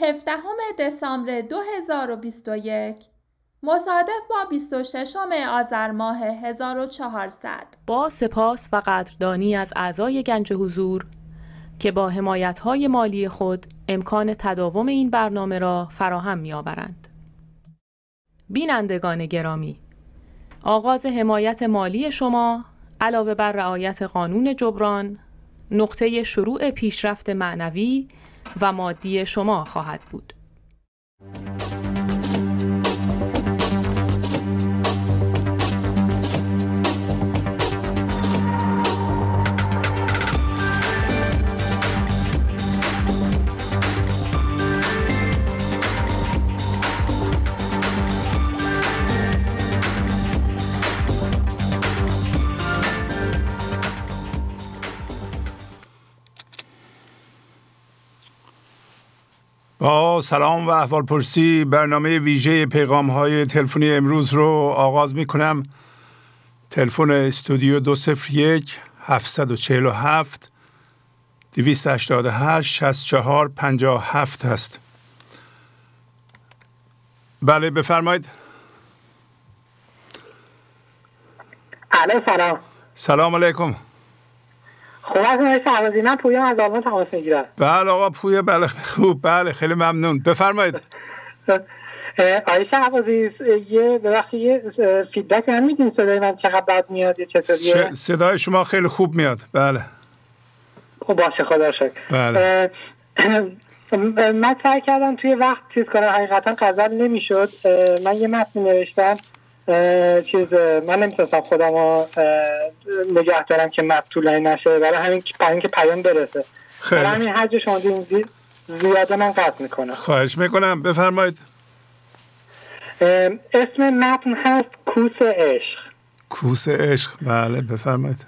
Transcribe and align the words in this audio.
17 0.00 0.32
دسامبر 0.78 1.40
2021 1.40 2.96
مصادف 3.62 4.10
با 4.30 4.44
26 4.50 5.16
آذر 5.50 5.90
ماه 5.90 6.16
1400 6.16 7.66
با 7.86 8.08
سپاس 8.08 8.68
و 8.72 8.82
قدردانی 8.86 9.56
از 9.56 9.72
اعضای 9.76 10.22
گنج 10.22 10.52
حضور 10.52 11.06
که 11.78 11.92
با 11.92 12.12
های 12.64 12.88
مالی 12.88 13.28
خود 13.28 13.66
امکان 13.88 14.34
تداوم 14.34 14.86
این 14.86 15.10
برنامه 15.10 15.58
را 15.58 15.88
فراهم 15.90 16.38
می‌آورند. 16.38 17.08
بینندگان 18.48 19.26
گرامی 19.26 19.80
آغاز 20.64 21.06
حمایت 21.06 21.62
مالی 21.62 22.10
شما 22.10 22.64
علاوه 23.00 23.34
بر 23.34 23.52
رعایت 23.52 24.02
قانون 24.02 24.56
جبران 24.56 25.18
نقطه 25.70 26.22
شروع 26.22 26.70
پیشرفت 26.70 27.30
معنوی 27.30 28.08
و 28.60 28.72
مادی 28.72 29.26
شما 29.26 29.64
خواهد 29.64 30.00
بود. 30.10 30.32
با 59.78 60.20
سلام 60.20 60.66
و 60.66 60.70
احوال 60.70 61.02
پرسی 61.02 61.64
برنامه 61.64 62.18
ویژه 62.18 62.66
پیغام 62.66 63.10
های 63.10 63.46
تلفنی 63.46 63.90
امروز 63.92 64.32
رو 64.32 64.48
آغاز 64.76 65.14
می 65.14 65.26
کنم 65.26 65.62
تلفن 66.70 67.10
استودیو 67.10 67.80
201 67.80 68.80
747 69.02 70.52
288 71.52 72.74
64 72.74 73.48
57 73.48 74.44
هست. 74.44 74.80
بله 77.42 77.70
بفرمایید. 77.70 78.28
سلام. 82.26 82.58
سلام 82.94 83.34
علیکم. 83.34 83.74
خوب 85.08 85.22
است 85.42 85.96
من 86.04 86.16
پویا 86.16 86.44
از 86.44 86.58
آلمان 86.58 86.80
تماس 86.80 87.06
می‌گیرم. 87.12 87.44
بله 87.58 87.90
آقا 87.90 88.10
پویا 88.10 88.42
بله 88.42 88.66
خوب 88.66 89.22
بله 89.22 89.52
خیلی 89.52 89.74
ممنون. 89.74 90.18
بفرمایید. 90.18 90.80
آقای 92.46 92.66
شهبازی 92.70 93.30
یه 93.70 94.00
وقتی 94.04 94.36
یه 94.38 94.62
فیدبک 95.14 95.48
هم 95.48 95.64
میدین 95.64 95.92
صدای 95.96 96.18
من 96.18 96.36
چقدر 96.36 96.60
بد 96.68 96.90
میاد 96.90 97.18
یه 97.18 97.26
چطوریه؟ 97.26 97.92
صدای 97.92 98.38
شما 98.38 98.64
خیلی 98.64 98.88
خوب 98.88 99.14
میاد. 99.14 99.38
بله. 99.52 99.80
خب 101.06 101.14
باشه 101.14 101.44
خدا 101.48 101.72
شکر. 101.72 101.90
بله. 102.10 102.70
من 104.32 104.56
سعی 104.62 104.80
کردم 104.80 105.16
توی 105.16 105.34
وقت 105.34 105.62
چیز 105.74 105.84
کنم 105.84 106.02
حقیقتا 106.02 106.56
غزل 106.58 106.92
نمی‌شد. 106.94 107.48
من 108.04 108.16
یه 108.16 108.28
متن 108.28 108.60
نوشتم. 108.60 109.16
چیز 110.22 110.52
من 110.86 111.02
نمی‌تونستم 111.02 111.40
خودم 111.40 111.74
رو 111.74 112.06
نگه 113.10 113.44
دارم 113.48 113.70
که 113.70 113.82
مپ 113.82 114.04
طولانی 114.10 114.40
نشه. 114.40 114.78
برای 114.78 114.96
همین 114.96 115.22
برای 115.40 115.60
که 115.60 115.68
پیام 115.68 116.02
برسه. 116.02 116.44
خیلی. 116.80 117.02
برای 117.02 117.14
همین 117.14 117.28
حج 117.28 117.58
شما 117.64 117.78
زیاده 118.66 119.16
من 119.16 119.32
قطع 119.32 119.62
می‌کنم. 119.62 119.94
خواهش 119.94 120.38
می‌کنم. 120.38 120.82
بفرمایید. 120.82 121.38
اسم 123.54 123.90
متن 123.90 124.34
هست 124.44 124.68
کوس 124.86 125.22
عشق. 125.22 125.78
کوس 126.28 126.68
عشق. 126.68 127.10
بله 127.22 127.60
بفرمایید. 127.60 128.26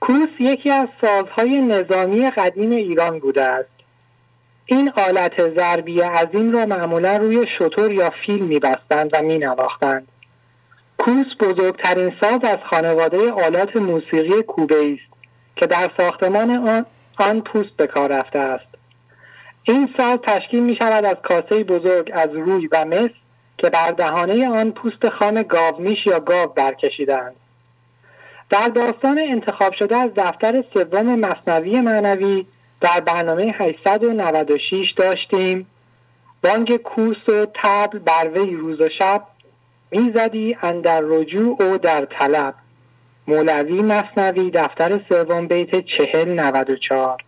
کوس 0.00 0.28
یکی 0.40 0.70
از 0.70 0.88
سازهای 1.00 1.60
نظامی 1.60 2.30
قدیم 2.30 2.70
ایران 2.70 3.18
بوده 3.18 3.42
است. 3.42 3.77
این 4.70 4.92
آلت 4.96 5.56
ضربی 5.56 6.00
عظیم 6.00 6.52
را 6.52 6.66
معمولا 6.66 7.16
روی 7.16 7.44
شطور 7.58 7.92
یا 7.92 8.10
فیل 8.26 8.44
میبستند 8.44 9.10
و 9.12 9.22
مینواختند. 9.22 10.08
کوس 10.98 11.26
بزرگترین 11.40 12.12
ساز 12.20 12.40
از 12.42 12.58
خانواده 12.70 13.32
آلات 13.32 13.76
موسیقی 13.76 14.42
کوبه 14.42 14.74
است 14.74 15.12
که 15.56 15.66
در 15.66 15.90
ساختمان 15.96 16.50
آن, 16.50 16.86
آن 17.18 17.40
پوست 17.40 17.76
به 17.76 17.86
کار 17.86 18.18
رفته 18.18 18.38
است. 18.38 18.66
این 19.62 19.88
ساز 19.98 20.18
تشکیل 20.26 20.62
می 20.62 20.76
شود 20.76 21.04
از 21.04 21.16
کاسه 21.28 21.64
بزرگ 21.64 22.10
از 22.14 22.28
روی 22.34 22.66
و 22.66 22.84
مس 22.84 23.10
که 23.58 23.70
بر 23.70 23.90
دهانه 23.90 24.48
آن 24.48 24.70
پوست 24.70 25.08
خام 25.08 25.42
گاومیش 25.42 26.06
یا 26.06 26.20
گاو 26.20 26.46
برکشیدند 26.46 27.36
در 28.50 28.68
داستان 28.68 29.18
انتخاب 29.18 29.72
شده 29.78 29.96
از 29.96 30.10
دفتر 30.16 30.64
سوم 30.74 31.14
مصنوی 31.14 31.80
معنوی 31.80 32.46
در 32.80 33.00
برنامه 33.00 33.54
896 33.58 34.92
داشتیم. 34.96 35.66
بانگ 36.44 36.76
کوس 36.76 37.28
و 37.28 37.46
تبل 37.62 37.98
بر 37.98 38.30
وی 38.34 38.56
روز 38.56 38.80
و 38.80 38.88
شب 38.98 39.22
می‌زدی 39.90 40.56
اندر 40.62 41.00
رجوع 41.04 41.74
و 41.74 41.78
در 41.78 42.04
طلب. 42.04 42.54
مولوی 43.28 43.82
مصنوی 43.82 44.50
دفتر 44.50 45.00
سوم 45.08 45.46
بیت 45.46 45.70
چهل 45.70 46.40
نود 46.40 46.70
و 46.70 46.76
چهار. 46.76 47.22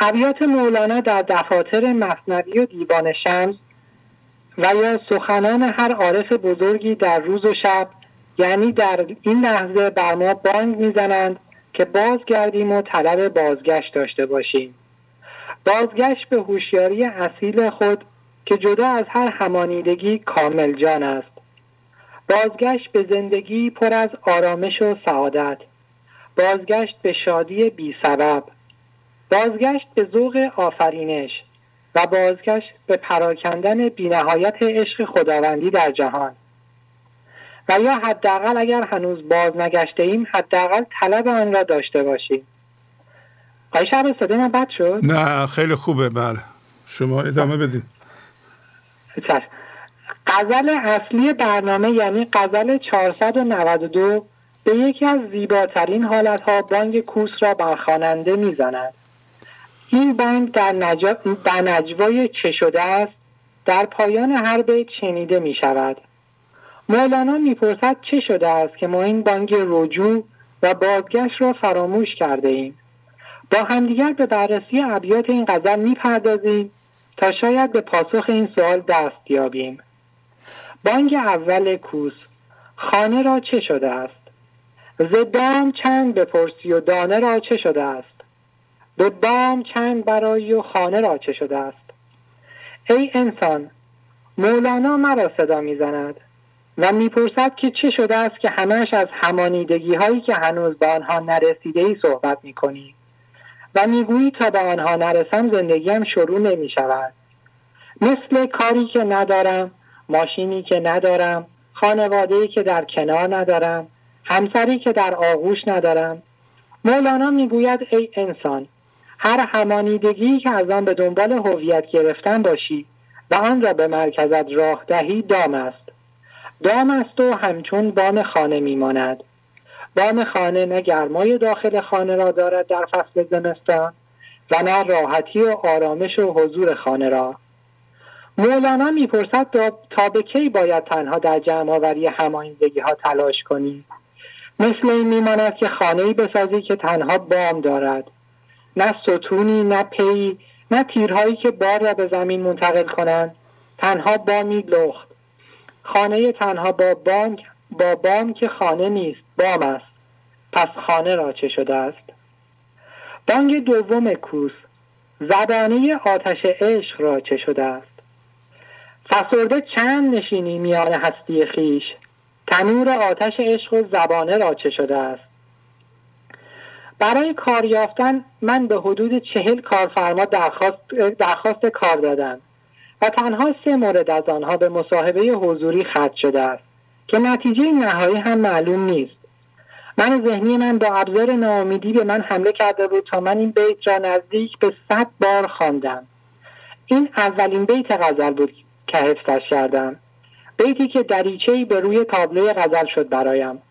ابیات 0.00 0.42
مولانا 0.42 1.00
در 1.00 1.22
دفاتر 1.22 1.92
مصنوی 1.92 2.58
و 2.58 2.66
دیوان 2.66 3.12
شمس 3.24 3.54
و 4.58 4.74
یا 4.74 5.00
سخنان 5.08 5.62
هر 5.62 5.94
عارف 5.94 6.32
بزرگی 6.32 6.94
در 6.94 7.20
روز 7.20 7.44
و 7.44 7.52
شب 7.62 7.88
یعنی 8.38 8.72
در 8.72 9.06
این 9.22 9.44
لحظه 9.44 9.90
بر 9.90 10.14
ما 10.14 10.34
بانگ 10.34 10.76
می‌زنند 10.76 11.36
که 11.74 11.84
بازگردیم 11.84 12.72
و 12.72 12.82
طلب 12.82 13.28
بازگشت 13.28 13.94
داشته 13.94 14.26
باشیم. 14.26 14.74
بازگشت 15.66 16.28
به 16.28 16.36
هوشیاری 16.36 17.04
اصیل 17.04 17.70
خود 17.70 18.04
که 18.46 18.56
جدا 18.56 18.86
از 18.86 19.04
هر 19.08 19.30
همانیدگی 19.30 20.18
کامل 20.18 20.72
جان 20.72 21.02
است. 21.02 21.34
بازگشت 22.28 22.92
به 22.92 23.06
زندگی 23.10 23.70
پر 23.70 23.94
از 23.94 24.08
آرامش 24.22 24.82
و 24.82 24.94
سعادت. 25.06 25.58
بازگشت 26.38 26.96
به 27.02 27.14
شادی 27.24 27.70
بی 27.70 27.94
سبب. 28.02 28.44
بازگشت 29.30 29.86
به 29.94 30.08
ذوق 30.12 30.52
آفرینش 30.56 31.30
و 31.94 32.06
بازگشت 32.06 32.74
به 32.86 32.96
پراکندن 32.96 33.88
بینهایت 33.88 34.62
عشق 34.62 35.04
خداوندی 35.04 35.70
در 35.70 35.90
جهان. 35.90 36.32
و 37.68 37.80
یا 37.80 37.94
حداقل 37.94 38.56
اگر 38.56 38.86
هنوز 38.92 39.28
باز 39.28 39.56
نگشته 39.56 40.02
ایم 40.02 40.26
حداقل 40.34 40.82
طلب 41.00 41.28
آن 41.28 41.54
را 41.54 41.62
داشته 41.62 42.02
باشیم. 42.02 42.46
آقای 43.72 43.86
شب 43.90 44.16
صدای 44.20 44.38
من 44.38 44.48
بد 44.48 44.68
شد؟ 44.78 45.00
نه 45.02 45.46
خیلی 45.46 45.74
خوبه 45.74 46.08
بله. 46.08 46.38
شما 46.86 47.22
ادامه 47.22 47.56
بدین. 47.56 47.82
غزل 50.26 50.78
اصلی 50.84 51.32
برنامه 51.32 51.90
یعنی 51.90 52.28
غزل 52.32 52.78
492 52.92 54.26
به 54.64 54.74
یکی 54.74 55.06
از 55.06 55.18
زیباترین 55.32 56.04
حالتها 56.04 56.62
بانگ 56.62 57.00
کوس 57.00 57.30
را 57.42 57.54
بر 57.54 57.76
خواننده 57.84 58.36
می‌زند. 58.36 58.94
این 59.88 60.16
بانگ 60.16 60.52
در, 60.52 60.72
نج... 60.72 61.04
در 61.44 61.62
نجوای 61.62 62.30
چه 62.42 62.52
شده 62.60 62.82
است؟ 62.82 63.12
در 63.66 63.86
پایان 63.86 64.30
هر 64.30 64.62
بیت 64.62 64.86
شنیده 65.00 65.40
می 65.40 65.54
شود 65.60 65.96
مولانا 66.88 67.38
می‌پرسد 67.38 67.96
چه 68.10 68.20
شده 68.28 68.48
است 68.48 68.76
که 68.76 68.86
ما 68.86 69.02
این 69.02 69.22
بانگ 69.22 69.54
رجوع 69.54 70.24
و 70.62 70.74
بازگشت 70.74 71.42
را 71.42 71.52
فراموش 71.52 72.08
کرده 72.18 72.48
ایم. 72.48 72.78
با 73.50 73.58
همدیگر 73.62 74.12
به 74.12 74.26
بررسی 74.26 74.82
ابیات 74.84 75.30
این 75.30 75.44
غزل 75.48 75.80
می‌پردازیم 75.80 76.70
تا 77.16 77.32
شاید 77.40 77.72
به 77.72 77.80
پاسخ 77.80 78.24
این 78.28 78.48
سوال 78.56 78.80
دست 78.88 79.30
یابیم. 79.30 79.78
بانگ 80.84 81.14
اول 81.14 81.76
کوس 81.76 82.12
خانه 82.76 83.22
را 83.22 83.40
چه 83.40 83.60
شده 83.68 83.90
است؟ 83.90 84.24
زدام 84.98 85.72
چند 85.84 86.14
بپرسی 86.14 86.72
و 86.72 86.80
دانه 86.80 87.18
را 87.18 87.40
چه 87.40 87.56
شده 87.62 87.82
است؟ 87.82 88.14
به 88.96 89.10
بام 89.10 89.62
چند 89.74 90.04
برایی 90.04 90.52
و 90.52 90.62
خانه 90.62 91.00
را 91.00 91.18
چه 91.18 91.32
شده 91.32 91.58
است؟ 91.58 91.76
ای 92.90 93.10
انسان 93.14 93.70
مولانا 94.38 94.96
مرا 94.96 95.30
صدا 95.36 95.60
می‌زند. 95.60 96.14
و 96.78 96.92
می‌پرسد 96.92 97.54
که 97.56 97.72
چه 97.82 97.90
شده 97.96 98.16
است 98.16 98.40
که 98.40 98.50
همش 98.58 98.86
از 98.92 99.06
همانیدگی 99.10 99.94
هایی 99.94 100.20
که 100.20 100.34
هنوز 100.34 100.78
به 100.78 100.86
آنها 100.86 101.18
نرسیده 101.18 101.80
ای 101.80 101.96
صحبت 102.02 102.38
می‌کنی. 102.42 102.94
و 103.74 103.86
می‌گویی 103.86 104.30
تا 104.30 104.50
به 104.50 104.58
آنها 104.58 104.96
نرسم 104.96 105.52
زندگیم 105.52 106.04
شروع 106.14 106.40
نمی 106.40 106.68
شود 106.68 107.12
مثل 108.00 108.46
کاری 108.46 108.86
که 108.92 109.04
ندارم 109.04 109.70
ماشینی 110.08 110.62
که 110.62 110.80
ندارم 110.80 111.46
خانواده 111.72 112.46
که 112.46 112.62
در 112.62 112.86
کنار 112.96 113.36
ندارم 113.36 113.86
همسری 114.24 114.78
که 114.78 114.92
در 114.92 115.14
آغوش 115.14 115.58
ندارم. 115.66 116.22
مولانا 116.84 117.30
می‌گوید 117.30 117.80
ای 117.90 118.08
انسان 118.16 118.68
هر 119.18 119.46
همانیدگی 119.54 120.38
که 120.38 120.52
از 120.52 120.70
آن 120.70 120.84
به 120.84 120.94
دنبال 120.94 121.32
هویت 121.32 121.86
گرفتن 121.92 122.42
باشی 122.42 122.86
و 123.30 123.34
آن 123.34 123.62
را 123.62 123.72
به 123.72 123.86
مرکزت 123.86 124.52
راه 124.52 124.84
دهی 124.88 125.22
دام 125.22 125.54
است. 125.54 125.83
دام 126.62 126.90
است 126.90 127.20
و 127.20 127.34
همچون 127.34 127.90
بام 127.90 128.22
خانه 128.22 128.60
میماند. 128.60 129.22
بام 129.96 130.24
خانه 130.24 130.66
نه 130.66 130.80
گرمای 130.80 131.38
داخل 131.38 131.80
خانه 131.80 132.16
را 132.16 132.30
دارد 132.30 132.66
در 132.66 132.86
فصل 132.86 133.24
زمستان 133.30 133.92
و 134.50 134.62
نه 134.62 134.82
راحتی 134.82 135.40
و 135.40 135.56
آرامش 135.64 136.18
و 136.18 136.32
حضور 136.32 136.74
خانه 136.74 137.08
را. 137.08 137.34
مولانا 138.38 138.90
می‌پرسد 138.90 139.46
تا 139.90 140.08
به 140.08 140.22
کی 140.22 140.48
باید 140.48 140.84
تنها 140.84 141.18
در 141.18 141.38
جمع 141.38 141.72
آوری 141.72 142.06
هماینده 142.06 142.70
ها 142.86 142.94
تلاش 142.94 143.34
کنی 143.48 143.84
مثل 144.60 144.88
این 144.88 145.08
میماند 145.08 145.56
که 145.56 145.68
خانه 145.68 146.12
بسازی 146.12 146.62
که 146.62 146.76
تنها 146.76 147.18
بام 147.18 147.60
دارد. 147.60 148.04
نه 148.76 148.94
ستونی 149.02 149.64
نه 149.64 149.82
پی 149.82 150.38
نه 150.70 150.84
تیرهایی 150.84 151.36
که 151.36 151.50
بار 151.50 151.80
را 151.82 151.94
به 151.94 152.08
زمین 152.12 152.42
منتقل 152.42 152.82
کنند. 152.82 153.34
تنها 153.78 154.16
بامی 154.16 154.64
لخت. 154.68 155.13
خانه 155.84 156.32
تنها 156.32 156.72
با 156.72 156.94
بام 156.94 157.36
با 157.70 157.94
بام 157.94 158.34
که 158.34 158.48
خانه 158.48 158.88
نیست 158.88 159.20
بام 159.38 159.62
است. 159.62 159.84
پس 160.52 160.68
خانه 160.86 161.14
را 161.14 161.32
چه 161.32 161.48
شده 161.48 161.74
است؟ 161.74 162.12
بانگ 163.28 163.64
دوم 163.64 164.12
کوس 164.12 164.52
زبانه 165.20 166.00
آتش 166.06 166.44
عشق 166.60 167.00
را 167.00 167.20
چه 167.20 167.36
شده 167.36 167.62
است؟ 167.62 167.94
فسرده 169.12 169.66
چند 169.76 170.14
نشینی 170.14 170.58
میان 170.58 170.92
هستی 170.92 171.46
خیش؟ 171.46 171.82
تنور 172.46 172.88
آتش 172.88 173.32
عشق 173.40 173.72
و 173.72 173.82
زبانه 173.92 174.38
را 174.38 174.54
چه 174.54 174.70
شده 174.70 174.96
است؟ 174.96 175.34
برای 176.98 177.34
کار 177.34 177.64
یافتن 177.64 178.24
من 178.42 178.66
به 178.66 178.76
حدود 178.76 179.22
چهل 179.34 179.60
کارفرما 179.60 180.24
درخواست, 180.24 180.78
درخواست 181.18 181.66
کار 181.66 181.96
دادم. 181.96 182.40
تنها 183.08 183.54
سه 183.64 183.76
مورد 183.76 184.10
از 184.10 184.22
آنها 184.28 184.56
به 184.56 184.68
مصاحبه 184.68 185.20
حضوری 185.20 185.84
ختم 185.84 186.14
شده 186.22 186.40
است 186.40 186.62
که 187.08 187.18
نتیجه 187.18 187.72
نهایی 187.72 188.16
هم 188.16 188.38
معلوم 188.38 188.84
نیست. 188.84 189.16
من 189.98 190.22
ذهنی 190.26 190.56
من 190.56 190.78
با 190.78 190.86
ابزار 190.86 191.32
ناامیدی 191.32 191.92
به 191.92 192.04
من 192.04 192.20
حمله 192.20 192.52
کرده 192.52 192.88
بود 192.88 193.06
تا 193.12 193.20
من 193.20 193.38
این 193.38 193.50
بیت 193.50 193.88
را 193.88 193.98
نزدیک 193.98 194.58
به 194.58 194.72
صد 194.88 195.06
بار 195.20 195.46
خواندم. 195.46 196.06
این 196.86 197.08
اولین 197.16 197.64
بیت 197.64 197.92
غزل 198.02 198.30
بود 198.30 198.52
که 198.86 198.98
حفظش 198.98 199.42
کردم. 199.50 199.96
بیتی 200.56 200.88
که 200.88 201.02
دریچهای 201.02 201.64
به 201.64 201.80
روی 201.80 202.04
تابلوی 202.04 202.52
غزل 202.52 202.86
شد 202.94 203.08
برایم. 203.08 203.62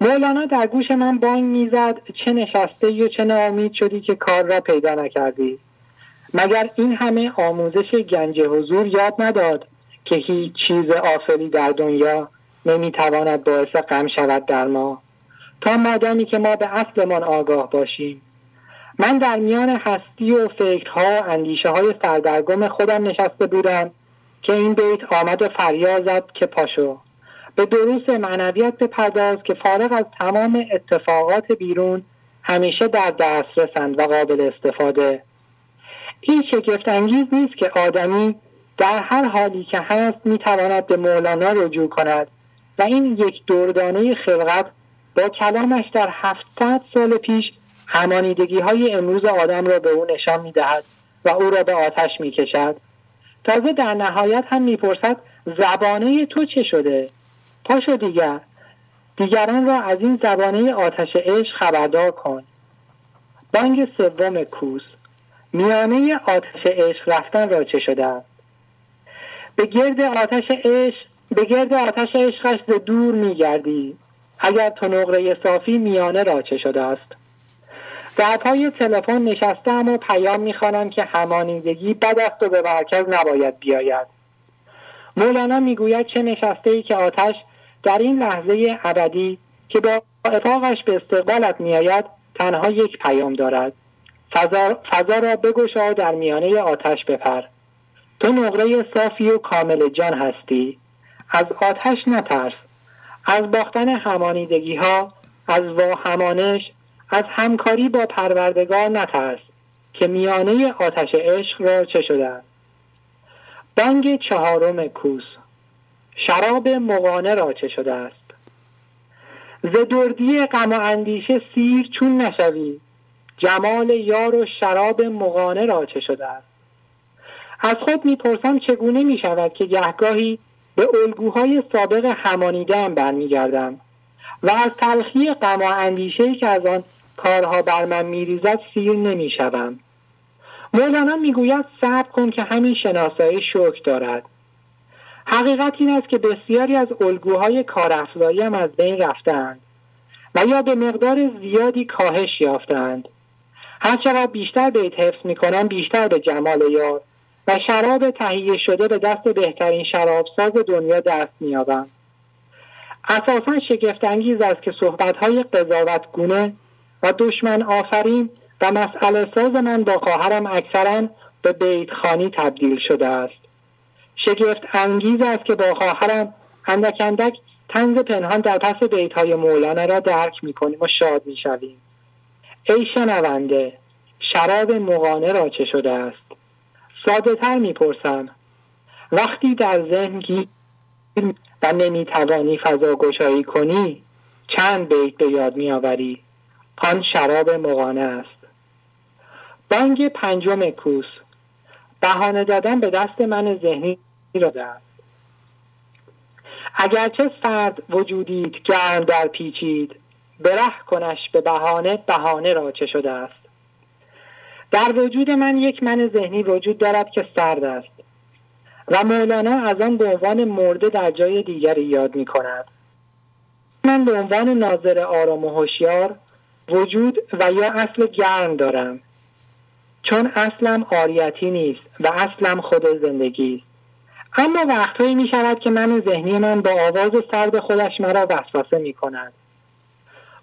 مولانا 0.00 0.46
در 0.46 0.66
گوش 0.66 0.90
من 0.90 1.18
بانگ 1.18 1.42
می‌زد 1.42 1.94
چه 2.24 2.32
نشسته 2.32 3.04
و 3.04 3.08
چه 3.08 3.24
ناامید 3.24 3.72
شدی 3.72 4.00
که 4.00 4.14
کار 4.14 4.44
را 4.44 4.60
پیدا 4.60 4.94
نکردی. 4.94 5.58
مگر 6.34 6.70
این 6.74 6.96
همه 6.96 7.32
آموزش 7.36 7.90
گنج 8.10 8.40
حضور 8.40 8.86
یاد 8.86 9.14
نداد 9.18 9.66
که 10.04 10.16
هیچ 10.16 10.52
چیز 10.68 10.90
آفلی 10.90 11.48
در 11.48 11.70
دنیا 11.70 12.28
نمی‌تواند 12.66 13.44
باعث 13.44 13.68
غم 13.90 14.06
شود 14.16 14.46
در 14.46 14.66
ما؟ 14.66 15.02
تا 15.60 15.76
مادامی 15.76 16.24
که 16.24 16.38
ما 16.38 16.56
به 16.56 16.68
اصلمان 16.68 17.24
آگاه 17.24 17.70
باشیم. 17.70 18.22
من 18.98 19.18
در 19.18 19.36
میان 19.36 19.68
هستی 19.68 20.30
و 20.30 20.48
فکرها 20.48 21.20
اندیشه 21.28 21.68
های 21.68 21.94
سردرگم 22.02 22.68
خودم 22.68 23.02
نشسته 23.02 23.46
بودم 23.46 23.90
که 24.42 24.52
این 24.52 24.74
بیت 24.74 25.12
آمد 25.12 25.42
و 25.42 25.48
فریاد 25.58 26.06
زد 26.06 26.24
که 26.34 26.46
پاشو. 26.46 26.98
به 27.54 27.66
دروس 27.66 28.08
معنویت 28.08 28.78
بپرداز 28.78 29.36
که 29.44 29.54
فارغ 29.54 29.92
از 29.92 30.04
تمام 30.20 30.64
اتفاقات 30.72 31.52
بیرون 31.52 32.02
همیشه 32.42 32.88
در 32.88 33.10
دسترسند 33.10 33.98
و 33.98 34.02
قابل 34.02 34.50
استفاده. 34.54 35.22
این 36.28 36.44
شگفت 36.50 36.88
انگیز 36.88 37.26
نیست 37.32 37.56
که 37.56 37.70
آدمی 37.76 38.34
در 38.78 39.02
هر 39.02 39.28
حالی 39.28 39.64
که 39.64 39.80
هست 39.80 40.18
می‌تواند 40.24 40.86
به 40.86 40.96
مولانا 40.96 41.52
رجوع 41.52 41.88
کند. 41.88 42.26
و 42.78 42.82
این 42.82 43.16
یک 43.16 43.46
دردانه 43.46 44.14
خلقت 44.14 44.66
با 45.16 45.28
کلامش 45.28 45.84
در 45.94 46.08
هفتصد 46.12 46.80
سال 46.94 47.18
پیش 47.18 47.44
همانیدگی 47.86 48.60
های 48.60 48.92
امروز 48.92 49.24
آدم 49.24 49.64
را 49.64 49.78
به 49.78 49.90
او 49.90 50.06
نشان 50.14 50.40
می‌دهد 50.40 50.84
و 51.24 51.28
او 51.28 51.50
را 51.50 51.62
به 51.62 51.74
آتش 51.74 52.10
می‌کشد. 52.20 52.76
تازه 53.44 53.72
در 53.72 53.94
نهایت 53.94 54.44
هم 54.48 54.62
می‌پرسد 54.62 55.16
زبانه 55.58 56.26
تو 56.26 56.44
چه 56.44 56.62
شده؟ 56.70 57.10
پاشو 57.64 57.96
دیگر. 57.96 58.40
دیگران 59.16 59.66
را 59.66 59.80
از 59.80 60.00
این 60.00 60.20
زبانه 60.22 60.74
آتش 60.74 61.08
عشق 61.16 61.56
خبردار 61.58 62.10
کن. 62.10 62.42
بانگ 63.54 63.88
سوم 63.98 64.44
کوس. 64.44 64.82
میانه 65.56 66.20
آتش 66.26 66.66
عشق 66.66 67.02
رفتن 67.06 67.50
را 67.50 67.64
چه 67.64 67.80
شده 67.86 68.06
است 68.06 68.26
به 69.56 69.66
گرد 69.66 70.00
آتش 70.00 70.44
عشق 70.64 71.06
به 71.30 71.44
گرد 71.44 71.74
آتش 71.74 72.08
عشقش 72.14 72.58
ز 72.68 72.84
دور 72.86 73.14
میگردی. 73.14 73.96
اگر 74.38 74.70
تو 74.70 74.88
نقره 74.88 75.36
صافی 75.42 75.78
میانه 75.78 76.22
را 76.22 76.42
چه 76.42 76.58
شده 76.58 76.82
است 76.82 77.12
در 78.16 78.36
پای 78.36 78.72
تلفن 78.78 79.22
نشستم 79.22 79.88
و 79.88 79.96
پیام 79.96 80.40
می‌خوانم 80.40 80.90
که 80.90 81.04
همانیدگی 81.04 81.94
بد 81.94 82.18
است 82.18 82.42
و 82.42 82.48
به 82.48 82.62
مرکز 82.62 83.04
نباید 83.08 83.58
بیاید. 83.58 84.06
مولانا 85.16 85.60
می‌گوید 85.60 86.06
چه 86.06 86.22
نشسته 86.22 86.70
ای 86.70 86.82
که 86.82 86.96
آتش 86.96 87.34
در 87.82 87.98
این 87.98 88.22
لحظه 88.22 88.78
ابدی 88.84 89.38
که 89.68 89.80
با 89.80 90.02
اتاقش 90.24 90.76
به 90.86 90.96
استقبالت 90.96 91.60
میآید 91.60 92.04
تنها 92.34 92.70
یک 92.70 92.98
پیام 92.98 93.34
دارد. 93.34 93.72
فضا, 94.34 94.78
فضا 94.92 95.18
را 95.18 95.36
بگشا 95.36 95.92
در 95.92 96.14
میانه 96.14 96.58
آتش 96.60 97.04
بپر. 97.04 97.42
تو 98.20 98.32
نقره 98.32 98.86
صافی 98.94 99.30
و 99.30 99.38
کامل 99.38 99.88
جان 99.88 100.14
هستی. 100.14 100.78
از 101.30 101.44
آتش 101.62 102.08
نترس. 102.08 102.52
از 103.26 103.42
باختن 103.50 103.88
همانیدگی 103.88 104.76
ها 104.76 105.12
از 105.48 105.62
واهمانش 105.62 106.60
از 107.10 107.24
همکاری 107.28 107.88
با 107.88 108.06
پروردگار 108.06 108.88
نترس 108.88 109.38
که 109.92 110.06
میانه 110.06 110.72
آتش 110.72 111.08
عشق 111.14 111.60
را 111.60 111.84
چه 111.84 112.02
شده. 112.08 112.30
بانگ 113.76 114.20
چهارم 114.28 114.88
کوس. 114.88 115.22
شراب 116.26 116.68
مغانه 116.68 117.34
را 117.34 117.52
چه 117.52 117.68
شده 117.68 117.92
است؟ 117.92 118.26
ز 119.62 119.76
دردی 119.90 120.46
غم 120.46 120.70
و 120.70 120.80
اندیشه 120.82 121.42
سیر 121.54 121.90
چون 121.98 122.20
نشوی؟ 122.22 122.80
جمال 123.38 123.90
یار 123.90 124.34
و 124.34 124.46
شراب 124.60 125.02
مغانه 125.02 125.66
را 125.66 125.86
چه 125.86 126.00
شده 126.00 126.26
است. 126.26 126.46
از 127.60 127.74
خود 127.74 128.04
می‌پرسم 128.04 128.58
چگونه 128.58 129.04
می 129.04 129.18
شود 129.18 129.54
که 129.54 129.64
گهگاهی 129.66 130.38
به 130.76 130.88
الگوهای 131.06 131.62
سابق 131.72 132.14
همانیده 132.16 132.84
هم 132.84 132.94
برمیگردم 132.94 133.80
و 134.42 134.50
از 134.50 134.76
تلخی 134.76 135.34
غم 135.34 135.58
و 135.58 135.74
اندیشه 135.78 136.34
که 136.34 136.46
از 136.46 136.66
آن 136.66 136.84
کارها 137.16 137.62
بر 137.62 137.84
من 137.84 138.04
میریزد 138.06 138.60
سیر 138.74 138.92
نمی‌شوم. 138.92 139.78
مولانا 140.74 141.16
می‌گوید 141.16 141.64
صبر 141.80 142.08
کن 142.08 142.30
که 142.30 142.42
همین 142.42 142.74
شناسایی 142.82 143.40
شکر 143.52 143.80
دارد. 143.84 144.22
حقیقت 145.26 145.74
این 145.78 145.90
است 145.90 146.08
که 146.08 146.18
بسیاری 146.18 146.76
از 146.76 146.88
الگوهای 147.00 147.64
کارافزایی 147.64 148.42
هم 148.42 148.54
از 148.54 148.70
بین 148.70 149.02
رفتند 149.02 149.60
و 150.34 150.46
یا 150.46 150.62
به 150.62 150.74
مقدار 150.74 151.30
زیادی 151.40 151.84
کاهش 151.84 152.40
یافتند 152.40 153.08
هر 153.86 153.96
چقدر 154.04 154.26
بیشتر 154.26 154.70
بیت 154.70 154.92
حفظ 155.00 155.18
می‌کنم 155.24 155.68
بیشتر 155.68 156.08
به 156.08 156.20
جمال 156.20 156.62
یار 156.70 157.00
و 157.48 157.58
شراب 157.66 158.10
تهیه 158.10 158.56
شده 158.66 158.88
به 158.88 158.98
دست 158.98 159.22
بهترین 159.28 159.84
شرابساز 159.92 160.52
دنیا 160.68 161.00
دست 161.00 161.32
مییابم 161.40 161.86
اساسا 163.08 163.60
شگفتانگیز 163.68 164.40
است 164.40 164.62
که 164.62 164.72
صحبتهای 164.80 165.42
قضاوتگونه 165.42 166.52
و 167.02 167.12
دشمن 167.18 167.62
آفرین 167.62 168.30
و 168.60 168.72
مسئله 168.72 169.26
ساز 169.34 169.50
من 169.50 169.84
با 169.84 169.92
خواهرم 169.92 170.46
اکثرا 170.46 171.02
به 171.42 171.52
بیتخانی 171.52 172.30
تبدیل 172.38 172.78
شده 172.88 173.06
است 173.06 173.40
شگفت 174.26 174.60
انگیز 174.72 175.20
است 175.22 175.44
که 175.44 175.54
با 175.54 175.74
خواهرم 175.74 176.34
اندک 176.66 176.96
اندک 177.00 177.32
تنز 177.68 177.98
پنهان 177.98 178.40
در 178.40 178.58
پس 178.58 178.88
بیت 178.88 179.12
های 179.12 179.34
مولانا 179.34 179.84
را 179.84 180.00
درک 180.00 180.44
می 180.44 180.52
کنیم 180.52 180.78
و 180.80 180.86
شاد 180.98 181.22
می 181.26 181.36
شویم. 181.42 181.85
ای 182.68 182.84
شنونده 182.94 183.78
شراب 184.32 184.72
مغانه 184.72 185.32
را 185.32 185.48
چه 185.48 185.64
شده 185.72 185.92
است؟ 185.92 186.26
ساده 187.06 187.34
تر 187.34 187.58
می 187.58 187.72
پرسم 187.72 188.28
وقتی 189.12 189.54
در 189.54 189.90
ذهن 189.90 190.20
گیر 190.20 190.48
و 191.62 191.72
نمی 191.72 192.04
توانی 192.04 192.58
فضا 192.58 192.94
گشایی 192.94 193.44
کنی 193.44 194.02
چند 194.56 194.88
بیت 194.88 195.16
به 195.16 195.26
یاد 195.26 195.56
می 195.56 195.72
آوری 195.72 196.22
آن 196.76 197.02
شراب 197.12 197.50
مغانه 197.50 198.00
است. 198.00 198.46
بانگ 199.70 200.08
پنجم 200.08 200.70
کوس. 200.70 201.04
بهانه 202.00 202.44
دادن 202.44 202.80
به 202.80 202.90
دست 202.90 203.20
من 203.20 203.58
ذهنی 203.62 203.98
را 204.34 204.48
است 204.48 204.86
اگرچه 206.74 207.30
سرد 207.42 207.82
وجودیت 207.90 208.52
گرم 208.64 209.04
در 209.04 209.28
پیچید 209.28 209.96
بره 210.40 210.70
کنش 210.86 211.18
به 211.32 211.40
بهانه 211.40 211.98
بهانه 212.06 212.52
را 212.52 212.72
چه 212.72 212.86
شده 212.86 213.10
است. 213.10 213.46
در 214.70 214.92
وجود 214.96 215.30
من 215.30 215.58
یک 215.58 215.82
من 215.82 216.10
ذهنی 216.14 216.42
وجود 216.42 216.78
دارد 216.78 217.10
که 217.10 217.26
سرد 217.36 217.64
است 217.64 217.96
و 218.88 219.04
مولانا 219.04 219.62
از 219.62 219.80
آن 219.80 219.96
به 219.96 220.06
عنوان 220.06 220.44
مرده 220.44 220.88
در 220.88 221.10
جای 221.10 221.42
دیگری 221.42 221.84
یاد 221.84 222.16
می 222.16 222.24
کند. 222.24 222.64
من 223.84 224.04
به 224.04 224.12
عنوان 224.12 224.48
ناظر 224.48 224.98
آرام 224.98 225.44
و 225.44 225.48
هوشیار 225.48 226.14
وجود 226.68 227.18
و 227.32 227.52
یا 227.52 227.72
اصل 227.72 228.06
گرم 228.06 228.56
دارم. 228.56 229.00
چون 230.02 230.32
اصلم 230.36 230.86
آریتی 230.92 231.50
نیست 231.50 231.80
و 232.00 232.08
اصلم 232.08 232.60
خود 232.60 232.86
زندگی 233.02 233.54
است. 233.54 233.76
اما 234.38 234.64
وقتهایی 234.68 235.14
می 235.14 235.28
شود 235.30 235.60
که 235.60 235.70
من 235.70 236.02
ذهنی 236.08 236.38
من 236.38 236.62
با 236.62 236.70
آواز 236.70 237.10
سرد 237.32 237.58
خودش 237.58 238.00
مرا 238.00 238.26
وسوسه 238.30 238.78
می 238.78 238.92
کند. 238.92 239.32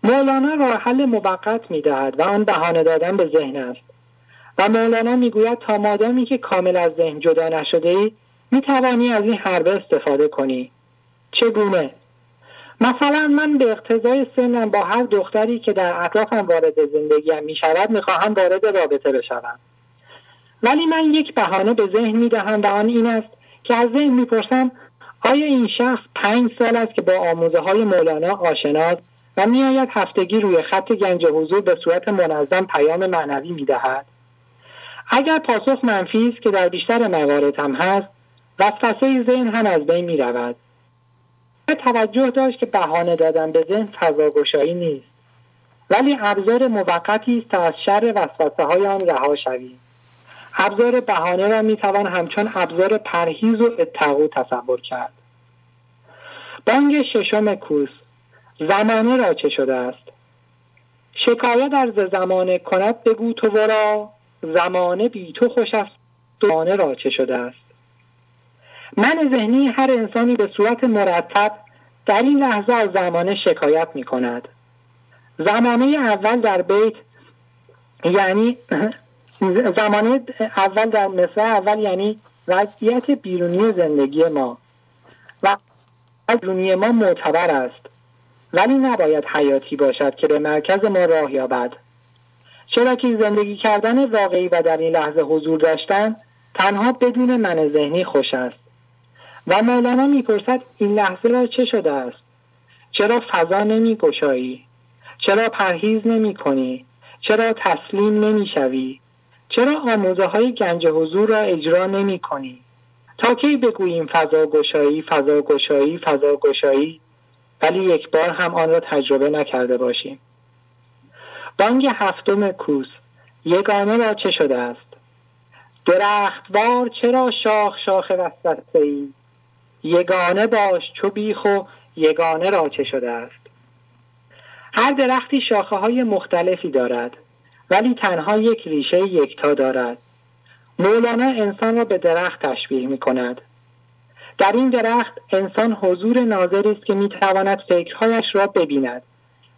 مولانا 0.04 0.54
راه 0.54 0.74
حل 0.74 1.06
موقت 1.06 1.72
می 1.72 1.82
دهد 1.82 2.20
و 2.20 2.24
آن 2.24 2.44
بهانه 2.44 2.84
دادن 2.84 3.18
به 3.18 3.32
ذهن 3.36 3.56
است. 3.56 3.82
و 4.58 4.70
مولانا 4.70 5.16
می‌گوید 5.16 5.58
تا 5.68 5.78
مادامی 5.78 6.26
که 6.26 6.38
کامل 6.38 6.78
از 6.78 6.92
ذهن 6.98 7.20
جدا 7.20 7.50
نشده 7.50 7.90
ای 7.90 8.12
می 8.52 8.62
توانی 8.62 9.14
از 9.14 9.24
این 9.24 9.38
حربه 9.38 9.72
استفاده 9.72 10.28
کنی. 10.28 10.72
چگونه؟ 11.42 11.90
مثلا 12.82 13.28
من 13.28 13.58
به 13.58 13.72
اقتضای 13.72 14.26
سنم 14.36 14.70
با 14.70 14.80
هر 14.80 15.04
دختری 15.04 15.60
که 15.60 15.74
در 15.74 15.94
اطرافم 16.06 16.48
وارد 16.48 16.76
زندگیم 16.94 17.44
می 17.44 17.56
شود 17.56 17.90
می 17.90 18.02
خواهم 18.02 18.34
وارد 18.34 18.66
رابطه 18.66 19.12
بشوم. 19.12 19.60
ولی 20.64 20.86
من 20.86 21.04
یک 21.14 21.36
بهانه 21.36 21.74
به 21.74 21.90
ذهن 21.96 22.16
می 22.16 22.30
دهم 22.30 22.62
و 22.62 22.68
آن 22.68 22.88
این 22.88 23.08
است 23.08 23.28
که 23.64 23.76
از 23.76 23.88
ذهن 23.88 24.14
می‌پرسم 24.14 24.72
آیا 25.26 25.46
این 25.46 25.68
شخص 25.78 26.04
پنج 26.16 26.52
سال 26.60 26.76
است 26.76 26.96
که 26.96 27.02
با 27.02 27.14
آموزه 27.32 27.60
های 27.60 27.84
مولانا 27.84 28.34
آشناست 28.34 29.13
و 29.38 29.48
میآید 29.48 29.90
هفتگی 29.92 30.40
روی 30.40 30.64
خط 30.64 30.92
گنج 30.92 31.26
حضور 31.26 31.62
به 31.62 31.78
صورت 31.84 32.10
منظم 32.10 32.66
پیام 32.66 33.06
معنوی 33.06 33.52
می‌دهد. 33.52 34.06
اگر 35.12 35.40
پاسخ 35.40 35.84
منفی 35.84 36.30
است 36.30 36.42
که 36.42 36.52
در 36.52 36.70
بیشتر 36.70 37.08
موارد 37.08 37.60
هم 37.60 37.76
هست 37.76 38.08
وسوسه 38.60 39.24
ذهن 39.24 39.56
هم 39.56 39.66
از 39.66 39.80
بین 39.80 40.06
می 40.06 40.18
رود. 40.18 40.56
توجه 41.86 42.30
داشت 42.30 42.60
که 42.60 42.66
بهانه 42.66 43.16
دادن 43.16 43.52
به 43.52 43.66
ذهن 43.70 43.86
فضاگشایی 43.86 44.74
نیست 44.74 45.06
ولی 45.90 46.18
ابزار 46.22 46.68
موقتی 46.68 47.40
است 47.40 47.50
تا 47.50 47.64
از 47.64 47.74
شر 47.86 48.14
وسوسه 48.16 48.64
های 48.64 48.88
آن 48.88 49.02
رها 49.02 49.36
شویم. 49.36 49.80
ابزار 50.58 51.00
بهانه 51.00 51.48
را 51.48 51.62
می‌توان 51.62 52.08
همچون 52.08 52.52
ابزار 52.56 52.98
پرهیز 52.98 53.62
و 53.62 53.70
اتقو 53.80 54.28
تصور 54.28 54.82
کرد. 54.82 55.14
بانگ 56.68 57.04
ششم 57.14 57.56
کوس 57.56 57.90
زمانه 58.60 59.18
را 59.18 59.34
چه 59.34 59.50
شده 59.50 59.76
است؟ 59.76 60.04
شکایت 61.26 61.70
در 61.72 62.10
زمانه 62.12 62.60
کند 62.60 63.04
بگو 63.04 63.34
تو 63.34 63.48
ورا 63.48 64.10
زمانه 64.42 65.10
بی 65.10 65.34
تو 65.34 65.50
خوش 65.50 65.74
است. 65.74 65.96
زمانه 66.42 66.76
را 66.76 66.96
چه 66.96 67.10
شده 67.10 67.36
است؟ 67.36 67.64
من 68.98 69.30
ذهنی 69.32 69.68
هر 69.68 69.92
انسانی 69.92 70.36
به 70.36 70.52
صورت 70.58 70.84
مرتب 70.84 71.52
در 72.06 72.22
این 72.22 72.40
لحظه 72.40 72.74
از 72.74 72.90
زمانه 72.94 73.36
شکایت 73.46 73.88
می 73.94 74.04
کند. 74.04 74.48
زمانه 75.40 75.86
اول 75.86 76.42
در 76.42 76.62
بیت 76.62 76.94
یعنی 78.06 78.58
زمانه 79.80 80.22
اول 80.58 80.86
در 80.86 81.08
مثل 81.08 81.42
اول 81.42 81.80
یعنی 81.80 82.20
وضعیت 82.48 83.12
بیرونی 83.12 83.72
زندگی 83.72 84.24
ما. 84.24 84.58
و 85.44 85.58
بیرونی 86.28 86.76
ما 86.76 86.92
معتبر 86.92 87.52
است. 87.52 87.83
ولی 88.54 88.74
نباید 88.74 89.26
حیاتی 89.34 89.76
باشد 89.76 90.16
که 90.16 90.28
به 90.28 90.40
مرکز 90.40 90.86
ما 90.86 91.06
راه 91.06 91.32
یابد. 91.32 91.72
چرا 92.76 92.96
که 92.96 93.18
زندگی 93.22 93.58
کردن 93.58 94.06
واقعی 94.06 94.48
و 94.48 94.62
در 94.62 94.78
این 94.78 94.96
لحظه 94.96 95.22
حضور 95.22 95.60
داشتن 95.60 96.16
تنها 96.56 96.92
بدون 96.92 97.38
من 97.38 97.68
ذهنی 97.68 98.04
خوش 98.04 98.34
است. 98.34 98.58
و 99.48 99.62
مولانا 99.64 100.08
می‌پرسد 100.08 100.62
این 100.78 100.96
لحظه 100.96 101.30
را 101.30 101.48
چه 101.48 101.66
شده 101.72 101.92
است؟ 101.92 102.24
چرا 102.92 103.22
فضا 103.34 103.64
نمی 103.64 103.96
گشایی 103.96 104.66
چرا 105.28 105.50
پرهیز 105.50 106.02
نمی 106.08 106.34
کنی 106.34 106.86
چرا 107.28 107.54
تسلیم 107.54 108.26
نمی 108.26 108.48
شوی 108.56 109.00
چرا 109.50 109.80
آموزه 109.88 110.26
های 110.26 110.54
گنج 110.54 110.88
حضور 110.88 111.30
را 111.30 111.38
اجرا 111.38 111.86
نمی 111.86 112.20
کنی؟ 112.20 112.60
تا 113.18 113.34
کی 113.34 113.58
بگوییم 113.58 114.06
فضا 114.06 114.46
گشایی 114.46 115.02
فضا 115.02 115.42
گشایی 115.42 115.98
فضا 115.98 116.36
گشایی؟ 116.36 117.02
ولی 117.64 117.80
یک 117.80 118.12
بار 118.12 118.30
هم 118.40 118.56
آن 118.56 118.70
را 118.70 118.80
تجربه 118.80 119.30
نکرده 119.30 119.78
باشیم. 119.78 120.20
بانگ 121.60 121.88
هفتم 121.96 122.52
کوس 122.52 122.88
یگانه 123.46 123.98
را 123.98 124.14
چه 124.14 124.30
شده 124.38 124.58
است؟ 124.58 124.80
درختوار 125.86 126.90
چرا 127.02 127.30
شاخ 127.44 127.74
شاخ 127.86 128.06
وسوسه 128.10 128.80
ای 128.80 129.08
یگانه 129.84 130.48
باش 130.48 130.82
چو 131.02 131.10
بیخ 131.10 131.46
و 131.46 131.60
یگانه 131.96 132.50
را 132.50 132.70
چه 132.70 132.84
شده 132.84 133.10
است؟ 133.10 133.44
هر 134.78 134.92
درختی 134.92 135.42
شاخه 135.50 135.76
های 135.76 136.04
مختلفی 136.04 136.72
دارد 136.72 137.12
ولی 137.70 137.96
تنها 137.96 138.38
یک 138.38 138.68
ریشه 138.68 139.00
یکتا 139.00 139.54
دارد. 139.54 139.98
مولانا 140.80 141.26
انسان 141.26 141.78
را 141.78 141.84
به 141.84 141.98
درخت 141.98 142.46
تشبیه 142.46 142.88
می 142.88 142.98
کند 142.98 143.42
در 144.38 144.52
این 144.54 144.70
درخت 144.70 145.14
انسان 145.32 145.74
حضور 145.74 146.20
ناظری 146.20 146.72
است 146.72 146.86
که 146.86 146.94
می 146.94 147.10
تواند 147.10 147.60
فکرهایش 147.70 148.26
را 148.34 148.48
ببیند 148.48 149.02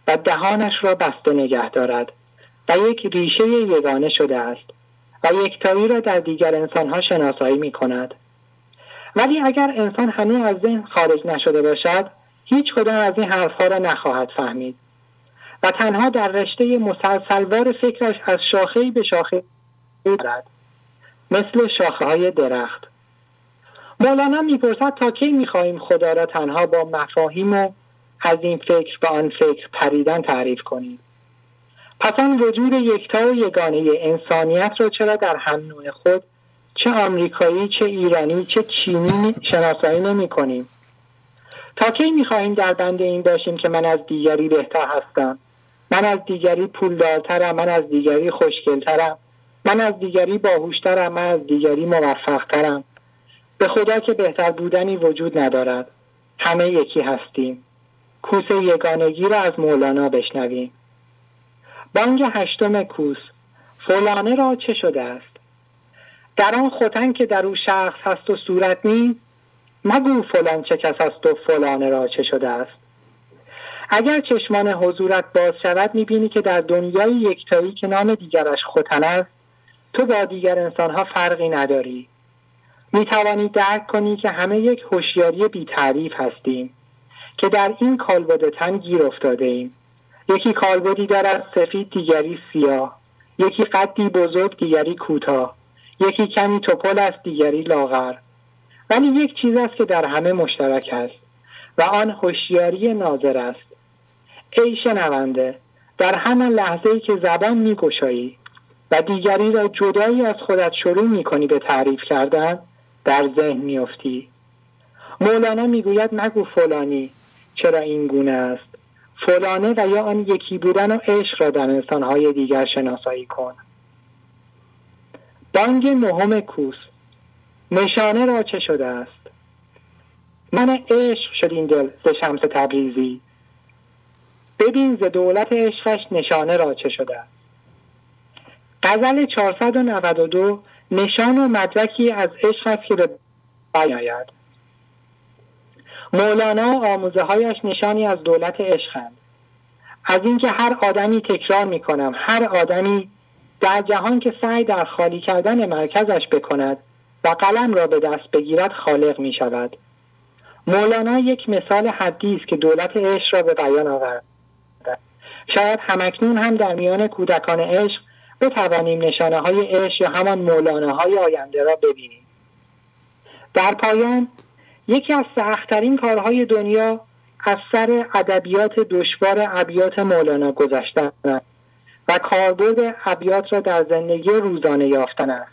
و 0.08 0.16
دهانش 0.16 0.72
را 0.82 0.94
بسته 0.94 1.32
نگه 1.32 1.70
دارد 1.70 2.12
و 2.68 2.72
یک 2.90 3.06
ریشه 3.14 3.46
یگانه 3.46 4.08
شده 4.08 4.38
است 4.38 4.70
و 5.24 5.28
یکتایی 5.44 5.88
را 5.88 6.00
در 6.00 6.20
دیگر 6.20 6.54
انسانها 6.54 7.00
شناسایی 7.08 7.56
می 7.56 7.72
کند 7.72 8.14
ولی 9.16 9.40
اگر 9.40 9.74
انسان 9.76 10.10
هنوز 10.10 10.46
از 10.46 10.56
ذهن 10.62 10.84
خارج 10.94 11.26
نشده 11.26 11.62
باشد 11.62 12.10
هیچ 12.44 12.74
کدام 12.74 12.94
از 12.94 13.12
این 13.16 13.32
حرفها 13.32 13.66
را 13.66 13.78
نخواهد 13.78 14.28
فهمید 14.36 14.76
و 15.62 15.70
تنها 15.70 16.08
در 16.08 16.28
رشته 16.28 16.78
مسلسلوار 16.78 17.72
فکرش 17.80 18.14
از 18.26 18.38
شاخه 18.52 18.90
به 18.90 19.02
شاخه 19.10 19.42
دارد 20.04 20.44
مثل 21.30 21.68
شاخه 21.78 22.04
های 22.04 22.30
درخت. 22.30 22.86
مولانا 24.00 24.40
می‌پرسد 24.40 24.94
تا 25.00 25.10
کی 25.10 25.32
می‌خواهیم 25.32 25.78
خدا 25.78 26.12
را 26.12 26.26
تنها 26.26 26.66
با 26.66 26.84
مفاهیم 26.84 27.52
و 27.52 27.68
از 28.20 28.38
این 28.42 28.58
فکر 28.58 28.98
به 29.00 29.08
آن 29.08 29.32
فکر 29.40 29.68
پریدن 29.72 30.22
تعریف 30.22 30.62
کنیم. 30.62 30.98
پس 32.00 32.12
آن 32.18 32.40
وجود 32.40 32.72
یکتا 32.72 33.30
و 33.30 33.34
یگانه 33.34 33.90
انسانیت 33.96 34.72
را 34.78 34.88
چرا 34.88 35.16
در 35.16 35.36
هم 35.36 35.66
نوع 35.66 35.90
خود 35.90 36.22
چه 36.84 36.90
آمریکایی 36.90 37.68
چه 37.78 37.84
ایرانی 37.84 38.44
چه 38.44 38.62
چینی 38.62 39.34
شناسایی 39.50 40.00
نمی 40.00 40.28
کنیم 40.28 40.68
تا 41.76 41.90
کی 41.90 42.10
می‌خواهیم 42.10 42.54
در 42.54 42.72
بند 42.72 43.02
این 43.02 43.22
باشیم 43.22 43.56
که 43.56 43.68
من 43.68 43.84
از 43.84 43.98
دیگری 44.08 44.48
بهتر 44.48 44.86
هستم؟ 44.88 45.38
من 45.90 46.04
از 46.04 46.18
دیگری 46.26 46.66
پولدارترم 46.66 47.56
من 47.56 47.68
از 47.68 47.88
دیگری 47.90 48.30
خوشگلترم 48.30 49.18
من 49.64 49.80
از 49.80 49.98
دیگری 50.00 50.38
باهوشترم 50.38 51.12
من 51.12 51.34
از 51.34 51.46
دیگری 51.46 51.86
موفقترم. 51.86 52.84
به 53.58 53.68
خدا 53.68 53.98
که 53.98 54.12
بهتر 54.12 54.50
بودنی 54.50 54.96
وجود 54.96 55.38
ندارد. 55.38 55.90
همه 56.38 56.66
یکی 56.66 57.00
هستیم. 57.00 57.64
کوس 58.22 58.44
یگانگی 58.50 59.28
را 59.28 59.40
از 59.40 59.52
مولانا 59.58 60.08
بشنویم. 60.08 60.72
بانگ 61.94 62.22
هشتم 62.34 62.82
کوس 62.82 63.16
فلانه 63.78 64.34
را 64.34 64.56
چه 64.66 64.74
شده 64.74 65.02
است؟ 65.02 65.36
در 66.36 66.54
آن 66.54 66.70
خوتن 66.70 67.12
که 67.12 67.26
در 67.26 67.46
او 67.46 67.54
شخص 67.66 67.98
هست 68.04 68.30
و 68.30 68.36
صورت 68.46 68.78
نیست 68.84 69.20
مگو 69.84 70.22
فلان 70.22 70.62
چه 70.62 70.76
کس 70.76 70.94
است 71.00 71.26
و 71.26 71.34
فلانه 71.46 71.88
را 71.88 72.08
چه 72.08 72.22
شده 72.30 72.48
است؟ 72.48 72.72
اگر 73.90 74.20
چشمان 74.20 74.68
حضورت 74.68 75.24
باز 75.34 75.52
شود 75.62 75.94
می‌بینی 75.94 76.28
که 76.28 76.40
در 76.40 76.60
دنیای 76.60 77.12
یکتایی 77.12 77.72
که 77.72 77.86
نام 77.86 78.14
دیگرش 78.14 78.58
ختن 78.70 79.04
است 79.04 79.28
تو 79.92 80.06
با 80.06 80.24
دیگر 80.24 80.58
انسانها 80.58 81.04
فرقی 81.14 81.48
نداری. 81.48 82.08
می‌توانی 82.96 83.48
درک 83.48 83.86
کنی 83.86 84.16
که 84.16 84.30
همه 84.30 84.58
یک 84.58 84.80
هوشیاری 84.92 85.48
بیتعریف 85.48 86.12
هستیم 86.16 86.74
که 87.38 87.48
در 87.48 87.74
این 87.80 87.96
کالبد 87.96 88.48
تن 88.48 88.78
گیر 88.78 89.02
افتاده 89.02 89.44
ایم. 89.44 89.74
یکی 90.28 90.52
کالبدی 90.52 91.06
دارد 91.06 91.44
سفید 91.54 91.90
دیگری 91.90 92.38
سیاه. 92.52 92.98
یکی 93.38 93.64
قدی 93.64 94.08
بزرگ 94.08 94.56
دیگری 94.58 94.94
کوتاه. 94.94 95.56
یکی 96.00 96.26
کمی 96.26 96.60
توپل 96.60 96.98
است 96.98 97.22
دیگری 97.24 97.62
لاغر. 97.62 98.14
ولی 98.90 99.06
یک 99.06 99.30
چیز 99.42 99.56
است 99.56 99.76
که 99.76 99.84
در 99.84 100.08
همه 100.08 100.32
مشترک 100.32 100.88
است 100.92 101.14
و 101.78 101.82
آن 101.82 102.10
هوشیاری 102.10 102.94
ناظر 102.94 103.38
است. 103.38 103.66
ای 104.58 104.76
شنونده 104.84 105.58
در 105.98 106.18
همان 106.26 106.52
لحظه 106.52 106.90
ای 106.90 107.00
که 107.00 107.12
زبان 107.22 107.58
میگشایی 107.58 108.36
و 108.90 109.02
دیگری 109.02 109.52
را 109.52 109.68
جدایی 109.68 110.22
از 110.22 110.34
خودت 110.46 110.72
شروع 110.82 111.08
می‌کنی 111.08 111.46
به 111.46 111.58
تعریف 111.58 112.00
کردن 112.10 112.58
در 113.06 113.30
ذهن 113.36 113.56
میافتی؟ 113.56 114.28
مولانا 115.20 115.66
می‌گوید 115.66 116.10
مگو 116.12 116.44
فلانی 116.44 117.10
چرا 117.54 117.78
این 117.78 118.06
گونه 118.06 118.30
است؟ 118.30 118.76
فلانه 119.26 119.74
و 119.76 119.88
یا 119.88 120.02
آن 120.02 120.20
یکی 120.20 120.58
بودن 120.58 120.90
و 120.90 120.98
عشق 121.08 121.42
را 121.42 121.50
در 121.50 121.70
انسانهای 121.70 122.32
دیگر 122.32 122.66
شناسایی 122.74 123.26
کن. 123.26 123.52
بانگ 125.54 125.86
نهم 125.86 126.40
کوس 126.40 126.74
نشانه 127.70 128.26
را 128.26 128.42
چه 128.42 128.58
شده 128.66 128.86
است؟ 128.86 129.10
من 130.52 130.70
عشق 130.90 131.32
شد 131.40 131.52
این 131.52 131.66
دل 131.66 131.88
ز 131.88 132.08
شمس 132.20 132.40
تبریزی. 132.54 133.20
ببین 134.58 134.96
ز 134.96 135.04
دولت 135.04 135.52
عشقش 135.52 136.00
نشانه 136.10 136.56
را 136.56 136.74
چه 136.74 136.88
شده 136.88 137.18
است؟ 137.18 137.30
غزل 138.82 139.26
492 139.26 140.62
نشان 140.90 141.38
و 141.38 141.48
مدرکی 141.48 142.12
از 142.12 142.28
عشق 142.44 142.66
است 142.66 142.88
که 142.88 142.94
به 142.94 143.10
بیاید. 143.74 144.26
مولانا 146.12 146.94
آموزه 146.94 147.22
هایش 147.22 147.56
نشانی 147.64 148.06
از 148.06 148.22
دولت 148.22 148.60
عشقند 148.60 149.16
از 150.04 150.20
اینکه 150.24 150.48
هر 150.48 150.76
آدمی 150.82 151.20
تکرار 151.20 151.64
می 151.64 151.80
کنم 151.80 152.12
هر 152.16 152.44
آدمی 152.44 153.10
در 153.60 153.82
جهان 153.82 154.20
که 154.20 154.34
سعی 154.40 154.64
در 154.64 154.84
خالی 154.84 155.20
کردن 155.20 155.66
مرکزش 155.66 156.28
بکند 156.32 156.76
و 157.24 157.28
قلم 157.28 157.74
را 157.74 157.86
به 157.86 158.00
دست 158.00 158.30
بگیرد 158.32 158.72
خالق 158.72 159.18
می 159.18 159.32
شود 159.38 159.76
مولانا 160.66 161.18
یک 161.18 161.48
مثال 161.48 161.88
حدی 161.88 162.36
است 162.36 162.48
که 162.48 162.56
دولت 162.56 162.96
عشق 162.96 163.34
را 163.34 163.42
به 163.42 163.54
بیان 163.54 163.86
آورد. 163.86 164.24
شاید 165.54 165.78
همکنون 165.88 166.38
هم 166.38 166.56
در 166.56 166.74
میان 166.74 167.08
کودکان 167.08 167.60
عشق 167.60 168.00
بتوانیم 168.40 169.02
نشانه 169.02 169.38
های 169.38 169.60
عشق 169.60 170.00
یا 170.00 170.08
همان 170.08 170.38
مولانا 170.38 170.96
های 170.96 171.18
آینده 171.18 171.62
را 171.62 171.76
ببینیم. 171.76 172.26
در 173.54 173.74
پایان 173.74 174.28
یکی 174.88 175.12
از 175.12 175.24
سختترین 175.36 175.96
کارهای 175.96 176.44
دنیا 176.44 177.00
از 177.44 177.56
سر 177.72 178.06
ادبیات 178.14 178.74
دشوار 178.74 179.50
ابیات 179.54 179.98
مولانا 179.98 180.52
گذشتن 180.52 181.12
و 182.08 182.18
کاربرد 182.18 182.96
ابیات 183.04 183.52
را 183.52 183.60
در 183.60 183.86
زندگی 183.90 184.30
روزانه 184.30 184.86
یافتن 184.86 185.30
است. 185.30 185.52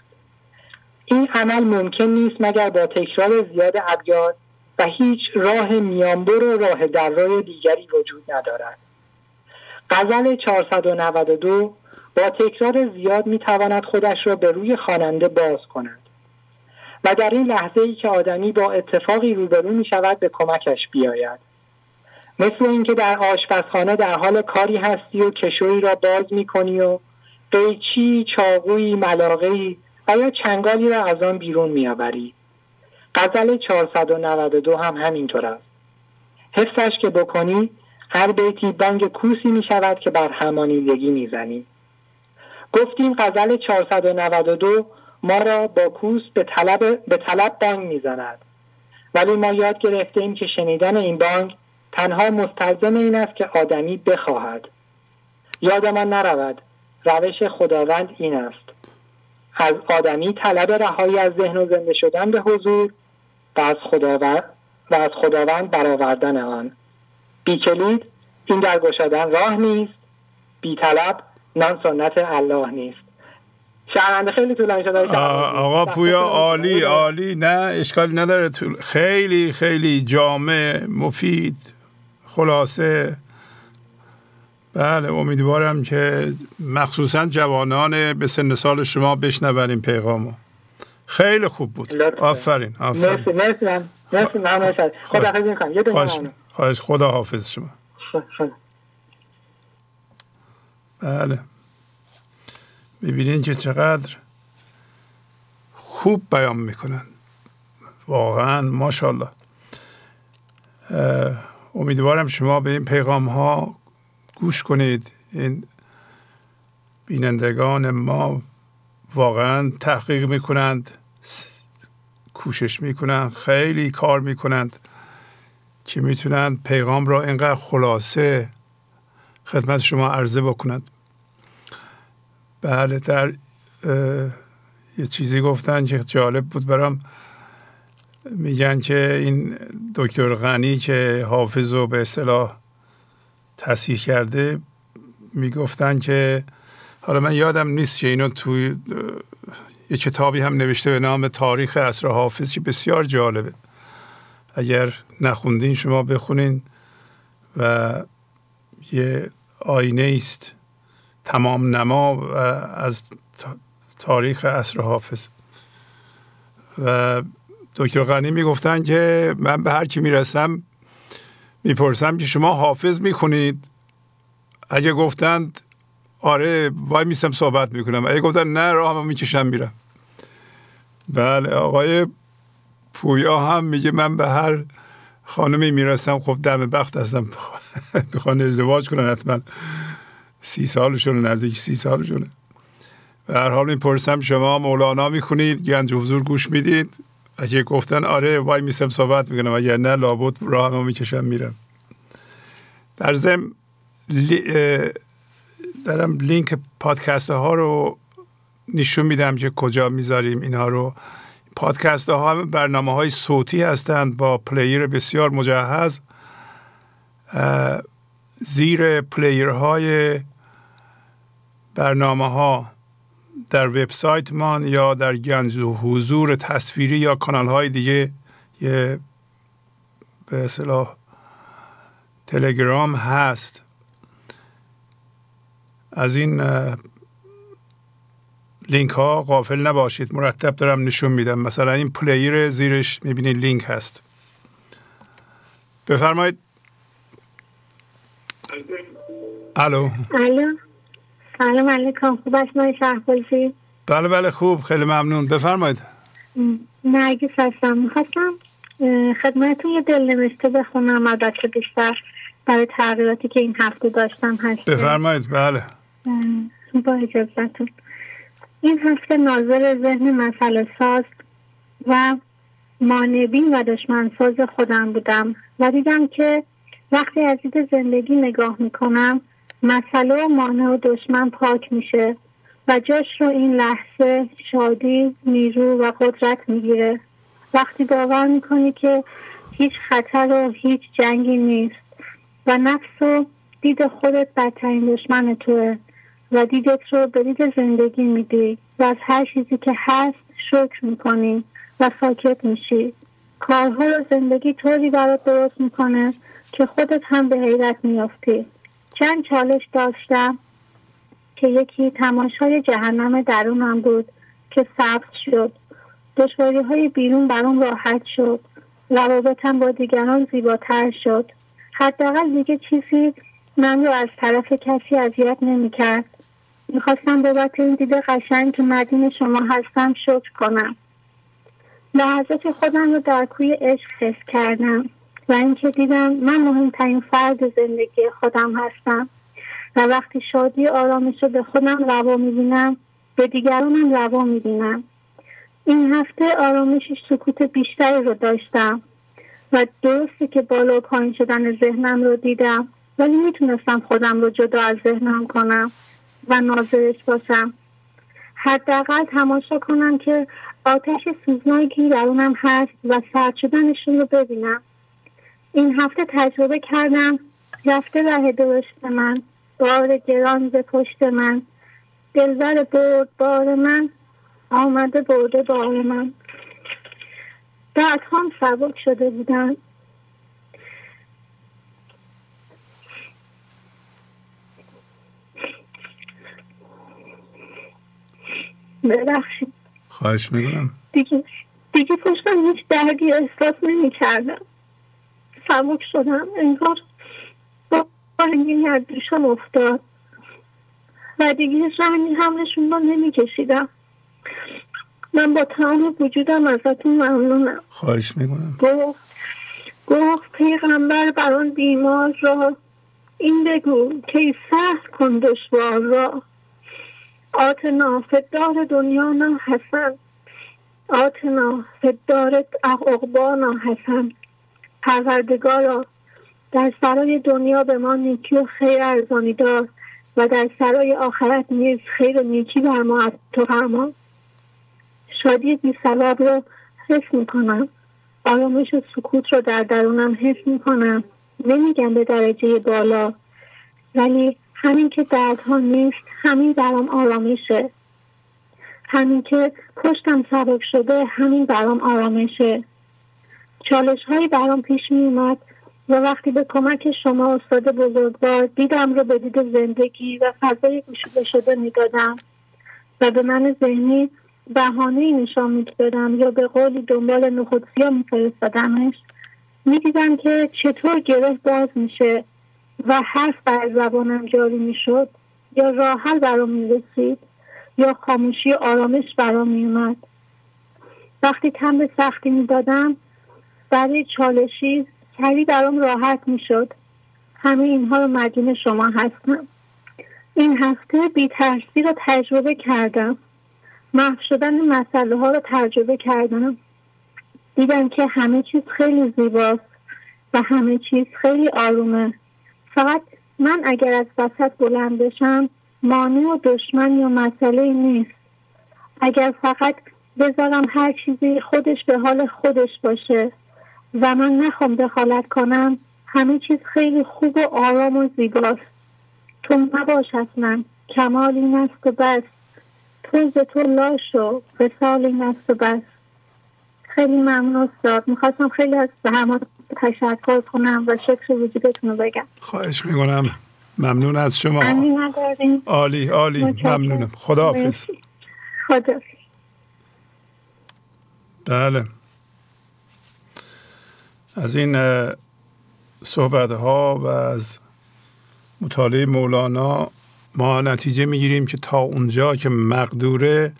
این 1.05 1.27
عمل 1.35 1.63
ممکن 1.63 2.03
نیست 2.03 2.35
مگر 2.39 2.69
با 2.69 2.85
تکرار 2.85 3.29
زیاد 3.53 3.77
ابیات 3.87 4.35
و 4.79 4.85
هیچ 4.97 5.19
راه 5.35 5.69
میانبر 5.69 6.43
و 6.43 6.57
راه 6.57 6.87
درای 6.87 7.41
دیگری 7.41 7.87
وجود 7.93 8.31
ندارد. 8.31 8.77
غزل 9.89 10.35
492 10.35 11.75
با 12.15 12.29
تکرار 12.29 12.89
زیاد 12.93 13.27
می‌تواند 13.27 13.85
خودش 13.85 14.17
را 14.25 14.35
به 14.35 14.51
روی 14.51 14.77
خواننده 14.77 15.27
باز 15.27 15.59
کند. 15.73 15.99
و 17.03 17.15
در 17.15 17.29
این 17.29 17.47
لحظه 17.47 17.81
ای 17.81 17.95
که 17.95 18.09
آدمی 18.09 18.51
با 18.51 18.71
اتفاقی 18.71 19.33
روبرو 19.33 19.69
می 19.69 19.85
شود 19.85 20.19
به 20.19 20.29
کمکش 20.33 20.79
بیاید. 20.91 21.39
مثل 22.39 22.65
اینکه 22.65 22.93
در 22.93 23.17
آشپزخانه 23.17 23.95
در 23.95 24.19
حال 24.19 24.41
کاری 24.41 24.77
هستی 24.77 25.21
و 25.21 25.29
کشویی 25.29 25.81
را 25.81 25.95
باز 25.95 26.25
می 26.31 26.45
کنی 26.45 26.81
و 26.81 26.99
قیچی، 27.51 28.25
چاقوی، 28.35 28.95
ملاقی 28.95 29.77
و 30.07 30.17
یا 30.17 30.31
چنگالی 30.43 30.89
را 30.89 31.03
از 31.03 31.23
آن 31.23 31.37
بیرون 31.37 31.69
میآوری. 31.69 32.33
غزل 33.15 33.57
492 33.57 34.77
هم 34.77 34.97
همینطور 34.97 35.45
است. 35.45 35.63
حفظش 36.57 36.91
که 37.01 37.09
بکنی 37.09 37.69
هر 38.09 38.31
بیتی 38.31 38.71
بانگ 38.71 39.07
کوسی 39.07 39.51
می 39.51 39.63
شود 39.69 39.99
که 39.99 40.09
بر 40.09 40.29
همانیدگی 40.31 41.09
می‌زنی. 41.09 41.65
گفتیم 42.73 43.13
غزل 43.13 43.57
492 43.57 44.85
ما 45.23 45.37
را 45.37 45.67
با 45.67 45.89
کوس 45.89 46.21
به 46.33 46.45
طلب, 46.55 47.05
به 47.07 47.17
طلب 47.17 47.57
بانگ 47.61 47.79
می‌زند. 47.79 48.39
ولی 49.15 49.35
ما 49.35 49.51
یاد 49.51 49.77
گرفته 49.77 50.21
ایم 50.21 50.35
که 50.35 50.45
شنیدن 50.55 50.97
این 50.97 51.17
بانگ 51.17 51.55
تنها 51.91 52.29
مستلزم 52.29 52.95
این 52.95 53.15
است 53.15 53.35
که 53.35 53.49
آدمی 53.55 53.97
بخواهد. 53.97 54.67
یادمان 55.61 56.13
نرود 56.13 56.61
روش 57.05 57.43
خداوند 57.57 58.09
این 58.17 58.35
است. 58.35 58.73
از 59.55 59.73
آدمی 59.89 60.33
طلب 60.33 60.71
رهایی 60.71 61.19
از 61.19 61.31
ذهن 61.39 61.57
و 61.57 61.65
زنده 61.65 61.93
شدن 61.93 62.31
به 62.31 62.39
حضور 62.39 62.93
و 63.55 63.61
از 63.61 63.75
خداوند 63.91 64.43
و 64.91 64.95
از 64.95 65.09
خداوند 65.21 65.71
برآوردن 65.71 66.37
آن. 66.37 66.71
بیکلید 67.43 68.05
این 68.45 68.59
در 68.59 68.79
گشادن 68.79 69.31
راه 69.31 69.55
نیست. 69.55 69.93
بی 70.61 70.75
طلب 70.75 71.23
نان 71.55 71.79
سنت 71.83 72.11
الله 72.17 72.71
نیست. 72.71 72.97
شهرنده 73.93 74.31
خیلی 74.31 74.55
طولانی 74.55 74.83
شده 74.83 74.99
آقا 74.99 75.85
پویا 75.85 76.21
عالی 76.21 76.81
عالی. 76.81 77.35
نه 77.35 77.47
اشکالی 77.79 78.15
نداره. 78.15 78.49
خیلی 78.79 79.51
خیلی 79.51 80.01
جامع 80.01 80.83
مفید 80.87 81.57
خلاصه. 82.27 83.17
بله 84.73 85.13
امیدوارم 85.13 85.83
که 85.83 86.33
مخصوصا 86.59 87.25
جوانان 87.25 88.13
به 88.13 88.27
سن 88.27 88.55
سال 88.55 88.83
شما 88.83 89.15
بشنون 89.15 89.69
این 89.69 89.81
پیغامو. 89.81 90.31
خیلی 91.05 91.47
خوب 91.47 91.73
بود. 91.73 92.01
آفرین 92.01 92.75
آفرین. 92.79 93.03
مرسی 93.33 93.65
مرسی 94.13 94.39
مرسی 94.39 94.83
خدا 95.03 95.31
حافظ 95.89 96.19
خواهش 96.53 96.81
خدا 96.81 97.11
حافظ 97.11 97.49
شما. 97.49 97.69
بله. 101.03 101.39
ببینین 103.01 103.41
که 103.41 103.55
چقدر 103.55 104.17
خوب 105.73 106.27
بیان 106.31 106.57
می‌کنن. 106.57 107.05
واقعا 108.07 108.61
ماشاءالله. 108.61 109.29
امیدوارم 111.75 112.27
شما 112.27 112.59
به 112.59 112.71
این 112.71 112.85
پیغام 112.85 113.29
ها 113.29 113.75
گوش 114.35 114.63
کنید. 114.63 115.11
این 115.31 115.67
بینندگان 117.05 117.91
ما 117.91 118.41
واقعا 119.15 119.71
تحقیق 119.79 120.25
می‌کنند 120.29 120.91
کوشش 122.33 122.81
می‌کنند 122.81 123.33
خیلی 123.33 123.91
کار 123.91 124.19
می‌کنند. 124.19 124.79
که 125.85 126.01
می‌تونند 126.01 126.63
پیغام 126.63 127.05
را 127.05 127.23
اینقدر 127.23 127.55
خلاصه 127.55 128.49
خدمت 129.53 129.79
شما 129.79 130.09
عرضه 130.09 130.41
بکنند 130.41 130.89
بله 132.61 132.99
در 132.99 133.33
یه 134.97 135.05
چیزی 135.05 135.41
گفتن 135.41 135.85
که 135.85 135.99
جالب 135.99 136.45
بود 136.45 136.65
برام. 136.65 136.99
میگن 138.31 138.79
که 138.79 139.19
این 139.23 139.57
دکتر 139.95 140.35
غنی 140.35 140.77
که 140.77 141.25
حافظ 141.29 141.73
رو 141.73 141.87
به 141.87 142.01
اصطلاح 142.01 142.57
تصحیح 143.57 143.97
کرده 143.97 144.59
می‌گفتن 145.33 145.99
که 145.99 146.43
حالا 147.01 147.19
من 147.19 147.33
یادم 147.33 147.67
نیست 147.67 147.99
که 147.99 148.07
اینو 148.07 148.29
توی 148.29 148.75
یه 149.89 149.97
کتابی 149.97 150.41
هم 150.41 150.53
نوشته 150.53 150.91
به 150.91 150.99
نام 150.99 151.27
تاریخ 151.27 151.77
اصر 151.77 152.07
حافظ 152.07 152.51
که 152.51 152.59
بسیار 152.59 153.03
جالبه. 153.03 153.53
اگر 154.55 154.93
نخوندین 155.21 155.73
شما 155.73 156.03
بخونین 156.03 156.61
و 157.57 157.93
یه 158.91 159.31
آینه 159.65 160.13
است 160.15 160.53
تمام 161.23 161.75
نما 161.75 162.33
از 162.75 163.03
تاریخ 163.99 164.45
اصر 164.45 164.81
حافظ. 164.81 165.27
و 166.85 167.21
دکتر 167.75 168.03
غنی 168.03 168.31
می‌گفتن 168.31 168.83
که 168.83 169.35
من 169.37 169.63
به 169.63 169.71
هر 169.71 169.85
کی 169.85 169.99
می‌رسم 169.99 170.63
می‌پرسم 171.63 172.17
که 172.17 172.25
شما 172.25 172.53
حافظ 172.53 173.01
می‌کنید 173.01 173.67
اگه 174.69 174.93
گفتند 174.93 175.61
آره 176.19 176.71
وای 176.75 177.05
میسم 177.05 177.31
صحبت 177.31 177.73
می‌کنم. 177.73 178.05
اگه 178.05 178.21
گفتن 178.21 178.47
نه 178.47 178.71
راه 178.71 178.97
هم 178.97 179.07
می‌کشم 179.07 179.45
میرم. 179.45 179.73
بله 181.09 181.49
آقای 181.49 182.07
پویا 182.93 183.39
هم 183.39 183.63
میگه 183.63 183.91
من 183.91 184.17
به 184.17 184.29
هر 184.29 184.65
خانمی 185.23 185.71
می‌رسم 185.71 186.19
خب 186.19 186.37
دم 186.43 186.65
بخت 186.65 186.97
هستم. 186.97 187.27
می‌خوان 188.13 188.41
ازدواج 188.41 188.89
کنن 188.89 189.11
حتما. 189.11 189.39
سی 190.41 190.65
سالشونه 190.65 191.29
نزدیک 191.29 191.57
سی 191.57 191.75
سالشونه. 191.75 192.27
و 193.29 193.33
هر 193.33 193.49
حال 193.49 193.65
می‌پرسم 193.65 194.19
شما 194.19 194.59
مولانا 194.59 195.09
می‌خونید؟ 195.09 195.63
گنج 195.63 195.93
حضور 195.93 196.23
گوش 196.23 196.51
می‌دید؟ 196.51 196.93
اگه 197.37 197.63
گفتن 197.63 198.03
آره 198.05 198.39
وای 198.39 198.61
میسم 198.61 198.89
صحبت 198.89 199.31
می‌کنم. 199.31 199.51
اگه 199.53 199.77
نه 199.77 199.95
لابد 199.95 200.37
راه 200.41 200.71
ما 200.71 200.83
می‌کشم 200.83 201.23
میرم. 201.23 201.55
در 202.97 203.13
ضمن 203.13 203.51
دارم 205.85 206.17
لینک 206.17 206.57
پادکست 206.79 207.31
ها 207.31 207.53
رو 207.53 207.97
نشون 208.73 209.05
میدم 209.05 209.35
که 209.35 209.49
کجا 209.49 209.89
می‌ذاریم 209.89 210.41
اینها 210.41 210.67
رو. 210.67 210.93
پادکست 211.55 212.09
ها 212.09 212.45
برنامه 212.45 212.93
های 212.93 213.09
صوتی 213.09 213.63
هستند 213.63 214.17
با 214.17 214.37
player 214.37 214.87
بسیار 214.87 215.29
مجهز. 215.29 216.01
زیر 218.37 219.01
player 219.01 219.47
های 219.47 220.19
برنامه 221.75 222.29
ها 222.29 222.71
در 223.49 223.67
وبسایت 223.67 224.33
من 224.33 224.67
یا 224.67 224.93
در 224.93 225.15
گنج 225.15 225.57
حضور 225.57 226.35
تصویری 226.35 226.97
یا 226.97 227.15
کانال 227.15 227.47
های 227.47 227.69
دیگه 227.69 228.11
یه 228.61 228.99
به 230.25 230.43
اصطلاح 230.43 230.95
تلگرام 232.27 232.95
هست. 232.95 233.63
از 235.91 236.15
این 236.15 236.41
لینک 238.69 238.89
ها 238.89 239.23
غافل 239.23 239.59
نباشید. 239.59 240.13
مرتب 240.15 240.55
دارم 240.55 240.83
نشون 240.83 241.11
میدم. 241.11 241.39
مثلا 241.39 241.71
این 241.71 241.89
player 241.89 242.49
زیرش 242.49 242.99
می‌بینید 243.03 243.37
لینک 243.37 243.63
هست. 243.67 244.03
بفرمایید. 245.87 246.37
الو. 249.55 249.89
الو. 250.17 250.57
سلام 251.37 251.69
علیکم. 251.69 252.15
خوب 252.23 252.35
است 252.35 252.79
شهبازی 252.79 253.53
بله 253.87 254.07
بله 254.07 254.31
خوب. 254.31 254.61
خیلی 254.61 254.83
ممنون. 254.83 255.27
بفرمایید. 255.27 255.81
نرگس 256.83 257.29
هستم. 257.37 257.77
می‌خواستم 257.77 258.33
خدمتتون 259.21 259.71
یه 259.71 259.81
دل 259.81 260.01
نوشته 260.01 260.49
بخونم. 260.49 261.07
البته 261.07 261.47
بیشتر 261.47 261.97
برای 262.45 262.67
تغییراتی 262.77 263.27
که 263.27 263.39
این 263.39 263.55
هفته 263.59 263.89
داشتم 263.89 264.35
هست 264.35 264.65
بفرمایید. 264.65 265.29
بله. 265.29 265.63
با 266.85 266.93
اجازتون 266.93 267.69
این 268.63 268.79
هفته 268.79 269.17
ناظر 269.17 269.77
ذهن 269.81 270.11
مسئله 270.11 270.67
ساز 270.79 271.03
و 271.87 272.15
مانبین 272.81 273.55
و 273.55 273.63
دشمن 273.63 274.11
ساز 274.19 274.33
خودم 274.55 274.93
بودم 274.93 275.35
و 275.59 275.71
دیدم 275.71 276.07
که 276.07 276.43
وقتی 276.91 277.21
از 277.21 277.37
دید 277.43 277.69
زندگی 277.71 278.15
نگاه 278.15 278.55
می‌کنم 278.59 279.21
مسئله 279.63 280.25
و 280.25 280.27
مانع 280.27 280.69
و 280.69 280.77
دشمن 280.77 281.29
پاک 281.29 281.73
میشه 281.73 282.15
و 282.67 282.79
جاش 282.79 283.05
رو 283.19 283.27
این 283.27 283.55
لحظه 283.55 284.29
شادی 284.51 285.15
نیرو 285.25 285.77
و 285.81 285.91
قدرت 285.91 286.37
می‌گیره. 286.47 286.99
وقتی 287.53 287.83
باور 287.83 288.27
می‌کنی 288.27 288.71
که 288.71 289.03
هیچ 289.51 289.73
خطر 289.89 290.27
و 290.31 290.51
هیچ 290.51 290.81
جنگی 290.99 291.37
نیست 291.37 291.75
و 292.47 292.57
نفس 292.57 293.01
و 293.01 293.25
دید 293.61 293.87
خودت 293.87 294.27
بدترین 294.37 294.95
دشمن 294.95 295.35
توه. 295.35 295.77
و 296.33 296.45
دیدت 296.45 296.79
رو 296.91 297.07
به 297.07 297.23
دید 297.23 297.55
زندگی 297.55 298.03
میدی 298.03 298.57
و 298.79 298.83
از 298.83 298.95
هر 299.01 299.25
چیزی 299.33 299.57
که 299.57 299.73
هست 299.77 300.17
شکر 300.51 300.85
می‌کنی 300.85 301.43
و 301.79 301.91
ساکت 302.01 302.45
میشی. 302.45 302.93
کارها 303.39 303.85
رو 303.85 304.05
زندگی 304.09 304.53
طوری 304.53 304.89
برات 304.89 305.23
درست 305.23 305.61
می‌کنه 305.61 306.13
که 306.51 306.65
خودت 306.65 307.01
هم 307.03 307.29
به 307.29 307.37
حیرت 307.37 307.75
میافتی. 307.83 308.45
چند 308.93 309.23
چالش 309.23 309.61
داشتم 309.73 310.37
که 311.35 311.47
یکی 311.47 311.91
تماشای 311.91 312.61
جهنم 312.61 313.21
درونم 313.21 313.81
بود 313.81 314.11
که 314.51 314.65
سبز 314.77 315.09
شد. 315.25 315.51
دشواری 316.17 316.61
های 316.61 316.89
بیرون 316.89 317.27
برام 317.27 317.59
راحت 317.59 318.01
شد. 318.15 318.39
روابطم 318.89 319.59
با 319.59 319.71
دیگران 319.71 320.27
زیباتر 320.31 320.91
شد. 321.03 321.31
حداقل 321.73 322.33
دیگه 322.33 322.59
چیزی 322.69 323.13
من 323.57 323.85
رو 323.85 323.91
از 323.91 324.07
طرف 324.17 324.53
کسی 324.53 324.95
اذیت 324.95 325.37
نمی‌کرد. 325.41 326.05
می‌خواستم 326.73 327.21
بابت 327.21 327.59
این 327.59 327.75
دیده 327.75 328.01
قشنگ 328.01 328.53
که 328.53 328.63
مدین 328.63 329.09
شما 329.19 329.39
هستم 329.49 329.93
شکر 329.93 330.31
کنم. 330.39 330.75
لحظات 331.93 332.51
خودم 332.51 332.93
رو 332.93 332.99
در 332.99 333.25
کوی 333.25 333.53
عشق 333.53 333.91
حس 333.99 334.15
کردم 334.27 334.89
و 335.29 335.33
اینکه 335.33 335.71
دیدم 335.71 336.13
من 336.13 336.37
مهمترین 336.37 336.99
فرد 336.99 337.39
زندگی 337.39 338.01
خودم 338.19 338.53
هستم 338.55 339.09
و 339.75 339.81
وقتی 339.81 340.21
شادی 340.31 340.67
آرامش 340.67 341.23
رو 341.23 341.29
به 341.29 341.43
خودم 341.43 341.89
روا 341.89 342.17
می‌بینم 342.17 342.77
به 343.15 343.27
دیگرانم 343.27 343.93
روا 343.93 344.23
می‌بینم. 344.23 344.83
این 345.65 345.93
هفته 345.93 346.35
آرامشش 346.39 346.97
سکوت 347.09 347.41
بیشتری 347.41 348.03
رو 348.03 348.13
داشتم 348.13 348.81
و 349.51 349.65
درسته 349.81 350.27
که 350.27 350.41
بالا 350.41 350.77
و 350.77 350.79
پایین 350.79 351.13
شدن 351.13 351.57
ذهنم 351.57 352.03
رو 352.03 352.15
دیدم 352.15 352.67
ولی 352.99 353.15
می‌تونستم 353.15 353.79
خودم 353.87 354.21
رو 354.21 354.29
جدا 354.29 354.61
از 354.61 354.77
ذهنم 354.83 355.27
کنم. 355.27 355.71
و 356.27 356.41
ناظرش 356.41 357.03
باشم. 357.03 357.53
حداقل 358.35 359.03
تماشا 359.03 359.59
کنم 359.59 359.97
که 359.97 360.27
آتش 360.65 361.01
سوزناکی 361.25 361.89
درونم 361.89 362.33
هست 362.37 362.71
و 362.83 363.01
سرد 363.13 363.35
شدنشون 363.35 363.99
رو 363.99 364.05
ببینم. 364.05 364.61
این 365.53 365.79
هفته 365.79 366.05
تجربه 366.09 366.59
کردم 366.59 367.19
رفته 367.65 368.03
ره 368.03 368.31
درشت 368.31 368.83
من 368.83 369.21
بار 369.59 369.97
گران 369.97 370.49
به 370.49 370.61
پشت 370.61 371.03
من. 371.03 371.41
دلزر 372.13 372.63
برد 372.63 373.09
بار 373.17 373.55
من 373.55 373.89
آمده 374.49 375.01
برده 375.01 375.43
بار 375.43 375.81
من. 375.81 376.13
بعد 377.75 377.99
هم 378.11 378.31
سبک 378.39 378.79
شده 378.85 379.09
بودن. 379.09 379.55
ببخشید. 388.89 389.53
خواهش 389.89 390.31
می‌کنم. 390.31 390.69
دیگه 390.91 391.23
دیگه 391.73 391.95
پشتم 391.95 392.45
هیچ 392.51 392.65
دردی 392.69 393.13
احساس 393.13 393.55
نمی 393.63 393.89
کردم 393.89 394.41
سبک 395.47 395.79
شدم. 395.91 396.27
انگار 396.37 396.77
با 397.69 397.85
رنگی 398.19 398.67
از 398.67 398.81
دوشم 398.87 399.25
افتاد. 399.25 399.79
و 401.19 401.33
دیگه 401.33 401.69
رنگی 401.79 402.15
حملشون 402.15 402.71
رو 402.71 402.79
نمی 402.79 403.11
کشیدم 403.11 403.69
من 405.13 405.33
با 405.33 405.43
تمام 405.43 405.95
وجودم 405.99 406.47
ازتون 406.47 406.95
ممنونم. 406.95 407.59
خواهش 407.69 408.17
می‌کنم. 408.17 408.57
گفت 408.59 408.99
گفت 409.87 410.31
پیغمبر 410.31 411.11
بر 411.11 411.33
آن 411.33 411.49
بیمار 411.49 412.15
را 412.21 412.57
این 413.17 413.43
بگو 413.43 414.01
که 414.07 414.35
سخت 414.51 414.87
کن 414.91 415.19
دشوار 415.19 415.79
را. 415.79 416.21
آتنا 417.33 418.03
فدار 418.09 418.65
دنیا 418.69 419.13
نا 419.13 419.39
حسن 419.45 419.93
آتنا 420.87 421.65
فدار 421.81 422.43
اقبانا 422.63 423.53
حسن. 423.65 424.11
پروردگارا 424.81 425.85
در 426.51 426.73
سرای 426.81 427.19
دنیا 427.19 427.63
به 427.63 427.77
ما 427.77 427.95
نیکی 427.95 428.37
و 428.37 428.45
خیر 428.45 428.81
ارزانی 428.81 429.33
دار 429.33 429.67
و 430.17 430.27
در 430.27 430.49
سرای 430.59 430.93
آخرت 430.93 431.45
نیز 431.49 431.79
خیر 431.97 432.19
و 432.19 432.23
نیکی 432.23 432.61
بر 432.61 432.81
ما 432.81 433.11
تو 433.33 433.45
فرما 433.45 433.91
شادی 435.23 435.55
بی 435.55 435.73
سبب 435.83 436.23
رو 436.23 436.43
حس 436.89 437.13
می‌کنم. 437.13 437.67
آرامش 438.25 438.73
و 438.73 438.81
سکوت 438.95 439.33
رو 439.33 439.41
در 439.41 439.63
درونم 439.63 440.17
حس 440.21 440.47
می‌کنم. 440.47 441.03
نمیگم 441.45 441.93
به 441.93 442.03
درجه 442.03 442.59
بالا. 442.59 443.13
ولی 443.95 444.37
همین 444.63 444.89
که 444.89 445.03
دردها 445.03 445.57
نیست 445.57 445.97
همین 446.23 446.53
برام 446.53 446.89
آرامشه. 446.89 447.69
همین 448.87 449.21
که 449.21 449.51
پشتم 449.75 450.23
سبک 450.31 450.61
شده 450.71 451.05
همین 451.05 451.45
برام 451.45 451.81
آرامشه. 451.81 452.63
چالش 453.69 454.03
هایی 454.07 454.27
برام 454.27 454.61
پیش 454.61 454.81
می 454.89 455.05
اومد 455.05 455.37
و 455.89 455.93
وقتی 455.93 456.31
به 456.31 456.45
کمک 456.49 456.87
شما 457.03 457.33
استاد 457.33 457.63
بزرگوار 457.63 458.45
دیدم 458.45 458.93
رو 458.93 459.03
به 459.03 459.17
دید 459.17 459.53
زندگی 459.53 460.17
و 460.17 460.33
فضای 460.41 460.83
گشوده 460.91 461.23
شده 461.23 461.55
می‌دادم 461.55 462.15
و 463.01 463.11
به 463.11 463.21
من 463.21 463.55
ذهنی 463.63 464.09
بهانه 464.47 465.11
نشان 465.11 465.51
می‌دادم 465.51 466.19
یا 466.19 466.31
به 466.31 466.47
قولی 466.47 466.81
دنبال 466.81 467.29
نخودسیا 467.29 467.89
میفرستادمش 467.89 468.95
می‌دیدم 469.65 470.17
که 470.17 470.49
چطور 470.63 470.99
گره 470.99 471.39
باز 471.43 471.69
میشه. 471.75 472.23
و 472.87 473.01
حرف 473.05 473.35
بر 473.45 473.69
زبانم 473.75 474.25
جاری 474.25 474.57
می‌شد 474.57 475.09
یا 475.55 475.69
راحل 475.69 476.19
برام 476.19 476.49
می‌رسید 476.49 477.19
یا 477.77 477.93
خاموشی 478.01 478.53
آرامش 478.53 479.15
برام 479.17 479.47
میومد 479.47 479.97
وقتی 481.23 481.51
تم 481.51 481.77
به 481.77 481.89
سختی 481.97 482.29
می‌دادم 482.29 482.95
برای 483.69 484.05
چالشی 484.17 484.87
کردی 485.17 485.45
برام 485.45 485.79
راحت 485.79 486.19
می‌شد. 486.25 486.73
همه 487.35 487.63
اینها 487.63 487.97
رو 487.97 488.07
مدین 488.07 488.53
شما 488.53 488.85
هستم. 488.85 489.47
این 490.33 490.57
هفته 490.63 491.09
بیترسی 491.15 491.81
رو 491.81 491.93
تجربه 492.07 492.55
کردم. 492.55 493.17
محو 493.93 494.15
شدن 494.29 494.61
مسئله 494.61 495.17
ها 495.17 495.31
رو 495.31 495.41
تجربه 495.43 495.97
کردم. 495.97 496.57
دیدم 497.55 497.89
که 497.89 498.07
همه 498.07 498.43
چیز 498.43 498.61
خیلی 498.77 499.13
زیباست 499.17 499.59
و 500.33 500.41
همه 500.45 500.77
چیز 500.77 501.05
خیلی 501.21 501.49
آرومه. 501.49 502.13
فقط 502.75 503.01
من 503.39 503.61
اگر 503.65 503.93
از 503.93 504.05
وسط 504.17 504.51
بلند 504.57 504.97
بشم 504.97 505.49
مانع 505.83 506.21
و 506.21 506.37
دشمن 506.43 506.91
یا 506.91 507.09
مسئله 507.09 507.73
نیست. 507.73 508.11
اگر 509.01 509.33
فقط 509.41 509.75
بذارم 510.19 510.65
هر 510.69 510.93
چیزی 511.05 511.41
خودش 511.41 511.83
به 511.87 511.97
حال 511.97 512.27
خودش 512.27 512.69
باشه 512.83 513.31
و 514.01 514.15
من 514.15 514.31
نخوام 514.31 514.75
دخالت 514.75 515.27
کنم 515.27 515.77
همه 516.05 516.39
چیز 516.39 516.59
خیلی 516.73 517.03
خوب 517.03 517.37
و 517.37 517.39
آرام 517.39 517.97
و 517.97 518.09
زیباست. 518.17 518.61
تو 519.43 519.55
نباش 519.55 520.15
اصلا 520.15 520.63
کمال 520.89 521.35
این 521.35 521.55
است 521.55 521.87
و 521.87 521.91
بس. 521.91 522.23
تو 523.03 523.29
تو 523.29 523.59
لاش 523.59 524.15
و 524.15 524.41
این 524.83 525.23
است 525.23 525.49
و 525.49 525.53
بس. 525.53 525.81
خیلی 526.83 527.17
ممنون 527.17 527.55
استاد. 527.55 528.07
می‌خواستم 528.07 528.49
خیلی 528.49 528.77
از 528.77 528.89
همه 529.05 529.39
تشکر 529.81 530.41
کنم 530.41 530.83
و 530.87 530.97
شکر 530.97 531.33
وجودتون 531.33 531.89
رو 531.89 531.95
بگم. 531.95 532.27
خواهش 532.39 532.85
می‌کنم. 532.85 533.35
ممنون 533.77 534.15
از 534.15 534.39
شما. 534.39 534.63
عالی 535.65 536.07
عالی. 536.07 536.43
ممنونم. 536.43 537.11
خداحافظ. 537.15 537.85
خدا 538.67 538.93
بله. 541.45 541.85
از 544.35 544.55
این 544.55 544.77
صحبت 546.03 546.51
ها 546.51 546.95
و 546.95 547.07
از 547.07 547.59
مطالعه 548.61 549.05
مولانا 549.05 549.91
ما 550.35 550.61
نتیجه 550.61 551.05
می‌گیریم 551.05 551.45
که 551.45 551.57
تا 551.57 551.79
اونجا 551.79 552.35
که 552.35 552.49
مقدوره 552.49 553.53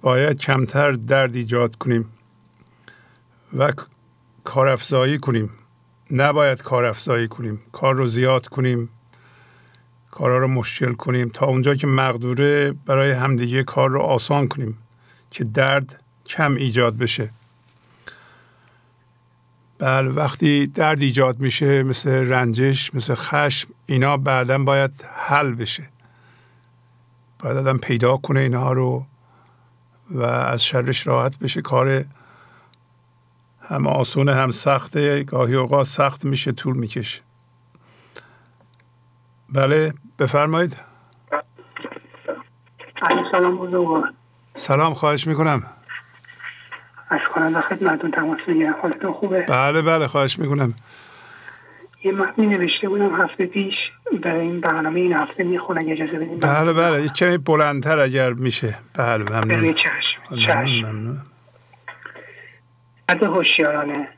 باید 0.00 0.38
کمتر 0.38 0.92
درد 0.92 1.36
ایجاد 1.36 1.76
کنیم. 1.76 2.12
و 3.58 3.72
کارافزایی 4.46 5.18
کنیم. 5.18 5.50
نباید 6.10 6.62
کارافزایی 6.62 7.28
کنیم. 7.28 7.62
کار 7.72 7.94
رو 7.94 8.06
زیاد 8.06 8.48
کنیم. 8.48 8.88
کارها 10.10 10.38
رو 10.38 10.48
مشکل 10.48 10.92
کنیم. 10.92 11.28
تا 11.28 11.46
اونجا 11.46 11.74
که 11.74 11.86
مقدوره 11.86 12.72
برای 12.72 13.12
همدیگه 13.12 13.62
کار 13.62 13.90
رو 13.90 14.00
آسان 14.00 14.48
کنیم. 14.48 14.78
که 15.30 15.44
درد 15.44 16.02
کم 16.26 16.54
ایجاد 16.54 16.96
بشه. 16.96 17.30
بله 19.78 20.10
وقتی 20.10 20.66
درد 20.66 21.02
ایجاد 21.02 21.40
میشه 21.40 21.82
مثل 21.82 22.10
رنجش 22.10 22.94
مثل 22.94 23.14
خشم 23.14 23.68
اینا 23.86 24.16
بعدا 24.16 24.58
باید 24.58 25.04
حل 25.14 25.52
بشه. 25.52 25.88
باید 27.38 27.56
آدم 27.56 27.78
پیدا 27.78 28.16
کنه 28.16 28.40
اینها 28.40 28.72
رو 28.72 29.06
و 30.10 30.22
از 30.22 30.64
شرش 30.64 31.06
راحت 31.06 31.38
بشه. 31.38 31.62
کار 31.62 32.04
هم 33.68 33.86
آسونه 33.86 34.34
هم 34.34 34.50
سخته 34.50 35.24
گاهی 35.24 35.54
اوقات 35.54 35.86
سخت 35.86 36.24
میشه 36.24 36.52
طول 36.52 36.76
می‌کشه. 36.76 37.20
بله 39.52 39.94
بفرمایید. 40.18 40.76
سلام 43.32 43.56
بزرگوار 43.56 44.12
سلام 44.54 44.94
خواهش 44.94 45.26
می‌کنم. 45.26 45.62
از 47.10 47.20
کننده 47.34 47.60
خدمتون 47.60 48.10
تماس 48.10 48.38
می‌گیرم. 48.48 48.74
حالتون 48.82 49.12
خوبه؟ 49.12 49.40
بله 49.48 49.82
بله 49.82 50.06
خواهش 50.06 50.38
می‌کنم. 50.38 50.74
یه 52.04 52.12
متنی 52.12 52.46
نوشته 52.46 52.88
بودم 52.88 53.22
هفته 53.22 53.46
پیش 53.46 53.74
برای 54.22 54.40
این 54.40 54.60
برنامه 54.60 55.00
این 55.00 55.12
هفته 55.12 55.44
می‌خونم 55.44 55.84
اجازه 55.88 56.12
بدیم 56.12 56.38
بله 56.38 56.72
بله 56.72 57.02
یه 57.02 57.08
کمی 57.08 57.38
بلندتر 57.38 57.98
اگر 57.98 58.32
میشه. 58.32 58.78
بله 58.94 59.24
ممنون. 59.24 59.48
بله 59.48 59.72
چشم 59.72 60.36
چشم. 60.46 60.60
ممنون 60.60 61.16
مرد 61.16 61.35
هوشیارانه. 63.08 64.08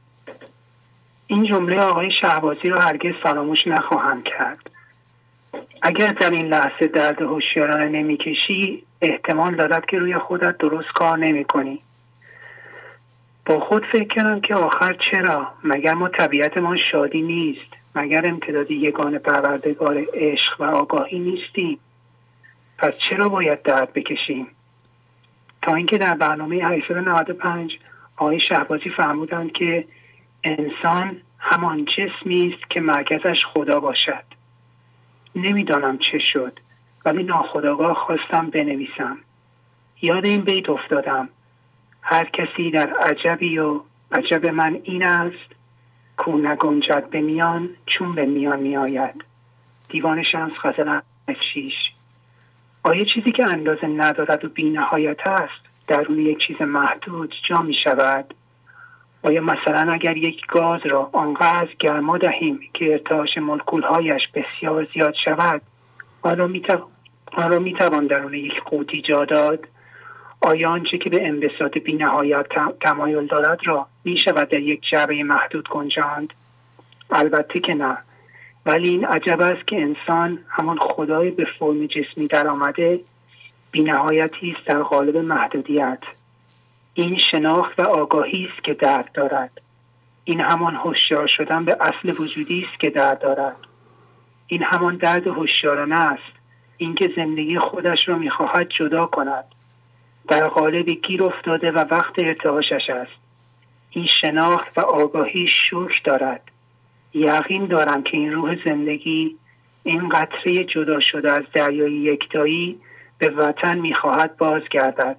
این 1.27 1.45
جمله 1.45 1.81
آقای 1.81 2.11
شهبازی 2.21 2.69
رو 2.69 2.79
هرگز 2.79 3.13
فراموش 3.23 3.67
نخواهم 3.67 4.23
کرد. 4.23 4.71
اگر 5.83 6.13
در 6.13 6.31
این 6.31 6.47
لحظه 6.47 6.87
درد 6.87 7.23
هوشیارانه 7.23 7.89
نمی‌کشی 7.89 8.83
احتمال 9.03 9.55
دارد 9.55 9.87
که 9.87 9.99
روی 9.99 10.19
خودت 10.19 10.59
درست 10.59 10.89
کار 10.95 11.19
نمی 11.19 11.45
کنی. 11.45 11.81
با 13.47 13.61
خود 13.61 13.87
فکر 13.93 14.15
کردم 14.15 14.41
که 14.41 14.55
آخر 14.55 14.97
چرا؟ 15.11 15.49
مگر 15.65 15.95
ما 15.95 16.09
طبیعت 16.09 16.59
ما 16.59 16.77
شادی 16.93 17.23
نیست؟ 17.23 17.73
مگر 17.95 18.29
امتدادی 18.29 18.75
یگان 18.75 19.19
پروردگار 19.19 20.05
عشق 20.15 20.61
و 20.61 20.65
آگاهی 20.65 21.19
نیستیم؟ 21.19 21.79
پس 22.79 22.93
چرا 23.11 23.29
باید 23.29 23.63
درد 23.63 23.93
بکشیم؟ 23.93 24.47
تا 25.63 25.75
اینکه 25.75 25.99
در 25.99 26.15
برنامه 26.15 26.57
895 26.57 27.79
آقای 28.19 28.41
شهبازی 28.49 28.91
فرمودند 28.97 29.53
که 29.53 29.85
انسان 30.45 31.17
همان 31.39 31.85
جسمی 31.85 32.55
است 32.55 32.71
که 32.71 32.81
مرکزش 32.81 33.39
خدا 33.55 33.81
باشد. 33.81 34.25
نمی‌دانم 35.37 35.99
چه 35.99 36.19
شد 36.33 36.61
ولی 37.05 37.23
ناخداگاه 37.23 37.95
خواستم 37.95 38.51
بنویسم. 38.51 39.19
یاد 40.03 40.27
این 40.27 40.41
بیت 40.41 40.71
افتادم. 40.71 41.29
هر 42.03 42.25
کسی 42.25 42.71
در 42.71 42.93
عجبی 42.93 43.59
و 43.59 43.81
عجب 44.13 44.47
من 44.47 44.81
این 44.83 45.07
است 45.07 45.53
کو 46.17 46.39
نگنجد 46.39 47.11
به 47.11 47.21
میان 47.21 47.71
چون 47.87 48.15
به 48.15 48.27
میان 48.27 48.61
میآید. 48.61 49.25
دیوان 49.89 50.23
شمس 50.33 50.53
غزل 50.63 51.01
شیش. 51.53 51.75
آیا 52.83 53.05
چیزی 53.05 53.33
که 53.33 53.49
اندازه 53.49 53.87
ندارد 53.87 54.45
و 54.45 54.49
بینهایت 54.49 55.27
است؟ 55.27 55.69
درون 55.89 56.19
یک 56.19 56.39
چیز 56.47 56.57
محدود 56.61 57.35
جا 57.49 57.63
می 57.63 57.75
شود. 57.85 58.35
آیا 59.23 59.41
مثلا 59.41 59.93
اگر 59.93 60.17
یک 60.17 60.47
گاز 60.47 60.81
را 60.85 61.11
آنقدر 61.13 61.69
گرما 61.81 62.19
دهیم 62.19 62.61
که 62.75 62.93
ارتعاش 62.93 63.39
مولکولهایش 63.39 64.23
بسیار 64.35 64.89
زیاد 64.95 65.15
شود 65.25 65.63
آن 66.23 66.39
را 67.51 67.59
می 67.59 67.75
توان 67.75 68.07
درون 68.07 68.35
یک 68.35 68.63
قوطی 68.65 69.03
جا 69.03 69.25
داد؟ 69.25 69.69
آیا 70.41 70.71
آنچه 70.71 70.99
که 70.99 71.11
به 71.11 71.27
انبساط 71.27 71.79
بینهایت 71.79 72.47
تمایل 72.81 73.27
دارد 73.27 73.59
را 73.65 73.87
می 74.05 74.21
شود 74.25 74.49
در 74.49 74.59
یک 74.59 74.81
جعبه 74.93 75.23
محدود 75.23 75.69
گنجاند؟ 75.69 76.35
البته 77.11 77.61
که 77.61 77.75
نه. 77.75 77.99
ولی 78.67 78.89
این 78.89 79.05
عجب 79.05 79.41
است 79.41 79.67
که 79.67 79.77
انسان 79.77 80.39
همان 80.49 80.79
خدای 80.81 81.31
به 81.31 81.47
فرم 81.59 81.87
جسمی 81.87 82.27
در 82.27 82.49
آمده 82.49 83.01
بینهایتی 83.71 84.57
است 84.59 84.67
در 84.67 84.83
قالب 84.83 85.17
محدودیت. 85.17 85.99
این 86.95 87.19
شناخت 87.19 87.81
و 87.81 87.83
آگاهی 87.83 88.49
است 88.53 88.65
که 88.65 88.75
درد 88.75 89.13
دارد. 89.13 89.61
این 90.25 90.41
همان 90.41 90.75
هوشیار 90.75 91.29
شدن 91.37 91.65
به 91.65 91.77
اصل 91.81 92.23
وجودی 92.23 92.67
است 92.69 92.81
که 92.81 92.91
درد 92.91 93.21
دارد. 93.21 93.57
این 94.47 94.63
همان 94.63 94.97
درد 94.97 95.27
هوشیارانه 95.27 96.01
است. 96.01 96.39
اینکه 96.77 97.13
زندگی 97.17 97.59
خودش 97.59 97.99
را 98.09 98.19
می‌خواهد 98.19 98.69
جدا 98.79 99.07
کند. 99.07 99.45
در 100.29 100.49
قالب 100.49 100.89
گیر 100.89 101.25
افتاده 101.25 101.71
و 101.71 101.85
وقت 101.91 102.19
ارتعاشش 102.19 102.91
است. 102.91 103.21
این 103.91 104.07
شناخت 104.21 104.79
و 104.79 104.81
آگاهی 104.81 105.49
شوک 105.71 106.05
دارد. 106.05 106.43
یقین 107.15 107.67
دارم 107.67 108.03
که 108.03 108.17
این 108.17 108.33
روح 108.33 108.57
زندگی 108.65 109.37
این 109.85 110.09
قطره 110.09 110.65
جدا 110.65 111.01
شده 111.01 111.33
از 111.33 111.45
دریای 111.55 111.93
یکتایی 111.93 112.81
به 113.19 113.31
وطن 113.31 113.79
می‌خواهد 113.79 114.37
بازگردد. 114.37 115.17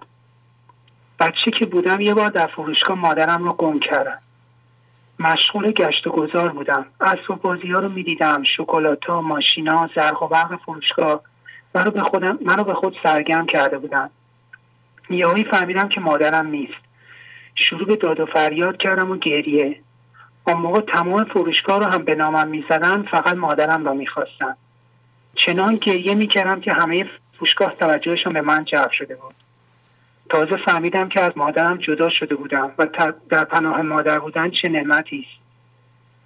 بچه 1.20 1.52
که 1.60 1.66
بودم 1.66 2.02
یه 2.02 2.14
بار 2.14 2.30
در 2.30 2.48
فروشگاه 2.48 2.98
مادرم 2.98 3.44
رو 3.44 3.54
گم 3.54 3.80
کردم. 3.80 4.20
مشغول 5.20 5.72
گشت 5.72 6.08
و 6.08 6.10
گذار 6.10 6.50
بودم. 6.50 6.86
اسباب 7.02 7.42
بازی 7.42 7.72
ها 7.72 7.80
رو 7.80 7.90
می‌دیدم. 7.90 8.44
شکلات 8.58 9.06
ها 9.06 9.22
ماشینا 9.22 9.90
زرق 9.96 10.24
و 10.24 10.28
برق 10.28 10.60
فروشگاه. 10.66 11.22
منو 11.76 11.92
به 11.92 12.02
خودم 12.02 12.40
منو 12.42 12.64
به 12.64 12.74
خود 12.74 12.96
سرگرم 13.04 13.46
کرده 13.46 13.78
بودم 13.78 14.10
یهویی 15.10 15.44
فهمیدم 15.44 15.90
که 15.90 16.02
مادرم 16.02 16.48
نیست. 16.48 16.82
شروع 17.56 17.86
به 17.86 17.96
داد 17.96 18.20
و 18.20 18.26
فریاد 18.26 18.78
کردم 18.78 19.12
و 19.12 19.18
گریه. 19.18 19.80
آن 20.46 20.58
موقع 20.58 20.82
تمام 20.82 21.24
فروشگاه 21.24 21.80
رو 21.80 21.86
هم 21.86 22.04
به 22.04 22.16
نامم 22.16 22.48
می‌زدن 22.48 23.04
فقط 23.04 23.34
مادرم 23.34 23.86
را 23.86 23.94
می‌خواستم 23.94 24.58
چنان 25.36 25.76
گریه 25.76 26.16
می‌کردم 26.16 26.62
که 26.62 26.74
همه 26.74 27.06
فروشگاه 27.40 27.76
توجهشان 27.80 28.34
به 28.34 28.42
من 28.42 28.66
جلب 28.66 28.92
شده 28.92 29.16
بود. 29.16 29.36
تازه 30.30 30.58
فهمیدم 30.66 31.10
که 31.10 31.22
از 31.22 31.32
مادرم 31.36 31.78
جدا 31.78 32.10
شده 32.10 32.36
بودم 32.36 32.72
و 32.78 32.88
در 33.30 33.44
پناه 33.44 33.82
مادر 33.82 34.20
بودن 34.20 34.52
چه 34.62 34.70
نعمتی 34.70 35.26
است. 35.30 35.42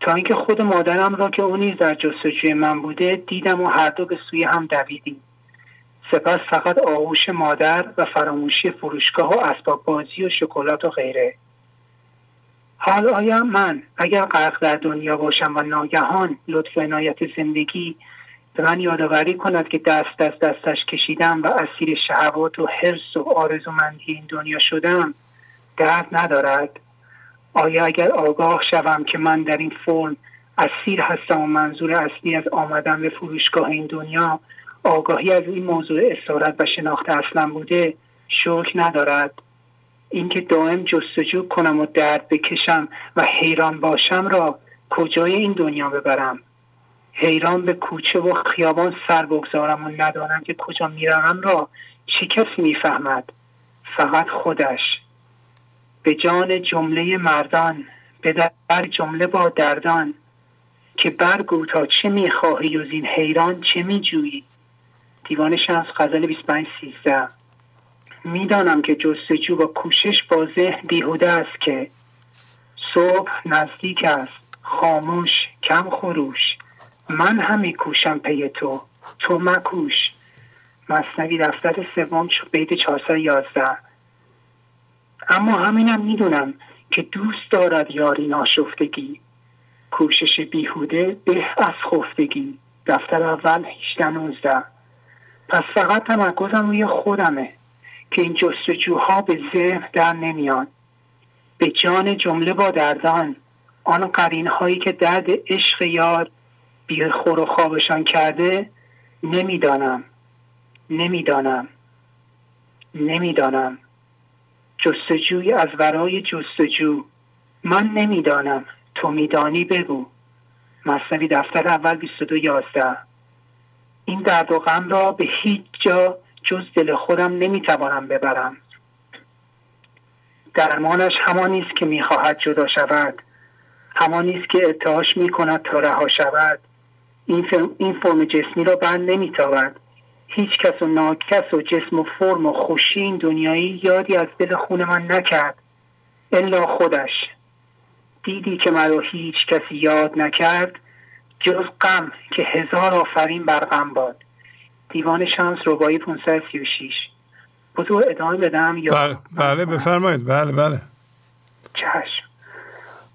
تا 0.02 0.14
اینکه 0.14 0.36
خود 0.36 0.62
مادرم 0.62 1.16
را 1.16 1.30
که 1.30 1.44
او 1.44 1.58
نیز 1.58 1.78
در 1.80 1.96
جستجوی 1.96 2.54
من 2.54 2.82
بوده 2.82 3.24
دیدم 3.28 3.62
و 3.62 3.70
هر 3.70 3.90
دو 3.90 4.06
به 4.06 4.18
سوی 4.30 4.44
هم 4.44 4.66
دویدیم. 4.66 5.22
سپس 6.12 6.40
فقط 6.50 6.78
آغوش 6.78 7.30
مادر 7.30 7.86
و 7.98 8.06
فراموشی 8.06 8.72
فروشگاه 8.72 9.30
و 9.30 9.40
اسباب 9.40 9.84
بازی 9.86 10.24
و 10.24 10.30
شکلات 10.30 10.86
و 10.86 10.90
غیره. 10.90 11.36
حال 12.78 13.10
آیا 13.10 13.44
من 13.44 13.84
اگر 13.98 14.22
غرق 14.22 14.60
در 14.62 14.76
دنیا 14.76 15.18
باشم 15.18 15.56
و 15.56 15.62
ناگهان 15.62 16.38
لطف 16.48 16.78
عنایت 16.78 17.18
زندگی 17.38 17.96
به 18.54 18.64
من 18.64 18.80
یادآوری 18.80 19.34
کند 19.34 19.68
که 19.68 19.78
دست 19.78 20.22
از 20.22 20.40
دستش 20.42 20.78
کشیدم 20.92 21.42
و 21.44 21.48
اسیر 21.48 21.98
شهوات 22.08 22.60
و 22.60 22.68
حرس 22.82 23.18
و 23.18 23.30
آرزومندی 23.30 24.04
این 24.06 24.24
دنیا 24.30 24.60
شدم 24.60 25.14
درد 25.78 26.08
ندارد. 26.12 26.80
آیا 27.54 27.86
اگر 27.86 28.12
آگاه 28.12 28.60
شوم 28.72 29.04
که 29.04 29.18
من 29.18 29.44
در 29.44 29.58
این 29.58 29.74
فرم 29.86 30.18
اسیر 30.58 31.02
هستم 31.02 31.42
و 31.42 31.48
منظور 31.48 31.92
اصلی 31.92 32.36
از 32.36 32.48
آمدن 32.48 33.02
به 33.02 33.10
فروشگاه 33.10 33.68
این 33.68 33.86
دنیا 33.86 34.40
آگاهی 34.84 35.32
از 35.32 35.44
این 35.44 35.64
موضوع 35.64 36.02
اسارت 36.12 36.56
و 36.60 36.66
شناخت 36.76 37.10
اصلا 37.10 37.48
بوده 37.48 37.94
شکر 38.28 38.72
ندارد. 38.76 39.34
اینکه 40.10 40.42
دائم 40.42 40.84
جستجو 40.84 41.48
کنم 41.48 41.80
و 41.80 41.86
درد 41.86 42.28
بکشم 42.30 42.88
و 43.16 43.26
حیران 43.42 43.80
باشم 43.80 44.28
را 44.28 44.60
کجای 44.90 45.34
این 45.34 45.54
دنیا 45.54 45.90
ببرم؟ 45.90 46.40
حیران 47.14 47.62
به 47.66 47.74
کوچه 47.74 48.20
و 48.20 48.34
خیابان 48.34 48.96
سر 49.08 49.26
بگذارم 49.26 49.86
و 49.86 49.90
ندانم 49.90 50.42
که 50.46 50.54
کجا 50.54 50.88
می‌روم 50.88 51.42
را 51.42 51.70
چه 52.06 52.28
کسی 52.28 52.62
می‌فهمد؟ 52.62 53.34
فقط 53.98 54.30
خودش. 54.30 54.80
به 56.04 56.16
جان 56.16 56.62
جمله 56.62 57.18
مردان 57.18 57.86
به 58.22 58.32
در 58.32 58.88
جمله 58.98 59.28
با 59.28 59.50
دردان. 59.50 60.14
که 60.98 61.10
برگو 61.10 61.66
تا 61.66 61.86
چه 61.86 62.10
می‌خواهی 62.10 62.78
و 62.78 62.86
این 62.92 63.06
حیران 63.06 63.62
چه 63.62 63.84
میجویی؟ 63.84 64.44
دیوان 65.28 65.58
شمس 65.68 65.86
غزل 65.98 66.28
25 66.28 66.68
13 67.04 67.28
می‌دانم 68.24 68.82
که 68.82 68.96
جستجو 68.96 69.56
و 69.56 69.66
کوشش 69.66 70.24
با 70.30 70.48
ذهن 70.56 70.88
بیهوده 70.88 71.30
است 71.30 71.62
که 71.66 71.90
صبح 72.94 73.32
نزدیک 73.46 74.04
است 74.04 74.58
خاموش 74.62 75.30
کم 75.64 75.90
خروش. 75.90 76.40
من 77.14 77.40
هم 77.40 77.72
کوشم 77.72 78.20
پی 78.20 78.50
تو. 78.50 78.82
تو 79.20 79.40
مکوش. 79.40 79.94
مصنوی 80.90 81.38
دفتر 81.38 81.88
سوم 81.96 82.30
بیت 82.52 82.74
411 82.74 83.78
اما 85.30 85.52
همینم 85.52 86.02
می‌دونم 86.02 86.54
که 86.92 87.02
دوست 87.02 87.52
دارد 87.52 87.92
یاری 87.92 88.28
ناشفتگی. 88.28 89.20
کوشش 89.92 90.40
بیهوده 90.52 91.18
به 91.26 91.46
از 91.58 91.74
خفتگی. 91.92 92.58
دفتر 92.88 93.24
اول 93.24 93.66
18 94.00 94.64
پس 95.50 95.64
فقط 95.76 96.04
تمرکزم 96.04 96.68
روی 96.68 96.86
خودمه 96.86 97.54
که 98.12 98.22
این 98.22 98.34
جستجوها 98.34 99.22
به 99.22 99.40
ذهن 99.56 99.84
در 99.94 100.14
نمیان. 100.14 100.68
به 101.58 101.68
جان 101.68 102.18
جمله 102.18 102.54
با 102.54 102.72
دردان. 102.72 103.36
آن 103.84 104.08
قرین 104.08 104.48
هایی 104.48 104.80
که 104.80 104.92
درد 104.92 105.30
عشق 105.30 105.82
یار 105.82 106.30
بی 106.88 107.10
خور 107.10 107.40
و 107.40 107.46
خوابشان 107.46 108.04
کرده 108.04 108.70
نمی‌دانم. 109.24 110.04
نمی‌دانم. 110.90 111.68
نمی‌دانم. 112.96 113.78
جستجوی 114.78 115.54
از 115.54 115.68
ورای 115.80 116.22
جستجو. 116.22 117.04
من 117.64 117.84
نمی‌دانم. 117.84 118.66
تو 118.96 119.12
میدانی 119.12 119.66
بگو. 119.66 120.06
مصنوی 120.86 121.28
دفتر 121.28 121.68
اول 121.68 121.96
22 121.96 122.38
یازده. 122.38 122.98
این 124.06 124.22
درد 124.22 124.52
و 124.52 124.60
غم 124.60 124.90
را 124.90 125.12
به 125.12 125.26
هیچ 125.44 125.66
جا 125.86 126.18
جز 126.44 126.64
دل 126.76 126.96
خودم 126.96 127.38
نمی‌توانم 127.38 128.08
ببرم. 128.08 128.58
درمانش 130.54 131.12
همانی 131.26 131.62
است 131.62 131.76
که 131.78 131.86
می‌خواهد 131.86 132.40
جدا 132.40 132.68
شود. 132.68 133.22
همانی 133.96 134.40
است 134.40 134.50
که 134.50 134.68
اتهاش 134.70 135.18
می‌کند 135.18 135.62
تا 135.62 135.80
رها 135.80 136.08
شود. 136.08 136.60
این 137.26 137.48
فرم, 137.52 137.70
این 137.78 138.00
فرم 138.04 138.26
جسمی 138.26 138.64
را 138.64 138.76
بند 138.76 139.12
نمیتابد. 139.12 139.76
هیچ 140.28 140.50
کس 140.64 140.82
و 140.82 140.88
ناکس 140.88 141.54
و 141.54 141.62
جسم 141.62 142.00
و 142.00 142.06
فرم 142.20 142.46
و 142.46 142.54
خوشی 142.54 143.00
این 143.00 143.18
دنیایی 143.18 143.82
یادی 143.84 144.16
از 144.16 144.28
دل 144.40 144.56
خون 144.56 144.84
من 144.84 145.12
نکرد. 145.12 145.56
الا 146.32 146.66
خودش. 146.66 147.10
دیدی 148.24 148.58
که 148.58 148.72
مرا 148.72 149.00
هیچ 149.12 149.36
کسی 149.50 149.76
یاد 149.76 150.20
نکرد 150.20 150.76
جز 151.40 151.64
غم 151.82 152.12
که 152.36 152.44
هزار 152.44 152.94
آفرین 152.94 153.46
بر 153.46 153.60
غم 153.60 153.94
باد. 153.94 154.16
دیوان 154.90 155.26
شمس 155.38 155.60
ربایی 155.66 155.98
536 155.98 156.92
بزرگ 157.76 158.06
ادامه 158.08 158.38
بدم 158.38 158.78
یا 158.78 158.94
بله 158.94 159.18
بله 159.38 159.66
بفرمایید. 159.66 160.26
بله 160.26 160.52
بله. 160.52 160.82
چشم. 161.74 162.24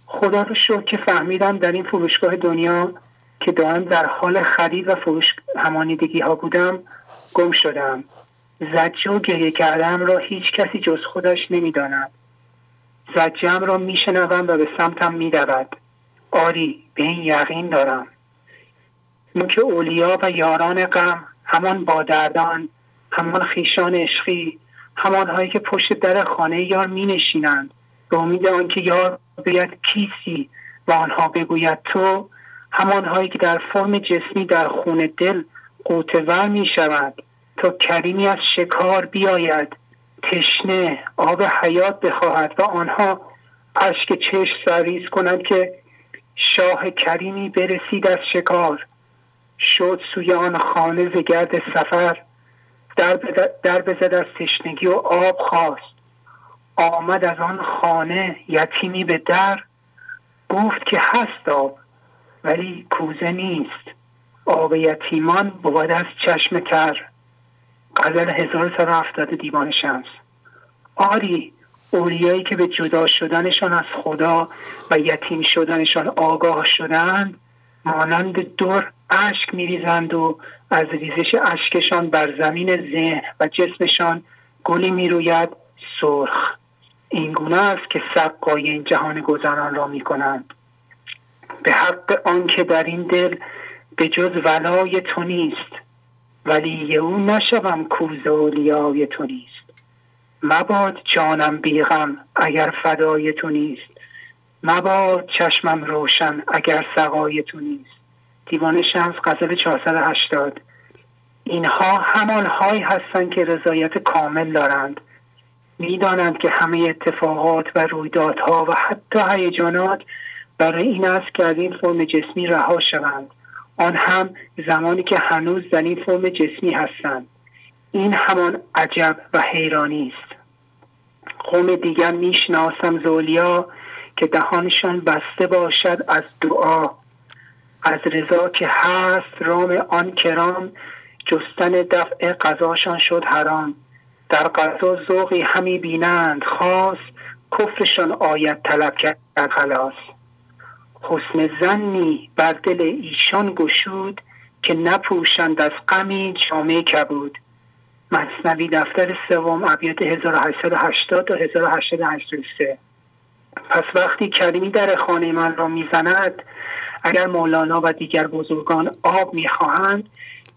خدا 0.06 0.42
رو 0.42 0.54
شکر 0.54 0.82
که 0.82 0.98
فهمیدم 1.06 1.58
در 1.58 1.72
این 1.72 1.84
فروشگاه 1.84 2.36
دنیا 2.36 2.92
که 3.40 3.52
دائم 3.52 3.84
در 3.84 4.06
حال 4.06 4.42
خرید 4.42 4.88
و 4.88 4.94
فروش 4.94 5.26
همانیدگی 5.56 6.20
ها 6.20 6.34
بودم 6.34 6.78
گم 7.34 7.52
شدم. 7.52 8.04
زجه 8.60 9.10
و 9.10 9.18
گریه 9.18 9.50
کردم 9.50 10.06
را 10.06 10.18
هیچ 10.18 10.44
کسی 10.58 10.80
جز 10.80 10.98
خودش 11.12 11.50
نمی‌داند. 11.50 12.10
زجم 13.16 13.64
را 13.64 13.78
میشنوم 13.78 14.44
و 14.48 14.56
به 14.56 14.68
سمتم 14.78 15.14
میدود 15.14 15.76
آری 16.30 16.84
به 16.94 17.02
این 17.02 17.22
یقین 17.22 17.68
دارم. 17.68 18.06
که 19.34 19.60
اولیا 19.60 20.18
و 20.22 20.30
یاران 20.30 20.84
غم 20.84 21.24
همان 21.44 21.84
بادردان 21.84 22.68
همان 23.12 23.44
خیشان 23.44 23.94
عشقی 23.94 24.58
هایی 24.96 25.50
که 25.50 25.58
پشت 25.58 25.92
در 26.02 26.24
خانه 26.24 26.62
یار 26.70 26.86
می 26.86 27.06
نشینند 27.06 27.70
به 28.10 28.16
امید 28.16 28.46
آنکه 28.46 28.80
یار 28.80 29.18
بگوید 29.38 29.78
کیسی 29.92 30.50
و 30.88 30.92
آنها 30.92 31.28
بگوید 31.28 31.78
تو 31.84 32.28
هایی 32.72 33.28
که 33.28 33.38
در 33.38 33.58
فرم 33.72 33.98
جسمی 33.98 34.44
در 34.44 34.68
خون 34.68 35.10
دل 35.16 35.42
قوتور 35.84 36.48
می 36.48 36.66
شود 36.76 37.22
تا 37.56 37.70
کریمی 37.70 38.26
از 38.26 38.38
شکار 38.56 39.06
بیاید 39.06 39.76
تشنه 40.32 40.98
آب 41.16 41.42
حیات 41.42 42.00
بخواهد 42.00 42.54
و 42.58 42.62
آنها 42.62 43.20
اشک 43.76 44.18
چشم 44.32 44.54
سریز 44.64 45.08
کنند 45.10 45.42
که 45.42 45.74
شاه 46.34 46.90
کریمی 46.90 47.48
برسید 47.48 48.08
از 48.08 48.18
شکار. 48.32 48.86
شد 49.58 50.00
سوی 50.14 50.32
آن 50.32 50.58
خانه 50.58 51.04
زگرد 51.14 51.54
سفر 51.74 52.16
در 53.62 53.82
بزد 53.82 54.14
از 54.14 54.24
تشنگی 54.38 54.86
و 54.86 54.92
آب 54.94 55.38
خواست. 55.38 55.98
آمد 56.76 57.24
از 57.24 57.38
آن 57.38 57.60
خانه 57.62 58.36
یتیمی 58.48 59.04
به 59.04 59.22
در 59.26 59.56
گفت 60.48 60.84
که 60.90 61.00
هست 61.14 61.48
آب. 61.48 61.78
ولی 62.44 62.86
کوزه 62.90 63.32
نیست. 63.32 63.98
آب 64.46 64.74
یتیمان 64.74 65.48
بود 65.48 65.90
از 65.90 66.04
چشم 66.26 66.60
تر. 66.60 67.04
غزل 67.96 68.30
1170 68.30 69.34
دیوان 69.34 69.72
شمس. 69.82 70.06
آری 70.96 71.52
اولیایی 71.90 72.42
که 72.42 72.56
به 72.56 72.66
جدا 72.66 73.06
شدنشان 73.06 73.72
از 73.72 73.84
خدا 74.02 74.48
و 74.90 74.98
یتیم 74.98 75.42
شدنشان 75.42 76.08
آگاه 76.08 76.64
شدند 76.64 77.40
مانند 77.84 78.56
دور 78.56 78.92
اشک 79.10 79.54
میریزند 79.54 80.14
و 80.14 80.38
از 80.70 80.86
ریزش 80.90 81.34
اشکشان 81.42 82.10
بر 82.10 82.34
زمین 82.42 82.76
ذهن 82.76 83.22
و 83.40 83.46
جسمشان 83.46 84.22
گلی 84.64 84.90
می‌روید 84.90 85.48
سرخ. 86.00 86.56
این 87.08 87.32
گونه 87.32 87.56
است 87.56 87.90
که 87.90 88.02
سقای 88.14 88.70
این 88.70 88.84
جهان 88.84 89.20
گذران 89.20 89.74
را 89.74 89.86
می‌کنند. 89.86 90.54
به 91.62 91.72
حق 91.72 92.20
آنکه 92.24 92.64
در 92.64 92.84
این 92.84 93.02
دل 93.02 93.36
به 93.96 94.06
جز 94.06 94.30
ولای 94.44 95.00
تو 95.14 95.22
نیست 95.22 95.72
ولی 96.46 96.96
او 96.96 97.18
نشوم 97.18 97.84
کوز 97.84 98.26
اولیای 98.26 99.06
تو 99.06 99.24
نیست. 99.24 99.68
مباد 100.42 100.98
جانم 101.14 101.56
بیغم 101.56 102.16
اگر 102.36 102.74
فدای 102.82 103.32
تو 103.32 103.48
نیست. 103.48 103.90
مباد 104.62 105.28
چشمم 105.38 105.84
روشن 105.84 106.42
اگر 106.48 106.86
سقای 106.96 107.42
تو 107.42 107.60
نیست. 107.60 107.90
دیوان 108.46 108.82
شمس 108.92 109.14
غزل 109.24 109.54
480 109.54 110.60
اینها 111.44 111.98
همان 111.98 112.46
هایی 112.46 112.80
هستند 112.80 113.34
که 113.34 113.44
رضایت 113.44 113.98
کامل 113.98 114.52
دارند. 114.52 115.00
می‌دانند 115.78 116.38
که 116.38 116.50
همه 116.52 116.80
اتفاقات 116.90 117.66
و 117.74 117.84
رویدادها 117.84 118.64
و 118.64 118.74
حتی 118.88 119.18
هیجانات 119.30 120.02
برای 120.58 120.88
این 120.88 121.06
است 121.06 121.34
که 121.34 121.44
از 121.44 121.56
این 121.56 121.76
فرم 121.76 122.04
جسمی 122.04 122.46
رها 122.46 122.78
شوند. 122.90 123.30
آن 123.78 123.96
هم 123.96 124.30
زمانی 124.68 125.02
که 125.02 125.18
هنوز 125.22 125.62
در 125.70 125.82
این 125.82 126.04
فرم 126.06 126.28
جسمی 126.28 126.70
هستند. 126.70 127.26
این 127.92 128.14
همان 128.14 128.60
عجب 128.74 129.16
و 129.34 129.42
حیرانی 129.52 130.12
است. 130.16 130.38
قوم 131.38 131.74
دیگر 131.74 132.12
می‌شناسم 132.12 132.98
زولیا 132.98 133.68
که 134.16 134.26
دهانشان 134.26 135.00
بسته 135.00 135.46
باشد 135.46 135.98
از 136.08 136.22
دعا. 136.40 136.90
از 137.82 138.00
رضا 138.12 138.48
که 138.48 138.68
هست 138.70 139.34
رام 139.38 139.72
آن 139.88 140.10
کرام 140.10 140.72
جستن 141.26 141.70
دفع 141.70 142.32
قضاشان 142.32 142.98
شد 142.98 143.24
حرام. 143.24 143.74
در 144.30 144.42
قضا 144.42 144.96
ذوقی 145.08 145.44
همی 145.54 145.78
بینند 145.78 146.44
خاص 146.44 146.98
کفرشان 147.58 148.12
آیت 148.12 148.62
طلب 148.62 148.94
کرد 148.96 149.18
خلاص. 149.50 150.07
حسن 151.02 151.50
زنی 151.60 152.30
بر 152.36 152.52
دل 152.52 152.82
ایشان 152.82 153.54
گشود 153.54 154.20
که 154.62 154.74
نپوشند 154.74 155.60
از 155.60 155.70
غمی 155.88 156.34
جامعه 156.50 156.82
کبود. 156.82 157.38
مصنوی 158.12 158.68
دفتر 158.68 159.18
سوم 159.28 159.64
ابیات 159.64 160.02
1880 160.02 161.24
تا 161.28 161.34
1883 161.34 162.78
پس 163.70 163.82
وقتی 163.94 164.28
کریمی 164.28 164.70
در 164.70 164.96
خانه 164.96 165.32
من 165.32 165.56
را 165.56 165.68
می‌زند 165.68 166.42
اگر 167.02 167.26
مولانا 167.26 167.80
و 167.84 167.92
دیگر 167.92 168.26
بزرگان 168.26 168.96
آب 169.02 169.34
می‌خواهند 169.34 170.08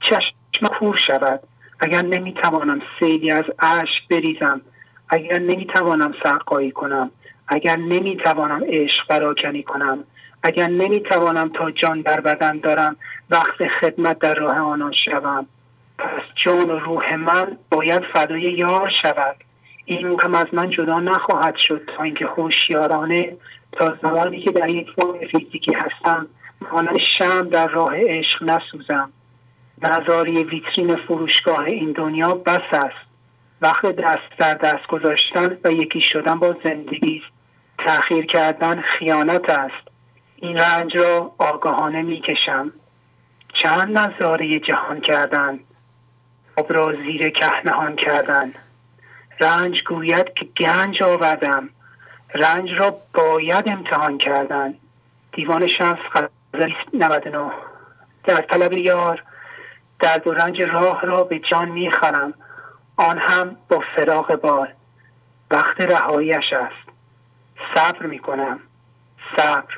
چشم 0.09 0.67
کور 0.79 0.99
شود. 1.07 1.39
اگر 1.79 2.01
نمی‌توانم 2.01 2.81
سیلی 2.99 3.31
از 3.31 3.43
اشک 3.59 4.07
بریزم 4.09 4.61
اگر 5.09 5.39
نمی‌توانم 5.39 6.13
سرقایی 6.23 6.71
کنم 6.71 7.11
اگر 7.47 7.75
نمی‌توانم 7.75 8.63
عشق 8.67 9.07
براکنی 9.09 9.63
کنم 9.63 10.03
اگر 10.43 10.67
نمی‌توانم 10.67 11.49
تا 11.49 11.71
جان 11.71 12.01
در 12.01 12.21
بدن 12.21 12.57
دارم 12.57 12.95
وقت 13.29 13.67
خدمت 13.81 14.19
در 14.19 14.33
راه 14.33 14.57
آنان 14.57 14.93
شوم. 15.05 15.47
پس 15.97 16.21
جان 16.45 16.69
و 16.69 16.79
روح 16.79 17.15
من 17.15 17.57
باید 17.71 18.03
فدای 18.13 18.41
یار 18.41 18.89
شود. 19.03 19.35
این 19.85 20.19
هم 20.23 20.35
از 20.35 20.47
من 20.53 20.69
جدا 20.69 20.99
نخواهد 20.99 21.55
شد 21.57 21.89
تا 21.97 22.03
اینکه 22.03 22.25
هوشیارانه 22.25 23.37
تا 23.71 23.97
زمانی 24.01 24.41
که 24.41 24.51
در 24.51 24.69
یک 24.69 24.87
فرم 24.95 25.19
فیزیکی 25.31 25.73
هستم 25.75 26.27
مانند 26.71 26.97
شم 27.17 27.41
در 27.41 27.67
راه 27.67 27.95
عشق 27.95 28.43
نسوزم. 28.43 29.11
نظاری 29.83 30.43
ویترین 30.43 30.95
فروشگاه 30.95 31.63
این 31.63 31.91
دنیا 31.91 32.33
بس 32.33 32.73
است. 32.73 33.11
وقت 33.61 33.85
دست 33.85 34.37
در 34.37 34.53
دست 34.53 34.87
گذاشتن 34.87 35.57
و 35.63 35.71
یکی 35.71 36.01
شدن 36.01 36.39
با 36.39 36.55
زندگی 36.63 37.21
تأخیر 37.87 38.25
کردن 38.25 38.83
خیانت 38.99 39.49
است. 39.49 39.90
این 40.43 40.57
رنج 40.57 40.97
را 40.97 41.31
آگاهانه 41.37 42.01
می‌کشم. 42.01 42.71
چند 43.53 43.97
نظاره 43.97 44.59
جهان 44.59 45.01
کردن. 45.01 45.59
آب 46.57 46.73
را 46.73 46.93
زیر 46.93 47.29
کهنهان 47.29 47.95
کردن. 47.95 48.53
رنج 49.39 49.83
گوید 49.83 50.33
که 50.33 50.45
گنج 50.59 51.03
آوردم. 51.03 51.69
رنج 52.35 52.69
را 52.71 52.95
باید 53.13 53.69
امتحان 53.69 54.17
کردن. 54.17 54.73
دیوان 55.33 55.67
شمس 55.77 55.99
غزل 56.13 56.71
99 56.93 57.51
در 58.23 58.41
طلب 58.41 58.73
یار 58.73 59.23
درد 59.99 60.27
و 60.27 60.31
رنج 60.31 60.61
راه 60.61 61.01
را 61.01 61.23
به 61.23 61.39
جان 61.39 61.69
می‌خرم. 61.69 62.33
آن 62.97 63.17
هم 63.17 63.55
با 63.69 63.83
فراغ 63.95 64.35
بال. 64.35 64.67
وقت 65.51 65.81
رهاییش 65.81 66.53
است. 66.53 66.89
صبر 67.75 68.05
می‌کنم. 68.05 68.59
صبر. 69.37 69.77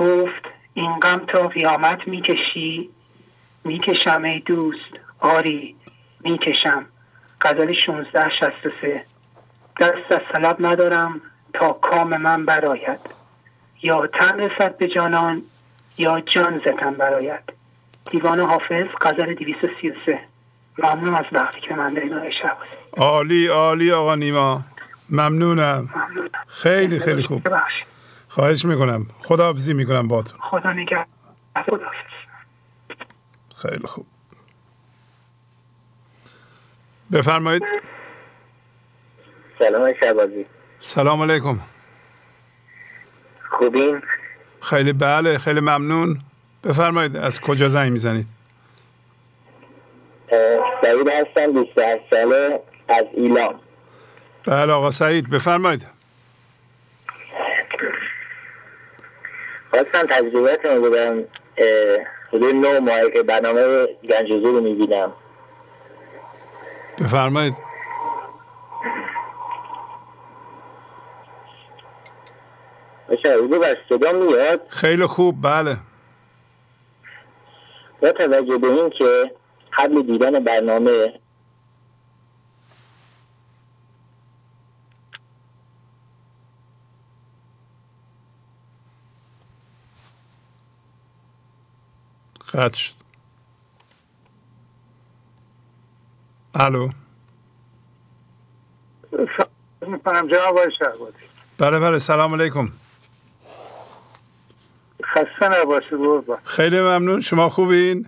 گفت 0.00 0.42
این 0.74 0.98
غم 0.98 1.18
تا 1.18 1.48
قیامت 1.48 2.08
می‌کشی؟ 2.08 2.90
می‌کشم 3.64 4.22
ای 4.24 4.40
دوست. 4.40 4.90
آری 5.18 5.76
می‌کشم. 6.20 6.86
غزل 7.40 7.74
1663 7.88 9.04
دست 9.80 10.12
از 10.12 10.20
طلب 10.32 10.56
ندارم 10.60 11.20
تا 11.54 11.72
کام 11.72 12.16
من 12.16 12.44
براید 12.46 13.00
یا 13.82 14.06
تن 14.06 14.40
رسد 14.40 14.76
به 14.76 14.86
جانان 14.86 15.42
یا 15.98 16.20
جان 16.20 16.58
زتن 16.58 16.90
براید 16.90 17.52
دیوان 18.10 18.40
حافظ 18.40 18.86
غزل 19.00 19.34
233 19.34 20.20
ممنون 20.78 21.14
از 21.14 21.24
وقتی 21.32 21.60
که 21.60 21.74
من 21.74 21.94
داریم 21.94 22.12
عالی 22.96 23.46
عالی 23.46 23.92
آقا 23.92 24.14
نیما. 24.14 24.60
ممنونم. 25.10 25.88
خیلی 26.46 26.98
خیلی 26.98 27.22
خوب. 27.22 27.48
خواهش 28.30 28.64
می‌کنم. 28.64 29.06
خداحافظی 29.22 29.74
می‌کنم 29.74 30.08
با 30.08 30.22
تو 30.22 30.36
خدا 30.50 30.72
نگه 30.72 31.06
خیلی 33.62 33.86
خوب. 33.86 34.06
بفرمایید. 37.12 37.62
سلام 39.58 39.92
شبازی 40.02 40.46
سلام 40.78 41.22
علیکم. 41.22 41.58
خوبین؟ 43.50 44.02
خیلی 44.62 44.92
بله 44.92 45.38
خیلی 45.38 45.60
ممنون. 45.60 46.20
بفرمایید 46.64 47.16
از 47.16 47.40
کجا 47.40 47.68
زنگ 47.68 47.92
می‌زنید؟ 47.92 48.26
سعید 50.82 51.08
هستم 51.08 51.52
28 51.52 51.98
ساله 52.10 52.62
از 52.88 53.04
ایلام 53.14 53.60
بله 54.46 54.72
آقا 54.72 54.90
سعید 54.90 55.30
بفرمایید. 55.30 55.86
خواستم 59.70 60.06
تجربهتون 60.06 60.80
بودم 60.80 61.24
حدود 62.28 62.54
نو 62.54 62.80
ماهی 62.80 63.10
که 63.10 63.22
برنامه 63.22 63.86
گنجوزو 64.10 64.52
رو 64.52 64.60
می‌بینم. 64.60 65.12
بفرمایید. 66.98 67.70
صدا 73.88 74.12
میاد؟ 74.12 74.60
خیلی 74.68 75.06
خوب 75.06 75.36
بله. 75.42 75.76
با 78.02 78.12
توجه 78.12 78.58
به 78.58 78.66
این 78.66 78.90
که 78.90 79.32
قبل 79.78 80.02
دیدن 80.02 80.44
برنامه 80.44 81.20
قطع 92.54 92.78
شد. 92.78 92.94
الو. 96.54 96.90
می‌کنم 99.86 100.28
جناب 100.28 100.58
آقای 100.58 100.70
بله 101.58 101.78
بله 101.80 101.98
سلام 101.98 102.34
علیکم. 102.34 102.68
خسته 105.04 105.60
نباشید 105.60 105.98
قربان. 105.98 106.38
خیلی 106.44 106.80
ممنون. 106.80 107.20
شما 107.20 107.48
خوبین؟ 107.48 108.06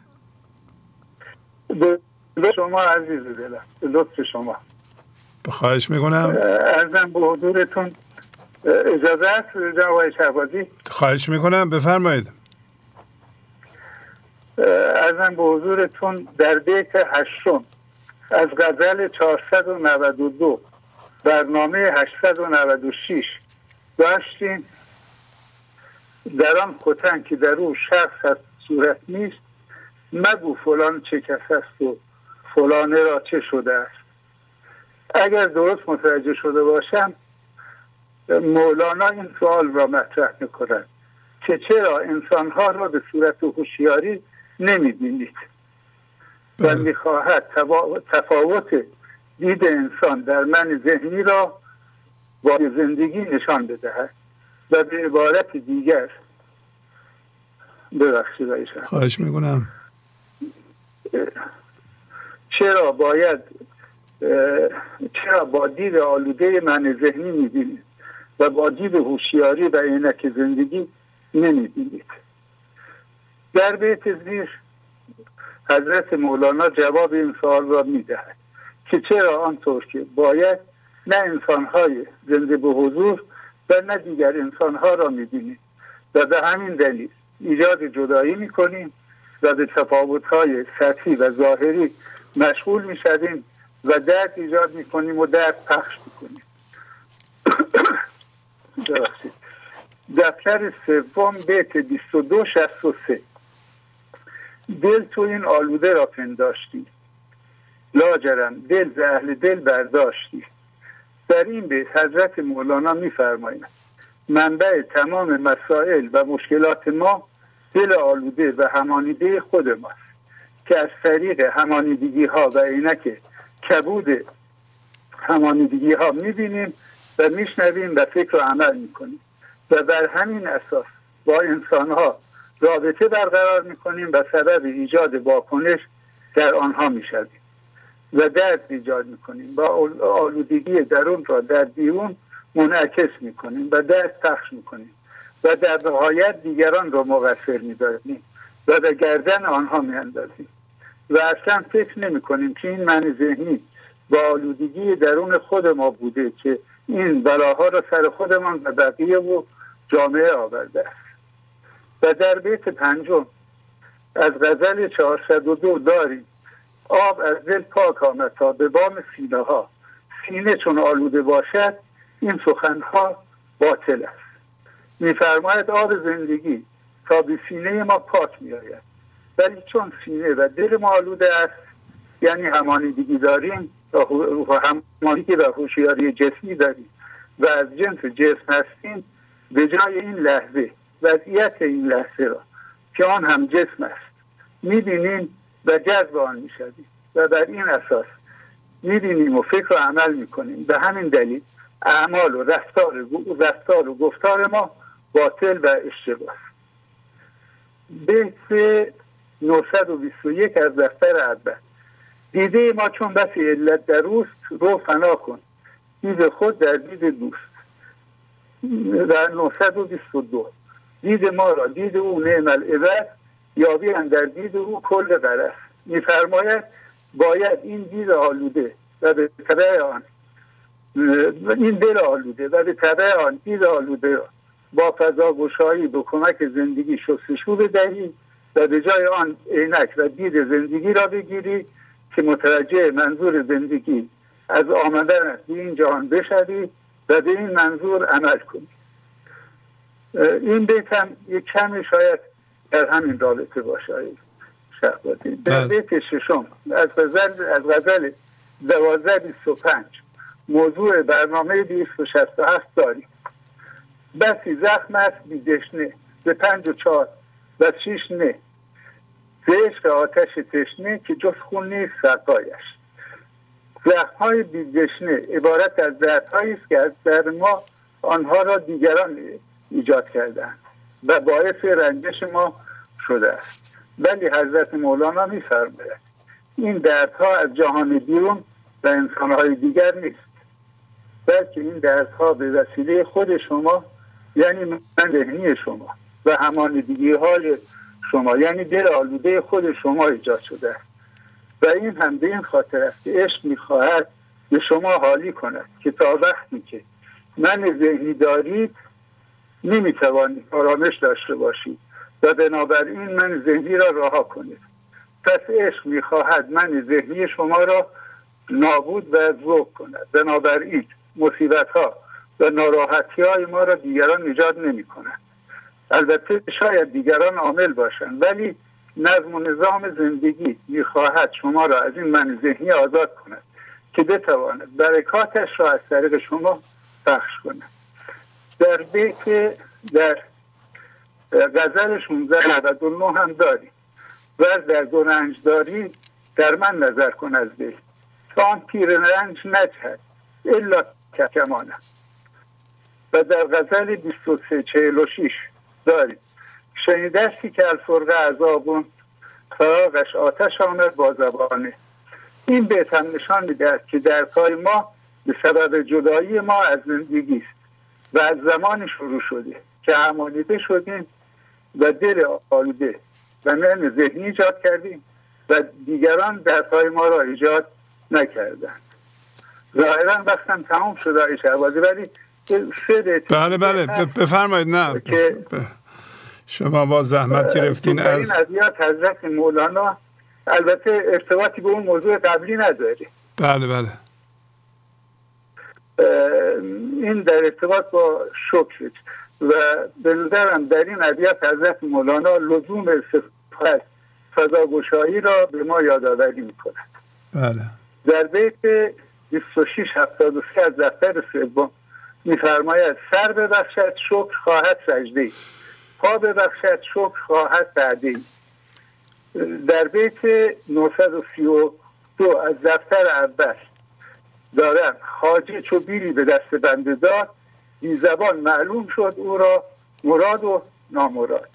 به 2.35 2.53
شما 2.57 2.81
عزیز 2.81 3.23
دلم. 3.23 3.63
لطف 3.83 4.21
شما. 4.33 4.57
خواهش 5.49 5.91
می‌کنم. 5.91 6.37
ارزم 6.65 7.13
به 7.13 7.21
حضورتون 7.21 7.95
اجازه 8.65 9.29
است 9.29 9.49
جناب 9.77 9.91
آقای 9.91 10.13
شهبازی؟ 10.19 10.67
خواهش 10.91 11.29
می‌کنم. 11.29 11.71
بفرمایید. 11.71 12.42
ارزم 14.59 15.35
به 15.35 15.43
حضورتون 15.43 16.29
در 16.39 16.59
بیت 16.59 16.95
هشتم 16.95 17.65
از 18.31 18.47
غزل 18.59 19.09
492 19.09 20.61
برنامه 21.25 21.79
896 21.79 23.25
داشتیم 23.99 24.65
در 26.39 26.59
آن 26.63 27.23
که 27.23 27.37
در 27.37 27.55
او 27.55 27.75
شخص 27.91 28.25
از 28.25 28.37
صورت 28.69 28.97
نیست 29.09 29.37
مگو 30.13 30.57
فلان 30.65 31.03
چه 31.11 31.21
کس 31.21 31.41
است 31.51 31.83
و 31.83 31.97
فلانه 32.55 33.03
را 33.03 33.23
چه 33.31 33.41
شده 33.51 33.75
است. 33.75 34.03
اگر 35.15 35.47
درست 35.47 35.89
متوجه 35.89 36.35
شده 36.35 36.63
باشم 36.63 37.15
مولانا 38.29 39.09
این 39.09 39.29
سوال 39.41 39.73
را 39.73 39.87
مطرح 39.87 40.35
می‌کند 40.41 40.87
که 41.47 41.61
چرا 41.69 41.99
انسانها 41.99 42.67
را 42.67 42.89
به 42.89 43.03
صورت 43.13 43.45
هوشیاری 43.45 44.23
نمی‌بینید. 44.63 45.37
و 46.59 46.65
بله. 46.65 46.75
می‌خواهد 46.75 47.45
تفاوت 48.13 48.85
دید 49.39 49.65
انسان 49.65 50.21
در 50.21 50.45
من 50.45 50.83
ذهنی 50.87 51.23
را 51.23 51.59
با 52.43 52.59
زندگی 52.77 53.19
نشان 53.19 53.67
بدهد 53.67 54.11
و 54.71 54.85
به 54.85 55.05
عبارت 55.05 55.57
دیگر 55.57 56.09
ببخشید 58.01 58.69
خواهش 58.85 59.19
می‌کنم. 59.19 59.69
چرا 62.59 62.93
باید 62.93 63.41
چرا 65.13 65.45
با 65.45 65.69
دید 65.69 65.97
آلوده 65.97 66.61
من 66.61 66.99
ذهنی 67.05 67.31
می‌بینید 67.31 67.83
و 68.39 68.51
با 68.51 68.71
دید 68.71 68.95
هوشیاری 68.95 69.69
و 69.69 69.77
عینک 69.81 70.33
زندگی 70.37 70.89
نمی‌بینید؟ 71.35 72.05
در 73.55 73.77
بیت 73.77 74.25
زیر 74.25 74.49
حضرت 75.71 76.13
مولانا 76.13 76.69
جواب 76.69 77.13
این 77.13 77.35
سوال 77.41 77.67
را 77.67 77.83
می‌دهد 77.83 78.37
که 78.91 79.01
چرا 79.09 79.45
آنطور 79.45 79.87
که 79.87 80.07
باید 80.15 80.59
نه 81.07 81.17
انسانهای 81.17 82.07
زنده 82.29 82.57
به 82.57 82.69
حضور 82.69 83.23
و 83.71 83.75
نه 83.87 83.97
دیگر 83.97 84.41
انسانها 84.41 84.95
را 84.95 85.09
می‌بینیم. 85.09 85.59
و 86.15 86.27
به 86.27 86.41
همین 86.43 86.77
دلیل 86.77 87.09
ایجاد 87.41 87.85
جدایی 87.85 88.35
می‌کنیم 88.35 88.93
و 89.43 89.55
به 89.55 89.67
تفاوتهای 89.67 90.65
سطحی 90.79 91.15
و 91.15 91.31
ظاهری 91.31 91.91
مشغول 92.37 92.85
می‌شویم 92.85 93.45
و 93.85 93.99
درد 93.99 94.33
ایجاد 94.37 94.75
می‌کنیم 94.75 95.19
و 95.19 95.27
درد 95.27 95.65
پخش 95.65 95.99
می‌کنیم. 96.07 96.43
دفتر 100.19 100.73
سوم 100.87 101.35
بیت 101.47 101.77
22 101.77 102.45
63 102.55 103.21
دل 104.73 105.05
تو 105.11 105.21
این 105.21 105.45
آلوده 105.45 105.95
را 105.95 106.07
پنداشتی. 106.07 106.87
لاجرم 107.95 108.61
دل 108.69 108.91
ز 108.97 108.99
اهل 108.99 109.35
دل 109.35 109.55
برداشتی. 109.55 110.45
در 111.29 111.45
این 111.45 111.67
بیت 111.67 111.97
حضرت 111.97 112.39
مولانا 112.39 112.93
میفرمایند 112.93 113.69
منبع 114.29 114.83
تمام 114.83 115.37
مسائل 115.37 116.09
و 116.13 116.25
مشکلات 116.25 116.89
ما 116.89 117.29
دل 117.75 117.93
آلوده 117.93 118.53
و 118.53 118.69
همانیده 118.75 119.41
خود 119.41 119.69
ماست 119.69 119.97
که 120.67 120.79
از 120.79 120.89
طریق 121.03 121.45
همانیدگی 121.53 122.25
ها 122.25 122.51
و 122.55 122.59
عینک 122.59 123.21
کبود 123.71 124.27
همانیدگی 125.19 125.93
ها 125.93 126.11
می‌بینیم 126.11 126.73
و 127.19 127.29
میشنویم 127.29 127.97
و 127.97 128.05
فکر 128.05 128.37
و 128.37 128.41
عمل 128.41 128.77
می‌کنیم. 128.77 129.21
و 129.71 129.83
بر 129.83 130.09
همین 130.15 130.47
اساس 130.47 130.87
با 131.25 131.41
انسان 131.41 131.91
ها 131.91 132.19
رابطه 132.63 133.09
برقرار 133.09 133.63
می‌کنیم 133.63 134.09
و 134.13 134.25
سبب 134.33 134.65
ایجاد 134.65 135.15
واکنش 135.15 135.81
در 136.35 136.55
آنها 136.55 136.89
می‌شویم 136.89 137.41
و 138.13 138.29
درد 138.29 138.65
ایجاد 138.69 139.07
می‌کنیم. 139.07 139.55
و 139.57 139.61
آلودگی 140.03 140.81
درون 140.81 141.25
را 141.25 141.41
در 141.41 141.65
بیرون 141.65 142.17
منعکس 142.55 143.11
می‌کنیم 143.21 143.69
و 143.73 143.83
درد 143.83 144.21
پخش 144.21 144.53
می‌کنیم 144.53 144.91
و 145.45 145.57
در 145.57 145.79
نهایت 145.85 146.43
دیگران 146.43 146.93
را 146.93 147.03
مقصر 147.03 147.59
میداریم 147.59 148.23
و 148.69 148.81
به 148.81 148.95
گردن 148.95 149.45
آنها 149.45 149.81
میاندازیم. 149.81 150.49
و 151.11 151.19
اصلا 151.19 151.65
فکر 151.73 151.99
نمی 151.99 152.21
کنیم 152.21 152.55
که 152.55 152.69
این 152.69 152.85
من 152.85 153.17
ذهنی 153.19 153.63
با 154.11 154.19
آلودگی 154.33 154.97
درون 154.97 155.39
خود 155.39 155.67
ما 155.67 155.91
بوده 155.91 156.33
که 156.43 156.59
این 156.89 157.23
بلاها 157.23 157.69
را 157.69 157.85
سر 157.91 158.09
خودمان 158.17 158.61
و 158.65 158.73
بقیه 158.73 159.19
و 159.19 159.43
جامعه 159.93 160.33
آورده 160.33 160.81
است. 160.81 161.02
و 162.03 162.15
در 162.15 162.39
بیت 162.39 162.69
پنجم. 162.69 163.27
از 164.17 164.31
غزل 164.31 164.89
402 164.89 165.79
داریم. 165.79 166.27
آب 166.89 167.21
از 167.21 167.45
دل 167.47 167.63
پاک 167.63 168.03
آمد 168.03 168.33
تا 168.39 168.53
به 168.53 168.69
بام 168.69 169.05
سینه 169.17 169.43
ها 169.43 169.69
سینه 170.27 170.55
چون 170.55 170.79
آلوده 170.79 171.23
باشد 171.23 171.75
این 172.21 172.41
سخنها 172.45 173.17
باطل 173.59 174.03
است. 174.03 174.23
میفرماید 175.01 175.71
آب 175.71 176.05
زندگی 176.05 176.65
تا 177.09 177.23
به 177.23 177.39
سینه 177.49 177.83
ما 177.85 177.99
پاک 177.99 178.31
میآید. 178.41 178.83
ولی 179.39 179.63
چون 179.73 179.93
سینه 180.05 180.35
و 180.35 180.49
دل 180.57 180.77
ما 180.77 180.89
آلوده 180.89 181.29
است 181.35 181.63
یعنی 182.23 182.43
همانیدگی 182.43 183.19
داریم 183.19 183.71
و 184.49 184.61
همانیدگی 185.03 185.37
و 185.37 185.53
هوشیاری 185.57 186.13
جسمی 186.13 186.55
داریم 186.55 186.89
و 187.39 187.47
از 187.47 187.67
جنس 187.77 188.05
جسم 188.05 188.45
هستیم 188.49 189.05
به 189.51 189.67
جای 189.67 189.99
این 190.01 190.15
لحظه 190.15 190.71
وضعیت 191.03 191.55
این 191.61 191.87
لحظه 191.87 192.25
را 192.25 192.41
که 192.97 193.05
آن 193.05 193.25
هم 193.25 193.47
جسم 193.47 193.83
است. 193.83 194.13
می‌بینیم 194.63 195.39
و 195.65 195.79
جذب 195.79 196.17
آن 196.17 196.37
می‌شویم 196.37 196.87
و 197.15 197.29
بر 197.29 197.45
این 197.45 197.69
اساس 197.69 198.07
می‌بینیم 198.83 199.37
و 199.37 199.43
فکر 199.43 199.75
و 199.75 199.77
عمل 199.77 200.15
می‌کنیم. 200.15 200.65
به 200.65 200.79
همین 200.79 201.09
دلیل 201.09 201.41
اعمال 201.83 202.35
و 202.35 202.43
رفتار, 202.43 203.07
رفتار 203.41 203.89
و 203.89 203.95
گفتار 203.95 204.47
ما 204.47 204.71
باطل 205.13 205.59
و 205.59 205.77
اشتباه 205.85 206.37
بیت 207.91 208.35
921 209.43 210.57
از 210.57 210.77
دفتر 210.77 211.17
اول 211.17 211.55
دیده 212.33 212.73
ما 212.73 212.89
چون 212.89 213.15
بسی 213.15 213.51
علت 213.51 213.87
در 213.87 214.01
روست 214.01 214.31
رو 214.51 214.79
فنا 214.87 215.15
کن. 215.15 215.39
دید 216.01 216.29
خود 216.29 216.59
در 216.59 216.77
دید 216.77 217.19
دوست. 217.19 217.53
در 219.09 219.29
922 219.29 220.53
دید 221.03 221.35
ما 221.35 221.53
را 221.53 221.67
دید 221.67 221.97
او 221.97 222.21
نعم 222.21 222.49
العبد 222.49 223.09
یابی 223.57 223.87
در 223.87 224.25
دید 224.25 224.57
او 224.57 224.81
کل 224.81 225.19
برست 225.19 225.57
میفرماید 225.87 226.65
باید 227.15 227.59
این 227.63 227.83
دید 227.83 228.11
آلوده 228.11 228.75
و 229.03 229.15
به 229.15 229.31
طبع 229.49 229.81
آن 229.81 230.03
این 231.57 231.71
دل 231.71 231.99
آلوده 231.99 232.49
و 232.49 232.65
به 232.65 232.73
طبع 232.73 233.25
آن 233.27 233.41
دید 233.45 233.65
آلوده 233.65 234.15
را 234.15 234.29
با 234.73 234.97
فضا 234.99 235.33
گشایی 235.33 235.87
به 235.87 236.03
کمک 236.03 236.37
زندگی 236.55 236.99
شستشو 236.99 237.57
بدهی 237.57 238.13
و 238.57 238.67
به 238.67 238.81
جای 238.81 239.07
آن 239.07 239.37
عینک 239.51 239.91
و 239.97 240.09
دید 240.09 240.33
زندگی 240.33 240.93
را 240.93 241.07
بگیری 241.07 241.67
که 242.17 242.23
متوجه 242.23 242.91
منظور 242.91 243.43
زندگی 243.43 244.09
از 244.49 244.65
آمدن 244.87 245.39
به 245.49 245.55
این 245.55 245.75
جهان 245.75 246.09
بشوی 246.09 246.69
و 247.09 247.21
به 247.21 247.31
این 247.31 247.51
منظور 247.51 248.07
عمل 248.07 248.39
کنی. 248.39 248.69
این 250.15 250.67
بیت 250.67 250.93
هم 250.93 251.09
یک 251.29 251.45
کمی 251.45 251.85
شاید 251.91 252.21
در 252.71 252.91
همین 252.91 253.19
رابطه 253.19 253.63
باشه. 253.63 253.93
شهبازی. 254.81 255.37
در 255.37 255.67
بله. 255.67 255.81
بیت 255.81 255.99
ششم 255.99 256.47
از 256.77 256.89
غزل 256.89 257.45
از 257.45 257.63
غزل 257.63 258.11
دوازده 258.69 259.19
بیست 259.19 259.49
و 259.49 259.55
پنج 259.55 259.87
موضوع 260.49 261.03
برنامه 261.03 261.63
بیست 261.63 262.01
و 262.01 262.05
شست 262.05 262.39
و 262.39 262.43
هفت 262.43 262.75
داریم. 262.77 263.09
بسی 264.21 264.55
زخم 264.63 264.95
است 264.95 265.23
بی 265.25 265.41
دشنه 265.41 265.93
به 266.25 266.35
پنج 266.35 266.69
و 266.69 266.73
چهار 266.73 267.09
و 267.61 267.73
شیش 267.85 268.11
نه. 268.11 268.35
به 269.83 269.93
آتش 269.93 270.29
تشنه 270.53 271.01
که 271.07 271.15
جز 271.15 271.35
خون 271.49 271.73
نیست 271.73 271.93
سرقایش 272.03 272.63
زخم 273.87 274.17
های 274.19 274.43
بیدشنه 274.43 275.37
عبارت 275.37 275.79
از 275.79 275.99
دردهایی 275.99 276.53
است 276.53 276.69
که 276.69 276.79
از 276.79 276.93
در 277.05 277.31
ما 277.31 277.63
آنها 278.03 278.43
را 278.43 278.57
دیگران 278.57 279.19
ایجاد 279.75 280.11
کردن 280.11 280.55
و 281.07 281.21
باعث 281.21 281.65
رنجش 281.65 282.23
ما 282.23 282.61
شده 283.07 283.33
است. 283.33 283.61
ولی 283.99 284.27
حضرت 284.27 284.75
مولانا 284.75 285.27
میفرماید 285.27 286.03
این 286.57 286.79
دردها 286.79 287.37
از 287.37 287.55
جهان 287.55 287.99
بیرون 287.99 288.45
و 288.85 288.89
انسانهای 288.89 289.55
دیگر 289.55 289.95
نیست 289.95 290.19
بلکه 291.27 291.61
این 291.61 291.79
دردها 291.79 292.33
به 292.33 292.51
وسیله 292.51 293.05
خود 293.05 293.37
شما 293.37 293.85
یعنی 294.37 294.65
من 294.65 295.13
ذهنی 295.13 295.57
شما 295.57 295.89
و 296.27 296.37
همانیدگی 296.41 297.13
های 297.13 297.57
شما 298.11 298.37
یعنی 298.37 298.65
دل 298.65 298.89
آلوده 298.89 299.41
خود 299.41 299.73
شما 299.73 300.09
ایجاد 300.09 300.41
شده 300.41 300.71
است. 300.71 300.81
و 301.63 301.67
این 301.67 301.97
هم 302.03 302.19
به 302.19 302.27
این 302.27 302.43
خاطر 302.43 302.83
است 302.83 303.05
که 303.05 303.13
عشق 303.13 303.45
می‌خواهد 303.45 304.09
به 304.51 304.61
شما 304.69 304.93
حالی 304.93 305.33
کند 305.33 305.65
که 305.83 305.91
تا 305.91 306.19
وقتی 306.23 306.61
که 306.61 306.81
من 307.37 307.79
ذهنی 307.79 308.15
دارید 308.15 308.77
نمی‌توانید 309.65 310.45
آرامش 310.51 310.99
داشته 310.99 311.35
باشید 311.35 311.79
و 312.23 312.35
بنابراین 312.35 313.17
من 313.17 313.43
ذهنی 313.47 313.77
را 313.77 313.91
رها 313.91 314.23
کنید. 314.23 314.59
پس 315.25 315.41
عشق 315.49 315.87
می‌خواهد 315.87 316.51
من 316.51 316.87
ذهنی 316.89 317.29
شما 317.29 317.57
را 317.57 317.87
نابود 318.51 319.15
و 319.15 319.33
ذوق 319.45 319.73
کند. 319.73 320.07
بنابراین 320.13 320.85
مصیبت 321.17 321.69
ها 321.69 321.97
و 322.41 322.51
ناراحتی 322.51 323.23
های 323.23 323.47
ما 323.47 323.65
را 323.65 323.75
دیگران 323.75 324.23
ایجاد 324.23 324.59
نمی 324.59 324.85
کنند 324.85 325.21
البته 325.91 326.43
شاید 326.61 326.93
دیگران 326.93 327.39
عامل 327.39 327.73
باشند 327.73 328.23
ولی 328.23 328.55
نظم 328.97 329.35
و 329.35 329.39
نظام 329.39 329.91
زندگی 329.91 330.57
می‌خواهد 330.69 331.31
شما 331.43 331.67
را 331.67 331.81
از 331.81 331.93
این 331.97 332.07
من 332.07 332.39
ذهنی 332.43 332.71
آزاد 332.71 333.15
کند 333.15 333.43
که 333.95 334.03
بتواند 334.03 334.77
برکاتش 334.77 335.49
را 335.59 335.71
از 335.71 335.81
طریق 335.91 336.19
شما 336.19 336.61
بخش 337.07 337.31
کند. 337.45 337.72
در 338.59 338.77
بیت 338.77 339.25
در 339.93 340.19
غزل 341.33 341.93
1699 341.93 343.21
هم 343.21 343.33
داریم 343.33 343.71
و 344.39 344.45
در 344.69 344.87
رنج 345.07 345.43
داری 345.43 345.93
در 346.37 346.57
من 346.57 346.79
نظر 346.79 347.11
کن 347.11 347.35
از 347.35 347.49
دل. 347.59 347.73
تا 348.37 348.45
آن 348.45 348.61
پیر 348.61 348.89
رنج 348.89 349.39
نجهد 349.45 349.99
الا 350.45 350.85
کمانه 351.35 351.75
و 353.13 353.23
در 353.23 353.45
غزل 353.45 353.97
2346 353.97 355.31
داریم 355.87 356.19
شنیدستی 356.87 357.51
که 357.51 357.69
الفرقه 357.69 358.15
عذابون 358.15 358.85
فراغش 359.59 360.17
آتش 360.17 360.61
آمد 360.61 360.97
با 360.97 361.13
زبانه. 361.13 361.73
این 362.47 362.65
بیت 362.65 362.95
هم 362.95 363.07
نشان 363.15 363.45
می‌دهد 363.45 363.87
که 363.87 363.99
در 363.99 364.25
پای 364.25 364.55
ما 364.55 364.93
به 365.27 365.35
سبب 365.43 365.83
جدایی 365.83 366.41
ما 366.41 366.63
از 366.63 366.79
زندگی 366.87 367.37
است. 367.37 367.62
و 368.15 368.21
از 368.21 368.37
زمانی 368.51 368.89
شروع 368.99 369.21
شده 369.29 369.57
که 369.83 369.97
همانیده 369.97 370.59
شدیم 370.59 371.07
و 371.79 371.93
دل 371.93 372.23
آلوده 372.51 372.99
و 373.45 373.53
من 373.53 373.93
ذهنی 373.97 374.25
ایجاد 374.25 374.63
کردیم 374.65 375.05
و 375.49 375.63
دیگران 375.87 376.37
در 376.37 376.63
پای 376.63 376.89
ما 376.89 377.09
را 377.09 377.21
ایجاد 377.21 377.67
نکردند. 378.11 378.81
ظاهرا 379.77 380.23
وقتم 380.27 380.63
تمام 380.63 380.95
شده 380.95 381.23
آقای 381.23 381.39
شهبازی 381.43 381.79
ولی 381.79 382.07
بله 383.29 383.59
بله 383.59 383.87
بفرمایید 384.05 384.69
نه 384.69 385.03
شما 386.47 386.87
با 386.87 387.03
زحمت 387.03 387.55
گرفتین 387.55 387.99
از 387.99 388.35
این 388.51 388.63
حضرت 388.79 389.25
مولانا 389.25 389.97
البته 390.47 391.03
ارتباطی 391.13 391.61
به 391.61 391.69
اون 391.69 391.83
موضوع 391.83 392.19
قبلی 392.19 392.57
نداره 392.57 392.97
بله 393.37 393.67
بله. 393.67 393.89
این 397.03 397.23
در 397.23 397.45
ارتباط 397.45 397.91
با 397.91 398.27
شکر 398.51 398.91
و 399.41 399.53
به 400.03 400.15
نظرم 400.15 400.67
در 400.67 400.85
این 400.85 401.05
ابیات 401.05 401.45
حضرت 401.45 401.83
مولانا 401.83 402.37
لزوم 402.37 402.89
استفاده 402.89 403.83
فضاگشایی 404.35 405.21
را 405.21 405.47
به 405.47 405.63
ما 405.63 405.83
یادآوری 405.83 406.41
می‌کند. 406.41 406.75
بله. 407.35 407.63
در 408.07 408.23
بیت 408.23 408.93
26 409.31 409.87
73 409.95 410.63
از 410.67 410.77
دفتر 410.77 411.25
سوم 411.33 411.71
میفرماید 412.25 412.97
سر 413.13 413.33
ببخشد 413.33 413.95
شکر 414.09 414.37
خواهد 414.45 414.79
سجده 414.87 415.31
پا 415.99 416.19
ببخشد 416.19 416.81
شکر 416.95 417.19
خواهد 417.27 417.67
سعده 417.75 418.15
در 419.69 419.89
بیت 419.89 420.25
932 420.69 422.39
از 422.49 422.55
دفتر 422.65 423.07
اول 423.07 423.55
دارم 424.57 424.97
خاجه 425.21 425.63
چو 425.63 425.81
به 425.81 426.25
دست 426.25 426.55
بنده 426.63 426.95
داد 426.95 427.29
بی 427.81 427.95
زبان 427.95 428.41
معلوم 428.41 428.87
شد 428.97 429.15
او 429.17 429.39
را 429.39 429.65
مراد 430.05 430.45
و 430.45 430.63
نامراد. 430.91 431.49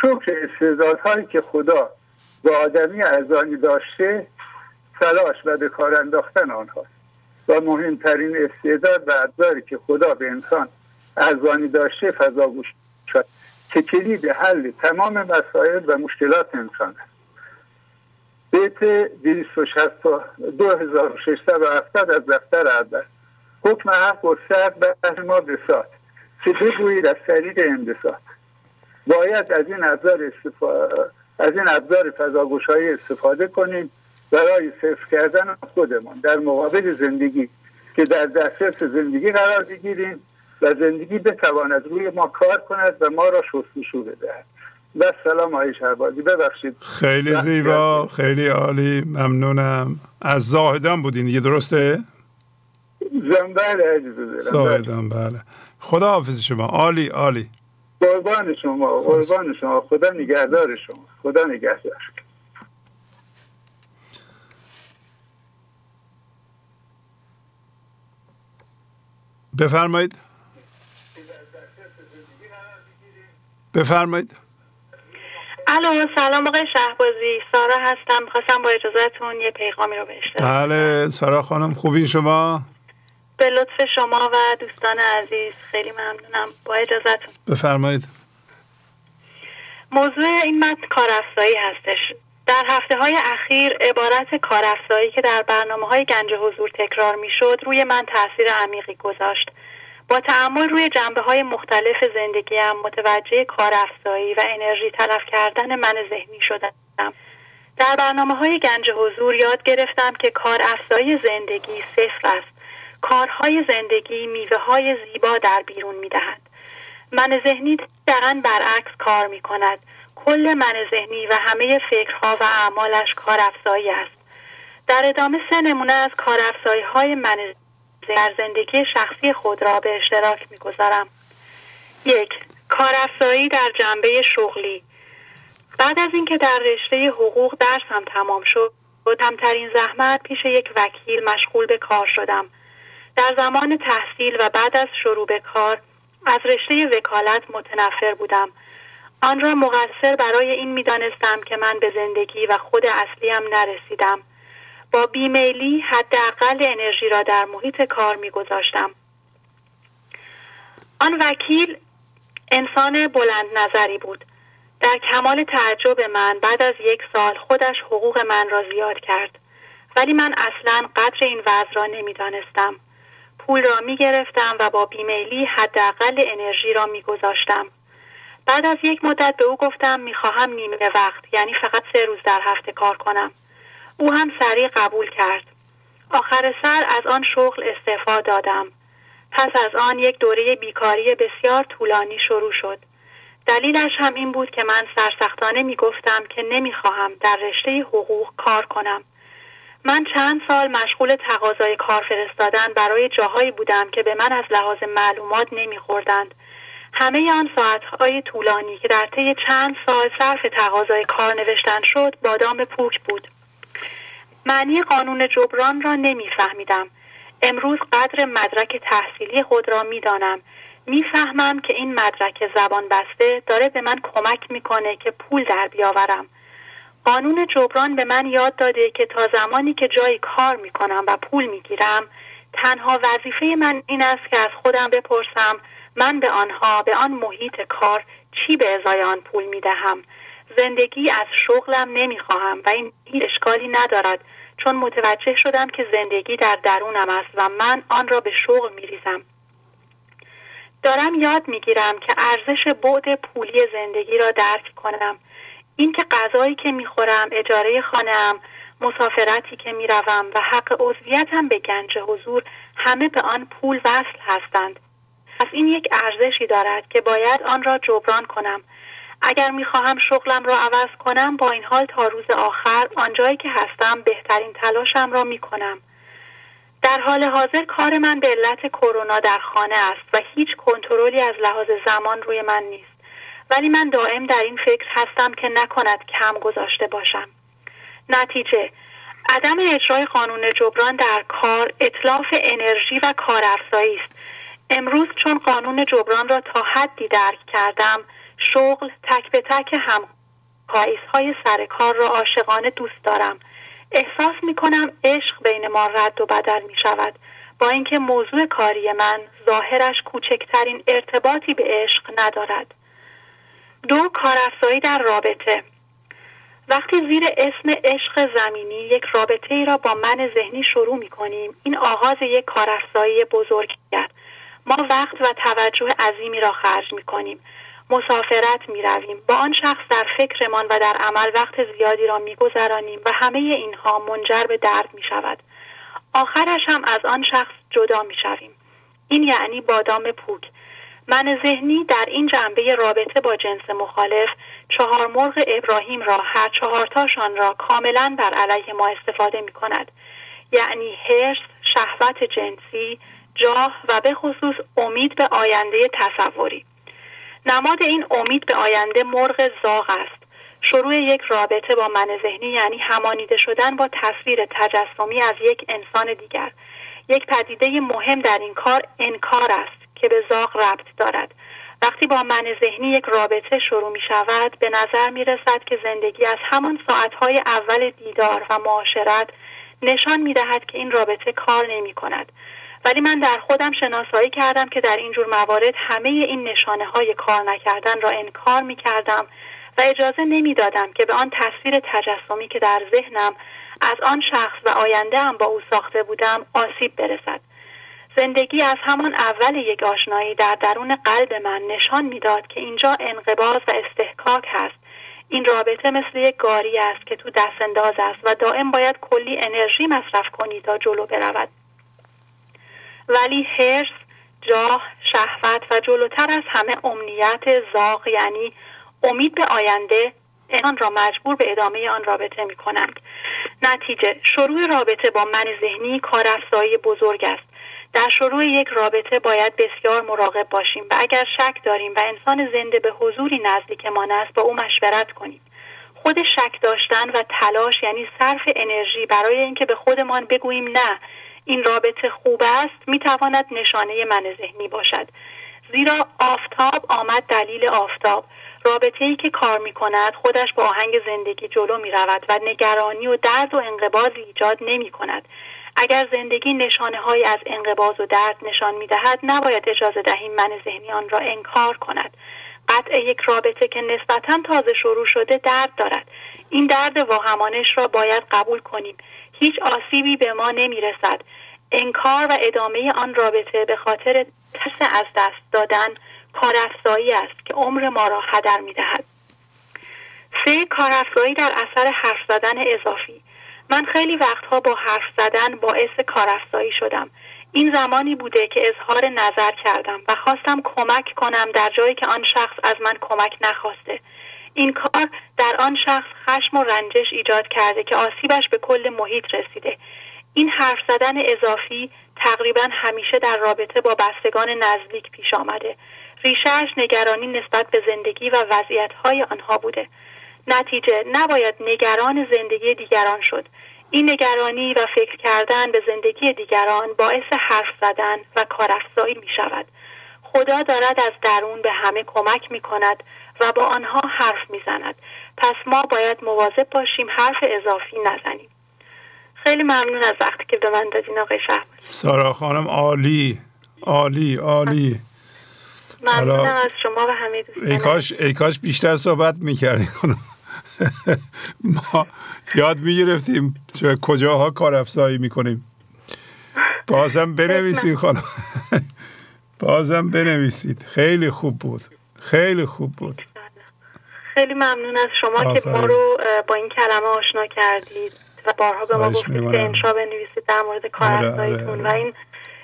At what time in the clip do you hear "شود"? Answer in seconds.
306.82-307.18, 335.08-335.38, 374.08-374.56, 519.36-519.66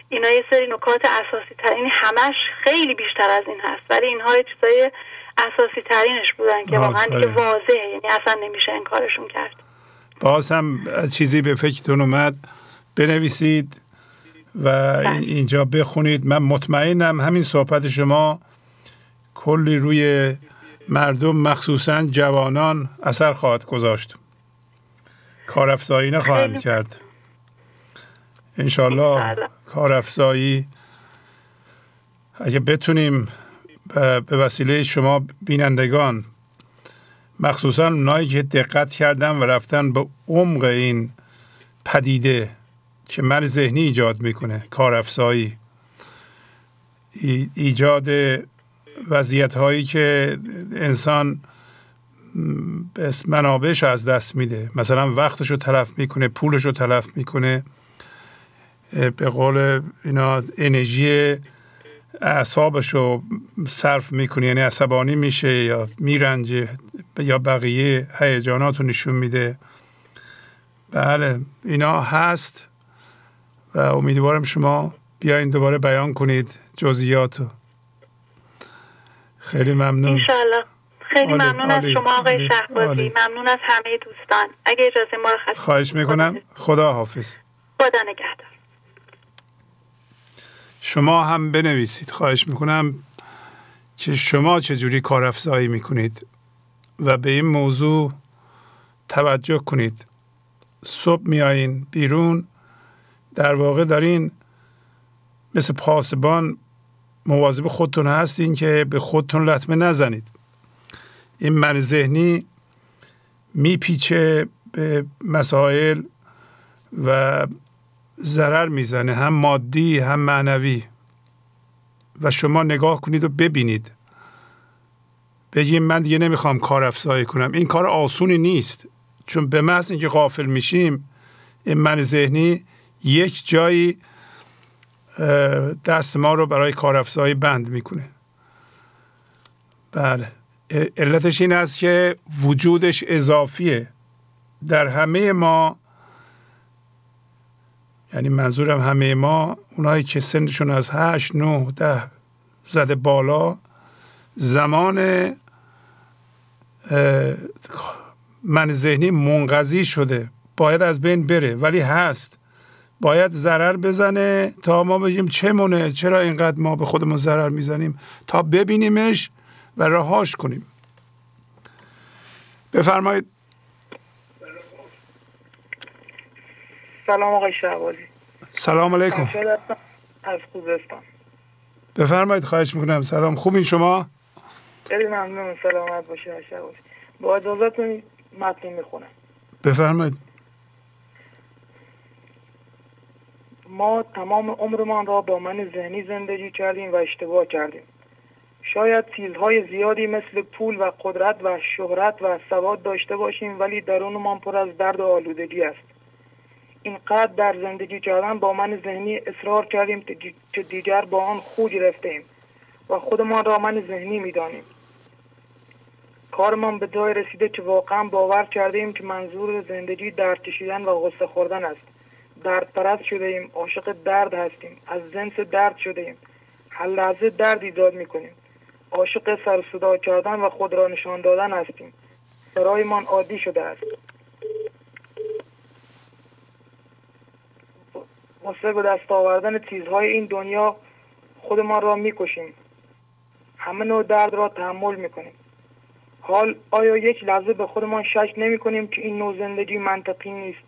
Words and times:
اینا 0.08 0.28
یه 0.28 0.44
سری 0.50 0.66
نکات 0.66 1.00
اساسی 1.04 1.54
تر 1.58 1.74
این 1.74 1.90
همش 2.02 2.34
خیلی 2.64 2.94
بیشتر 2.94 3.30
از 3.30 3.42
این 3.46 3.60
هست 3.60 3.82
ولی 3.90 4.06
اینها 4.06 4.26
چیزای 4.26 4.90
اساسی 5.38 5.82
ترینش 5.90 6.32
بودن 6.38 6.66
که 6.66 6.78
واقعا 6.78 7.04
دیگه 7.04 7.26
واضحه 7.26 7.88
یعنی 7.92 8.06
اصلا 8.20 8.40
نمیشه 8.42 8.72
انکارشون 8.72 9.28
کرد. 9.28 9.54
باز 10.20 10.52
هم 10.52 10.84
چیزی 11.12 11.42
به 11.42 11.54
فکرتون 11.54 12.00
اومد 12.00 12.34
بنویسید 12.96 13.80
و 14.62 14.62
بله. 14.62 15.16
اینجا 15.16 15.64
بخونید. 15.64 16.26
من 16.26 16.38
مطمئنم 16.38 17.20
همین 17.20 17.42
صحبت 17.42 17.88
شما 17.88 18.40
کلی 19.34 19.76
روی 19.76 20.34
مردم 20.88 21.36
مخصوصا 21.36 22.02
جوانان 22.02 22.90
اثر 23.02 23.32
خواهد 23.32 23.64
گذاشت. 23.64 24.16
کارافزایی 25.46 26.10
نخواهند 26.10 26.60
کرد. 26.60 27.00
انشالله 28.58 29.36
کارافزایی 29.66 30.68
اگه 32.40 32.60
بتونیم 32.60 33.28
به 33.94 34.36
وسیله 34.36 34.82
شما 34.82 35.26
بینندگان 35.42 36.24
مخصوصا 37.40 37.86
اونایی 37.86 38.28
که 38.28 38.42
دقت 38.42 38.90
کردن 38.90 39.36
و 39.36 39.44
رفتن 39.44 39.92
به 39.92 40.06
عمق 40.28 40.64
این 40.64 41.10
پدیده 41.84 42.50
که 43.08 43.22
من 43.22 43.46
ذهنی 43.46 43.80
ایجاد 43.80 44.20
می‌کنه 44.20 44.66
کارافزایی 44.70 45.56
ایجاد 47.54 48.08
وضعیت 49.10 49.54
هایی 49.54 49.84
که 49.84 50.38
انسان 50.76 51.40
منابعش 53.26 53.82
از 53.82 54.04
دست 54.04 54.36
میده. 54.36 54.70
مثلا 54.74 55.14
وقتش 55.14 55.50
رو 55.50 55.56
تلف 55.56 55.90
می‌کنه 55.96 56.28
پولش 56.28 56.64
رو 56.64 56.72
تلف 56.72 57.06
می‌کنه. 57.16 57.64
به 59.16 59.28
قول 59.30 59.80
اینا 60.04 60.42
انرژی 60.58 61.36
اعصابش 62.20 62.94
رو 62.94 63.22
صرف 63.66 64.12
می‌کنه 64.12 64.46
یعنی 64.46 64.60
عصبانی 64.60 65.16
میشه 65.16 65.64
یا 65.64 65.88
میرنجه 65.98 66.68
یا 67.18 67.38
بقیه 67.38 68.08
هیجانات 68.18 68.80
رو 68.80 68.86
نشون 68.86 69.14
میده. 69.14 69.58
بله 70.90 71.40
اینا 71.64 72.00
هست 72.00 72.68
و 73.74 73.78
امیدوارم 73.78 74.42
شما 74.42 74.94
بیاین 75.20 75.50
دوباره 75.50 75.78
بیان 75.78 76.14
کنید 76.14 76.58
جزئیات 76.76 77.40
خیلی 79.50 79.72
ممنون. 79.72 80.12
انشالله 80.12 80.64
خیلی 81.00 81.32
ممنون 81.32 81.70
از 81.70 81.84
شما 81.84 82.18
آقای 82.18 82.48
شهبازی. 82.48 83.12
ممنون 83.16 83.48
از 83.48 83.58
همه 83.62 83.98
دوستان. 84.04 84.46
اگه 84.64 84.84
اجازه 84.84 85.16
ما 85.22 85.30
رو 85.30 85.54
خواهش 85.54 85.94
می‌کنم. 85.94 86.40
خدا 86.54 86.92
حافظ 86.92 87.36
خدا 87.80 87.98
نگهدار. 88.06 88.46
شما 90.80 91.24
هم 91.24 91.52
بنویسید. 91.52 92.10
خواهش 92.10 92.48
می‌کنم 92.48 92.94
که 93.96 94.16
شما 94.16 94.60
چجوری 94.60 95.00
کار 95.00 95.24
افزایی 95.24 95.68
می‌کنید 95.68 96.26
و 97.00 97.16
به 97.16 97.30
این 97.30 97.46
موضوع 97.46 98.12
توجه 99.08 99.58
کنید. 99.58 100.06
صبح 100.84 101.22
میایین 101.24 101.86
بیرون. 101.90 102.46
در 103.34 103.54
واقع 103.54 103.84
دارین 103.84 104.30
مثل 105.54 105.74
پاسبان 105.74 106.58
مواظب 107.28 107.68
خودتون 107.68 108.06
هستین 108.06 108.54
که 108.54 108.86
به 108.90 109.00
خودتون 109.00 109.48
لطمه 109.48 109.76
نزنید. 109.76 110.28
این 111.38 111.52
من 111.52 111.80
ذهنی 111.80 112.46
میپیچه 113.54 114.48
به 114.72 115.04
مسائل 115.24 116.02
و 117.04 117.46
ضرر 118.20 118.68
می‌زنه 118.68 119.14
هم 119.14 119.34
مادی 119.34 119.98
هم 119.98 120.20
معنوی. 120.20 120.82
و 122.20 122.30
شما 122.30 122.62
نگاه 122.62 123.00
کنید 123.00 123.24
و 123.24 123.28
ببینید. 123.28 123.92
بگیم 125.52 125.82
من 125.82 126.02
دیگه 126.02 126.18
نمی‌خوام 126.18 126.58
کار 126.58 126.84
افزایی 126.84 127.24
کنم. 127.24 127.52
این 127.52 127.66
کار 127.66 127.86
آسونی 127.86 128.38
نیست. 128.38 128.86
چون 129.26 129.46
به 129.46 129.60
محض 129.60 129.90
اینکه 129.90 130.08
غافل 130.08 130.46
میشیم 130.46 131.08
این 131.64 131.78
من 131.78 132.02
ذهنی 132.02 132.64
یک 133.04 133.46
جایی 133.46 133.98
دست 135.84 136.16
ما 136.16 136.34
رو 136.34 136.46
برای 136.46 136.72
کارافزایی 136.72 137.34
بند 137.34 137.68
می‌کنه. 137.68 138.08
بله. 139.92 140.32
علتش 140.96 141.40
این 141.40 141.52
است 141.52 141.78
که 141.78 142.16
وجودش 142.42 143.04
اضافیه. 143.06 143.88
در 144.66 144.86
همه 144.86 145.32
ما 145.32 145.78
یعنی 148.14 148.28
منظورم 148.28 148.80
همه 148.80 149.14
ما 149.14 149.58
اونایی 149.76 150.02
که 150.02 150.20
سنشون 150.20 150.70
از 150.70 150.90
هشت 150.90 151.34
نه 151.34 151.72
ده 151.76 152.02
زده 152.66 152.94
بالا 152.94 153.58
زمان 154.36 154.96
من 158.42 158.72
ذهنی 158.72 159.10
منقضی 159.10 159.84
شده. 159.84 160.30
باید 160.56 160.82
از 160.82 161.00
بین 161.00 161.26
بره. 161.26 161.54
ولی 161.54 161.80
هست. 161.80 162.37
باید 163.00 163.30
ضرر 163.30 163.76
بزنه 163.76 164.52
تا 164.62 164.84
ما 164.84 164.98
بگیم 164.98 165.28
چه 165.28 165.52
مونه 165.52 165.92
چرا 165.92 166.20
اینقدر 166.20 166.58
ما 166.58 166.76
به 166.76 166.84
خودمون 166.84 167.16
ضرر 167.16 167.48
می‌زنیم؟ 167.48 167.98
تا 168.26 168.42
ببینیمش 168.42 169.30
و 169.76 169.82
رهاش 169.82 170.36
کنیم. 170.36 170.66
بفرمایید. 172.72 173.26
سلام 177.06 177.34
آقای 177.34 177.52
شعبازی. 177.52 177.98
سلام 178.52 178.94
علیکم. 178.94 179.28
از 180.22 180.40
خوزستان. 180.52 181.02
بفرمایید 181.96 182.44
خواهش 182.44 182.74
می‌کنم. 182.74 183.02
سلام. 183.02 183.34
خوبین 183.34 183.62
شما؟ 183.62 184.06
خیلی 184.88 185.06
ممنون. 185.06 185.56
سلامت 185.62 186.06
باشه 186.06 186.44
شعبازی. 186.50 186.76
با 187.20 187.36
اجازتون 187.36 188.02
متن 188.38 188.68
می‌خونم. 188.68 189.06
بفرمایید. 189.64 190.27
ما 193.68 194.02
تمام 194.02 194.50
عمرمان 194.50 195.06
را 195.06 195.20
با 195.20 195.38
من 195.38 195.70
ذهنی 195.74 196.02
زندگی 196.02 196.50
کردیم 196.50 196.92
و 196.92 196.96
اشتباه 196.96 197.46
کردیم. 197.46 197.82
شاید 198.62 199.04
چیزهای 199.16 199.62
زیادی 199.62 200.06
مثل 200.06 200.42
پول 200.42 200.80
و 200.80 200.90
قدرت 201.00 201.36
و 201.44 201.58
شهرت 201.76 202.22
و 202.22 202.38
سواد 202.50 202.82
داشته 202.82 203.16
باشیم 203.16 203.60
ولی 203.60 203.80
درونمان 203.80 204.38
پر 204.38 204.56
از 204.56 204.76
درد 204.76 205.00
و 205.00 205.06
آلودگی 205.06 205.62
است. 205.62 205.78
اینقدر 206.82 207.32
در 207.36 207.60
زندگی 207.60 208.00
کردن 208.00 208.38
با 208.38 208.52
من 208.52 208.80
ذهنی 208.84 209.16
اصرار 209.16 209.66
کردیم 209.66 210.04
که 210.52 210.62
دیگر 210.62 211.04
با 211.04 211.24
آن 211.24 211.36
خوج 211.36 211.76
رفتیم 211.76 212.22
و 212.90 212.98
خودمان 212.98 213.44
را 213.44 213.58
من 213.58 213.80
ذهنی 213.80 214.18
می‌دانیم. 214.18 214.64
کارمان 216.30 216.78
به 216.78 216.86
جای 216.86 217.14
رسیده 217.14 217.48
که 217.48 217.62
واقعا 217.62 218.04
باور 218.04 218.44
کردیم 218.44 218.92
که 218.92 219.04
منظور 219.04 219.60
زندگی 219.60 220.10
درد 220.10 220.42
کشیدن 220.42 220.82
و 220.82 221.00
غصه 221.00 221.26
خوردن 221.26 221.64
است. 221.64 221.97
درد 222.44 222.72
پرست 222.72 223.02
شده 223.02 223.24
ایم 223.24 223.50
عاشق 223.54 223.92
درد 224.04 224.34
هستیم. 224.34 224.76
از 224.86 225.12
جنس 225.12 225.32
درد 225.32 225.76
شده 225.76 226.00
ایم 226.00 226.16
هر 226.70 226.86
لحظه 226.86 227.30
درد 227.30 227.62
ایجاد 227.62 227.94
می‌کنیم. 227.94 228.30
عاشق 228.90 229.44
سر 229.44 229.64
صدا 229.72 229.96
کردن 229.96 230.34
و 230.34 230.50
خود 230.50 230.74
را 230.74 230.88
نشان 230.88 231.20
دادن 231.20 231.52
هستیم. 231.52 231.92
برایمان 232.56 233.04
عادی 233.04 233.38
شده 233.38 233.62
است. 233.62 233.82
واسه 238.42 238.72
به 238.72 238.82
دست 238.82 239.12
آوردن 239.12 239.58
چیزهای 239.58 240.12
این 240.12 240.24
دنیا 240.24 240.76
خودمان 241.42 241.82
را 241.82 241.94
می‌کشیم. 241.94 242.54
همه 243.56 243.84
نوع 243.84 244.02
درد 244.02 244.34
را 244.34 244.48
تحمل 244.48 244.94
می‌کنیم. 244.94 245.32
حال 246.20 246.54
آیا 246.70 246.96
یک 246.96 247.24
لحظه 247.24 247.52
به 247.52 247.66
خودمان 247.66 248.02
شک 248.02 248.34
نمی 248.36 248.58
کنیم 248.58 248.86
که 248.86 249.02
این 249.02 249.18
نوع 249.18 249.38
زندگی 249.38 249.78
منطقی 249.78 250.30
نیست؟ 250.30 250.64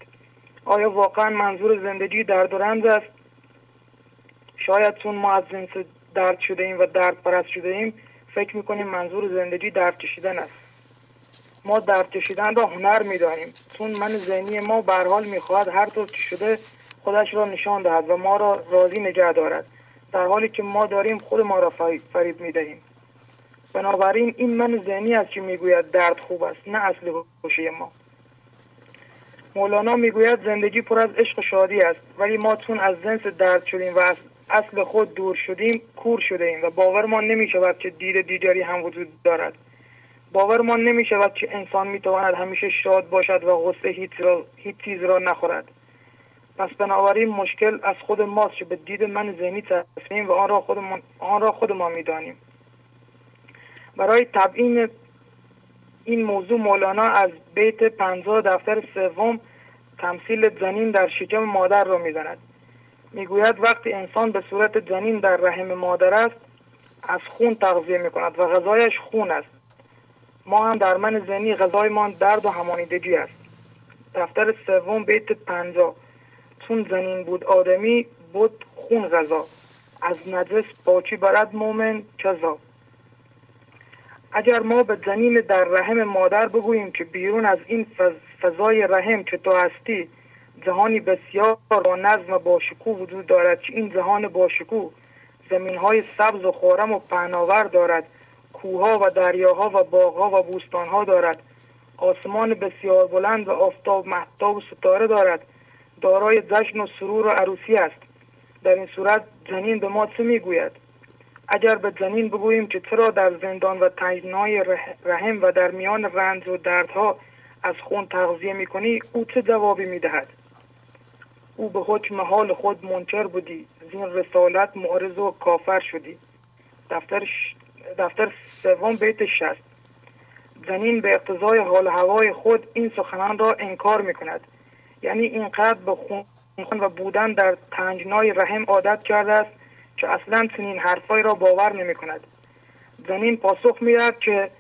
آیا 0.71 0.91
واقعا 0.91 1.31
منظور 1.31 1.83
زندگی 1.83 2.25
درد 2.25 2.55
و 2.55 2.59
رنج 2.59 2.87
است؟ 2.87 3.07
شاید 4.57 4.95
چون 4.95 5.15
ما 5.15 5.33
از 5.33 5.45
جنس 5.49 5.69
درد 6.15 6.41
شده 6.41 6.63
ایم 6.63 6.79
و 6.79 6.87
درد 6.87 7.23
پرست 7.23 7.49
شده 7.49 7.69
ایم 7.69 7.95
فکر 8.35 8.57
می‌کنیم 8.57 8.87
منظور 8.87 9.29
زندگی 9.29 9.71
درد 9.71 9.99
کشیدن 9.99 10.39
است. 10.39 10.53
ما 11.65 11.79
درد 11.79 12.11
کشیدن 12.11 12.55
را 12.55 12.67
هنر 12.67 13.03
می‌دانیم. 13.03 13.49
چون 13.79 13.91
من 13.91 14.09
ذهنی 14.09 14.61
ما 14.61 14.81
به 14.81 14.93
حال 14.93 15.25
می‌خواهد 15.25 15.69
هر 15.69 15.87
طور 15.87 16.07
که 16.07 16.17
شده 16.17 16.59
خودش 17.05 17.35
را 17.35 17.45
نشان 17.45 17.83
دهد 17.83 18.11
و 18.11 18.17
ما 18.17 18.37
را 18.37 18.65
راضی 18.71 19.01
نگه 19.01 19.33
دارد. 19.33 19.67
در 20.13 20.27
حالی 20.27 20.49
که 20.49 20.63
ما 20.63 20.87
داریم 20.87 21.19
خود 21.19 21.41
ما 21.41 21.59
را 21.59 21.71
فریب 22.13 22.41
می‌دهیم. 22.41 22.83
بنابراین 23.75 24.35
این 24.37 24.57
من 24.57 24.83
ذهنی 24.87 25.15
است 25.15 25.31
که 25.31 25.41
می‌گوید 25.41 25.91
درد 25.91 26.19
خوب 26.19 26.43
است 26.43 26.61
نه 26.67 26.79
اصل 26.79 27.13
خوشی 27.41 27.69
ما. 27.69 27.93
مولانا 29.55 29.95
می‌گوید 29.95 30.45
زندگی 30.45 30.83
پر 30.83 30.99
از 30.99 31.11
عشق 31.19 31.39
و 31.39 31.43
شادی 31.43 31.81
است 31.81 32.01
ولی 32.19 32.37
ما 32.37 32.57
چون 32.57 32.81
از 32.81 32.97
جنس 33.05 33.21
درد 33.21 33.65
شدیم 33.65 33.95
و 33.95 33.99
از 33.99 34.17
اصل 34.51 34.85
خود 34.85 35.15
دور 35.15 35.35
شدیم 35.35 35.83
کور 35.97 36.21
شده 36.21 36.45
ایم 36.45 36.63
و 36.63 36.71
باورمان 36.71 37.25
نمی 37.25 37.49
شود 37.49 37.79
که 37.79 37.91
دید 37.91 38.27
دیگری 38.27 38.63
هم 38.63 38.83
وجود 38.85 39.09
دارد 39.25 39.55
باورمان 40.33 40.85
نمی 40.85 41.05
شود 41.05 41.35
که 41.35 41.57
انسان 41.57 41.89
می 41.89 42.01
تواند 42.01 42.35
همیشه 42.35 42.71
شاد 42.71 43.09
باشد 43.09 43.45
و 43.45 43.57
غصه 43.57 43.89
هیچ, 43.89 44.11
را، 44.19 44.47
هیچ 44.57 44.77
چیز 44.85 45.03
را 45.03 45.19
نخورد 45.19 45.69
پس 46.59 46.71
بنابراین 46.79 47.29
مشکل 47.29 47.79
از 47.83 47.97
خود 48.07 48.21
ماست 48.23 48.55
که 48.55 48.65
به 48.65 48.77
دید 48.77 49.05
من 49.05 49.37
ذهنی 49.41 49.63
تصمیم 49.63 50.29
و 50.29 50.33
آن 50.33 50.49
را 50.49 50.61
خودمان, 50.61 51.03
آن 51.19 51.41
را 51.41 51.53
خود 51.53 51.73
ما 51.73 51.89
می 51.89 52.03
دانیم. 52.03 52.37
برای 53.97 54.27
تبیین 54.35 54.89
این 56.11 56.23
موضوع 56.23 56.59
مولانا 56.59 57.03
از 57.03 57.31
بیت 57.55 57.83
پنجاه 57.83 58.41
دفتر 58.41 58.83
سوم 58.95 59.41
تمثیل 59.99 60.49
جنین 60.49 60.91
در 60.91 61.09
شکم 61.09 61.39
مادر 61.39 61.85
را 61.85 61.99
می‌زند 61.99 62.39
می‌گوید 63.13 63.55
وقتی 63.61 63.93
انسان 63.93 64.31
به 64.31 64.43
صورت 64.51 64.79
جنین 64.79 65.19
در 65.19 65.37
رحم 65.37 65.75
مادر 65.75 66.15
است 66.15 66.37
از 67.09 67.21
خون 67.29 67.55
تغذیه 67.55 67.99
می 67.99 68.11
کند 68.11 68.39
و 68.39 68.47
غذایش 68.47 68.99
خون 68.99 69.31
است. 69.31 69.49
ما 70.47 70.69
هم 70.69 70.79
در 70.79 70.97
من 70.97 71.21
ذهنی 71.27 71.55
غذایمان 71.55 72.11
درد 72.11 72.45
و 72.47 72.49
همانیدگی 72.49 73.17
است. 73.17 73.33
دفتر 74.15 74.55
سوم 74.67 75.05
بیت 75.05 75.33
پنجا 75.33 75.95
چون 76.69 76.87
زنین 76.91 77.25
بود 77.25 77.45
آدمی 77.45 78.07
بود 78.33 78.65
خون 78.77 79.09
غذا. 79.09 79.45
از 80.03 80.35
نجس 80.35 80.65
پاچی 80.85 81.17
برد 81.17 81.57
مومن 81.57 82.03
چزا 82.19 82.59
اگر 84.33 84.61
ما 84.61 84.83
به 84.83 84.99
زنین 85.07 85.41
در 85.49 85.65
رحم 85.65 86.03
مادر 86.03 86.47
بگوییم 86.47 86.93
که 86.93 87.05
بیرون 87.05 87.47
از 87.47 87.59
این 87.67 87.87
فضای 88.43 88.83
رحم 88.83 89.23
که 89.23 89.37
تو 89.37 89.53
هستی 89.53 90.09
جهانی 90.67 91.01
بسیار 91.01 91.57
با 91.71 91.97
نظم 91.97 92.39
با 92.39 92.59
شکوه 92.61 92.99
وجود 92.99 93.27
دارد 93.27 93.61
که 93.61 93.73
این 93.73 93.91
جهان 93.91 94.29
با 94.29 94.49
شکوه 94.49 94.91
زمین 95.51 95.77
های 95.77 96.03
سبز 96.19 96.45
و 96.45 96.53
خورم 96.53 96.93
و 96.93 96.99
پهناور 96.99 97.65
دارد 97.65 98.05
کوها 98.53 98.99
و 98.99 99.11
دریاها 99.11 99.69
و 99.69 99.85
باغها 99.85 100.41
و 100.41 100.43
بوستانها 100.43 101.05
دارد. 101.05 101.43
آسمان 101.97 102.55
بسیار 102.55 103.07
بلند 103.07 103.49
و 103.49 103.51
آفتاب 103.51 104.07
محتاب 104.07 104.57
و 104.57 104.61
ستاره 104.61 105.07
دارد. 105.07 105.41
دارای 106.01 106.43
جشن 106.43 106.81
و 106.81 106.87
سرور 107.01 107.27
و 107.27 107.31
عروسی 107.31 107.75
است. 107.75 108.03
در 108.63 108.75
این 108.75 108.89
صورت 108.97 109.25
جنین 109.45 109.79
به 109.79 109.89
ما 109.89 110.07
چه 110.07 110.23
می‌گوید؟ 110.23 110.73
اگر 111.53 111.75
به 111.75 111.91
جنین 111.91 112.29
بگوییم 112.29 112.67
که 112.67 112.81
چرا 112.81 113.11
در 113.11 113.33
زندان 113.43 113.81
و 113.81 113.89
تنگنای 113.89 114.65
رحم 115.05 115.43
و 115.43 115.53
در 115.53 115.71
میان 115.71 116.05
رنج 116.05 116.49
و 116.49 116.57
دردها 116.57 117.19
از 117.63 117.75
خون 117.85 118.07
تغذیه 118.07 118.53
می‌کنی 118.53 118.99
او 119.13 119.25
چه 119.25 119.43
جوابی 119.43 119.85
می‌دهد؟ 119.85 120.29
او 121.57 121.69
به 121.69 121.81
حکم 121.81 122.21
حال 122.21 122.55
خود 122.55 122.85
منکر 122.85 123.27
بودی 123.27 123.67
زین 123.93 124.05
رسالت 124.05 124.77
معرض 124.77 125.19
و 125.19 125.31
کافر 125.31 125.81
شدی. 125.81 126.19
دفتر, 126.91 127.29
دفتر 127.99 128.33
سوم 128.49 128.97
بیت 128.97 129.25
شست. 129.27 129.63
زنین 130.69 131.01
به 131.01 131.09
اقتضای 131.15 131.59
حال 131.59 131.89
هوای 131.89 132.33
خود 132.33 132.67
این 132.75 132.93
سخنان 132.97 133.39
را 133.39 133.57
انکار 133.59 134.01
می‌کند. 134.01 134.41
یعنی 135.03 135.27
اینقدر 135.27 135.79
به 135.87 135.95
خون 135.95 136.25
و 136.81 136.89
بودن 136.89 137.33
در 137.33 137.57
تنجنای 137.71 138.33
رحم 138.33 138.65
عادت 138.65 139.03
کرده 139.03 139.33
است 139.33 139.60
که 140.01 140.09
اصلا 140.09 140.49
چنین 140.57 140.79
حرفایی 140.79 141.23
را 141.23 141.35
باور 141.35 141.73
نمی 141.73 141.95
کند 141.95 142.21
زنین 143.09 143.37
پاسخ 143.37 143.83
می‌دهد 143.83 144.19
که 144.19 144.51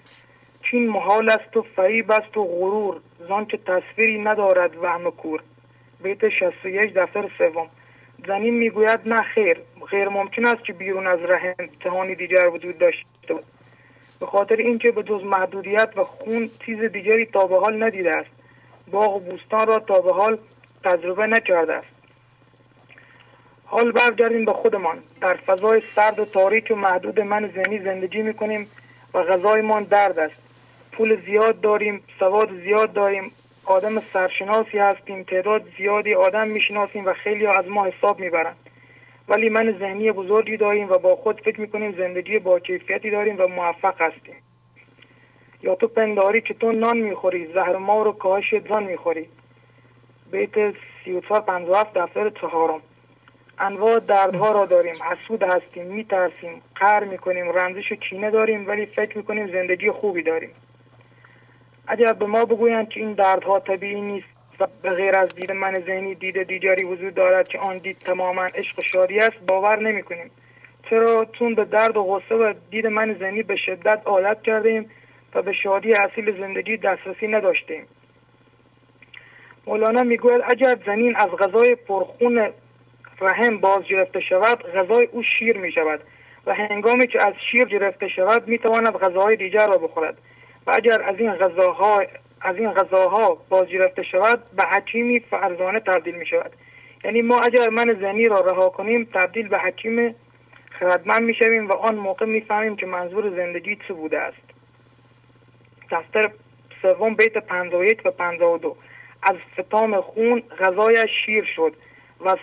چین 0.70 0.88
محال 0.88 1.30
است 1.30 1.57
و 1.57 1.62
فریب 1.76 2.11
است 2.11 2.36
و 2.36 2.45
غرور 2.45 3.01
زان 3.28 3.47
که 3.47 3.57
تصویری 3.57 4.18
ندارد 4.18 4.76
وهم 4.76 5.11
کور. 5.11 5.43
بیت 6.03 6.28
61 6.28 6.95
دفتر 6.95 7.28
سوم. 7.38 7.66
زنین 8.26 8.55
می‌گوید 8.55 9.01
نه 9.07 9.22
خیر 9.22 9.61
غیر 9.91 10.09
ممکن 10.09 10.47
است 10.47 10.64
که 10.64 10.72
بیرون 10.72 11.07
از 11.07 11.18
رحم 11.20 12.14
دیگر 12.14 12.49
وجود 12.49 12.78
داشته 12.78 13.34
بود 13.34 13.45
به 14.20 14.26
خاطر 14.26 14.57
اینکه 14.57 14.91
به 14.91 15.03
جز 15.03 15.24
محدودیت 15.24 15.93
و 15.97 16.05
خون 16.05 16.51
چیز 16.66 16.80
دیگری 16.80 17.26
تا 17.26 17.47
به 17.47 17.59
حال 17.59 17.82
ندیده 17.82 18.16
است. 18.16 18.30
باغ 18.91 19.16
و 19.16 19.20
بوستان 19.20 19.66
را 19.66 19.78
تا 19.78 20.01
به 20.01 20.12
حال 20.12 20.38
تجربه 20.84 21.26
نکرده 21.26 21.72
است. 21.72 21.99
حال 23.73 23.93
برگردیم 23.93 24.45
به 24.45 24.53
خودمان. 24.53 24.99
در 25.21 25.35
فضای 25.35 25.83
سرد 25.95 26.18
و 26.18 26.25
تاریک 26.25 26.71
و 26.71 26.75
محدود 26.75 27.21
من 27.21 27.51
ذهنی 27.55 27.79
زندگی 27.79 28.23
می‌کنیم 28.23 28.66
و 29.14 29.23
غذایمان 29.23 29.83
درد 29.85 30.18
است. 30.18 30.43
پول 30.93 31.21
زیاد 31.27 31.61
داریم 31.61 32.03
سواد 32.18 32.51
زیاد 32.64 32.93
داریم 32.93 33.33
آدم 33.64 34.01
سرشناسی 34.01 34.79
هستیم 34.79 35.23
تعداد 35.23 35.62
زیادی 35.79 36.14
آدم 36.14 36.49
می‌شناسیم 36.49 37.07
و 37.07 37.12
خیلی 37.12 37.47
از 37.47 37.68
ما 37.68 37.85
حساب 37.85 38.21
می‌برند 38.21 38.57
ولی 39.29 39.49
من 39.49 39.77
ذهنی 39.79 40.12
بزرگی 40.12 40.57
داریم 40.57 40.91
و 40.91 40.99
با 40.99 41.16
خود 41.16 41.41
فکر 41.41 41.61
می‌کنیم 41.61 41.93
زندگی 41.93 42.39
با 42.39 42.59
کیفیتی 42.59 43.11
داریم 43.11 43.37
و 43.39 43.47
موفق 43.47 44.03
هستیم. 44.03 44.37
یا 45.62 45.75
تو 45.75 45.89
پنداری 45.89 46.41
که 46.41 46.55
تو 46.55 46.73
نان 46.73 46.97
می‌خوری 46.99 47.47
زهر 47.47 47.77
ما 47.77 48.03
رو 48.03 48.12
کاهش 48.12 48.55
جان 48.55 48.83
می‌خوری. 48.83 49.27
بیت 50.33 50.75
سی 51.05 51.12
و 51.12 51.21
دفتر 51.95 52.31
چهارم. 52.31 52.81
انواع 53.61 53.98
دردها 53.98 54.52
را 54.52 54.66
داریم. 54.66 54.94
حسود 54.94 55.42
هستیم 55.42 55.86
میترسیم 55.86 56.62
قهر 56.74 57.04
می‌کنیم 57.04 57.52
رنجش 57.52 57.92
و 57.92 57.94
کینه 57.94 58.30
داریم 58.30 58.68
ولی 58.68 58.86
فکر 58.86 59.18
می‌کنیم 59.18 59.52
زندگی 59.52 59.90
خوبی 59.90 60.22
داریم. 60.22 60.50
اگر 61.86 62.12
به 62.12 62.26
ما 62.26 62.44
بگویند 62.44 62.88
که 62.88 63.00
این 63.00 63.12
دردها 63.12 63.61
طبیعی 63.61 64.00
نیست 64.00 64.26
و 64.61 64.66
به 64.82 64.88
غیر 64.88 65.16
از 65.16 65.34
دید 65.34 65.52
من 65.52 65.80
ذهنی 65.80 66.14
دید 66.14 66.42
دیگری 66.42 66.84
وجود 66.84 67.14
دارد 67.14 67.48
که 67.48 67.58
آن 67.58 67.78
دید 67.78 67.98
تماما 67.98 68.44
عشق 68.44 68.78
و 68.78 68.82
شادی 68.82 69.18
است 69.18 69.38
باور 69.46 69.78
نمی 69.78 70.02
کنیم 70.02 70.30
چرا؟ 70.90 71.26
چون 71.38 71.54
به 71.54 71.64
درد 71.64 71.96
و 71.96 72.02
غصه 72.02 72.34
و 72.34 72.54
دید 72.70 72.86
من 72.86 73.16
ذهنی 73.18 73.42
به 73.42 73.56
شدت 73.56 74.02
عادت 74.04 74.42
کردیم 74.42 74.90
و 75.34 75.42
به 75.42 75.52
شادی 75.52 75.92
اصیل 75.92 76.40
زندگی 76.40 76.76
دسترسی 76.76 77.28
نداشتیم. 77.28 77.86
مولانا 79.66 80.02
می‌گوید 80.02 80.42
اگر 80.48 80.76
زنین 80.86 81.16
از 81.16 81.30
غذای 81.30 81.74
پرخون 81.74 82.52
رحم 83.21 83.59
باز 83.59 83.83
گرفته 83.85 84.21
شود 84.21 84.62
غذای 84.62 85.09
او 85.12 85.23
شیر 85.23 85.57
می 85.57 85.73
شود 85.73 86.01
و 86.47 86.55
هنگامی 86.55 87.07
که 87.07 87.27
از 87.27 87.35
شیر 87.51 87.64
گرفته 87.64 88.09
شود 88.09 88.49
می 88.49 88.59
تواند 88.59 88.97
غذاهای 88.97 89.37
دیگر 89.37 89.66
را 89.66 89.79
بخورد. 89.79 90.18
و 90.66 90.73
اگر 90.75 91.03
از 91.03 91.18
این 91.18 91.35
غذاها 91.35 92.03
از 92.41 92.57
این 92.57 92.73
غذاها 92.73 93.39
باز 93.49 93.66
گرفته 93.66 94.03
شود 94.03 94.43
به 94.57 94.62
حکیمی 94.62 95.21
فرزانه 95.21 95.81
تبدیل 95.81 96.14
می 96.14 96.27
شود 96.27 96.53
یعنی 97.05 97.23
ما 97.23 97.41
اگر 97.41 97.68
من 97.68 97.99
زنی 98.01 98.29
را 98.29 98.41
رها 98.41 98.68
کنیم 98.68 99.09
تبدیل 99.14 99.49
به 99.49 99.59
حکیم 99.59 100.14
خردمند 100.71 101.23
می 101.23 101.35
شویم 101.35 101.68
و 101.68 101.73
آن 101.73 101.95
موقع 101.95 102.27
می 102.27 102.41
فهمیم 102.41 102.77
که 102.77 102.87
منظور 102.87 103.31
زندگی 103.31 103.79
چه 103.89 103.95
بوده 103.95 104.18
است. 104.18 104.43
دفتر 105.91 106.31
سوم 106.83 107.14
بیت 107.14 107.39
51 107.39 108.03
و 108.05 108.11
52 108.11 108.77
از 109.23 109.37
فتام 109.61 110.01
خون 110.01 110.41
غذایش 110.41 111.11
شیر 111.27 111.45
شد. 111.57 111.77
و 112.25 112.37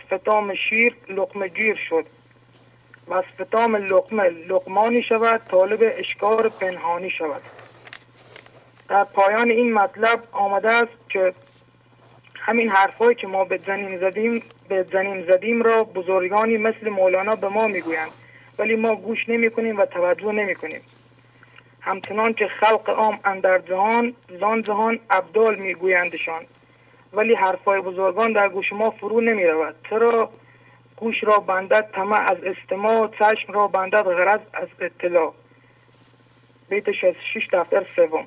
شیر 0.69 0.95
لقمه 1.09 1.47
گیر 1.47 1.79
شد. 1.89 2.05
و 3.07 3.13
از 3.13 3.23
لقمه 3.91 4.23
لقمانی 4.23 5.03
شود 5.03 5.41
طالب 5.51 5.79
اشکار 5.81 6.49
پنهانی 6.49 7.09
شود. 7.09 7.41
در 8.89 9.03
پایان 9.03 9.51
این 9.51 9.73
مطلب 9.73 10.23
آمده 10.31 10.71
است 10.71 11.09
که 11.09 11.33
همین 12.35 12.69
حرفهایی 12.69 13.15
که 13.15 13.27
ما 13.27 13.43
به 13.43 13.59
زنین 13.67 13.97
زدیم 13.97 14.43
به 14.69 14.85
زنین 14.91 15.25
زدیم 15.25 15.61
را 15.61 15.83
بزرگانی 15.83 16.57
مثل 16.57 16.89
مولانا 16.89 17.35
به 17.35 17.47
ما 17.47 17.67
می‌گویند. 17.67 18.11
ولی 18.59 18.75
ما 18.75 18.95
گوش 18.95 19.29
نمی 19.29 19.49
کنیم 19.49 19.79
و 19.79 19.85
توجه 19.85 20.31
نمی 20.31 20.55
کنیم 20.55 20.81
همچنان 21.81 22.33
که 22.33 22.47
خلق 22.47 22.89
عام 22.89 23.19
اندر 23.25 23.59
جهان 23.59 24.15
زان 24.39 24.61
جهان 24.61 24.99
ابدال 25.09 25.55
میگویندشان. 25.55 26.45
ولی 27.13 27.35
حرفای 27.35 27.81
بزرگان 27.81 28.33
در 28.33 28.49
گوش 28.49 28.73
ما 28.73 28.89
فرو 28.89 29.21
نمی 29.21 29.45
رود 29.45 29.75
چرا 29.89 30.29
گوش 30.95 31.23
را 31.23 31.37
بندد؟ 31.37 31.89
طمع 31.93 32.31
از 32.31 32.37
استماع 32.43 33.07
چشم 33.19 33.53
را 33.53 33.67
بندد 33.67 34.03
غرض 34.03 34.39
از 34.53 34.67
اطلاع. 34.79 35.33
بیت 36.69 36.91
66 36.91 37.47
دفتر 37.53 37.85
سوم. 37.95 38.25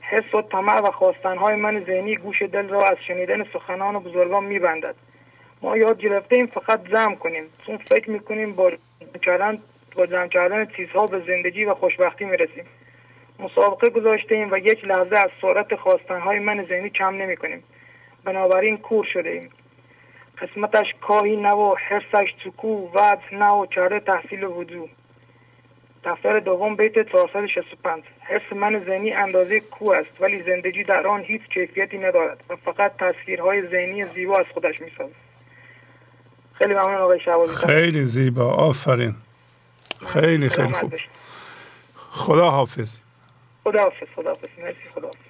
حس 0.00 0.34
و 0.34 0.42
طمع 0.42 0.80
و 0.80 0.90
خواستنهای 0.90 1.56
من 1.56 1.84
ذهنی 1.84 2.16
گوش 2.16 2.42
دل 2.42 2.68
را 2.68 2.82
از 2.82 2.96
شنیدن 3.06 3.44
سخنان 3.52 3.96
و 3.96 4.00
بزرگان 4.00 4.44
میبندد. 4.44 4.94
ما 5.62 5.76
یاد 5.76 6.00
گرفته 6.00 6.36
ایم 6.36 6.46
فقط 6.46 6.88
جمع 6.88 7.14
کنیم. 7.14 7.44
چون 7.66 7.76
فکر 7.76 8.10
می‌کنیم 8.10 8.52
با 8.52 8.72
کردن 9.22 9.58
با 9.96 10.06
جمع 10.06 10.28
کردن 10.28 10.66
چیزها 10.66 11.06
به 11.06 11.22
زندگی 11.26 11.64
و 11.64 11.74
خوشبختی 11.74 12.24
می‌رسیم. 12.24 12.64
مسابقه 13.38 13.90
گذاشته 13.90 14.34
ایم 14.34 14.52
و 14.52 14.58
یک 14.58 14.84
لحظه 14.84 15.18
از 15.18 15.30
سرعت 15.42 15.74
خواستنهای 15.74 16.38
من 16.38 16.64
ذهنی 16.64 16.90
کم 16.90 17.14
نمی 17.14 17.36
کنیم 17.36 17.64
بنابراین 18.24 18.76
کور 18.76 19.04
شده 19.12 19.30
ایم. 19.30 19.50
قسمتش 20.42 20.86
کاهی 21.00 21.36
نه 21.36 21.50
و 21.50 21.74
حرسش 21.74 22.34
چکو 22.44 22.90
وضع 22.94 23.34
نه 23.34 23.52
و 23.52 23.66
چاره 23.66 24.00
تحصیل 24.00 24.44
وجود 24.44 24.90
دفتر 26.04 26.40
دوم 26.40 26.76
بیت 26.76 27.12
465 27.12 28.02
حرس 28.20 28.52
من 28.52 28.84
ذهنی 28.84 29.12
اندازه 29.12 29.60
کو 29.60 29.90
است 29.90 30.20
ولی 30.20 30.42
زندگی 30.42 30.84
در 30.84 31.06
آن 31.06 31.20
هیچ 31.20 31.42
کیفیتی 31.42 31.98
ندارد 31.98 32.44
و 32.48 32.56
فقط 32.56 32.92
تصویرهای 32.96 33.68
ذهنی 33.68 34.06
زیبا 34.06 34.38
از 34.38 34.46
خودش 34.54 34.80
می‌سازد. 34.80 35.14
خیلی 36.54 36.74
ممنون 36.74 36.94
آقای 36.94 37.20
شعبازی 37.20 37.66
خیلی 37.66 38.04
زیبا. 38.04 38.52
آفرین. 38.54 39.14
خیلی 40.12 40.48
خیلی 40.48 40.72
خوب. 40.72 40.94
خدا 41.96 42.50
حافظ 42.50 43.02
خداحافظ 43.64 44.06
خداحافظ. 44.16 44.48
مرسی 44.58 44.88
خداحافظ. 44.88 45.29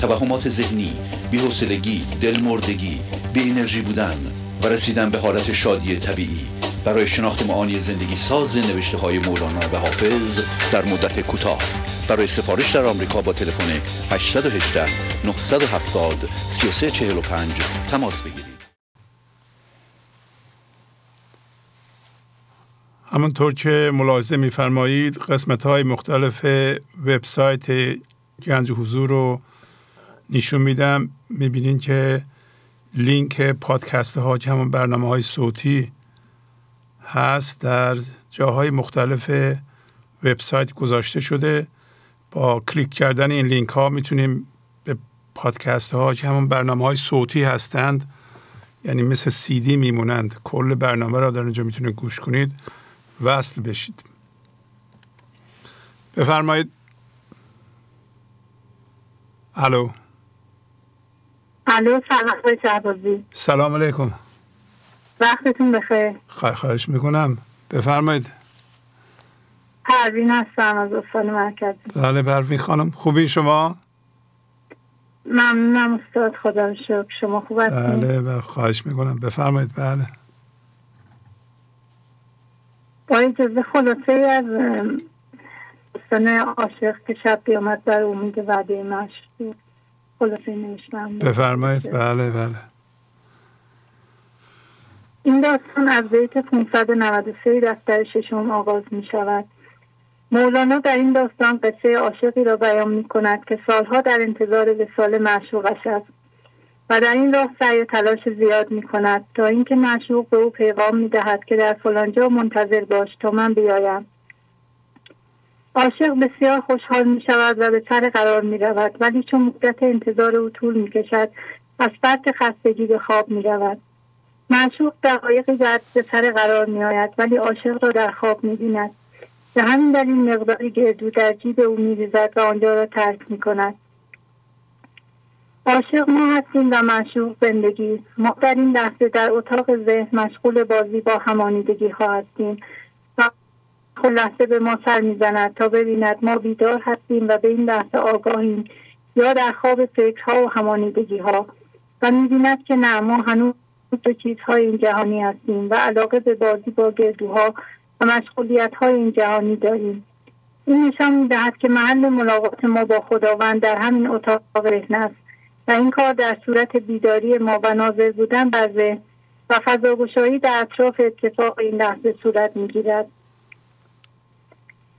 توهمات 0.00 0.48
ذهنی 0.48 0.92
بی‌حوصلگی 1.30 2.06
دلمردگی 2.20 3.00
بی 3.32 3.50
انرژی 3.50 3.80
بودن 3.80 4.16
و 4.62 4.66
رسیدن 4.66 5.10
به 5.10 5.18
حالت 5.18 5.52
شادی 5.52 5.96
طبیعی. 5.96 6.46
برای 6.84 7.08
شناخت 7.08 7.46
معانی 7.46 7.78
زندگی 7.78 8.16
ساز 8.16 8.56
نوشته 8.56 8.98
های 8.98 9.18
مولانا 9.18 9.60
و 9.72 9.76
حافظ 9.76 10.40
در 10.72 10.84
مدت 10.84 11.20
کوتاه. 11.20 11.58
برای 12.08 12.26
سفارش 12.26 12.70
در 12.70 12.84
آمریکا 12.84 13.20
با 13.20 13.32
تلفن 13.32 13.80
818 14.10 14.86
970 15.24 16.28
3345 16.34 17.50
تماس 17.90 18.22
بگیرید. 18.22 18.50
همونطور 23.12 23.54
که 23.54 23.90
ملاحظه 23.94 24.36
میفرمایید 24.36 25.18
قسمت 25.18 25.66
های 25.66 25.82
مختلف 25.82 26.44
وبسایت 27.06 27.66
گنج 28.46 28.72
حضور 28.72 29.08
رو 29.08 29.40
نشون 30.30 30.62
میدم 30.62 31.10
می‌بینین 31.28 31.78
که 31.78 32.24
لینک 32.94 33.42
پادکست 33.42 34.18
ها 34.18 34.38
که 34.38 34.50
همون 34.50 34.70
برنامه 34.70 35.08
های 35.08 35.22
صوتی 35.22 35.92
هست. 37.04 37.60
در 37.60 37.96
جاهای 38.30 38.70
مختلف 38.70 39.30
وبسایت 40.22 40.72
گذاشته 40.72 41.20
شده. 41.20 41.66
با 42.30 42.60
کلیک 42.60 42.90
کردن 42.90 43.30
این 43.30 43.46
لینک 43.46 43.68
ها 43.68 43.88
می‌تونیم 43.88 44.46
به 44.84 44.96
پادکست 45.34 45.94
ها 45.94 46.14
که 46.14 46.28
همون 46.28 46.48
برنامه 46.48 46.84
های 46.84 46.96
صوتی 46.96 47.42
هستند. 47.42 48.10
یعنی 48.84 49.02
مثل 49.02 49.30
سی 49.30 49.60
دی 49.60 49.76
میمونند. 49.76 50.36
کل 50.44 50.74
برنامه 50.74 51.18
را 51.18 51.30
در 51.30 51.40
اینجا 51.40 51.62
می‌تونید 51.64 51.94
گوش 51.94 52.20
کنید. 52.20 52.52
وصل 53.22 53.62
بشید. 53.62 54.02
بفرمایید. 56.16 56.70
الو. 59.54 59.90
الو 61.72 62.00
سلام 62.08 62.56
شهبازی. 62.62 63.24
سلام 63.32 63.74
علیکم. 63.74 64.10
وقتتون 65.20 65.72
بخیر. 65.72 66.12
خواهش 66.28 66.88
می‌کنم. 66.88 67.38
بفرمایید. 67.70 68.32
پروین 69.84 70.30
هستم 70.30 70.78
از 70.78 70.92
استان 70.92 71.30
مرکز. 71.30 71.74
بله 71.96 72.22
پروین 72.22 72.58
خانم. 72.58 72.90
خوبی 72.90 73.28
شما؟ 73.28 73.76
ممنونم 75.26 76.00
استاد 76.00 76.36
خدا 76.42 76.66
رو 76.66 76.74
شکر. 76.74 77.06
شما 77.20 77.40
خوب 77.40 77.60
هستین؟ 77.60 78.00
بله 78.00 78.20
بله 78.20 78.40
خواهش 78.40 78.86
می‌کنم. 78.86 79.18
بفرمایید. 79.18 79.72
بله. 79.76 80.06
با 83.08 83.18
اجازه 83.18 83.62
خلاصه 83.72 84.12
از 84.12 84.44
دوستان 85.94 86.28
عاشق 86.28 86.94
که 87.06 87.16
شب 87.22 87.40
بیامد 87.44 87.84
در 87.84 88.02
امید 88.02 88.38
وعده 88.48 88.82
مشروع. 88.82 89.54
خلاصه 90.20 90.54
نوشتم. 90.54 91.18
بفرمایید. 91.18 91.90
بله. 91.92 92.30
بله 92.30 92.56
این 95.22 95.40
داستان 95.40 95.88
از 95.88 96.04
بیت 96.08 96.38
593 96.38 97.60
دفتر 97.60 98.04
ششم 98.04 98.50
آغاز 98.50 98.82
می 98.90 99.08
شود 99.12 99.44
مولانا 100.32 100.78
در 100.78 100.96
این 100.96 101.12
داستان 101.12 101.60
قصه 101.62 101.98
عاشقی 101.98 102.44
را 102.44 102.56
بیان 102.56 102.88
می 102.88 103.04
کند 103.04 103.44
که 103.44 103.58
سالها 103.66 104.00
در 104.00 104.18
انتظار 104.20 104.76
وسال 104.82 105.18
معشوقش 105.18 105.86
است 105.86 106.06
و 106.90 107.00
در 107.00 107.12
این 107.12 107.34
راه 107.34 107.48
سعی 107.58 107.80
و 107.80 107.84
تلاش 107.84 108.18
زیاد 108.38 108.70
می 108.70 108.82
کند 108.82 109.24
تا 109.34 109.46
اینکه 109.46 109.76
معشوق 109.76 110.28
به 110.28 110.36
او 110.36 110.50
پیغام 110.50 110.96
می 110.96 111.08
دهد 111.08 111.44
که 111.44 111.56
در 111.56 111.76
فلانجا 111.82 112.28
منتظر 112.28 112.84
باش 112.84 113.08
تا 113.20 113.30
من 113.30 113.54
بیایم. 113.54 114.06
عاشق 115.74 116.14
بسیار 116.20 116.60
خوشحال 116.60 117.08
می 117.08 117.20
شود 117.20 117.56
و 117.58 117.70
به 117.70 117.82
سر 117.88 118.08
قرار 118.08 118.42
می 118.42 118.58
رود 118.58 118.96
ولی 119.00 119.22
چون 119.22 119.40
مدت 119.42 119.82
انتظار 119.82 120.36
او 120.36 120.50
طول 120.50 120.74
می 120.74 120.90
کشد 120.90 121.30
از 121.78 121.90
فرط 122.02 122.28
خستگی 122.36 122.86
به 122.86 122.98
خواب 122.98 123.28
می 123.28 123.42
رود 123.42 123.78
معشوق 124.50 124.92
دقایقی 125.02 125.56
بعد 125.56 125.82
به 125.94 126.02
سر 126.02 126.30
قرار 126.30 126.66
می 126.66 126.84
آید 126.84 127.10
ولی 127.18 127.36
عاشق 127.36 127.84
را 127.84 127.88
در 127.88 128.10
خواب 128.10 128.44
می 128.44 128.56
بیند 128.56 128.90
به 129.54 129.62
همین 129.62 129.92
دلیل 129.92 130.14
مقداری 130.14 130.70
گردو 130.70 131.10
در 131.10 131.32
جیب 131.32 131.60
او 131.60 131.76
می 131.76 131.94
ریزد 131.94 132.32
و 132.36 132.40
آنجا 132.40 132.74
را 132.74 132.86
ترک 132.86 133.20
می 133.28 133.38
کند 133.38 133.74
عاشق 135.66 136.10
ما 136.10 136.36
هستیم 136.36 136.70
و 136.72 136.82
معشوق 136.82 137.36
زندگی 137.40 138.02
ما 138.18 138.36
در 138.40 138.54
این 138.54 138.76
لحظه 138.76 139.08
در 139.08 139.32
اتاق 139.32 139.76
ذهن 139.76 140.08
مشغول 140.12 140.64
بازی 140.64 141.00
با 141.00 141.18
همانیدگی 141.18 141.88
ها 141.88 142.12
هستیم 142.12 142.60
خود 144.00 144.12
لحظه 144.12 144.46
به 144.46 144.58
ما 144.58 144.78
سر 144.84 145.00
می‌زند 145.00 145.54
تا 145.54 145.68
ببیند 145.68 146.16
ما 146.22 146.36
بیدار 146.36 146.82
هستیم 146.84 147.28
و 147.28 147.38
به 147.38 147.48
این 147.48 147.64
لحظه 147.64 147.98
آگاهیم. 147.98 148.64
یا 149.16 149.32
در 149.32 149.52
خواب 149.60 149.86
فکرها 149.86 150.44
و 150.44 150.50
همانیدگی 150.50 151.18
ها 151.18 151.46
و 152.02 152.10
می‌بیند 152.10 152.64
که 152.64 152.76
نه 152.76 153.00
ما 153.00 153.16
هنوز 153.16 153.54
به 154.02 154.14
چیزهای 154.14 154.66
این 154.66 154.78
جهانی 154.78 155.20
هستیم 155.20 155.70
و 155.70 155.74
علاقه 155.74 156.20
به 156.20 156.34
بازی 156.34 156.70
با 156.70 156.90
گردوها 156.90 157.54
و 158.00 158.06
مشغولیت 158.06 158.74
های 158.74 158.94
این 158.94 159.12
جهانی 159.12 159.56
داریم. 159.56 160.04
این 160.66 160.88
نشان 160.88 161.14
می‌دهد 161.14 161.56
که 161.56 161.68
محل 161.68 162.08
ملاقات 162.08 162.64
ما 162.64 162.84
با 162.84 163.00
خداوند 163.00 163.60
در 163.60 163.78
همین 163.80 164.06
اتاق 164.06 164.42
ذهن 164.62 164.94
است 164.94 165.14
و 165.68 165.72
این 165.72 165.90
کار 165.90 166.12
در 166.12 166.36
صورت 166.46 166.76
بیداری 166.76 167.38
ما 167.38 167.58
و 167.62 167.74
ناظر 167.74 168.10
بودن 168.10 168.50
بر 168.50 168.98
و 169.50 169.54
فضاگشایی 169.64 170.38
در 170.38 170.60
اطراف 170.60 171.00
اتفاق 171.00 171.58
این 171.58 171.74
لحظه 171.74 172.14
صورت 172.22 172.56
می‌گیرد. 172.56 173.06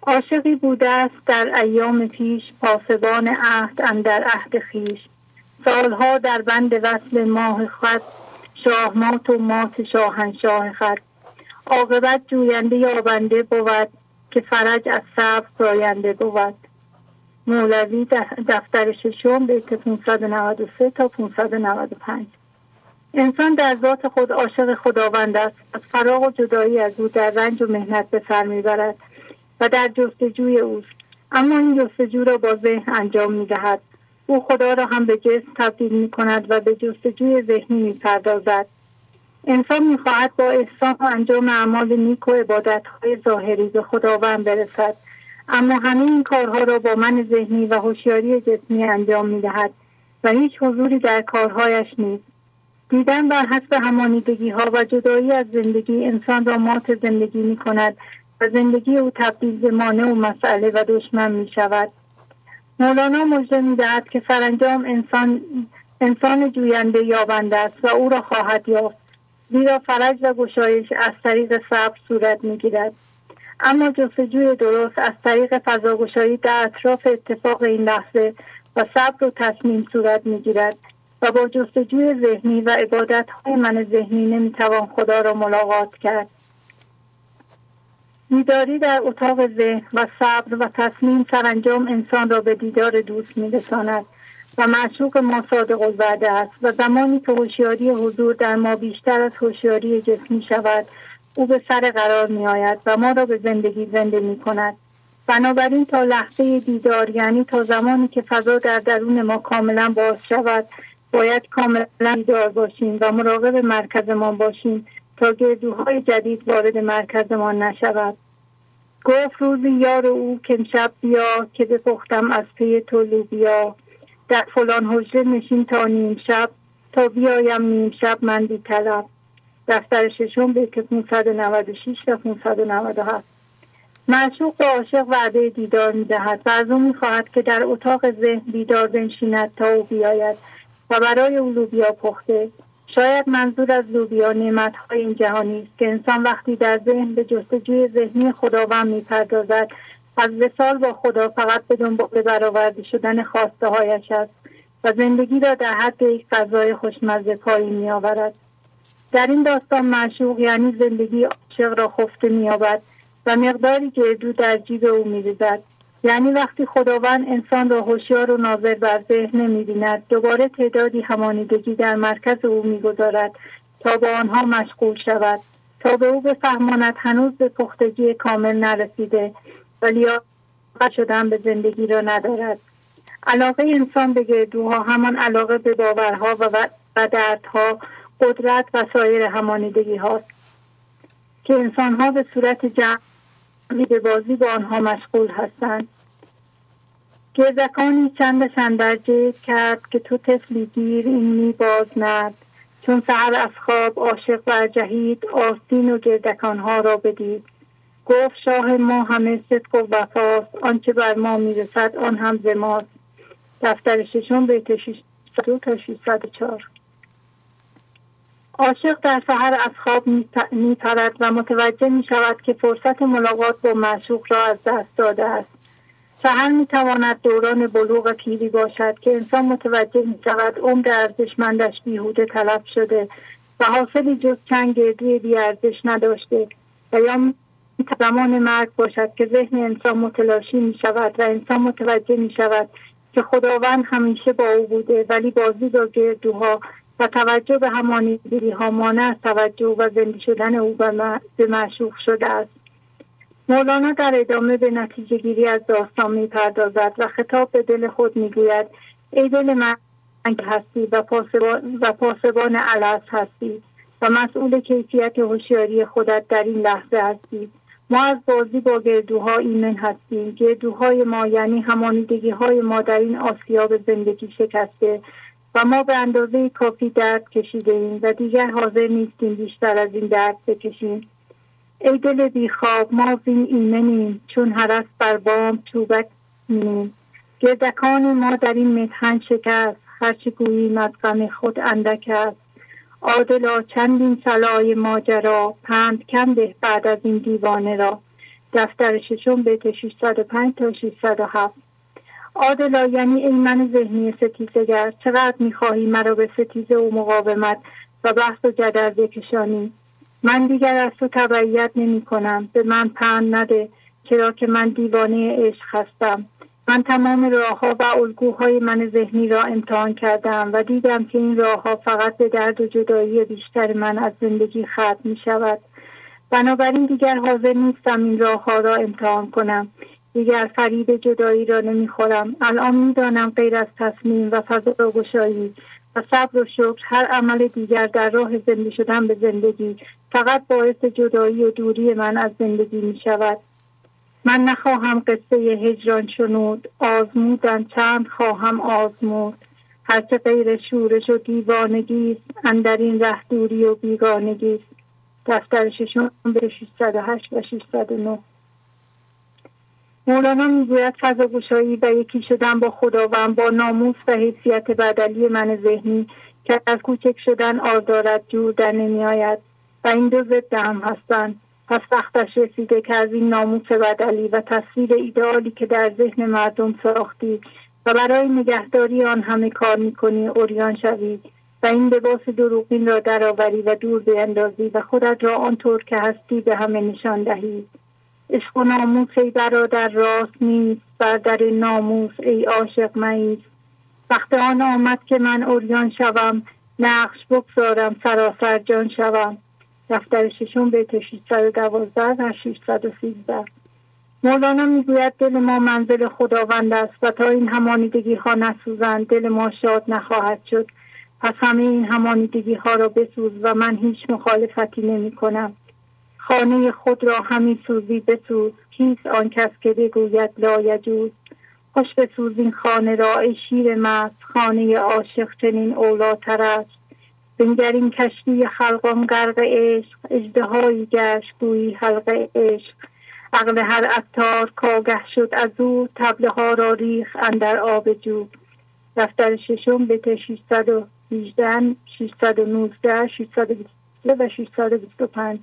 عاشقی 0.08 0.56
بوده 0.56 0.90
است 0.90 1.16
در 1.26 1.52
ایام 1.56 2.08
پیش 2.08 2.44
پاسبان 2.62 3.28
عهد 3.28 3.82
اندر 3.82 4.24
عهد 4.24 4.60
خیش. 4.60 5.00
سالها 5.66 6.18
در 6.18 6.42
بند 6.42 6.74
وصل 6.74 7.30
ماه 7.30 7.68
خط 7.68 8.02
شاه 8.64 8.92
مات 8.96 9.30
و 9.30 9.38
مات 9.38 9.84
شاهنشاه 9.84 10.72
خط. 10.72 10.98
عاقبت 11.68 12.22
جوینده 12.28 12.76
یابنده 12.76 13.44
بود 13.44 13.88
که 14.32 14.42
فرج 14.42 14.90
از 14.90 15.02
صبر 15.16 15.48
زاینده 15.60 16.14
بود. 16.14 16.56
مولوی 17.48 18.08
دفتر 18.48 18.92
ششم 18.92 19.48
بیت 19.48 19.74
593 19.74 20.90
تا 20.90 21.08
595 21.08 22.26
انسان 23.14 23.56
در 23.56 23.78
ذات 23.82 24.08
خود 24.08 24.32
عاشق 24.32 24.76
خداوند 24.76 25.38
است. 25.38 25.56
از 25.74 25.82
فراغ 25.82 26.28
و 26.28 26.32
جدایی 26.32 26.80
از 26.80 27.00
او 27.00 27.08
در 27.08 27.30
رنج 27.30 27.62
و 27.62 27.68
مهنت 27.68 28.10
به 28.10 28.22
سر 28.28 28.44
می‌برد. 28.44 28.96
و 29.62 29.70
در 29.70 29.88
جستجوی 29.88 30.60
اوست. 30.60 30.88
اما 31.32 31.58
این 31.58 31.78
جستجو 31.78 32.24
را 32.24 32.38
با 32.38 32.56
ذهن 32.56 32.96
انجام 32.96 33.34
می‌دهد. 33.34 33.80
او 34.28 34.42
خدا 34.42 34.74
را 34.74 34.86
هم 34.86 35.06
به 35.06 35.18
جسم 35.18 35.52
تبدیل 35.56 35.94
می 35.94 36.10
کند 36.10 36.46
و 36.50 36.60
به 36.60 36.76
جستجوی 36.76 37.42
ذهنی 37.42 37.82
می 37.82 37.94
پردازد. 37.94 38.66
انسان 39.48 39.84
می 39.84 39.98
خواهد 39.98 40.32
با 40.38 40.44
احسان 40.44 40.96
و 41.00 41.04
انجام 41.16 41.50
اعمال 41.50 41.96
نیک 41.96 42.28
و 42.28 42.32
عبادت 42.32 42.84
های 42.88 43.18
ظاهری 43.26 43.70
به 43.70 43.82
خداوند 43.82 44.44
برسد. 44.44 44.96
اما 45.50 45.80
همه 45.84 46.02
این 46.02 46.24
کارها 46.24 46.58
را 46.58 46.80
با 46.80 46.96
من 46.96 47.28
ذهنی 47.32 47.66
و 47.66 47.74
هوشیاری 47.74 48.42
جسمی 48.42 48.84
انجام 48.84 49.30
می 49.30 49.42
دهد 49.42 49.72
و 50.24 50.30
هیچ 50.30 50.52
حضوری 50.62 51.00
در 51.00 51.22
کارهایش 51.22 51.88
نیست. 51.98 52.24
دیدن 52.90 53.30
بر 53.30 53.46
حسب 53.46 53.74
همانیدگی 53.74 54.50
ها 54.50 54.66
و 54.74 54.84
جدایی 54.84 55.32
از 55.32 55.46
زندگی 55.54 56.06
انسان 56.06 56.46
را 56.46 56.58
مات 56.58 56.96
زندگی 57.02 57.42
می 57.42 57.58
کند 57.58 57.98
و 58.42 58.50
زندگی 58.54 58.98
او 58.98 59.12
تبدیل 59.16 59.60
به 59.60 59.72
مانع 59.72 60.12
و 60.12 60.16
مسئله 60.16 60.70
و 60.70 60.84
دشمن 60.88 61.32
می 61.32 61.52
شود 61.56 61.92
مولانا 62.80 63.24
مجده 63.24 63.62
می 63.62 63.76
دهد 63.76 64.10
که 64.10 64.22
سرانجام 64.28 64.86
انسان 64.86 65.42
انسان 66.02 66.52
جوینده 66.52 67.06
یابنده 67.06 67.58
است 67.58 67.74
و 67.84 67.88
او 67.88 68.10
را 68.10 68.22
خواهد 68.22 68.70
یافت 68.70 68.98
زیرا 69.52 69.80
فرج 69.80 70.18
و 70.22 70.34
گشایش 70.34 70.92
از 70.92 71.12
طریق 71.24 71.62
صبر 71.70 71.98
صورت 72.08 72.44
می 72.44 72.58
گیرد 72.58 72.94
اما 73.60 73.92
جستجوی 73.92 74.56
درست 74.56 75.00
از 75.00 75.14
طریق 75.24 75.58
فضاگشایی 75.58 76.38
در 76.38 76.64
اطراف 76.64 77.08
اتفاق 77.08 77.64
این 77.64 77.84
لحظه 77.84 78.34
و 78.76 78.86
صبر 78.94 79.28
و 79.28 79.32
تصمیم 79.36 79.88
صورت 79.92 80.26
می 80.26 80.40
گیرد 80.40 80.78
و 81.22 81.32
با 81.32 81.48
جستجوی 81.48 82.26
ذهنی 82.26 82.62
و 82.62 82.70
عبادت 82.70 83.26
های 83.30 83.56
من 83.56 83.88
ذهنی 83.92 84.26
نمی 84.26 84.52
توان 84.52 84.88
خدا 84.96 85.22
را 85.22 85.34
ملاقات 85.34 85.96
کرد. 85.96 86.28
بیداری 88.32 88.80
در 88.80 89.02
اتاق 89.04 89.48
ذهن 89.48 89.82
و 89.94 90.06
صبر 90.20 90.56
و 90.56 90.70
تصمیم 90.74 91.26
سرانجام 91.32 91.88
انسان 91.88 92.30
را 92.30 92.42
به 92.42 92.56
دیدار 92.56 93.02
دوست 93.02 93.38
میرساند 93.38 94.06
و 94.58 94.68
معشوق 94.68 95.18
ما 95.18 95.44
صادق 95.50 95.82
الوعده 95.82 96.32
است 96.32 96.52
و 96.62 96.72
زمانی 96.72 97.20
که 97.20 97.32
هوشیاری 97.32 97.90
حضور 97.90 98.34
در 98.34 98.56
ما 98.56 98.76
بیشتر 98.76 99.22
از 99.22 99.32
هوشیاری 99.36 100.02
جسمی 100.02 100.46
شود 100.50 100.86
او 101.36 101.48
به 101.48 101.62
سر 101.68 101.92
قرار 101.92 102.28
می 102.28 102.48
آید 102.48 102.80
و 102.86 102.98
ما 102.98 103.12
را 103.12 103.26
به 103.26 103.40
زندگی 103.44 103.86
زنده 103.94 104.20
می 104.20 104.40
کند 104.40 104.74
بنابراین 105.28 105.86
تا 105.86 106.04
لحظه 106.04 106.60
دیدار 106.60 107.10
یعنی 107.10 107.44
تا 107.44 107.64
زمانی 107.64 108.08
که 108.08 108.22
فضا 108.22 108.58
در 108.58 108.80
درون 108.80 109.22
ما 109.22 109.38
کاملا 109.38 109.94
باز 109.96 110.18
شود 110.30 110.66
باید 111.12 111.50
کاملا 111.50 112.16
دیدار 112.16 112.50
باشیم 112.50 112.98
و 113.02 113.12
مراقب 113.12 113.56
مرکزمان 113.56 114.38
باشیم 114.38 114.88
تا 115.22 115.34
گردوهای 115.34 116.02
جدید 116.02 116.48
وارد 116.48 116.78
مرکزمان 116.78 117.64
نشود. 117.64 118.18
گفت 119.06 119.36
روزی 119.40 119.70
یار 119.70 120.06
او 120.06 120.40
که 120.44 120.58
شب 120.74 120.92
بیا 121.02 121.48
که 121.54 121.66
بپختم 121.66 122.32
از 122.32 122.44
پی 122.56 122.82
تو 122.82 123.04
لوبیا. 123.04 123.76
در 124.30 124.46
فلان 124.56 124.86
حجره 124.86 125.24
نشین 125.24 125.66
تا 125.66 125.86
نیم 125.86 126.22
شب. 126.28 126.50
تا 126.94 127.08
بیایم 127.08 127.62
نیم 127.62 127.92
شب 128.02 128.18
من 128.22 128.46
بی 128.46 128.58
طلب. 128.58 129.06
دفتر 129.68 130.10
ششم 130.10 130.54
به 130.54 130.66
596 130.66 131.98
و 132.08 132.18
597 132.18 133.24
معشوق 134.08 134.58
به 134.58 134.66
عاشق 134.66 135.06
وعده 135.10 135.50
دیدار 135.50 135.92
می‌دهد. 135.92 136.42
و 136.46 136.50
از 136.50 136.72
او 136.72 136.80
می‌خواهد 136.80 137.30
که 137.30 137.42
در 137.42 137.62
اتاق 137.66 138.12
ذهن 138.12 138.42
بیدار 138.52 138.88
بنشیند 138.88 139.52
تا 139.56 139.68
او 139.68 139.84
بیاید 139.84 140.38
و 140.90 141.00
برای 141.00 141.38
او 141.38 141.52
لوبیا 141.52 141.92
پخته. 141.92 142.50
شاید 142.96 143.30
منظور 143.30 143.72
از 143.72 143.86
لوبیا 143.90 144.34
نعمت 144.34 144.74
های 144.76 145.00
این 145.00 145.16
جهانی 145.16 145.62
است 145.62 145.78
که 145.80 145.88
انسان 145.88 146.24
وقتی 146.24 146.56
در 146.56 146.82
ذهن 146.86 147.16
به 147.16 147.24
جستجوی 147.24 147.88
ذهنی 147.88 148.32
خداوند 148.32 148.88
می‌پردازد 148.88 149.68
از 150.18 150.30
وسال 150.30 150.78
با 150.78 150.94
خدا 150.94 151.30
فقط 151.30 151.64
به 151.68 151.76
دنبال 151.76 152.22
برآورده 152.22 152.84
شدن 152.84 153.24
خواسته 153.24 153.68
هایش 153.68 154.12
است 154.12 154.32
و 154.84 154.94
زندگی 154.98 155.40
را 155.40 155.56
در 155.56 155.74
حد 155.74 156.02
یک 156.02 156.26
غذای 156.32 156.76
خوشمزه 156.76 157.36
پایی 157.36 157.70
میآورد. 157.70 158.34
در 159.12 159.28
این 159.28 159.44
داستان 159.44 159.86
معشوق 159.86 160.40
یعنی 160.40 160.76
زندگی 160.80 161.24
عاشق 161.24 161.80
را 161.80 161.88
خفته 161.88 162.30
مییابد 162.30 162.82
و 163.26 163.36
مقداری 163.36 163.90
گردو 163.92 164.34
در 164.34 164.58
جیب 164.58 164.86
او 164.86 165.08
میریزد. 165.08 165.64
یعنی 166.04 166.32
وقتی 166.32 166.66
خداوند 166.66 167.28
انسان 167.28 167.70
را 167.70 167.82
هوشیار 167.82 168.32
و 168.32 168.38
ناظر 168.38 168.76
بر 168.76 169.04
ذهن 169.10 169.42
نمی‌بیند 169.42 170.04
دوباره 170.10 170.48
تعدادی 170.48 171.02
همانیدگی 171.02 171.76
در 171.76 171.96
مرکز 171.96 172.46
او 172.46 172.64
می‌گذارد 172.66 173.32
تا 173.80 173.98
با 173.98 174.08
آنها 174.08 174.42
مشغول 174.42 174.98
شود 175.06 175.40
تا 175.80 175.98
به 175.98 176.06
او 176.06 176.22
بفهماند 176.22 176.94
هنوز 176.98 177.34
به 177.38 177.50
پختگی 177.50 178.14
کامل 178.14 178.56
نرسیده 178.56 179.34
ولی 179.82 180.08
شدن 180.96 181.30
به 181.30 181.40
زندگی 181.44 181.88
را 181.88 182.02
ندارد. 182.02 182.60
علاقه 183.28 183.64
انسان 183.64 184.14
به 184.14 184.24
گردوها 184.24 184.84
همان 184.84 185.16
علاقه 185.16 185.58
به 185.58 185.74
باورها 185.74 186.38
و 186.96 187.08
دردها 187.08 187.80
قدرت 188.22 188.66
و 188.74 188.86
سایر 188.94 189.22
همانیدگی 189.22 189.96
هاست 189.96 190.26
که 191.44 191.54
انسان 191.54 191.94
ها 191.96 192.12
به 192.12 192.26
صورت 192.34 192.66
جمعی 192.66 193.11
به 193.72 194.00
بازی 194.00 194.36
با 194.36 194.48
آنها 194.52 194.80
مشغول 194.80 195.28
هستند. 195.28 195.88
گردکانی 197.34 198.10
چندشان 198.18 198.98
جیب 199.06 199.36
کرد 199.44 199.82
که 199.92 200.00
تو 200.00 200.18
تفلی 200.18 200.66
گیر 200.66 201.06
این 201.06 201.24
می 201.24 201.52
باز 201.52 201.88
ند 201.96 202.34
چون 202.82 203.04
سهر 203.08 203.34
از 203.36 203.50
خواب 203.66 204.00
عاشق 204.00 204.42
و 204.48 204.68
جهید 204.68 205.26
آستین 205.26 205.94
و 205.94 205.98
گردکان 205.98 206.60
ها 206.60 206.80
را 206.80 206.98
بدید. 206.98 207.44
گفت 208.06 208.36
شاه 208.46 208.78
ما 208.78 209.04
همه 209.04 209.40
صدق 209.50 209.76
و 209.76 209.88
وفاست. 209.92 210.56
آنچه 210.62 210.94
بر 210.94 211.16
ما 211.16 211.38
می‌رسد 211.38 211.96
آن 211.96 212.18
هم 212.18 212.40
ز 212.44 212.48
ماست. 212.48 212.86
دفتر 213.62 214.04
ششم 214.04 214.46
بیت 214.46 214.76
602 214.76 215.60
تا 215.60 215.78
604 215.78 216.71
عاشق 218.62 219.00
در 219.04 219.22
سحر 219.28 219.54
از 219.54 219.72
خواب 219.84 220.08
میپرد 220.52 221.12
و 221.20 221.32
متوجه 221.32 221.90
می 221.90 222.04
شود 222.10 222.42
که 222.42 222.54
فرصت 222.54 223.02
ملاقات 223.02 223.62
با 223.62 223.74
معشوق 223.74 224.24
را 224.30 224.46
از 224.46 224.58
دست 224.66 224.98
داده 224.98 225.26
است. 225.26 225.48
سحر 226.24 226.50
می 226.50 226.66
تواند 226.66 227.22
دوران 227.22 227.68
بلوغ 227.68 228.12
پیری 228.12 228.50
باشد 228.50 229.00
که 229.02 229.14
انسان 229.14 229.46
متوجه 229.46 230.02
می 230.06 230.20
شود 230.24 230.60
عمر 230.60 230.90
ارزشمندش 230.90 231.82
بیهوده 231.86 232.26
طلب 232.26 232.64
شده 232.74 233.08
و 233.60 233.66
حاصلی 233.66 234.16
جز 234.16 234.38
چند 234.50 234.76
گردوی 234.76 235.20
بی 235.20 235.38
ارزش 235.38 235.76
نداشته. 235.84 236.48
و 236.94 237.00
یا 237.00 237.34
زمان 238.00 238.40
مرگ 238.40 238.70
باشد 238.76 239.10
که 239.18 239.30
ذهن 239.34 239.58
انسان 239.58 239.98
متلاشی 239.98 240.58
می 240.58 240.80
شود 240.82 241.20
و 241.20 241.24
انسان 241.24 241.62
متوجه 241.62 242.16
می 242.16 242.34
شود 242.38 242.70
که 243.14 243.22
خداوند 243.22 243.84
همیشه 243.92 244.34
با 244.34 244.50
او 244.50 244.68
بوده 244.68 245.06
ولی 245.10 245.32
بازی 245.32 245.70
با 245.70 245.86
گردوها 245.94 246.60
و 247.02 247.08
توجه 247.08 247.58
به 247.58 247.70
همانیگیری 247.70 248.52
ها 248.52 248.70
مانع 248.70 249.04
از 249.04 249.16
توجه 249.24 249.76
و 249.78 249.90
زنده 249.96 250.20
شدن 250.20 250.56
او 250.56 250.76
به 251.38 251.48
معشوق 251.50 251.94
شده 252.06 252.28
است. 252.28 252.50
مولانا 253.50 253.92
در 253.92 254.12
ادامه 254.16 254.58
به 254.58 254.70
نتیجه 254.70 255.18
گیری 255.18 255.48
از 255.48 255.62
داستان 255.68 256.12
می 256.12 256.28
پردازد 256.28 256.94
و 256.98 257.08
خطاب 257.08 257.52
به 257.52 257.62
دل 257.62 257.88
خود 257.88 258.16
می 258.16 258.30
گوید 258.30 258.68
ای 259.12 259.30
دل 259.30 259.54
من 259.54 259.76
هستی 260.26 260.88
و 260.92 261.02
پاسبان, 261.02 261.80
و 261.82 261.92
پاسبان 261.92 262.56
علس 262.56 263.02
هستی 263.10 263.64
و 264.02 264.10
مسئول 264.10 264.60
کیفیت 264.60 265.20
هوشیاری 265.20 265.86
خودت 265.86 266.28
در 266.30 266.44
این 266.44 266.62
لحظه 266.62 266.98
هستی. 266.98 267.50
ما 267.90 268.04
از 268.04 268.18
بازی 268.26 268.60
با 268.60 268.80
گردوها 268.80 269.38
ایمن 269.38 269.76
هستیم. 269.78 270.32
گردوهای 270.32 271.04
ما 271.04 271.28
یعنی 271.28 271.62
همانیدگی 271.62 272.30
های 272.30 272.62
ما 272.62 272.82
در 272.82 273.00
این 273.00 273.18
آسیاب 273.18 273.78
زندگی 273.88 274.30
شکسته 274.38 275.02
و 275.56 275.66
ما 275.66 275.84
به 275.84 275.96
اندازه 275.96 276.50
کافی 276.50 276.90
درد 276.90 277.30
کشیده 277.30 277.72
ایم 277.74 278.00
و 278.04 278.14
دیگر 278.14 278.52
حاضر 278.52 278.88
نیستیم 278.88 279.36
بیشتر 279.36 279.78
از 279.78 279.90
این 279.94 280.08
درد 280.08 280.38
بکشیم. 280.48 281.10
ای 281.80 281.98
دل 281.98 282.28
بیخواب 282.28 282.94
ما 282.94 283.20
زین 283.26 283.48
ایمنیم 283.52 284.22
چون 284.28 284.52
هرس 284.52 284.86
بر 285.00 285.18
بام 285.18 285.64
چوبک 285.72 286.08
مینیم. 286.50 286.94
گردکان 287.40 288.14
ما 288.14 288.36
در 288.36 288.54
این 288.54 288.84
متحن 288.84 289.22
شکست 289.30 289.78
هرچه 290.02 290.30
گوییم 290.30 290.78
از 290.78 290.90
غم 291.04 291.28
خود 291.28 291.60
اندک 291.60 292.10
است. 292.14 292.38
عادلا 293.02 293.62
چندین 293.76 294.22
سلای 294.26 294.76
ماجرا 294.76 295.56
پند 295.64 296.06
کم 296.08 296.34
به 296.34 296.56
بعد 296.62 296.88
از 296.88 296.98
این 297.04 297.18
دیوانه 297.18 297.76
را. 297.76 298.00
دفتر 298.54 299.00
ششم 299.00 299.44
بیت 299.44 299.72
605 299.72 300.54
تا 300.56 300.74
607 300.74 301.54
عادلا 302.36 302.86
یعنی 302.86 303.26
ای 303.26 303.32
من 303.32 303.70
ذهنی 303.74 304.12
ستیزگر 304.12 304.94
چقدر 305.04 305.36
می‌خواهی 305.40 305.86
مرا 305.86 306.16
به 306.16 306.30
ستیزه 306.34 306.76
و 306.76 306.92
مقاومت 306.92 307.58
و 308.04 308.14
بحث 308.14 308.38
و 308.44 308.52
جدل 308.52 308.90
بکشانی. 308.90 309.72
من 310.24 310.48
دیگر 310.48 310.76
از 310.76 310.92
تو 311.00 311.08
تبعیت 311.08 311.72
نمی 311.76 312.02
کنم 312.02 312.50
به 312.54 312.64
من 312.64 312.88
پند 312.88 313.36
نده 313.36 313.70
چرا 314.10 314.32
که 314.32 314.48
من 314.48 314.70
دیوانه 314.70 315.38
عشق 315.48 315.66
هستم. 315.72 316.26
من 316.68 316.84
تمام 316.84 317.30
راه 317.30 317.60
ها 317.60 317.76
و 317.80 317.84
الگوهای 317.84 318.60
من 318.60 318.90
ذهنی 318.94 319.28
را 319.28 319.44
امتحان 319.44 319.94
کردم 319.94 320.50
و 320.54 320.64
دیدم 320.64 321.06
که 321.06 321.18
این 321.18 321.38
راه 321.38 321.64
ها 321.64 321.76
فقط 321.76 322.18
به 322.18 322.30
درد 322.30 322.62
و 322.62 322.68
جدایی 322.68 323.26
بیشتر 323.26 323.74
من 323.74 323.98
از 323.98 324.12
زندگی 324.22 324.66
ختم 324.66 325.00
می 325.04 325.20
شود 325.26 325.60
بنابراین 326.30 326.86
دیگر 326.86 327.16
حاضر 327.16 327.54
نیستم 327.54 328.04
این 328.04 328.20
راه 328.20 328.44
ها 328.44 328.58
را 328.58 328.76
امتحان 328.76 329.32
کنم. 329.32 329.68
دیگر 330.14 330.52
فرید 330.56 331.02
جدایی 331.02 331.46
را 331.46 331.60
نمی‌خورم. 331.60 332.36
الان 332.42 332.76
می‌دانم 332.76 333.30
غیر 333.30 333.56
از 333.56 333.68
تصمیم 333.80 334.32
و 334.32 334.42
فضا 334.42 334.92
گشایی 334.92 335.54
و 335.96 336.04
صبر 336.12 336.42
و 336.42 336.46
شکر 336.46 336.82
هر 336.84 337.06
عمل 337.06 337.48
دیگر 337.48 337.88
در 337.88 338.10
راه 338.10 338.38
زنده 338.38 338.70
شدن 338.70 339.08
به 339.08 339.18
زندگی 339.22 339.78
فقط 340.12 340.48
باعث 340.48 340.86
جدایی 340.86 341.44
و 341.44 341.52
دوری 341.52 341.94
من 341.94 342.18
از 342.18 342.32
زندگی 342.40 342.78
می 342.78 343.02
شود 343.04 343.38
من 344.26 344.40
نخواهم 344.40 345.04
قصه 345.08 345.36
هجران 345.38 346.08
شنود. 346.18 346.68
آزمودن 346.80 347.64
چند 347.64 348.08
خواهم 348.08 348.62
آزمود. 348.62 349.38
هرچه 349.84 350.18
غیر 350.18 350.58
شورش 350.70 351.10
و 351.10 351.18
دیوانگی 351.18 352.12
است 352.12 352.46
اندر 352.46 352.78
این 352.78 353.00
ره 353.00 353.22
دوری 353.30 353.66
و 353.66 353.76
بیگانگی 353.76 354.54
است. 354.54 354.64
دفتر 355.26 355.70
ششم 355.70 356.12
به 356.24 356.50
608 356.60 357.34
و 357.34 357.42
609 357.42 358.20
مولانا 360.08 360.48
می‌گوید 360.48 360.94
فضا 361.00 361.28
گشایی 361.28 361.76
و 361.76 361.92
یکی 361.92 362.22
شدن 362.30 362.60
با 362.60 362.70
خداوند 362.70 363.36
با 363.36 363.50
ناموس 363.50 363.96
و 364.08 364.12
حیثیت 364.12 364.72
بدلی 364.72 365.28
من 365.28 365.60
ذهنی 365.64 366.08
که 366.44 366.62
از 366.68 366.78
کوچک 366.78 367.16
شدن 367.26 367.60
آر 367.60 367.80
دارد 367.80 368.22
جور 368.30 368.52
در 368.52 368.72
نمیآید 368.72 369.40
و 369.84 369.88
این 369.88 370.10
دو 370.10 370.24
ضد 370.24 370.54
هم 370.54 370.82
هستند. 370.82 371.42
پس 371.70 371.80
وقتش 371.92 372.38
رسیده 372.38 372.82
که 372.82 372.96
از 372.96 373.14
این 373.14 373.30
ناموس 373.30 373.68
بدلی 373.72 374.28
و 374.28 374.42
تصویر 374.42 374.94
ایدئالی 374.94 375.52
که 375.52 375.66
در 375.66 375.92
ذهن 375.98 376.26
مردم 376.26 376.76
ساختی 376.84 377.42
و 377.86 377.94
برای 377.94 378.30
نگهداری 378.30 379.04
آن 379.04 379.22
همه 379.22 379.50
کار 379.50 379.78
می‌کنی 379.78 380.28
اوریان 380.28 380.76
شوی 380.76 381.20
و 381.64 381.68
این 381.68 381.88
لباس 381.88 382.36
دروغین 382.38 382.88
را 382.88 383.00
درآوری 383.00 383.62
و 383.62 383.76
دور 383.76 384.00
بیندازی 384.00 384.72
و 384.74 384.82
خودت 384.82 385.18
را 385.22 385.36
آنطور 385.36 385.84
که 385.84 385.96
هستی 386.00 386.42
به 386.42 386.56
همه 386.56 386.82
نشان 386.82 387.24
دهی. 387.24 387.66
عشق 388.32 388.58
و 388.58 388.64
ناموس 388.64 389.10
ای 389.18 389.32
برادر 389.32 389.88
راست 389.88 390.42
نیست 390.42 390.82
بر 390.98 391.18
در 391.18 391.40
ناموس 391.54 392.12
ای 392.20 392.44
عاشق 392.44 392.98
مایست 392.98 393.42
وقت 394.10 394.34
آن 394.34 394.62
آمد 394.62 395.00
که 395.06 395.20
من 395.20 395.44
اوریان 395.44 395.92
شوم 395.98 396.44
نقش 396.80 397.18
بگذارم 397.30 397.96
سراسر 398.04 398.58
جان 398.58 398.90
شوم. 398.90 399.38
دفتر 399.90 400.30
ششم 400.30 400.70
بیت 400.70 401.00
612 401.00 402.02
و 402.02 402.34
613 402.44 403.46
مولانا 404.24 404.66
می‌گوید 404.66 405.14
دل 405.20 405.40
ما 405.40 405.60
منزل 405.60 406.08
خداوند 406.08 406.74
است 406.74 406.94
و 407.02 407.12
تا 407.12 407.30
این 407.30 407.50
همانیدگی 407.50 408.14
ها 408.14 408.34
نسوزند 408.34 409.08
دل 409.08 409.28
ما 409.28 409.52
شاد 409.62 409.84
نخواهد 409.88 410.40
شد. 410.50 410.68
پس 411.22 411.34
همه 411.38 411.64
این 411.64 411.86
همانیدگی 411.86 412.54
ها 412.54 412.76
را 412.76 412.88
بسوز 412.88 413.32
و 413.42 413.54
من 413.54 413.78
هیچ 413.78 413.98
مخالفتی 414.10 414.82
نمی 414.82 415.12
کنم. 415.12 415.54
خانه 416.32 416.72
خود 416.72 417.04
را 417.04 417.18
همی 417.26 417.60
سوزی 417.68 418.00
بسوز 418.00 418.52
کیست 418.78 419.06
آن 419.06 419.30
کس 419.30 419.50
که 419.62 419.74
بگوید 419.74 420.30
لایجوز 420.38 421.12
خوش 421.74 421.88
بسوز 421.98 422.34
این 422.38 422.52
خانه 422.52 422.96
را 422.96 423.20
ای 423.20 423.36
شیر 423.50 423.76
مست. 423.76 424.16
خانه 424.22 424.78
عاشق 424.78 425.28
چنین 425.42 425.74
اولاتر 425.74 426.42
است. 426.42 426.70
بنگر 427.38 427.90
کشتی 427.90 428.48
خلقان 428.48 429.08
غرق 429.08 429.40
عشق. 429.40 429.98
اجدهایی 430.10 430.86
گشت 430.86 431.34
گویی 431.40 431.74
حلق 431.74 432.30
عشق. 432.36 432.74
عقل 433.34 433.58
هر 433.58 433.86
عطار 433.86 434.52
کاگه 434.56 435.02
شد 435.16 435.30
از 435.32 435.52
او. 435.58 435.88
تبله 435.96 436.30
ها 436.30 436.54
را 436.54 436.72
ریخ 436.72 437.18
اندر 437.22 437.58
آب 437.58 437.94
جو. 437.94 438.28
دفتر 438.98 439.38
ششم 439.38 439.86
به 439.86 440.18
618 440.28 441.76
619 442.00 443.08
622 443.08 443.70
و 444.20 444.30
625 444.30 445.40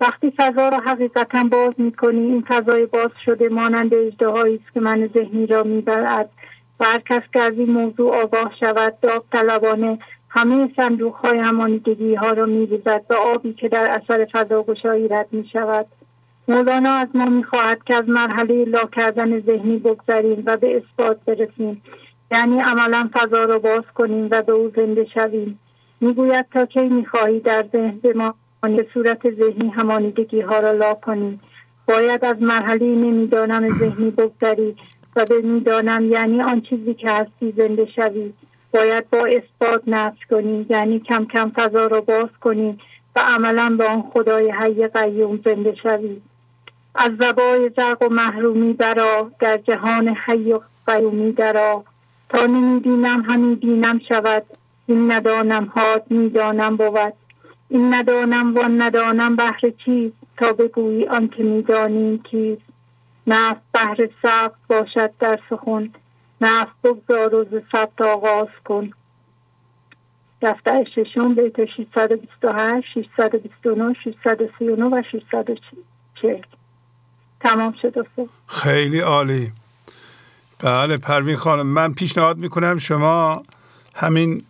وقتی 0.00 0.32
فضا 0.36 0.68
را 0.68 0.78
حقیقتا 0.86 1.44
باز 1.44 1.74
می‌کنی 1.78 2.20
این 2.20 2.44
فضای 2.48 2.86
باز 2.86 3.10
شده 3.24 3.48
مانند 3.48 3.94
اجدهایی 3.94 4.60
است 4.64 4.74
که 4.74 4.80
من 4.80 5.10
ذهنی 5.14 5.46
را 5.46 5.62
می‌برد. 5.62 6.30
و 6.80 6.84
هر 6.84 6.98
کس 6.98 7.22
که 7.32 7.40
از 7.40 7.52
این 7.52 7.70
موضوع 7.70 8.22
آگاه 8.22 8.52
شود 8.60 9.00
داغ 9.00 9.24
طلبانه 9.32 9.98
همه 10.28 10.68
صندوق 10.76 11.14
های 11.14 11.38
همانیدگی 11.38 12.14
ها 12.14 12.30
را 12.30 12.46
میریزد 12.46 13.04
و 13.10 13.14
آبی 13.14 13.52
که 13.52 13.68
در 13.68 14.00
اثر 14.02 14.26
فضا 14.32 14.62
گشایی 14.62 15.08
رد 15.08 15.28
می 15.32 15.48
شود 15.52 15.86
مولانا 16.48 16.90
از 16.90 17.08
ما 17.14 17.24
می‌خواهد 17.24 17.84
که 17.84 17.94
از 17.94 18.08
مرحله 18.08 18.64
لا 18.64 18.84
کردن 18.96 19.40
ذهنی 19.40 19.78
بگذریم 19.78 20.42
و 20.46 20.56
به 20.56 20.76
اثبات 20.76 21.18
برسیم. 21.26 21.82
یعنی 22.32 22.60
عملا 22.60 23.10
فضا 23.12 23.44
را 23.44 23.58
باز 23.58 23.84
کنیم 23.94 24.28
و 24.30 24.42
به 24.42 24.52
او 24.52 24.72
زنده 24.76 25.06
شویم. 25.14 25.58
می‌گوید 26.00 26.46
تا 26.52 26.66
کی 26.66 26.88
می‌خواهی 26.88 27.40
در 27.40 27.64
ذهن 27.72 27.98
به 28.02 28.12
ما 28.12 28.34
به 28.62 28.86
صورت 28.94 29.30
ذهنی 29.30 29.68
همانیدگی 29.68 30.40
ها 30.40 30.58
را 30.58 30.70
لا 30.70 30.94
کنی. 30.94 31.40
باید 31.86 32.24
از 32.24 32.42
مرحله 32.42 32.86
نمی‌دانم 32.86 33.78
ذهنی 33.78 34.10
بگذری 34.10 34.76
و 35.16 35.24
به 35.24 35.40
می‌دانم 35.40 36.12
یعنی 36.12 36.42
آن 36.42 36.60
چیزی 36.60 36.94
که 36.94 37.10
هستی 37.10 37.54
زنده 37.56 37.86
شوی. 37.96 38.32
باید 38.74 39.10
با 39.10 39.18
اثبات 39.18 39.82
نفس 39.86 40.18
کنی 40.30 40.66
یعنی 40.70 41.00
کم 41.00 41.24
کم 41.24 41.48
فضا 41.48 41.86
را 41.86 42.00
باز 42.00 42.28
کنی 42.40 42.78
و 43.16 43.20
عملا 43.20 43.76
به 43.78 43.84
آن 43.84 44.04
خدای 44.14 44.50
حی 44.50 44.88
قیوم 44.88 45.40
زنده 45.44 45.74
شوی. 45.82 46.20
از 46.94 47.10
زبای 47.20 47.70
زرق 47.76 48.02
و 48.02 48.08
محرومی 48.08 48.72
برا 48.72 49.30
در 49.40 49.56
جهان 49.56 50.16
حی 50.26 50.52
و 50.52 50.60
قیومی 50.86 51.32
درا 51.32 51.84
تا 52.28 52.46
نمیدینم 52.46 53.24
همین 53.28 53.54
بینم 53.54 54.00
شود. 54.08 54.42
این 54.86 55.12
ندانم 55.12 55.64
هات 55.64 56.02
می‌دانم 56.10 56.76
بود. 56.76 57.12
این 57.70 57.94
ندانم 57.94 58.54
و 58.56 58.62
ندانم 58.68 59.36
بهر 59.36 59.60
چیست. 59.84 60.16
تا 60.36 60.52
بگویی 60.52 61.06
آنکه 61.06 61.42
می‌دانیم 61.42 62.22
کیست 62.22 62.62
نفس 63.26 63.60
بهر 63.72 64.08
سبت 64.22 64.52
باشد 64.68 65.10
در 65.20 65.38
سخن. 65.50 65.90
نفس 66.40 66.72
بگذار 66.84 67.34
و 67.34 67.44
ز 67.44 67.76
آغاز 68.04 68.48
کن. 68.64 68.90
دفتر 70.42 70.84
ششم 70.94 71.34
بیت 71.34 71.64
628 71.64 72.86
629 72.94 73.94
639 74.04 74.84
و 74.84 75.02
640 75.12 76.42
تمام 77.40 77.74
شد 77.82 78.06
خیلی 78.46 79.00
عالی. 79.00 79.52
بله 80.58 80.96
پروین 80.96 81.36
خانم 81.36 81.66
من 81.66 81.94
پیشنهاد 81.94 82.36
می‌کنم 82.36 82.78
شما 82.78 83.42
همین 83.94 84.42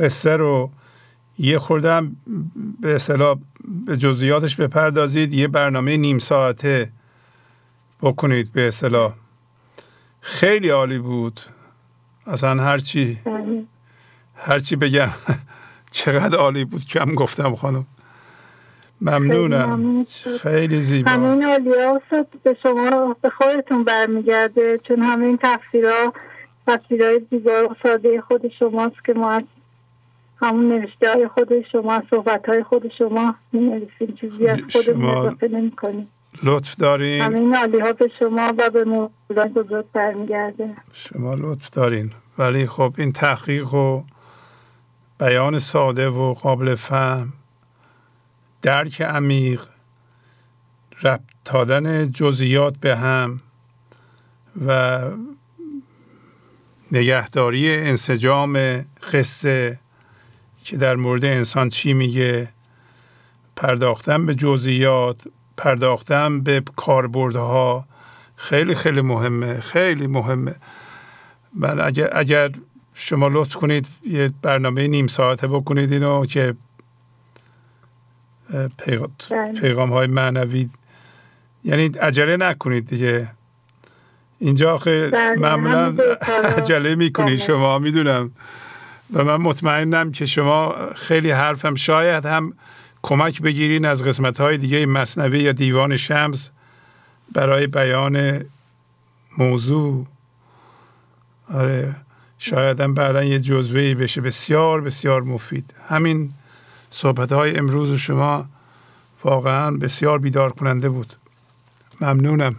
قصه 0.00 0.36
رو 0.36 0.70
یه 1.38 1.58
خوردم 1.58 2.16
به 2.80 2.94
اصطلاح 2.94 3.38
به 3.86 3.96
جزئیاتش 3.96 4.56
بپردازید 4.56 5.34
یه 5.34 5.48
برنامه 5.48 5.96
نیم 5.96 6.18
ساعته 6.18 6.90
بکنید 8.02 8.52
به 8.52 8.68
اصطلاح. 8.68 9.14
خیلی 10.20 10.68
عالی 10.68 10.98
بود. 10.98 11.40
اصلا 12.26 12.62
هرچی 12.62 13.18
هرچی 14.36 14.76
بگم 14.76 15.08
چقدر 15.90 16.38
عالی 16.38 16.64
بود 16.64 16.84
کم 16.84 17.14
گفتم 17.14 17.54
خانم. 17.54 17.86
ممنونم. 19.00 20.04
خیلی 20.42 20.80
زیبا. 20.80 21.10
همین 21.10 21.44
عالی 21.44 21.70
به 22.42 22.56
شما 22.62 23.16
به 23.22 23.30
خودتون 23.30 23.84
برمیگرده 23.84 24.80
چون 24.88 25.02
همین 25.02 25.38
تفسیرها 25.42 26.12
تفسیرهای 26.66 27.20
زیبا 27.30 27.68
و 27.70 27.74
ساده 27.82 28.20
خود 28.20 28.48
شماست 28.58 29.04
که 29.06 29.12
ما 29.12 29.40
همون 30.42 30.68
نوشته 30.68 31.12
های 31.12 31.28
خود 31.28 31.48
شما 31.72 32.02
صحبت 32.10 32.48
های 32.48 32.62
خود 32.62 32.92
شما 32.98 33.34
می 33.52 33.60
نویسیم 33.60 34.16
چیزی 34.20 34.46
از 34.46 34.58
خودمون 34.72 35.16
اضافه 35.16 35.48
نمی 35.48 35.70
کنیم 35.70 36.08
لطف 36.42 36.76
دارین. 36.76 37.22
همین 37.22 37.54
عالی 37.54 37.80
ها 37.80 37.92
به 37.92 38.10
شما 38.18 38.54
و 38.58 38.70
به 38.70 38.84
مولای 38.84 39.48
بزرگ 39.48 39.84
برمیگرده. 39.92 40.76
شما 40.92 41.34
لطف 41.34 41.70
دارین. 41.70 42.12
ولی 42.38 42.66
خب 42.66 42.94
این 42.98 43.12
تحقیق 43.12 43.74
و 43.74 44.02
بیان 45.20 45.58
ساده 45.58 46.08
و 46.08 46.34
قابل 46.34 46.74
فهم 46.74 47.32
درک 48.62 49.02
عمیق 49.02 49.62
ربط 51.02 51.20
دادن 51.44 52.12
جزئیات 52.12 52.76
به 52.76 52.96
هم 52.96 53.40
و 54.66 55.00
نگهداری 56.92 57.74
انسجام 57.74 58.84
قصه 59.12 59.78
که 60.68 60.76
در 60.76 60.96
مورد 60.96 61.24
انسان 61.24 61.68
چی 61.68 61.92
میگه؟ 61.92 62.48
پرداختن 63.56 64.26
به 64.26 64.34
جزئیات 64.34 65.28
پرداختن 65.56 66.40
به 66.40 66.62
کاربردها 66.76 67.84
خیلی 68.36 68.74
خیلی 68.74 69.00
مهمه 69.00 69.60
خیلی 69.60 70.06
مهمه. 70.06 70.54
من 71.54 71.80
اگر, 71.80 72.10
اگر 72.12 72.50
شما 72.94 73.28
لطف 73.28 73.56
کنید 73.56 73.88
یه 74.06 74.30
برنامه 74.42 74.86
نیم 74.86 75.06
ساعته 75.06 75.46
بکنید 75.46 75.92
اینو 75.92 76.26
که 76.26 76.54
بله. 78.50 79.60
پیغام 79.60 79.92
های 79.92 80.06
معنوی 80.06 80.68
یعنی 81.64 81.86
عجله 81.86 82.36
نکنید 82.36 82.86
دیگه. 82.86 83.28
اینجا 84.38 84.78
خیلی 84.78 85.10
بله، 85.10 85.34
معمولا 85.38 85.94
عجله 86.58 86.94
می‌کنید 86.94 87.38
شما 87.38 87.78
می‌دونم. 87.78 88.30
و 89.12 89.24
من 89.24 89.36
مطمئنم 89.36 90.12
که 90.12 90.26
شما 90.26 90.74
خیلی 90.94 91.30
حرفم 91.30 91.74
شاید 91.74 92.26
هم 92.26 92.52
کمک 93.02 93.42
بگیرین 93.42 93.84
از 93.84 94.04
قسمت 94.04 94.40
های 94.40 94.58
دیگه 94.58 94.86
مصنوی 94.86 95.38
یا 95.38 95.52
دیوان 95.52 95.96
شمس 95.96 96.50
برای 97.34 97.66
بیان 97.66 98.40
موضوع. 99.38 100.06
آره 101.54 101.96
شاید 102.38 102.80
هم 102.80 102.94
بعدا 102.94 103.24
یه 103.24 103.38
جزوه 103.38 103.94
بشه. 103.94 104.20
بسیار 104.20 104.80
بسیار 104.80 105.22
مفید. 105.22 105.74
همین 105.88 106.32
صحبت 106.90 107.32
های 107.32 107.56
امروز 107.58 107.92
شما 107.92 108.46
واقعا 109.24 109.70
بسیار 109.70 110.18
بیدار 110.18 110.52
کننده 110.52 110.88
بود. 110.88 111.14
ممنونم. 112.00 112.56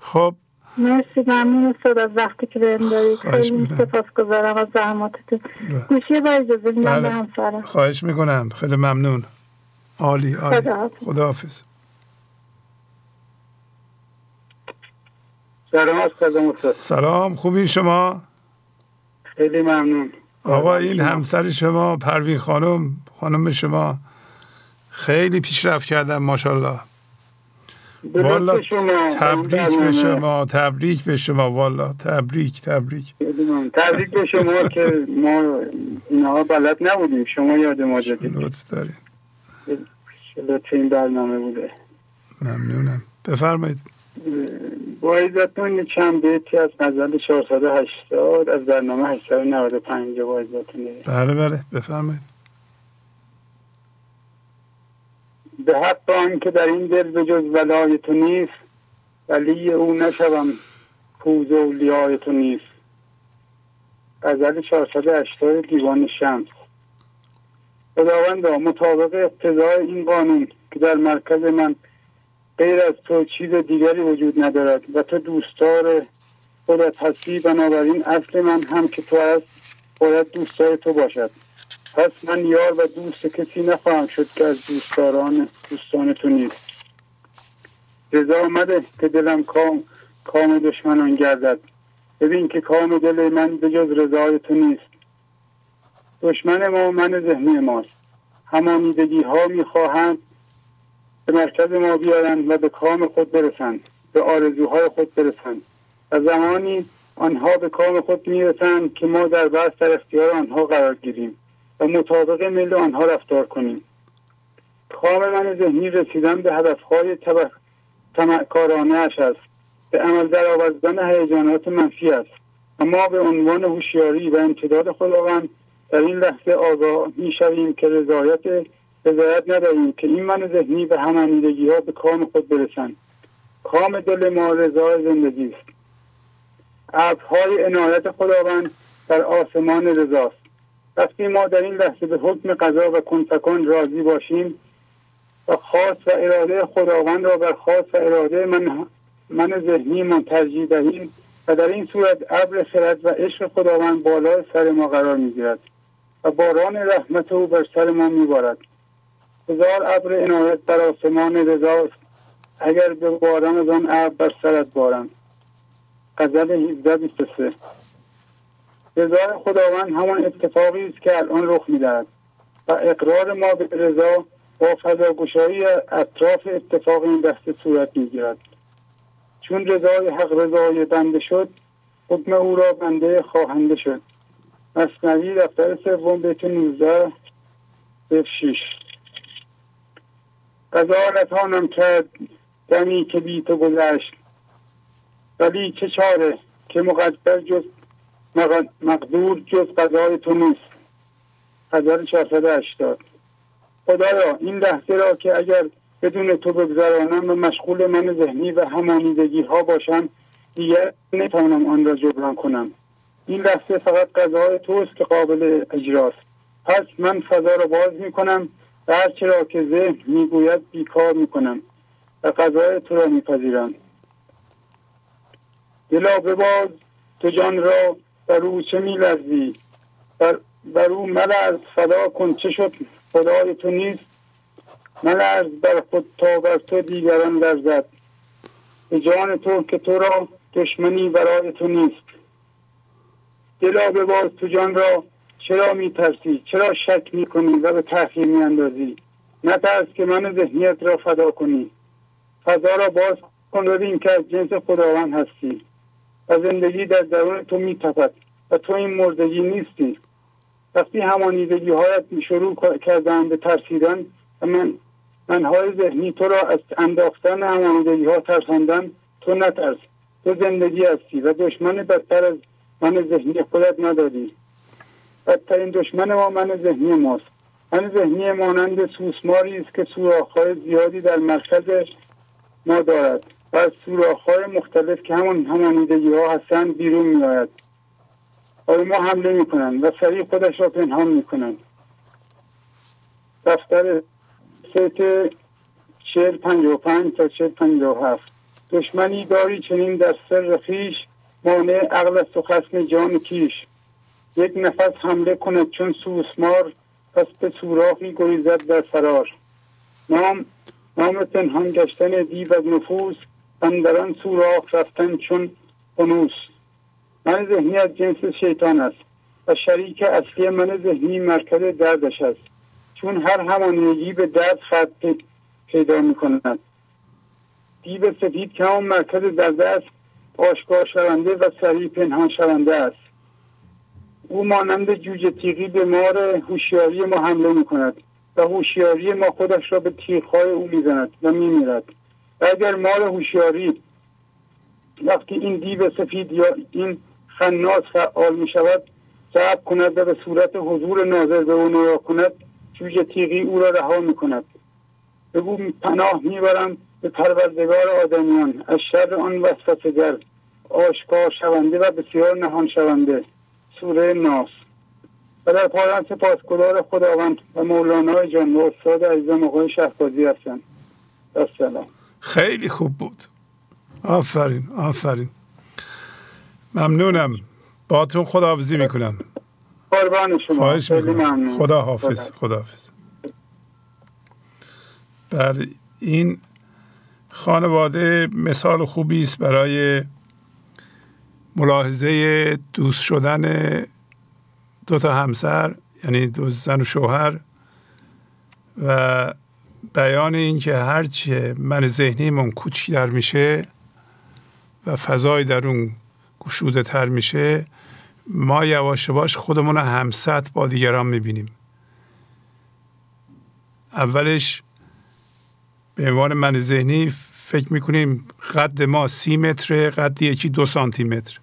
خب 0.00 0.36
مرسی 0.78 1.20
ممنون 1.26 1.74
استاد 1.76 1.98
از 1.98 2.10
وقتی 2.14 2.46
که 2.46 2.58
بهم 2.58 2.88
دارید 2.88 3.18
خیلی 3.18 3.66
سپاس 3.78 4.04
گذارم 4.16 4.56
از 4.56 4.66
زحماتتون. 4.74 5.40
گوشی 5.88 6.20
با 6.20 6.30
اجازه 6.30 6.70
میدم 6.70 7.02
به 7.02 7.10
همسرم 7.10 7.62
خواهش 7.62 8.02
می‌کنم. 8.02 8.48
خیلی 8.48 8.76
ممنون. 8.76 9.24
عالی 9.98 10.34
عالی. 10.34 10.70
خدا 11.04 11.26
حافظ. 11.26 11.62
سلام 15.70 16.10
سلام. 16.56 17.34
خوبی 17.34 17.68
شما؟ 17.68 18.22
خیلی 19.24 19.62
ممنون. 19.62 20.12
آقا 20.44 20.76
این 20.76 21.00
همسر 21.00 21.48
شما 21.48 21.96
پروین 21.96 22.38
خانم 22.38 22.96
خانم 23.20 23.50
شما 23.50 23.98
خیلی 24.90 25.40
پیشرفت 25.40 25.86
کردن 25.88 26.16
ماشاءالله. 26.16 26.80
والا 28.04 28.58
تبریک 29.20 29.78
به 29.78 29.92
شما 29.92 30.44
تبریک 30.44 31.02
به 31.02 31.16
شما. 31.16 31.50
والا 31.50 31.92
تبریک 31.92 32.60
تبریک. 32.60 33.14
تبریک 33.72 34.10
به 34.10 34.26
شما 34.26 34.68
که 34.68 35.06
ما 35.22 35.60
اینها 36.10 36.44
بلد 36.44 36.76
نبودیم. 36.80 37.24
شما 37.24 37.58
یاد 37.58 37.82
ما 37.82 38.00
دادید. 38.00 38.36
لطف 38.36 38.70
دارین 38.70 38.92
لطف 40.48 40.72
این 40.72 40.88
برنامه 40.88 41.38
بوده. 41.38 41.70
ممنونم. 42.42 43.02
بفرمایید. 43.28 43.78
با 45.00 45.16
عزتون 45.16 45.84
چند 45.94 46.22
بیتی 46.22 46.56
از 46.56 46.70
غزل 46.80 47.18
480 47.28 48.48
از 48.48 48.64
برنامه 48.64 49.08
895 49.08 50.20
با 50.20 50.38
عزتون. 50.38 50.88
بله 51.06 51.34
بله. 51.34 51.60
بفرمایید. 51.72 52.20
به 55.68 55.78
حق 55.78 56.10
آن 56.10 56.38
که 56.38 56.50
در 56.50 56.66
این 56.66 56.86
دل 56.86 57.10
به 57.10 57.24
جز 57.24 57.42
ولای 57.52 57.98
تو 57.98 58.12
نیست 58.12 58.52
ولی 59.28 59.72
او 59.72 59.92
نشوم 59.92 60.52
پوز 61.20 61.52
اولیای 61.52 62.18
تو 62.18 62.32
نیست. 62.32 62.64
غزل 64.22 64.60
480 64.60 65.66
دیوان 65.66 66.08
شمس. 66.20 66.46
خداوندا 67.96 68.58
مطابق 68.58 69.14
اقتضای 69.14 69.86
این 69.86 70.04
قانون 70.04 70.48
که 70.70 70.78
در 70.78 70.94
مرکز 70.94 71.42
من 71.42 71.74
غیر 72.58 72.80
از 72.80 72.94
تو 73.04 73.24
چیز 73.24 73.54
دیگری 73.54 74.00
وجود 74.00 74.42
ندارد 74.44 74.82
و 74.94 75.02
تو 75.02 75.18
دوستدار 75.18 76.06
خودت 76.66 77.02
هستی 77.02 77.40
بنابراین 77.40 78.04
اصل 78.04 78.40
من 78.40 78.62
هم 78.62 78.88
که 78.88 79.02
تو 79.02 79.16
هست 79.20 79.46
باید 80.00 80.30
دوستدار 80.30 80.76
تو 80.76 80.92
باشد. 80.92 81.30
پس 81.94 82.10
من 82.24 82.46
یار 82.46 82.72
و 82.72 82.86
دوست 82.86 83.26
کسی 83.26 83.62
نخواهم 83.62 84.06
شد 84.06 84.26
که 84.26 84.44
از 84.44 84.66
دوستداران 84.66 85.48
دوستان 85.70 86.12
تو 86.12 86.28
نیست. 86.28 86.66
رضا 88.12 88.44
مده 88.44 88.84
که 89.00 89.08
دلم 89.08 89.44
کام 89.44 89.84
کام 90.24 90.58
دشمنان 90.58 91.14
گردد. 91.14 91.60
ببین 92.20 92.48
که 92.48 92.60
کام 92.60 92.98
دل 92.98 93.28
من 93.28 93.56
به 93.56 93.70
جز 93.70 93.90
رضای 93.90 94.38
تو 94.38 94.54
نیست. 94.54 94.82
دشمن 96.22 96.68
ما 96.68 96.90
من 96.90 97.20
ذهنی 97.20 97.58
ماست. 97.58 97.90
همانیدگی 98.46 99.22
ها 99.22 99.46
می‌خواهند 99.46 100.18
به 101.26 101.32
مرکز 101.32 101.72
ما 101.72 101.96
بیایند 101.96 102.50
و 102.50 102.58
به 102.58 102.68
کام 102.68 103.08
خود 103.08 103.32
برسند 103.32 103.88
به 104.12 104.22
آرزوهای 104.22 104.88
خود 104.88 105.14
برسند. 105.14 105.62
و 106.12 106.20
زمانی 106.20 106.84
آنها 107.16 107.56
به 107.56 107.68
کام 107.68 108.00
خود 108.00 108.28
می‌رسند 108.28 108.94
که 108.94 109.06
ما 109.06 109.24
دربست 109.24 109.70
در 109.80 109.94
اختیار 109.94 110.30
آنها 110.30 110.64
قرار 110.64 110.94
گیریم. 110.94 111.38
و 111.80 111.88
مطابق 111.88 112.46
میل 112.46 112.74
آنها 112.74 113.04
رفتار 113.04 113.46
کنیم. 113.46 113.84
کام 114.88 115.32
من 115.32 115.58
ذهنی 115.58 115.90
رسیدن 115.90 116.42
به 116.42 116.54
هدفهای 116.54 117.18
تمکارانه 118.14 118.94
اش 118.94 119.18
است. 119.18 119.40
به 119.90 119.98
عمل 119.98 120.26
در 120.26 120.46
آوردن 120.46 121.12
هیجانات 121.12 121.68
منفی 121.68 122.10
است. 122.10 122.30
و 122.78 122.84
ما 122.84 123.08
به 123.08 123.20
عنوان 123.20 123.64
هوشیاری 123.64 124.30
و 124.30 124.36
امتداد 124.36 124.92
خداوند 124.92 125.48
در 125.90 125.98
این 125.98 126.18
لحظه 126.18 126.52
آگاه 126.52 127.08
می‌شویم 127.16 127.74
که 127.74 127.88
رضایت 127.88 128.66
رضایت 129.04 129.44
نداریم 129.46 129.92
که 129.92 130.06
این 130.06 130.22
من 130.22 130.48
ذهنی 130.52 130.86
به 130.86 131.00
همانیدگی 131.00 131.70
ها 131.70 131.80
به 131.80 131.92
کام 131.92 132.24
خود 132.32 132.48
برسند. 132.48 132.96
کام 133.64 134.00
دل 134.00 134.28
ما 134.28 134.52
رضای 134.52 135.04
زندگی 135.04 135.46
است. 135.46 135.68
ابرهای 136.92 137.64
عنایت 137.64 138.10
خداوند 138.10 138.70
در 139.08 139.22
آسمان 139.22 139.86
رضاست. 139.86 140.47
وقتی 140.98 141.26
ما 141.26 141.44
در 141.44 141.62
این 141.62 141.74
لحظه 141.74 142.06
به 142.06 142.18
حکم 142.18 142.54
قضا 142.54 142.90
و 142.90 143.00
کنفکان 143.00 143.66
راضی 143.66 144.02
باشیم 144.02 144.60
و 145.48 145.56
خاص 145.56 145.96
و 146.06 146.10
اراده 146.10 146.66
خداوند 146.66 147.24
را 147.24 147.36
بر 147.36 147.52
خاص 147.52 147.84
و 147.92 147.96
اراده 147.96 148.46
من 148.46 148.86
من 149.30 149.62
ذهنی 149.66 150.02
من 150.02 150.24
ترجیح 150.24 150.66
دهیم 150.66 151.14
و 151.48 151.54
در 151.54 151.68
این 151.68 151.88
صورت 151.92 152.18
ابر 152.30 152.62
خرد 152.62 153.04
و 153.04 153.08
عشق 153.08 153.50
خداوند 153.54 154.02
بالای 154.02 154.44
سر 154.52 154.70
ما 154.70 154.88
قرار 154.88 155.16
می‌گیرد 155.16 155.58
و 156.24 156.30
باران 156.30 156.76
رحمت 156.76 157.32
او 157.32 157.46
بر 157.46 157.66
سر 157.74 157.90
ما 157.90 158.08
میبارد. 158.08 158.58
هزار 159.48 159.86
ابر 159.86 160.14
عنایت 160.22 160.66
در 160.66 160.80
آسمان 160.80 161.36
رضاست. 161.36 161.92
اگر 162.60 162.94
به 162.94 163.10
باران 163.10 163.58
از 163.58 163.68
آن 163.68 163.90
ابر 163.90 164.14
بر 164.14 164.34
سرت 164.42 164.66
بارم. 164.66 165.10
غزل 166.18 166.50
1723 166.50 167.52
رضای 168.98 169.38
خداوند 169.44 169.88
همان 169.88 170.24
اتفاقی 170.24 170.86
است 170.86 171.00
که 171.02 171.18
الان 171.18 171.48
رخ 171.48 171.62
می‌دهد 171.68 172.06
و 172.68 172.72
اقرار 172.72 173.32
ما 173.32 173.54
به 173.54 173.76
رضا 173.76 174.24
با 174.58 174.66
فضاگشایی 174.82 175.64
اطراف 175.64 176.46
اتفاق 176.46 177.02
این 177.02 177.20
دسته 177.20 177.54
صورت 177.62 177.96
می‌گیرد. 177.96 178.38
چون 179.40 179.66
رضای 179.66 180.08
حق 180.08 180.32
رضای 180.32 180.84
بنده 180.84 181.20
شد 181.20 181.48
حکم 182.08 182.32
او 182.32 182.56
را 182.56 182.72
بنده 182.72 183.22
خواهنده 183.22 183.76
شد. 183.76 184.00
مصنوی 184.76 185.34
دفتر 185.34 185.78
سوم 185.84 186.22
بیت 186.22 186.44
19 186.44 187.12
به 188.08 188.24
6 188.40 188.56
قضا 190.72 191.10
نتانم 191.22 191.68
کرد 191.68 192.08
دمی 192.68 193.04
که 193.04 193.20
بی 193.20 193.42
تو 193.42 193.56
گذشت 193.56 194.12
ولی 195.40 195.74
چه 195.80 195.88
چاره 195.88 196.38
که 196.68 196.82
مقدر 196.82 197.40
جز 197.40 197.62
مقدور 198.82 199.40
جز 199.40 199.66
قضای 199.78 200.18
تو 200.18 200.34
نیست. 200.34 200.60
قضای 201.72 202.06
480 202.06 202.98
خدایا 203.86 204.36
این 204.40 204.58
لحظه 204.58 204.96
را 204.96 205.14
که 205.14 205.36
اگر 205.36 205.64
بدون 206.02 206.36
تو 206.36 206.52
بگذرانم 206.52 207.30
و 207.30 207.34
مشغول 207.34 207.86
من 207.86 208.14
ذهنی 208.24 208.52
و 208.52 208.64
همانیدگی 208.64 209.42
ها 209.42 209.62
باشم 209.62 210.08
دیگر 210.54 210.92
نتوانم 211.12 211.66
آن 211.66 211.84
را 211.84 211.94
جبران 211.94 212.34
کنم. 212.34 212.70
این 213.26 213.40
لحظه 213.40 213.78
فقط 213.78 214.12
قضای 214.12 214.58
توست 214.58 214.96
که 214.96 215.04
قابل 215.04 215.64
اجراست. 215.70 216.18
پس 216.66 216.82
من 216.98 217.20
فضا 217.20 217.54
را 217.54 217.66
باز 217.66 217.92
می 218.00 218.12
کنم 218.12 218.48
و 218.88 218.94
هرچه 218.94 219.26
را 219.26 219.44
که 219.44 219.66
ذهن 219.70 219.98
می‌گوید 220.06 220.70
بیکار 220.70 221.12
می 221.12 221.26
کنم 221.26 221.62
و 222.24 222.28
قضای 222.28 222.80
تو 222.80 222.94
را 222.94 223.06
میپذیرم. 223.06 223.74
دلا 225.90 226.18
بباز 226.18 226.68
تو 227.20 227.30
جان 227.30 227.56
را 227.56 227.96
بر 228.28 228.36
او 228.36 228.62
چه 228.62 228.78
میلرزی؟ 228.78 229.54
بر, 230.18 230.38
بر 230.64 230.92
او 230.92 231.06
ملرز 231.06 231.58
فدا 231.74 232.08
کن 232.08 232.34
چه 232.34 232.50
شد؟ 232.50 232.72
خدای 233.12 233.54
تو 233.54 233.70
نیست. 233.70 234.04
ملرز 235.02 235.46
بر 235.62 235.82
خود 235.90 236.06
تا 236.18 236.40
بر 236.40 236.56
تو 236.56 236.80
دیگران 236.80 237.38
لرزد. 237.38 237.84
به 238.90 239.00
جان 239.00 239.36
تو 239.36 239.62
که 239.62 239.78
تو 239.78 239.98
را 239.98 240.28
دشمنی 240.54 241.08
برای 241.08 241.52
تو 241.52 241.68
نیست. 241.68 242.02
دلا 243.60 243.90
بباز 243.90 244.30
تو 244.40 244.46
جان 244.46 244.74
را 244.74 245.04
چرا 245.48 245.74
میترسی؟ 245.74 246.42
چرا 246.52 246.74
شک 246.86 247.14
می‌کنی 247.14 247.52
و 247.52 247.72
به 247.72 247.82
تحقیر 247.82 248.26
میاندازی؟ 248.26 248.96
نترس 249.44 249.86
که 249.94 250.04
من 250.04 250.34
ذهنیت 250.34 250.76
را 250.80 250.96
فدا 250.96 251.30
کنی. 251.30 251.70
فضا 252.44 252.76
را 252.78 252.88
باز 252.88 253.14
کن 253.50 253.64
ببین 253.64 253.98
که 253.98 254.10
از 254.10 254.28
جنس 254.30 254.52
خداوند 254.66 255.14
هستی. 255.14 255.60
و 256.28 256.38
زندگی 256.38 256.86
در 256.86 257.00
درون 257.00 257.44
تو 257.44 257.58
میتپد 257.58 258.12
و 258.50 258.58
تو 258.58 258.74
این 258.74 258.94
مردگی 258.94 259.42
نیستی. 259.42 259.98
وقتی 260.74 261.00
همانیدگی 261.00 261.70
هایت 261.70 262.04
شروع 262.28 262.78
کردن 262.78 263.28
به 263.28 263.36
ترسیدن 263.36 264.06
و 264.42 264.46
من 264.46 264.74
منهای 265.28 265.72
ذهنی 265.80 266.12
تو 266.12 266.24
را 266.28 266.40
از 266.40 266.58
انداختن 266.78 267.42
همانیدگی 267.42 268.04
ها 268.04 268.20
ترساندن 268.20 268.90
تو 269.20 269.34
نترس. 269.34 269.76
تو 270.24 270.34
زندگی 270.40 270.84
هستی 270.84 271.20
و 271.20 271.32
دشمن 271.32 271.76
بدتر 271.76 272.24
از 272.24 272.34
من 272.80 273.06
ذهنی 273.10 273.42
خودت 273.50 273.74
نداری. 273.78 274.32
بدترین 275.26 275.70
دشمن 275.70 276.12
ما 276.12 276.30
من 276.30 276.60
ذهنی 276.62 276.94
ماست. 276.94 277.24
من 277.72 277.92
ذهنی 277.96 278.32
مانند 278.32 278.90
سوسماری 278.90 279.56
است 279.56 279.74
که 279.74 279.86
سوراخهای 279.94 280.54
زیادی 280.54 281.00
در 281.00 281.16
مرکز 281.16 281.62
ما 282.66 282.80
دارد. 282.80 283.24
و 283.52 283.56
از 283.58 283.70
سوراخهای 283.84 284.46
مختلف 284.46 285.02
که 285.02 285.14
همون 285.14 285.46
همانیدگی 285.46 286.14
ها 286.14 286.30
هستند 286.30 286.76
بیرون 286.76 287.06
می 287.06 287.24
آید 287.24 287.48
آیا 288.66 288.84
ما 288.84 288.96
حمله 288.96 289.32
می 289.32 289.46
کنند 289.46 289.84
و 289.84 289.90
سریع 290.00 290.24
خودش 290.24 290.60
را 290.60 290.68
پنهان 290.68 291.08
می 291.08 291.22
کنند 291.22 291.58
دفتر 293.46 294.02
سیت 294.72 295.30
چهل 296.14 296.36
پنج 296.36 296.66
پنج 296.66 297.12
تا 297.16 297.28
چهل 297.28 297.48
پنج 297.48 297.82
هفت. 297.82 298.32
دشمنی 298.70 299.24
داری 299.24 299.60
چنین 299.60 299.96
در 299.96 300.14
سر 300.28 300.58
خیش 300.66 300.94
مانع 301.44 301.86
عقل 301.90 302.18
است 302.18 302.36
و 302.36 302.42
خسم 302.42 302.82
جان 302.82 303.18
کیش. 303.18 303.52
یک 304.36 304.52
نفس 304.56 304.92
حمله 304.98 305.34
کند 305.34 305.70
چون 305.70 305.94
سوسمار 306.04 306.72
پس 307.14 307.26
به 307.40 307.52
سوراخی 307.60 308.12
گریزد 308.12 308.66
در 308.66 308.80
فرار. 308.80 309.28
نام 310.10 310.44
نام 310.96 311.24
پنهان 311.24 311.70
گشتن 311.70 312.22
دیو 312.22 312.54
از 312.54 312.66
نفوس 312.66 313.16
اندران 313.62 314.16
سوراخ 314.22 314.74
رفتن 314.74 315.16
چون 315.16 315.50
خنوس 315.96 316.32
من 317.26 317.46
ذهنی 317.52 317.94
جنس 317.94 318.34
شیطان 318.40 318.80
است 318.80 318.98
و 319.46 319.54
شریک 319.66 320.02
اصلی 320.02 320.48
من 320.48 320.82
ذهنی 320.82 321.18
مرکز 321.18 321.78
دردش 321.78 322.22
است. 322.22 322.40
چون 322.94 323.22
هر 323.26 323.40
همانیگی 323.40 324.12
به 324.12 324.26
درد 324.26 324.58
خط 324.70 325.16
پیدا 325.66 326.00
می 326.00 326.14
کند 326.14 326.58
دیو 327.82 328.12
سفید 328.20 328.52
که 328.52 328.64
همون 328.64 328.84
مرکز 328.84 329.22
درد 329.36 329.60
است 329.60 329.86
آشکار 330.36 330.86
شونده 330.86 331.34
و 331.36 331.50
سریع 331.60 331.88
پنهان 331.88 332.28
شونده 332.28 332.74
است. 332.74 332.96
او 334.28 334.44
مانند 334.44 334.94
جوجه 334.94 335.30
تیغی 335.30 335.68
به 335.68 335.84
مار 335.84 336.18
هوشیاری 336.48 337.00
ما 337.00 337.16
حمله 337.16 337.52
می 337.52 337.64
کند 337.64 337.96
و 338.36 338.42
هوشیاری 338.42 339.12
ما 339.12 339.26
خودش 339.26 339.72
را 339.72 339.80
به 339.80 339.90
تیغهای 339.90 340.50
او 340.50 340.68
می‌زند 340.68 341.10
و 341.22 341.32
میمیرد. 341.32 341.84
اگر 342.40 342.76
مال 342.76 343.02
هوشیاری 343.02 343.82
وقتی 345.02 345.34
این 345.34 345.56
دیو 345.56 345.90
سفید 345.90 346.32
یا 346.32 346.44
این 346.70 346.98
خناس 347.26 347.82
فعال 347.92 348.34
می 348.36 348.48
شود 348.48 348.82
ضبط 349.34 349.64
کند 349.64 349.98
و 349.98 350.04
به 350.04 350.16
صورت 350.24 350.50
حضور 350.54 351.06
ناظر 351.06 351.44
به 351.44 351.52
او 351.52 351.68
نگاه 351.68 352.02
کند 352.02 352.32
جوج 352.74 353.06
تیغی 353.14 353.40
او 353.40 353.60
را 353.60 353.70
رها 353.70 354.00
می 354.00 354.14
کند 354.14 354.44
بگو 355.34 355.56
پناه 355.82 356.20
می‌برم 356.22 356.76
به 357.02 357.08
پروردگار 357.08 357.88
آدمیان. 358.04 358.64
از 358.66 358.78
شر 358.92 359.14
آن 359.14 359.38
وسوسهگر 359.38 360.16
آشکار 360.70 361.30
شونده 361.40 361.78
و 361.78 361.90
بسیار 361.90 362.38
نهان 362.38 362.68
شونده. 362.68 363.24
سوره 363.80 364.12
ناس. 364.12 364.48
و 365.46 365.52
در 365.52 365.68
پایان 365.68 366.06
سپاسگزار 366.08 366.82
خداوند 366.90 367.38
و 367.54 367.64
مولانای 367.64 368.28
جان 368.28 368.56
و 368.56 368.60
استاد 368.60 369.04
عزیزم 369.04 369.44
آقای 369.44 369.70
شهبازی 369.70 370.24
هستم 370.24 370.60
السلام. 371.36 371.86
خیلی 372.20 372.68
خوب 372.68 372.98
بود. 372.98 373.24
آفرین 374.02 374.68
آفرین. 374.76 375.30
ممنونم. 376.74 377.36
باتون 377.88 378.24
خداحافظی 378.24 378.76
می‌کنم. 378.76 379.18
قربان 379.90 380.38
شما. 380.46 380.56
خواهش 380.56 380.90
می‌کنم. 380.90 381.58
خدا 381.58 381.82
حافظ 381.82 382.32
خدا. 382.32 382.56
حافظ 382.56 382.90
بله 385.30 385.68
این 385.98 386.40
خانواده 387.30 388.28
مثال 388.32 388.86
خوبی 388.86 389.22
است 389.22 389.38
برای 389.38 390.04
ملاحظه 391.56 392.58
دوست 392.72 393.02
شدن 393.02 393.84
دو 394.86 394.98
تا 394.98 395.14
همسر 395.14 395.74
یعنی 396.04 396.26
دو 396.26 396.50
زن 396.50 396.80
و 396.80 396.84
شوهر 396.84 397.40
و 398.82 399.34
بیان 399.94 400.34
اینکه 400.34 400.76
هرچه 400.76 401.54
من 401.58 401.86
ذهنیمون 401.86 402.50
کوچیک‌تر 402.50 403.06
میشه 403.06 403.66
و 404.86 404.96
فضای 404.96 405.44
در 405.44 405.66
اون 405.66 405.92
گشوده 406.40 406.82
تر 406.82 407.06
میشه 407.06 407.66
ما 408.26 408.64
یواش 408.64 409.08
یواش 409.08 409.36
خودمون 409.36 409.76
رو 409.76 409.82
همسط 409.82 410.50
با 410.52 410.66
دیگران 410.66 411.06
می‌بینیم. 411.06 411.48
اولش 413.92 414.62
به 415.94 416.10
عنوان 416.10 416.34
من 416.34 416.58
ذهنی 416.58 417.12
فکر 417.44 417.72
می‌کنیم 417.72 418.24
قد 418.54 418.82
ما 418.82 419.08
سی 419.08 419.36
متر 419.36 419.90
قد 419.90 420.22
یکی 420.22 420.48
دو 420.48 420.66
سانتی 420.66 421.04
متر. 421.04 421.40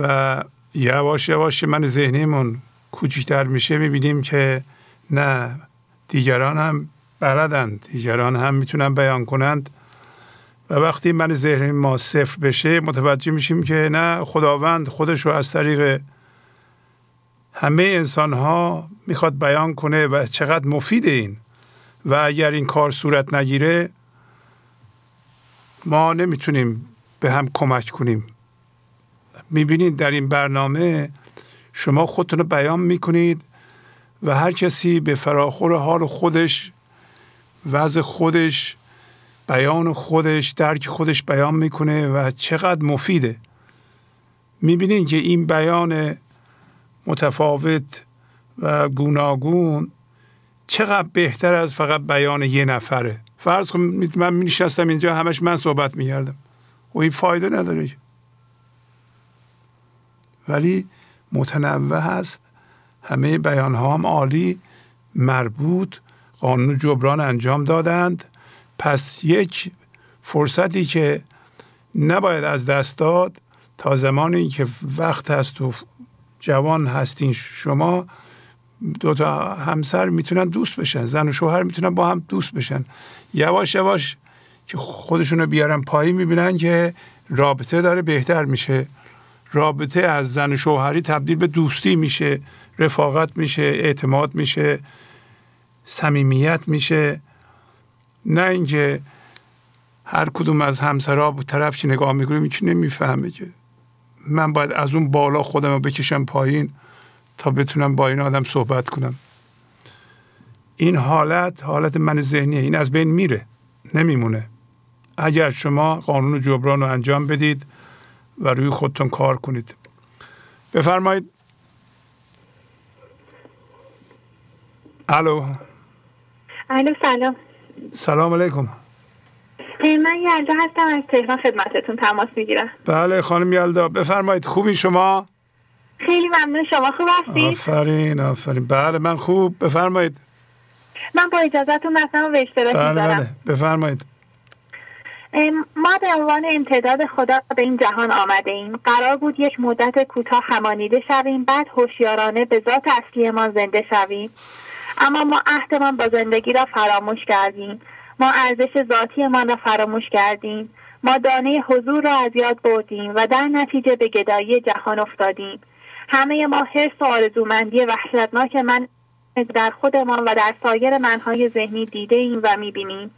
و 0.00 0.44
یواش 0.74 1.28
یواش 1.28 1.64
من 1.64 1.86
ذهنیمون 1.86 2.58
کوچکتر 2.90 3.44
میشه 3.44 3.78
می‌بینیم 3.78 4.22
که 4.22 4.64
نه 5.10 5.60
دیگران 6.08 6.58
هم 6.58 6.88
بلدند 7.20 7.86
دیگران 7.92 8.36
هم 8.36 8.54
می‌تونن 8.54 8.94
بیان 8.94 9.24
کنند. 9.24 9.70
و 10.70 10.74
وقتی 10.74 11.12
من 11.12 11.32
ذهن 11.32 11.70
ما 11.70 11.96
صفر 11.96 12.38
بشه 12.40 12.80
متوجه 12.80 13.32
میشیم 13.32 13.62
که 13.62 13.88
نه 13.92 14.24
خداوند 14.24 14.88
خودش 14.88 15.26
رو 15.26 15.32
از 15.32 15.52
طریق 15.52 16.00
همه 17.52 17.82
انسان 17.82 18.32
ها 18.32 18.88
می‌خواد 19.06 19.38
بیان 19.38 19.74
کنه 19.74 20.06
و 20.06 20.26
چقدر 20.26 20.66
مفید 20.66 21.06
این. 21.06 21.36
و 22.04 22.14
اگر 22.14 22.50
این 22.50 22.66
کار 22.66 22.90
صورت 22.90 23.34
نگیره 23.34 23.90
ما 25.84 26.12
نمی‌تونیم 26.12 26.86
به 27.20 27.32
هم 27.32 27.48
کمک 27.54 27.90
کنیم. 27.90 28.26
می‌بینید 29.50 29.96
در 29.96 30.10
این 30.10 30.28
برنامه 30.28 31.10
شما 31.72 32.06
خودتون 32.06 32.38
رو 32.38 32.44
بیان 32.44 32.80
می‌کنید 32.80 33.42
و 34.22 34.34
هر 34.34 34.52
کسی 34.52 35.00
به 35.00 35.14
فراخور 35.14 35.76
حال 35.76 36.06
خودش 36.06 36.72
وضع 37.72 38.00
خودش 38.00 38.76
بیان 39.48 39.92
خودش 39.92 40.50
درک 40.50 40.86
خودش 40.86 41.22
بیان 41.22 41.54
می‌کنه 41.54 42.08
و 42.08 42.30
چقدر 42.30 42.82
مفیده. 42.82 43.36
می‌بینید 44.62 45.08
که 45.08 45.16
این 45.16 45.46
بیان 45.46 46.16
متفاوت 47.06 48.04
و 48.58 48.88
گوناگون 48.88 49.90
چقدر 50.66 51.08
بهتر 51.12 51.54
از 51.54 51.74
فقط 51.74 52.00
بیان 52.00 52.42
یه 52.42 52.64
نفره. 52.64 53.20
فرض 53.38 53.70
کنید 53.70 54.18
من 54.18 54.38
نشستم 54.38 54.88
اینجا 54.88 55.14
همش 55.14 55.42
من 55.42 55.56
صحبت 55.56 55.96
می‌کردم. 55.96 56.34
و 56.94 56.98
این 56.98 57.10
فایده 57.10 57.48
نداره 57.48 57.90
ولی 60.48 60.86
متنوع 61.32 61.98
هست. 61.98 62.42
همه 63.02 63.38
بیان 63.38 63.74
ها 63.74 63.94
هم 63.94 64.06
عالی 64.06 64.58
مربوط 65.14 65.96
قانون 66.40 66.78
جبران 66.78 67.20
انجام 67.20 67.64
دادند. 67.64 68.24
پس 68.78 69.20
یک 69.24 69.70
فرصتی 70.22 70.84
که 70.84 71.22
نباید 71.94 72.44
از 72.44 72.66
دست 72.66 72.98
داد 72.98 73.36
تا 73.78 73.96
زمانی 73.96 74.48
که 74.48 74.66
وقت 74.98 75.30
هست 75.30 75.60
و 75.60 75.72
جوان 76.40 76.86
هستین 76.86 77.32
شما 77.32 78.06
دو 79.00 79.14
تا 79.14 79.54
همسر 79.54 80.08
می‌تونن 80.08 80.44
دوست 80.44 80.80
بشن 80.80 81.04
زن 81.04 81.28
و 81.28 81.32
شوهر 81.32 81.62
می‌تونن 81.62 81.94
با 81.94 82.08
هم 82.08 82.22
دوست 82.28 82.54
بشن. 82.54 82.84
یواش 83.34 83.74
یواش 83.74 84.16
که 84.66 84.78
خودشون 84.78 85.38
رو 85.40 85.46
بیارن 85.46 85.82
پایین 85.82 86.16
می‌بینن 86.16 86.56
که 86.56 86.94
رابطه 87.28 87.82
داره 87.82 88.02
بهتر 88.02 88.44
میشه. 88.44 88.86
رابطه 89.52 90.00
از 90.00 90.34
زن 90.34 90.52
و 90.52 90.56
شوهری 90.56 91.00
تبدیل 91.00 91.36
به 91.36 91.46
دوستی 91.46 91.96
میشه 91.96 92.40
رفاقت 92.78 93.36
میشه 93.36 93.62
اعتماد 93.62 94.34
میشه. 94.34 94.78
صمیمیت 95.88 96.60
میشه. 96.66 97.20
نه 98.26 98.42
اینکه 98.42 99.00
هر 100.04 100.28
کدوم 100.34 100.60
از 100.60 100.80
همسرها 100.80 101.30
به 101.30 101.42
طرف 101.42 101.76
که 101.76 101.88
نگاه 101.88 102.12
می‌کنیم 102.12 102.42
این 102.42 102.52
نمی‌فهمه 102.62 103.30
که. 103.30 103.46
من 104.28 104.52
باید 104.52 104.72
از 104.72 104.94
اون 104.94 105.10
بالا 105.10 105.42
خودم 105.42 105.70
رو 105.70 105.78
بکشم 105.78 106.24
پایین 106.24 106.72
تا 107.38 107.50
بتونم 107.50 107.96
با 107.96 108.08
این 108.08 108.20
آدم 108.20 108.44
صحبت 108.44 108.88
کنم. 108.88 109.14
این 110.76 110.96
حالت 110.96 111.64
حالت 111.64 111.96
من 111.96 112.20
ذهنیه. 112.20 112.60
این 112.60 112.74
از 112.74 112.90
بین 112.90 113.10
میره. 113.10 113.46
نمیمونه. 113.94 114.46
اگر 115.18 115.50
شما 115.50 115.96
قانون 115.96 116.40
جبران 116.40 116.80
رو 116.80 116.86
انجام 116.86 117.26
بدید 117.26 117.66
و 118.38 118.48
روی 118.48 118.70
خودتون 118.70 119.08
کار 119.08 119.36
کنید. 119.36 119.74
بفرمایید. 120.74 121.30
الو. 125.08 125.44
الو 126.70 126.94
سلام. 127.02 127.36
سلام 127.92 128.34
علیکم. 128.34 128.68
من 129.80 130.16
یلدا 130.16 130.54
هستم 130.54 130.82
از 130.82 131.02
تهران 131.12 131.38
خدمتتون 131.42 131.96
تماس 131.96 132.28
می‌گیرم. 132.36 132.70
بله 132.86 133.20
خانم 133.20 133.52
یلدا 133.52 133.88
بفرمایید 133.88 134.44
خوبی 134.44 134.74
شما؟ 134.74 135.26
خیلی 135.98 136.28
ممنون 136.28 136.64
شما 136.70 136.90
خوب 136.96 137.08
هستید 137.28 137.44
آفرین 137.44 138.20
آفرین. 138.20 138.66
بله 138.66 138.98
من 138.98 139.16
خوب. 139.16 139.64
بفرمایید. 139.64 140.16
من 141.14 141.28
با 141.32 141.38
اجازهتون 141.38 141.92
مثلا 141.92 142.28
به 142.28 142.38
اشتراک 142.48 142.74
بله 142.74 143.08
بله. 143.08 143.26
بفرمایید. 143.46 144.02
ما 145.76 145.98
به 146.00 146.06
عنوان 146.18 146.44
امتداد 146.54 147.06
خدا 147.16 147.40
به 147.56 147.62
این 147.62 147.76
جهان 147.76 148.10
آمده 148.12 148.50
ایم. 148.50 148.76
قرار 148.76 149.16
بود 149.16 149.40
یک 149.40 149.60
مدت 149.60 150.02
کوتاه 150.02 150.42
همانیده 150.44 151.02
شویم 151.08 151.44
بعد 151.44 151.66
هوشیارانه 151.76 152.44
به 152.44 152.62
ذات 152.70 152.82
اصلیمان 152.86 153.52
زنده 153.52 153.84
شویم. 153.90 154.30
اما 154.98 155.24
ما 155.24 155.40
عهدمان 155.46 155.96
با 155.96 156.08
زندگی 156.08 156.52
را 156.52 156.64
فراموش 156.74 157.18
کردیم. 157.28 157.80
ما 158.20 158.30
ارزش 158.34 158.82
ذاتیمان 158.92 159.48
را 159.48 159.56
فراموش 159.56 160.04
کردیم. 160.12 160.74
ما 161.02 161.18
دانه 161.18 161.64
حضور 161.68 162.04
را 162.04 162.18
از 162.18 162.30
یاد 162.34 162.62
بردیم 162.62 163.12
و 163.14 163.26
در 163.26 163.48
نتیجه 163.52 163.96
به 163.96 164.08
گدایی 164.08 164.60
جهان 164.60 165.00
افتادیم. 165.00 165.60
همه 166.08 166.46
ما 166.46 166.64
حرس 166.74 166.92
و 167.00 167.04
آرزومندی 167.04 167.84
وحشتناک 167.84 168.56
من 168.56 168.88
در 169.54 169.70
خودمان 169.80 170.18
و 170.18 170.34
در 170.34 170.54
سایر 170.62 170.98
منهای 170.98 171.48
ذهنی 171.48 171.84
دیده 171.84 172.16
ایم 172.16 172.40
و 172.42 172.56
می‌بینیم. 172.58 173.10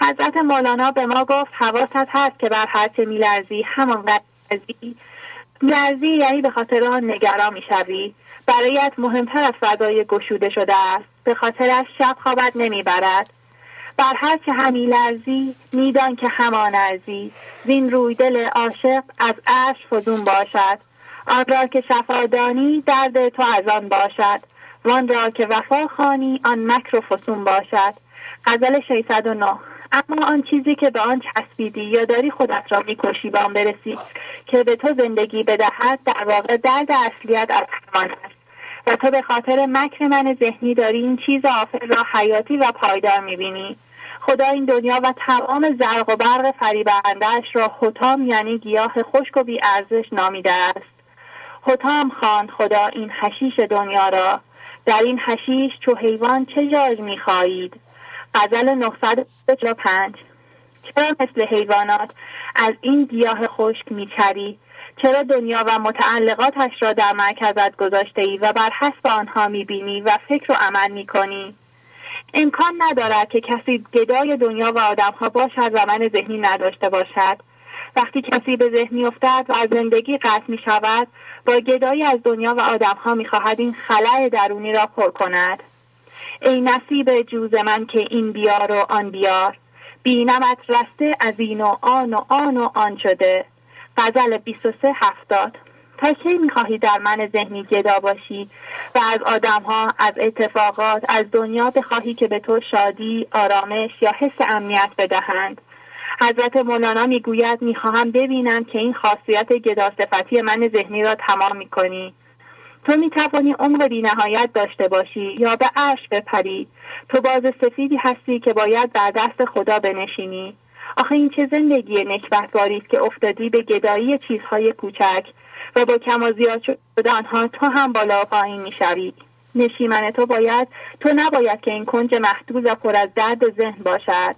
حضرت 0.00 0.36
مولانا 0.36 0.90
به 0.90 1.06
ما 1.06 1.24
گفت 1.24 1.50
حواست 1.52 2.08
هست 2.08 2.38
که 2.38 2.48
بر 2.48 2.66
هرچه 2.68 3.04
میلرزی 3.04 3.62
همان 3.66 4.04
لرزی 5.62 6.08
یعنی 6.08 6.42
به 6.42 6.50
خاطر 6.50 6.84
آن 6.84 7.10
نگران 7.10 7.54
می‌شوی. 7.54 8.14
برایت 8.46 8.92
مهمتر 8.98 9.38
از 9.38 9.52
فضای 9.60 10.04
گشوده 10.04 10.50
شده 10.50 10.74
است. 10.76 11.04
به 11.24 11.34
خاطرش 11.34 11.86
شب 11.98 12.16
خوابت 12.22 12.52
نمی‌برد. 12.54 13.30
بر 13.96 14.12
هر 14.16 14.36
که 14.36 14.52
همی 14.52 14.86
لرزی 14.86 15.54
میدان 15.72 16.16
که 16.16 16.28
همان 16.28 16.74
ارزی 16.74 17.32
زین 17.64 17.90
روی 17.90 18.14
دل 18.14 18.48
عاشق 18.56 19.02
از 19.18 19.34
عرش 19.46 19.76
فزون 19.90 20.24
باشد. 20.24 20.78
آن 21.26 21.44
را 21.48 21.66
که 21.66 21.84
شفادانی 21.88 22.80
درد 22.86 23.28
تو 23.28 23.42
از 23.42 23.68
آن 23.68 23.88
باشد. 23.88 24.40
وان 24.84 25.08
را 25.08 25.30
که 25.30 25.46
وفا 25.46 25.86
خانی 25.96 26.40
آن 26.44 26.72
مکر 26.72 26.96
و 26.96 27.00
فسون 27.00 27.44
باشد. 27.44 27.94
غزل 28.46 28.80
609 28.88 29.46
اما 29.92 30.26
آن 30.26 30.42
چیزی 30.42 30.74
که 30.74 30.90
به 30.90 31.00
آن 31.00 31.20
چسبیدی 31.20 31.84
یا 31.84 32.04
داری 32.04 32.30
خودت 32.30 32.64
را 32.70 32.82
می‌کشی 32.86 33.30
به 33.30 33.38
آن 33.38 33.52
برسی 33.52 33.98
که 34.46 34.64
به 34.64 34.76
تو 34.76 34.94
زندگی 34.98 35.42
بدهد 35.42 35.98
در 36.04 36.24
واقع 36.28 36.56
درد 36.56 36.92
اصلیت 36.92 37.50
از 37.50 37.66
همان 37.94 38.10
است. 38.10 38.35
و 38.86 38.96
تو 38.96 39.10
به 39.10 39.22
خاطر 39.22 39.66
مکر 39.68 40.06
من 40.06 40.36
ذهنی 40.40 40.74
داری 40.74 40.98
این 40.98 41.18
چیز 41.26 41.44
آفر 41.44 41.86
را 41.86 42.04
حیاتی 42.12 42.56
و 42.56 42.72
پایدار 42.72 43.20
می‌بینی. 43.20 43.76
خدا 44.20 44.46
این 44.46 44.64
دنیا 44.64 45.00
و 45.04 45.12
تمام 45.26 45.76
زرق 45.80 46.08
و 46.08 46.16
برق 46.16 46.54
فریبندهش 46.60 47.44
را 47.54 47.72
حتام 47.80 48.26
یعنی 48.26 48.58
گیاه 48.58 48.92
خشک 49.02 49.36
و 49.36 49.42
بی 49.42 49.60
ارزش 49.62 50.12
نامیده 50.12 50.52
است. 50.52 50.96
حتام 51.62 52.12
خواند 52.20 52.50
خدا 52.50 52.86
این 52.86 53.10
حشیش 53.10 53.58
دنیا 53.58 54.08
را. 54.08 54.40
در 54.86 55.02
این 55.04 55.18
حشیش 55.18 55.72
چو 55.80 55.94
حیوان 55.96 56.46
چه 56.54 56.66
جای 56.66 57.02
می‌خواهید؟ 57.02 57.80
غزل 58.34 58.74
945 58.74 60.14
چرا 60.82 61.06
مثل 61.20 61.46
حیوانات 61.46 62.10
از 62.56 62.72
این 62.80 63.04
گیاه 63.04 63.46
خشک 63.46 63.92
میچری؟ 63.92 64.58
چرا 65.02 65.22
دنیا 65.22 65.64
و 65.66 65.78
متعلقاتش 65.78 66.70
را 66.80 66.92
در 66.92 67.12
مرکزت 67.12 67.76
گذاشته 67.76 68.22
ای 68.22 68.38
و 68.38 68.52
بر 68.52 68.70
حسب 68.80 69.06
آنها 69.18 69.48
می‌بینی 69.48 70.00
و 70.00 70.10
فکر 70.28 70.52
و 70.52 70.54
عمل 70.60 70.92
می‌کنی؟ 70.92 71.54
امکان 72.34 72.72
ندارد 72.78 73.28
که 73.28 73.40
کسی 73.40 73.84
گدای 73.94 74.36
دنیا 74.36 74.72
و 74.72 74.78
آدمها 74.78 75.28
باشد 75.28 75.70
و 75.72 75.86
من 75.88 76.08
ذهنی 76.08 76.38
نداشته 76.38 76.88
باشد. 76.88 77.38
وقتی 77.96 78.22
کسی 78.22 78.56
به 78.56 78.70
ذهن 78.74 78.88
میافتد 78.90 79.46
و 79.48 79.52
از 79.52 79.68
زندگی 79.70 80.18
قطع 80.18 80.44
می 80.48 80.58
شود 80.64 81.08
با 81.46 81.52
گدایی 81.52 82.04
از 82.04 82.18
دنیا 82.24 82.54
و 82.54 82.60
آدمها 82.60 83.14
می‌خواهد 83.14 83.60
این 83.60 83.76
خلع 83.88 84.28
درونی 84.28 84.72
را 84.72 84.86
پر 84.96 85.10
کند. 85.10 85.62
ای 86.42 86.60
نصیب 86.60 87.22
جوز 87.22 87.54
من 87.54 87.86
که 87.86 88.06
این 88.10 88.32
بیار 88.32 88.72
و 88.72 88.86
آن 88.88 89.10
بیار 89.10 89.56
بینمت 90.02 90.58
رسته 90.68 91.12
از 91.20 91.34
این 91.38 91.60
و 91.60 91.76
آن 91.80 92.14
و 92.14 92.24
آن 92.28 92.56
و 92.56 92.68
آن 92.74 92.98
شده. 93.02 93.44
غزل 93.98 94.38
23 94.38 94.92
هفتاد. 95.02 95.56
تا 95.98 96.12
کی 96.12 96.38
می‌خواهی 96.38 96.78
در 96.78 96.98
من 97.04 97.28
ذهنی 97.32 97.62
گدا 97.62 97.98
باشی 98.00 98.48
و 98.94 98.98
از 99.12 99.18
آدم 99.34 99.62
ها 99.62 99.88
از 99.98 100.12
اتفاقات 100.16 101.04
از 101.08 101.24
دنیا 101.32 101.70
بخواهی 101.70 102.14
که 102.14 102.28
به 102.28 102.38
تو 102.38 102.60
شادی 102.70 103.26
آرامش 103.32 103.90
یا 104.00 104.12
حس 104.18 104.48
امنیت 104.48 104.90
بدهند. 104.98 105.60
حضرت 106.20 106.56
مولانا 106.56 107.06
می‌گوید 107.06 107.62
می‌خواهم 107.62 108.10
ببینم 108.10 108.64
که 108.64 108.78
این 108.78 108.94
خاصیت 108.94 109.52
گداصفتی 109.52 110.42
من 110.42 110.70
ذهنی 110.74 111.02
را 111.02 111.14
تمام 111.14 111.56
می‌کنی. 111.56 112.14
تو 112.84 112.96
می‌توانی 112.96 113.52
عمر 113.58 113.88
بینهایت 113.88 114.50
داشته 114.54 114.88
باشی 114.88 115.36
یا 115.38 115.56
به 115.56 115.66
عرش 115.76 116.08
بپری. 116.10 116.66
تو 117.08 117.20
باز 117.20 117.42
سفیدی 117.62 117.96
هستی 117.96 118.40
که 118.40 118.52
باید 118.52 118.92
در 118.92 119.12
دست 119.16 119.44
خدا 119.44 119.78
بنشینی. 119.78 120.56
آخه 120.96 121.14
این 121.14 121.30
چه 121.30 121.48
زندگی 121.50 122.04
نکبتباری 122.04 122.76
است 122.76 122.88
که 122.88 123.02
افتادی 123.02 123.50
به 123.50 123.62
گدایی 123.62 124.18
چیزهای 124.18 124.72
کوچک 124.72 125.24
و 125.76 125.84
با 125.84 125.98
کم 125.98 126.22
و 126.22 126.32
زیاد 126.32 126.62
شدنها 126.62 127.46
تو 127.46 127.66
هم 127.66 127.92
بالا 127.92 128.22
و 128.22 128.24
پایین 128.24 128.60
می‌شوی. 128.60 129.12
نشیمن 129.54 130.10
تو 130.10 130.26
باید 130.26 130.68
تو 131.00 131.10
نباید 131.16 131.60
که 131.60 131.70
این 131.70 131.84
کنج 131.84 132.14
محدود 132.14 132.66
و 132.66 132.74
پر 132.74 132.96
از 132.96 133.08
درد 133.14 133.56
ذهن 133.56 133.82
باشد. 133.84 134.34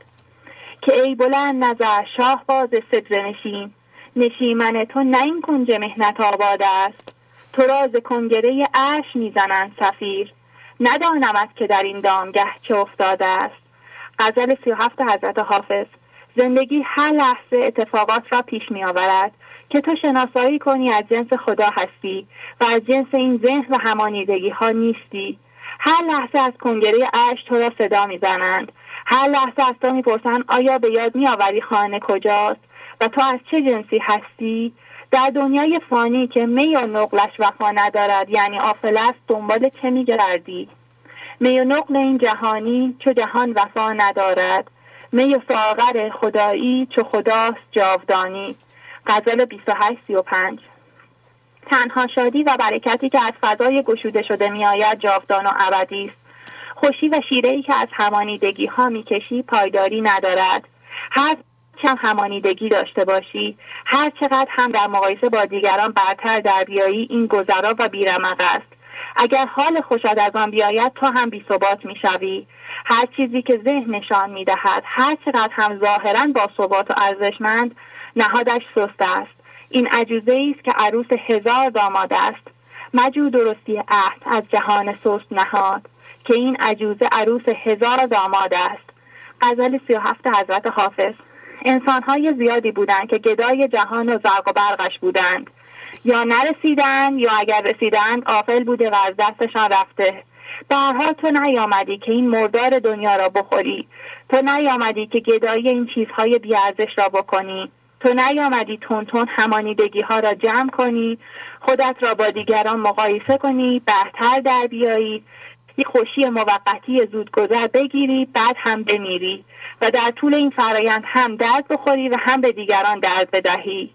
که 0.83 1.03
ای 1.03 1.15
بلند 1.15 1.65
نظر 1.65 2.05
شاه 2.17 2.45
باز 2.47 2.69
صدر 2.91 3.29
نشین. 3.29 3.71
نشیمن 4.17 4.85
تو 4.85 5.03
نه 5.03 5.23
این 5.23 5.41
کنج 5.41 5.73
مهنت 5.73 6.21
آباد 6.21 6.63
است. 6.63 7.15
تو 7.53 7.63
راز 7.63 8.03
کنگره 8.05 8.69
اش 8.75 9.05
می‌زنند 9.15 9.77
سفیر 9.81 10.33
ندانمت 10.81 11.49
که 11.57 11.67
در 11.67 11.83
این 11.83 12.01
دامگه 12.01 12.47
چه 12.63 12.77
افتاده 12.77 13.27
است. 13.27 13.63
غزل 14.19 14.55
سی 14.65 14.71
و 14.71 14.75
هفت 14.75 15.01
حضرت 15.01 15.39
حافظ. 15.39 15.87
زندگی 16.39 16.83
هر 16.87 17.13
لحظه 17.13 17.67
اتفاقات 17.67 18.23
را 18.33 18.43
پیش 18.43 18.63
می 18.71 18.85
آورد 18.85 19.33
که 19.71 19.81
تو 19.81 19.97
شناسایی 20.03 20.59
کنی 20.59 20.93
از 20.93 21.03
جنس 21.11 21.33
خدا 21.47 21.71
هستی 21.77 22.27
و 22.61 22.65
از 22.65 22.81
جنس 22.89 23.07
این 23.13 23.41
ذهن 23.45 23.67
و 23.71 23.79
همانیدگی 23.81 24.51
ها 24.51 24.71
نیستی. 24.71 25.39
هر 25.81 26.05
لحظه 26.05 26.39
از 26.39 26.53
کنگره 26.61 26.99
اش 27.15 27.45
تو 27.49 27.59
را 27.59 27.71
صدا 27.79 28.07
می‌زنند. 28.07 28.73
هر 29.07 29.29
لحظه 29.29 29.69
از 29.69 29.75
تو 29.83 29.93
می‌پرسند 29.93 30.45
آیا 30.49 30.79
به 30.79 30.91
یاد 30.91 31.15
میآوری 31.15 31.61
خانه 31.61 32.01
کجاست 32.01 32.61
و 33.01 33.09
تو 33.09 33.23
از 33.23 33.39
چه 33.51 33.63
جنسی 33.63 34.01
هستی؟ 34.03 34.73
در 35.11 35.31
دنیای 35.35 35.81
فانی 35.91 36.27
که 36.29 36.47
می 36.47 36.77
و 36.77 36.87
نقلش 36.87 37.31
وفا 37.39 37.71
ندارد 37.71 38.31
یعنی 38.31 38.59
آفل 38.59 38.97
است 38.97 39.19
دنبال 39.29 39.71
چه 39.83 39.91
میگردی؟ 39.91 40.69
می 41.41 41.61
و 41.61 41.65
نقل 41.65 41.97
این 41.97 42.19
جهانی 42.19 42.97
چو 43.05 43.13
جهان 43.13 43.53
وفا 43.53 43.93
ندارد. 43.93 44.71
می 45.13 45.37
ساغر 45.49 46.11
خدایی 46.11 46.89
چو 46.97 47.03
خداست 47.03 47.57
جاودانی. 47.73 48.57
غزل 49.07 49.45
2835 49.45 50.59
تنها 51.71 52.07
شادی 52.15 52.43
و 52.43 52.57
برکتی 52.61 53.09
که 53.09 53.21
از 53.21 53.33
فضای 53.43 53.83
گشوده 53.83 54.23
شده 54.23 54.49
میآید 54.49 54.99
جاودان 54.99 55.47
و 55.47 55.51
ابدی 55.61 56.05
است. 56.05 56.19
خوشی 56.75 57.09
و 57.09 57.21
شیره 57.29 57.51
ای 57.51 57.63
که 57.63 57.75
از 57.75 57.89
همانیدگی 57.93 58.67
ها 58.67 58.89
می‌کشی 58.89 59.43
پایداری 59.43 60.01
ندارد. 60.01 60.65
هر 61.11 61.37
چم 61.83 61.97
همانیدگی 61.99 62.69
داشته 62.69 63.05
باشی 63.05 63.59
هر 63.87 64.13
چقدر 64.21 64.49
هم 64.49 64.73
در 64.73 64.87
مقایسه 64.87 65.29
با 65.29 65.45
دیگران 65.45 65.93
برتر 65.93 66.41
در 66.41 66.65
بیایی 66.65 67.07
این 67.11 67.27
گذرا 67.27 67.75
و 67.79 67.89
بیرمق 67.89 68.41
است. 68.41 68.68
اگر 69.21 69.47
حال 69.47 69.81
خوشت 69.81 70.19
از 70.19 70.31
آن 70.35 70.51
بیاید 70.51 70.93
تو 70.93 71.07
هم 71.07 71.31
بی 71.31 71.45
ثبات 71.49 71.85
می‌شوی 71.85 72.47
هر 72.85 73.05
چیزی 73.17 73.43
که 73.43 73.61
ذهن 73.65 73.95
نشان 73.95 74.31
می‌دهد 74.31 74.83
هر 74.85 75.15
چقدر 75.25 75.53
هم 75.53 75.81
ظاهرا 75.81 76.27
با 76.35 76.49
ثبات 76.57 76.91
و 76.91 76.95
ارزشمند 76.97 77.77
نهادش 78.17 78.63
سست 78.75 79.03
است. 79.21 79.39
این 79.69 79.87
عجوزه 79.87 80.55
است 80.55 80.65
که 80.65 80.73
عروس 80.79 81.07
هزار 81.29 81.71
داماد 81.71 82.13
است. 82.13 82.49
مجو 82.95 83.31
درستی 83.31 83.77
عهد 83.89 84.23
از 84.27 84.43
جهان 84.53 84.99
سست 85.05 85.33
نهاد 85.33 85.83
که 86.25 86.35
این 86.35 86.57
عجوزه 86.61 87.09
عروس 87.13 87.43
هزار 87.65 88.07
داماد 88.07 88.55
است. 88.55 88.89
غزل 89.41 89.79
سی 89.87 89.95
و 89.95 90.01
هفت 90.01 90.27
حضرت 90.27 90.71
حافظ. 90.77 91.15
انسانهای 91.65 92.35
زیادی 92.39 92.73
بودند 92.73 93.09
که 93.11 93.19
گدای 93.19 93.69
جهان 93.69 94.09
و 94.09 94.19
زرق 94.25 94.49
و 94.49 94.53
برقش 94.53 94.99
بودند. 95.01 95.51
یا 96.05 96.25
نرسیدند 96.25 97.19
یا 97.19 97.31
اگر 97.39 97.63
رسیدند 97.63 98.23
آفل 98.27 98.65
بوده 98.65 98.91
و 98.91 98.95
از 99.07 99.15
دستشان 99.19 99.69
رفته. 99.71 100.23
برها 100.69 101.13
تو 101.13 101.31
نیامدی 101.31 101.99
که 101.99 102.13
این 102.13 102.29
مردار 102.29 102.79
دنیا 102.79 103.17
را 103.17 103.29
بخوری. 103.29 103.89
تو 104.31 104.43
نیامدی 104.43 105.07
که 105.07 105.21
گدای 105.21 105.69
این 105.69 105.89
چیزهای 105.95 106.39
بیارزش 106.39 106.99
را 106.99 107.09
بکنی. 107.09 107.71
تو 108.01 108.15
نیامدی 108.15 108.79
تون 108.81 109.05
تون 109.05 109.27
همانیدگی 109.29 110.01
ها 110.01 110.19
را 110.19 110.33
جمع 110.33 110.71
کنی. 110.71 111.19
خودت 111.61 111.97
را 112.01 112.15
با 112.15 112.31
دیگران 112.31 112.81
مقایسه 112.81 113.37
کنی 113.43 113.83
بهتر 113.87 114.41
در 114.41 114.67
بیایی. 114.71 115.25
یک 115.77 115.87
خوشی 115.87 116.31
موقتی 116.31 117.09
زودگذر 117.13 117.67
بگیری 117.67 118.29
بعد 118.35 118.57
هم 118.59 118.83
بمیری. 118.83 119.45
و 119.83 119.91
در 119.91 120.11
طول 120.17 120.35
این 120.35 120.51
فرایند 120.51 121.03
هم 121.07 121.37
درد 121.37 121.69
بخوری 121.69 122.09
و 122.09 122.17
هم 122.21 122.41
به 122.41 122.53
دیگران 122.53 123.01
درد 123.01 123.31
بدهی. 123.31 123.91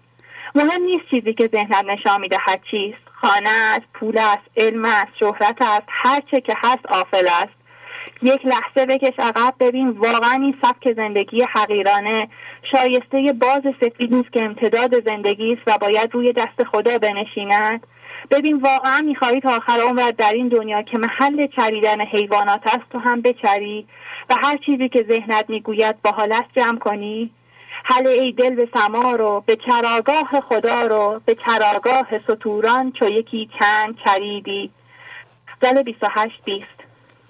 مهم 0.56 0.82
نیست 0.82 1.04
چیزی 1.10 1.34
که 1.34 1.48
ذهنت 1.52 1.84
نشان 1.84 2.20
می‌دهد 2.20 2.60
چیست 2.70 2.98
خانه 3.22 3.50
است 3.50 3.86
پول 3.94 4.18
است 4.18 4.42
علم 4.56 4.84
است 4.84 5.16
شهرت 5.20 5.62
است 5.62 5.86
هر 5.88 6.20
چه 6.30 6.40
که 6.40 6.54
هست 6.64 6.86
آفل 6.86 7.26
است. 7.26 7.54
یک 8.22 8.46
لحظه 8.46 8.86
بکش 8.86 9.12
عقب 9.18 9.54
ببین 9.60 9.88
واقعا 9.88 10.32
این 10.32 10.56
سبک 10.62 10.92
زندگی 10.96 11.42
حقیرانه 11.54 12.28
شایسته 12.72 13.32
باز 13.40 13.62
سفید 13.80 14.14
نیست 14.14 14.32
که 14.32 14.44
امتداد 14.44 15.04
زندگی 15.04 15.52
است 15.52 15.62
و 15.66 15.78
باید 15.78 16.14
روی 16.14 16.32
دست 16.32 16.64
خدا 16.72 16.98
بنشیند. 16.98 17.86
ببین 18.30 18.56
واقعا 18.56 19.00
می‌خواهی 19.00 19.40
تا 19.40 19.56
آخر 19.56 19.80
عمرت 19.88 20.16
در 20.16 20.32
این 20.32 20.48
دنیا 20.48 20.82
که 20.82 20.98
محل 20.98 21.46
چریدن 21.46 22.00
حیوانات 22.00 22.62
است 22.66 22.90
تو 22.92 22.98
هم 22.98 23.20
بچری 23.20 23.86
و 24.30 24.34
هر 24.42 24.56
چیزی 24.66 24.88
که 24.88 25.06
ذهنت 25.08 25.44
می‌گوید 25.48 26.02
با 26.02 26.10
حالت 26.10 26.44
جمع 26.56 26.78
کنی. 26.78 27.30
حل 27.86 28.06
ای 28.06 28.32
دل 28.32 28.54
به 28.54 28.68
سما 28.74 29.12
رو 29.12 29.42
به 29.46 29.56
چراگاه 29.56 30.40
خدا 30.48 30.82
رو 30.86 31.20
به 31.24 31.34
چراگاه 31.34 32.06
سطوران 32.26 32.92
چو 32.92 33.04
یکی 33.12 33.50
چند 33.60 33.98
چریدی. 34.04 34.70
زل 35.62 35.82
28 35.82 36.44
بیست. 36.44 36.66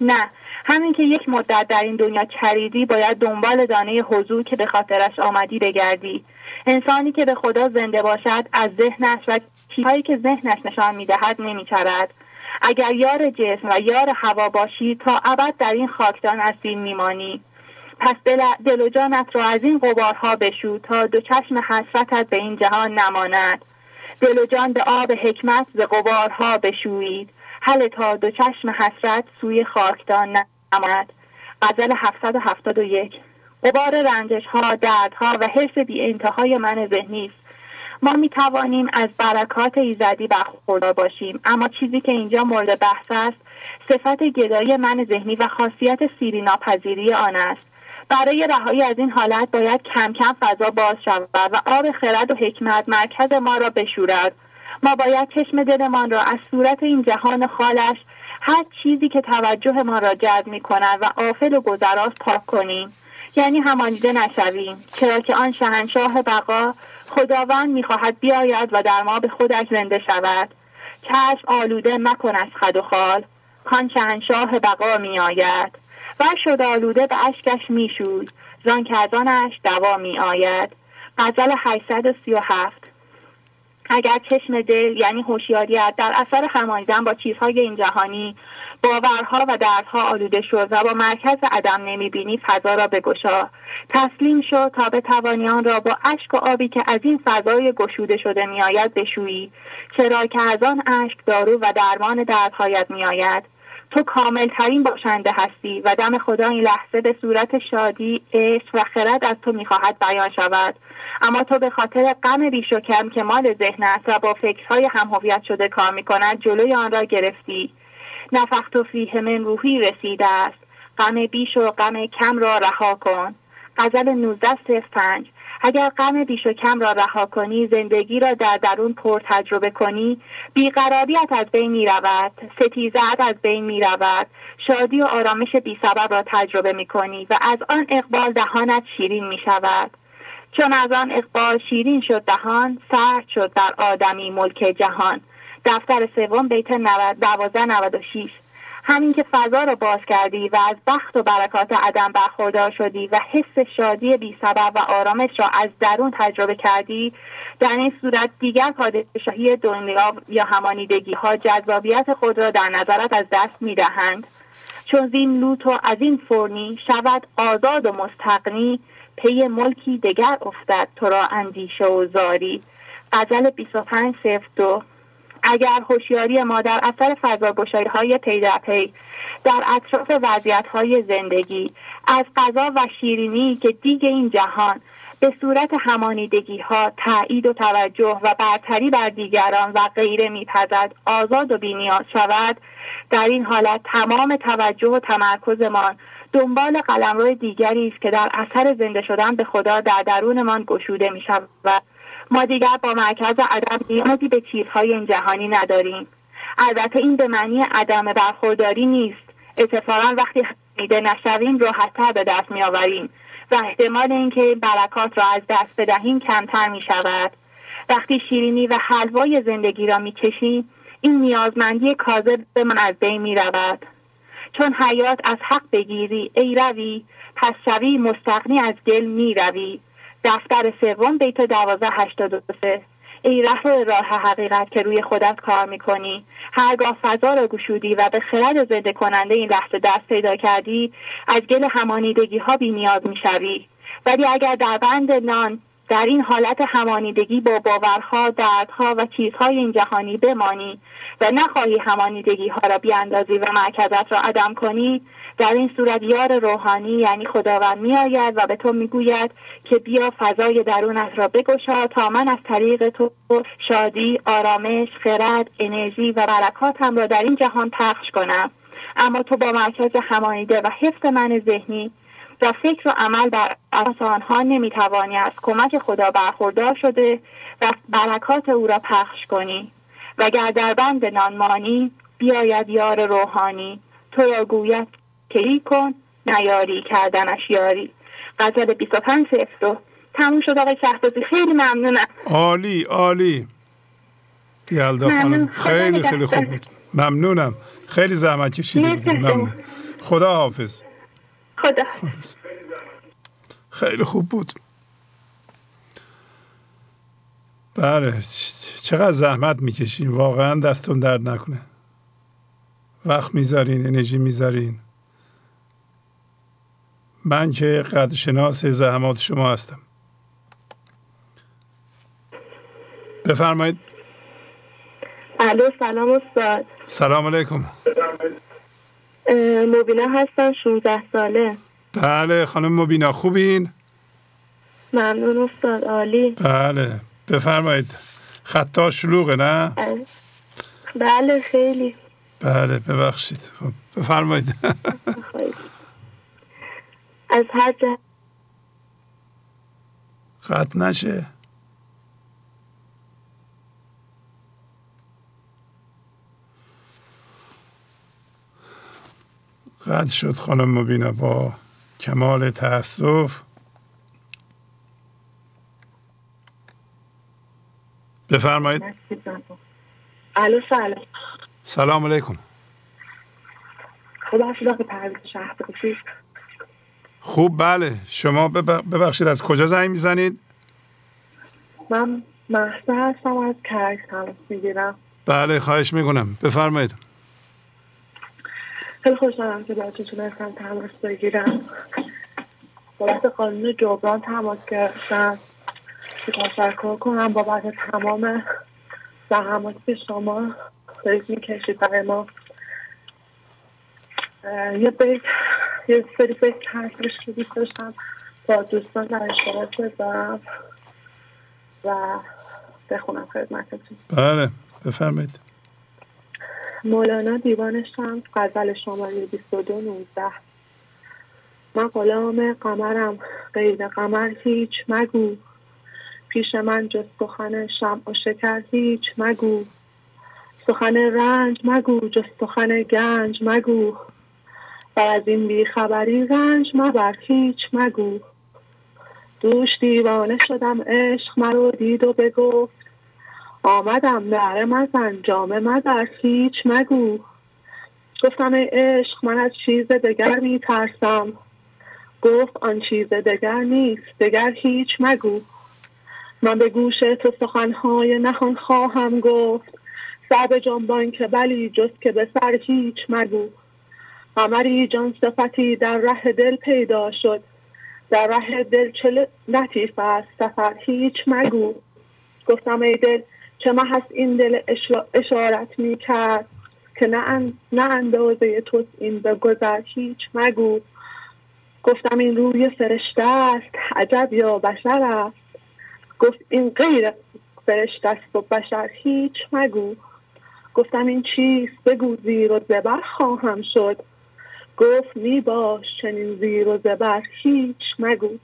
نه 0.01 0.29
همین 0.65 0.93
که 0.93 1.03
یک 1.03 1.29
مدت 1.29 1.65
در 1.69 1.81
این 1.83 1.95
دنیا 1.95 2.25
چریدی 2.41 2.85
باید 2.85 3.17
دنبال 3.17 3.65
دانه 3.65 4.01
حضور 4.01 4.43
که 4.43 4.55
به 4.55 4.65
خاطرش 4.65 5.19
آمدی 5.19 5.59
بگردی. 5.59 6.25
انسانی 6.67 7.11
که 7.11 7.25
به 7.25 7.35
خدا 7.35 7.69
زنده 7.69 8.01
باشد 8.01 8.45
از 8.53 8.69
ذهنش 8.81 9.23
و 9.27 9.39
چیزهایی 9.75 10.01
که 10.01 10.17
ذهنش 10.17 10.57
نشان 10.65 10.95
می‌دهد 10.95 11.41
نمیچرد. 11.41 12.13
اگر 12.61 12.95
یار 12.95 13.29
جسم 13.29 13.69
و 13.69 13.79
یار 13.79 14.13
هوا 14.15 14.49
باشی 14.49 14.95
تا 15.05 15.19
ابد 15.25 15.53
در 15.59 15.73
این 15.73 15.87
خاکدان 15.87 16.39
اسیر 16.39 16.77
میمانی. 16.77 17.41
پس 17.99 18.15
دل, 18.25 18.41
دل 18.65 18.81
و 18.81 18.89
جانت 18.89 19.27
را 19.33 19.43
از 19.43 19.63
این 19.63 19.79
قبارها 19.79 20.35
بشو 20.35 20.79
تا 20.79 21.05
دو 21.05 21.21
چشم 21.21 21.57
حسرتت 21.69 22.27
به 22.29 22.37
این 22.37 22.55
جهان 22.55 22.99
نماند. 22.99 23.65
دل 24.21 24.39
و 24.39 24.45
جان 24.45 24.73
به 24.73 24.83
آب 24.87 25.11
حکمت 25.11 25.67
ز 25.73 25.81
قبارها 25.81 26.57
بشویید. 26.57 27.29
حل 27.61 27.87
تا 27.87 28.15
دو 28.15 28.31
چشم 28.31 28.69
حسرت 28.69 29.23
سوی 29.41 29.63
خاکدان 29.63 30.37
نماند. 30.73 31.13
غزل 31.61 31.93
771 31.97 33.13
قبار 33.63 34.03
رنجش 34.03 34.45
ها 34.45 34.75
دردها 34.75 35.37
و 35.41 35.47
حرس 35.55 35.85
بی 35.87 36.01
انتهای 36.01 36.57
من 36.57 36.87
ذهنی 36.87 37.25
است. 37.25 37.45
ما 38.01 38.13
می 38.13 38.29
توانیم 38.29 38.87
از 38.93 39.09
برکات 39.17 39.77
ایزدی 39.77 40.27
برخوردار 40.27 40.93
باشیم 40.93 41.39
اما 41.45 41.67
چیزی 41.79 42.01
که 42.01 42.11
اینجا 42.11 42.43
مورد 42.43 42.79
بحث 42.79 43.05
است 43.09 43.37
صفت 43.89 44.23
گدای 44.23 44.77
من 44.77 45.05
ذهنی 45.09 45.35
و 45.35 45.47
خاصیت 45.47 45.99
سیری 46.19 46.41
ناپذیری 46.41 47.13
آن 47.13 47.35
است. 47.35 47.67
برای 48.09 48.47
رهایی 48.49 48.83
از 48.83 48.95
این 48.97 49.11
حالت 49.11 49.51
باید 49.51 49.81
کم 49.95 50.13
کم 50.13 50.35
فضا 50.41 50.69
باز 50.69 50.95
شود 51.05 51.29
و 51.33 51.61
آب 51.65 51.91
خرد 51.91 52.31
و 52.31 52.35
حکمت 52.35 52.83
مرکز 52.87 53.33
ما 53.33 53.57
را 53.57 53.69
بشورد. 53.69 54.35
ما 54.83 54.95
باید 54.95 55.29
چشم 55.29 55.63
دلمان 55.63 56.11
را 56.11 56.21
از 56.21 56.37
صورت 56.51 56.83
این 56.83 57.03
جهان 57.03 57.47
خالش 57.47 57.97
هر 58.41 58.65
چیزی 58.83 59.09
که 59.09 59.21
توجه 59.21 59.71
ما 59.71 59.99
را 59.99 60.13
جلب 60.13 60.47
می 60.47 60.61
کند 60.61 60.99
و 61.01 61.05
آفل 61.17 61.53
و 61.53 61.61
گذراز 61.61 62.11
پاک 62.19 62.45
کنیم. 62.45 62.93
یعنی 63.35 63.59
همانیده 63.59 64.11
نشویم 64.11 64.83
چرا 64.99 65.19
که 65.19 65.35
آن 65.35 65.51
شهنشاه 65.51 66.21
بقا 66.21 66.73
خداوند 67.09 67.69
می‌خواهد 67.69 68.19
بیاید 68.19 68.69
و 68.71 68.83
در 68.83 69.03
ما 69.03 69.19
به 69.19 69.27
خودش 69.27 69.65
زنده 69.71 70.01
شود. 70.07 70.49
چشم 71.01 71.47
آلوده 71.47 71.97
مکن 71.97 72.35
از 72.35 72.47
خد 72.59 72.77
و 72.77 72.81
خال 72.81 73.23
کان 73.65 73.89
شهنشاه 73.93 74.59
بقا 74.59 74.97
میآید. 74.97 75.84
و 76.19 76.23
شد 76.43 76.61
آلوده 76.61 77.07
به 77.07 77.15
اشکش 77.27 77.69
می‌شوی 77.69 78.27
زان 78.65 78.83
که 78.83 78.97
از 78.97 79.09
آنش 79.13 79.53
دوا 79.63 79.97
میآید. 79.97 80.69
غزل 81.17 81.51
837 81.65 82.81
اگر 83.89 84.17
چشم 84.29 84.61
دل 84.61 84.97
یعنی 85.01 85.21
هوشیاریت 85.21 85.93
در 85.97 86.11
اثر 86.15 86.47
همانیدن 86.49 87.03
با 87.03 87.13
چیزهای 87.13 87.59
این 87.59 87.75
جهانی 87.75 88.35
باورها 88.83 89.45
و 89.49 89.57
دردها 89.57 90.09
آلوده 90.09 90.41
شد 90.41 90.67
و 90.71 90.83
با 90.83 90.93
مرکز 90.93 91.37
عدم 91.51 91.85
نمی‌بینی 91.85 92.41
فضا 92.47 92.75
را 92.75 92.87
بگشا. 92.87 93.49
تسلیم 93.89 94.41
شد 94.49 94.71
تا 94.77 94.89
به 94.89 95.01
توانیان 95.01 95.63
را 95.63 95.79
با 95.79 95.97
اشک 96.05 96.33
و 96.33 96.37
آبی 96.37 96.67
که 96.67 96.83
از 96.87 96.99
این 97.03 97.19
فضای 97.25 97.73
گشوده 97.75 98.17
شده 98.17 98.45
میآید 98.45 98.93
بشویی. 98.93 99.51
چرا 99.97 100.25
که 100.25 100.41
از 100.41 100.63
آن 100.63 100.83
اشک 100.87 101.17
دارو 101.25 101.59
و 101.61 101.73
درمان 101.75 102.23
دردهایت 102.23 102.85
میآید. 102.89 103.43
تو 103.95 104.03
کامل 104.03 104.47
ترین 104.59 104.83
باشنده 104.83 105.31
هستی 105.37 105.81
و 105.81 105.95
دم 105.95 106.17
خدا 106.17 106.49
این 106.49 106.63
لحظه 106.63 107.01
به 107.01 107.15
صورت 107.21 107.49
شادی 107.71 108.21
عشق 108.33 108.69
و 108.73 108.79
خرد 108.93 109.25
از 109.25 109.35
تو 109.41 109.51
می‌خواهد 109.51 109.97
بیان 109.99 110.29
شود. 110.35 110.75
اما 111.21 111.43
تو 111.43 111.59
به 111.59 111.69
خاطر 111.69 112.15
غم 112.23 112.49
بیش 112.49 112.73
و 112.73 112.79
کم 112.79 113.09
که 113.09 113.23
مال 113.23 113.55
ذهن 113.61 113.83
است 113.83 114.03
و 114.07 114.19
با 114.19 114.33
فکرهای 114.33 114.89
هم 114.95 115.07
هویت 115.07 115.41
شده 115.47 115.67
کار 115.67 115.93
می‌کند 115.93 116.39
جلوی 116.39 116.75
آن 116.75 116.91
را 116.91 117.01
گرفتی. 117.01 117.73
نفخت 118.31 118.75
و 118.75 118.83
فیه 118.83 119.21
من 119.21 119.43
روحی 119.43 119.79
رسیده 119.79 120.25
است. 120.25 120.57
غم 120.97 121.25
بیش 121.25 121.57
و 121.57 121.71
غم 121.71 122.05
کم 122.05 122.37
را 122.37 122.57
رها 122.57 122.95
کن. 122.95 123.35
غزل 123.77 124.09
19 124.09 124.47
پنج. 124.91 125.25
اگر 125.67 125.89
غم 125.97 126.23
بیش 126.23 126.45
و 126.45 126.53
کم 126.53 126.79
را 126.79 126.91
رها 126.91 127.25
کنی 127.25 127.67
زندگی 127.71 128.19
را 128.19 128.33
در 128.33 128.57
درون 128.57 128.93
پر 128.93 129.21
تجربه 129.29 129.69
کنی 129.69 130.21
بیقراریت 130.53 131.27
از 131.31 131.45
بین 131.45 131.71
می 131.71 131.85
رود 131.85 132.31
ستیزت 132.61 133.19
از 133.19 133.33
بین 133.41 133.63
می 133.63 133.81
رود 133.81 134.27
شادی 134.67 135.01
و 135.01 135.05
آرامش 135.05 135.55
بی 135.63 135.77
سبب 135.81 136.13
را 136.13 136.23
تجربه 136.33 136.73
می 136.73 136.85
کنی 136.85 137.27
و 137.29 137.37
از 137.41 137.57
آن 137.69 137.87
اقبال 137.89 138.33
دهانت 138.33 138.83
شیرین 138.97 139.27
می 139.27 139.37
شود. 139.45 139.91
چون 140.51 140.73
از 140.73 140.91
آن 140.91 141.11
اقبال 141.11 141.59
شیرین 141.69 142.01
شد 142.07 142.21
دهان 142.21 142.79
سرد 142.91 143.25
شد 143.35 143.51
در 143.53 143.73
آدمی 143.77 144.29
ملک 144.29 144.75
جهان. 144.79 145.21
دفتر 145.65 146.09
سوم 146.15 146.47
بیت 146.47 146.71
1296 146.71 148.44
همین 148.87 149.13
که 149.13 149.25
فضا 149.31 149.63
را 149.63 149.75
باز 149.75 149.99
کردی 150.09 150.49
و 150.49 150.57
از 150.69 150.75
بخت 150.87 151.17
و 151.17 151.23
برکات 151.23 151.73
عدم 151.83 152.11
برخوردار 152.11 152.71
شدی 152.77 153.07
و 153.07 153.19
حس 153.31 153.65
شادی 153.77 154.17
بی 154.17 154.37
سبب 154.41 154.71
و 154.75 154.79
آرامش 154.79 155.29
را 155.39 155.45
از 155.53 155.69
درون 155.79 156.13
تجربه 156.19 156.55
کردی 156.55 157.13
در 157.59 157.75
این 157.77 157.93
صورت 158.01 158.29
دیگر 158.39 158.71
پادشاهی 158.71 159.55
دنیا 159.55 160.13
یا 160.29 160.43
همانیدگی 160.43 161.13
ها 161.13 161.35
جذابیت 161.35 162.05
خود 162.19 162.37
را 162.37 162.49
در 162.49 162.69
نظرت 162.69 163.13
از 163.13 163.25
دست 163.31 163.61
می 163.61 163.75
دهند 163.75 164.27
چون 164.85 165.11
زین 165.13 165.39
لوت 165.39 165.67
و 165.67 165.77
از 165.83 165.97
این 165.99 166.21
فرنی 166.29 166.79
شود 166.87 167.27
آزاد 167.37 167.85
و 167.85 167.91
مستقنی 167.91 168.79
پی 169.17 169.47
ملکی 169.47 169.97
دگر 169.97 170.37
افتد 170.41 170.87
تو 170.95 171.05
را 171.05 171.27
اندیشه 171.31 171.85
و 171.85 172.07
زاری. 172.13 172.61
غزل 173.13 173.49
25 173.49 174.15
دو. 174.55 174.83
اگر 175.51 175.79
هوشیاری 175.89 176.43
ما 176.43 176.61
در 176.61 176.79
اثر 176.83 177.15
فضاگشایی 177.21 177.87
های 177.87 178.17
پی 178.17 178.39
در 178.39 178.57
پی 178.63 178.93
در 179.43 179.61
اطراف 179.75 180.11
وضعیت 180.23 180.65
های 180.67 181.03
زندگی 181.09 181.71
از 182.07 182.23
غذا 182.35 182.71
و 182.75 182.87
شیرینی 183.01 183.55
که 183.55 183.71
دیگ 183.71 184.05
این 184.05 184.29
جهان 184.29 184.81
به 185.19 185.33
صورت 185.41 185.69
همانیدگی 185.79 186.57
ها 186.57 186.91
تایید 187.05 187.45
و 187.45 187.53
توجه 187.53 188.19
و 188.23 188.35
برتری 188.39 188.89
بر 188.89 189.09
دیگران 189.09 189.71
و 189.75 189.79
غیره 189.95 190.29
میپزد 190.29 190.91
آزاد 191.05 191.51
و 191.51 191.57
بینیاز 191.57 192.03
شود 192.13 192.57
در 193.09 193.27
این 193.31 193.45
حالت 193.45 193.81
تمام 193.93 194.35
توجه 194.35 194.89
و 194.89 194.99
تمرکزمان 194.99 195.97
دنبال 196.33 196.81
قلمرو 196.87 197.33
دیگری 197.33 197.87
است 197.87 198.01
که 198.01 198.09
در 198.09 198.29
اثر 198.33 198.75
زنده 198.79 199.01
شدن 199.01 199.35
به 199.35 199.43
خدا 199.43 199.79
در 199.79 200.03
درونمان 200.05 200.63
گشوده 200.67 201.09
می 201.09 201.21
شود 201.21 201.83
ما 202.35 202.45
دیگر 202.45 202.77
با 202.83 202.93
مرکز 202.93 203.33
عدم 203.51 203.85
نیازی 203.89 204.27
به 204.27 204.41
چیزهای 204.51 204.93
این 204.93 205.05
جهانی 205.05 205.47
نداریم. 205.47 206.07
البته 206.57 206.99
این 206.99 207.15
به 207.15 207.27
معنی 207.27 207.61
عدم 207.71 208.05
برخورداری 208.05 208.85
نیست. 208.85 209.25
اتفاقا 209.57 210.15
وقتی 210.17 210.41
حمیده 210.77 211.01
نشویم 211.01 211.57
راحتتر 211.57 212.11
به 212.11 212.23
دست 212.23 212.51
میآوریم 212.51 213.09
و 213.51 213.55
احتمال 213.65 214.11
اینکه 214.11 214.41
این 214.43 214.59
برکات 214.59 215.17
را 215.17 215.23
از 215.35 215.41
دست 215.49 215.81
بدهیم 215.81 216.19
کمتر 216.19 216.69
می 216.69 216.81
شود 216.81 217.31
وقتی 217.89 218.19
شیرینی 218.19 218.67
و 218.67 218.77
حلوای 218.81 219.43
زندگی 219.45 219.87
را 219.87 219.97
می‌کشیم 219.97 220.69
این 221.01 221.21
نیازمندی 221.21 221.93
کاذب 221.93 222.39
به 222.53 222.63
من 222.63 222.77
از 222.77 222.93
بین 222.99 223.21
می 223.21 223.35
رود 223.35 223.85
چون 224.57 224.73
حیات 224.73 225.19
از 225.23 225.37
حق 225.41 225.63
بگیری 225.71 226.31
ای 226.33 226.55
روی 226.55 227.03
پس 227.35 227.53
شوی 227.65 227.97
مستقنی 227.97 228.59
از 228.59 228.73
گل 228.87 229.05
می 229.05 229.33
روی 229.33 229.79
دفتر 230.25 230.73
سوم 230.81 231.17
بیت 231.17 231.41
دوازه 231.41 231.89
هشتاد 231.93 232.43
سه. 232.61 232.81
ای 233.21 233.41
رهرو 233.41 233.83
راه 233.83 234.21
حقیقت 234.23 234.71
که 234.71 234.81
روی 234.81 235.01
خودت 235.01 235.35
کار 235.41 235.65
می‌کنی. 235.65 236.25
هرگاه 236.53 236.97
فضا 237.03 237.33
را 237.33 237.47
گشودی 237.47 237.95
و 237.95 238.09
به 238.11 238.19
خرد 238.19 238.73
زنده 238.73 238.93
کننده 238.93 239.35
این 239.35 239.49
لحظه 239.49 239.79
دست 239.83 240.07
پیدا 240.09 240.35
کردی 240.35 240.93
از 241.27 241.41
گل 241.41 241.67
همانیدگی 241.71 242.37
ها 242.37 242.57
بی 242.57 242.71
نیاز 242.71 243.01
می‌شوی. 243.07 243.65
ولی 244.05 244.25
اگر 244.25 244.55
در 244.55 244.77
بند 244.77 245.11
نان 245.11 245.59
در 245.89 246.05
این 246.07 246.21
حالت 246.21 246.57
همانیدگی 246.67 247.41
با 247.41 247.59
باورها 247.59 248.29
دردها 248.29 248.95
و 248.97 249.05
چیزهای 249.17 249.55
این 249.55 249.71
جهانی 249.71 250.17
بمانی 250.17 250.79
و 251.21 251.25
نخواهی 251.33 251.77
همانیدگی 251.79 252.47
ها 252.47 252.67
را 252.69 252.77
بیاندازی 252.77 253.37
و 253.37 253.45
مرکزت 253.55 254.11
را 254.11 254.19
عدم 254.23 254.53
کنی 254.53 255.01
در 255.37 255.53
این 255.53 255.71
صورت 255.77 256.03
یار 256.03 256.39
روحانی 256.39 256.99
یعنی 256.99 257.25
خداوند 257.25 257.77
میآید 257.77 258.33
و 258.37 258.47
به 258.47 258.55
تو 258.55 258.73
می‌گوید 258.73 259.31
که 259.63 259.77
بیا 259.77 260.11
فضای 260.19 260.63
درونت 260.63 261.11
را 261.15 261.27
بگشا 261.27 261.87
تا 261.87 262.09
من 262.09 262.27
از 262.27 262.37
طریق 262.43 262.89
تو 262.89 263.11
شادی 263.67 264.19
آرامش 264.25 264.87
خرد 265.03 265.49
انرژی 265.59 266.11
و 266.11 266.25
برکاتم 266.27 266.97
را 266.97 267.05
در 267.05 267.23
این 267.23 267.35
جهان 267.35 267.69
پخش 267.69 268.11
کنم. 268.13 268.51
اما 268.97 269.23
تو 269.23 269.37
با 269.37 269.51
مرکز 269.51 270.01
همانیده 270.03 270.61
و 270.61 270.69
حفظ 270.79 271.05
من 271.05 271.41
ذهنی 271.47 271.91
و 272.41 272.51
فکر 272.63 272.89
و 272.89 272.93
عمل 272.97 273.29
بر 273.29 273.49
اساس 273.73 274.01
آنها 274.01 274.41
نمی‌توانی 274.41 275.17
از 275.17 275.31
کمک 275.41 275.77
خدا 275.77 276.11
برخوردار 276.11 276.77
شده 276.81 277.19
و 277.61 277.65
برکات 277.89 278.49
او 278.49 278.67
را 278.67 278.79
پخش 278.79 279.25
کنی. 279.29 279.71
وگر 280.17 280.51
در 280.51 280.73
بند 280.73 281.05
نانمانی 281.05 281.91
بیاید 282.17 282.69
یار 282.69 283.07
روحانی. 283.07 283.79
تو 284.11 284.21
را 284.21 284.45
گوید 284.45 284.87
کهی 285.29 285.61
کن 285.65 285.93
نیاری 286.25 286.83
کردنش 286.89 287.49
یاری. 287.49 287.91
غزل 288.39 288.73
25 288.73 289.27
صفر 289.31 289.77
تموم 290.13 290.41
شد 290.45 290.59
آقای 290.59 290.77
شهبازی. 290.81 291.15
خیلی 291.29 291.53
ممنونم. 291.53 292.05
عالی 292.25 292.83
عالی. 292.83 293.47
یلدا 294.71 295.09
خانم 295.09 295.47
خیلی 295.47 296.03
خیلی 296.03 296.25
خوب 296.25 296.45
بود. 296.45 296.65
ممنونم. 296.93 297.55
خیلی 297.87 298.15
زحمت 298.15 298.53
کشیدید 298.53 299.09
ممنون. 299.09 299.53
خدا 300.03 300.35
حافظ. 300.35 300.83
خدا 301.57 301.83
خیلی 303.69 304.03
خوب 304.03 304.29
بود. 304.29 304.53
بله 307.75 308.21
چقدر 308.83 309.11
زحمت 309.11 309.61
می‌کشین 309.61 310.07
واقعا 310.07 310.59
دستون 310.59 310.99
درد 310.99 311.29
نکنه. 311.29 311.61
وقت 313.05 313.35
می‌ذارین 313.35 313.87
انرژی 313.87 314.17
می‌ذارین. 314.17 314.79
من 317.25 317.51
که 317.51 317.83
قدرشناس 317.91 318.65
زحمات 318.65 319.19
شما 319.19 319.51
هستم. 319.51 319.79
بفرمایید. 323.25 323.79
الو 325.39 325.69
سلام 325.79 326.11
استاد. 326.11 326.65
سلام 326.85 327.35
علیکم. 327.35 327.65
مبینا 329.79 330.07
هستم 330.15 330.51
16 330.63 331.03
ساله. 331.13 331.57
بله 331.93 332.45
خانم 332.45 332.81
مبینا 332.81 333.11
خوبین؟ 333.11 333.69
ممنون 334.93 335.49
استاد 335.49 335.83
عالی. 335.83 336.31
بله 336.31 336.99
بفرمایید. 337.27 337.95
خطا 338.43 338.89
شلوغه 338.89 339.35
نه؟ 339.35 339.71
بله 340.95 341.41
خیلی. 341.51 341.95
بله 342.39 342.79
ببخشید. 342.79 343.51
خب 343.59 343.71
بفرمایید. 343.97 344.55
از 347.29 347.45
هر 347.53 347.71
جهت 347.71 347.99
قطع 350.49 350.79
نشه. 350.79 351.25
قطع 359.87 360.07
شد 360.07 360.33
خانم 360.33 360.79
مبینه 360.79 361.11
با 361.11 361.53
کمال 361.99 362.49
تاسف 362.49 363.41
بفرمایید. 368.29 368.83
الو 370.35 370.61
سلام. 370.69 371.05
سلام 371.63 372.05
علیکم. 372.05 372.37
خدا 374.31 374.45
حافظ 374.45 374.67
آقای 374.67 374.85
پرویز 374.85 375.17
شهر 375.33 375.55
خوب 377.25 377.57
بله. 377.63 377.95
شما 378.07 378.47
بب- 378.47 378.95
ببخشید 378.95 379.27
از 379.27 379.41
کجا 379.41 379.65
زنگ 379.65 379.89
می‌زنید؟ 379.89 380.39
من 381.89 382.23
محسا 382.49 382.93
هستم 382.93 383.37
از 383.37 383.55
کرک 383.63 383.99
تماس 384.09 384.35
می‌گیرم. 384.49 384.95
بله 385.25 385.59
خواهش 385.59 385.93
می‌کنم. 385.93 386.37
بفرمایید. 386.43 386.95
خیلی 389.03 389.15
خوشحالم 389.15 389.63
که 389.63 389.73
باهاتون 389.73 390.05
تونستم 390.05 390.51
تماس 390.51 390.91
بگیرم. 391.03 391.61
بابت 392.97 393.25
قانون 393.25 393.75
جبران 393.79 394.21
تماس 394.21 394.59
گرفتم. 394.71 395.37
که 396.25 396.31
تشکر 396.31 396.95
کنم؟ 396.95 397.33
بابت 397.33 397.63
تمام 397.91 398.43
زحماتی 399.29 399.79
که 399.85 399.95
شما 400.07 400.55
دارید 401.05 401.29
می‌کشید 401.29 401.79
برای 401.79 402.01
ما. 402.01 402.27
یه 404.79 404.91
بیت 404.91 405.21
یه 405.87 406.05
سری 406.17 406.33
بیت 406.33 406.55
هستش 406.67 407.11
که 407.25 407.31
دوست 407.31 407.55
داشتم 407.55 407.93
با 408.47 408.55
دوستان 408.55 409.05
در 409.05 409.27
اشتراک 409.29 409.81
بذارم 409.81 410.39
و 411.83 412.19
بخونم 412.89 413.27
خدمتتون. 413.33 413.97
بله 414.09 414.49
بفرمایید. 414.85 415.39
مولانا 416.83 417.37
دیوان 417.37 417.83
شمس 417.83 418.23
غزل 418.35 418.73
شماره 418.73 419.25
22 419.25 419.81
19 419.81 420.05
من 421.75 421.87
غلام 421.87 422.53
قمرم 422.53 423.19
غیر 423.53 423.87
قمر 423.87 424.31
هیچ 424.43 424.71
مگو. 424.87 425.35
پیش 426.29 426.55
من 426.55 426.89
جز 426.89 427.05
سخن 427.19 427.67
شمع 427.79 428.01
و 428.07 428.13
شکر 428.25 428.63
هیچ 428.71 429.01
مگو. 429.17 429.65
سخن 430.67 430.97
رنج 430.97 431.57
مگو 431.63 432.09
جز 432.09 432.23
سخن 432.39 432.83
گنج 432.83 433.37
مگو. 433.41 433.97
و 434.97 434.99
از 434.99 435.21
این 435.25 435.47
بیخبری 435.47 436.27
رنج 436.27 436.67
مبر 436.73 437.15
هیچ 437.19 437.57
مگو. 437.73 438.19
دوش 439.41 439.69
دیوانه 439.81 440.37
شدم 440.47 440.81
عشق 440.81 441.31
مرا 441.37 441.71
دید 441.71 442.03
و 442.03 442.13
بگفت 442.13 442.73
آمدم 443.63 444.23
نره 444.29 444.65
مزن 444.65 445.21
جامه 445.23 445.59
مدر 445.59 446.07
هیچ 446.21 446.53
مگو. 446.65 447.19
گفتم 448.23 448.53
ای 448.53 448.63
عشق 448.63 449.25
من 449.25 449.39
از 449.39 449.51
چیز 449.65 449.87
دگر 449.87 450.39
می 450.39 450.59
ترسم 450.59 451.33
گفت 452.21 452.57
آن 452.61 452.81
چیز 452.89 453.09
دگر 453.09 453.59
نیست 453.59 454.19
دگر 454.19 454.53
هیچ 454.61 454.89
مگو. 454.99 455.41
من 456.41 456.59
به 456.59 456.69
گوش 456.69 456.99
تو 456.99 457.31
سخنهای 457.39 458.19
نهان 458.19 458.55
خواهم 458.55 459.19
گفت 459.19 459.79
سر 460.29 460.47
به 460.47 460.59
جنبان 460.59 461.11
که 461.11 461.27
بلی 461.27 461.69
جز 461.69 461.89
که 462.01 462.11
به 462.11 462.27
سر 462.39 462.59
هیچ 462.65 462.97
مگو. 463.09 463.49
قمری 464.35 464.87
جان 464.87 465.15
صفتی 465.21 465.75
در 465.75 465.97
ره 465.97 466.33
دل 466.33 466.55
پیدا 466.55 467.11
شد. 467.21 467.43
در 468.09 468.27
ره 468.27 468.63
دل 468.63 468.91
چه 468.91 469.27
لطیف 469.47 469.99
است 469.99 470.27
سفر 470.39 470.75
هیچ 470.85 471.15
مگو. 471.27 471.73
گفتم 472.47 472.81
ای 472.81 472.97
دل 472.97 473.21
چه 473.59 473.71
مه 473.71 473.81
هست 473.89 474.07
این 474.11 474.37
دل 474.37 474.59
اشا- 474.67 475.05
اشارت 475.13 475.79
می 475.79 475.97
کرد 475.97 476.45
که 476.99 477.07
نه, 477.07 477.51
نه 477.71 477.91
اندازه 477.91 478.61
توست 478.61 478.87
این 478.97 479.19
به 479.19 479.35
گذر 479.35 479.81
هیچ 479.85 480.17
مگو. 480.33 480.79
گفتم 481.83 482.17
این 482.17 482.35
روی 482.35 482.69
فرشته 482.69 483.23
است 483.23 483.75
عجب 483.95 484.33
یا 484.33 484.59
بشر 484.59 485.03
است. 485.03 485.35
گفت 486.19 486.39
این 486.49 486.69
غیر 486.69 487.11
فرشته 487.65 488.09
است 488.09 488.35
و 488.35 488.41
بشر 488.41 488.89
هیچ 488.93 489.33
مگو. 489.51 489.95
گفتم 490.73 491.05
این 491.05 491.23
چیست؟ 491.35 491.73
بگو 491.85 492.15
زیر 492.15 492.51
و 492.51 492.59
زبر 492.69 493.01
خواهم 493.17 493.61
شد. 493.73 493.97
گفت 494.77 495.15
می 495.17 495.41
باش 495.41 495.85
چنین 496.01 496.35
زیر 496.35 496.67
و 496.67 496.77
زبر 496.77 497.21
هیچ 497.43 497.81
مگو. 497.99 498.37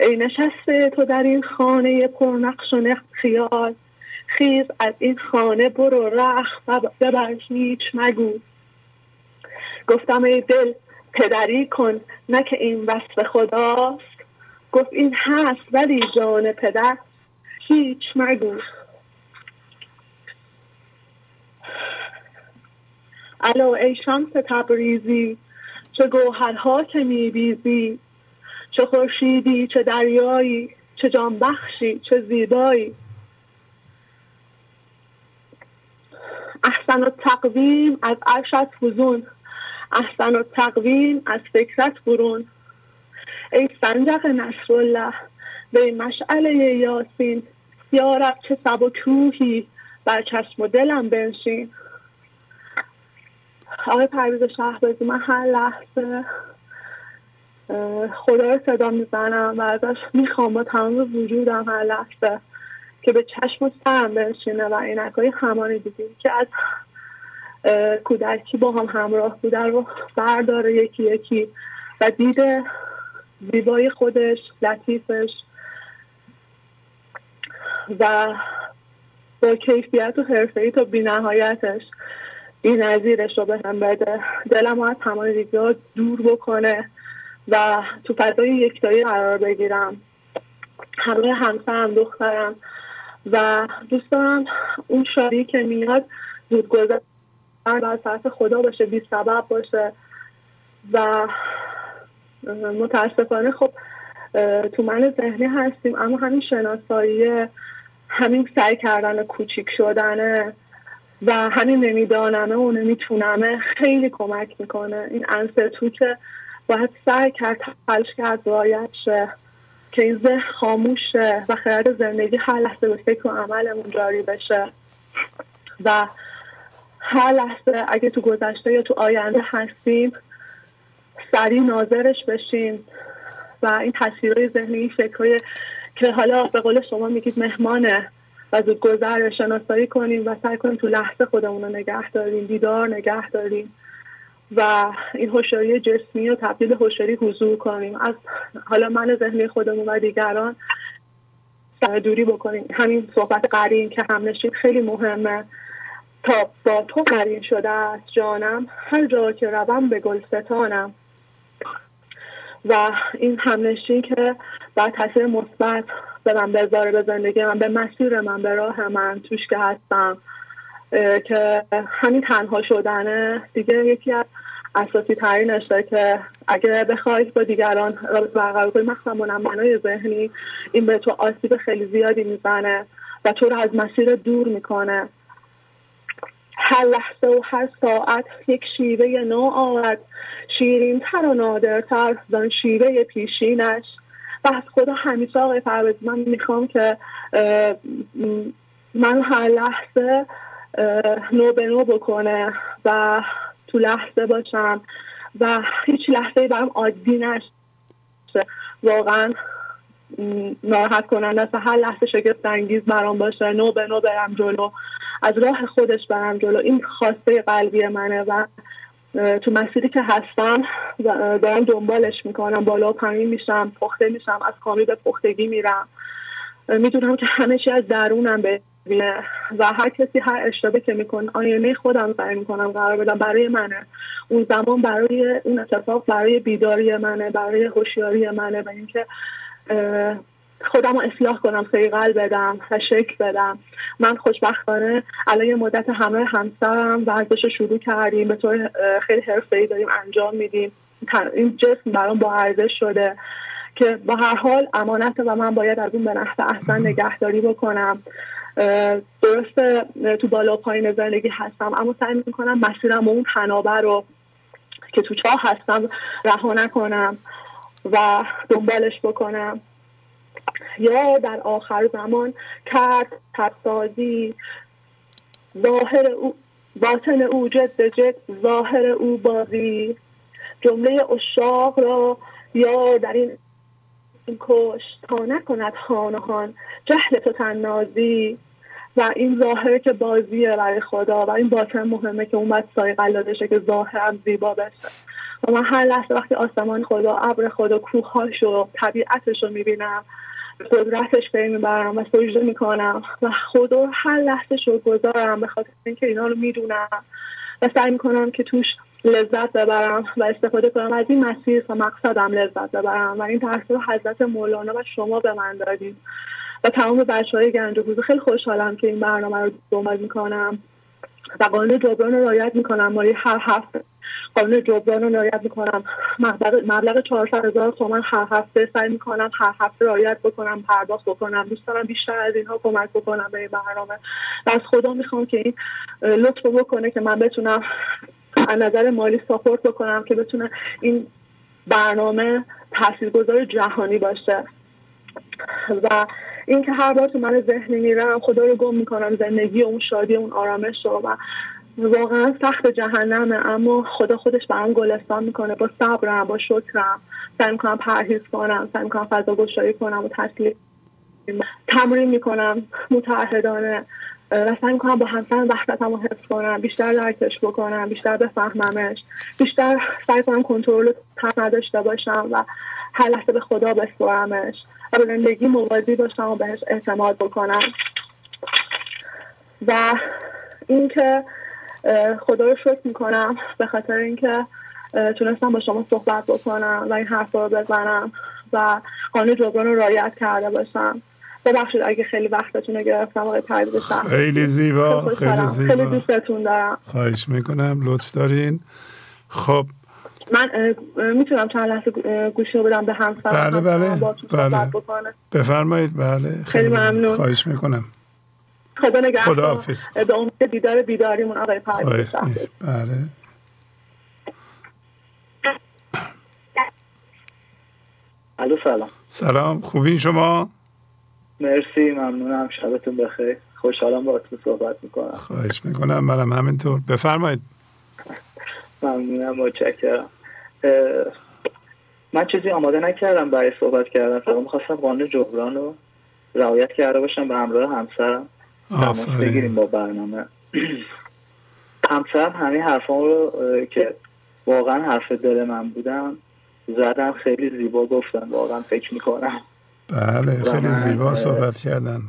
ای 0.00 0.16
نشسته 0.16 0.90
تو 0.96 1.04
در 1.04 1.22
این 1.22 1.42
خانه 1.42 2.06
پرنقش 2.08 2.72
و 2.72 2.76
نقد 2.76 3.04
خیال. 3.12 3.74
خیز 4.26 4.66
از 4.80 4.94
این 4.98 5.18
خانه 5.18 5.68
برو 5.68 6.08
رخ 6.08 6.46
ببر 7.00 7.36
هیچ 7.48 7.80
مگو. 7.94 8.32
گفتم 9.86 10.24
ای 10.24 10.40
دل 10.40 10.72
پدری 11.12 11.66
کن 11.66 12.00
نه 12.28 12.42
که 12.42 12.56
این 12.60 12.84
وصف 12.84 13.26
خداست. 13.32 14.12
گفت 14.72 14.92
این 14.92 15.14
هست 15.24 15.60
ولی 15.72 16.00
جان 16.16 16.52
پدر 16.52 16.98
هیچ 17.68 18.02
مگو. 18.16 18.58
الو 23.40 23.70
ای 23.70 23.96
شمس 24.04 24.32
تبریزی. 24.48 25.38
چه 25.92 26.06
گوهرها 26.06 26.82
که 26.82 26.98
میبیزی 26.98 27.98
چه 28.70 28.86
خورشیدی 28.86 29.66
چه 29.66 29.82
دریایی 29.82 30.70
چه 30.96 31.10
جان 31.10 31.38
بخشی 31.38 31.98
چه 31.98 32.20
زیبایی. 32.20 32.94
احسن 36.64 37.02
و 37.02 37.10
تقویم 37.10 37.98
از 38.02 38.16
عرشت 38.26 38.70
فزون. 38.80 39.26
احسن 39.92 40.36
و 40.36 40.42
تقویم 40.42 41.22
از 41.26 41.40
فکرت 41.52 42.04
برون. 42.06 42.46
ای 43.52 43.68
سنجق 43.80 44.26
نصرالله 44.26 45.14
وی 45.72 45.90
مشعله 45.90 46.74
یاسین. 46.74 47.42
یا 47.92 48.14
رب 48.14 48.38
چه 48.48 48.58
سبک 48.64 48.96
روحی 48.96 49.66
بر 50.04 50.22
چشم 50.22 50.62
و 50.62 50.66
دلم 50.66 51.08
بنشین. 51.08 51.70
آقای 53.86 54.06
پرویز 54.06 54.42
شهبازی 54.56 55.04
من 55.04 55.20
هر 55.20 55.44
لحظه 55.44 56.24
خدا 58.14 58.54
رو 58.54 58.60
صدا 58.66 58.88
می‌زنم 58.88 59.54
و 59.58 59.62
ازش 59.62 59.96
می‌خوام 60.12 60.54
با 60.54 60.64
تمام 60.64 61.16
وجودم 61.16 61.64
هر 61.68 61.82
لحظه 61.82 62.40
که 63.02 63.12
به 63.12 63.22
چشم 63.22 63.64
و 63.64 63.70
سرم 63.84 64.14
بنشینه 64.14 64.64
و 64.64 64.80
عینک 64.80 65.12
های 65.12 65.32
همانی 65.36 65.78
دیدیم 65.78 66.16
که 66.18 66.30
از 66.32 66.46
کودکی 68.04 68.56
با 68.56 68.72
هم 68.72 68.86
همراه 68.86 69.38
بوده 69.42 69.58
رو 69.58 69.86
برداره 70.16 70.74
یکی 70.74 71.02
یکی 71.02 71.48
و 72.00 72.10
دیده 72.10 72.64
زیبای 73.52 73.90
خودش 73.90 74.38
لطیفش 74.62 75.30
و 78.00 78.34
با 79.42 79.54
کیفیت 79.54 80.14
و 80.18 80.22
حرفه‌ای 80.22 80.70
تا 80.70 80.84
بی 80.84 81.02
بی 82.62 82.76
نظیرش 82.76 83.38
رو 83.38 83.44
به 83.44 83.60
هم 83.64 83.80
بده. 83.80 84.20
دلم 84.50 84.80
از 84.80 84.96
تمام 85.04 85.32
دیگه 85.32 85.74
دور 85.94 86.22
بکنه 86.22 86.90
و 87.48 87.82
تو 88.04 88.14
فضای 88.18 88.56
یکتایی 88.56 89.04
قرار 89.04 89.38
بگیرم. 89.38 89.96
همه 90.98 91.34
همسرم 91.34 91.94
دخترم 91.94 92.54
و 93.32 93.68
دوست 93.88 94.10
دارم 94.10 94.44
اون 94.86 95.04
شادی 95.14 95.44
که 95.44 95.58
میاد 95.58 96.04
زود 96.50 96.68
گذر 96.68 96.98
بر 97.64 97.96
طرف 97.96 98.26
خدا 98.26 98.62
باشه 98.62 98.86
بی 98.86 99.02
سبب 99.10 99.44
باشه 99.48 99.92
و 100.92 101.26
متاسفانه 102.80 103.50
خب 103.50 103.70
تو 104.72 104.82
من 104.82 105.14
ذهنی 105.16 105.46
هستیم 105.46 105.94
اما 106.02 106.16
همین 106.16 106.40
شناسایی 106.50 107.46
همین 108.08 108.48
سعی 108.54 108.76
کردن 108.76 109.22
کوچیک 109.22 109.66
شدنه 109.76 110.52
و 111.26 111.32
همین 111.32 111.84
نمیدانمه 111.84 112.54
و 112.54 112.72
نمیتونمه 112.72 113.58
خیلی 113.58 114.10
کمک 114.10 114.54
می‌کنه. 114.58 115.08
این 115.10 115.26
انستو 115.28 115.88
که 115.88 116.16
باید 116.66 116.90
سعی 117.06 117.30
کرد 117.30 117.60
تلاش 117.88 118.06
کرد 118.16 118.46
رایت 118.46 118.90
شه 119.04 119.28
که 119.92 120.02
این 120.02 120.18
ذهن 120.18 120.40
خاموش 120.60 120.98
و 121.48 121.56
خرد 121.64 121.98
زندگی 121.98 122.36
هر 122.36 122.58
لحظه 122.58 122.88
به 122.88 122.96
فکر 122.96 123.28
و 123.28 123.30
عملمون 123.30 123.90
جاری 123.90 124.22
بشه. 124.22 124.72
و 125.84 126.06
هر 127.00 127.32
لحظه 127.32 127.84
اگه 127.88 128.10
تو 128.10 128.20
گذشته 128.20 128.72
یا 128.72 128.82
تو 128.82 128.94
آینده 128.94 129.42
هستیم 129.44 130.12
سریع 131.32 131.62
ناظرش 131.62 132.24
بشیم. 132.28 132.84
و 133.62 133.78
این 133.80 133.92
تصویرهای 134.00 134.48
ذهنی 134.48 134.88
فکرهای 134.88 135.40
که 135.96 136.12
حالا 136.12 136.44
به 136.44 136.60
قول 136.60 136.80
شما 136.90 137.08
میگید 137.08 137.38
مهمانه. 137.38 138.08
و 138.52 138.62
زود 138.62 138.80
گذر 138.80 139.18
رو 139.18 139.30
شناسایی 139.30 139.86
کنیم 139.86 140.26
و 140.26 140.36
سعی 140.42 140.56
کنیم 140.56 140.76
تو 140.76 140.86
لحظه 140.86 141.24
خودمون 141.24 141.62
رو 141.62 141.68
نگه 141.68 142.10
داریم 142.10 142.46
دیدار 142.46 142.88
نگه 142.88 143.30
داریم 143.30 143.72
و 144.56 144.86
این 145.14 145.28
هوشیاری 145.28 145.80
جسمی 145.80 146.28
رو 146.28 146.34
تبدیل 146.34 146.72
هوشیاری 146.72 147.14
حضور 147.14 147.56
کنیم. 147.56 147.96
از 147.96 148.14
حالا 148.64 148.88
من 148.88 149.16
ذهنی 149.16 149.48
خودمون 149.48 149.88
و 149.88 149.98
دیگران 149.98 150.56
دوری 152.04 152.24
بکنیم. 152.24 152.64
همین 152.72 153.08
صحبت 153.14 153.46
قرین 153.50 153.88
که 153.88 154.04
همنشین 154.10 154.50
خیلی 154.50 154.80
مهمه. 154.80 155.44
تا 156.24 156.50
با 156.64 156.84
تو 156.88 157.02
قرین 157.02 157.42
شده 157.42 157.68
است 157.68 158.04
جانم 158.12 158.66
هر 158.76 159.06
جا 159.06 159.32
که 159.32 159.50
روم 159.50 159.88
به 159.88 160.00
گلستانم. 160.00 160.94
و 162.64 162.90
این 163.14 163.38
همنشین 163.38 164.02
که 164.02 164.36
باید 164.76 164.92
تاثیر 164.92 165.26
مثبت 165.26 165.84
به 166.24 166.32
من 166.32 166.52
بذاره 166.52 166.92
به 166.92 167.02
زندگی 167.02 167.44
من 167.44 167.58
به 167.58 167.68
مسیر 167.68 168.20
من 168.20 168.42
به 168.42 168.54
راه 168.54 168.88
من 168.88 169.20
توش 169.28 169.40
که 169.50 169.58
هستم. 169.58 170.18
که 171.28 171.62
همین 171.86 172.20
تنها 172.20 172.62
شدنه. 172.62 173.42
دیگه 173.54 173.86
یکی 173.86 174.12
از 174.12 174.24
اساسی 174.74 175.14
ترینش 175.14 175.68
که 175.68 176.20
اگه 176.48 176.84
بخوای 176.84 177.24
با 177.24 177.42
دیگران 177.42 177.98
رابطه 178.14 178.34
برقرار 178.34 178.70
کنی 178.70 178.82
مخصوصا 178.82 179.14
منمنای 179.14 179.78
ذهنی 179.78 180.30
این 180.72 180.86
به 180.86 180.98
تو 180.98 181.10
آسیب 181.18 181.56
خیلی 181.56 181.86
زیادی 181.86 182.24
می‌زنه 182.24 182.86
و 183.24 183.32
تو 183.32 183.48
رو 183.48 183.56
از 183.56 183.68
مسیر 183.74 184.14
دور 184.14 184.48
می‌کنه. 184.48 185.08
هر 186.56 186.84
لحظه 186.84 187.38
و 187.38 187.40
هر 187.44 187.68
ساعت 187.80 188.24
یک 188.46 188.64
شیوه 188.76 189.06
نو 189.06 189.40
آمد 189.40 189.98
شیرین 190.58 191.02
تر 191.12 191.26
و 191.26 191.34
نادرتر 191.34 192.16
زن 192.28 192.48
شیوه 192.62 193.04
پیشینش. 193.04 193.84
و 194.44 194.48
از 194.54 194.62
خدا 194.74 194.94
همیشه 194.94 195.38
آقای 195.38 195.60
پرویز 195.60 195.96
من 196.00 196.18
می‌خوام 196.18 196.66
که 196.66 196.96
من 198.94 199.22
هر 199.22 199.48
لحظه 199.48 200.26
نو 201.32 201.52
به 201.52 201.66
نو 201.66 201.84
بکنه 201.84 202.52
و 202.84 203.20
تو 203.66 203.78
لحظه 203.78 204.26
باشم 204.26 204.80
و 205.40 205.60
هیچ 205.86 206.00
لحظه 206.10 206.48
برام 206.48 206.70
عادی 206.74 207.18
نشه. 207.18 208.46
واقعا 208.82 209.34
ناراحت 210.62 211.06
کننده 211.06 211.42
است 211.42 211.54
هر 211.54 211.76
لحظه 211.76 212.06
شگفت 212.06 212.46
انگیز 212.46 212.82
برام 212.82 213.18
باشه. 213.18 213.52
نو 213.52 213.72
به 213.72 213.86
نو 213.86 214.00
برم 214.00 214.34
جلو. 214.34 214.70
از 215.22 215.38
راه 215.38 215.66
خودش 215.66 216.06
برم 216.06 216.38
جلو. 216.38 216.58
این 216.58 216.82
خواسته 216.82 217.42
قلبی 217.42 217.86
منه 217.86 218.22
و 218.22 218.46
تو 219.14 219.50
مسیری 219.50 219.88
که 219.88 220.02
هستم 220.02 220.62
دارم 221.38 221.64
دنبالش 221.64 222.14
می‌کنم 222.24 222.64
بالا 222.64 222.90
و 222.90 222.92
پایین 222.92 223.28
میشم 223.28 223.72
پخته 223.80 224.08
میشم 224.08 224.40
از 224.46 224.54
کامی 224.64 224.84
به 224.84 224.94
پختگی 224.94 225.46
میرم. 225.46 225.88
می‌دونم 226.68 227.16
که 227.16 227.26
همه 227.28 227.58
چی 227.58 227.70
از 227.70 227.88
درونم 227.88 228.42
ببینه 228.42 229.14
و 229.58 229.64
هر 229.64 229.88
کسی 229.88 230.18
هر 230.22 230.42
اشتباهی 230.46 230.80
که 230.80 230.94
می‌کنه 230.94 231.30
آینه 231.34 231.74
خودم 231.74 232.14
سعی 232.16 232.34
می‌کنم 232.34 232.72
قرار 232.72 232.96
بدم 232.96 233.18
برای 233.18 233.48
منه. 233.48 233.86
اون 234.28 234.46
زمان 234.48 234.82
برای 234.82 235.40
اون 235.44 235.58
اتفاق 235.58 236.04
برای 236.06 236.38
بیداری 236.38 236.96
منه 236.96 237.30
برای 237.30 237.64
هوشیاری 237.64 238.30
منه 238.30 238.62
و 238.62 238.68
اینکه 238.68 239.06
خودم 240.70 240.92
رو 240.92 241.00
اصلاح 241.00 241.38
کنم 241.38 241.66
سیقل 241.72 242.12
بدم 242.12 242.58
و 242.70 242.78
شکل 242.90 243.14
بدم. 243.20 243.58
من 244.00 244.16
خوشبختانه 244.16 245.02
الان 245.26 245.46
یه 245.46 245.54
مدت 245.54 245.86
همه 245.88 246.24
همسرم 246.24 247.02
ورزش 247.06 247.46
شروع 247.58 247.78
کردیم 247.78 248.28
به 248.28 248.36
طور 248.36 248.70
خیلی 249.00 249.20
حرفه 249.20 249.66
داریم 249.66 249.88
انجام 250.04 250.36
میدیم. 250.36 250.72
این 251.34 251.56
جسم 251.56 251.90
برام 251.90 252.18
با 252.18 252.32
ارزش 252.32 252.70
شده 252.80 253.16
که 253.76 253.98
با 254.06 254.14
هر 254.14 254.36
حال 254.36 254.68
امانت 254.74 255.20
و 255.26 255.36
من 255.36 255.50
باید 255.50 255.80
از 255.80 255.94
اون 255.94 256.04
به 256.04 256.14
نحو 256.14 256.42
احسن 256.54 256.86
نگهداری 256.86 257.40
بکنم. 257.40 258.02
درسته 259.22 259.84
تو 260.20 260.28
بالا 260.28 260.56
پایین 260.56 260.92
زندگی 260.92 261.28
هستم 261.28 261.72
اما 261.78 261.94
سعی 262.00 262.14
می‌کنم 262.14 262.60
مسیرم 262.60 263.08
اون 263.08 263.24
تنابه 263.34 263.70
رو 263.70 264.04
که 264.92 265.02
تو 265.02 265.14
چاه 265.14 265.40
هستم 265.42 265.88
رها 266.24 266.52
نکنم 266.52 267.18
و 267.92 268.24
دنبالش 268.48 269.00
بکنم. 269.02 269.60
یا 270.78 271.18
در 271.18 271.40
آخر 271.40 271.88
زمان 271.92 272.34
کرد 272.66 273.06
ترسازی 273.34 274.34
ظاهر 275.62 276.10
او 276.10 276.34
باطن 276.76 277.22
او 277.22 277.48
جد 277.48 277.80
جد 277.80 278.14
ظاهر 278.42 278.86
او 278.86 279.16
بازی. 279.16 279.96
جمله 280.60 281.04
اشاق 281.12 281.80
را 281.80 282.16
یا 282.54 282.98
در 282.98 283.12
این 283.12 283.38
کش 284.40 284.82
تا 285.08 285.24
نکند 285.24 285.72
هان 285.74 286.54
جهل 286.84 287.18
تو 287.24 287.32
تنازی. 287.32 288.38
و 288.96 289.10
این 289.16 289.40
ظاهره 289.42 289.78
که 289.78 289.92
بازیه 289.92 290.50
برای 290.50 290.80
خدا. 290.80 291.18
و 291.18 291.30
این 291.30 291.48
باطن 291.48 291.82
مهمه 291.82 292.26
که 292.26 292.36
اون 292.36 292.48
باید 292.48 292.64
سای 292.76 292.94
قلادشه 292.94 293.48
که 293.48 293.58
ظاهرم 293.58 294.18
زیبا 294.24 294.54
بشه. 294.54 294.88
و 295.48 295.52
من 295.52 295.64
هر 295.64 295.84
لحظه 295.84 296.14
وقتی 296.14 296.34
آسمان 296.34 296.84
خدا 296.84 297.16
ابر 297.16 297.48
خدا 297.48 297.78
کوههاش 297.78 298.42
و 298.42 298.66
طبیعتش 298.72 299.42
رو 299.42 299.50
می‌بینم. 299.50 300.04
قدرتش 300.70 301.30
پی 301.32 301.48
می‌برم 301.48 301.98
و 301.98 302.04
سجده 302.12 302.40
می‌کنم 302.40 303.02
و 303.22 303.30
خدا 303.52 303.88
هر 303.92 304.20
لحظه 304.20 304.56
شو 304.56 304.78
گذارم 304.78 305.40
به 305.40 305.46
خاطر 305.46 305.70
اینکه 305.84 306.06
اینا 306.06 306.26
رو 306.26 306.34
می‌دونم 306.36 306.88
و 307.62 307.68
سعی 307.74 307.90
می‌کنم 307.90 308.30
که 308.30 308.42
توش 308.42 308.66
لذت 309.04 309.52
ببرم 309.52 310.04
و 310.16 310.24
استفاده 310.24 310.70
کنم. 310.70 310.92
از 310.92 311.06
این 311.08 311.24
مسیر 311.24 311.64
و 311.68 311.74
مقصدم 311.74 312.32
لذت 312.32 312.70
ببرم. 312.70 313.20
و 313.20 313.22
این 313.22 313.38
تحصیل 313.38 313.76
حضرت 313.76 314.22
مولانا 314.22 314.72
و 314.72 314.82
شما 314.96 315.20
به 315.20 315.32
من 315.32 315.56
دادیم 315.56 316.00
و 316.64 316.68
تمام 316.68 316.96
بچه 316.96 317.38
های 317.38 317.52
گنج 317.52 317.78
و 317.78 318.02
خیلی 318.02 318.20
خوشحالم 318.20 318.76
که 318.76 318.86
این 318.86 319.00
برنامه 319.00 319.38
رو 319.38 319.50
دنبال 319.70 319.96
می‌کنم. 319.96 320.58
و 321.40 321.44
قانون 321.44 321.78
جبران 321.78 322.12
رو 322.12 322.24
رایت 322.28 322.52
می‌کنم. 322.54 322.92
مالی 322.92 323.12
هر 323.16 323.38
هفته. 323.40 323.84
قانون 324.34 324.64
جبران 324.64 325.02
رو 325.02 325.08
رعایت 325.08 325.40
می‌کنم. 325.42 325.84
مبلغ 326.66 327.02
400 327.08 327.44
هزار 327.44 327.72
تومن 327.72 328.02
هر 328.04 328.26
هفته 328.30 328.68
سعی 328.74 328.88
می‌کنم 328.88 329.30
هر 329.40 329.54
هفته 329.60 329.84
رعایت 329.84 330.18
بکنم 330.24 330.62
پرداخت 330.62 331.04
بکنم. 331.04 331.46
دوست 331.48 331.66
دارم 331.66 331.86
بیشتر 331.86 332.16
از 332.16 332.34
اینها 332.34 332.58
کمک 332.58 332.90
بکنم 332.90 333.28
به 333.32 333.48
برنامه. 333.48 333.94
و 334.46 334.50
از 334.50 334.60
خدا 334.70 334.94
می‌خوام 334.94 335.26
که 335.26 335.36
این 335.36 335.54
لطف 336.02 336.46
بکنه 336.46 336.90
که 336.90 337.00
من 337.00 337.18
بتونم 337.18 337.62
از 338.48 338.58
نظر 338.58 338.90
مالی 338.90 339.20
ساپورت 339.28 339.62
بکنم 339.62 340.04
که 340.08 340.14
بتونه 340.14 340.50
این 340.80 341.06
برنامه 341.66 342.44
تاثیرگذار 342.80 343.44
جهانی 343.44 343.98
باشه. 343.98 344.44
و 345.68 346.06
اینکه 346.46 346.72
هر 346.72 346.92
بار 346.92 347.08
تو 347.08 347.18
من 347.18 347.40
ذهنی 347.40 347.80
میرم 347.80 348.20
خدا 348.20 348.44
رو 348.44 348.56
گم 348.56 348.74
می‌کنم 348.74 349.16
زندگی 349.16 349.62
اون 349.62 349.80
شادی 349.90 350.16
اون 350.16 350.32
آرامش 350.32 350.76
رو 350.84 351.00
و 351.04 351.16
واقعا 351.78 352.34
سخت 352.42 352.66
جهنمه 352.66 353.48
اما 353.50 353.86
خدا 353.98 354.16
خودش 354.16 354.46
برام 354.46 354.72
گلستان 354.72 355.24
می‌کنه. 355.24 355.54
با 355.54 355.70
صبرم 355.78 356.24
با 356.24 356.38
شکرم. 356.38 357.00
سعی 357.38 357.50
می‌کنم 357.50 357.78
پرهیز 357.78 358.20
کنم 358.32 358.68
سعی 358.72 358.84
می‌کنم 358.84 359.06
فضا 359.10 359.34
گشایی 359.34 359.72
کنم 359.72 360.04
و 360.04 360.08
تسلیم 360.08 360.56
تمرین 361.68 362.08
می‌کنم 362.08 362.62
متعهدانه. 362.90 363.84
و 364.30 364.56
سعی 364.60 364.72
می‌کنم 364.72 364.96
با 364.96 365.06
همسرم 365.06 365.48
وحدتم 365.48 365.90
رو 365.90 365.96
حفظ 365.96 366.26
کنم 366.30 366.60
بیشتر 366.60 366.92
درکش 366.92 367.38
بکنم 367.42 367.88
بیشتر 367.88 368.16
بفهممش 368.16 368.98
بیشتر 369.38 369.80
سعی 370.06 370.22
کنم 370.22 370.42
کنترل 370.42 370.92
تر 371.16 371.32
نداشته 371.36 371.82
باشم 371.82 372.28
و 372.30 372.44
هر 372.94 373.08
لحظه 373.08 373.32
به 373.32 373.40
خدا 373.40 373.74
بسپرمش 373.74 374.54
و 374.92 374.98
به 374.98 375.04
زندگی 375.04 375.46
موازی 375.46 375.96
باشم 375.96 376.28
و 376.28 376.36
بهش 376.36 376.64
اعتماد 376.66 377.16
بکنم. 377.16 377.60
و 379.66 379.94
اینکه 380.66 381.24
خدا 382.20 382.44
رو 382.44 382.56
شکر 382.64 382.80
می‌کنم. 382.84 383.36
به 383.58 383.66
خاطر 383.66 383.92
اینکه 383.92 384.46
تونستم 385.18 385.52
با 385.52 385.60
شما 385.60 385.86
صحبت 385.90 386.24
بکنم 386.24 386.86
و 386.90 386.94
این 386.94 387.06
حرف 387.06 387.34
رو 387.34 387.48
بزنم 387.48 388.12
و 388.52 388.80
قانون 389.12 389.36
جبران 389.36 389.66
رو 389.66 389.74
رایت 389.74 390.12
کرده 390.20 390.50
باشم. 390.50 391.02
ببخشید 391.44 391.80
اگه 391.84 392.04
خیلی 392.04 392.28
وقتتون 392.28 392.74
رو 392.74 392.82
گرفتم 392.82 393.20
آقای 393.20 393.40
پرویز 393.40 393.76
خیلی 394.10 394.46
زیبا 394.46 395.00
خیلی 395.00 395.46
زیبا 395.46 395.74
خیلی 395.74 395.86
دوستتون 395.86 396.42
دارم. 396.42 396.78
خواهش 396.86 397.28
می‌کنم 397.28 397.80
لطف 397.84 398.12
دارین. 398.12 398.60
خب. 399.28 399.66
من 400.32 400.74
می‌تونم 401.14 401.48
چند 401.48 401.68
لحظه 401.68 401.90
گوشی 402.30 402.58
رو 402.58 402.64
بدم 402.64 402.86
به 402.86 402.92
همسرم 402.92 403.50
بله 403.50 403.60
بله. 403.60 403.88
بله. 404.32 404.70
بفرمایید 405.32 405.96
بله. 405.96 406.44
خیلی 406.46 406.68
ممنون. 406.68 407.16
خواهش 407.16 407.46
می‌کنم. 407.46 407.84
خدا 408.82 409.00
نگهدار. 409.00 409.34
خدا 409.34 409.48
حافظ 409.48 409.88
به 409.88 410.14
امید 410.14 410.46
دیدار 410.50 410.82
بیداریمون 410.82 411.38
آقای 411.38 411.58
پرویز. 411.58 412.06
بله. 412.60 412.98
الو 418.38 418.56
سلام. 418.64 418.88
سلام. 419.08 419.60
خوبین 419.60 419.98
شما؟ 419.98 420.50
مرسی 421.40 421.90
ممنونم. 421.90 422.48
شبتون 422.60 422.96
بخیر. 422.96 423.36
خوشحالم 423.54 424.04
با 424.04 424.18
تو 424.18 424.38
صحبت 424.44 424.76
می‌کنم. 424.82 425.10
خواهش 425.10 425.64
می‌کنم. 425.64 426.04
منم 426.04 426.32
همینطور. 426.32 426.80
بفرمایید. 426.88 427.40
ممنونم. 428.82 429.36
متشکرم. 429.36 430.06
من 432.12 432.24
چیزی 432.32 432.50
آماده 432.50 432.80
نکردم 432.80 433.30
برای 433.30 433.52
صحبت 433.60 433.88
کردن. 433.88 434.20
فقط 434.20 434.36
می‌خواستم 434.36 434.74
قانون 434.74 435.08
جبران 435.08 435.54
رو 435.54 435.74
رعایت 436.34 436.72
کرده 436.72 437.00
باشم 437.00 437.28
به 437.28 437.34
همراه 437.34 437.74
همسرم. 437.74 438.28
تماس 438.72 439.08
بگیریم 439.08 439.54
با 439.54 439.66
برنامه. 439.66 440.24
همسرم 441.90 442.32
همه 442.32 442.62
حرفان 442.62 442.96
رو 442.96 443.32
که 443.70 443.94
واقعا 444.46 444.82
حرف 444.82 445.12
دل 445.12 445.44
من 445.44 445.68
بودم 445.68 446.16
زدم 446.68 447.12
خیلی 447.12 447.50
زیبا 447.50 447.86
گفتم 447.86 448.28
واقعا 448.30 448.60
فکر 448.60 448.94
می‌کنم. 448.94 449.40
بله 449.88 450.44
خیلی 450.52 450.68
زیبا 450.68 451.14
صحبت 451.14 451.56
کردن. 451.56 452.00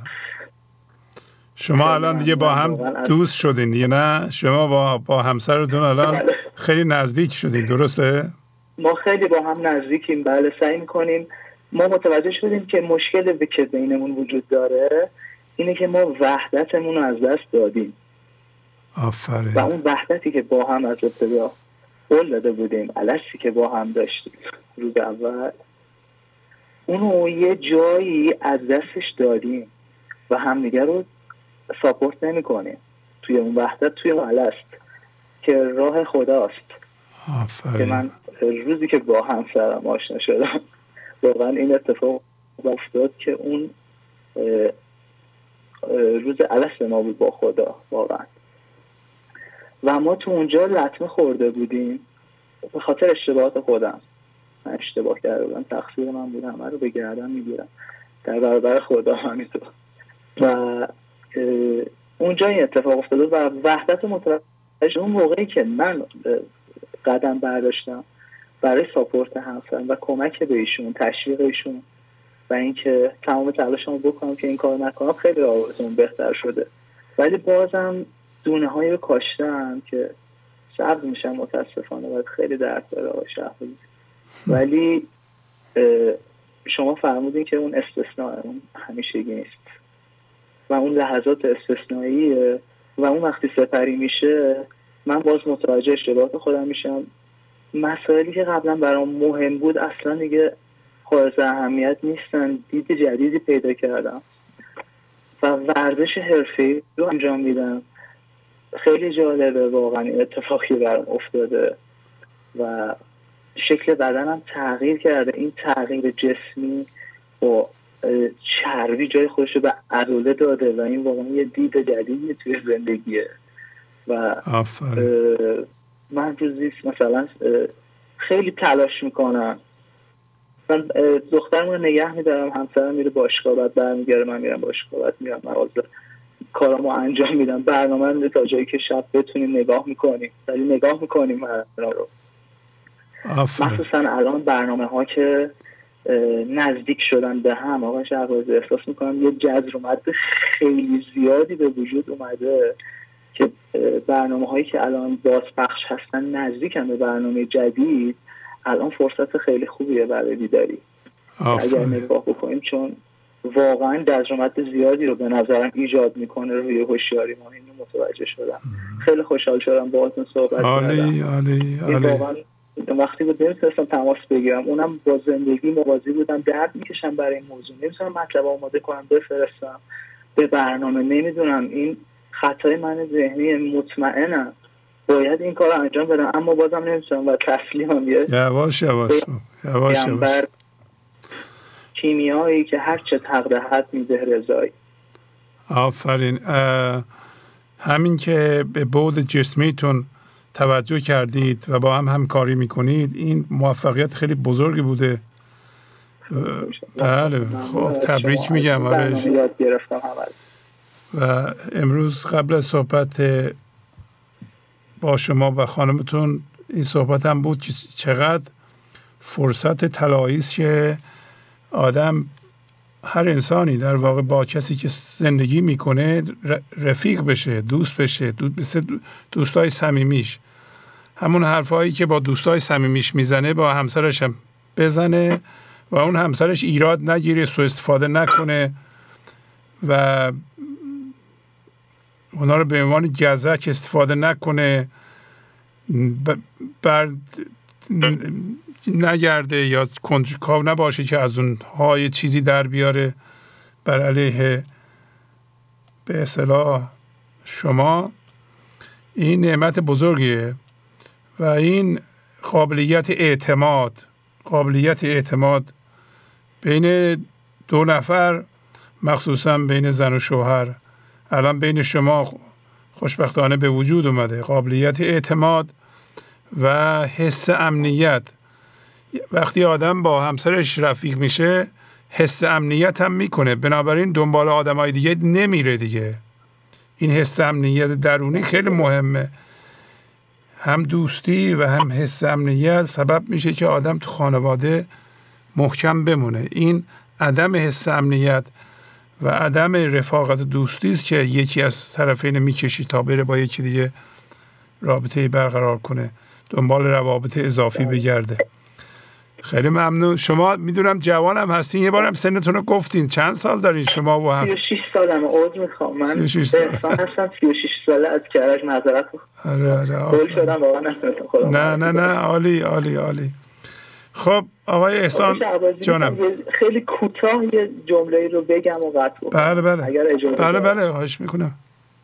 شما 1.55 1.93
الان 1.93 2.17
دیگه 2.17 2.35
با 2.35 2.49
هم 2.49 3.03
دوست 3.03 3.35
شدین 3.35 3.71
دیگه 3.71 3.87
نه؟ 3.87 4.29
شما 4.29 4.67
با 4.67 4.97
با 4.97 5.21
همسرتون 5.21 5.79
الان 5.79 6.11
بله. 6.11 6.35
خیلی 6.55 6.83
نزدیک 6.83 7.33
شدین 7.33 7.65
درسته؟ 7.65 8.29
ما 8.77 8.93
خیلی 8.93 9.27
با 9.27 9.37
هم 9.41 9.67
نزدیکیم. 9.67 10.23
بله 10.23 10.53
سعی 10.59 10.77
می‌کنیم. 10.77 11.27
ما 11.71 11.87
متوجه 11.87 12.31
شدیم 12.41 12.65
که 12.65 12.81
مشکل 12.81 13.45
که 13.45 13.65
بینمون 13.65 14.11
وجود 14.11 14.47
داره. 14.49 15.09
اینه 15.55 15.73
که 15.73 15.87
ما 15.87 16.15
وحدتمون 16.19 16.95
رو 16.95 17.03
از 17.03 17.21
دست 17.21 17.51
دادیم. 17.51 17.93
آفرین. 18.97 19.53
و 19.53 19.59
اون 19.59 19.81
وحدتی 19.85 20.31
که 20.31 20.41
با 20.41 20.63
هم 20.63 20.85
از 20.85 21.03
ابتدا 21.03 21.51
قول 22.09 22.29
داده 22.29 22.51
بودیم 22.51 22.91
علشی 22.95 23.37
که 23.37 23.51
با 23.51 23.67
هم 23.67 23.91
داشتیم 23.91 24.33
روز 24.77 24.97
اول 24.97 25.51
اونو 26.85 27.29
یه 27.29 27.55
جایی 27.55 28.35
از 28.41 28.67
دستش 28.67 29.11
دادیم 29.17 29.71
و 30.29 30.37
همدیگه 30.37 30.85
رو 30.85 31.03
ساپورت 31.81 32.23
نمی‌کنیم. 32.23 32.77
توی 33.21 33.37
اون 33.37 33.55
وحدت 33.55 33.95
توی 33.95 34.11
اون 34.11 34.51
که 35.41 35.63
راه 35.63 36.03
خداست. 36.03 36.53
آفرین. 37.43 37.85
که 37.85 37.91
من 37.93 38.11
روزی 38.41 38.87
که 38.87 38.99
با 38.99 39.21
همسرم 39.21 39.87
آشنا 39.87 40.19
شدم 40.19 40.61
واقعا 41.23 41.49
این 41.49 41.75
اتفاق 41.75 42.21
افتاد 42.65 43.17
که 43.17 43.31
اون 43.31 43.69
روز 46.23 46.35
الست 46.49 46.81
ما 46.81 47.01
بود 47.01 47.17
با 47.17 47.31
خدا 47.31 47.75
واقعا. 47.91 48.25
و 49.83 49.99
ما 49.99 50.15
تو 50.15 50.31
اونجا 50.31 50.65
لطمه 50.65 51.07
خورده 51.07 51.49
بودیم 51.49 51.99
به 52.73 52.79
خاطر 52.79 53.11
اشتباهات 53.11 53.59
خودم. 53.59 54.01
من 54.65 54.77
اشتباه 54.79 55.19
کرده 55.19 55.45
بودم 55.45 55.63
تقصیر 55.63 56.11
من 56.11 56.29
بود 56.29 56.43
همه 56.43 56.69
رو 56.69 56.77
به 56.77 56.89
گردن 56.89 57.29
می‌گیرم. 57.29 57.67
در 58.23 58.39
برابر 58.39 58.79
خدا 58.79 59.15
همینطور 59.15 59.61
و 60.41 60.87
اونجا 62.17 62.47
این 62.47 62.63
اتفاق 62.63 62.97
افتاده 62.97 63.23
و 63.23 63.49
وحدت 63.63 64.05
متوجه 64.05 64.99
اون 64.99 65.11
موقعی 65.11 65.45
که 65.45 65.63
من 65.63 66.03
قدم 67.05 67.39
برداشتم 67.39 68.03
برای 68.61 68.85
ساپورت 68.93 69.37
همسرم 69.37 69.89
و 69.89 69.95
کمک 70.01 70.43
به 70.43 70.55
ایشون 70.55 70.93
تشویق 70.93 71.41
ایشون 71.41 71.83
و 72.53 72.55
اینکه 72.55 73.11
تمام 73.21 73.51
تلاشمو 73.51 73.97
بکنم 73.97 74.35
که 74.35 74.47
این 74.47 74.57
کار 74.57 74.77
نکنم 74.77 75.13
خیلی 75.13 75.41
رابطمون 75.41 75.95
بهتر 75.95 76.33
شده. 76.33 76.65
ولی 77.17 77.37
بازم 77.37 78.05
دونه 78.43 78.67
های 78.67 78.91
رو 78.91 78.97
کاشتم 78.97 79.81
که 79.89 80.09
سبز 80.77 81.05
میشن 81.05 81.29
متاسفانه 81.29 82.07
و 82.07 82.23
خیلی 82.23 82.57
درد 82.57 82.85
داره 82.91 83.07
آقای 83.07 83.25
ولی 84.47 85.07
شما 86.65 86.95
فرمودین 86.95 87.43
که 87.43 87.55
اون 87.57 87.75
استثناء 87.75 88.39
اون 88.43 88.61
همیشگی 88.75 89.35
نیست. 89.35 89.63
و 90.69 90.73
اون 90.73 90.93
لحظات 90.93 91.45
استثنائیه 91.45 92.59
و 92.97 93.05
اون 93.05 93.21
وقتی 93.21 93.51
سپری 93.55 93.95
میشه 93.95 94.55
من 95.05 95.19
باز 95.19 95.39
متوجه 95.45 95.91
اشتباهات 95.93 96.37
خودم 96.37 96.67
میشم. 96.67 97.03
مسائلی 97.73 98.31
که 98.31 98.43
قبلا 98.43 98.75
برام 98.75 99.09
مهم 99.09 99.57
بود 99.57 99.77
اصلا 99.77 100.15
دیگه 100.15 100.53
خارج 101.03 101.39
اهمیت 101.39 101.97
نیستن 102.03 102.59
دید 102.69 102.91
جدیدی 102.91 103.39
پیدا 103.39 103.73
کردم. 103.73 104.21
و 105.43 105.47
ورزش 105.47 106.17
حرفی 106.17 106.83
رو 106.97 107.05
انجام 107.05 107.39
میدم. 107.39 107.81
خیلی 108.77 109.15
جالبه 109.17 109.69
واقعا 109.69 110.01
این 110.01 110.21
اتفاقی 110.21 110.75
برام 110.75 111.05
افتاده. 111.09 111.75
و 112.59 112.95
شکل 113.69 113.93
بدنم 113.93 114.41
تغییر 114.53 114.97
کرده. 114.97 115.31
این 115.35 115.53
تغییر 115.57 116.11
جسمی 116.11 116.85
با 117.39 117.69
چربی 118.63 119.07
جای 119.07 119.27
خودش 119.27 119.57
به 119.57 119.73
عضله 119.91 120.33
داده 120.33 120.71
و 120.71 120.81
این 120.81 121.03
واقعا 121.03 121.23
یه 121.23 121.43
دید 121.43 121.77
جدیدی 121.77 122.33
توی 122.43 122.55
زندگیه. 122.67 123.29
و 124.07 124.35
من 126.11 126.37
روزی 126.37 126.71
مثلا 126.83 127.27
خیلی 128.17 128.51
تلاش 128.51 129.03
می‌کنم. 129.03 129.59
من 130.69 130.87
دخترم 131.31 131.69
رو 131.69 131.77
نگه 131.77 132.11
میدارم 132.11 132.49
همسرم 132.49 132.95
میره 132.95 133.09
باشگاه 133.09 133.55
بعد 133.55 133.73
برمیگره 133.73 134.23
من 134.23 134.41
میرم 134.41 134.61
باشگاه 134.61 135.01
بعد 135.01 135.13
میرم 135.19 135.41
مغازه. 135.43 135.83
کارامو 136.53 136.89
انجام 136.89 137.37
میدم. 137.37 137.61
برنامه 137.61 138.29
تا 138.29 138.45
جایی 138.45 138.65
که 138.65 138.77
شب 138.77 139.05
بتونیم 139.13 139.57
نگاه 139.57 139.83
می‌کنیم. 139.87 140.31
ولی 140.47 140.63
نگاه 140.63 141.01
می‌کنیم 141.01 141.45
رو. 141.77 142.07
مخصوصا 143.59 143.97
الان 143.97 144.41
برنامه 144.41 144.85
ها 144.85 145.05
که 145.05 145.51
نزدیک 146.49 146.97
شدن 147.09 147.39
به 147.39 147.53
هم 147.53 147.83
آقا 147.83 148.03
شهبازی 148.03 148.55
احساس 148.55 148.79
می‌کنم 148.87 149.23
یه 149.23 149.31
جذر 149.31 149.71
اومده 149.73 150.11
خیلی 150.51 151.05
زیادی 151.15 151.55
به 151.55 151.67
وجود 151.67 152.09
اومده 152.09 152.75
که 153.33 153.49
برنامه 154.07 154.47
هایی 154.47 154.65
که 154.65 154.85
الان 154.85 155.19
بازپخش 155.23 155.81
هستن 155.87 156.35
نزدیکن 156.35 156.87
به 156.87 156.95
برنامه 156.95 157.45
جدید. 157.45 158.15
الان 158.65 158.89
فرصت 158.89 159.37
خیلی 159.37 159.67
خوبیه 159.67 160.05
برای 160.05 160.35
دیداری. 160.35 160.77
اگر 161.39 161.85
نگاه 161.85 162.25
بکنیم 162.25 162.59
چون 162.59 162.95
واقعا 163.55 164.03
دزرمت 164.03 164.71
زیادی 164.71 165.05
رو 165.05 165.15
به 165.15 165.29
نظرم 165.29 165.71
ایجاد 165.73 166.17
می‌کنه 166.17 166.53
روی 166.53 166.81
هوشیاری 166.81 167.35
ما. 167.35 167.51
اینو 167.51 167.73
متوجه 167.79 168.25
شدم. 168.25 168.59
خیلی 169.05 169.23
خوشحال 169.23 169.59
شدم 169.59 169.89
باهاتون 169.89 170.25
صحبت 170.33 170.65
عالی 170.65 171.21
عالی 171.21 171.79
وقتی 172.97 173.23
بود 173.23 173.43
نمی‌تونستم 173.43 173.85
تماس 173.85 174.17
بگیرم. 174.29 174.63
اونم 174.63 174.99
با 175.05 175.19
زندگی 175.25 175.71
موازی 175.71 176.11
بودم. 176.11 176.41
درد 176.41 176.71
می‌کشم 176.73 177.15
برای 177.15 177.35
این 177.35 177.45
موضوع. 177.49 177.75
نمی‌تونم 177.81 178.11
مطلب 178.11 178.45
آماده 178.45 178.79
کنم 178.79 179.07
بفرستم 179.09 179.79
به 180.35 180.47
برنامه. 180.47 181.03
نمی‌دونم. 181.03 181.67
این 181.71 181.97
خطای 182.31 182.75
من 182.75 183.07
ذهنی 183.11 183.53
مطمئنم 183.53 184.53
باید 185.07 185.41
این 185.41 185.53
کار 185.53 185.71
انجام 185.71 186.07
بدم 186.07 186.31
اما 186.33 186.55
بازم 186.55 186.83
نمی‌تونم 186.83 187.27
و 187.27 187.35
تسلیمم 187.35 188.09
یه 188.09 188.25
یواش 188.29 188.81
یواش 188.81 189.11
یواش 189.63 190.07
یواش. 190.07 190.43
کیمیایی 191.93 192.63
که 192.63 192.77
هر 192.77 193.01
چه 193.09 193.19
تقدهت 193.19 193.85
میده 193.91 194.25
رضایی. 194.25 194.71
آفرین. 195.69 196.39
همین 197.79 198.17
که 198.17 198.65
به 198.73 198.85
بود 198.85 199.19
جسمیتون 199.19 200.05
توجه 200.53 200.99
کردید 200.99 201.65
و 201.67 201.79
با 201.79 201.95
هم 201.95 202.07
همکاری 202.07 202.55
می‌کنید 202.55 203.15
این 203.15 203.45
موفقیت 203.49 204.13
خیلی 204.13 204.35
بزرگی 204.35 204.81
بوده. 204.81 205.19
بله 206.97 207.45
خب 207.73 207.93
تبریک 207.93 208.51
میگم. 208.51 208.85
آره. 208.85 209.13
و 211.13 211.53
امروز 211.75 212.25
قبل 212.25 212.53
از 212.53 212.65
صحبت 212.65 213.21
با 215.03 215.17
شما 215.17 215.51
و 215.51 215.65
خانمتون 215.65 216.41
این 216.69 216.83
صحبت 216.83 217.25
هم 217.25 217.41
بود 217.41 217.61
که 217.61 217.73
چقدر 217.95 218.43
فرصت 219.19 219.85
طلایی 219.85 220.37
است 220.37 220.53
که 220.53 220.97
آدم 221.71 222.25
هر 223.03 223.29
انسانی 223.29 223.77
در 223.77 223.95
واقع 223.95 224.21
با 224.21 224.45
کسی 224.45 224.75
که 224.75 224.89
زندگی 225.17 225.61
می‌کنه 225.61 226.23
رفیق 226.77 227.21
بشه 227.21 227.61
دوست 227.61 228.01
بشه 228.01 228.31
دوست 228.31 228.59
مثل 228.59 228.99
دوستای 229.31 229.69
صمیمیش. 229.69 230.39
همون 231.15 231.43
حرفهایی 231.43 231.91
که 231.91 232.05
با 232.05 232.19
دوستای 232.19 232.59
صمیمیش 232.59 233.15
می‌زنه 233.15 233.53
با 233.53 233.73
همسرش 233.73 234.23
هم 234.23 234.35
بزنه 234.77 235.41
و 235.91 235.95
اون 235.95 236.15
همسرش 236.15 236.63
ایراد 236.63 237.09
نگیره 237.09 237.45
سو 237.45 237.61
استفاده 237.61 238.07
نکنه 238.07 238.73
و 239.87 240.31
اونا 242.33 242.57
رو 242.57 242.65
به 242.65 242.83
عنوان 242.83 243.07
گزک 243.07 243.65
استفاده 243.67 244.15
نکنه. 244.15 244.87
بر 246.81 247.09
نگرده 248.87 249.67
یا 249.67 249.85
کنجکاو 250.01 250.63
نباشه 250.63 251.03
که 251.03 251.19
از 251.19 251.39
اون 251.39 251.57
های 251.77 252.09
چیزی 252.09 252.41
در 252.41 252.67
بیاره. 252.67 253.13
بر 253.85 254.01
علیه 254.01 254.63
به 256.05 256.21
اصطلاح 256.21 256.89
شما. 257.45 258.11
این 259.15 259.41
نعمت 259.41 259.79
بزرگیه 259.79 260.55
و 261.39 261.45
این 261.45 261.99
قابلیت 262.41 263.09
اعتماد 263.09 264.05
قابلیت 264.43 265.03
اعتماد 265.03 265.73
بین 266.61 267.15
دو 267.67 267.85
نفر 267.85 268.43
مخصوصا 269.03 269.57
بین 269.57 269.91
زن 269.91 270.13
و 270.13 270.19
شوهر. 270.19 270.75
الان 271.33 271.59
بین 271.59 271.81
شما 271.81 272.33
خوشبختانه 272.95 273.57
به 273.57 273.69
وجود 273.69 274.07
اومده. 274.07 274.41
قابلیت 274.41 275.01
اعتماد 275.01 275.69
و 276.61 276.67
حس 277.07 277.49
امنیت. 277.49 278.23
وقتی 279.31 279.63
آدم 279.63 280.01
با 280.01 280.25
همسرش 280.25 280.79
رفیق 280.79 281.17
میشه 281.17 281.67
حس 282.09 282.43
امنیت 282.43 283.01
هم 283.01 283.11
می‌کنه. 283.11 283.55
بنابراین 283.55 284.11
دنبال 284.11 284.49
آدم 284.49 284.75
های 284.75 284.91
دیگه 284.91 285.15
نمیره 285.15 285.77
دیگه. 285.77 286.15
این 286.97 287.11
حس 287.11 287.39
امنیت 287.39 287.87
درونی 287.87 288.41
خیلی 288.41 288.69
مهمه. 288.69 289.29
هم 290.59 290.83
دوستی 290.83 291.53
و 291.53 291.67
هم 291.67 291.91
حس 291.91 292.23
امنیت 292.23 292.83
سبب 292.83 293.29
میشه 293.29 293.53
که 293.53 293.65
آدم 293.65 293.97
تو 293.97 294.11
خانواده 294.11 294.85
محکم 295.55 296.05
بمونه. 296.05 296.47
این 296.51 296.83
عدم 297.19 297.55
حس 297.55 297.87
امنیت 297.87 298.45
و 299.21 299.29
عدم 299.29 299.75
رفاقت 299.75 300.41
دوستی 300.41 300.91
است 300.91 301.05
که 301.05 301.15
یکی 301.15 301.61
از 301.61 301.93
طرفین 301.93 302.39
می‌کشی 302.39 302.85
تا 302.85 303.01
بره 303.03 303.23
با 303.23 303.37
یکی 303.37 303.63
دیگه 303.63 303.91
رابطه 304.81 305.27
برقرار 305.27 305.77
کنه 305.77 306.11
دنبال 306.49 306.83
روابط 306.83 307.37
اضافی 307.37 307.85
بگرده. 307.85 308.37
خیلی 309.41 309.69
ممنون. 309.69 310.15
شما 310.15 310.55
می‌دونم 310.55 310.99
جوانم 310.99 311.51
هستین. 311.51 311.83
یه 311.83 311.91
بارم 311.91 312.13
سنتون 312.13 312.53
رو 312.53 312.61
گفتین. 312.61 313.07
چند 313.07 313.33
سال 313.33 313.61
دارین 313.61 313.85
شما 313.85 314.19
و 314.19 314.31
هم؟ 314.31 314.45
36 314.45 314.59
سالم 314.93 315.25
عوض 315.25 315.57
می‌خوام. 315.57 315.97
من 315.97 316.05
36 316.05 316.47
سال. 316.47 316.61
هستم. 316.61 317.29
36 317.41 317.69
ساله 317.85 318.09
از 318.09 318.21
کرج 318.33 318.59
معذرت 318.65 319.05
آره 319.45 319.97
آره. 319.97 320.33
شدم 320.35 320.61
واقعا 320.61 320.81
نه 321.49 321.75
نه 321.75 321.91
نه. 321.91 322.13
عالی 322.13 322.59
عالی 322.59 322.95
عالی. 322.95 323.31
خب 324.13 324.45
آقای 324.65 324.97
احسان 324.97 325.39
جانم. 325.81 326.17
خیلی 326.59 326.81
کوتاه 326.81 327.43
یه 327.53 327.69
جمله 327.85 328.27
رو 328.27 328.41
بگم 328.41 328.83
و 328.83 328.91
قطع 328.91 329.29
بله 329.29 329.61
بله. 329.61 329.85
اگر 329.85 330.03
اجازه 330.07 330.35
بله. 330.35 330.59
بله 330.59 330.91
خواهش 330.91 331.21
می‌کنم. 331.21 331.51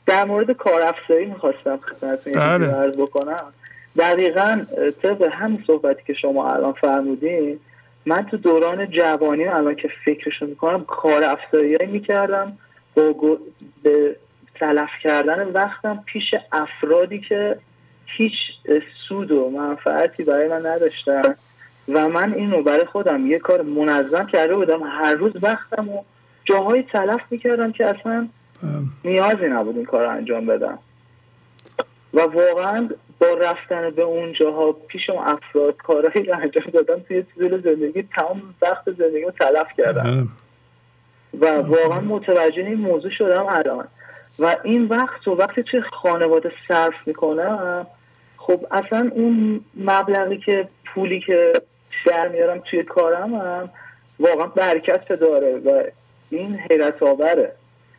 در 0.05 0.25
مورد 0.25 0.51
کار 0.51 0.81
افزایی 0.81 1.25
می‌خواستم 1.25 1.77
خدمتتون 1.77 2.33
بله. 2.33 2.65
عرض 2.65 2.95
بکنم. 2.95 3.53
دقیقا 3.97 4.61
طبق 5.03 5.29
همین 5.31 5.63
صحبتی 5.67 6.01
که 6.07 6.13
شما 6.13 6.49
الان 6.49 6.73
فرمودین 6.73 7.59
من 8.05 8.25
تو 8.25 8.37
دوران 8.37 8.91
جوانی 8.91 9.45
الان 9.45 9.75
که 9.75 9.89
فکرشو 10.05 10.45
می‌کنم 10.45 10.85
کار 10.85 11.23
افزایی 11.23 11.77
می‌کردم 11.87 12.57
با 12.95 13.37
به 13.83 14.15
تلف 14.55 14.89
کردن 15.03 15.47
وقتم 15.47 16.03
پیش 16.05 16.23
افرادی 16.51 17.19
که 17.29 17.57
هیچ 18.05 18.33
سود 19.07 19.31
و 19.31 19.49
منفعتی 19.49 20.23
برای 20.23 20.47
من 20.47 20.65
نداشتن. 20.65 21.35
و 21.93 22.09
من 22.09 22.33
اینو 22.33 22.63
برای 22.63 22.85
خودم 22.85 23.27
یه 23.27 23.39
کار 23.39 23.61
منظم 23.61 24.25
کرده 24.25 24.55
بودم. 24.55 24.83
هر 24.83 25.13
روز 25.13 25.43
وقتم 25.43 25.89
و 25.89 26.03
جاهای 26.45 26.83
تلف 26.83 27.21
می‌کردم 27.29 27.71
که 27.71 27.87
اصلا 27.87 28.27
نیازی 29.05 29.45
نبود 29.45 29.75
این 29.75 29.85
کار 29.85 30.03
رو 30.03 30.09
انجام 30.09 30.45
بدم. 30.45 30.79
و 32.13 32.21
واقعا 32.21 32.89
با 33.21 33.27
رفتن 33.27 33.89
به 33.89 34.01
اونجاها 34.01 34.71
پیش 34.71 35.09
اون 35.09 35.23
افراد 35.27 35.77
کارهایی 35.77 36.25
رو 36.25 36.35
انجام 36.35 36.63
دادم 36.73 36.99
توی 37.07 37.23
طول 37.23 37.61
زندگی 37.61 38.03
تمام 38.15 38.41
وقت 38.61 38.91
زندگی 38.91 39.21
رو 39.21 39.31
تلف 39.31 39.67
کردم. 39.77 40.27
و 41.41 41.45
واقعا 41.45 41.99
متوجه 41.99 42.65
این 42.65 42.73
موضوع 42.73 43.11
شدم 43.11 43.45
الان. 43.45 43.87
و 44.39 44.55
این 44.63 44.85
وقت 44.85 45.27
و 45.27 45.31
وقتی 45.31 45.63
توی 45.63 45.81
خانواده 45.81 46.51
صرف 46.67 46.93
می‌کنم 47.05 47.87
خب 48.37 48.65
اصلا 48.71 49.11
اون 49.13 49.61
مبلغی 49.77 50.37
که 50.37 50.67
پولی 50.85 51.19
که 51.19 51.53
در 52.05 52.27
میارم 52.27 52.59
توی 52.59 52.83
کارم 52.83 53.33
هم 53.33 53.69
واقعا 54.19 54.45
برکت 54.45 55.13
داره 55.13 55.57
و 55.57 55.83
این 56.29 56.59
حیرت 56.69 57.03
آوره. 57.03 57.51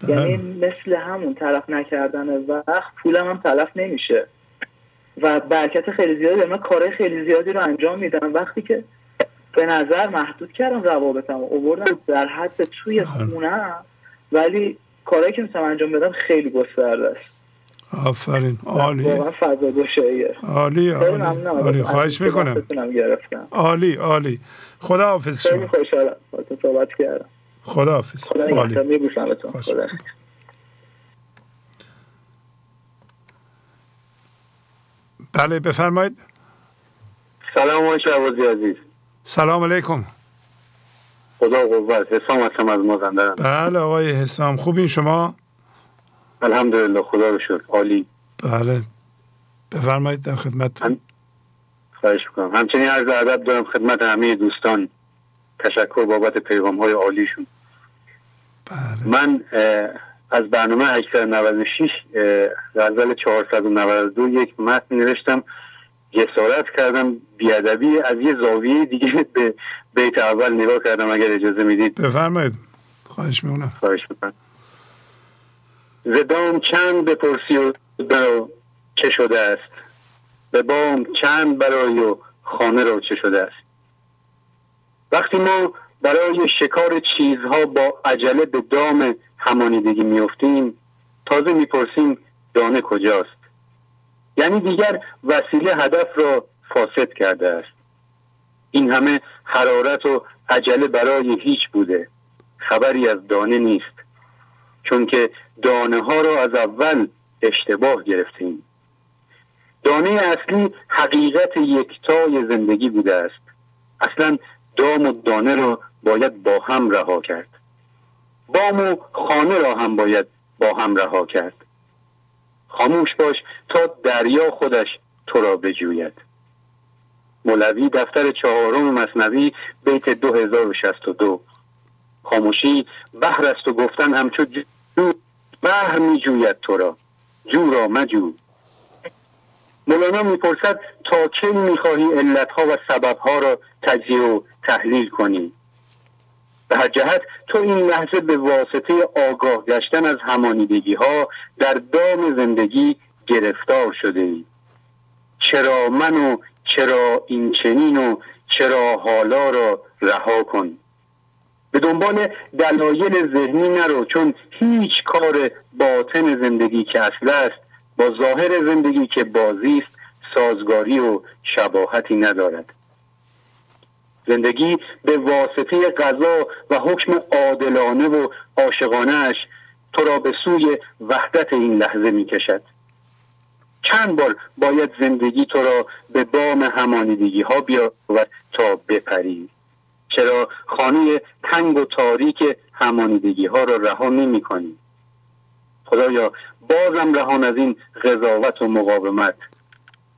یعنی 0.08 0.36
مثل 0.36 0.96
همون 0.96 1.34
طرف 1.34 1.70
نکردن 1.70 2.28
وقت 2.46 2.92
پولم 3.02 3.28
هم 3.28 3.40
تلف 3.44 3.68
نمیشه. 3.76 4.26
و 5.22 5.40
برکت 5.40 5.90
خیلی 5.90 6.16
زیادی 6.16 6.36
داره. 6.36 6.50
من 6.50 6.58
کارهای 6.58 6.90
خیلی 6.90 7.24
زیادی 7.24 7.52
رو 7.52 7.60
انجام 7.60 7.98
میدم. 7.98 8.34
وقتی 8.34 8.62
که 8.62 8.84
به 9.56 9.64
نظر 9.64 10.08
محدود 10.08 10.52
کردم 10.52 10.82
روابطم 10.82 11.34
و 11.34 11.44
اووردم 11.50 11.98
در 12.06 12.26
حد 12.26 12.68
توی 12.84 13.04
خونه 13.04 13.74
ولی 14.32 14.78
کارهایی 15.04 15.32
که 15.32 15.42
می‌تونم 15.42 15.64
انجام 15.64 15.92
بدم 15.92 16.12
خیلی 16.12 16.50
گسترده 16.50 17.08
است. 17.08 17.39
آفرین. 17.92 18.58
عالی. 18.66 19.04
گشاییه. 19.04 20.36
عالی 20.42 20.94
خیلی 20.94 21.20
عالی. 21.20 21.44
عالی. 21.46 21.68
ازتون. 21.68 21.82
خواهش 21.82 22.20
می‌کنم. 22.20 22.62
عالی 23.50 23.94
عالی. 23.94 24.40
خدا 24.80 25.06
حافظ 25.06 25.42
خیلی 25.46 25.58
شما. 25.58 25.68
خوشحالم 25.68 26.16
باهاتون 26.30 26.58
صحبت 26.62 26.88
کردم. 26.98 27.24
خدا 27.62 27.92
حافظ 27.92 28.24
خدا 28.24 28.44
عالی 28.56 28.74
بله 35.32 35.60
بفرمایید. 35.60 36.18
سلام 37.54 37.84
آقای 37.84 37.98
شعبازی 38.06 38.46
عزیز. 38.46 38.76
سلام 39.22 39.64
علیکم. 39.64 40.04
خدا 41.38 41.66
قوت 41.66 42.06
حسام 42.12 42.42
هستم 42.42 42.68
از 42.68 42.78
مازندران. 42.78 43.34
بله 43.34 43.78
آقای 43.78 44.10
حسام. 44.10 44.56
خوبین 44.56 44.86
شما؟ 44.86 45.34
الحمدلله 46.42 47.02
خدا 47.02 47.30
رو 47.30 47.38
شکر. 47.38 47.60
عالی. 47.68 48.06
بله. 48.42 48.82
بفرمایید 49.72 50.22
در 50.22 50.36
خدمت. 50.36 50.82
خواهش 52.00 52.20
می‌کنم. 52.28 52.54
همچنین 52.54 52.88
عرض 52.88 53.08
ادب 53.08 53.44
دارم 53.44 53.64
خدمت 53.64 54.02
همه 54.02 54.34
دوستان. 54.34 54.88
تشکر 55.58 56.04
بابت 56.04 56.38
پیغام 56.38 56.78
های 56.78 56.92
عالیشون 56.92 57.46
من 59.06 59.40
اه، 59.52 59.88
از 60.30 60.50
برنامه 60.50 60.84
896 60.84 61.90
اه، 62.14 62.48
غزل 62.76 63.14
492 63.14 64.28
یک 64.28 64.60
متن 64.60 64.94
نوشتم. 64.96 65.42
جسارت 66.12 66.64
کردم 66.78 67.16
بیادبی 67.36 67.98
از 67.98 68.16
یه 68.20 68.36
زاویه 68.42 68.84
دیگه 68.84 69.26
به 69.32 69.54
بیت 69.94 70.18
اول 70.18 70.52
نگاه 70.52 70.78
کردم 70.84 71.10
اگر 71.10 71.30
اجازه 71.30 71.64
می‌دید. 71.64 71.94
بفرمایید. 71.94 72.54
خواهش 73.08 73.44
می‌کنم. 73.44 73.72
خواهش 73.80 74.00
می‌کنم. 74.10 74.32
زدام 76.04 76.60
چند 76.60 77.04
بپرسی 77.04 77.56
و 77.56 77.72
برا 78.04 78.48
چه 78.96 79.10
شده 79.16 79.40
است؟ 79.40 79.72
به 80.50 80.62
بام 80.62 81.06
چند 81.22 81.58
برای 81.58 81.98
و 81.98 82.16
خانه 82.42 82.84
را 82.84 83.00
چه 83.00 83.16
شده 83.22 83.42
است؟ 83.42 83.62
وقتی 85.12 85.38
ما 85.38 85.72
برای 86.02 86.48
شکار 86.60 87.00
چیزها 87.18 87.66
با 87.66 88.00
عجله 88.04 88.46
به 88.46 88.60
دام 88.60 89.14
همانیدگی 89.38 90.02
میفتیم 90.02 90.78
تازه 91.26 91.52
می‌پرسیم 91.52 92.18
دانه 92.54 92.80
کجاست؟ 92.80 93.40
یعنی 94.36 94.60
دیگر 94.60 95.00
وسیله 95.24 95.72
هدف 95.72 96.06
را 96.16 96.44
فاسد 96.74 97.12
کرده 97.12 97.48
است. 97.48 97.72
این 98.70 98.92
همه 98.92 99.20
حرارت 99.44 100.06
و 100.06 100.24
عجله 100.48 100.88
برای 100.88 101.40
هیچ 101.40 101.60
بوده. 101.72 102.08
خبری 102.58 103.08
از 103.08 103.28
دانه 103.28 103.58
نیست. 103.58 103.84
چون 104.82 105.06
که 105.06 105.30
دانه 105.62 106.02
ها 106.02 106.20
را 106.20 106.42
از 106.42 106.54
اول 106.54 107.08
اشتباه 107.42 108.04
گرفتیم. 108.04 108.62
دانه 109.84 110.10
اصلی 110.10 110.74
حقیقت 110.88 111.56
یکتای 111.56 112.46
زندگی 112.48 112.88
بوده 112.88 113.14
است. 113.14 113.40
اصلا 114.00 114.38
دام 114.76 115.06
و 115.06 115.12
دانه 115.12 115.54
را 115.54 115.80
باید 116.02 116.42
با 116.42 116.58
هم 116.58 116.90
رها 116.90 117.20
کرد. 117.20 117.48
بام 118.48 118.80
و 118.80 118.96
خانه 119.12 119.58
را 119.58 119.74
هم 119.74 119.96
باید 119.96 120.26
با 120.58 120.72
هم 120.74 120.96
رها 120.96 121.26
کرد. 121.26 121.54
خاموش 122.68 123.08
باش 123.18 123.36
تا 123.68 123.86
دریا 124.04 124.50
خودش 124.50 124.88
تو 125.26 125.40
را 125.40 125.56
بجوید. 125.56 126.12
مولوی 127.44 127.88
دفتر 127.88 128.30
چهارم 128.42 128.94
مصنوی 128.94 129.52
بیت 129.84 130.08
2062 130.08 131.40
خاموشی 132.22 132.86
بحر 133.22 133.44
است 133.44 133.68
و 133.68 133.72
گفتن 133.72 134.14
همچو 134.14 134.44
جو 134.96 135.12
بحر 135.62 135.98
می 135.98 136.18
جوید 136.18 136.60
تو 136.60 136.76
را. 136.76 136.96
جو 137.52 137.70
را 137.70 137.88
مجو. 137.88 138.32
مولانا 139.86 140.22
می‌پرسد 140.22 140.80
تا 141.10 141.26
کی 141.28 141.46
می‌خواهی 141.46 142.04
علتها 142.04 142.66
و 142.66 142.76
سببها 142.88 143.38
را 143.38 143.58
تجزیه 143.82 144.20
و 144.20 144.40
تحلیل 144.68 145.08
کنی؟ 145.08 145.52
به 146.68 146.76
هر 146.76 146.88
جهت 146.88 147.22
تو 147.48 147.58
این 147.58 147.78
لحظه 147.78 148.20
به 148.20 148.36
واسطه 148.36 149.08
آگاه 149.30 149.64
گشتن 149.64 150.06
از 150.06 150.16
همانیدگی 150.20 150.94
ها 150.94 151.28
در 151.58 151.74
دام 151.74 152.36
زندگی 152.36 152.96
گرفتار 153.26 153.96
شده 154.02 154.20
ای 154.20 154.44
چرا 155.38 155.88
من 155.88 156.16
و 156.16 156.36
چرا 156.64 157.24
این 157.26 157.52
چنین 157.62 157.96
و 157.96 158.16
چرا 158.58 158.96
حالا 158.96 159.50
را 159.50 159.82
رها 160.02 160.42
کن؟ 160.42 160.78
به 161.70 161.78
دنبال 161.78 162.28
دلایل 162.58 163.34
ذهنی 163.34 163.68
نرو 163.68 164.04
چون 164.04 164.34
هیچ 164.50 164.92
کار 165.04 165.50
باطن 165.72 166.42
زندگی 166.42 166.84
که 166.84 167.00
اصل 167.00 167.28
است 167.28 167.60
با 167.96 168.10
ظاهر 168.20 168.66
زندگی 168.66 169.06
که 169.06 169.24
بازی 169.24 169.82
است 169.86 169.98
سازگاری 170.34 170.98
و 170.98 171.20
شباهتی 171.56 172.16
ندارد. 172.16 172.72
زندگی 174.26 174.76
به 175.04 175.18
واسطه 175.18 175.90
قضا 175.90 176.46
و 176.70 176.74
حکم 176.74 177.12
عادلانه 177.32 178.08
و 178.08 178.28
عاشقانهاش 178.56 179.36
تو 179.92 180.04
را 180.04 180.18
به 180.18 180.32
سوی 180.44 180.78
وحدت 181.00 181.52
این 181.52 181.78
لحظه 181.78 182.10
می 182.10 182.24
کشد 182.24 182.62
چند 183.82 184.16
بار 184.16 184.36
باید 184.58 184.90
زندگی 185.00 185.44
تو 185.44 185.62
را 185.62 185.86
به 186.10 186.24
بام 186.24 186.62
همانیدگی 186.62 187.42
ها 187.42 187.60
بیاورد 187.60 188.30
تا 188.52 188.76
بپری. 188.88 189.48
چرا 190.16 190.48
خانه 190.66 191.20
تنگ 191.52 191.78
و 191.78 191.84
تاریک 191.84 192.56
همانیدگی 192.72 193.46
ها 193.46 193.64
را 193.64 193.76
رها 193.76 194.08
نمی 194.08 194.40
کنی 194.40 194.76
خدایا 195.86 196.32
بازم 196.68 197.14
رهان 197.14 197.44
از 197.44 197.56
این 197.56 197.76
قضاوت 198.04 198.62
و 198.62 198.68
مقاومت. 198.68 199.34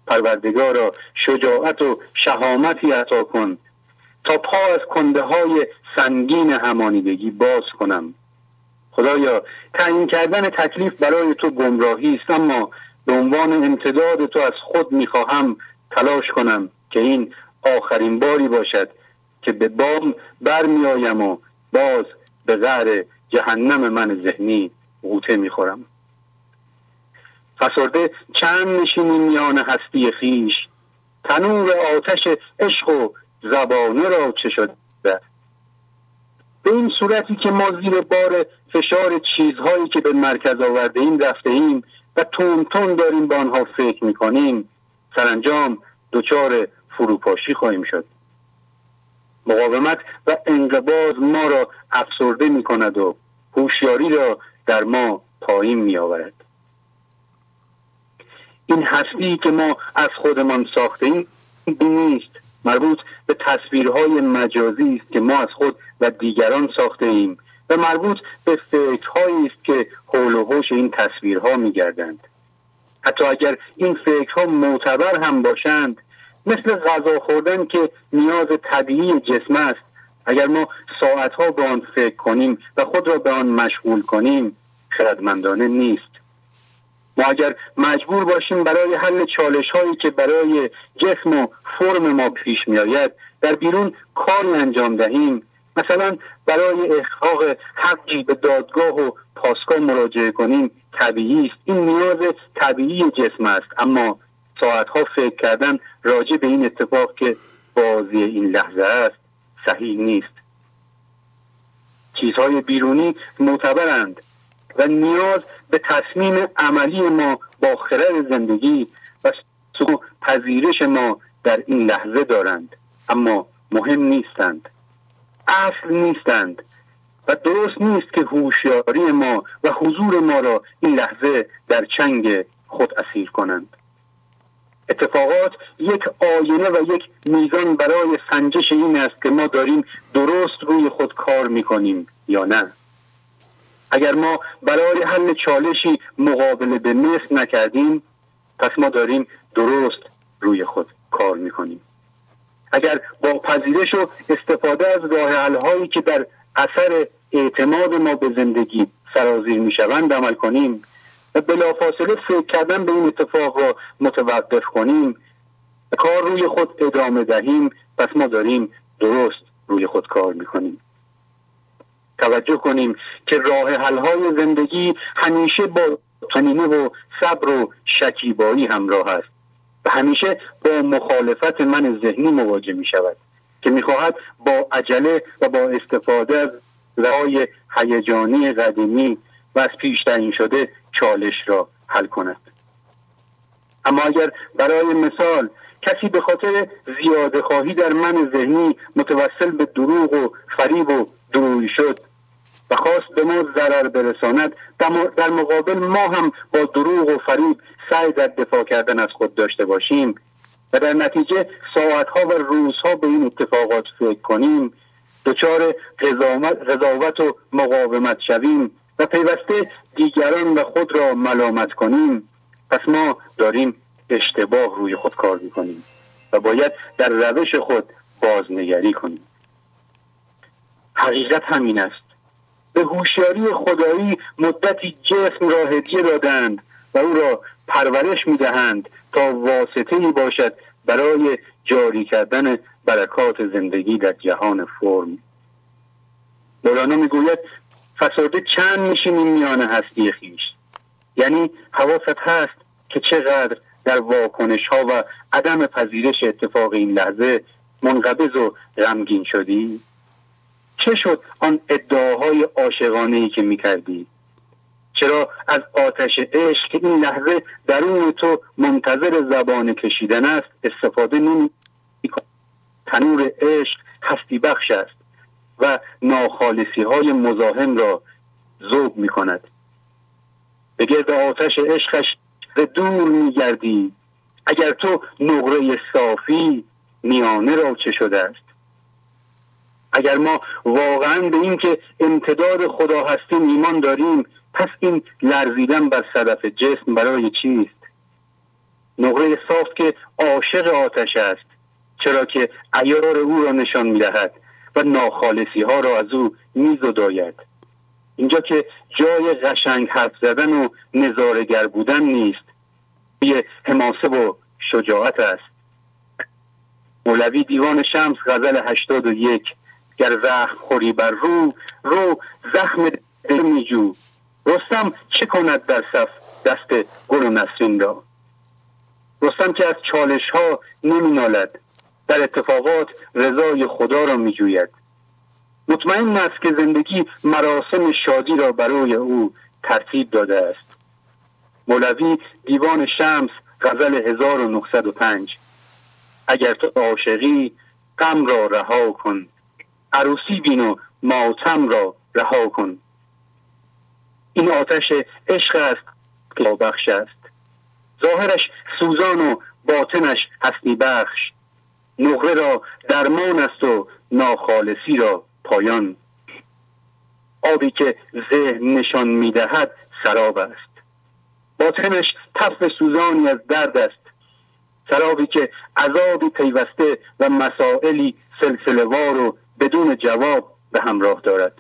پروردگارا 0.07 0.93
شجاعت 1.15 1.83
و 1.83 2.01
شهامتی 2.15 2.93
عطا 2.93 3.25
کن 3.25 3.59
تا 4.25 4.39
پا 4.39 4.59
از 4.75 4.81
کنده 4.91 5.23
های 5.23 5.67
سنگین 5.97 6.51
همانیدگی 6.51 7.31
باز 7.31 7.63
کنم. 7.79 8.15
خدایا 8.91 9.43
تعیین 9.75 10.07
کردن 10.07 10.41
تکلیف 10.49 11.03
برای 11.03 11.35
تو 11.35 11.51
گمراهی 11.51 12.21
است 12.21 12.41
اما 12.41 12.71
به 13.07 13.13
عنوان 13.13 13.53
امتداد 13.53 14.27
تو 14.27 14.39
از 14.39 14.53
خود 14.65 14.93
می‌خواهم 14.93 15.57
تلاش 15.91 16.25
کنم 16.35 16.71
که 16.91 17.01
این 17.01 17.35
آخرین 17.77 18.19
باری 18.19 18.49
باشد 18.49 18.91
که 19.43 19.53
به 19.53 19.69
بام 19.69 20.15
برمیآیم 20.41 21.21
و 21.23 21.37
باز 21.73 22.05
به 22.47 22.57
غر 22.57 23.03
جهنم 23.29 23.89
من 23.89 24.21
ذهنی 24.23 24.71
غوطه 25.03 25.37
می‌خورم. 25.37 25.85
فسرده 27.61 28.11
چند 28.35 28.69
نشینی 28.69 29.19
میان 29.19 29.59
هستی 29.59 30.13
خیش 30.21 30.53
تنور 31.25 31.71
آتش 31.97 32.29
عشق 32.59 32.89
و 32.89 33.09
زبانه 33.43 34.09
را 34.09 34.35
چه 34.43 34.49
شده؟ 34.57 34.75
به 36.63 36.71
این 36.71 36.91
صورتی 36.99 37.37
که 37.37 37.51
ما 37.51 37.71
زیر 37.85 38.01
بار 38.01 38.47
فشار 38.73 39.21
چیزهایی 39.37 39.89
که 39.89 40.01
به 40.01 40.13
مرکز 40.13 40.61
آورده 40.61 41.01
ایم 41.01 41.19
رفته 41.19 41.51
ایم 41.51 41.85
و 42.17 42.25
تون 42.25 42.65
تون 42.65 42.95
داریم 42.95 43.29
به 43.29 43.37
آنها 43.37 43.65
فکر 43.77 44.05
می‌کنیم 44.05 44.69
سرانجام 45.17 45.79
دچار 46.13 46.69
فروپاشی 46.97 47.55
خواهیم 47.55 47.83
شد. 47.83 48.05
مقاومت 49.47 49.99
و 50.27 50.37
انقباض 50.47 51.15
ما 51.21 51.47
را 51.47 51.69
افسرده 51.93 52.49
می 52.49 52.63
کند 52.63 52.99
و 52.99 53.17
هوشیاری 53.57 54.09
را 54.09 54.39
در 54.67 54.85
ما 54.85 55.23
پایین 55.41 55.79
می 55.79 55.99
آورد 55.99 56.33
این 58.67 58.83
هستی 58.83 59.37
که 59.43 59.51
ما 59.51 59.77
از 59.95 60.09
خودمان 60.17 60.67
ساخته 60.75 61.07
ایم 61.07 61.27
نیست 61.81 62.33
مربوط 62.65 62.99
به 63.27 63.37
تصویرهای 63.47 64.21
مجازی 64.21 65.01
است 65.03 65.13
که 65.13 65.21
ما 65.21 65.39
از 65.39 65.49
خود 65.55 65.77
و 66.01 66.11
دیگران 66.11 66.69
ساخته 66.77 67.07
ایم 67.07 67.39
و 67.71 67.77
مربوط 67.77 68.19
به 68.45 68.57
فکرهایی 68.57 69.47
است 69.47 69.65
که 69.65 69.87
حول 70.07 70.35
و 70.35 70.45
حوش 70.45 70.73
این 70.73 70.91
تصویرها 70.91 71.57
میگردند. 71.57 72.19
حتی 73.01 73.25
اگر 73.25 73.59
این 73.77 73.99
فکرها 74.05 74.47
معتبر 74.47 75.25
هم 75.25 75.43
باشند 75.43 75.97
مثل 76.47 76.75
غذا 76.75 77.19
خوردن 77.19 77.67
که 77.67 77.91
نیاز 78.13 78.47
طبیعی 78.73 79.21
جسم 79.21 79.57
است. 79.57 79.81
اگر 80.27 80.47
ما 80.47 80.69
ساعتها 81.01 81.51
به 81.51 81.69
آن 81.69 81.83
فکر 81.95 82.17
کنیم 82.17 82.59
و 82.77 82.85
خود 82.85 83.09
را 83.09 83.19
به 83.19 83.31
آن 83.31 83.47
مشغول 83.47 84.03
کنیم 84.03 84.57
خردمندانه 84.89 85.69
نیست. 85.69 86.13
ما 87.17 87.25
اگر 87.25 87.55
مجبور 87.77 88.25
باشیم 88.25 88.65
برای 88.65 88.95
حل 88.95 89.25
چالش 89.37 89.71
هایی 89.75 89.97
که 89.97 90.11
برای 90.11 90.71
جسم 90.97 91.41
و 91.41 91.47
فرم 91.79 92.13
ما 92.13 92.31
پیش 92.31 92.59
می 92.67 92.79
آید 92.79 93.13
در 93.41 93.55
بیرون 93.55 93.95
کاری 94.15 94.55
انجام 94.55 94.97
دهیم. 94.97 95.43
مثلا 95.77 96.17
برای 96.47 96.93
احقاق 96.93 97.57
حقی 97.75 98.23
به 98.23 98.35
دادگاه 98.35 98.95
و 98.95 99.11
پاسگاه 99.37 99.79
مراجعه 99.79 100.31
کنیم. 100.31 100.71
طبیعی 101.01 101.47
است. 101.47 101.61
این 101.65 101.77
نیاز 101.77 102.35
طبیعی 102.55 103.11
جسم 103.11 103.47
است. 103.47 103.67
اما 103.79 104.19
ساعتها 104.63 105.05
فکر 105.17 105.37
کردن 105.37 105.79
راجع 106.03 106.37
به 106.37 106.47
این 106.47 106.65
اتفاق 106.65 107.15
که 107.15 107.37
بازی 107.77 108.23
این 108.23 108.47
لحظه 108.47 108.83
است 108.83 109.17
صحیح 109.67 109.99
نیست. 109.99 110.33
چیزهای 112.21 112.61
بیرونی 112.61 113.15
معتبرند 113.41 114.23
و 114.79 114.87
نیاز 114.87 115.41
به 115.71 115.81
تصمیم 115.91 116.47
عملی 116.57 117.01
ما 117.01 117.39
با 117.63 117.77
خرد 117.77 118.31
زندگی 118.31 118.89
و 119.25 119.31
پذیرش 120.23 120.83
ما 120.83 121.21
در 121.45 121.63
این 121.67 121.91
لحظه 121.91 122.25
دارند 122.25 122.77
اما 123.09 123.47
مهم 123.73 124.03
نیستند. 124.03 124.69
اصل 125.49 125.95
نیستند 125.95 126.63
و 127.29 127.37
درست 127.45 127.81
نیست 127.81 128.13
که 128.15 128.21
هوشیاری 128.21 129.13
ما 129.13 129.45
و 129.65 129.69
حضور 129.69 130.21
ما 130.21 130.41
را 130.41 130.63
این 130.81 130.95
لحظه 130.95 131.49
در 131.69 131.87
چنگ 131.99 132.45
خود 132.67 132.95
اسیر 132.95 133.31
کنند. 133.31 133.77
اتفاقات 134.93 135.53
یک 135.79 136.03
آینه 136.21 136.69
و 136.69 136.95
یک 136.95 137.03
میزان 137.27 137.77
برای 137.77 138.19
سنجش 138.31 138.73
این 138.73 138.97
است 138.97 139.23
که 139.23 139.31
ما 139.31 139.47
داریم 139.47 139.85
درست 140.15 140.59
روی 140.67 140.89
خود 140.89 141.15
کار 141.15 141.49
می‌کنیم 141.49 142.07
یا 142.29 142.45
نه. 142.45 142.73
اگر 143.91 144.15
ما 144.15 144.41
برای 144.63 145.03
حل 145.07 145.35
چالشی 145.45 146.01
مقابله 146.19 146.79
به 146.79 146.93
مثل 146.93 147.29
نکردیم 147.31 148.03
پس 148.59 148.71
ما 148.79 148.89
داریم 148.89 149.27
درست 149.55 150.03
روی 150.41 150.65
خود 150.65 150.87
کار 151.11 151.37
می‌کنیم. 151.37 151.81
اگر 152.73 153.01
با 153.23 153.33
پذیرش 153.39 153.95
و 153.95 154.09
استفاده 154.29 154.87
از 154.89 155.13
راه 155.13 155.33
هایی 155.65 155.89
که 155.89 156.01
در 156.01 156.27
اثر 156.57 157.07
اعتماد 157.33 157.95
ما 157.95 158.15
به 158.15 158.31
زندگی 158.37 158.87
سرازیر 159.15 159.61
می‌شوند 159.61 160.13
عمل 160.13 160.35
کنیم 160.35 160.83
بلافاصله 161.41 162.15
فکر 162.29 162.47
کردن 162.49 162.85
به 162.85 162.93
این 162.93 163.05
اتفاق 163.07 163.61
را 163.61 163.77
متوقف 164.01 164.65
کنیم. 164.65 165.17
کار 165.99 166.23
روی 166.23 166.49
خود 166.49 166.69
ادامه 166.79 167.25
دهیم. 167.25 167.71
پس 167.99 168.09
ما 168.15 168.27
داریم 168.27 168.73
درست 169.01 169.43
روی 169.67 169.87
خود 169.87 170.09
کار 170.09 170.33
می‌کنیم. 170.33 170.81
توجه 172.19 172.57
کنیم 172.57 172.97
که 173.27 173.39
راه 173.39 173.75
های 174.01 174.33
زندگی 174.39 174.95
همیشه 175.17 175.67
با 175.67 175.99
تنینه 176.35 176.67
و 176.67 176.89
صبر 177.21 177.49
و 177.49 177.73
شکیبایی 177.85 178.67
همراه 178.67 179.09
است 179.09 179.29
و 179.85 179.91
همیشه 179.91 180.41
با 180.65 180.83
مخالفت 180.83 181.61
من 181.61 182.01
ذهنی 182.03 182.31
مواجه 182.31 182.73
می 182.73 182.87
شود 182.87 183.17
که 183.63 183.71
می‌خواهد 183.71 184.15
با 184.47 184.69
عجله 184.73 185.23
و 185.41 185.49
با 185.49 185.59
استفاده 185.59 186.39
از 186.39 186.51
رای 186.97 187.49
هیجانی 187.77 188.53
قدیمی 188.53 189.19
و 189.55 189.61
از 189.61 189.69
پیش 189.81 189.99
تعیین 190.07 190.33
شده 190.39 190.69
چالش 191.01 191.35
را 191.47 191.69
حل 191.87 192.07
کند. 192.07 192.37
اما 193.85 194.03
اگر 194.03 194.33
برای 194.55 194.95
مثال 194.95 195.51
کسی 195.83 196.09
به 196.09 196.21
خاطر 196.21 196.67
زیاده 197.05 197.43
خواهی 197.43 197.75
در 197.75 197.93
من 197.93 198.31
ذهنی 198.35 198.77
متوسل 198.97 199.51
به 199.51 199.65
دروغ 199.65 200.13
و 200.13 200.29
فریب 200.59 200.91
و 200.91 201.07
دروی 201.33 201.69
شد 201.69 202.01
و 202.71 202.77
خواست 202.77 203.15
به 203.17 203.25
ما 203.25 203.45
ضرر 203.57 203.89
برساند 203.89 204.53
در 205.17 205.31
مقابل 205.31 205.79
ما 205.79 206.09
هم 206.09 206.33
با 206.53 206.65
دروغ 206.65 207.09
و 207.09 207.17
فریب 207.27 207.61
سعی 207.91 208.13
در 208.13 208.27
دفاع 208.27 208.65
کردن 208.65 208.99
از 208.99 209.09
خود 209.15 209.35
داشته 209.35 209.65
باشیم 209.65 210.15
و 210.73 210.79
در 210.79 210.93
نتیجه 210.93 211.49
ساعتها 211.75 212.29
و 212.29 212.33
روزها 212.33 212.97
به 212.97 213.07
این 213.07 213.27
اتفاقات 213.27 213.85
فکر 213.99 214.21
کنیم 214.23 214.73
دچار 215.27 215.75
قضاوت 216.69 217.21
و 217.21 217.37
مقاومت 217.53 218.19
شویم 218.27 218.71
و 218.99 219.07
پیوسته 219.07 219.71
دیگران 219.97 220.55
و 220.55 220.65
خود 220.65 220.97
را 220.97 221.15
ملامت 221.15 221.73
کنیم. 221.73 222.29
پس 222.71 222.81
ما 222.89 223.19
داریم 223.39 223.75
اشتباه 224.11 224.77
روی 224.77 224.97
خود 224.97 225.15
کار 225.15 225.39
می‌کنیم 225.39 225.85
و 226.33 226.41
باید 226.41 226.73
در 226.99 227.09
روش 227.09 227.55
خود 227.55 227.85
بازنگری 228.23 228.93
کنیم. 228.93 229.27
حقیقت 230.95 231.43
همین 231.45 231.81
است. 231.81 232.03
به 232.73 232.81
هوشیاری 232.81 233.47
خدایی 233.47 234.19
مدتی 234.39 234.97
جسم 235.03 235.49
را 235.49 235.67
هدیه 235.67 236.03
دادند 236.03 236.63
و 236.95 236.99
او 236.99 237.15
را 237.15 237.41
پرورش 237.69 238.27
می‌دهند 238.27 238.89
تا 239.13 239.35
واسطه 239.35 239.97
ای 239.97 240.13
باشد 240.13 240.55
برای 240.87 241.39
جاری 241.65 242.05
کردن 242.05 242.59
برکات 242.85 243.47
زندگی 243.47 243.99
در 243.99 244.13
جهان 244.13 244.67
فرم. 244.81 245.19
مولانا 246.65 246.97
می‌گوید 246.97 247.39
فساده 248.03 248.41
چند 248.57 248.79
میشینیم 248.79 249.27
میان 249.27 249.63
هستی 249.63 250.13
خیش؟ 250.13 250.41
یعنی 251.17 251.51
حواست 251.71 252.19
هست 252.19 252.55
که 252.89 253.01
چقدر 253.01 253.57
در 253.85 254.01
واکنش 254.01 254.67
ها 254.73 254.87
و 254.89 255.05
عدم 255.33 255.67
پذیرش 255.67 256.23
اتفاق 256.23 256.73
این 256.73 256.99
لحظه 256.99 257.45
منقبض 257.83 258.37
و 258.37 258.55
غمگین 258.77 259.25
شدی؟ 259.27 259.81
چه 260.79 260.95
شد 260.95 261.23
آن 261.41 261.61
ادعاهای 261.69 262.49
عاشقانه 262.57 263.17
ای 263.17 263.29
که 263.29 263.43
می‌کردی؟ 263.43 264.07
چرا 265.01 265.31
از 265.49 265.61
آتش 265.87 266.19
عشق 266.33 266.69
که 266.69 266.81
این 266.83 267.01
لحظه 267.01 267.43
درون 267.67 268.13
تو 268.13 268.41
منتظر 268.59 269.23
زبان 269.31 269.75
کشیدن 269.75 270.25
است 270.25 270.49
استفاده 270.65 271.19
نمی 271.19 271.51
تنور 272.87 273.33
عشق 273.41 273.79
هستی 274.03 274.39
بخش 274.39 274.71
است. 274.71 275.02
و 275.59 275.79
ناخالصی 276.03 276.83
های 276.83 277.13
مزاحم 277.13 277.77
را 277.77 278.03
ذوب 278.73 278.97
می 278.97 279.09
کند 279.09 279.41
به 280.77 280.85
گرد 280.85 281.11
آتش 281.11 281.59
عشقش 281.59 282.17
به 282.55 282.67
دور 282.67 283.09
می 283.09 283.33
گردی 283.33 283.93
اگر 284.47 284.71
تو 284.71 285.03
نقره 285.21 285.77
صافی 285.93 286.65
میانه 287.03 287.57
را 287.57 287.75
چه 287.85 287.93
شده 287.99 288.19
است؟ 288.19 288.43
اگر 289.93 290.17
ما 290.17 290.41
واقعا 290.65 291.29
به 291.29 291.37
اینکه 291.37 291.79
امتداد 292.01 292.67
خدا 292.67 293.05
هستیم 293.05 293.49
ایمان 293.49 293.81
داریم 293.81 294.27
پس 294.55 294.69
این 294.81 295.03
لرزیدن 295.23 295.89
بر 295.89 296.05
صدف 296.15 296.45
جسم 296.45 296.95
برای 296.95 297.31
چیست؟ 297.43 297.83
نقره 298.99 299.39
صاف 299.49 299.67
که 299.77 299.95
عاشق 300.19 300.69
آتش 300.69 301.17
است 301.17 301.47
چرا 302.05 302.25
که 302.25 302.51
ایار 302.83 303.17
او 303.17 303.43
را 303.43 303.53
نشان 303.53 303.87
می‌دهد. 303.87 304.33
و 304.77 304.83
ناخالصی 304.83 305.63
ها 305.63 305.81
را 305.81 305.99
از 305.99 306.13
او 306.13 306.37
میزداید 306.55 307.35
اینجا 308.17 308.41
که 308.41 308.65
جای 308.99 309.35
قشنگ 309.35 309.89
حرف 309.91 310.13
زدن 310.23 310.53
و 310.53 310.69
نظارگر 310.95 311.67
بودن 311.67 312.03
نیست. 312.03 312.45
یه 313.23 313.45
حماسه 313.63 314.09
و 314.09 314.35
شجاعت 314.73 315.21
است. 315.21 315.43
مولوی 317.07 317.45
دیوان 317.45 317.83
شمس 317.93 318.17
غزل 318.27 318.61
هشتاد 318.67 319.07
و 319.07 319.13
یک. 319.13 319.43
گر 319.97 320.11
زخم 320.23 320.57
خوری 320.57 320.93
بر 320.93 321.11
رو 321.11 321.55
رو 321.83 322.21
زخم 322.55 322.89
دل 323.25 323.43
میجو. 323.43 323.95
رستم 324.47 324.93
چه 325.09 325.27
کند 325.27 325.67
در 325.67 325.85
صف 325.93 326.09
دست 326.45 326.87
گل 327.09 327.23
و 327.23 327.31
نسرین 327.31 327.81
را؟ 327.81 328.03
رستم 329.23 329.53
که 329.53 329.67
از 329.67 329.75
چالش 329.93 330.31
ها 330.35 330.61
نمی 330.85 331.11
نالد 331.11 331.59
در 332.13 332.23
اتفاقات 332.23 332.89
رضای 333.15 333.67
خدا 333.67 334.05
را 334.05 334.17
می 334.17 334.33
جوید 334.33 334.69
مطمئن 335.69 336.17
است 336.17 336.43
که 336.43 336.55
زندگی 336.59 337.05
مراسم 337.25 337.93
شادی 338.07 338.37
را 338.37 338.53
برای 338.53 338.95
او 338.95 339.35
ترتیب 339.63 340.11
داده 340.11 340.47
است. 340.49 340.77
مولوی 341.69 342.19
دیوان 342.47 342.87
شمس 342.99 343.31
غزل 343.61 344.09
1905 344.09 345.37
اگر 346.29 346.55
تو 346.55 346.73
عاشقی 346.77 347.53
غم 347.99 348.27
را 348.27 348.47
رها 348.47 348.93
کن. 348.93 349.27
عروسی 349.93 350.41
بین 350.41 350.61
و 350.61 350.77
ماتم 351.03 351.69
را 351.69 351.95
رها 352.15 352.49
کن. 352.49 352.79
این 354.33 354.51
آتش 354.51 354.93
عشق 355.29 355.57
است 355.57 355.87
که 356.37 356.45
بخش 356.45 356.89
است. 356.89 357.33
ظاهرش 358.03 358.51
سوزان 358.81 359.21
و 359.21 359.37
باطنش 359.65 360.19
هستی 360.45 360.77
بخش. 360.77 361.32
نقره 361.99 362.35
را 362.35 362.63
درمان 362.89 363.39
است 363.39 363.65
و 363.65 363.89
ناخالصی 364.13 364.97
را 364.99 365.25
پایان. 365.45 365.97
آبی 367.43 367.71
که 367.71 367.97
ذهن 368.33 368.79
نشان 368.79 369.09
می‌دهد 369.09 369.71
سراب 370.05 370.39
است. 370.39 370.73
باطنش 371.59 372.15
تف 372.35 372.69
سوزانی 372.79 373.29
از 373.29 373.39
درد 373.49 373.79
است. 373.79 374.03
سرابی 374.91 375.27
که 375.27 375.51
عذابی 375.77 376.29
پیوسته 376.29 376.99
و 377.21 377.29
مسائلی 377.29 378.15
سلسله 378.41 378.85
وار 378.85 379.21
و 379.21 379.37
بدون 379.61 379.97
جواب 379.97 380.55
به 380.73 380.81
همراه 380.83 381.21
دارد. 381.21 381.53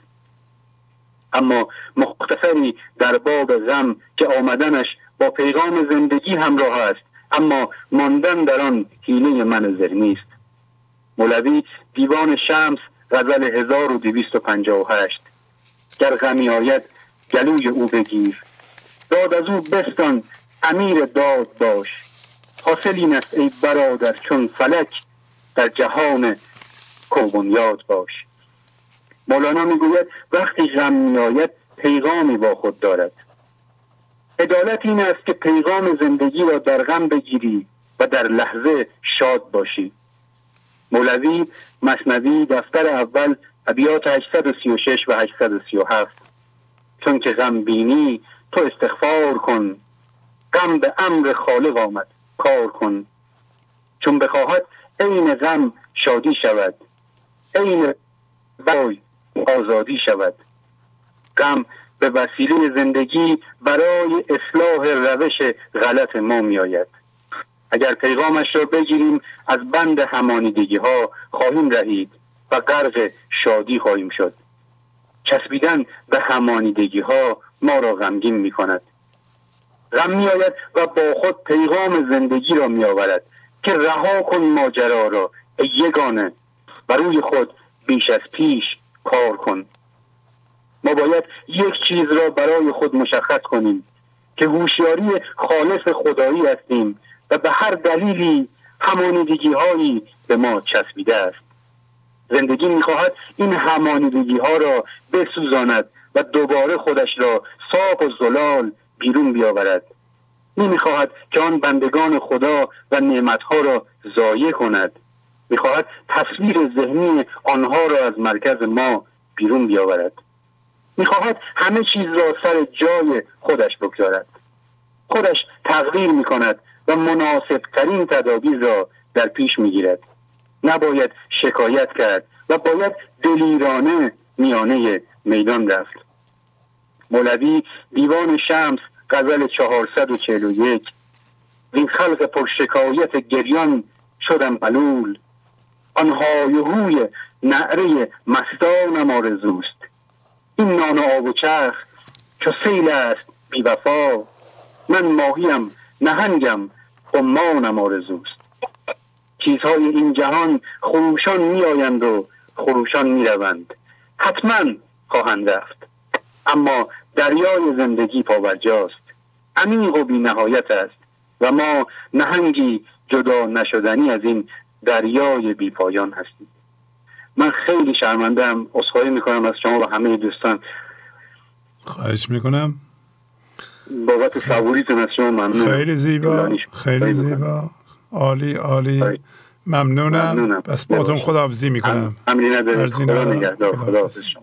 اما 1.33 1.69
مختصری 1.97 2.77
در 2.99 3.19
باب 3.19 3.67
غم 3.67 3.97
که 4.17 4.27
آمدنش 4.39 4.87
با 5.19 5.31
پیغام 5.31 5.91
زندگی 5.91 6.35
همراه 6.35 6.81
است 6.81 7.12
اما 7.33 7.71
ماندن 7.93 8.45
در 8.45 8.61
آن 8.61 8.87
حیله 9.03 9.45
من 9.45 9.77
زرمی 9.79 10.19
مولوی 11.19 11.65
دیوان 11.95 12.37
شمس 12.49 12.79
غزل 13.11 13.57
1258 13.57 15.21
گر 15.99 16.17
غمی 16.17 16.49
آید 16.49 16.83
گلوی 17.31 17.69
او 17.69 17.87
بگیر. 17.87 18.43
داد 19.11 19.35
از 19.35 19.43
او 19.49 19.61
بستان 19.61 20.23
امیر 20.63 21.05
داد 21.05 21.49
باش. 21.59 21.89
حاصل 22.63 22.95
این 22.95 23.17
است 23.17 23.35
ای 23.35 23.51
برادر 23.63 24.13
چون 24.13 24.47
فلک 24.47 25.03
در 25.55 25.69
جهان 25.69 26.37
یاد 27.45 27.85
باش. 27.87 28.11
مولانا 29.29 29.65
می‌گوید 29.65 30.07
وقتی 30.33 30.69
غم 30.69 30.93
میآید 30.93 31.51
پیغامی 31.77 32.37
با 32.37 32.55
خود 32.55 32.81
دارد. 32.81 33.13
عدالت 34.43 34.79
این 34.85 35.01
است 35.01 35.27
که 35.27 35.33
پیغام 35.33 35.97
زندگی 36.01 36.45
را 36.45 36.59
در 36.59 36.83
غم 36.83 37.09
بگیری 37.09 37.67
و 38.01 38.07
در 38.07 38.23
لحظه 38.23 38.89
شاد 39.19 39.51
باشی. 39.51 39.93
مولوی 40.93 41.47
مصنوی 41.83 42.47
دفتر 42.47 42.87
اول 42.87 43.35
ابیات 43.67 44.07
836 44.07 44.99
و 45.09 45.13
837 45.13 46.19
چون 47.05 47.19
که 47.19 47.33
غم 47.33 47.65
بینی 47.65 48.21
تو 48.53 48.61
استغفار 48.61 49.39
کن. 49.39 49.77
غم 50.53 50.79
به 50.79 50.95
امر 50.99 51.33
خالق 51.33 51.77
آمد 51.77 52.07
کار 52.39 52.67
کن. 52.67 53.07
چون 54.05 54.19
بخواهد 54.19 54.63
عین 55.01 55.35
غم 55.35 55.73
شادی 55.95 56.33
شود 56.43 56.75
عین 57.55 57.95
بای 58.67 58.99
آزادی 59.59 59.99
شود. 60.07 60.35
غم 61.37 61.65
به 62.03 62.11
وسیله 62.11 62.75
زندگی 62.75 63.39
برای 63.61 64.25
اصلاح 64.29 65.13
روش 65.13 65.53
غلط 65.83 66.17
ما 66.17 66.41
می 66.41 66.59
آید 66.59 66.87
اگر 67.71 67.95
پیغامش 67.95 68.47
را 68.55 68.65
بگیریم 68.65 69.21
از 69.47 69.59
بند 69.73 70.01
همانیدگی 70.01 70.77
ها 70.77 71.11
خواهیم 71.31 71.71
رهید 71.71 72.11
و 72.53 72.61
غرق 72.61 73.11
شادی 73.45 73.79
خواهیم 73.79 74.09
شد. 74.17 74.35
چسبیدن 75.25 75.85
به 76.09 76.19
همانیدگی 76.23 77.01
ها 77.01 77.41
ما 77.63 77.79
را 77.79 77.95
غمگین 77.95 78.35
می 78.35 78.51
کند 78.51 78.83
غم 79.93 80.11
می 80.11 80.29
آید 80.29 80.53
و 80.75 80.87
با 80.87 81.15
خود 81.21 81.45
پیغام 81.45 82.11
زندگی 82.11 82.55
را 82.55 82.69
می 82.69 82.85
آورد 82.85 83.23
که 83.63 83.75
رها 83.75 84.23
کن 84.23 84.39
ماجرا 84.39 85.09
را 85.09 85.31
یگانه. 85.59 86.33
و 86.89 86.93
روی 86.93 87.21
خود 87.21 87.51
بیش 87.87 88.11
از 88.11 88.21
پیش 88.33 88.65
کار 89.05 89.37
کن. 89.37 89.67
ما 90.85 90.95
باید 90.95 91.25
یک 91.49 91.75
چیز 91.89 92.05
را 92.05 92.31
برای 92.31 92.73
خود 92.73 92.97
مشخص 92.97 93.41
کنیم 93.45 93.85
که 94.37 94.47
هوشیاری 94.47 95.11
خالص 95.37 95.89
خدایی 95.95 96.47
هستیم 96.47 96.99
و 97.31 97.39
به 97.39 97.51
هر 97.51 97.71
دلیلی 97.71 98.49
همانیدگی 98.81 99.53
هایی 99.53 100.03
به 100.27 100.37
ما 100.37 100.61
چسبیده 100.61 101.17
است. 101.17 101.39
زندگی 102.31 102.69
می‌خواهد 102.69 103.13
این 103.37 103.53
همانیدگی 103.53 104.39
ها 104.39 104.57
را 104.57 104.85
بسوزاند 105.13 105.89
و 106.15 106.23
دوباره 106.23 106.77
خودش 106.77 107.09
را 107.19 107.43
صاف 107.73 108.03
و 108.03 108.11
زلال 108.21 108.73
بیرون 108.99 109.33
بیاورد. 109.33 109.83
نمی‌خواهد 110.57 111.11
که 111.31 111.41
آن 111.41 111.61
بندگان 111.61 112.19
خدا 112.19 112.69
و 112.93 113.01
نعمتها 113.01 113.61
را 113.61 113.87
ضایع 114.17 114.51
کند. 114.51 114.93
می‌خواهد 115.51 115.87
تصویر 116.09 116.57
ذهنی 116.77 117.25
آنها 117.45 117.87
را 117.87 118.07
از 118.07 118.13
مرکز 118.19 118.63
ما 118.63 119.05
بیرون 119.37 119.67
بیاورد. 119.67 120.13
می‌خواهد 120.97 121.41
همه 121.57 121.83
چیز 121.83 122.07
را 122.07 122.35
سر 122.43 122.67
جای 122.81 123.23
خودش 123.41 123.77
بگذارد. 123.81 124.27
خودش 125.09 125.47
تغییر 125.65 126.11
می‌کند 126.11 126.59
و 126.89 126.97
مناسب 126.97 127.63
ترین 127.77 128.07
تدابیر 128.07 128.59
را 128.59 128.89
در 129.15 129.27
پیش 129.27 129.59
می‌گیرد. 129.59 129.99
نباید 130.65 131.11
شکایت 131.43 131.89
کرد 131.99 132.25
و 132.49 132.59
باید 132.59 132.93
دلیرانه 133.23 134.13
میانه 134.39 135.03
میدان 135.25 135.71
رفت. 135.71 135.95
مولوی 137.11 137.63
دیوان 137.95 138.37
شمس 138.37 138.79
غزل 139.11 139.47
441 139.47 140.83
این 141.75 141.89
خلق 141.89 142.27
پر 142.27 142.47
شکایت 142.59 143.17
گریان 143.17 143.85
شدم 144.21 144.59
ملول 144.63 145.19
آن 145.95 146.09
هایهوی 146.09 147.09
نعره 147.43 148.13
مستانم 148.27 149.11
آرزوست 149.11 149.82
این 150.63 150.81
نان 150.81 150.99
آب 150.99 151.25
و 151.25 151.33
چرخ 151.33 151.75
چو 152.41 152.51
سیل 152.65 152.89
است 152.89 153.27
بی 153.51 153.63
وفا 153.63 154.25
من 154.89 155.07
ماهیم 155.07 155.71
نهنگم 156.01 156.71
امانم 157.15 157.79
آرزوست. 157.79 158.41
چیزهای 159.45 159.85
این 159.85 160.13
جهان 160.13 160.61
خروشان 160.81 161.41
میآیند 161.41 162.05
و 162.05 162.29
خروشان 162.57 163.09
می‌روند. 163.09 163.75
حتما 164.17 164.75
خواهند 165.09 165.51
رفت. 165.51 165.77
اما 166.47 166.89
دریای 167.17 167.77
زندگی 167.77 168.23
پاورجاست 168.23 169.05
عمیق 169.57 169.97
و 169.97 170.05
بی 170.05 170.19
نهایت 170.19 170.71
است 170.71 170.99
و 171.41 171.53
ما 171.53 171.87
نهنگی 172.15 172.85
جدا 173.09 173.47
نشدنی 173.47 174.11
از 174.11 174.21
این 174.23 174.49
دریای 174.85 175.55
بی 175.55 175.71
پایان 175.71 176.13
هستیم. 176.13 176.49
من 177.37 177.53
خیلی 177.67 177.95
شرمندم 178.01 178.67
اصخایی 178.75 179.11
می‌کنم 179.11 179.45
از 179.45 179.53
شما 179.63 179.81
و 179.81 179.85
همه 179.93 180.17
دوستان. 180.17 180.61
خواهش 181.85 182.31
می‌کنم. 182.31 182.75
بابت 184.09 184.39
صبوریتون 184.39 184.99
از 184.99 185.09
شما 185.17 185.31
ممنون 185.31 185.71
خیلی 185.71 185.95
زیبا 185.97 186.57
خیلی 186.73 187.13
زیبا. 187.13 187.71
عالی 188.13 188.55
عالی. 188.55 189.21
ممنونم, 189.67 190.33
ممنونم. 190.33 190.61
بس 190.61 190.87
باتون 190.87 191.19
خداحافظی 191.19 191.71
می‌کنم. 191.71 192.17
امری 192.27 192.51
نداره 192.51 192.87
خدا 192.87 193.25
نگهدار. 193.25 193.77
خدا 193.77 194.09
شما. 194.09 194.43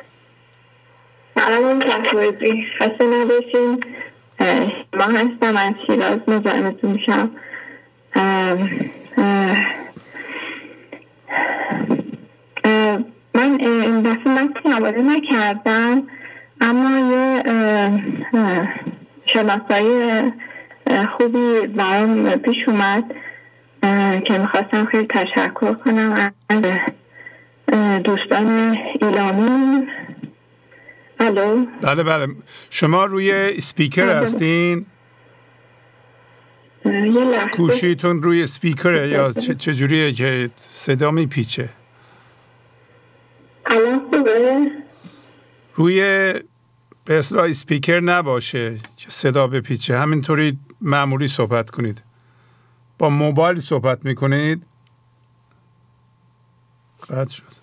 سلام 1.35 1.79
تفویزی 1.79 2.63
خسته 2.79 3.05
نباشین. 3.05 3.83
ما 4.93 5.03
هستم. 5.03 5.57
از 5.57 5.73
شیراز 5.87 6.17
مزاحمتون 6.27 6.91
میشم. 6.91 7.31
من 13.35 13.57
این 13.59 14.01
دفعه 14.01 14.33
متن 14.33 14.73
آماده 14.73 15.01
نکردم 15.01 16.07
اما 16.61 17.13
یه 17.13 17.43
شناسایی 19.33 20.31
خوبی 21.17 21.67
برام 21.67 22.29
پیش 22.29 22.57
اومد 22.67 23.03
که 24.25 24.37
می‌خواستم 24.37 24.85
خیلی 24.85 25.07
تشکر 25.07 25.73
کنم 25.73 26.31
از 26.49 26.61
دوستان 28.03 28.77
ایلامی 29.01 29.87
الو. 31.21 31.65
بله 31.81 32.03
بله. 32.03 32.27
شما 32.69 33.05
روی 33.05 33.61
سپیکر 33.61 34.05
بله. 34.05 34.15
هستین؟ 34.21 34.85
یه 36.85 36.91
لحظه. 36.91 37.49
گوشیتون 37.57 38.23
روی 38.23 38.47
سپیکره 38.47 39.07
یا 39.07 39.31
چه- 39.33 39.55
چجوریه 39.55 40.13
که 40.13 40.49
صدا 40.55 41.11
میپیچه؟ 41.11 41.69
الان 43.65 43.99
خوبه؟ 44.11 44.71
روی 45.73 45.99
به 47.05 47.19
اصطلاح 47.19 47.51
سپیکر 47.53 47.99
نباشه 47.99 48.77
که 48.97 49.09
صدا 49.09 49.47
بپیچه. 49.47 49.97
همینطوری 49.97 50.59
معمولی 50.81 51.27
صحبت 51.27 51.69
کنید. 51.69 52.03
با 52.97 53.09
موبایل 53.09 53.59
صحبت 53.59 54.05
می‌کنید؟ 54.05 54.63
قطع 57.09 57.33
شد. 57.33 57.60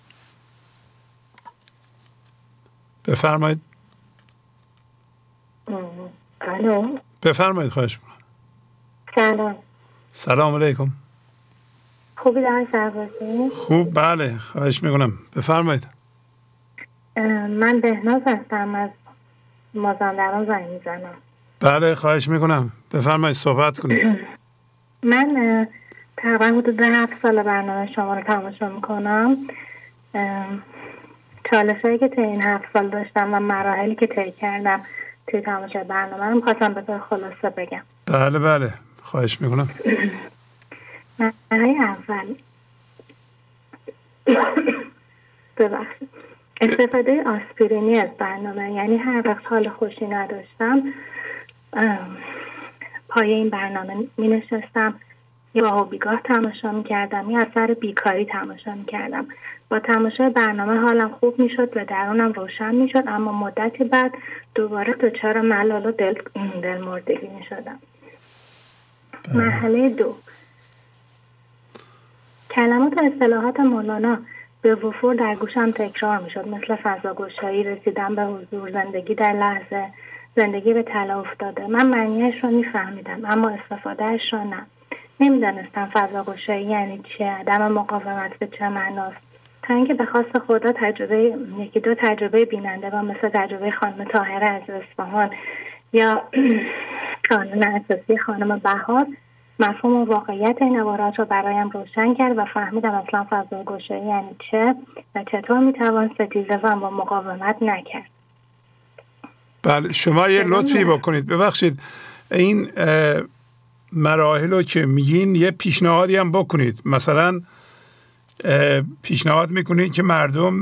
بفرمایید. 3.09 3.61
بفرمایید 7.23 7.71
خواهش 7.71 7.99
می‌کنم. 7.99 8.17
سلام. 9.15 9.55
سلام 10.13 10.55
علیکم. 10.55 10.89
خوبی 12.17 12.41
خوب 13.53 13.93
بله 13.93 14.37
خواهش 14.37 14.83
می‌کنم. 14.83 15.13
بفرمایید. 15.35 15.87
من 17.49 17.79
بهناز 17.81 18.21
هستم 18.25 18.75
از 18.75 18.89
مازندران 19.73 20.45
زنگ 20.45 20.69
می‌زنم. 20.69 21.13
بله 21.59 21.95
خواهش 21.95 22.27
می‌کنم. 22.27 22.71
بفرمایید 22.93 23.35
صحبت 23.35 23.79
کنید. 23.79 24.19
من 25.11 25.67
تقریبا 26.17 26.45
حدود 26.45 26.81
هفت 26.81 27.21
سال 27.21 27.43
برنامه 27.43 27.93
شما 27.95 28.13
رو 28.13 28.23
تماشا 28.23 28.69
می‌کنم. 28.69 29.37
چالش 31.51 31.81
هایی 31.81 31.97
که 31.97 32.07
طی 32.07 32.21
این 32.21 32.43
هفت 32.43 32.65
سال 32.73 32.89
داشتم 32.89 33.33
و 33.33 33.39
مراحلی 33.39 33.95
که 33.95 34.07
طی 34.07 34.31
کردم 34.31 34.81
توی 35.27 35.41
تماشای 35.41 35.83
برنامه 35.83 36.25
رو 36.25 36.35
می‌خواستم 36.35 36.73
به 36.73 36.81
طور 36.81 36.99
خلاصه 36.99 37.49
بگم. 37.49 37.81
بله 38.05 38.39
بله. 38.39 38.73
خواهش 39.01 39.41
می‌کنم. 39.41 39.69
مرحله 41.19 41.75
اول. 41.83 42.35
ببخشید. 45.57 46.09
استفاده 46.61 47.23
آسپرینی 47.23 47.99
از 47.99 48.09
برنامه. 48.17 48.73
یعنی 48.73 48.97
هر 48.97 49.21
وقت 49.27 49.45
حال 49.45 49.69
خوشی 49.69 50.07
نداشتم 50.07 50.83
پای 53.09 53.33
این 53.33 53.49
برنامه 53.49 54.07
می 54.17 54.27
نشستم 54.27 54.93
یا 55.53 55.83
بیگاه 55.83 56.21
تماشا 56.23 56.71
می 56.71 56.83
کردم 56.83 57.29
یا 57.29 57.39
از 57.39 57.47
سر 57.53 57.73
بیکاری 57.73 58.25
تماشا 58.25 58.73
می 58.73 58.85
کردم 58.85 59.27
با 59.69 59.79
تماشای 59.79 60.29
برنامه 60.29 60.79
حالم 60.79 61.09
خوب 61.09 61.39
می 61.39 61.49
شد 61.49 61.77
و 61.77 61.85
درونم 61.85 62.31
روشن 62.31 62.75
می 62.75 62.89
شد 62.89 63.03
اما 63.07 63.31
مدتی 63.31 63.83
بعد 63.83 64.11
دوباره 64.55 64.93
دچار 64.93 65.41
ملال 65.41 65.85
و 65.85 65.91
دل, 65.91 66.13
دلمردگی 66.61 67.27
می 67.27 67.45
شدم 67.49 67.79
مرحله 69.33 69.89
دو. 69.89 70.15
کلمات 72.51 72.93
و 72.93 73.03
اصطلاحات 73.03 73.59
مولانا 73.59 74.17
به 74.61 74.75
وفور 74.75 75.15
در 75.15 75.33
گوشم 75.33 75.71
تکرار 75.71 76.19
می 76.19 76.29
شد 76.29 76.47
مثل 76.47 76.75
فضاگوشایی 76.75 77.63
رسیدن 77.63 78.15
به 78.15 78.23
حضور 78.23 78.71
زندگی 78.71 79.15
در 79.15 79.33
لحظه 79.33 79.85
زندگی 80.35 80.73
به 80.73 80.83
طلا 80.83 81.19
افتاده. 81.19 81.67
من 81.67 81.85
معنیش 81.85 82.43
رو 82.43 82.49
میفهمیدم 82.49 83.25
اما 83.25 83.49
استفادهش 83.49 84.33
رو 84.33 84.43
نه. 84.43 84.65
نمی‌دانستم 85.19 85.89
فضاگوشایی 85.93 86.65
یعنی 86.65 87.01
چیه. 87.03 87.31
عدم 87.31 87.71
مقاومت 87.71 88.39
به 88.39 88.47
چه 88.47 88.69
معناست. 88.69 89.28
تا 89.69 89.75
اینکه 89.75 89.93
به 89.93 90.05
خواست 90.05 90.39
خدا 90.47 90.71
تجربه 90.75 91.37
یکی 91.59 91.79
دو 91.79 91.95
تجربه 91.95 92.45
بیننده 92.45 92.89
و 92.89 93.01
مثل 93.01 93.29
تجربه 93.29 93.71
خانم 93.71 94.03
طاهره 94.03 94.45
از 94.45 94.61
اصفهان 94.69 95.29
یا 95.93 96.23
قانون 97.29 97.63
اساسی 97.63 98.17
خانم 98.17 98.57
بهار 98.59 99.07
مفهوم 99.59 99.93
و 99.93 100.05
واقعیت 100.05 100.57
این 100.61 100.79
عبارات 100.79 101.19
رو 101.19 101.25
برایم 101.25 101.69
روشن 101.69 102.13
کرد 102.13 102.37
و 102.37 102.45
فهمیدم 102.53 102.91
اصلا 102.91 103.27
فضاگوشایی 103.29 104.05
یعنی 104.05 104.35
چه 104.51 104.75
و 105.15 105.23
چطور 105.31 105.59
می‌توان 105.59 106.11
ستیزه 106.13 106.59
و 106.63 106.75
با 106.75 106.89
مقاومت 106.89 107.55
نکرد. 107.61 108.09
بله 109.63 109.93
شما 109.93 110.29
یه 110.29 110.43
لطفی 110.43 110.85
بکنید. 110.85 111.27
ببخشید 111.27 111.79
این 112.31 112.71
مراحل 113.93 114.51
رو 114.51 114.63
که 114.63 114.85
میگین 114.85 115.35
یه 115.35 115.51
پیشنهادی 115.51 116.15
هم 116.15 116.31
بکنید. 116.31 116.81
مثلا 116.85 117.41
پیشنهاد 119.01 119.49
می‌کنید 119.49 119.91
که 119.91 120.03
مردم 120.03 120.53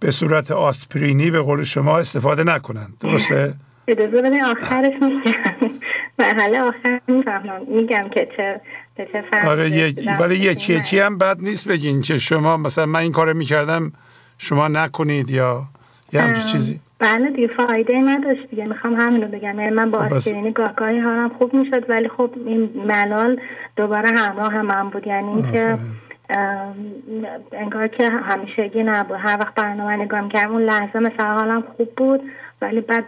به 0.00 0.10
صورت 0.10 0.50
آسپرینی 0.50 1.30
به 1.30 1.40
قول 1.40 1.62
شما 1.64 1.98
استفاده 1.98 2.44
نکنند. 2.44 2.94
درسته؟ 3.00 3.54
اجازه 3.88 4.22
بدین 4.22 4.44
آخرش 4.44 4.92
میگم. 5.02 5.70
مرحله 6.18 6.60
آخر 6.60 7.00
می‌فهمم. 7.08 7.60
میگم 7.68 8.08
که 8.14 8.28
چه 8.36 8.60
به 8.96 9.08
چه 9.12 9.48
آره 9.48 9.70
یه-. 9.70 10.20
ولی 10.20 10.36
یکی 10.36 10.74
یکی 10.74 10.98
هم 10.98 11.18
بد 11.18 11.40
نیست 11.40 11.68
بگین 11.68 12.00
که 12.00 12.18
شما 12.18 12.56
مثلا 12.56 12.86
من 12.86 13.00
این 13.00 13.12
کار 13.12 13.32
می‌کردم 13.32 13.92
شما 14.38 14.68
نکنید 14.68 15.30
یا 15.30 15.62
یه 16.12 16.20
همچین 16.20 16.44
چیزی. 16.44 16.80
بله 16.98 17.30
دیگه 17.30 17.48
فایده 17.56 17.92
ای 17.92 18.02
نداشت 18.02 18.50
دیگه. 18.50 18.64
می‌خوام 18.64 19.00
همین 19.00 19.22
رو 19.22 19.28
بگم. 19.28 19.60
یعنی 19.60 19.70
من 19.70 19.90
با 19.90 19.98
خب 19.98 20.14
آسپرینی 20.14 20.52
گاه 20.52 20.74
گاهی 20.76 20.98
حالم 20.98 21.30
خوب 21.38 21.54
می‌شد 21.54 21.90
ولی 21.90 22.08
خب 22.08 22.30
این 22.46 22.70
ملال 22.86 23.40
دوباره 23.76 24.08
همراه 24.20 24.52
هم, 24.52 24.66
من 24.66 24.90
بود. 24.90 25.06
یعنی 25.06 25.28
اینکه 25.28 25.78
انگار 27.52 27.88
که 27.88 28.10
همیشگی 28.10 28.82
نبود. 28.82 29.16
هر 29.20 29.36
وقت 29.40 29.54
برنامه 29.54 29.96
نگاه 29.96 30.20
می‌کردم 30.20 30.52
اون 30.52 30.62
لحظه 30.62 30.98
مثلا 30.98 31.28
حالم 31.28 31.62
خوب 31.76 31.94
بود 31.96 32.20
ولی 32.62 32.80
بعد 32.80 33.04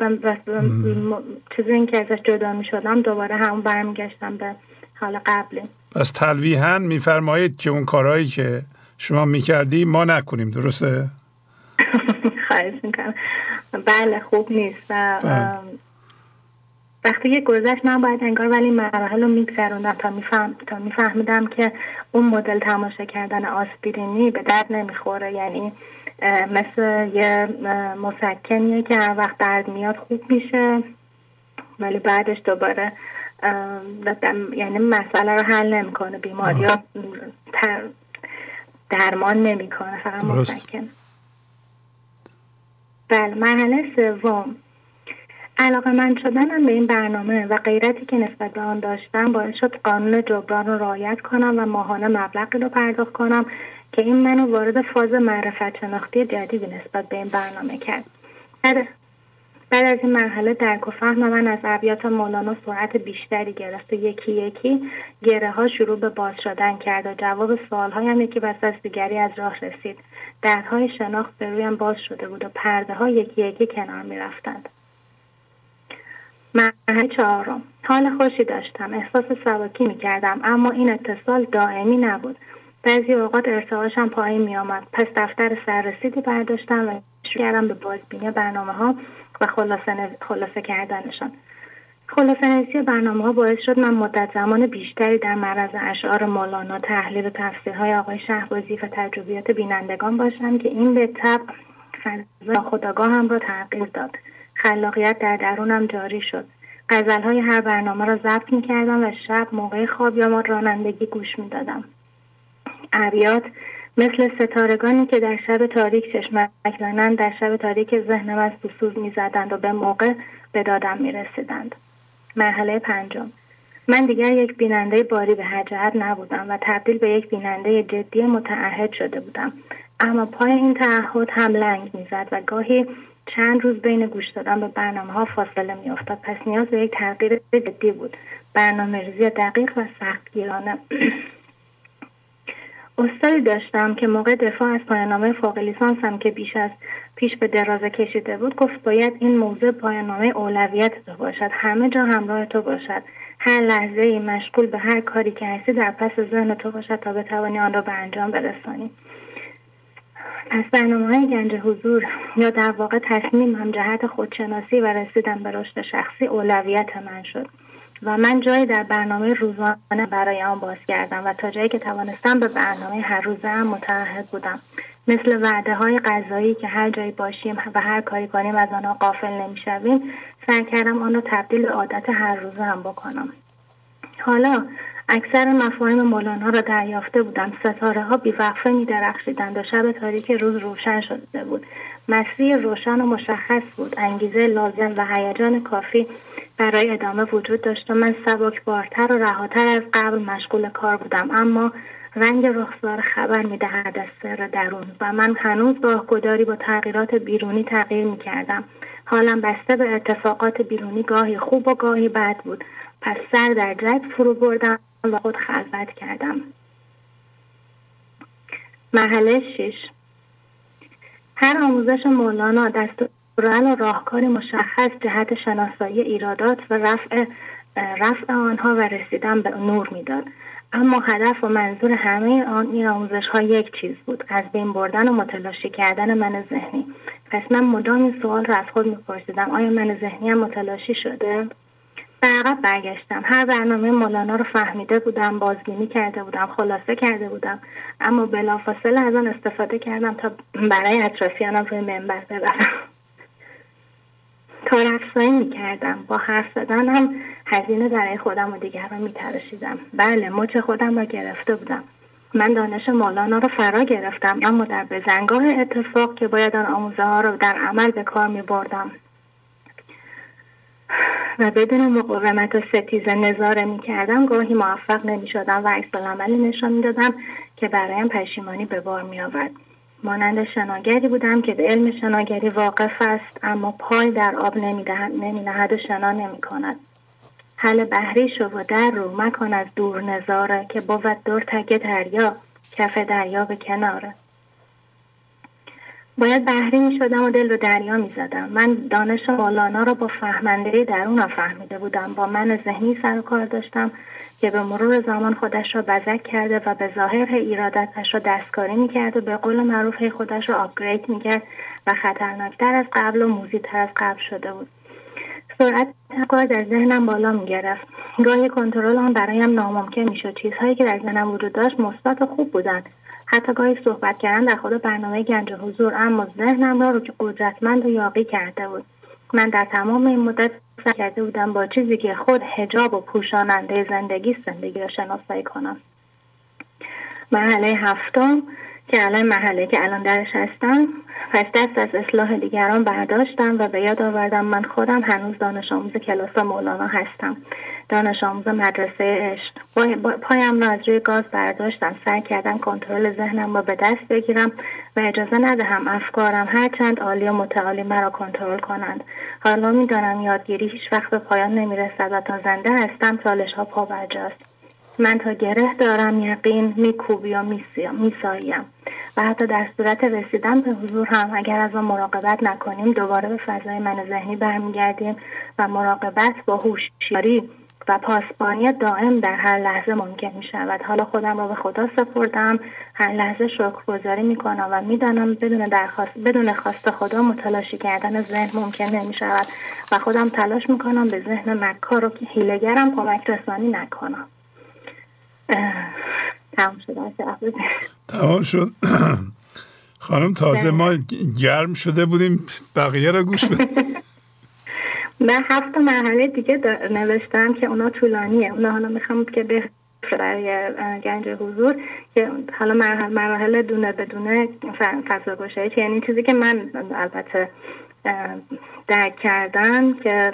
چیزی 1.56 1.72
این 1.72 1.86
که 1.86 1.96
ازش 1.96 2.22
جدا 2.24 2.52
می‌شدم 2.52 3.02
دوباره 3.02 3.36
همون 3.36 3.60
برمیگشتم 3.60 4.36
به 4.36 4.54
حال 5.00 5.20
قبلی. 5.26 5.62
پس 5.94 6.10
تلویحا 6.10 6.78
میفرمایید 6.78 7.56
که 7.56 7.70
اون 7.70 7.84
کارهایی 7.84 8.26
که 8.26 8.62
شما 8.98 9.24
می‌کردی 9.24 9.84
ما 9.84 10.04
نکنیم 10.04 10.50
درسته؟ 10.50 11.08
خواهش 12.48 12.74
می‌کنم. 12.82 13.14
بله 13.86 14.20
خوب 14.20 14.52
نیست. 14.52 14.90
و 14.90 15.20
بله. 15.22 15.58
وقتی 17.04 17.30
که 17.34 17.40
گذشت 17.40 17.84
من 17.84 18.00
باید 18.00 18.24
انگار 18.24 18.48
ولی 18.48 18.70
مراحل 18.70 19.22
رو 19.22 19.28
میگذروندم 19.28 19.92
تا 19.92 20.10
میفهم 20.10 20.56
تا 20.66 20.76
میفهمیدم 20.76 21.46
که 21.46 21.72
اون 22.12 22.26
مدل 22.26 22.58
تماشا 22.58 23.04
کردن 23.04 23.44
آسپرینی 23.44 24.30
به 24.30 24.42
درد 24.42 24.72
نمی‌خوره. 24.72 25.32
یعنی 25.32 25.72
مثل 26.50 27.10
یه 27.14 27.48
مسکنیه 28.02 28.82
که 28.82 28.96
هر 28.96 29.14
وقت 29.18 29.38
درد 29.38 29.68
میاد 29.68 29.96
خوب 29.96 30.32
میشه 30.32 30.82
ولی 31.78 31.98
بعدش 31.98 32.36
دوباره 32.44 32.92
یعنی 34.56 34.78
مسئله 34.78 35.34
رو 35.34 35.42
حل 35.42 35.74
نمی‌کنه. 35.74 36.18
بیماری 36.18 36.64
ها 36.64 36.78
درمان 38.90 39.42
نمی‌کنه 39.42 40.00
فقط 40.04 40.24
مسکن. 40.24 40.88
بله 43.08 43.34
مرحله 43.34 43.84
سوم. 43.96 44.56
علاقه 45.60 45.90
من 45.90 46.14
شدنم 46.22 46.66
به 46.66 46.72
این 46.72 46.86
برنامه 46.86 47.46
و 47.46 47.58
غیرتی 47.58 48.06
که 48.06 48.16
نسبت 48.16 48.52
به 48.52 48.60
آن 48.60 48.80
داشتم 48.80 49.32
باعث 49.32 49.54
شد 49.60 49.76
قانون 49.84 50.22
جبران 50.22 50.66
رو 50.66 50.78
رعایت 50.78 51.20
کنم 51.20 51.58
و 51.58 51.66
ماهانه 51.66 52.08
مبلغی 52.08 52.58
رو 52.58 52.68
پرداخت 52.68 53.12
کنم 53.12 53.46
که 53.92 54.02
این 54.02 54.16
منو 54.16 54.52
وارد 54.52 54.82
فاز 54.82 55.12
معرفت 55.12 55.80
شناختی 55.80 56.24
جدیدی 56.26 56.66
نسبت 56.66 57.08
به 57.08 57.16
این 57.16 57.28
برنامه 57.28 57.78
کرد 57.78 58.04
بعد 59.70 59.86
از 59.86 59.98
این 60.02 60.12
مرحله 60.12 60.54
درک 60.54 60.88
و 60.88 60.90
فهم 60.90 61.28
من 61.28 61.46
از 61.46 61.58
ابیات 61.64 62.06
مولانا 62.06 62.56
سرعت 62.66 62.96
بیشتری 62.96 63.52
گرفت 63.52 63.92
و 63.92 63.96
یکی 63.96 64.32
یکی 64.32 64.80
گره 65.22 65.50
ها 65.50 65.68
شروع 65.68 65.98
به 65.98 66.08
باز 66.08 66.34
شدن 66.44 66.76
کرد 66.76 67.06
و 67.06 67.14
جواب 67.18 67.68
سوال 67.68 67.90
هایم 67.90 68.20
یکی 68.20 68.40
بس 68.40 68.56
از 68.62 68.74
دیگری 68.82 69.18
از 69.18 69.30
راه 69.36 69.56
رسید 69.58 69.98
دردهای 70.42 70.88
شناخت 70.98 71.38
به 71.38 71.50
رویم 71.50 71.76
باز 71.76 71.96
شده 72.08 72.28
بود 72.28 72.44
و 72.44 72.48
پرده 72.54 72.94
ها 72.94 73.08
یکی 73.08 73.42
یکی 73.42 73.66
کنار 73.66 74.02
می 74.02 74.18
رفتند. 74.18 74.68
مرحله 76.54 77.08
چهارم. 77.16 77.62
حال 77.84 78.16
خوشی 78.16 78.44
داشتم. 78.44 78.94
احساس 78.94 79.24
سواکی 79.44 79.84
می 79.84 79.98
کردم 79.98 80.40
اما 80.44 80.70
این 80.70 80.92
اتصال 80.92 81.44
دائمی 81.44 81.96
نبود. 81.96 82.36
بعضی 82.82 83.12
اوقات 83.12 83.48
ارتعاشم 83.48 84.08
پایین 84.08 84.42
می 84.42 84.56
آمد 84.56 84.82
پس 84.92 85.06
دفتر 85.16 85.58
سررسیدی 85.66 86.20
برداشتم 86.20 86.88
و 86.88 87.00
شروع 87.32 87.44
کردم 87.44 87.68
به 87.68 87.74
بازبینی 87.74 88.30
برنامه 88.30 88.72
ها 88.72 88.94
و 89.40 89.46
خلاصه, 89.46 90.16
خلاصه 90.20 90.62
کردنشان. 90.62 91.32
خلاصه 92.06 92.48
نویسی 92.48 92.82
برنامه 92.82 93.24
ها 93.24 93.32
باعث 93.32 93.58
شد 93.66 93.78
من 93.78 93.94
مدت 93.94 94.30
زمان 94.34 94.66
بیشتری 94.66 95.18
در 95.18 95.34
معرض 95.34 95.70
اشعار 95.80 96.24
مولانا 96.24 96.78
تحلیل 96.78 97.26
و 97.26 97.30
تفسیرهای 97.30 97.94
آقای 97.94 98.18
شهبازی 98.26 98.76
و 98.82 98.88
تجربیات 98.92 99.50
بینندگان 99.50 100.16
باشم 100.16 100.58
که 100.58 100.68
این 100.68 100.94
به 100.94 101.06
طب 101.06 101.40
فضا 102.04 102.60
خداگاه 102.60 103.12
هم 103.12 103.28
را 103.28 103.38
تغییر 103.38 103.84
داد. 103.94 104.10
خلاقیت 104.62 105.18
در 105.18 105.36
درونم 105.36 105.86
جاری 105.86 106.20
شد 106.30 106.44
های 107.24 107.40
هر 107.40 107.60
برنامه 107.60 108.04
را 108.04 108.16
ضبط 108.16 108.52
می 108.52 108.62
کردم 108.62 109.04
و 109.04 109.12
شب 109.28 109.48
موقع 109.52 109.86
خواب 109.86 110.18
یا 110.18 110.28
ما 110.28 110.40
رانندگی 110.40 111.06
گوش 111.06 111.38
می 111.38 111.48
دادم. 111.48 111.84
ابیات 112.92 113.42
مثل 113.96 114.28
ستارگانی 114.34 115.06
که 115.06 115.20
در 115.20 115.38
شب 115.46 115.66
تاریک 115.66 116.12
چشمک 116.12 116.50
زنند 116.80 117.18
در 117.18 117.32
شب 117.40 117.56
تاریک 117.56 118.00
ذهنم 118.08 118.38
از 118.38 118.52
می 118.96 119.10
زدند 119.16 119.52
و 119.52 119.56
به 119.56 119.72
موقع 119.72 120.12
به 120.52 120.62
دادم 120.62 120.98
می 120.98 121.12
رسیدند. 121.12 121.74
مرحله 122.36 122.78
پنجم 122.78 123.30
من 123.88 124.06
دیگر 124.06 124.32
یک 124.32 124.56
بیننده 124.56 125.02
باری 125.02 125.34
به 125.34 125.44
هر 125.44 125.64
جهت 125.64 125.92
نبودم 125.96 126.46
و 126.48 126.58
تبدیل 126.62 126.98
به 126.98 127.10
یک 127.10 127.28
بیننده 127.28 127.82
جدی 127.82 128.22
متعهد 128.22 128.92
شده 128.92 129.20
بودم 129.20 129.52
اما 130.00 130.26
پای 130.26 130.52
این 130.52 130.74
تعهد 130.74 131.28
هم 131.30 131.56
لنگ 131.56 131.90
می‌زد 131.94 132.28
و 132.32 132.40
گاهی 132.46 132.86
چند 133.36 133.62
روز 133.62 133.76
بین 133.76 134.06
گوش 134.06 134.28
دادن 134.28 134.60
به 134.60 134.68
برنامه 134.68 135.12
ها 135.12 135.24
فاصله 135.24 135.74
میافتاد. 135.74 136.18
پس 136.22 136.36
نیاز 136.46 136.66
به 136.66 136.80
یک 136.80 136.90
تغییر 136.90 137.40
جدی 137.52 137.92
بود. 137.92 138.16
برنامه 138.54 138.98
ریزی 138.98 139.30
دقیق 139.30 139.78
و 139.78 139.84
سختگیرانه. 140.00 140.78
استادی 142.98 143.40
داشتم 143.40 143.94
که 143.94 144.06
موقع 144.06 144.34
دفاع 144.34 144.68
از 144.68 144.80
پایانامه 144.80 145.32
فوق 145.32 145.58
لیسانسم 145.58 146.18
که 146.18 146.30
بیش 146.30 146.56
از 146.56 146.70
پیش 147.16 147.36
به 147.36 147.48
درازه 147.48 147.90
کشیده 147.90 148.36
بود 148.36 148.56
گفت 148.56 148.82
باید 148.82 149.12
این 149.20 149.38
موضوع 149.38 149.70
پایانامه 149.70 150.28
اولویت 150.28 150.92
تو 151.06 151.12
باشد. 151.12 151.50
همه 151.52 151.90
جا 151.90 152.04
همراه 152.04 152.46
تو 152.46 152.62
باشد. 152.62 153.02
هر 153.38 153.60
لحظه 153.60 154.00
ای 154.00 154.18
مشغول 154.18 154.66
به 154.66 154.78
هر 154.78 155.00
کاری 155.00 155.30
که 155.30 155.46
هستی 155.46 155.72
در 155.72 155.90
پس 155.90 156.10
ذهن 156.30 156.54
تو 156.54 156.70
باشد 156.70 156.96
تا 156.96 157.12
بتوانی 157.12 157.58
آن 157.58 157.72
را 157.72 157.80
به 157.80 157.92
انجام 157.92 158.30
برسانی. 158.30 158.90
پس 160.50 160.64
برنامه 160.72 161.16
های 161.16 161.26
گنج 161.26 161.54
حضور 161.54 162.04
یا 162.36 162.50
در 162.50 162.70
واقع 162.70 162.98
تصمیم 162.98 163.70
جهت 163.70 164.06
خودشناسی 164.06 164.80
و 164.80 164.86
رسیدن 164.86 165.38
به 165.42 165.50
رشد 165.50 165.82
شخصی 165.82 166.26
اولویت 166.26 166.96
من 166.96 167.22
شد 167.22 167.46
و 168.02 168.16
من 168.16 168.40
جایی 168.40 168.66
در 168.66 168.82
برنامه 168.82 169.34
روزانه 169.34 170.06
برای 170.10 170.42
آن 170.42 170.60
باز 170.60 170.76
کردم 170.88 171.22
و 171.24 171.32
تا 171.32 171.50
جایی 171.50 171.68
که 171.68 171.78
توانستم 171.78 172.40
به 172.40 172.48
برنامه 172.48 173.02
هر 173.02 173.20
روزه 173.20 173.48
هم 173.48 173.66
متعهد 173.66 174.26
بودم. 174.32 174.58
مثل 175.08 175.42
وعده 175.42 175.74
های 175.74 175.98
غذایی 175.98 176.54
که 176.54 176.66
هر 176.66 176.90
جایی 176.90 177.10
باشیم 177.10 177.56
و 177.74 177.80
هر 177.80 178.00
کاری 178.00 178.28
کنیم 178.28 178.56
از 178.56 178.68
آنها 178.72 178.94
قافل 178.94 179.32
نمی‌شویم 179.32 180.02
سعی 180.46 180.64
کردم 180.64 181.02
آن 181.02 181.14
را 181.14 181.20
تبدیل 181.20 181.62
به 181.62 181.72
عادت 181.72 182.08
هر 182.08 182.36
روزه 182.36 182.62
هم 182.62 182.80
بکنم. 182.80 183.28
حالا 184.20 184.66
اکثر 185.12 185.52
مفاهیم 185.52 186.02
مولانا 186.02 186.48
را 186.50 186.60
دریافته 186.60 187.22
بودم. 187.22 187.52
ستاره 187.60 188.02
ها 188.02 188.16
بیوقفه 188.16 188.70
می 188.70 188.84
درخشیدند 188.84 189.56
و 189.56 189.62
شب 189.62 189.92
تاریک 189.92 190.30
روز 190.30 190.56
روشن 190.56 191.00
شده 191.00 191.44
بود. 191.44 191.66
مسیر 192.08 192.56
روشن 192.56 193.00
و 193.00 193.06
مشخص 193.06 193.62
بود. 193.76 193.94
انگیزه 193.98 194.46
لازم 194.46 194.94
و 194.96 195.06
هیجان 195.14 195.62
کافی 195.62 196.06
برای 196.58 196.90
ادامه 196.90 197.22
وجود 197.22 197.60
داشت 197.60 197.90
و 197.90 197.94
من 197.94 198.14
سبک 198.26 198.64
بارتر 198.64 199.12
و 199.12 199.18
رهاتر 199.18 199.66
از 199.66 199.82
قبل 199.92 200.18
مشغول 200.18 200.68
کار 200.68 200.96
بودم. 200.96 201.30
اما 201.30 201.72
رنگ 202.16 202.46
رخسار 202.46 203.00
خبر 203.00 203.42
می‌دهد 203.42 203.98
از 203.98 204.08
سر 204.22 204.48
درون 204.52 204.86
و 205.00 205.12
من 205.12 205.36
هنوز 205.38 205.76
گداری 206.08 206.44
با 206.44 206.56
تغییرات 206.56 207.14
بیرونی 207.14 207.64
تغییر 207.64 208.04
می 208.04 208.16
کردم 208.16 208.64
حالم 209.04 209.40
بسته 209.40 209.76
به 209.76 209.94
اتفاقات 209.94 210.62
بیرونی 210.62 211.02
گاهی 211.02 211.38
خوب 211.38 211.68
و 211.68 211.74
گاهی 211.74 212.08
بد 212.08 212.36
بود. 212.44 212.64
پس 213.02 213.16
سر 213.32 213.48
در 213.48 213.74
جد 213.74 214.02
فرو 214.16 214.34
بردم. 214.34 214.78
و 215.04 215.18
خود 215.18 215.36
خلوت 215.36 215.90
کردم. 215.96 216.40
مرحله 218.92 219.40
شش. 219.56 219.74
هر 221.36 221.62
آموزش 221.62 222.06
مولانا 222.06 222.68
دستورال 222.68 223.62
و 223.62 223.74
راهکاری 223.74 224.26
مشخص 224.26 224.90
جهت 225.00 225.34
شناسایی 225.44 226.00
ایرادات 226.00 226.58
و 226.70 226.74
رفع 226.74 227.24
رفع 227.76 228.32
آنها 228.32 228.74
و 228.74 228.80
رسیدن 228.80 229.42
به 229.42 229.50
نور 229.50 229.88
می‌داد. 229.92 230.24
اما 230.72 230.98
هدف 230.98 231.44
و 231.44 231.48
منظور 231.48 231.92
همه 231.92 232.44
آن 232.44 232.66
این 232.66 232.86
آموزش 232.86 233.26
ها 233.32 233.42
یک 233.42 233.80
چیز 233.80 233.96
بود 234.06 234.24
از 234.28 234.42
بین 234.52 234.72
بردن 234.72 235.08
و 235.08 235.12
متلاشی 235.12 235.70
کردن 235.70 236.18
من 236.18 236.42
ذهنی. 236.42 236.86
پس 237.30 237.42
من 237.50 237.64
مدام 237.64 238.02
این 238.02 238.18
سوال 238.22 238.44
را 238.44 238.56
از 238.56 238.66
خود 238.72 238.86
میپرسیدم 238.86 239.50
آیا 239.50 239.70
من 239.70 239.98
ذهنی 240.00 240.30
هم 240.30 240.38
متلاشی 240.38 240.94
شده؟ 241.02 241.48
به 242.20 242.28
عقب 242.28 242.60
برگشتم. 242.62 243.22
هر 243.24 243.44
برنامه 243.44 243.90
مولانا 243.90 244.36
رو 244.36 244.44
فهمیده 244.44 244.98
بودم 244.98 245.38
بازبینی 245.38 245.86
کرده 245.86 246.22
بودم 246.22 246.46
خلاصه 246.56 246.96
کرده 246.96 247.28
بودم. 247.28 247.58
اما 248.00 248.26
بلافاصله 248.26 249.00
از 249.00 249.14
آن 249.14 249.26
استفاده 249.26 249.78
کردم 249.78 250.14
تا 250.14 250.30
برای 250.70 251.02
اطرافیانم 251.02 251.64
روی 251.64 251.80
منبر 251.80 252.20
ببرم. 252.30 252.66
کار 254.70 254.94
افزایی 254.94 255.30
می‌کردم. 255.30 256.04
با 256.08 256.16
حرف 256.16 256.46
زدنم 256.54 257.14
هزینه 257.46 257.88
برای 257.88 258.18
خودم 258.18 258.52
و 258.52 258.58
دیگران 258.58 259.00
میتراشیدم. 259.00 259.78
بله 259.94 260.30
مچ 260.30 260.56
خودم 260.56 260.98
را 260.98 261.04
گرفته 261.04 261.56
بودم. 261.56 261.84
من 262.34 262.52
دانش 262.54 262.88
مولانا 262.88 263.38
رو 263.38 263.48
فرا 263.48 263.82
گرفتم 263.82 264.40
اما 264.42 264.64
در 264.64 264.84
بزنگاه 264.84 265.42
اتفاق 265.44 266.14
که 266.14 266.28
باید 266.28 266.56
آن 266.56 266.66
آموزه 266.66 267.02
ها 267.02 267.20
رو 267.20 267.36
در 267.36 267.56
عمل 267.68 267.90
به 267.90 268.02
کار 268.02 268.26
می 268.26 268.42
بردم 268.42 268.90
و 271.40 271.50
بدون 271.50 271.88
مقاومت 271.88 272.54
و 272.54 272.60
ستیزه 272.68 273.14
نظاره 273.14 273.64
می 273.64 273.78
کردم 273.78 274.26
گاهی 274.26 274.54
موفق 274.54 275.06
نمی 275.06 275.28
شدم 275.28 275.64
و 275.64 275.68
عکس 275.68 275.94
عملی 275.94 276.36
نشان 276.36 276.72
می 276.72 276.82
دادم 276.82 277.14
که 277.56 277.68
برایم 277.68 278.08
پشیمانی 278.08 278.64
به 278.64 278.80
بار 278.80 279.02
می 279.02 279.20
آورد. 279.20 279.50
مانند 280.04 280.44
شناگری 280.54 281.08
بودم 281.08 281.42
که 281.42 281.54
به 281.54 281.62
علم 281.62 282.00
شناگری 282.00 282.48
واقف 282.48 282.92
است 283.00 283.40
اما 283.42 283.74
پای 283.78 284.10
در 284.10 284.36
آب 284.36 284.56
نمی, 284.56 284.84
نمی 285.20 285.40
نهد 285.40 285.72
و 285.72 285.76
شنا 285.88 286.12
نمی 286.12 286.40
کند. 286.40 286.76
حل 287.56 287.84
بحری 287.84 288.28
شو 288.38 288.44
و 288.44 288.64
در 288.68 288.90
رو 288.90 289.22
مکن 289.22 289.52
از 289.52 289.66
دور 289.76 290.02
نظاره 290.02 290.66
که 290.68 290.80
بود 290.80 291.16
دور 291.24 291.44
تک 291.48 291.82
دریا 291.82 292.36
کف 292.72 292.98
دریا 292.98 293.44
به 293.44 293.56
کناره 293.56 294.14
باید 296.18 296.44
بهری 296.44 296.78
می 296.78 296.98
شدم 296.98 297.24
و 297.24 297.30
دل 297.30 297.48
به 297.48 297.56
دریا 297.56 297.96
می 297.96 298.12
زدم. 298.16 298.48
من 298.48 298.74
دانش 298.90 299.28
مولانا 299.28 299.80
را 299.80 299.94
با 299.94 300.08
فهمنده 300.20 300.84
درونم 300.84 301.28
فهمیده 301.36 301.78
بودم. 301.78 302.14
با 302.16 302.26
من 302.26 302.58
ذهنی 302.64 302.98
سر 303.02 303.18
و 303.18 303.22
کار 303.22 303.44
داشتم 303.46 303.90
که 304.40 304.50
به 304.50 304.62
مرور 304.62 305.00
زمان 305.00 305.34
خودش 305.34 305.74
را 305.74 305.82
بزک 305.82 306.22
کرده 306.22 306.62
و 306.66 306.74
به 306.74 306.90
ظاهر 306.94 307.34
ایرادتش 307.34 308.14
را 308.14 308.20
دستکاری 308.20 308.74
می 308.74 308.88
کرد 308.88 309.16
و 309.16 309.20
به 309.20 309.36
قول 309.36 309.60
معروف 309.60 310.08
خودش 310.08 310.50
را 310.50 310.56
آپگرید 310.56 311.08
می 311.08 311.20
کرد 311.20 311.42
و 311.86 311.94
خطرناکتر 312.02 312.74
از 312.74 312.86
قبل 312.92 313.22
و 313.22 313.28
موزیتر 313.28 313.78
از 313.78 313.88
قبل 313.96 314.20
شده 314.30 314.52
بود. 314.52 314.68
سرعت 315.58 315.88
کار 316.28 316.44
در 316.44 316.64
ذهنم 316.64 317.06
بالا 317.06 317.32
می 317.32 317.46
گرفت 317.46 317.86
گاهی 318.24 318.48
کنترل 318.48 318.96
آن 318.96 319.12
برایم 319.12 319.54
ناممکن 319.54 320.00
می 320.02 320.16
شد 320.16 320.34
چیزهایی 320.42 320.74
که 320.74 320.84
در 320.84 320.98
ذهنم 320.98 321.30
وجود 321.30 321.52
داشت 321.52 321.80
مثبت 321.80 322.22
و 322.22 322.26
خوب 322.26 322.52
بودند. 322.52 322.88
حتی 323.32 323.52
گاهی 323.52 323.78
صحبت 323.84 324.18
کردن 324.18 324.44
در 324.44 324.56
خود 324.56 324.82
برنامه 324.82 325.22
گنج 325.22 325.52
حضور 325.52 325.94
اما 325.94 326.26
ذهنم 326.36 326.82
را 326.82 326.90
رو 326.90 327.00
که 327.00 327.12
قدرتمند 327.20 327.86
و 327.86 327.88
یاقی 327.88 328.24
کرده 328.24 328.68
بود. 328.68 328.84
من 329.32 329.48
در 329.48 329.66
تمام 329.72 330.06
این 330.06 330.18
مدت 330.18 330.50
کرده 330.98 331.24
بودم 331.24 331.52
با 331.52 331.66
چیزی 331.66 331.96
که 331.96 332.14
خود 332.14 332.40
هجاب 332.56 332.94
و 332.94 333.00
پوشاننده 333.00 333.86
زندگی 333.88 334.36
زندگی 334.46 334.80
رو 334.80 334.88
شناسایی 334.96 335.42
کنم. 335.42 335.76
مرحله 337.32 337.66
هفتم 337.66 338.42
که 338.88 339.04
الان 339.04 339.22
محله 339.22 339.66
که 339.66 339.84
الان 339.84 340.02
درش 340.02 340.28
هستم 340.32 340.88
پس 341.32 341.44
دست 341.54 341.78
از 341.78 341.88
اصلاح 341.94 342.36
دیگران 342.36 342.84
برداشتم 342.84 343.56
و 343.58 343.68
به 343.68 343.80
یاد 343.80 344.02
آوردم 344.02 344.44
من 344.44 344.62
خودم 344.62 345.00
هنوز 345.00 345.38
دانش 345.38 345.72
آموز 345.72 345.92
کلاس 345.92 346.38
مولانا 346.38 346.86
هستم. 346.86 347.36
دانش 347.90 348.24
آموز 348.24 348.48
مدرسه 348.48 349.04
عشق. 349.04 349.52
پایم 350.22 350.60
را 350.60 350.70
از 350.70 350.80
روی 350.86 351.00
گاز 351.00 351.24
برداشتم. 351.32 351.96
سعی 352.04 352.20
کردم 352.20 352.58
کنترل 352.58 353.12
ذهنم 353.16 353.54
را 353.54 353.62
به 353.62 353.74
دست 353.74 354.08
بگیرم 354.10 354.52
و 354.96 355.00
اجازه 355.00 355.38
ندهم 355.38 355.88
افکارم 355.88 356.46
هرچند 356.50 357.00
عالی 357.00 357.28
و 357.28 357.32
متعالی 357.32 357.82
مرا 357.82 358.10
کنترل 358.10 358.58
کنند. 358.58 359.04
حالا 359.44 359.70
می‌دانم 359.70 360.22
یادگیری 360.22 360.68
هیچ 360.68 360.92
وقت 360.92 361.10
به 361.10 361.18
پایان 361.18 361.54
نمی‌رسد 361.54 362.08
و 362.12 362.20
تا 362.20 362.38
زنده 362.44 362.72
هستم 362.72 363.16
چالش 363.24 363.52
ها 363.52 363.64
پابرجاست. 363.64 364.36
من 364.98 365.18
تا 365.18 365.32
گره 365.32 365.74
دارم 365.78 366.20
یقین 366.20 366.74
میکوبی 366.76 367.34
و 367.34 367.42
میسایم. 367.42 368.64
و 369.16 369.22
حتی 369.22 369.46
در 369.46 369.66
صورت 369.76 370.04
رسیدن 370.04 370.60
به 370.60 370.70
حضور 370.70 371.08
هم 371.08 371.30
اگر 371.36 371.60
از 371.60 371.74
آن 371.74 371.84
مراقبت 371.84 372.42
نکنیم 372.42 372.92
دوباره 372.92 373.28
به 373.28 373.36
فضای 373.36 373.78
من 373.78 374.04
ذهنی 374.08 374.36
برمیگردیم 374.36 375.16
و 375.58 375.68
مراقبت 375.68 376.34
با 376.46 376.56
هوشیاری 376.56 377.50
و 377.88 377.98
پاسبانی 377.98 378.72
دائم 378.72 379.20
در 379.20 379.34
هر 379.34 379.58
لحظه 379.58 379.94
ممکن 379.94 380.32
می 380.36 380.44
شود. 380.52 380.82
حالا 380.82 381.04
خودم 381.04 381.38
را 381.38 381.48
به 381.48 381.54
خدا 381.54 381.88
سپردم. 381.96 382.58
هر 382.94 383.12
لحظه 383.12 383.48
شکرگزاری 383.48 384.22
می 384.22 384.36
کنم 384.36 384.68
و 384.70 384.82
می‌دانم 384.82 385.34
بدون 385.34 385.64
درخواست 385.64 386.18
بدون 386.26 386.52
خواست 386.52 386.90
خدا 386.90 387.22
متلاشی 387.22 387.78
کردن 387.78 388.22
ذهن 388.22 388.60
ممکن 388.60 388.84
نمی 388.84 389.14
شود. 389.14 389.46
و 389.92 389.98
خودم 389.98 390.28
تلاش 390.28 390.70
می 390.70 390.78
کنم 390.78 391.08
به 391.08 391.20
ذهن 391.20 391.64
مکار 391.64 392.04
و 392.04 392.10
هیلگرم 392.34 392.96
کمک 392.96 393.30
رسانی 393.30 393.68
نکنم. 393.68 394.26
تمام 396.56 396.78
شد. 396.86 396.96
تمام 398.08 398.42
شد. 398.42 398.72
خانم 399.98 400.34
تازه 400.34 400.70
ما 400.70 400.92
گرم 401.38 401.74
شده 401.74 402.06
بودیم. 402.06 402.46
بقیه 402.76 403.10
رو 403.10 403.24
گوش 403.24 403.44
بدیم 403.44 403.66
من 405.20 405.44
هفت 405.50 405.78
مرحله 405.78 406.26
دیگه 406.26 406.60
نوشتم 406.90 407.54
که 407.54 407.66
اونا 407.66 407.90
طولانیه. 407.90 408.52
اونا 408.52 408.70
حالا 408.70 408.88
می‌خوام 408.88 409.24
که 409.24 409.42
به 409.42 409.70
برای 410.12 410.74
گنج 411.00 411.28
حضور 411.28 411.76
که 412.14 412.30
حالا 412.58 412.74
مراحل 412.74 413.12
مراحل 413.12 413.62
دونه 413.62 413.92
بدونه 413.92 414.48
فضا 415.10 415.34
گوشه 415.36 415.78
یعنی 415.78 416.00
چیزی 416.00 416.22
که 416.22 416.32
من 416.32 416.70
البته 416.94 417.48
درک 418.88 419.16
کردم 419.16 419.94
که 419.94 420.32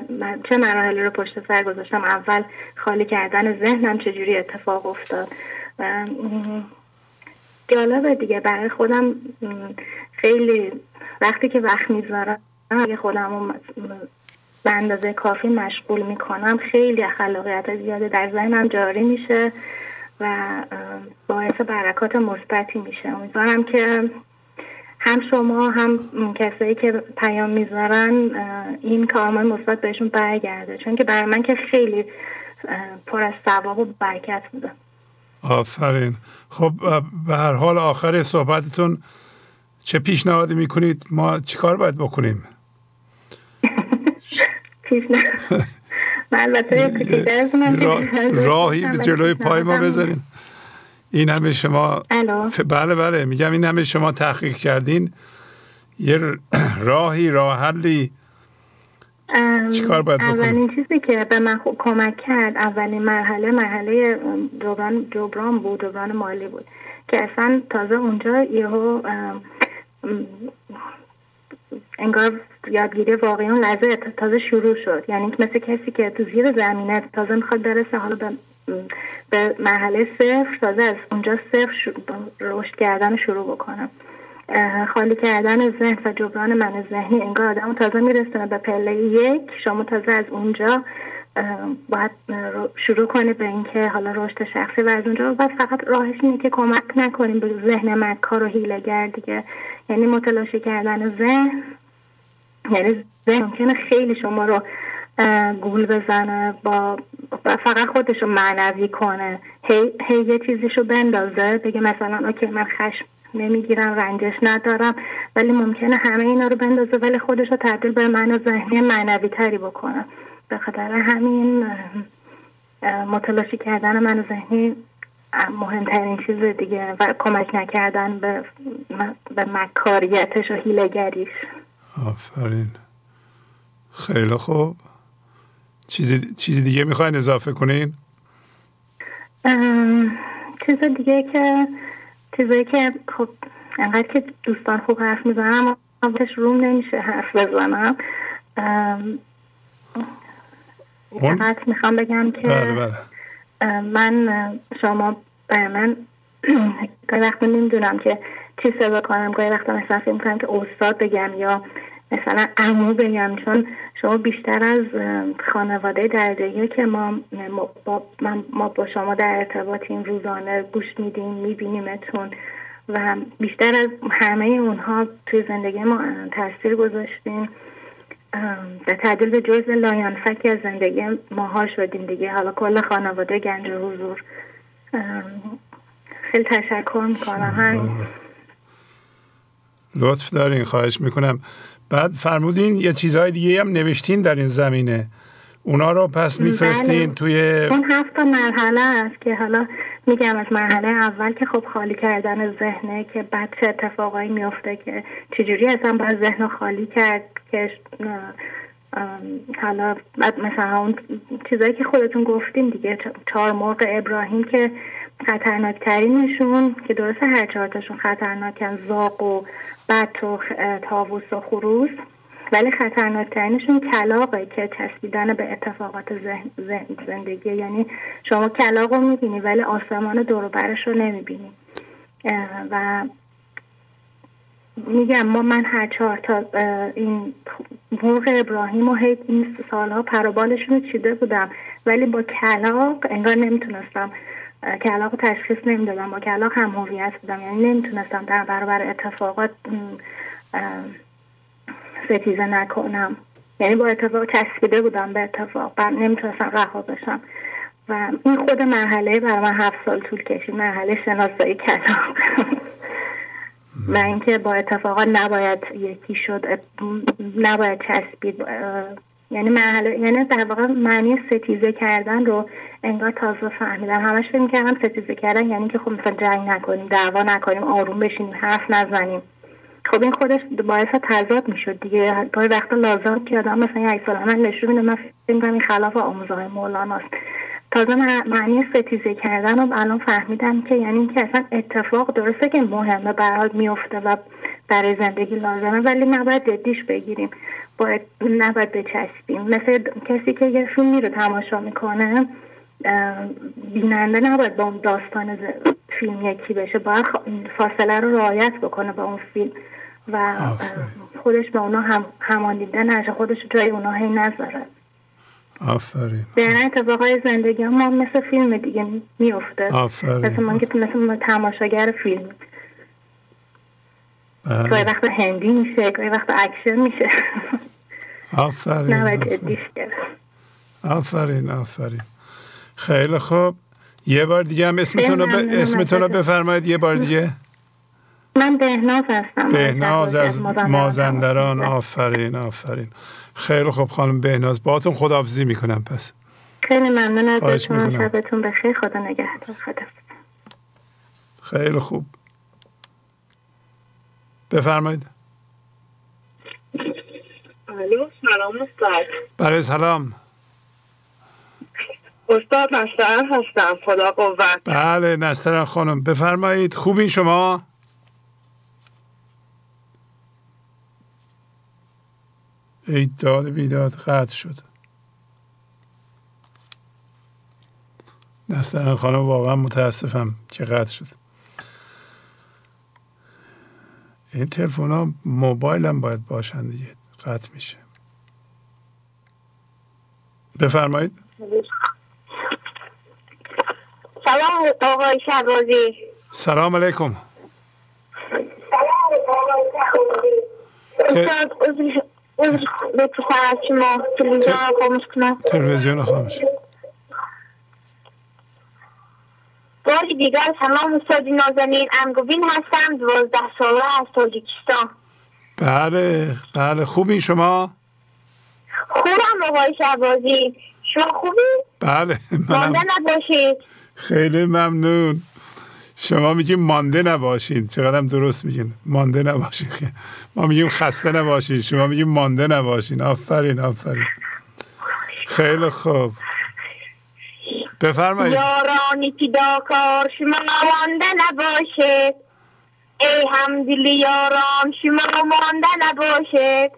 چه 0.49 0.57
مراحلی 0.57 1.01
رو 1.01 1.11
پشت 1.11 1.47
سر 1.49 1.63
گذاشتم. 1.63 2.05
اول 2.05 2.43
خالی 2.77 3.05
کردن 3.05 3.59
ذهنم 3.65 3.99
چجوری 3.99 4.37
اتفاق 4.37 4.87
افتاد. 4.87 5.29
و 5.79 6.07
جالبه 7.69 8.15
دیگه 8.15 8.41
برای 8.41 8.69
خودم 8.69 9.15
خیلی 10.13 10.73
وقتی 11.21 11.49
که 11.49 11.61
وقت 11.61 11.91
می‌ذارم 11.91 12.39
خودم 12.97 13.55
به 14.67 14.73
اندازه 14.73 15.13
کافی 15.13 15.49
مشغول 15.49 16.03
می‌کنم. 16.03 16.59
خیلی 16.73 17.05
خلاقیت 17.19 17.77
زیاده. 17.83 18.09
در 18.09 18.31
ذهنم 18.33 18.69
جاری 18.69 19.03
میشه 19.03 19.53
و 20.21 20.27
باعث 21.27 21.61
برکات 21.69 22.17
مثبتی 22.17 22.79
میشه. 22.79 23.09
امیدوارم 23.09 23.65
که 23.65 24.11
هم 25.01 25.21
شما 25.31 25.71
هم 25.71 25.99
کسایی 26.35 26.75
که 26.75 26.93
پیام 27.17 27.51
می‌ذارن 27.51 28.31
این 28.83 29.07
کارمان 29.07 29.47
مثبت 29.47 29.81
بهشون 29.81 30.09
برگرده. 30.09 30.79
چون 30.79 30.97
که 30.97 31.05
برای 31.05 31.31
من 31.31 31.43
که 31.43 31.55
خیلی 31.71 32.05
پر 33.07 33.27
از 33.27 33.35
ثواب 33.49 33.79
و 33.79 33.85
برکت 33.85 34.43
بوده. 34.53 34.71
آفرین. 35.43 36.17
خب 36.49 36.73
به 37.27 37.37
هر 37.37 37.53
حال 37.53 37.79
آخر 37.79 38.23
صحبتتون 38.23 38.99
چه 39.85 39.99
پیشنهادی 39.99 40.55
می‌کنید؟ 40.55 41.05
ما 41.11 41.41
چیکار 41.41 41.77
باید 41.77 41.99
بکنیم؟ 41.99 42.45
راهی 48.33 48.87
به 48.87 48.99
جلوی 48.99 49.35
پای 49.35 49.63
ما 49.63 49.79
بذارین. 49.79 50.21
این 51.11 51.29
همه 51.29 51.53
شما 51.53 52.03
بله 52.69 52.95
بله. 52.95 53.25
میگم 53.25 53.53
این 53.53 53.65
همه 53.65 53.85
شما 53.85 54.13
تحقیق 54.13 54.57
کردین. 54.57 55.13
یه 55.99 56.21
راهی 56.81 57.31
راه 57.31 57.61
حلی. 57.61 58.11
چیکار 59.73 60.03
باید 60.03 60.23
اولین 60.23 60.75
چیزی 60.75 61.01
که 61.01 61.25
به 61.25 61.39
من 61.39 61.61
کمک 61.79 62.17
کرد 62.27 62.57
اولین 62.57 63.03
مرحله 63.03 63.51
مرحله 63.51 64.21
جبران, 64.63 65.07
جبران 65.11 65.59
بود 65.59 65.83
جبران 65.83 66.13
مالی 66.13 66.47
بود. 66.47 66.65
که 67.09 67.25
اصلا 67.25 67.63
تازه 67.71 67.95
اونجا 67.95 68.43
یهو 68.43 69.03
انگار 71.99 72.41
یادگیری 72.71 73.13
واقعی 73.13 73.49
اون 73.49 73.61
لحظه 73.61 73.97
تازه 73.97 74.39
شروع 74.39 74.75
شد. 74.85 75.05
یعنی 75.09 75.27
مثل 75.27 75.59
کسی 75.59 75.91
که 75.91 76.11
تو 76.11 76.25
زیر 76.25 76.53
زمینه 76.53 77.03
تازه 77.13 77.35
می‌خواد 77.35 77.63
برسه 77.63 77.99
حالا 77.99 78.15
به 78.17 78.31
به 79.31 79.57
مرحله 79.59 80.09
صفر 80.19 80.59
تازه 80.61 80.83
از 80.83 80.97
اونجا 81.11 81.39
صفر 81.53 81.93
رشد 82.41 82.77
کردن 82.77 83.17
شروع 83.17 83.45
بکنم. 83.55 83.91
خالی 84.95 85.15
کردن 85.15 85.59
ذهن 85.59 85.99
و 86.05 86.13
جبران 86.13 86.53
من 86.53 86.85
ذهنی 86.91 87.23
انگار 87.23 87.47
آدم 87.47 87.75
تازه 87.75 88.01
میرسونه 88.01 88.47
به 88.47 88.59
پله 88.59 88.95
یک. 88.97 89.43
شما 89.65 89.85
تازه 89.85 90.13
از 90.13 90.25
اونجا 90.31 90.85
باید 91.89 92.11
شروع 92.87 93.07
کنه 93.07 93.33
به 93.33 93.45
اینکه 93.45 93.89
حالا 93.89 94.13
رشد 94.25 94.45
شخصی 94.55 94.83
و 94.83 94.89
از 94.89 95.07
اونجا 95.07 95.35
باید 95.35 95.51
فقط 95.59 95.85
راهش 95.87 96.17
اینه 96.23 96.39
که 96.39 96.51
کمک 96.51 96.83
نکنیم 96.97 97.41
به 97.41 97.51
ذهن 97.67 98.05
مکار 98.05 98.43
و 98.43 98.47
هیلگر 98.47 99.07
دیگه. 99.07 99.45
یعنی 99.91 100.07
متلاشی 100.07 100.61
کردن 100.61 101.17
ذهن 101.19 101.63
یعنی 102.71 103.05
ممکنه 103.29 103.75
خیلی 103.75 104.21
شما 104.23 104.45
رو 104.45 104.63
گول 105.61 105.87
بزنه 105.87 106.55
با 106.63 106.97
فقط 107.45 107.87
خودش 107.87 108.23
رو 108.23 108.29
معنوی 108.29 108.89
کنه. 108.89 109.39
هی, 109.63 109.93
هی 110.09 110.17
یه 110.17 110.39
چیزیشو 110.39 110.85
بندازه 110.85 111.59
بگه 111.59 111.81
مثلا 111.81 112.27
اوکی 112.27 112.47
من 112.47 112.65
خشم 112.65 113.05
نمی‌گیرم 113.35 113.95
رنجش 113.95 114.35
ندارم. 114.43 114.95
ولی 115.37 115.53
ممکنه 115.53 115.97
همه 115.97 116.27
اینا 116.27 116.47
رو 116.49 116.57
بندازه 116.57 116.97
ولی 116.97 117.19
خودش 117.19 117.49
رو 117.51 117.57
تبدیل 117.57 117.93
به 117.93 118.09
من 118.09 118.41
ذهنی 118.49 118.81
معنوی 118.81 119.29
تری 119.29 119.59
بکنه. 119.59 120.05
به 120.49 120.59
خاطر 120.59 120.93
همین 120.93 121.67
متلاشی 123.07 123.57
کردن 123.57 123.99
من 123.99 124.25
ذهنی 124.29 124.77
مهمترین 125.61 126.17
چیز 126.27 126.57
دیگه 126.59 126.97
و 127.01 127.15
کمک 127.19 127.55
نکردن 127.55 128.19
به, 128.19 128.45
به 129.35 129.45
مکاریتش 129.45 130.51
و 130.51 130.55
هیلگریش 130.55 131.29
آفرین 132.05 132.71
خیلی 133.93 134.35
خوب 134.35 134.77
چیزی, 135.87 136.35
چیزی 136.35 136.63
دیگه 136.63 136.85
می‌خواین 136.85 137.17
اضافه 137.17 137.53
کنین؟ 137.53 137.93
چیز 140.67 140.79
دیگه 140.97 141.23
که 141.33 141.69
چیزایی 142.37 142.65
که 142.65 142.93
خب 143.17 143.29
انقدر 143.79 144.13
که 144.13 144.25
دوستان 144.43 144.79
خوب 144.79 145.01
حرف 145.01 145.27
می‌زنم 145.27 145.77
اولش 146.03 146.29
روم 146.37 146.65
نمیشه 146.65 147.01
حرف 147.01 147.37
بزنم 147.37 147.97
فقط 151.21 151.69
می‌خوام 151.69 151.97
بگم 151.97 152.31
که 152.31 152.49
بله 152.49 152.73
بله. 152.73 153.81
من 153.81 154.29
شما 154.81 155.23
برای 155.49 155.69
من 155.69 155.97
وقت 157.23 157.43
نمی‌دونم 157.43 157.99
که 157.99 158.19
چی 158.63 158.75
صدا 158.81 159.01
کنم 159.01 159.33
گاهی 159.33 159.51
وقت 159.51 159.71
مثلا 159.71 159.99
فکر 159.99 160.13
می‌کنم 160.13 160.39
که 160.39 160.49
استاد 160.51 160.99
بگم 160.99 161.31
یا 161.39 161.63
مثلا 162.13 162.45
امو 162.57 162.95
بگم 162.95 163.37
چون 163.45 163.67
شما 164.01 164.17
بیشتر 164.17 164.65
از 164.65 164.81
خانواده 165.53 166.07
درجه 166.07 166.69
که 166.69 166.87
ما 166.87 167.21
با, 167.85 168.03
ما 168.53 168.69
با 168.69 168.87
شما 168.87 169.15
در 169.15 169.37
ارتباطیم 169.37 170.03
روزانه 170.03 170.63
گوش 170.63 170.85
میدیم 170.99 171.35
میبینیمتون 171.35 172.31
و 172.89 173.17
بیشتر 173.41 173.73
از 173.75 173.89
همه 174.11 174.45
اونها 174.45 175.07
توی 175.27 175.45
زندگی 175.49 175.85
ما 175.85 176.01
تاثیر 176.33 176.77
گذاشتیم. 176.77 177.49
به 178.87 178.93
تعدیل 179.03 179.31
به 179.31 179.41
جز 179.41 179.69
لاینفکی 179.69 180.49
از 180.49 180.59
زندگی 180.63 181.03
ماها 181.31 181.67
شدیم 181.77 182.07
دیگه. 182.07 182.33
حالا 182.33 182.53
کل 182.53 182.81
خانواده 182.81 183.39
گنج 183.39 183.67
حضور. 183.67 184.23
خیلی 186.33 186.45
تشکر 186.45 187.05
می‌کنم. 187.09 187.55
همین 187.57 187.91
لطف 189.99 190.31
دارین 190.31 190.65
خواهش 190.65 191.01
می‌کنم 191.01 191.41
بعد 191.91 192.13
فرمودین 192.13 192.77
یه 192.77 192.93
چیزهای 192.93 193.31
دیگه 193.31 193.61
هم 193.61 193.69
نوشتین 193.69 194.23
در 194.23 194.35
این 194.35 194.49
زمینه 194.49 195.07
اونا 195.63 195.93
رو 195.93 196.09
پس 196.09 196.39
بله. 196.39 196.51
میفرستین 196.51 197.15
توی 197.15 197.67
اون 197.71 197.85
هفت 197.91 198.19
مرحله 198.19 198.81
است 198.81 199.21
که 199.21 199.35
حالا 199.35 199.67
میگم 200.07 200.37
از 200.37 200.47
مرحله 200.51 200.89
اول 200.89 201.33
که 201.33 201.47
خب 201.47 201.65
خالی 201.73 201.95
کردن 201.95 202.57
ذهنه 202.59 203.07
که 203.15 203.23
بعد 203.23 203.49
چه 203.61 203.69
اتفاقایی 203.69 204.29
میفته 204.29 204.79
که 204.85 205.05
چجوری 205.39 205.67
اصلا 205.67 205.93
باید 205.93 206.23
ذهن 206.23 206.49
خالی 206.49 206.87
کرد 206.87 207.23
که 207.51 207.71
حالا 209.63 209.97
مثلا 210.19 210.77
اون 210.79 210.95
چیزایی 211.51 211.73
که 211.73 211.85
خودتون 211.85 212.25
گفتیم 212.25 212.71
دیگه 212.71 212.99
چهار 213.33 213.53
مرغ 213.53 213.85
ابراهیم 213.89 214.45
که 214.45 214.71
خطرناکترینشون 215.25 216.77
که 216.89 216.95
درسته 216.95 217.27
هر 217.27 217.47
چهارتاشون 217.47 217.97
خطرناکن 217.97 218.79
زاق 218.89 219.23
و 219.23 219.43
بط 219.89 220.25
و 220.25 220.39
تاووس 220.83 221.33
و 221.33 221.41
خروس 221.41 221.91
ولی 222.53 222.71
خطرناکترینشون 222.71 223.81
کلاقه 223.93 224.47
که 224.57 224.71
چسبیدن 224.79 225.27
به 225.27 225.53
اتفاقات 225.53 226.05
زندگی. 227.07 227.55
یعنی 227.55 227.87
شما 228.25 228.49
کلاق 228.49 228.95
رو 228.95 229.01
می‌بینی 229.01 229.41
ولی 229.41 229.63
آسمان 229.63 230.23
دوروبرش 230.23 230.87
رو 230.87 230.95
نمی‌بینی. 230.95 231.51
و 232.71 233.05
میگم 234.77 235.23
ما 235.23 235.43
من 235.43 235.65
هر 235.65 235.87
چهار 235.87 236.17
تا 236.17 236.45
این 236.95 237.35
مرغ 238.03 238.23
ابراهیم 238.27 238.89
و 238.89 238.95
هیت 238.95 239.19
این 239.29 239.57
سالها 239.71 240.03
پروبالشون 240.03 240.81
رو 240.81 240.93
چیده 240.93 241.15
بودم. 241.15 241.51
ولی 241.87 242.07
با 242.07 242.23
کلاق 242.23 243.07
انگار 243.11 243.35
نمی‌تونستم 243.35 244.11
کلاق 244.75 245.15
تشخیص 245.19 245.59
نمی‌دادم 245.67 246.11
با 246.11 246.21
کلاق 246.21 246.53
هم 246.55 246.71
هویت 246.71 247.13
بودم. 247.21 247.41
یعنی 247.41 247.69
نمی‌تونستم 247.69 248.25
در 248.25 248.45
برابر 248.45 248.91
اتفاقات 248.91 249.51
ستیزه 252.05 252.47
نکنم. 252.47 253.17
یعنی 253.61 253.77
با 253.77 253.87
اتفاق 253.87 254.27
چسبیده 254.33 254.83
بودم 254.83 255.13
به 255.13 255.21
اتفاق. 255.21 255.73
بعد 255.77 255.95
نمی‌تونستم 255.95 256.51
رها 256.51 256.83
بشم. 256.83 257.21
و 257.89 258.09
این 258.25 258.37
خود 258.37 258.63
مرحله 258.63 259.21
برای 259.21 259.41
من 259.41 259.61
هفت 259.61 259.77
سال 259.87 260.01
طول 260.01 260.23
کشید. 260.23 260.55
مرحله 260.55 260.99
شناسایی 261.05 261.55
کلاق 261.55 262.17
و 263.89 263.97
اینکه 263.97 264.39
با 264.39 264.53
اتفاقات 264.53 265.09
نباید 265.09 265.59
یکی 265.75 266.15
شد 266.15 266.61
نباید 267.37 267.81
چسبید. 267.89 268.45
یعنی 269.31 269.51
مرحله 269.51 269.99
یعنی 269.99 270.25
در 270.25 270.45
واقع 270.45 270.67
معنی 270.67 271.19
ستیزه 271.27 271.73
کردن 271.73 272.25
رو 272.25 272.49
انگار 272.83 273.11
تازه 273.11 273.49
فهمیدم 273.59 274.01
همش 274.01 274.29
فکر 274.29 274.39
می‌کردم 274.39 274.75
ستیزه 274.75 275.15
کردن 275.15 275.47
یعنی 275.49 275.69
که 275.69 275.79
خب 275.79 275.91
مثلا 275.91 276.13
جنگ 276.13 276.49
نکنیم 276.49 276.87
دعوا 276.87 277.23
نکنیم 277.23 277.65
آروم 277.65 277.99
بشینیم 277.99 278.35
حرف 278.41 278.71
نزنیم. 278.71 279.23
خب 279.85 280.03
این 280.03 280.13
خودش 280.13 280.41
باعث 280.67 280.89
تضاد 281.03 281.49
می‌شد 281.49 281.81
دیگه. 281.81 282.25
گاهی 282.33 282.49
وقتا 282.49 282.77
لازم 282.77 283.25
که 283.25 283.39
آدم 283.39 283.59
مثلا 283.59 283.95
یک 283.95 284.03
سال 284.07 284.17
من 284.17 284.41
نشون 284.41 284.71
میده. 284.71 284.83
من 284.83 284.95
فکر 285.27 285.51
این 285.51 285.61
خلاف 285.61 285.97
آموزهای 285.97 286.47
مولاناست. 286.47 287.15
تازه 287.71 287.95
معنی 288.27 288.67
ستیزه 288.75 289.15
کردن 289.15 289.59
رو 289.59 289.79
الان 289.79 289.99
فهمیدم 289.99 290.63
که 290.63 290.75
یعنی 290.75 290.99
اینکه 290.99 291.29
اصلا 291.29 291.45
اتفاق 291.53 292.13
درسته 292.13 292.49
که 292.49 292.63
مهمه 292.63 293.13
برحال 293.13 293.51
میفته 293.53 294.01
و 294.01 294.17
برای 294.69 294.97
زندگی 295.01 295.37
لازمه 295.37 295.81
ولی 295.81 296.07
نباید 296.07 296.51
جدیش 296.51 296.85
بگیریم. 296.85 297.31
باید 297.79 298.01
نباید 298.21 298.73
بچسبیم. 298.73 299.43
مثل 299.43 299.79
کسی 300.09 300.33
که 300.33 300.47
یه 300.47 300.69
فیلمی 300.77 301.01
رو 301.01 301.09
تماشا 301.09 301.61
می‌کنه 301.61 302.27
بیننده 303.73 304.21
نباید 304.21 304.57
با 304.57 304.65
اون 304.65 304.81
داستان 304.83 305.39
فیلم 306.01 306.27
یکی 306.27 306.55
بشه. 306.55 306.79
باید 306.79 307.07
فاصله 307.59 308.01
رو 308.01 308.17
رعایت 308.19 308.53
بکنه 308.63 308.93
با 308.93 309.05
اون 309.05 309.21
فیلم 309.35 309.51
و 310.13 310.35
خودش 311.23 311.51
به 311.53 311.59
اونا 311.59 311.81
هم 311.81 312.05
همان 312.21 312.59
دیده 312.59 312.83
نشه. 312.83 313.13
خودش 313.13 313.37
جای 313.55 313.71
اونا 313.71 313.93
هی 313.93 314.09
نذاره. 314.09 314.63
آفرین. 315.61 316.27
به 316.35 316.65
اتفاقای 316.65 317.21
زندگی 317.25 317.65
ما 317.65 317.91
مثل 317.91 318.21
فیلم 318.31 318.57
دیگه 318.57 318.87
میفته 319.19 319.73
آفرین. 319.73 320.27
مثل 320.27 320.43
من 320.43 320.59
که 320.59 320.69
مثل 320.75 321.17
تماشاگر 321.17 321.95
فیلم. 322.03 322.29
بله. 324.45 324.69
گاهی 324.69 324.85
وقت 324.85 325.05
هندی 325.19 325.49
میشه 325.49 325.91
گاهی 325.91 326.09
وقت 326.09 326.31
اکشن 326.31 326.81
میشه. 326.81 327.09
آفرین 328.37 328.95
آفرین. 328.95 329.59
آفرین 330.85 331.51
آفرین. 331.51 332.01
خیلی 332.77 333.19
خوب. 333.19 333.57
یه 334.07 334.27
بار 334.27 334.43
دیگه 334.43 334.69
هم 334.69 334.79
اسمتون 334.79 335.19
رو, 335.19 335.27
ب... 335.27 335.49
اسمتون 335.51 336.01
رو 336.01 336.09
بفرمایید. 336.09 336.67
یه 336.67 336.79
بار 336.79 336.97
دیگه. 336.97 337.31
من 338.37 338.57
بهناز 338.57 339.05
هستم. 339.11 339.49
بهناز 339.49 340.15
از 340.15 340.41
مازندران. 340.41 341.63
آفرین 341.63 342.37
آفرین. 342.37 342.91
خیلی 343.35 343.71
خوب 343.71 343.89
خانم 343.89 344.21
بهناز. 344.21 344.63
باهاتون 344.63 344.95
خداحافظی 344.95 345.45
می‌کنم 345.45 345.85
پس. 345.85 346.13
خیلی 346.63 346.89
ممنون 346.89 347.29
از 347.29 347.63
شما. 347.63 347.91
شبتون 347.91 348.43
بخیر. 348.43 348.79
خدا 348.81 349.01
نگهدار. 349.01 349.57
خدا 349.65 349.83
خیلی 351.43 351.79
خوب. 351.79 352.07
بفرمایید. 354.51 355.07
الو 357.69 358.09
سلام 358.21 358.55
استاد. 358.63 359.07
برای 359.39 359.63
سلام. 359.63 360.13
استاد 362.29 362.75
نسترن 362.75 363.33
هستم 363.33 363.75
خدا 363.87 364.11
قوت. 364.11 364.61
بله 364.65 365.17
نسترن 365.17 365.65
خانم. 365.65 366.03
بفرمایید 366.03 366.75
خوبین 366.75 367.09
شما؟ 367.09 367.63
ای 372.87 373.07
داد 373.07 373.49
بیداد 373.49 373.93
قطع 373.93 374.35
شد. 374.35 374.59
نسترن 378.49 378.95
خانم 378.95 379.27
واقعا 379.27 379.57
متاسفم 379.57 380.35
که 380.49 380.65
قطع 380.65 380.93
شد. 380.93 381.07
این 384.33 384.47
تلفن 384.47 384.91
ها 384.91 385.13
موبایل 385.25 385.87
هم 385.87 386.01
باید 386.01 386.27
باشن 386.27 386.67
دیگه 386.67 386.97
قطع 387.25 387.49
میشه. 387.55 387.77
بفرمایید. 390.61 391.19
سلام 394.27 394.73
آقای 394.83 395.21
شهبازی. 395.27 395.95
سلام 396.31 396.77
علیکم. 396.77 397.17
تلویزیون 405.45 406.03
خاموش 406.03 406.33
باری 409.85 410.15
دیگر 410.19 410.55
سلام 410.61 410.95
استادی 410.95 411.31
نازنین 411.31 411.89
امگوین 412.05 412.45
هستم 412.45 412.97
دوازده 412.97 413.39
ساله 413.59 414.01
از 414.01 414.07
تاجیکستان. 414.15 414.91
بله 415.57 416.37
بله 416.55 416.85
خوبی 416.85 417.21
شما؟ 417.21 417.71
خوبم 418.89 419.43
آقای 419.49 419.75
شهبازی. 419.79 420.57
شما 420.95 421.21
خوبی؟ 421.21 421.43
بله 421.81 422.19
مانده 422.49 422.81
نباشید. 422.97 423.76
خیلی 423.97 424.45
ممنون. 424.45 425.23
شما 425.97 426.35
میگیم 426.35 426.61
مانده 426.61 427.03
نباشید 427.03 427.71
چقدر 427.71 428.01
درست 428.01 428.45
میگین. 428.45 428.73
مانده 428.87 429.23
نباشید 429.23 429.93
ما 430.37 430.47
میگیم 430.47 430.69
خسته 430.69 431.13
نباشید 431.13 431.61
شما 431.61 431.87
میگیم 431.87 432.09
مانده 432.09 432.47
نباشید 432.47 433.03
آفرین 433.03 433.61
آفرین. 433.61 434.05
خیلی 435.27 435.69
خوب. 435.69 436.13
بفرمایید. 437.81 438.35
یارانی 438.35 439.11
که 439.19 439.29
داکار 439.29 440.11
شما 440.19 440.39
مانده 440.65 441.07
نباشید 441.17 442.15
ای 443.01 443.25
همدلی 443.33 443.95
یاران 443.95 444.73
شما 444.83 445.23
مانده 445.23 445.69
نباشید 445.81 446.71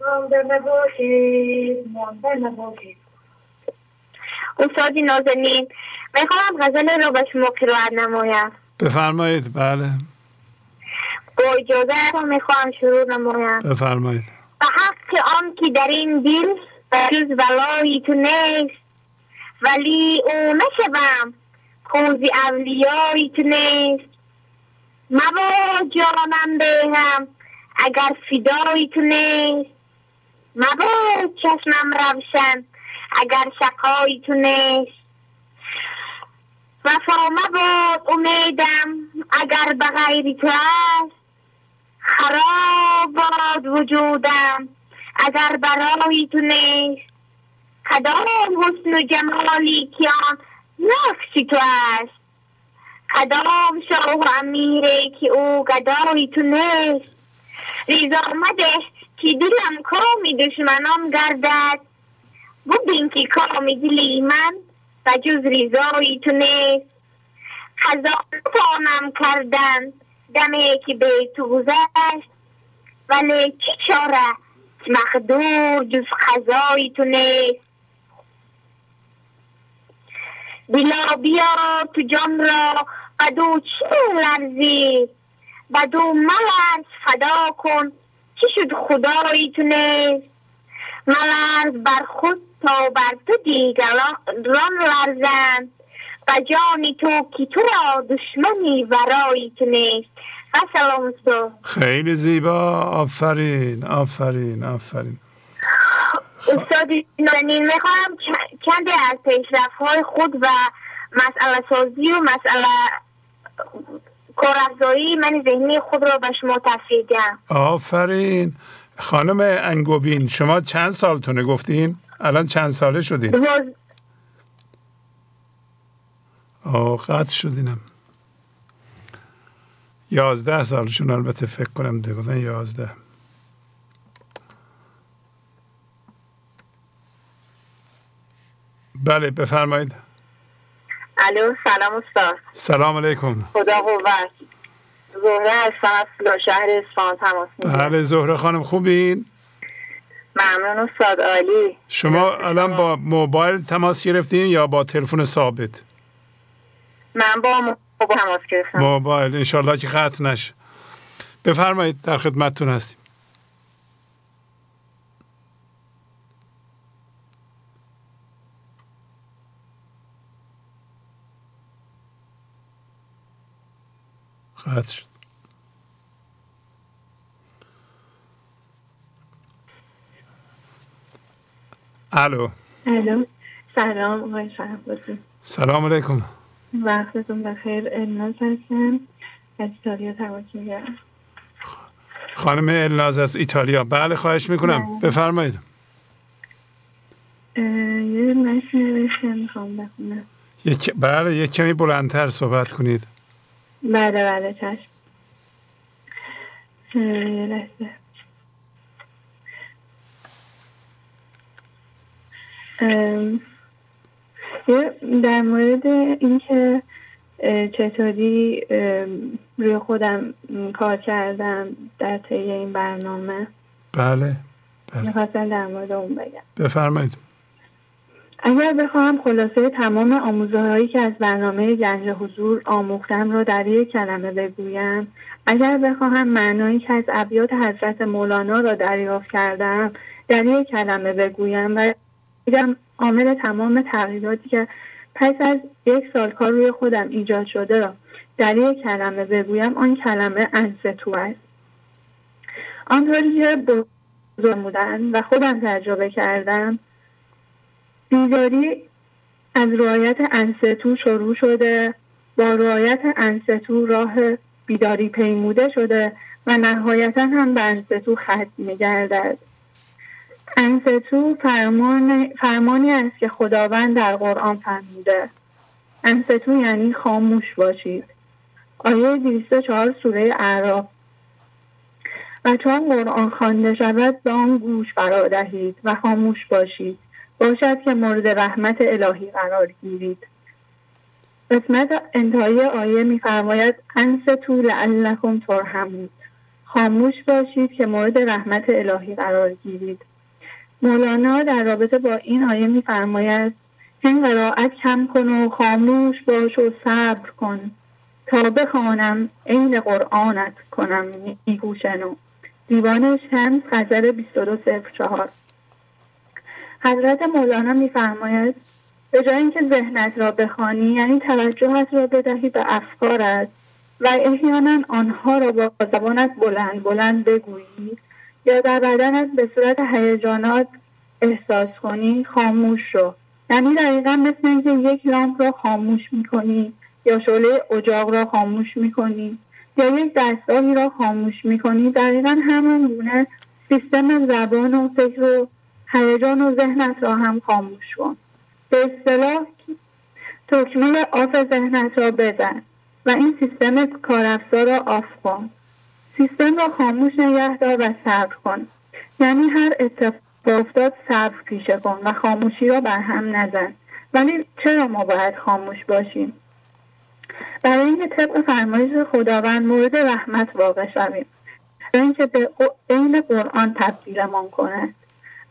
مانده 0.00 0.44
نباشید 0.48 1.92
مانده 1.92 2.34
نباشید 2.34 3.03
استادی 4.58 5.02
نازنین. 5.02 5.68
می‌خوام 6.14 6.60
غزل 6.60 7.02
رو 7.02 7.10
به 7.10 7.24
شما 7.32 7.46
قرائت 7.60 7.92
نمایم. 7.92 8.52
بفرمایید 8.80 9.54
بله. 9.54 9.90
با 11.38 11.44
اجازه 11.58 12.10
رو 12.14 12.26
می‌خوام 12.26 12.70
شروع 12.80 13.04
نمایم. 13.04 13.58
بفرمایید. 13.58 14.24
به 14.60 14.66
حق 14.66 15.24
آن 15.36 15.54
که 15.54 15.72
در 15.72 15.86
این 15.88 16.20
دل 16.22 16.54
جز 17.12 17.26
ولایی 17.38 18.02
تو 18.06 18.14
نیست 18.14 18.74
ولی 19.62 20.22
او 20.24 20.54
نشوم 20.54 21.34
خوزی 21.84 22.30
اولیایی 22.44 23.32
تو 23.36 23.42
نیست. 23.42 24.04
مبا 25.10 25.50
جانم 25.96 26.58
بهم 26.58 27.28
اگر 27.76 28.16
فدایی 28.30 28.88
تو 28.94 29.00
نیست. 29.00 29.70
مبا 30.56 31.32
چشمم 31.42 31.90
روشن 31.90 32.64
اگر 33.20 33.44
شقایی 33.58 34.22
تو 34.26 34.34
نیست. 34.34 35.04
وفا 36.84 37.28
مباد 37.30 38.02
امیدم 38.08 39.08
اگر 39.42 39.72
به 39.72 39.86
غیری 39.86 40.34
تو 40.34 40.46
است. 40.46 41.14
خراب 41.98 43.12
باد 43.14 43.66
وجودم 43.66 44.68
اگر 45.16 45.56
برای 45.56 46.28
تو 46.32 46.38
نیست. 46.38 47.14
کدام 47.90 48.62
حسن 48.62 48.94
و 48.94 49.02
جمالی 49.02 49.90
که 49.98 50.08
آن 50.30 50.38
تو 51.50 51.56
است. 51.56 52.14
کدام 53.14 53.80
شاه 53.88 54.14
و 54.14 54.24
امیره 54.38 55.10
که 55.20 55.28
او 55.28 55.64
گدای 55.64 56.28
تو 56.34 56.42
نیست. 56.42 57.16
ریز 57.88 58.12
آمده 58.30 58.72
که 59.16 59.38
دلم 59.40 59.82
کامی 59.82 60.36
دشمنان 60.36 61.10
گردد. 61.10 61.93
ببین 62.70 63.08
که 63.08 63.26
کامی 63.26 63.76
دلی 63.76 64.20
من 64.20 64.54
و 65.06 65.10
جز 65.24 65.46
ریزایی 65.46 66.20
تو 66.24 66.30
نیست. 66.30 66.94
خزان 67.80 68.40
تانم 68.54 69.12
کردن. 69.20 69.92
دمه 70.34 70.76
که 70.86 70.94
به 70.94 71.30
تو 71.36 71.48
گذشت. 71.48 72.28
ولی 73.08 73.44
چی 73.44 73.72
چاره؟ 73.88 74.32
که 74.84 74.90
مقدور 74.90 75.84
جز 75.84 76.04
خزایی 76.20 76.90
تو 76.90 77.04
نیست. 77.04 77.64
دلا 80.72 81.16
بیا 81.22 81.82
تو 81.94 82.00
جان 82.02 82.38
را. 82.38 82.86
بدو 83.20 83.60
چی 83.60 83.84
لرزی؟ 84.14 85.08
بدو 85.74 86.12
ملرز 86.12 86.84
فدا 87.06 87.50
کن. 87.58 87.92
چی 88.40 88.46
شد 88.54 88.72
خدایی 88.88 89.52
تو 89.56 89.62
نیست؟ 89.62 90.28
ملرز 91.06 91.82
بر 91.82 92.04
خود 92.08 92.53
تا 92.66 92.90
بر 92.90 93.18
تو 93.26 93.32
دیگران 93.44 94.14
لرزند 94.80 95.70
و 96.28 96.32
جانی 96.50 96.96
تو 97.00 97.08
که 97.36 97.46
تو 97.54 97.60
را 97.60 98.00
دشمنی 98.00 98.84
ورایی 98.84 99.52
تو 99.58 99.64
نیست. 99.64 100.08
و 100.54 100.58
سلام 100.78 101.14
تو. 101.24 101.50
خیلی 101.62 102.14
زیبا. 102.14 102.80
آفرین 102.80 103.84
آفرین 103.84 104.64
آفرین. 104.64 105.18
استاد 106.38 106.88
نانی 107.18 107.60
می‌خواهم 107.60 108.16
چند 108.66 108.88
از 109.10 109.18
پیشرفت 109.24 109.70
های 109.80 110.02
خود 110.02 110.36
و 110.42 110.46
مسئله 111.12 111.64
سازی 111.70 112.12
و 112.12 112.20
مسئله 112.22 112.66
کارافزایی 114.36 115.16
من 115.16 115.42
ذهنی 115.50 115.80
خود 115.80 116.08
را 116.08 116.18
به 116.18 116.28
شما 116.40 116.58
تصویر 116.58 117.06
دهم. 117.08 117.38
آفرین. 117.48 118.52
خانم 118.98 119.40
انگوبین 119.40 120.28
شما 120.28 120.60
چند 120.60 120.90
سالتونه 120.90 121.42
گفتین؟ 121.42 121.96
الان 122.20 122.46
چند 122.46 122.70
ساله 122.70 123.00
شدین؟ 123.00 123.46
آه 126.64 126.96
قطع 126.96 127.32
شدینم. 127.32 127.80
یازده 130.10 130.64
سالشون 130.64 131.10
البته 131.10 131.46
فکر 131.46 131.70
کنم 131.70 132.00
ده 132.00 132.14
بودن 132.14 132.38
یازده. 132.38 132.90
بله 138.94 139.30
بفرمایید. 139.30 139.94
الو 141.18 141.54
سلام 141.64 142.02
استاد. 142.06 142.34
سلام 142.52 142.96
علیکم. 142.96 143.44
خدا 143.52 143.80
قوت. 143.80 144.30
زهره 145.14 145.50
هستم 145.50 146.24
از 146.26 146.38
شهر 146.46 146.66
اصفهان 146.68 147.16
تماس 147.16 147.48
بله 147.58 148.02
زهره 148.02 148.36
خانم 148.36 148.62
خوبین؟ 148.62 149.26
ممنون 150.36 150.88
استاد 150.88 151.20
عالی. 151.20 151.78
شما 151.88 152.34
الان 152.34 152.76
با 152.76 152.96
موبایل 152.96 153.62
تماس 153.62 154.04
گرفتین 154.04 154.46
یا 154.46 154.66
با 154.66 154.84
تلفن 154.84 155.24
ثابت؟ 155.24 155.82
من 157.14 157.40
با 157.44 157.60
موبایل 157.60 158.20
تماس 158.20 158.40
گرفتم. 158.50 158.78
موبایل. 158.78 159.36
انشالله 159.36 159.76
که 159.76 159.88
قطع 159.88 160.24
نشه. 160.24 160.54
بفرمایید 161.44 162.02
در 162.02 162.18
خدمتتون 162.18 162.68
هستیم. 162.68 162.98
قطع 174.66 174.92
شد. 174.92 175.13
الو. 182.16 182.48
الو. 182.86 183.24
سلام 183.74 184.24
آقای 184.24 184.50
شهبازی. 184.56 185.18
سلام 185.42 185.84
علیکم. 185.84 186.22
وقتتون 186.84 187.42
بخیر. 187.42 187.88
الناز 187.92 188.34
هستم. 188.34 189.00
از 189.58 189.70
ایتالیا 189.70 190.12
تماس 190.12 190.44
می‌گیرم. 190.54 190.98
خانم 192.34 192.68
الناز 192.68 193.18
از 193.18 193.36
ایتالیا. 193.36 193.84
بله 193.84 194.16
خواهش 194.16 194.50
می‌کنم. 194.50 195.00
بفرمایید. 195.00 195.58
یه 197.56 198.34
متن 198.34 199.38
می‌خوام 199.38 199.76
بخونم. 199.76 200.24
یک 200.64 200.92
بله 200.96 201.34
یک 201.34 201.52
کمی 201.52 201.72
بلندتر 201.72 202.30
صحبت 202.30 202.72
کنید. 202.72 203.06
بله 203.82 204.32
بله 204.32 204.54
چشم 204.54 204.78
یه 206.94 207.46
لحظه 207.46 207.90
در 215.22 215.42
مورد 215.42 215.86
اینکه 216.20 216.82
چطوری 217.78 218.66
روی 219.58 219.78
خودم 219.78 220.34
کار 220.74 220.96
کردم 220.96 221.68
در 221.98 222.18
طی 222.18 222.34
این 222.34 222.72
برنامه. 222.72 223.46
بله 223.92 224.36
بله. 224.92 225.26
در 225.32 225.66
مورد 225.66 225.92
اون 225.92 226.14
بگم. 226.14 226.64
بفرمایید. 226.64 227.16
اگر 228.46 228.72
بخواهم 228.72 229.22
خلاصه 229.22 229.70
تمام 229.70 230.12
آموزه 230.12 230.60
هایی 230.60 230.88
که 230.88 231.00
از 231.00 231.12
برنامه 231.20 231.76
گنج 231.76 232.08
حضور 232.08 232.62
آموختم 232.64 233.30
را 233.30 233.42
در 233.42 233.66
یک 233.66 233.92
کلمه 233.92 234.30
بگویم 234.30 235.12
اگر 235.46 235.78
بخواهم 235.78 236.28
معنایی 236.28 236.78
که 236.78 236.92
از 236.92 237.04
ابیات 237.08 237.52
حضرت 237.52 238.00
مولانا 238.00 238.60
را 238.60 238.72
دریافت 238.72 239.30
کردم 239.32 239.92
در 240.28 240.44
یک 240.44 240.68
کلمه 240.68 241.12
بگویم 241.12 241.76
و 241.76 241.92
بگم 242.46 242.76
عامل 242.98 243.34
تمام 243.34 243.82
تغییراتی 243.92 244.48
که 244.48 244.68
پس 245.14 245.34
از 245.40 245.56
یک 245.86 246.04
سال 246.12 246.30
کار 246.30 246.50
روی 246.50 246.70
خودم 246.70 247.08
ایجاد 247.08 247.46
شده 247.46 247.78
را 247.80 247.94
در 248.38 248.56
یک 248.56 248.82
کلمه 248.82 249.24
بگویم 249.24 249.78
آن 249.78 249.96
کلمه 249.96 250.48
انستو 250.52 251.14
است. 251.14 251.40
آنطوری 252.86 253.34
که 253.34 253.56
بزرگ 253.56 254.62
بودن 254.62 255.10
و 255.10 255.22
خودم 255.22 255.60
تجربه 255.60 256.10
کردم 256.10 256.78
بیداری 258.08 258.82
از 259.54 259.68
رعایت 259.68 260.16
انستو 260.32 260.96
شروع 260.96 261.34
شده 261.34 261.94
با 262.36 262.54
رعایت 262.54 263.00
انستو 263.16 263.86
راه 263.86 264.14
بیداری 264.66 265.08
پیموده 265.08 265.68
شده 265.74 266.12
و 266.46 266.58
نهایتا 266.58 267.22
هم 267.22 267.54
به 267.54 267.62
انستو 267.62 268.16
ختم 268.16 268.52
میگردد. 268.58 269.38
انستو 270.56 271.36
فرمان 271.42 272.32
فرمانی 272.40 272.90
است 272.90 273.18
که 273.18 273.28
خداوند 273.28 273.96
در 273.96 274.16
قرآن 274.16 274.56
فرموده. 274.56 275.28
انستو 276.04 276.60
یعنی 276.60 276.92
خاموش 276.92 277.54
باشید. 277.56 278.04
آیه 278.78 279.16
204 279.16 279.94
سوره 280.02 280.34
اعراف. 280.38 280.86
و 282.44 282.56
چون 282.56 282.88
قرآن 282.88 283.30
خوانده 283.30 283.74
شود 283.74 284.22
به 284.22 284.30
آن 284.30 284.58
گوش 284.58 284.94
فرا 284.94 285.28
دهید 285.28 285.76
و 285.84 285.94
خاموش 285.94 286.46
باشید. 286.46 286.98
باشد 287.38 287.82
که 287.84 287.94
مورد 287.94 288.28
رحمت 288.28 288.76
الهی 288.80 289.30
قرار 289.30 289.72
گیرید. 289.82 290.26
قسمت 291.50 292.02
انتهای 292.14 292.60
آیه 292.60 293.02
میفرماید 293.02 293.74
انستو 293.96 294.62
لعلکم 294.62 295.38
ترحمون. 295.38 296.08
خاموش 296.64 297.14
باشید 297.26 297.72
که 297.72 297.86
مورد 297.86 298.18
رحمت 298.18 298.64
الهی 298.68 299.14
قرار 299.14 299.54
گیرید. 299.54 300.00
مولانا 300.84 301.42
در 301.42 301.64
رابطه 301.64 301.98
با 301.98 302.14
این 302.14 302.44
آیه 302.44 302.66
میفرماید 302.66 303.54
این 304.00 304.22
قرائت 304.22 304.72
کم 304.82 305.08
کن 305.14 305.28
و 305.28 305.48
خاموش 305.48 306.16
باش 306.22 306.58
و 306.58 306.70
صبر 306.84 307.30
کن. 307.30 307.70
تا 308.26 308.50
بخوانم 308.50 309.28
عین 309.46 309.80
قرآنت 309.80 310.54
کنم 310.70 311.06
نیگوشنو 311.46 312.14
دیوان 312.68 313.18
شمس 313.30 313.62
غزل 313.72 314.10
2204 314.10 315.28
حضرت 316.84 317.22
مولانا 317.22 317.72
میفرماید 317.72 318.54
به 319.10 319.22
جای 319.22 319.36
اینکه 319.36 319.60
ذهنت 319.68 320.12
را 320.16 320.30
بخوانی 320.30 320.94
یعنی 320.94 321.20
توجهت 321.20 321.88
را 321.94 322.06
بدهی 322.06 322.48
به 322.48 322.64
افکارت 322.66 323.48
و 324.00 324.08
احیانا 324.24 324.82
آنها 324.88 325.38
را 325.38 325.52
با 325.52 325.70
زبانت 325.92 326.30
بلند 326.40 326.82
بلند 326.82 327.24
بگویی 327.24 327.98
یا 328.46 328.60
در 328.60 328.80
بدنت 328.80 329.30
به 329.36 329.50
صورت 329.54 329.80
هیجانات 329.94 330.66
احساس 331.22 331.68
کنی 331.82 332.24
خاموش 332.24 332.80
شو 332.92 333.14
یعنی 333.50 333.74
دقیقا 333.74 334.16
مثل 334.16 334.48
اینکه 334.48 334.70
یک 334.70 335.06
لامپ 335.06 335.42
را 335.42 335.50
خاموش 335.50 336.00
می‌کنی 336.12 336.72
یا 337.04 337.18
شعله 337.18 337.62
اجاق 337.70 338.14
را 338.14 338.24
خاموش 338.24 338.76
می‌کنی 338.76 339.38
یا 339.76 340.00
یک 340.00 340.12
دستگاهی 340.16 340.74
را 340.74 340.92
خاموش 340.98 341.44
می‌کنی 341.44 341.90
دقیقا 341.90 342.36
همان 342.48 342.88
گونه 342.88 343.26
سیستم 343.68 344.26
زبان 344.26 344.74
و 344.74 344.88
فکر 344.96 345.22
و 345.22 345.48
هیجان 345.92 346.40
و 346.40 346.54
ذهنت 346.54 346.96
را 347.00 347.14
هم 347.14 347.40
خاموش 347.46 347.96
کن. 347.98 348.16
به 348.70 348.76
اصطلاح 348.84 349.46
تکمه 350.48 351.06
off 351.12 351.44
ذهنت 351.50 351.98
را 351.98 352.10
بزن 352.10 352.62
و 353.06 353.10
این 353.10 353.38
سیستم 353.40 353.86
کارافزا 353.86 354.62
را 354.64 354.78
off 354.86 355.04
کن. 355.24 355.50
سیستم 356.16 356.56
را 356.56 356.68
خاموش 356.78 357.12
نگه 357.18 357.56
دار 357.56 357.76
و 357.80 357.94
صبر 358.04 358.34
کن. 358.44 358.66
یعنی 359.20 359.48
هر 359.48 359.72
اتفاق 359.80 360.14
افتاد 360.46 360.92
صبر 361.08 361.34
پیشه 361.44 361.76
کن 361.76 361.98
و 362.04 362.12
خاموشی 362.12 362.68
را 362.68 362.80
بر 362.80 363.00
هم 363.00 363.36
نزن. 363.36 363.74
ولی 364.14 364.44
چرا 364.64 364.86
ما 364.86 365.04
باید 365.04 365.36
خاموش 365.36 365.84
باشیم؟ 365.88 366.32
برای 367.62 367.84
اینکه 367.84 368.06
طبق 368.06 368.40
فرمایش 368.46 369.06
خداوند 369.12 369.62
مورد 369.62 369.96
رحمت 369.96 370.48
واقع 370.54 370.90
شویم. 370.94 371.26
برای 371.92 372.06
اینکه 372.06 372.26
به 372.26 372.50
عین 372.90 373.20
قرآن 373.20 373.74
تبدیلمان 373.80 374.50
کند. 374.50 374.94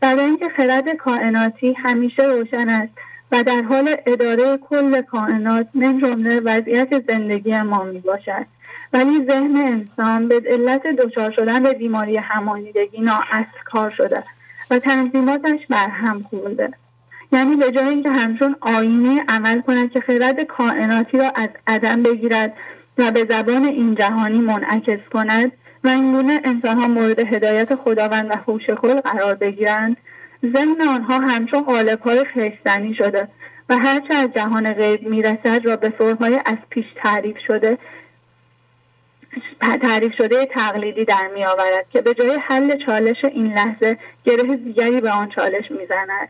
برای 0.00 0.24
اینکه 0.24 0.48
خرد 0.56 0.88
کائناتی 0.88 1.72
همیشه 1.72 2.22
روشن 2.22 2.68
است 2.68 2.92
و 3.32 3.42
در 3.42 3.62
حال 3.62 3.96
اداره 4.06 4.56
کل 4.56 5.00
کائنات 5.00 5.66
من 5.74 6.00
جمله 6.00 6.40
وضعیت 6.40 7.10
زندگی 7.10 7.60
ما 7.60 7.82
می 7.82 7.98
باشد 7.98 8.46
ولی 8.94 9.26
ذهن 9.28 9.56
انسان 9.56 10.28
به 10.28 10.42
علت 10.46 10.86
دچار 10.86 11.30
شدن 11.30 11.62
به 11.62 11.72
بیماری 11.72 12.16
همانیدگی 12.16 13.00
نااصل 13.00 13.44
کار 13.64 13.90
شده 13.96 14.24
و 14.70 14.78
تنظیماتش 14.78 15.60
برهم 15.70 16.22
خورده. 16.30 16.70
یعنی 17.32 17.56
به 17.56 17.70
جای 17.70 17.88
اینکه 17.88 18.10
همچون 18.10 18.56
آینه 18.60 19.24
عمل 19.28 19.60
کند 19.60 19.90
که 19.92 20.00
خرد 20.00 20.42
کائناتی 20.42 21.18
را 21.18 21.32
از 21.34 21.48
عدم 21.66 22.02
بگیرد 22.02 22.52
و 22.98 23.10
به 23.10 23.26
زبان 23.30 23.64
این 23.64 23.94
جهانی 23.94 24.40
منعکس 24.40 25.08
کند 25.12 25.52
و 25.84 25.88
اینگونه 25.88 26.40
انسانها 26.44 26.88
مورد 26.88 27.18
هدایت 27.18 27.74
خداوند 27.74 28.30
و 28.30 28.36
هوش 28.46 28.62
کل 28.82 29.00
قرار 29.00 29.34
بگیرند 29.34 29.96
ذهن 30.56 30.88
آنها 30.88 31.18
همچون 31.18 31.62
قالبهای 31.62 32.24
خیستنی 32.24 32.94
شده 32.94 33.28
و 33.68 33.76
هرچه 33.76 34.14
از 34.14 34.28
جهان 34.34 34.72
غیب 34.72 35.08
می‌رسد 35.08 35.60
را 35.64 35.76
به 35.76 35.88
فرمهای 35.88 36.34
از 36.46 36.58
پیش 36.70 36.86
تعریف 37.02 37.36
شده 37.46 37.78
تعریف 39.82 40.12
شده 40.18 40.46
تقلیدی 40.46 41.04
در 41.04 41.30
می 41.34 41.44
آورد 41.44 41.86
که 41.90 42.00
به 42.00 42.14
جای 42.14 42.38
حل 42.42 42.84
چالش 42.86 43.24
این 43.24 43.52
لحظه 43.52 43.98
گره 44.24 44.56
دیگری 44.56 45.00
به 45.00 45.10
آن 45.10 45.28
چالش 45.28 45.70
می‌زند. 45.70 46.28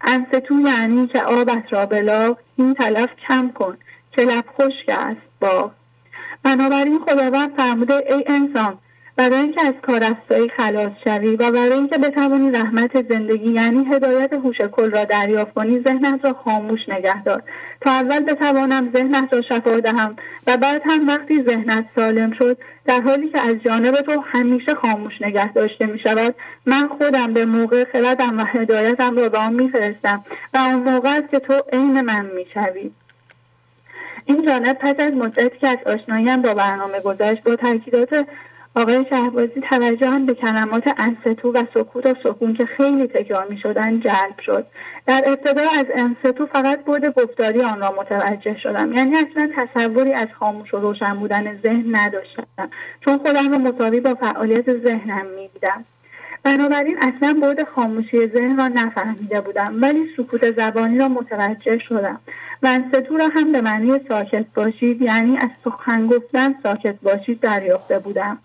انستو 0.00 0.60
یعنی 0.66 1.06
که 1.06 1.22
آبت 1.22 1.64
را 1.70 1.86
بلاغ 1.86 2.38
این 2.56 2.74
تلف 2.74 3.08
کم 3.28 3.52
کن 3.54 3.78
که 4.12 4.22
لب 4.22 4.44
خشک 4.58 4.88
است 4.88 5.20
با 5.40 5.70
بنابراین 6.42 6.98
خداوند 6.98 7.56
فرموده 7.56 7.94
ای 7.94 8.24
انسان 8.26 8.78
برای 9.16 9.36
اینکه 9.36 9.60
از 9.66 9.74
کارستایی 9.82 10.48
خلاص 10.56 10.92
شوی 11.04 11.36
و 11.36 11.50
برای 11.50 11.72
اینکه 11.72 11.98
بتوانی 11.98 12.50
رحمت 12.50 13.12
زندگی 13.12 13.52
یعنی 13.52 13.84
هدایت 13.84 14.32
هوش 14.32 14.56
کل 14.60 14.90
را 14.90 15.04
دریافت 15.04 15.54
کنی 15.54 15.82
ذهنت 15.86 16.24
را 16.24 16.32
خاموش 16.44 16.80
نگه 16.88 17.22
دار. 17.22 17.42
تا 17.80 17.90
اول 17.90 18.20
بتوانم 18.20 18.92
ذهنت 18.92 19.34
را 19.34 19.42
شفا 19.42 19.80
دهم 19.80 20.16
و 20.46 20.56
بعد 20.56 20.82
هم 20.84 21.08
وقتی 21.08 21.44
ذهنت 21.48 21.84
سالم 21.96 22.32
شد 22.38 22.58
در 22.84 23.00
حالی 23.00 23.28
که 23.28 23.40
از 23.40 23.54
جانب 23.64 23.94
تو 23.94 24.24
همیشه 24.32 24.74
خاموش 24.74 25.12
نگه 25.20 25.52
داشته 25.52 25.86
می 25.86 25.98
شود 25.98 26.34
من 26.66 26.88
خودم 26.88 27.32
به 27.32 27.44
موقع 27.44 27.84
خردم 27.92 28.38
و 28.38 28.44
هدایتم 28.44 29.16
را 29.16 29.28
به 29.28 29.38
آن 29.38 29.54
میفرستم 29.54 30.24
و 30.54 30.58
آن 30.58 30.74
موقع 30.74 31.18
است 31.18 31.30
که 31.30 31.38
تو 31.38 31.62
عین 31.72 32.00
من 32.00 32.26
می‌شوی. 32.26 32.90
این 34.24 34.46
جانب 34.46 34.72
پس 34.72 34.94
از 34.98 35.12
مدتی 35.12 35.58
که 35.58 35.68
از 35.68 35.78
آشناییم 35.86 36.42
با 36.42 36.54
برنامه 36.54 37.00
گذشت 37.00 37.42
با 37.42 37.56
تاکیدات 37.56 38.26
آقای 38.74 39.06
شهبازی 39.10 39.60
توجه 39.70 40.10
هم 40.10 40.26
به 40.26 40.34
کلمات 40.34 40.82
انستو 40.98 41.52
و 41.52 41.62
سکوت 41.74 42.06
و 42.06 42.14
سکون 42.24 42.54
که 42.54 42.66
خیلی 42.66 43.06
تکرار 43.06 43.46
می 43.50 43.58
شدن 43.58 44.00
جلب 44.00 44.40
شد. 44.46 44.66
در 45.06 45.22
ابتدا 45.26 45.62
از 45.78 45.86
انستو 45.94 46.46
فقط 46.46 46.84
بود 46.84 47.06
گفتاری 47.06 47.60
آن 47.62 47.80
را 47.80 47.94
متوجه 47.98 48.58
شدم. 48.58 48.92
یعنی 48.92 49.16
اصلا 49.16 49.50
تصوری 49.56 50.12
از 50.12 50.28
خاموش 50.38 50.74
و 50.74 50.78
روشن 50.78 51.14
بودن 51.14 51.60
ذهن 51.62 51.96
نداشتم 51.96 52.70
چون 53.00 53.18
خودم 53.18 53.52
را 53.52 53.58
مساوی 53.58 54.00
با 54.00 54.14
فعالیت 54.14 54.76
ذهنم 54.84 55.26
می 55.26 55.48
دیدم 55.48 55.84
بنابراین 56.42 56.96
اصلا 56.98 57.36
بود 57.42 57.68
خاموشی 57.74 58.26
ذهن 58.26 58.58
را 58.58 58.68
نفهمیده 58.68 59.40
بودم 59.40 59.78
ولی 59.82 60.04
سکوت 60.16 60.56
زبانی 60.56 60.98
را 60.98 61.08
متوجه 61.08 61.78
شدم. 61.78 62.20
و 62.62 62.66
انستو 62.66 63.16
را 63.16 63.28
هم 63.34 63.52
به 63.52 63.60
معنی 63.60 64.00
ساکت 64.08 64.46
باشید 64.54 65.02
یعنی 65.02 65.36
از 65.36 65.48
سخن 65.64 66.06
گفتن 66.06 66.54
ساکت 66.62 66.94
باشید 67.02 67.40
دریافته 67.40 67.98
بودم. 67.98 68.38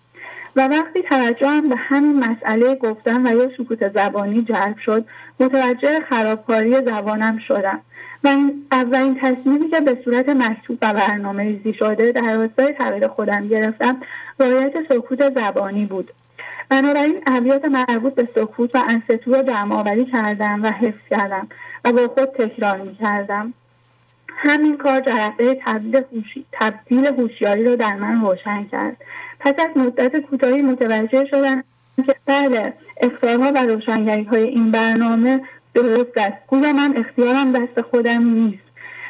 و 0.58 0.60
وقتی 0.60 1.02
توجهم 1.02 1.68
به 1.68 1.76
همین 1.76 2.24
مسئله 2.24 2.74
گفتن 2.74 3.26
و 3.26 3.36
یا 3.38 3.50
سکوت 3.58 3.92
زبانی 3.92 4.42
جلب 4.42 4.78
شد 4.84 5.04
متوجه 5.40 6.00
خرابکاری 6.10 6.74
زبانم 6.74 7.38
شدم. 7.48 7.80
و 8.24 8.28
اولین 8.72 9.18
تصمیمی 9.20 9.70
که 9.70 9.80
به 9.80 9.98
صورت 10.04 10.28
مکتوب 10.28 10.78
و 10.82 10.92
برنامه 10.92 11.42
ریزی 11.42 11.74
شده 11.74 12.12
در 12.12 12.36
راستای 12.36 12.72
تغییر 12.72 13.08
خودم 13.08 13.48
گرفتم 13.48 14.00
رعایت 14.40 14.74
سکوت 14.88 15.34
زبانی 15.34 15.86
بود. 15.86 16.12
بنابراین 16.68 17.22
ابیات 17.26 17.64
مربوط 17.64 18.14
به 18.14 18.28
سکوت 18.34 18.74
و 18.74 18.82
انستو 18.88 19.32
را 19.32 19.42
جمعآوری 19.42 20.04
کردم 20.04 20.62
و 20.62 20.66
حفظ 20.70 21.08
کردم 21.10 21.48
و 21.84 21.92
با 21.92 22.08
خود 22.08 22.24
تکرار 22.24 22.76
می 22.76 22.94
کردم 22.94 23.54
همین 24.28 24.76
کار 24.76 25.00
جرقه 25.00 25.60
تبدیل, 26.52 27.06
هوشیاری 27.06 27.64
را 27.64 27.76
در 27.76 27.94
من 27.94 28.20
روشن 28.20 28.64
کرد. 28.72 28.96
پس 29.40 29.54
از 29.58 29.76
مدت 29.76 30.20
کوتاهی 30.20 30.62
متوجه 30.62 31.24
شدن 31.30 31.62
که 32.06 32.14
بله 32.26 32.72
اختیارها 33.00 33.52
و 33.54 33.58
روشنگری 33.66 34.24
های 34.24 34.42
این 34.42 34.70
برنامه 34.70 35.40
درست 35.74 36.16
است. 36.16 36.36
گویا 36.46 36.72
من 36.72 36.96
اختیارم 36.96 37.52
دست 37.52 37.80
خودم 37.80 38.24
نیست. 38.24 38.68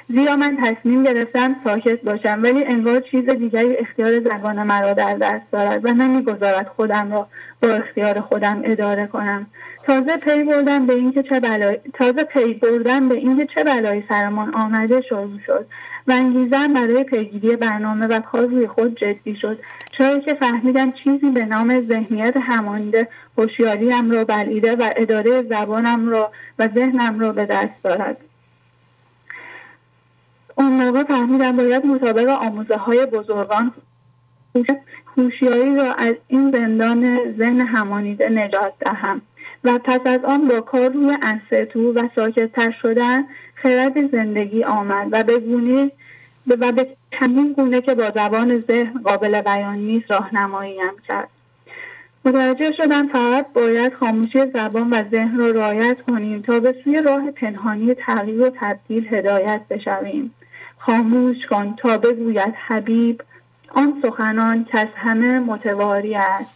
زیرا 0.08 0.36
من 0.36 0.58
تصمیم 0.64 1.02
گرفتم 1.02 1.56
ساکت 1.64 2.02
باشم 2.02 2.40
ولی 2.42 2.64
انگار 2.64 3.00
چیز 3.00 3.30
دیگری 3.30 3.76
اختیار 3.76 4.20
زبان 4.20 4.62
مرا 4.62 4.92
در 4.92 5.14
دست 5.14 5.52
دارد 5.52 5.86
و 5.86 5.92
نمی‌گذارد 5.92 6.68
خودم 6.76 7.12
را 7.12 7.28
با 7.62 7.68
اختیار 7.68 8.20
خودم 8.20 8.62
اداره 8.64 9.06
کنم. 9.06 9.46
تازه 9.86 10.16
پی 10.16 10.42
بردم 10.42 10.86
به 10.86 10.92
اینکه 10.92 11.22
چه 11.22 11.40
بلایی 11.40 11.78
تازه 11.94 12.24
پی 12.24 12.54
بردم 12.54 13.08
به 13.08 13.14
اینکه 13.14 13.46
چه 13.54 13.64
بلایی 13.64 14.04
سرمان 14.08 14.54
آمده 14.54 15.00
شروع 15.00 15.38
شد. 15.46 15.66
و 16.08 16.12
انگیزم 16.12 16.74
برای 16.74 17.04
پیگیری 17.04 17.56
برنامه 17.56 18.06
و 18.06 18.20
کار 18.20 18.46
روی 18.46 18.66
خود 18.66 18.98
جدی 18.98 19.36
شد. 19.36 19.58
چرا 19.98 20.18
که 20.18 20.34
فهمیدم 20.34 20.92
چیزی 20.92 21.30
به 21.30 21.44
نام 21.44 21.80
ذهنیت 21.80 22.36
همانیده 22.36 23.08
هوشیاریم 23.38 24.10
را 24.10 24.24
بلعیده 24.24 24.76
و 24.76 24.90
اداره 24.96 25.42
زبانم 25.42 26.08
را 26.08 26.32
و 26.58 26.68
ذهنم 26.74 27.20
را 27.20 27.32
به 27.32 27.44
دست 27.44 27.82
دارد. 27.84 28.16
اون 30.54 30.72
موقع 30.72 31.04
فهمیدم 31.04 31.56
باید 31.56 31.86
مطابق 31.86 32.28
آموزه 32.28 32.76
های 32.76 33.06
بزرگان 33.06 33.72
هوشیاری 35.16 35.76
را 35.76 35.92
از 35.94 36.14
این 36.28 36.50
زندان 36.50 37.18
ذهن 37.38 37.60
همانیده 37.60 38.28
نجات 38.28 38.72
دهم 38.80 39.22
و 39.64 39.78
پس 39.78 40.00
از 40.06 40.24
آن 40.24 40.48
با 40.48 40.60
کار 40.60 40.88
روی 40.88 41.16
انستو 41.22 41.92
و 41.92 42.08
ساکتتر 42.16 42.74
شدن 42.82 43.24
خرد 43.54 44.10
زندگی 44.12 44.64
آمد 44.64 45.08
و 45.12 45.22
به 45.22 45.38
گونه 45.38 45.90
و 46.56 46.72
به 46.72 46.86
چندین 47.20 47.52
گونه 47.52 47.80
که 47.80 47.94
با 47.94 48.10
زبان 48.14 48.60
ذهن 48.60 49.02
قابل 49.04 49.40
بیان 49.40 49.78
نیست 49.78 50.10
راهنماییم 50.10 50.92
کرد. 51.08 51.28
متوجه 52.24 52.72
شدم 52.76 53.08
فقط 53.08 53.46
باید 53.52 53.94
خاموشی 53.94 54.38
زبان 54.54 54.90
و 54.90 55.02
ذهن 55.10 55.38
را 55.38 55.50
رعایت 55.50 56.02
کنیم 56.02 56.42
تا 56.42 56.60
به 56.60 56.74
سوی 56.84 57.02
راه 57.02 57.30
پنهانی 57.30 57.94
تغییر 57.94 58.40
و 58.40 58.50
تبدیل 58.60 59.14
هدایت 59.14 59.60
بشویم. 59.70 60.34
خاموش 60.78 61.46
کن 61.50 61.74
تا 61.76 61.98
بگوید 61.98 62.54
حبیب 62.66 63.22
آن 63.74 64.02
سخنان 64.02 64.64
که 64.64 64.78
از 64.78 64.88
همه 64.96 65.40
متواری 65.40 66.14
است. 66.14 66.50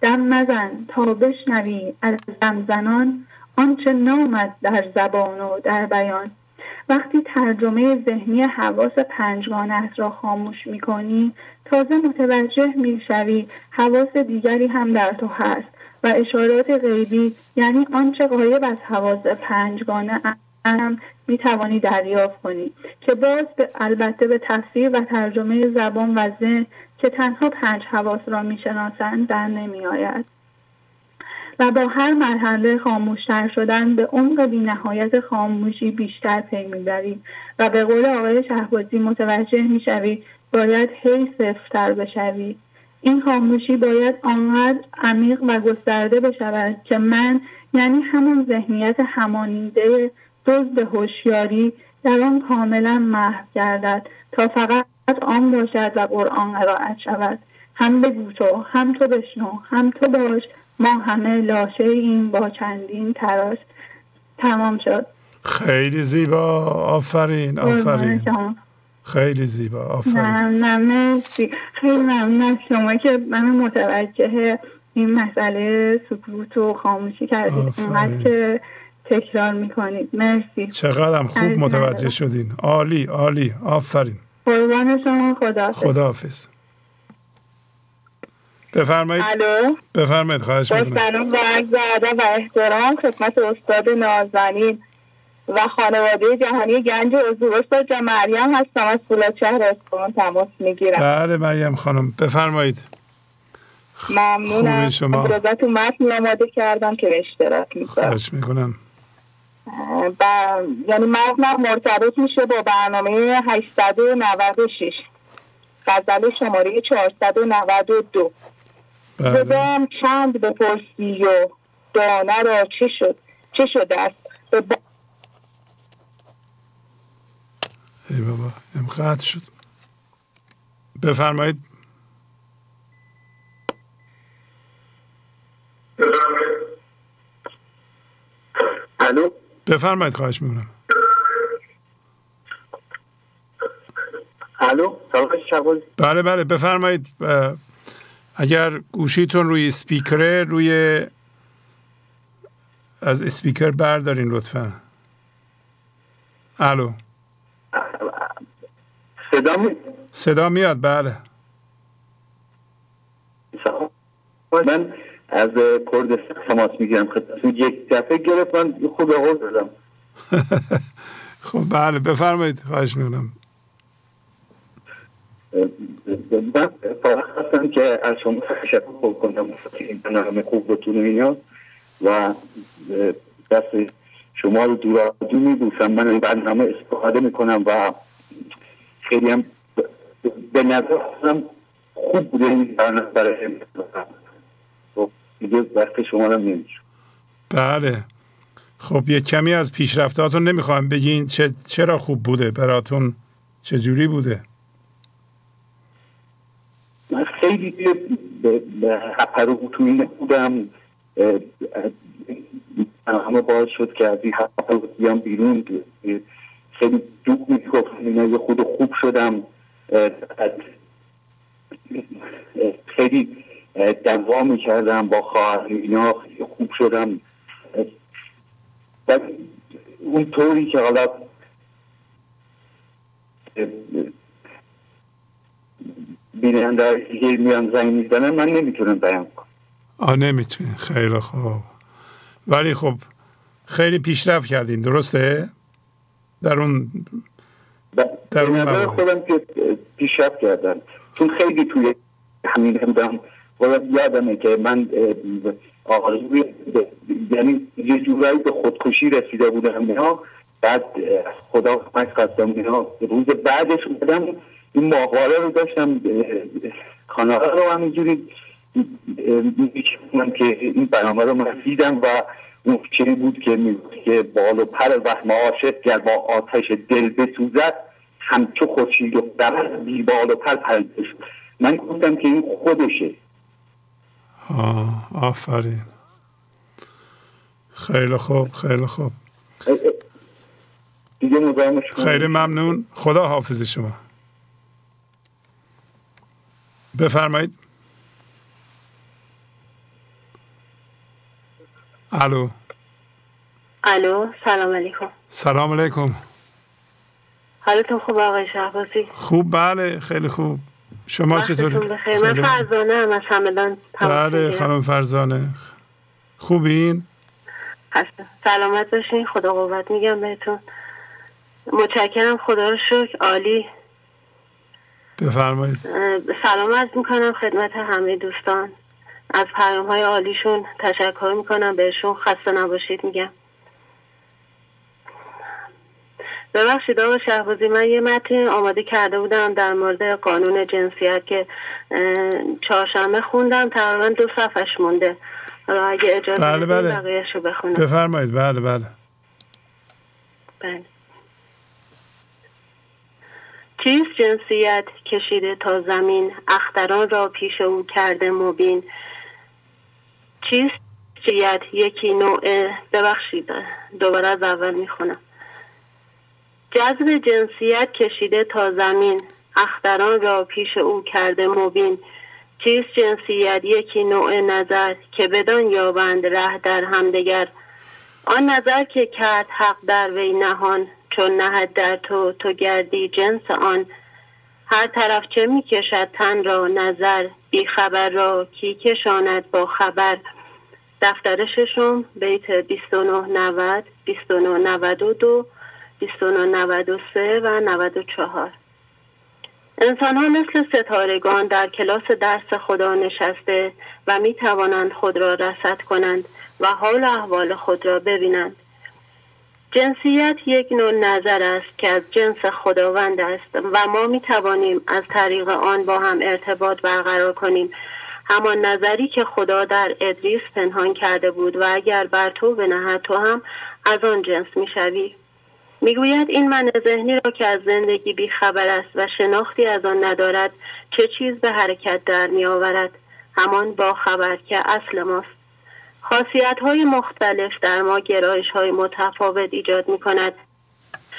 دم 0.00 0.20
مزن 0.20 0.70
تا 0.88 1.14
بشنوی 1.14 1.92
از 2.02 2.14
دمزنان 2.40 3.26
آنچه 3.56 3.92
نامد 3.92 4.56
در 4.62 4.84
زبان 4.94 5.40
و 5.40 5.60
در 5.60 5.86
بیان. 5.86 6.30
وقتی 6.88 7.22
ترجمه 7.34 8.04
ذهنی 8.08 8.42
حواس 8.42 8.92
پنجگانه 9.10 9.90
را 9.96 10.10
خاموش 10.10 10.66
می‌کنی 10.66 11.32
تازه 11.64 11.98
متوجه 11.98 12.72
می‌شوی 12.76 13.48
حواس 13.70 14.16
دیگری 14.16 14.66
هم 14.66 14.92
در 14.92 15.12
تو 15.12 15.26
هست 15.26 15.68
و 16.04 16.14
اشارات 16.16 16.70
غیبی 16.70 17.34
یعنی 17.56 17.86
آنچه 17.92 18.26
غایب 18.26 18.64
از 18.64 18.76
حواس 18.88 19.26
پنجگانه 19.26 20.20
هم 20.66 20.98
می 21.26 21.38
توانی 21.38 21.80
دریافت 21.80 22.42
کنی 22.42 22.72
که 23.00 23.14
باز 23.14 23.44
به 23.56 23.68
البته 23.74 24.26
به 24.26 24.40
تفسیر 24.48 24.88
و 24.88 25.00
ترجمه 25.00 25.68
زبان 25.68 26.14
و 26.14 26.28
ذهن 26.40 26.66
که 26.98 27.08
تنها 27.08 27.50
پنج 27.50 27.82
حواس 27.82 28.20
را 28.26 28.42
می‌شناسند 28.42 29.28
در 29.28 29.48
نمی 29.48 29.86
آید. 29.86 30.24
و 31.58 31.70
با 31.70 31.86
هر 31.86 32.14
مرحله 32.14 32.78
خاموشتر 32.78 33.50
شدن 33.54 33.96
به 33.96 34.06
عمق 34.06 34.46
بینهایت 34.46 35.20
خاموشی 35.20 35.90
بیشتر 35.90 36.40
پی 36.40 36.64
می‌برید 36.64 37.24
و 37.58 37.68
به 37.68 37.84
قول 37.84 38.04
آقای 38.04 38.44
شهبازی 38.48 38.98
متوجه 38.98 39.62
می‌شوید 39.62 40.24
باید 40.52 40.90
هی 41.02 41.34
صفتر 41.38 41.92
بشوید 41.92 42.58
این 43.00 43.20
خاموشی 43.20 43.76
باید 43.76 44.14
آنقدر 44.22 44.78
عمیق 45.02 45.42
و 45.42 45.58
گسترده 45.58 46.20
بشود 46.20 46.76
که 46.84 46.98
من 46.98 47.40
یعنی 47.74 48.00
همون 48.02 48.46
ذهنیت 48.48 48.96
همانیده 49.06 50.10
دزد 50.46 50.78
هوشیاری 50.78 51.72
در 52.04 52.20
آن 52.20 52.40
کاملا 52.48 52.98
محو 52.98 53.44
گردد 53.54 54.06
تا 54.32 54.48
فقط 54.48 54.86
آن 55.22 55.50
باشد 55.50 55.92
و 55.96 56.00
قرآن 56.00 56.52
قرائت 56.52 56.96
شود. 57.04 57.38
هم 57.74 58.00
بگو 58.00 58.32
تو 58.32 58.64
هم 58.72 58.92
تو 58.92 59.08
بشنو 59.08 59.52
هم 59.70 59.90
تو 59.90 60.08
باش 60.08 60.42
ما 60.78 60.88
همه 61.06 61.36
لاشه 61.36 61.84
این 61.84 62.30
با 62.30 62.50
چندین 62.50 63.12
تراش 63.12 63.58
تمام 64.38 64.78
شد. 64.84 65.06
خیلی 65.44 66.02
زیبا. 66.02 66.64
آفرین 66.66 67.58
آفرین. 67.58 68.20
خیلی 69.02 69.46
زیبا. 69.46 69.82
آفرین. 69.84 70.16
نه 70.64 71.22
خیلی 71.80 71.96
ممنون. 71.96 72.58
شما 72.68 72.94
که 72.94 73.18
من 73.30 73.50
متوجه 73.50 74.58
این 74.94 75.14
مسئله 75.14 76.00
سکوت 76.10 76.56
و 76.56 76.74
خاموشی 76.74 77.26
کردید. 77.26 77.74
اینقدر 77.78 78.22
که 78.22 78.60
تکرار 79.04 79.52
می‌کنید. 79.52 80.08
مرسی. 80.12 80.66
چقدر 80.66 81.22
خوب 81.22 81.58
متوجه 81.58 82.10
شدین. 82.10 82.52
عالی 82.62 83.04
عالی. 83.04 83.54
آفرین. 83.64 84.16
قربان 84.46 85.00
شما. 85.04 85.36
خدا 85.40 85.72
خداحافظ. 85.72 86.46
بفرمایید. 88.74 89.24
بفرمایید 89.94 90.42
خواهش 90.42 90.72
می‌کنم. 90.72 90.96
سلام 90.96 91.32
و 91.32 91.36
عرض 91.36 91.66
ادب 91.94 92.18
و 92.18 92.22
احترام 92.24 92.96
خدمت 92.96 93.38
استاد 93.38 93.88
نازنین 93.88 94.82
و 95.48 95.60
خانواده 95.76 96.36
جهانی 96.36 96.82
گنج 96.82 97.14
حضور 97.14 97.56
استاد 97.56 97.88
جان 97.88 98.04
مریم 98.04 98.54
هستم. 98.54 98.86
از 98.86 98.98
فولاد 99.08 99.34
شهر 99.40 99.62
اصفهان 99.62 100.12
تماس 100.12 100.48
می‌گیرم. 100.58 101.00
بله 101.00 101.36
مریم 101.36 101.74
خانم 101.74 102.10
بفرمایید. 102.10 102.82
ممنونم. 104.10 104.88
شما؟ 104.88 105.24
ازتون 105.24 105.72
متن 105.72 106.12
آماده 106.12 106.46
کردم 106.56 106.96
که 106.96 107.08
به 107.08 107.18
اشتراک 107.18 107.76
می‌ذارم 107.76 108.08
خواهش 108.08 108.32
می‌کنم. 108.32 108.74
ب... 110.20 110.24
یعنی 110.88 111.06
متنم 111.06 111.62
مرتبط 111.62 112.18
میشه 112.18 112.46
با 112.46 112.62
برنامه 112.62 113.40
896 113.48 114.92
غزل 115.86 116.30
شماره 116.38 116.80
492 116.80 118.32
بله. 119.18 119.44
بدم 119.44 119.88
چند 120.02 120.40
بپرسی 120.40 121.22
و 121.22 121.48
دانه 121.94 122.42
را 122.42 122.64
چه 122.78 122.88
شد 122.98 123.16
چه 123.52 123.66
شده 123.72 124.00
است؟ 124.00 124.14
ای 128.10 128.20
بابا 128.20 128.50
ام 128.74 128.86
قطع 128.86 129.22
شد. 129.24 129.40
بفرمایید. 131.02 131.56
الو؟ 139.00 139.30
بفرمایید 139.66 140.14
خواهش 140.14 140.42
می‌کنم. 140.42 140.70
الو؟ 144.60 144.96
بله 145.96 146.22
بله 146.22 146.44
بفرمایید. 146.44 147.08
اگر 148.36 148.78
گوشیتون 148.78 149.48
روی 149.48 149.70
سپیکره 149.70 150.44
روی 150.44 151.00
از 153.02 153.22
اسپیکر 153.22 153.70
بردارین 153.70 154.28
لطفا. 154.28 154.72
الو. 156.58 156.92
صدا 159.30 159.56
می... 159.56 159.76
صدا 160.12 160.48
میاد 160.48 160.80
بله. 160.80 161.16
من 164.66 164.92
از 165.28 165.50
کردستان 165.92 166.36
تماس 166.48 166.70
می‌گیرم. 166.80 167.08
یک 167.44 167.88
دفعه 167.88 168.18
گرفت 168.18 168.54
من 168.54 168.74
خوب 168.96 169.12
حال 169.12 169.38
دادم. 169.38 169.70
خب 171.46 171.64
بله 171.70 171.98
بفرمایید 171.98 172.60
خواهش 172.60 172.96
می‌کنم. 172.96 173.32
فقط 177.02 177.24
خواستم 177.34 177.68
که 177.68 177.98
از 178.02 178.14
شما 178.22 178.40
تشکر 178.40 179.12
کنم 179.22 179.46
این 179.78 179.98
برنامه 179.98 180.42
خوب 180.42 180.72
بتونه 180.72 181.00
اینا 181.00 181.36
و 182.04 182.34
دست 183.50 183.92
شما 184.34 184.64
رو 184.64 184.74
دور 184.74 185.12
دور 185.30 185.40
میبوسم. 185.40 185.92
من 185.92 186.08
این 186.08 186.20
برنامه 186.20 186.64
استفاده 186.64 187.20
می‌کنم 187.20 187.62
و 187.66 187.92
خیلی 189.00 189.30
هم 189.30 189.44
به 190.52 190.62
نظر 190.62 190.98
خوب 191.94 192.30
بوده 192.30 192.44
این 192.44 192.64
برنامه 192.64 193.10
برای 193.10 193.60
دیگه 195.40 195.66
وقت 195.74 196.02
شما 196.10 196.26
رو 196.26 196.38
نمیشون 196.38 196.84
بله. 197.50 198.04
خب 198.78 199.10
یه 199.10 199.20
کمی 199.20 199.54
از 199.54 199.72
پیشرفتاتون 199.72 200.48
نمی‌خوام 200.48 200.88
بگین 200.88 201.26
چه 201.26 201.50
چرا 201.66 201.98
خوب 201.98 202.22
بوده 202.22 202.50
براتون؟ 202.50 203.14
چه 203.62 203.78
جوری 203.78 204.06
بوده؟ 204.06 204.40
من 207.14 207.24
خیلی 207.24 207.70
به 208.42 208.62
هپروتوین 209.18 210.04
بودم 210.04 210.68
همه 213.06 213.40
باعث 213.40 213.68
شد 213.68 213.92
که 213.92 214.08
از 214.08 214.18
این 214.22 214.32
بیام 214.98 215.18
بیرون. 215.18 215.64
خیلی 216.72 217.02
دوب 217.24 217.50
می‌گفتم 217.50 217.96
اینا 217.98 218.24
یه 218.24 218.38
خود 218.38 218.62
خوب 218.62 218.90
شدم. 219.00 219.42
خیلی 222.86 223.36
دوا 224.04 224.42
می‌کردم 224.42 225.08
با 225.08 225.22
خواهر 225.22 225.66
اینا 225.66 226.14
خوب 226.56 226.70
شدم. 226.78 227.20
اون 229.98 230.30
طوری 230.30 230.70
که 230.70 230.78
حالا 230.78 231.06
بیننده 236.40 236.94
دیگه 237.12 237.36
میان 237.36 237.70
زنگ 237.74 237.92
می‌زنن 237.92 238.30
من 238.30 238.48
نمی‌تونم 238.48 238.98
بیان 238.98 239.26
کنم. 239.36 239.46
آه 239.98 240.16
نمی‌تونین 240.16 240.74
خیلی 240.74 241.18
خوب. 241.18 241.62
ولی 242.48 242.74
خب 242.74 242.94
خیلی 243.66 243.98
پیشرفت 243.98 244.46
کردین. 244.46 244.80
درسته؟ 244.80 245.48
در 246.42 246.60
اون 246.60 246.90
در 248.30 248.42
اون 248.42 248.86
خودم 248.86 249.20
که 249.20 249.46
پیشرفت 249.96 250.38
کردم. 250.38 250.76
چون 251.14 251.30
خیلی 251.38 251.64
توی 251.64 251.94
همین 252.44 252.78
بودم 252.78 253.20
یادمه 253.90 254.36
که 254.36 254.56
من 254.64 254.88
آرزوی 255.84 256.44
یعنی 257.30 257.66
یه 257.76 257.98
جورایی 257.98 258.38
به 258.38 258.50
خودکشی 258.50 259.10
رسیده 259.10 259.50
بودم 259.50 259.88
اینا. 259.88 260.18
بعد 260.60 260.84
خدا 261.52 261.76
کمک 261.76 262.08
خواستم 262.14 262.50
اینا. 262.50 262.86
روز 263.00 263.24
بعدش 263.24 263.84
بودم 264.00 264.26
این 264.74 264.88
ماهواره 264.88 265.38
رو 265.42 265.50
داشتم 265.50 266.00
کانال 267.08 267.50
رو 267.50 267.70
همینجوری 267.70 268.28
می‌کنم 269.56 270.30
که 270.30 270.44
این 270.44 270.86
برنامه 270.86 271.24
رو 271.24 271.34
من 271.34 271.62
دیدم 271.64 271.98
و 271.98 272.22
اون 272.64 272.78
بود 273.14 273.38
که 273.44 273.76
که 274.04 274.22
بال 274.22 274.58
و 274.58 274.64
پر 274.64 275.00
وهم 275.04 275.32
عاشق 275.32 275.74
گر 275.84 275.98
با 275.98 276.12
آتش 276.12 276.64
دل 276.88 277.08
بسوزد 277.08 277.74
همچو 278.20 278.66
خورشید 278.66 279.16
و 279.16 279.22
بی 279.84 280.02
بال 280.02 280.30
و 280.30 280.34
پر 280.34 280.54
پرده 280.54 281.04
من 281.60 281.76
گفتم 281.76 282.16
که 282.16 282.28
این 282.28 282.44
خودشه. 282.64 283.10
آه 284.50 285.08
آفرین. 285.14 285.82
خیلی 287.72 288.16
خوب 288.16 288.52
خیلی 288.52 288.86
خوب. 288.86 289.12
دیگه 291.20 291.54
خیلی 292.04 292.26
ممنون. 292.26 292.86
خدا 292.94 293.28
حافظ 293.28 293.62
شما. 293.62 294.03
بفرمایید. 296.98 297.58
الو. 302.12 302.48
الو 303.84 304.26
سلام 304.44 304.74
علیکم. 304.76 305.08
سلام 305.28 305.80
علیکم. 305.80 306.14
حالتون 307.60 307.98
خوب 307.98 308.18
آقای 308.18 308.46
شهبازی؟ 308.52 309.08
خوب 309.12 309.56
بله 309.56 310.00
خیلی 310.00 310.28
خوب. 310.28 310.58
شما 311.06 311.40
چطوری؟ 311.40 311.78
من 311.78 312.42
فرزانه 312.42 312.94
هم 312.94 313.10
از 313.12 313.22
همدان 313.24 313.76
بله 314.00 314.58
خانم 314.58 314.82
فرزانه. 314.82 315.48
خوبین؟ 316.38 317.06
هستم 317.92 318.26
سلامت 318.44 318.90
باشین. 318.90 319.26
خدا 319.26 319.52
قوت 319.52 319.90
میگم 319.90 320.20
بهتون. 320.20 320.58
متشکرم. 321.72 322.36
خدا 322.36 322.68
رو 322.68 322.76
شکر. 322.90 323.16
عالی. 323.20 323.66
بفرمایید. 325.22 325.78
سلام 326.42 326.74
عرض 326.74 326.88
می‌کنم 326.94 327.32
خدمت 327.32 327.70
همه 327.74 328.16
دوستان. 328.16 328.72
از 329.34 329.46
پیام 329.56 329.86
های 329.86 330.02
عالیشون 330.02 330.64
تشکر 330.78 331.34
می‌کنم. 331.36 331.76
بهشون 331.76 332.14
خسته 332.14 332.52
نباشید 332.52 333.04
میگم. 333.04 333.28
ببخشید 336.54 337.00
آقا 337.00 337.18
شهبازی 337.26 337.68
من 337.68 337.88
یه 337.88 338.00
متن 338.00 338.48
آماده 338.48 338.82
کرده 338.82 339.18
بودم 339.18 339.54
در 339.54 339.72
مورد 339.72 340.02
قانون 340.02 340.66
جنسیت 340.66 341.26
که 341.26 341.46
چهارشنبه 342.68 343.20
خوندم. 343.20 343.68
تقریبا 343.68 344.08
دو 344.08 344.26
صفحش 344.36 344.80
مونده. 344.80 345.16
حالا 345.66 345.84
اگه 345.84 346.16
اجازه 346.16 346.40
بله 346.40 346.66
بله. 346.66 346.96
بقیهشو 346.96 347.40
بخونم. 347.40 347.74
بفرمایید. 347.74 348.34
بله 348.34 348.60
بله. 348.60 348.86
بله. 350.60 350.84
چیست 353.84 354.06
جنسیت 354.18 354.84
کشیده 355.06 355.56
تا 355.60 355.80
زمین 355.80 356.32
اختران 356.48 357.10
را 357.10 357.28
پیش 357.28 357.60
او 357.60 357.86
کرده 357.86 358.30
مبین؟ 358.30 358.82
چیست؟ 360.50 360.84
جنسیت 361.26 361.60
یکی 361.72 362.08
نوع 362.08 362.40
ببخشید 362.92 363.50
دوباره 364.00 364.26
از 364.26 364.42
اول 364.42 364.74
می‌خونم. 364.74 365.18
جذب 366.74 367.22
جنسیت 367.26 367.92
کشیده 367.92 368.44
تا 368.44 368.70
زمین 368.70 369.20
اختران 369.56 370.20
را 370.20 370.44
پیش 370.44 370.76
او 370.76 371.02
کرده 371.02 371.48
مبین؟ 371.48 371.98
چیست؟ 372.64 372.88
جنسیت 372.96 373.60
یکی 373.64 374.04
نوع 374.04 374.40
نظر 374.40 374.94
که 375.12 375.28
بدان 375.28 375.72
یابند 375.72 376.26
ره 376.26 376.58
در 376.58 376.84
همدگر 376.84 377.48
آن 378.24 378.50
نظر 378.50 378.84
که 378.84 379.06
کرد 379.06 379.46
حق 379.48 379.76
در 379.86 380.10
وی 380.10 380.32
نهان 380.32 380.86
چون 381.16 381.36
نهد 381.36 381.72
در 381.72 381.96
تو 382.02 382.32
تو 382.32 382.52
گردی 382.52 383.08
جنس 383.08 383.50
آن. 383.62 383.86
هر 384.66 384.86
طرف 384.86 385.22
چه 385.34 385.46
می 385.46 385.62
کشد 385.62 386.08
تن 386.12 386.44
را 386.44 386.66
نظر 386.66 387.28
بی 387.50 387.66
خبر 387.76 388.10
را 388.10 388.46
کی 388.60 388.74
کشاند 388.74 389.50
با 389.50 389.66
خبر؟ 389.66 390.16
دفتر 391.02 391.46
ششم 391.56 392.04
بیت 392.14 392.50
2990 392.50 393.84
2992 394.06 395.46
2993 396.00 397.40
و 397.44 397.60
94 397.60 398.50
انسان 399.78 400.16
ها 400.16 400.28
مثل 400.28 400.64
ستارگان 400.74 401.46
در 401.46 401.66
کلاس 401.66 402.02
درس 402.20 402.60
خدا 402.66 402.94
نشسته 402.94 403.72
و 404.06 404.18
می 404.18 404.34
توانند 404.34 404.92
خود 404.92 405.16
را 405.16 405.34
رسد 405.34 405.82
کنند 405.82 406.24
و 406.60 406.66
حال 406.66 407.04
احوال 407.04 407.54
خود 407.54 407.86
را 407.86 407.98
ببینند. 407.98 408.56
جنسیت 409.74 410.36
یک 410.46 410.72
نوع 410.72 410.92
نظر 410.92 411.42
است 411.42 411.78
که 411.78 411.88
از 411.88 412.02
جنس 412.10 412.36
خداوند 412.62 413.20
است 413.20 413.54
و 413.72 413.90
ما 413.92 414.06
می 414.06 414.20
توانیم 414.20 414.80
از 414.86 415.02
طریق 415.08 415.48
آن 415.48 415.86
با 415.86 415.98
هم 415.98 416.18
ارتباط 416.22 416.80
برقرار 416.80 417.32
کنیم. 417.32 417.70
همان 418.24 418.66
نظری 418.66 419.08
که 419.08 419.24
خدا 419.24 419.64
در 419.64 419.96
ادریس 420.00 420.42
پنهان 420.54 420.94
کرده 420.94 421.30
بود 421.30 421.56
و 421.56 421.64
اگر 421.72 422.06
بر 422.06 422.30
تو 422.34 422.54
بنهد 422.54 423.02
تو 423.02 423.14
هم 423.14 423.42
از 423.86 423.98
آن 424.04 424.22
جنس 424.22 424.46
می 424.56 424.66
شوی. 424.74 425.14
می‌گوید 425.80 426.30
این 426.30 426.48
من 426.48 426.70
ذهنی 426.84 427.20
را 427.24 427.30
که 427.30 427.46
از 427.46 427.60
زندگی 427.66 428.12
بیخبر 428.12 428.68
است 428.68 428.90
و 428.94 429.06
شناختی 429.18 429.66
از 429.66 429.84
آن 429.84 430.04
ندارد 430.04 430.50
چه 430.96 431.08
چیز 431.18 431.34
به 431.34 431.48
حرکت 431.48 432.00
در 432.06 432.26
می 432.26 432.46
آورد 432.46 432.90
همان 433.36 433.72
با 433.72 433.94
خبر 433.94 434.38
که 434.48 434.58
اصل 434.58 435.02
ماست. 435.02 435.33
خاصیت 436.10 436.58
های 436.62 436.84
مختلف 436.84 437.52
در 437.62 437.82
ما 437.82 437.98
گرایش 437.98 438.50
های 438.50 438.70
متفاوت 438.70 439.48
ایجاد 439.52 439.88
می 439.88 439.98
کند 439.98 440.32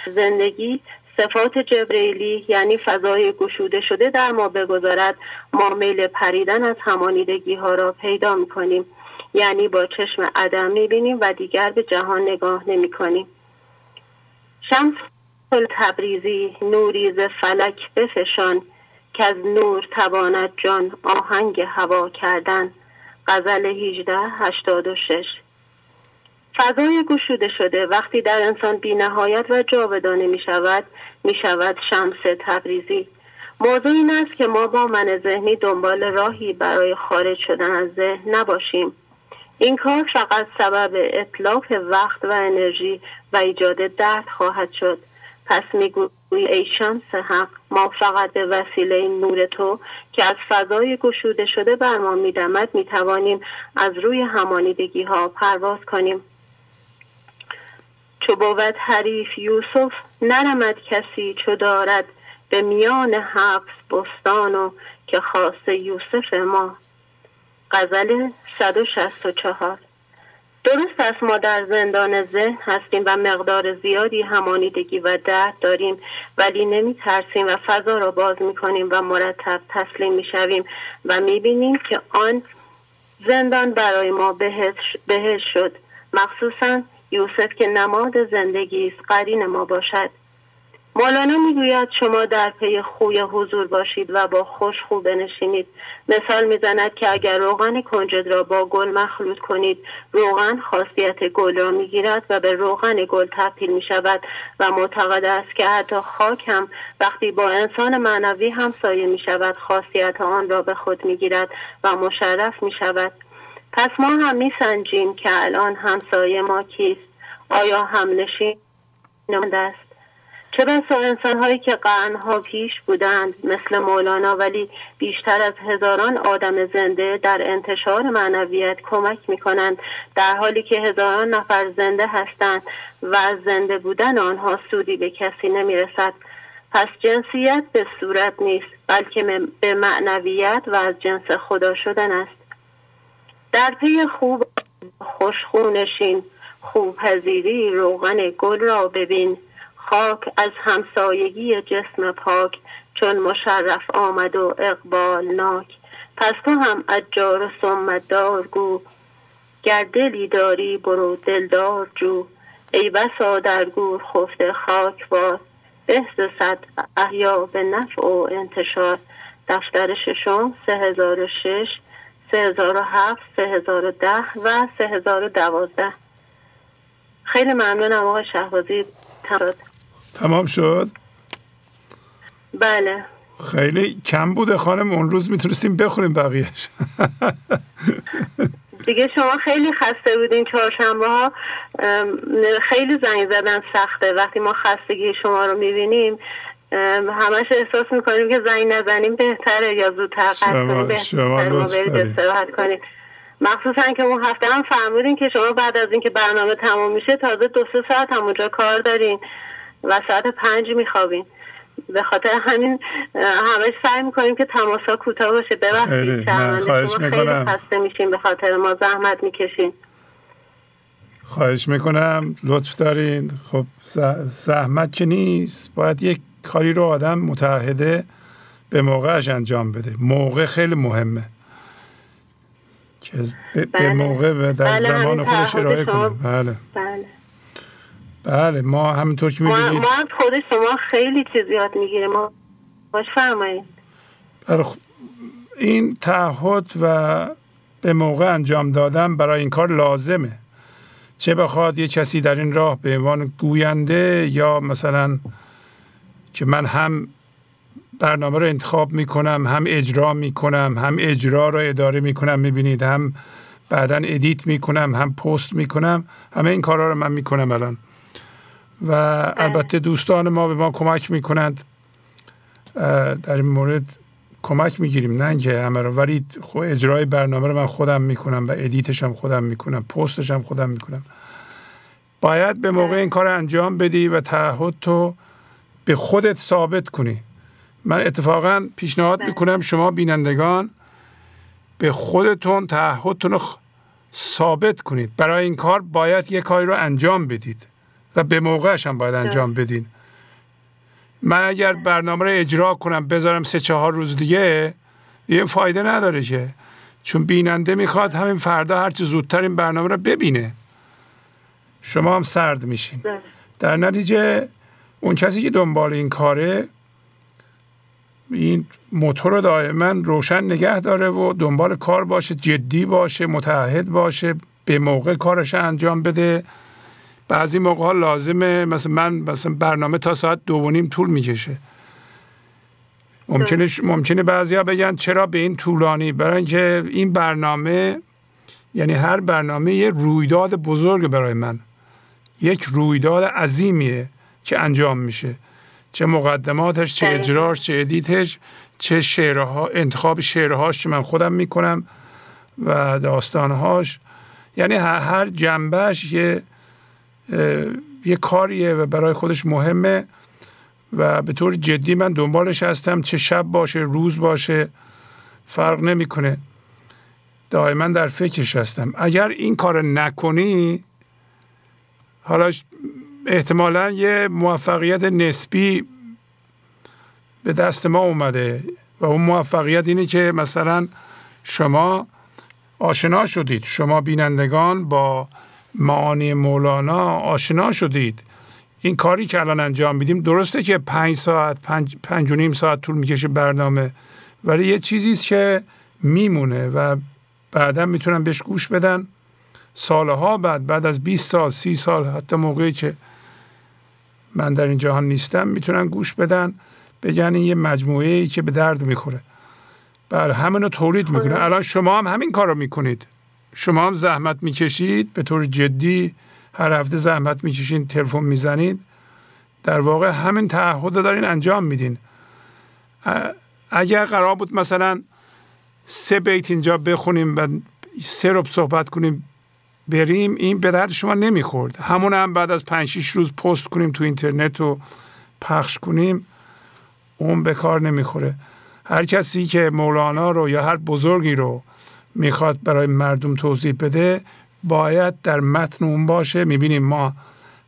زندگی 0.06 0.82
صفات 1.18 1.58
جبریلی 1.58 2.46
یعنی 2.48 2.78
فضای 2.78 3.32
گشوده 3.32 3.82
شده 3.82 4.10
در 4.10 4.32
ما 4.32 4.50
بگذارد. 4.50 5.16
ما 5.54 5.70
میل 5.70 6.08
پریدن 6.08 6.64
از 6.64 6.76
همانیدگی 6.80 7.56
ها 7.56 7.72
را 7.72 7.92
پیدا 7.92 8.36
می 8.36 8.48
کنیم 8.48 8.86
یعنی 9.34 9.68
با 9.68 9.86
چشم 9.86 10.32
عدم 10.36 10.72
می 10.72 10.88
بینیم 10.88 11.18
و 11.22 11.34
دیگر 11.34 11.72
به 11.72 11.84
جهان 11.84 12.22
نگاه 12.22 12.70
نمی 12.70 12.92
کنیم 12.92 13.28
شمس 14.70 14.94
تبریزی 15.80 16.58
نوریز 16.62 17.20
فلک 17.42 17.80
بفشان 17.96 18.62
که 19.14 19.24
از 19.24 19.36
نور 19.46 19.88
تواند 19.92 20.54
جان 20.64 20.92
آهنگ 21.04 21.62
هوا 21.62 22.10
کردن. 22.10 22.74
غزل 23.28 23.66
1886 23.66 25.26
فضای 26.58 27.06
گشوده 27.10 27.48
شده. 27.58 27.86
وقتی 27.86 28.22
در 28.22 28.42
انسان 28.42 28.78
بینهایت 28.78 29.46
و 29.50 29.64
جاودانه 29.64 30.28
می 30.28 30.40
شود 30.46 30.84
می 31.24 31.34
شود 31.42 31.76
شمس 31.90 32.38
تبریزی. 32.48 33.08
موضوع 33.60 33.92
این 33.92 34.12
است 34.12 34.36
که 34.36 34.48
ما 34.48 34.68
با 34.68 34.86
من 34.86 35.20
ذهنی 35.24 35.56
دنبال 35.56 36.04
راهی 36.04 36.54
برای 36.54 36.96
خارج 36.96 37.38
شدن 37.48 37.72
از 37.72 37.90
ذهن 37.96 38.36
نباشیم. 38.36 38.96
این 39.58 39.76
کار 39.76 40.06
فقط 40.14 40.48
سبب 40.58 40.92
اطلاف 40.94 41.72
وقت 41.72 42.26
و 42.26 42.32
انرژی 42.32 43.02
و 43.34 43.38
ایجاد 43.38 43.78
درد 43.96 44.26
خواهد 44.38 44.72
شد. 44.72 45.00
پس 45.46 45.64
میگوی 45.74 46.10
ای 46.32 46.66
شمس 46.78 47.16
حق. 47.30 47.50
ما 47.76 47.92
فقط 48.00 48.34
به 48.34 48.46
وسیله 48.46 49.08
نور 49.08 49.46
تو 49.46 49.80
که 50.12 50.24
از 50.24 50.36
فضای 50.50 50.98
گشوده 50.98 51.46
شده 51.46 51.76
بر 51.76 51.98
ما 51.98 52.12
میدمد 52.12 52.70
می‌توانیم 52.76 53.42
از 53.76 53.98
روی 53.98 54.22
همانیدگی 54.22 55.04
ها 55.04 55.28
پرواز 55.28 55.80
کنیم. 55.80 56.22
چو 58.20 58.36
بود 58.36 58.76
حریف 58.78 59.38
یوسف 59.38 59.92
نرمد 60.22 60.76
کسی 60.92 61.36
چو 61.46 61.56
دارد 61.56 62.06
به 62.50 62.62
میان 62.62 63.14
حبس 63.14 63.74
بستان 63.92 64.56
و 64.56 64.72
که 65.08 65.20
خاص 65.20 65.68
یوسف 65.68 66.34
ما. 66.34 66.78
غزل 67.72 68.30
164 68.60 69.78
درست 70.66 71.00
است 71.00 71.24
ما 71.24 71.38
در 71.38 71.66
زندان 71.72 72.24
ذهن 72.24 72.58
هستیم 72.62 73.04
و 73.06 73.18
مقدار 73.18 73.76
زیادی 73.76 74.22
همانیدگی 74.22 75.00
و 75.00 75.18
درد 75.26 75.54
داریم 75.62 75.98
ولی 76.38 76.66
نمی 76.66 76.94
ترسیم 76.94 77.46
و 77.46 77.56
فضا 77.68 77.98
را 77.98 78.12
باز 78.12 78.42
می 78.42 78.56
کنیم 78.56 78.88
و 78.92 79.02
مرتب 79.02 79.62
تسلیم 79.70 80.14
می 80.14 80.24
شویم 80.24 80.64
و 81.06 81.22
می 81.22 81.40
بینیم 81.40 81.78
که 81.90 82.02
آن 82.10 82.42
زندان 83.28 83.72
برای 83.72 84.12
ما 84.12 84.34
بهش 85.08 85.44
شد. 85.54 85.72
مخصوصا 86.14 86.82
یوسف 87.12 87.54
که 87.56 87.68
نماد 87.68 88.30
زندگی 88.32 88.88
است 88.88 89.06
قرین 89.08 89.46
ما 89.46 89.66
باشد. 89.66 90.10
مولانا 90.98 91.38
می‌گوید 91.38 91.90
شما 92.00 92.26
در 92.26 92.50
پی 92.50 92.82
خوی 92.82 93.20
حضور 93.20 93.68
باشید 93.68 94.10
و 94.10 94.28
با 94.28 94.44
خوش 94.44 94.76
خوب 94.88 95.04
بنشینید. 95.04 95.68
مثال 96.10 96.46
می‌زند 96.46 96.94
که 96.94 97.12
اگر 97.12 97.38
روغن 97.38 97.82
کنجد 97.82 98.28
را 98.34 98.44
با 98.44 98.66
گل 98.66 98.90
مخلوط 98.90 99.40
کنید 99.40 99.78
روغن 100.12 100.60
خاصیت 100.60 101.28
گل 101.28 101.58
را 101.60 101.72
می‌گیرد 101.72 102.24
و 102.30 102.40
به 102.40 102.54
روغن 102.54 102.96
گل 103.10 103.28
تبدیل 103.38 103.72
می 103.72 103.82
شود 103.82 104.22
و 104.60 104.72
معتقد 104.72 105.26
است 105.26 105.56
که 105.56 105.68
حتی 105.68 105.96
خاک 105.96 106.50
هم 106.50 106.68
وقتی 107.00 107.32
با 107.32 107.50
انسان 107.50 107.98
معنوی 107.98 108.50
همسایه 108.50 109.06
می 109.06 109.20
شود 109.20 109.58
خاصیت 109.58 110.22
آن 110.22 110.50
را 110.50 110.62
به 110.62 110.74
خود 110.74 111.06
می‌گیرد 111.06 111.50
و 111.84 111.96
مشرف 111.96 112.64
می 112.64 112.72
شود 112.80 113.12
پس 113.74 113.90
ما 114.00 114.08
هم 114.08 114.36
می 114.36 114.52
سنجیم 114.60 115.16
که 115.16 115.30
الان 115.32 115.76
همسایه 115.76 116.42
ما 116.42 116.64
کیست؟ 116.64 117.02
آیا 117.50 117.84
همنشین 117.84 118.58
است؟ 119.54 119.85
چه 120.58 120.66
بسا 120.66 121.00
انسان 121.00 121.40
هایی 121.40 121.60
که 121.60 121.76
قرنها 121.76 122.40
پیش 122.40 122.72
بودند 122.86 123.34
مثل 123.44 123.80
مولانا 123.80 124.36
ولی 124.36 124.70
بیشتر 124.98 125.42
از 125.42 125.54
هزاران 125.70 126.18
آدم 126.18 126.66
زنده 126.66 127.20
در 127.24 127.42
انتشار 127.46 128.02
معنویت 128.02 128.78
کمک 128.90 129.18
می 129.28 129.38
کنند 129.38 129.78
در 130.16 130.36
حالی 130.38 130.64
که 130.64 130.82
هزاران 130.82 131.30
نفر 131.30 131.72
زنده 131.78 132.06
هستند 132.08 132.62
و 133.04 133.18
زنده 133.46 133.78
بودن 133.78 134.18
آنها 134.18 134.60
سودی 134.72 134.98
به 134.98 135.10
کسی 135.10 135.50
نمی 135.50 135.76
رسد 135.76 136.14
پس 136.72 136.88
جنسیت 137.00 137.64
به 137.72 137.86
صورت 138.00 138.34
نیست 138.42 138.68
بلکه 138.88 139.42
به 139.62 139.74
معنویت 139.74 140.64
و 140.68 140.76
از 140.76 140.96
جنس 141.00 141.32
خدا 141.32 141.76
شدن 141.76 142.12
است. 142.12 142.38
در 143.52 143.72
پی 143.80 144.06
خوب 144.20 144.44
خوشخونشین 145.02 146.24
خوب 146.62 146.96
پذیری 146.96 147.70
روغن 147.70 148.18
گل 148.38 148.60
را 148.60 148.88
ببین. 148.88 149.38
خاک 149.90 150.34
از 150.38 150.50
همسایگی 150.56 151.62
جسم 151.62 152.12
پاک 152.12 152.58
چون 152.94 153.20
مشرف 153.20 153.82
آمد 153.94 154.36
و 154.36 154.56
اقبال 154.58 155.26
ناک. 155.26 155.68
پس 156.18 156.34
تو 156.46 156.52
هم 156.52 156.84
اجار 156.90 157.42
و 157.42 157.50
سمت 157.62 158.14
گو 158.52 158.82
گر 159.64 159.84
دلی 159.94 160.28
داری 160.28 160.78
برو 160.78 161.16
دلدار 161.16 161.88
جو. 161.96 162.28
ای 162.74 162.90
بسا 162.90 163.40
در 163.40 163.66
گور 163.66 164.04
خفته 164.04 164.54
خاک 164.54 165.10
بار 165.10 165.40
بهز 165.86 166.30
صد 166.40 166.60
احیا 166.98 167.46
به 167.46 167.64
نفع 167.64 168.02
و 168.02 168.28
انتشار. 168.32 169.00
دفتر 169.48 169.96
ششم 170.06 170.54
سه 170.66 170.78
هزار 170.78 171.20
و 171.20 171.28
شش 171.44 171.68
سه 172.32 172.38
هزار 172.38 172.78
و 172.78 172.82
هفت 172.82 173.22
سه 173.36 173.42
هزار 173.42 173.86
و 173.86 173.92
ده 173.92 174.40
و 174.44 174.68
سه 174.78 174.88
هزار 174.88 175.24
و 175.24 175.30
دوازده. 175.30 175.94
خیلی 177.24 177.54
ممنونم 177.54 178.04
آقای 178.04 178.26
شهبازی. 178.34 178.86
تمام 179.24 179.54
تمام 180.16 180.46
شد؟ 180.46 180.88
بله. 182.54 183.06
خیلی 183.52 184.02
کم 184.06 184.34
بوده 184.34 184.58
خانم 184.58 184.92
اون 184.92 185.12
روز 185.12 185.32
می‌تونستیم 185.32 185.78
بخوریم 185.78 186.14
بقیهش. 186.14 186.70
دیگه 188.86 189.10
شما 189.16 189.38
خیلی 189.44 189.74
خسته 189.74 190.18
بودین 190.18 190.46
چهارشنبه 190.52 191.08
ها 191.08 191.32
خیلی 192.70 193.00
زنگ 193.04 193.32
زدن 193.32 193.62
سخته. 193.74 194.14
وقتی 194.14 194.40
ما 194.40 194.54
خستگی 194.54 195.14
شما 195.24 195.46
رو 195.46 195.58
می‌بینیم 195.58 196.20
همش 197.20 197.46
احساس 197.52 197.86
می‌کنیم 197.92 198.30
که 198.30 198.42
زنگ 198.46 198.74
نزنیم 198.74 199.16
بهتره 199.16 199.74
یا 199.80 199.92
زودتر 199.92 200.32
قد 200.42 200.52
کنیم 200.52 200.88
بهتره 200.88 202.52
کنیم. 202.58 202.80
مخصوصا 203.42 203.92
که 203.98 204.04
اون 204.04 204.24
هفته 204.24 204.48
هم 204.48 204.64
فرمودین 204.70 205.16
که 205.16 205.30
شما 205.34 205.52
بعد 205.52 205.78
از 205.78 205.88
اینکه 205.92 206.10
برنامه 206.10 206.56
تمام 206.56 206.92
میشه 206.92 207.16
تازه 207.16 207.48
دو 207.48 207.64
سه 207.74 207.84
ساعت 207.90 208.14
هم 208.14 208.24
اونجا 208.24 208.48
کار 208.48 208.80
دارین. 208.80 209.20
و 209.90 210.00
ساعت 210.08 210.28
پنج 210.28 210.66
میخوابین 210.78 211.26
به 211.90 212.04
خاطر 212.04 212.30
همین 212.48 212.80
همش 213.16 213.74
سعی 213.84 214.02
می‌کنیم 214.02 214.36
که 214.36 214.46
تماسا 214.46 214.96
کوتاه 214.96 215.32
باشه. 215.32 215.56
ببخشید 215.56 216.30
خواهش 216.66 216.92
می‌کنم. 217.00 217.46
خسته 217.46 217.78
میشیم 217.78 218.12
به 218.12 218.18
خاطر 218.18 218.58
ما 218.58 218.76
زحمت 218.82 219.24
می‌کشیم 219.24 219.74
خواهش 221.24 221.68
می‌کنم 221.68 222.36
لطف 222.44 222.76
دارین. 222.76 223.32
خب 223.52 223.66
زحمت 224.26 224.96
که 224.96 225.06
نیست 225.06 225.72
باید 225.76 226.04
یک 226.04 226.20
کاری 226.44 226.74
رو 226.74 226.84
آدم 226.84 227.20
متحده 227.20 228.04
به 228.70 228.82
موقعش 228.82 229.30
انجام 229.30 229.72
بده. 229.72 229.94
موقع 230.00 230.46
خیلی 230.46 230.76
مهمه. 230.76 231.24
که 233.02 233.18
به, 233.54 233.66
بله. 233.66 233.94
موقع 233.94 234.32
و 234.32 234.54
در 234.54 234.66
بله 234.66 234.80
زمان 234.80 235.26
خودش 235.26 235.56
ارائه 235.56 235.86
کنه. 235.86 236.10
بله. 236.10 236.56
بله. 236.74 237.06
بله 238.26 238.62
ما 238.62 238.94
همینطور 238.94 239.34
که 239.34 239.44
ما, 239.44 239.56
می‌بینید 239.56 239.82
ما 239.82 239.90
از 239.98 240.06
خود 240.20 240.34
شما 240.50 240.78
خیلی 240.92 241.24
چیز 241.34 241.50
یاد 241.50 241.72
می‌گیریم. 241.76 242.12
ما 242.12 242.32
باش 242.92 243.06
فرمایید. 243.16 243.64
بله 244.48 244.66
این 245.58 245.98
تعهد 246.02 246.66
و 246.82 247.28
به 247.82 247.94
موقع 247.94 248.34
انجام 248.34 248.72
دادن 248.72 249.18
برای 249.18 249.40
این 249.40 249.50
کار 249.50 249.72
لازمه. 249.72 250.32
چه 251.18 251.36
بخواد 251.36 251.80
یه 251.80 251.88
کسی 251.88 252.22
در 252.22 252.36
این 252.36 252.54
راه 252.54 252.82
به 252.82 252.98
عنوان 252.98 253.34
گوینده 253.40 254.30
یا 254.32 254.60
مثلا 254.60 255.20
که 256.34 256.46
من 256.46 256.66
هم 256.66 257.08
برنامه 258.00 258.40
رو 258.40 258.46
انتخاب 258.46 258.92
می‌کنم 258.92 259.48
هم 259.48 259.64
اجرا 259.68 260.14
می‌کنم 260.14 260.78
هم 260.78 260.96
اجرا 261.00 261.50
رو 261.50 261.60
اداره 261.60 262.00
می‌کنم 262.00 262.40
می‌بینید 262.40 262.84
هم 262.84 263.14
بعدا 263.70 263.96
edit 263.96 264.48
می‌کنم 264.48 264.96
هم 264.96 265.16
پست 265.16 265.54
می‌کنم 265.54 266.06
همه 266.36 266.50
این 266.50 266.62
کارها 266.62 266.88
رو 266.88 266.96
من 266.96 267.12
می‌کنم 267.12 267.52
الان. 267.52 267.78
و 268.82 268.92
البته 269.38 269.80
دوستان 269.80 270.30
ما 270.30 270.48
به 270.48 270.54
ما 270.54 270.72
کمک 270.72 271.12
می‌کنند. 271.12 271.64
در 273.24 273.36
این 273.36 273.46
مورد 273.46 273.98
کمک 274.44 274.82
می‌گیریم 274.82 275.22
نه 275.22 275.30
اینکه 275.30 275.62
همه 275.62 275.82
رو. 275.82 275.94
ولی 275.94 276.26
خب 276.42 276.58
اجرای 276.58 277.06
برنامه 277.06 277.48
رو 277.48 277.54
من 277.54 277.66
خودم 277.66 278.02
می‌کنم 278.02 278.48
و 278.48 278.52
edit 278.52 278.86
ش 278.86 279.04
هم 279.04 279.14
خودم 279.14 279.44
می‌کنم 279.44 279.84
پستش 279.84 280.32
هم 280.32 280.44
خودم 280.44 280.70
می‌کنم. 280.70 281.06
باید 282.22 282.62
به 282.62 282.72
موقع 282.72 282.96
این 282.96 283.10
کار 283.10 283.28
انجام 283.28 283.78
بدی 283.78 284.08
و 284.08 284.22
تعهد 284.22 284.74
تو 284.82 285.16
به 285.86 285.96
خودت 285.96 286.38
ثابت 286.38 286.90
کنی. 286.90 287.18
من 287.86 288.00
اتفاقا 288.00 288.68
پیشنهاد 288.76 289.24
می‌کنم 289.24 289.62
شما 289.62 289.92
بینندگان 289.92 290.70
به 291.78 291.92
خودتون 291.92 292.68
تعهدتون 292.68 293.32
رو 293.32 293.42
ثابت 294.14 294.82
کنید. 294.82 295.16
برای 295.18 295.46
این 295.46 295.56
کار 295.56 295.82
باید 295.82 296.32
یک 296.32 296.44
کاری 296.44 296.66
رو 296.66 296.76
انجام 296.78 297.28
بدید. 297.28 297.68
و 298.16 298.24
به 298.24 298.40
موقعش 298.40 298.88
هم 298.88 298.98
باید 298.98 299.16
انجام 299.16 299.54
بدین. 299.54 299.86
من 301.22 301.44
اگر 301.44 301.74
برنامه 301.74 302.26
رو 302.26 302.32
اجرا 302.34 302.74
کنم 302.74 303.08
بذارم 303.08 303.44
سه 303.44 303.60
چهار 303.60 303.94
روز 303.94 304.16
دیگه 304.16 304.74
یه 305.30 305.46
فایده 305.46 305.84
نداره 305.84 306.22
که. 306.22 306.50
چون 307.04 307.26
بیننده 307.26 307.76
می‌خواد 307.76 308.14
همین 308.14 308.38
فردا 308.38 308.80
هرچی 308.80 309.06
زودتر 309.06 309.42
این 309.42 309.56
برنامه 309.56 309.88
رو 309.88 309.98
ببینه. 309.98 310.52
شما 311.82 312.16
هم 312.16 312.24
سرد 312.24 312.66
میشین. 312.66 313.02
در 313.60 313.78
نتیجه 313.78 314.48
اون 315.00 315.16
کسی 315.16 315.42
که 315.42 315.50
دنبال 315.50 315.94
این 315.94 316.10
کاره 316.10 316.68
این 318.32 318.66
موتور 318.92 319.32
رو 319.32 319.42
دائما 319.42 319.92
روشن 319.92 320.44
نگه 320.44 320.80
داره 320.80 321.10
و 321.10 321.34
دنبال 321.34 321.76
کار 321.76 322.06
باشه 322.06 322.36
جدی 322.36 322.86
باشه 322.86 323.26
متحد 323.28 323.90
باشه 323.90 324.36
به 324.66 324.80
موقع 324.80 325.16
کارش 325.16 325.54
انجام 325.54 326.04
بده. 326.04 326.44
بعضی 327.28 327.60
موقع 327.60 327.84
ها 327.84 327.92
لازمه 327.92 328.66
مثلا 328.66 328.94
من 328.94 329.14
مثلا 329.14 329.54
برنامه 329.54 329.98
تا 329.98 330.14
ساعت 330.14 330.40
دو 330.46 330.56
و 330.56 330.72
نیم 330.72 330.88
طول 330.88 331.10
می‌کشه. 331.10 331.58
ممکنه 333.30 333.68
ممکنه 333.84 334.24
بعضیا 334.24 334.64
بگن 334.64 334.96
چرا 334.96 335.26
به 335.26 335.38
این 335.38 335.56
طولانی؟ 335.56 336.12
برای 336.12 336.36
اینکه 336.36 336.84
این 336.90 337.14
برنامه 337.14 338.02
یعنی 338.74 338.94
هر 338.94 339.20
برنامه 339.20 339.74
یه 339.74 339.90
رویداد 339.90 340.56
بزرگ 340.56 341.08
برای 341.08 341.34
من. 341.34 341.60
یک 342.42 342.64
رویداد 342.64 343.24
عظیمیه 343.24 344.10
که 344.44 344.62
انجام 344.62 344.98
میشه. 344.98 345.36
چه 345.92 346.06
مقدماتش 346.06 346.96
چه 346.96 347.08
اجراش 347.08 347.62
چه 347.62 347.74
ادیتش 347.74 348.40
چه 348.78 349.02
شعرها 349.02 349.68
انتخاب 349.68 350.20
شعرهاش 350.20 350.84
که 350.84 350.90
من 350.90 351.02
خودم 351.02 351.34
می‌کنم 351.34 351.88
و 352.66 353.00
داستانهاش. 353.00 354.00
یعنی 354.58 354.76
هر 354.76 355.30
جنبهش 355.30 356.14
یه 356.14 356.44
یه 358.06 358.16
کاریه 358.22 358.74
و 358.74 358.86
برای 358.86 359.14
خودش 359.14 359.46
مهمه 359.46 360.08
و 360.94 361.22
به 361.22 361.34
طور 361.34 361.56
جدی 361.56 361.96
من 361.96 362.14
دنبالش 362.14 362.64
هستم. 362.64 363.02
چه 363.02 363.18
شب 363.18 363.42
باشه 363.42 363.80
روز 363.80 364.18
باشه 364.18 364.70
فرق 365.48 365.82
نمی‌کنه. 365.82 366.38
دائما 367.50 367.88
در 367.88 368.08
فکرش 368.08 368.56
هستم. 368.56 368.94
اگر 368.98 369.28
این 369.28 369.56
کار 369.56 369.82
نکنی 369.82 370.84
حالا 372.24 372.52
احتمالا 373.28 373.92
یه 373.92 374.28
موفقیت 374.32 375.04
نسبی 375.04 375.88
به 377.44 377.54
دست 377.54 377.86
ما 377.86 378.00
اومده 378.00 378.64
و 379.02 379.06
اون 379.06 379.22
موفقیت 379.22 379.88
اینه 379.88 380.06
که 380.06 380.32
مثلا 380.36 380.88
شما 381.44 382.08
آشنا 382.80 383.26
شدید. 383.26 383.64
شما 383.66 384.02
بینندگان 384.02 384.86
با 384.86 385.28
معانی 385.80 386.34
مولانا 386.34 387.06
آشنا 387.10 387.72
شدید. 387.72 388.20
این 388.82 388.96
کاری 388.96 389.26
که 389.26 389.40
الان 389.40 389.60
انجام 389.60 389.96
میدیم 389.96 390.22
درسته 390.22 390.64
که 390.64 390.78
پنج 390.78 391.16
ساعت 391.16 391.62
پنج, 391.62 391.96
پنج 392.04 392.32
و 392.32 392.36
نیم 392.36 392.52
ساعت 392.52 392.82
طول 392.82 392.96
می‌کشه 392.96 393.28
برنامه 393.28 393.92
ولی 394.44 394.68
یه 394.68 394.80
چیزی 394.80 395.12
است 395.12 395.28
که 395.28 395.64
میمونه 396.04 396.68
و 396.68 396.96
بعدا 397.52 397.86
می‌تونن 397.86 398.24
بهش 398.24 398.42
گوش 398.42 398.68
بدن. 398.68 399.08
سالها 399.74 400.38
بعد 400.38 400.68
بعد 400.68 400.86
از 400.86 401.04
20 401.04 401.30
سال 401.30 401.50
سی 401.50 401.76
سال 401.76 402.06
حتی 402.06 402.36
موقعی 402.36 402.72
که 402.72 402.94
من 404.36 404.54
در 404.54 404.68
این 404.68 404.78
جهان 404.78 405.04
نیستم 405.04 405.48
می‌تونن 405.48 405.88
گوش 405.88 406.14
بدن 406.14 406.54
بگن 407.04 407.36
این 407.36 407.46
یه 407.46 407.56
مجموعه 407.56 408.08
ای 408.08 408.28
که 408.28 408.42
به 408.42 408.52
درد 408.52 408.84
می‌خوره. 408.84 409.20
بله 410.10 410.34
همین 410.34 410.62
رو 410.62 410.70
تولید 410.70 411.10
می‌کنه 411.10 411.44
الان 411.44 411.62
شما 411.62 411.98
هم 411.98 412.08
همین 412.08 412.32
کار 412.32 412.48
رو 412.48 412.56
می‌کنید. 412.56 413.08
شما 413.58 413.88
هم 413.88 413.94
زحمت 413.94 414.38
می‌کشید 414.42 415.14
به 415.14 415.24
طور 415.24 415.46
جدی 415.46 416.16
هر 416.54 416.74
هفته 416.74 416.98
زحمت 416.98 417.44
می‌کشید 417.44 417.88
تلفن 417.88 418.24
می‌زنید. 418.24 418.80
در 419.64 419.80
واقع 419.80 420.10
همین 420.10 420.48
تعهد 420.48 420.96
رو 420.96 421.02
دارین 421.02 421.24
انجام 421.24 421.64
میدین. 421.64 421.98
اگر 423.72 424.06
قرار 424.06 424.36
بود 424.36 424.54
مثلا 424.54 425.02
سه 425.86 426.20
بیت 426.20 426.52
اینجا 426.52 426.78
بخونیم 426.78 427.36
و 427.36 427.48
سه 428.02 428.34
رب 428.34 428.48
صحبت 428.48 428.90
کنیم 428.90 429.30
بریم 429.88 430.36
این 430.36 430.60
به 430.60 430.72
درد 430.72 430.92
شما 430.92 431.14
نمی‌خورد. 431.14 431.78
همون 431.78 432.14
هم 432.14 432.34
بعد 432.34 432.52
از 432.52 432.66
پنج 432.66 432.88
شیش 432.88 433.10
روز 433.10 433.34
پست 433.34 433.68
کنیم 433.68 433.92
تو 433.92 434.04
اینترنت 434.04 434.62
و 434.62 434.80
پخش 435.42 435.78
کنیم 435.78 436.26
اون 437.18 437.44
به 437.44 437.54
کار 437.54 437.82
نمی‌خوره. 437.82 438.36
هر 438.86 439.06
کسی 439.06 439.46
که 439.46 439.70
مولانا 439.70 440.32
رو 440.32 440.50
یا 440.50 440.64
هر 440.64 440.78
بزرگی 440.78 441.36
رو 441.36 441.64
می‌خواد 442.16 442.60
برای 442.64 442.88
مردم 442.88 443.36
توضیح 443.36 443.74
بده 443.80 444.22
باید 444.64 445.22
در 445.22 445.40
متن 445.40 445.86
اون 445.86 446.06
باشه. 446.06 446.46
می‌بینیم 446.46 446.84
ما 446.84 447.14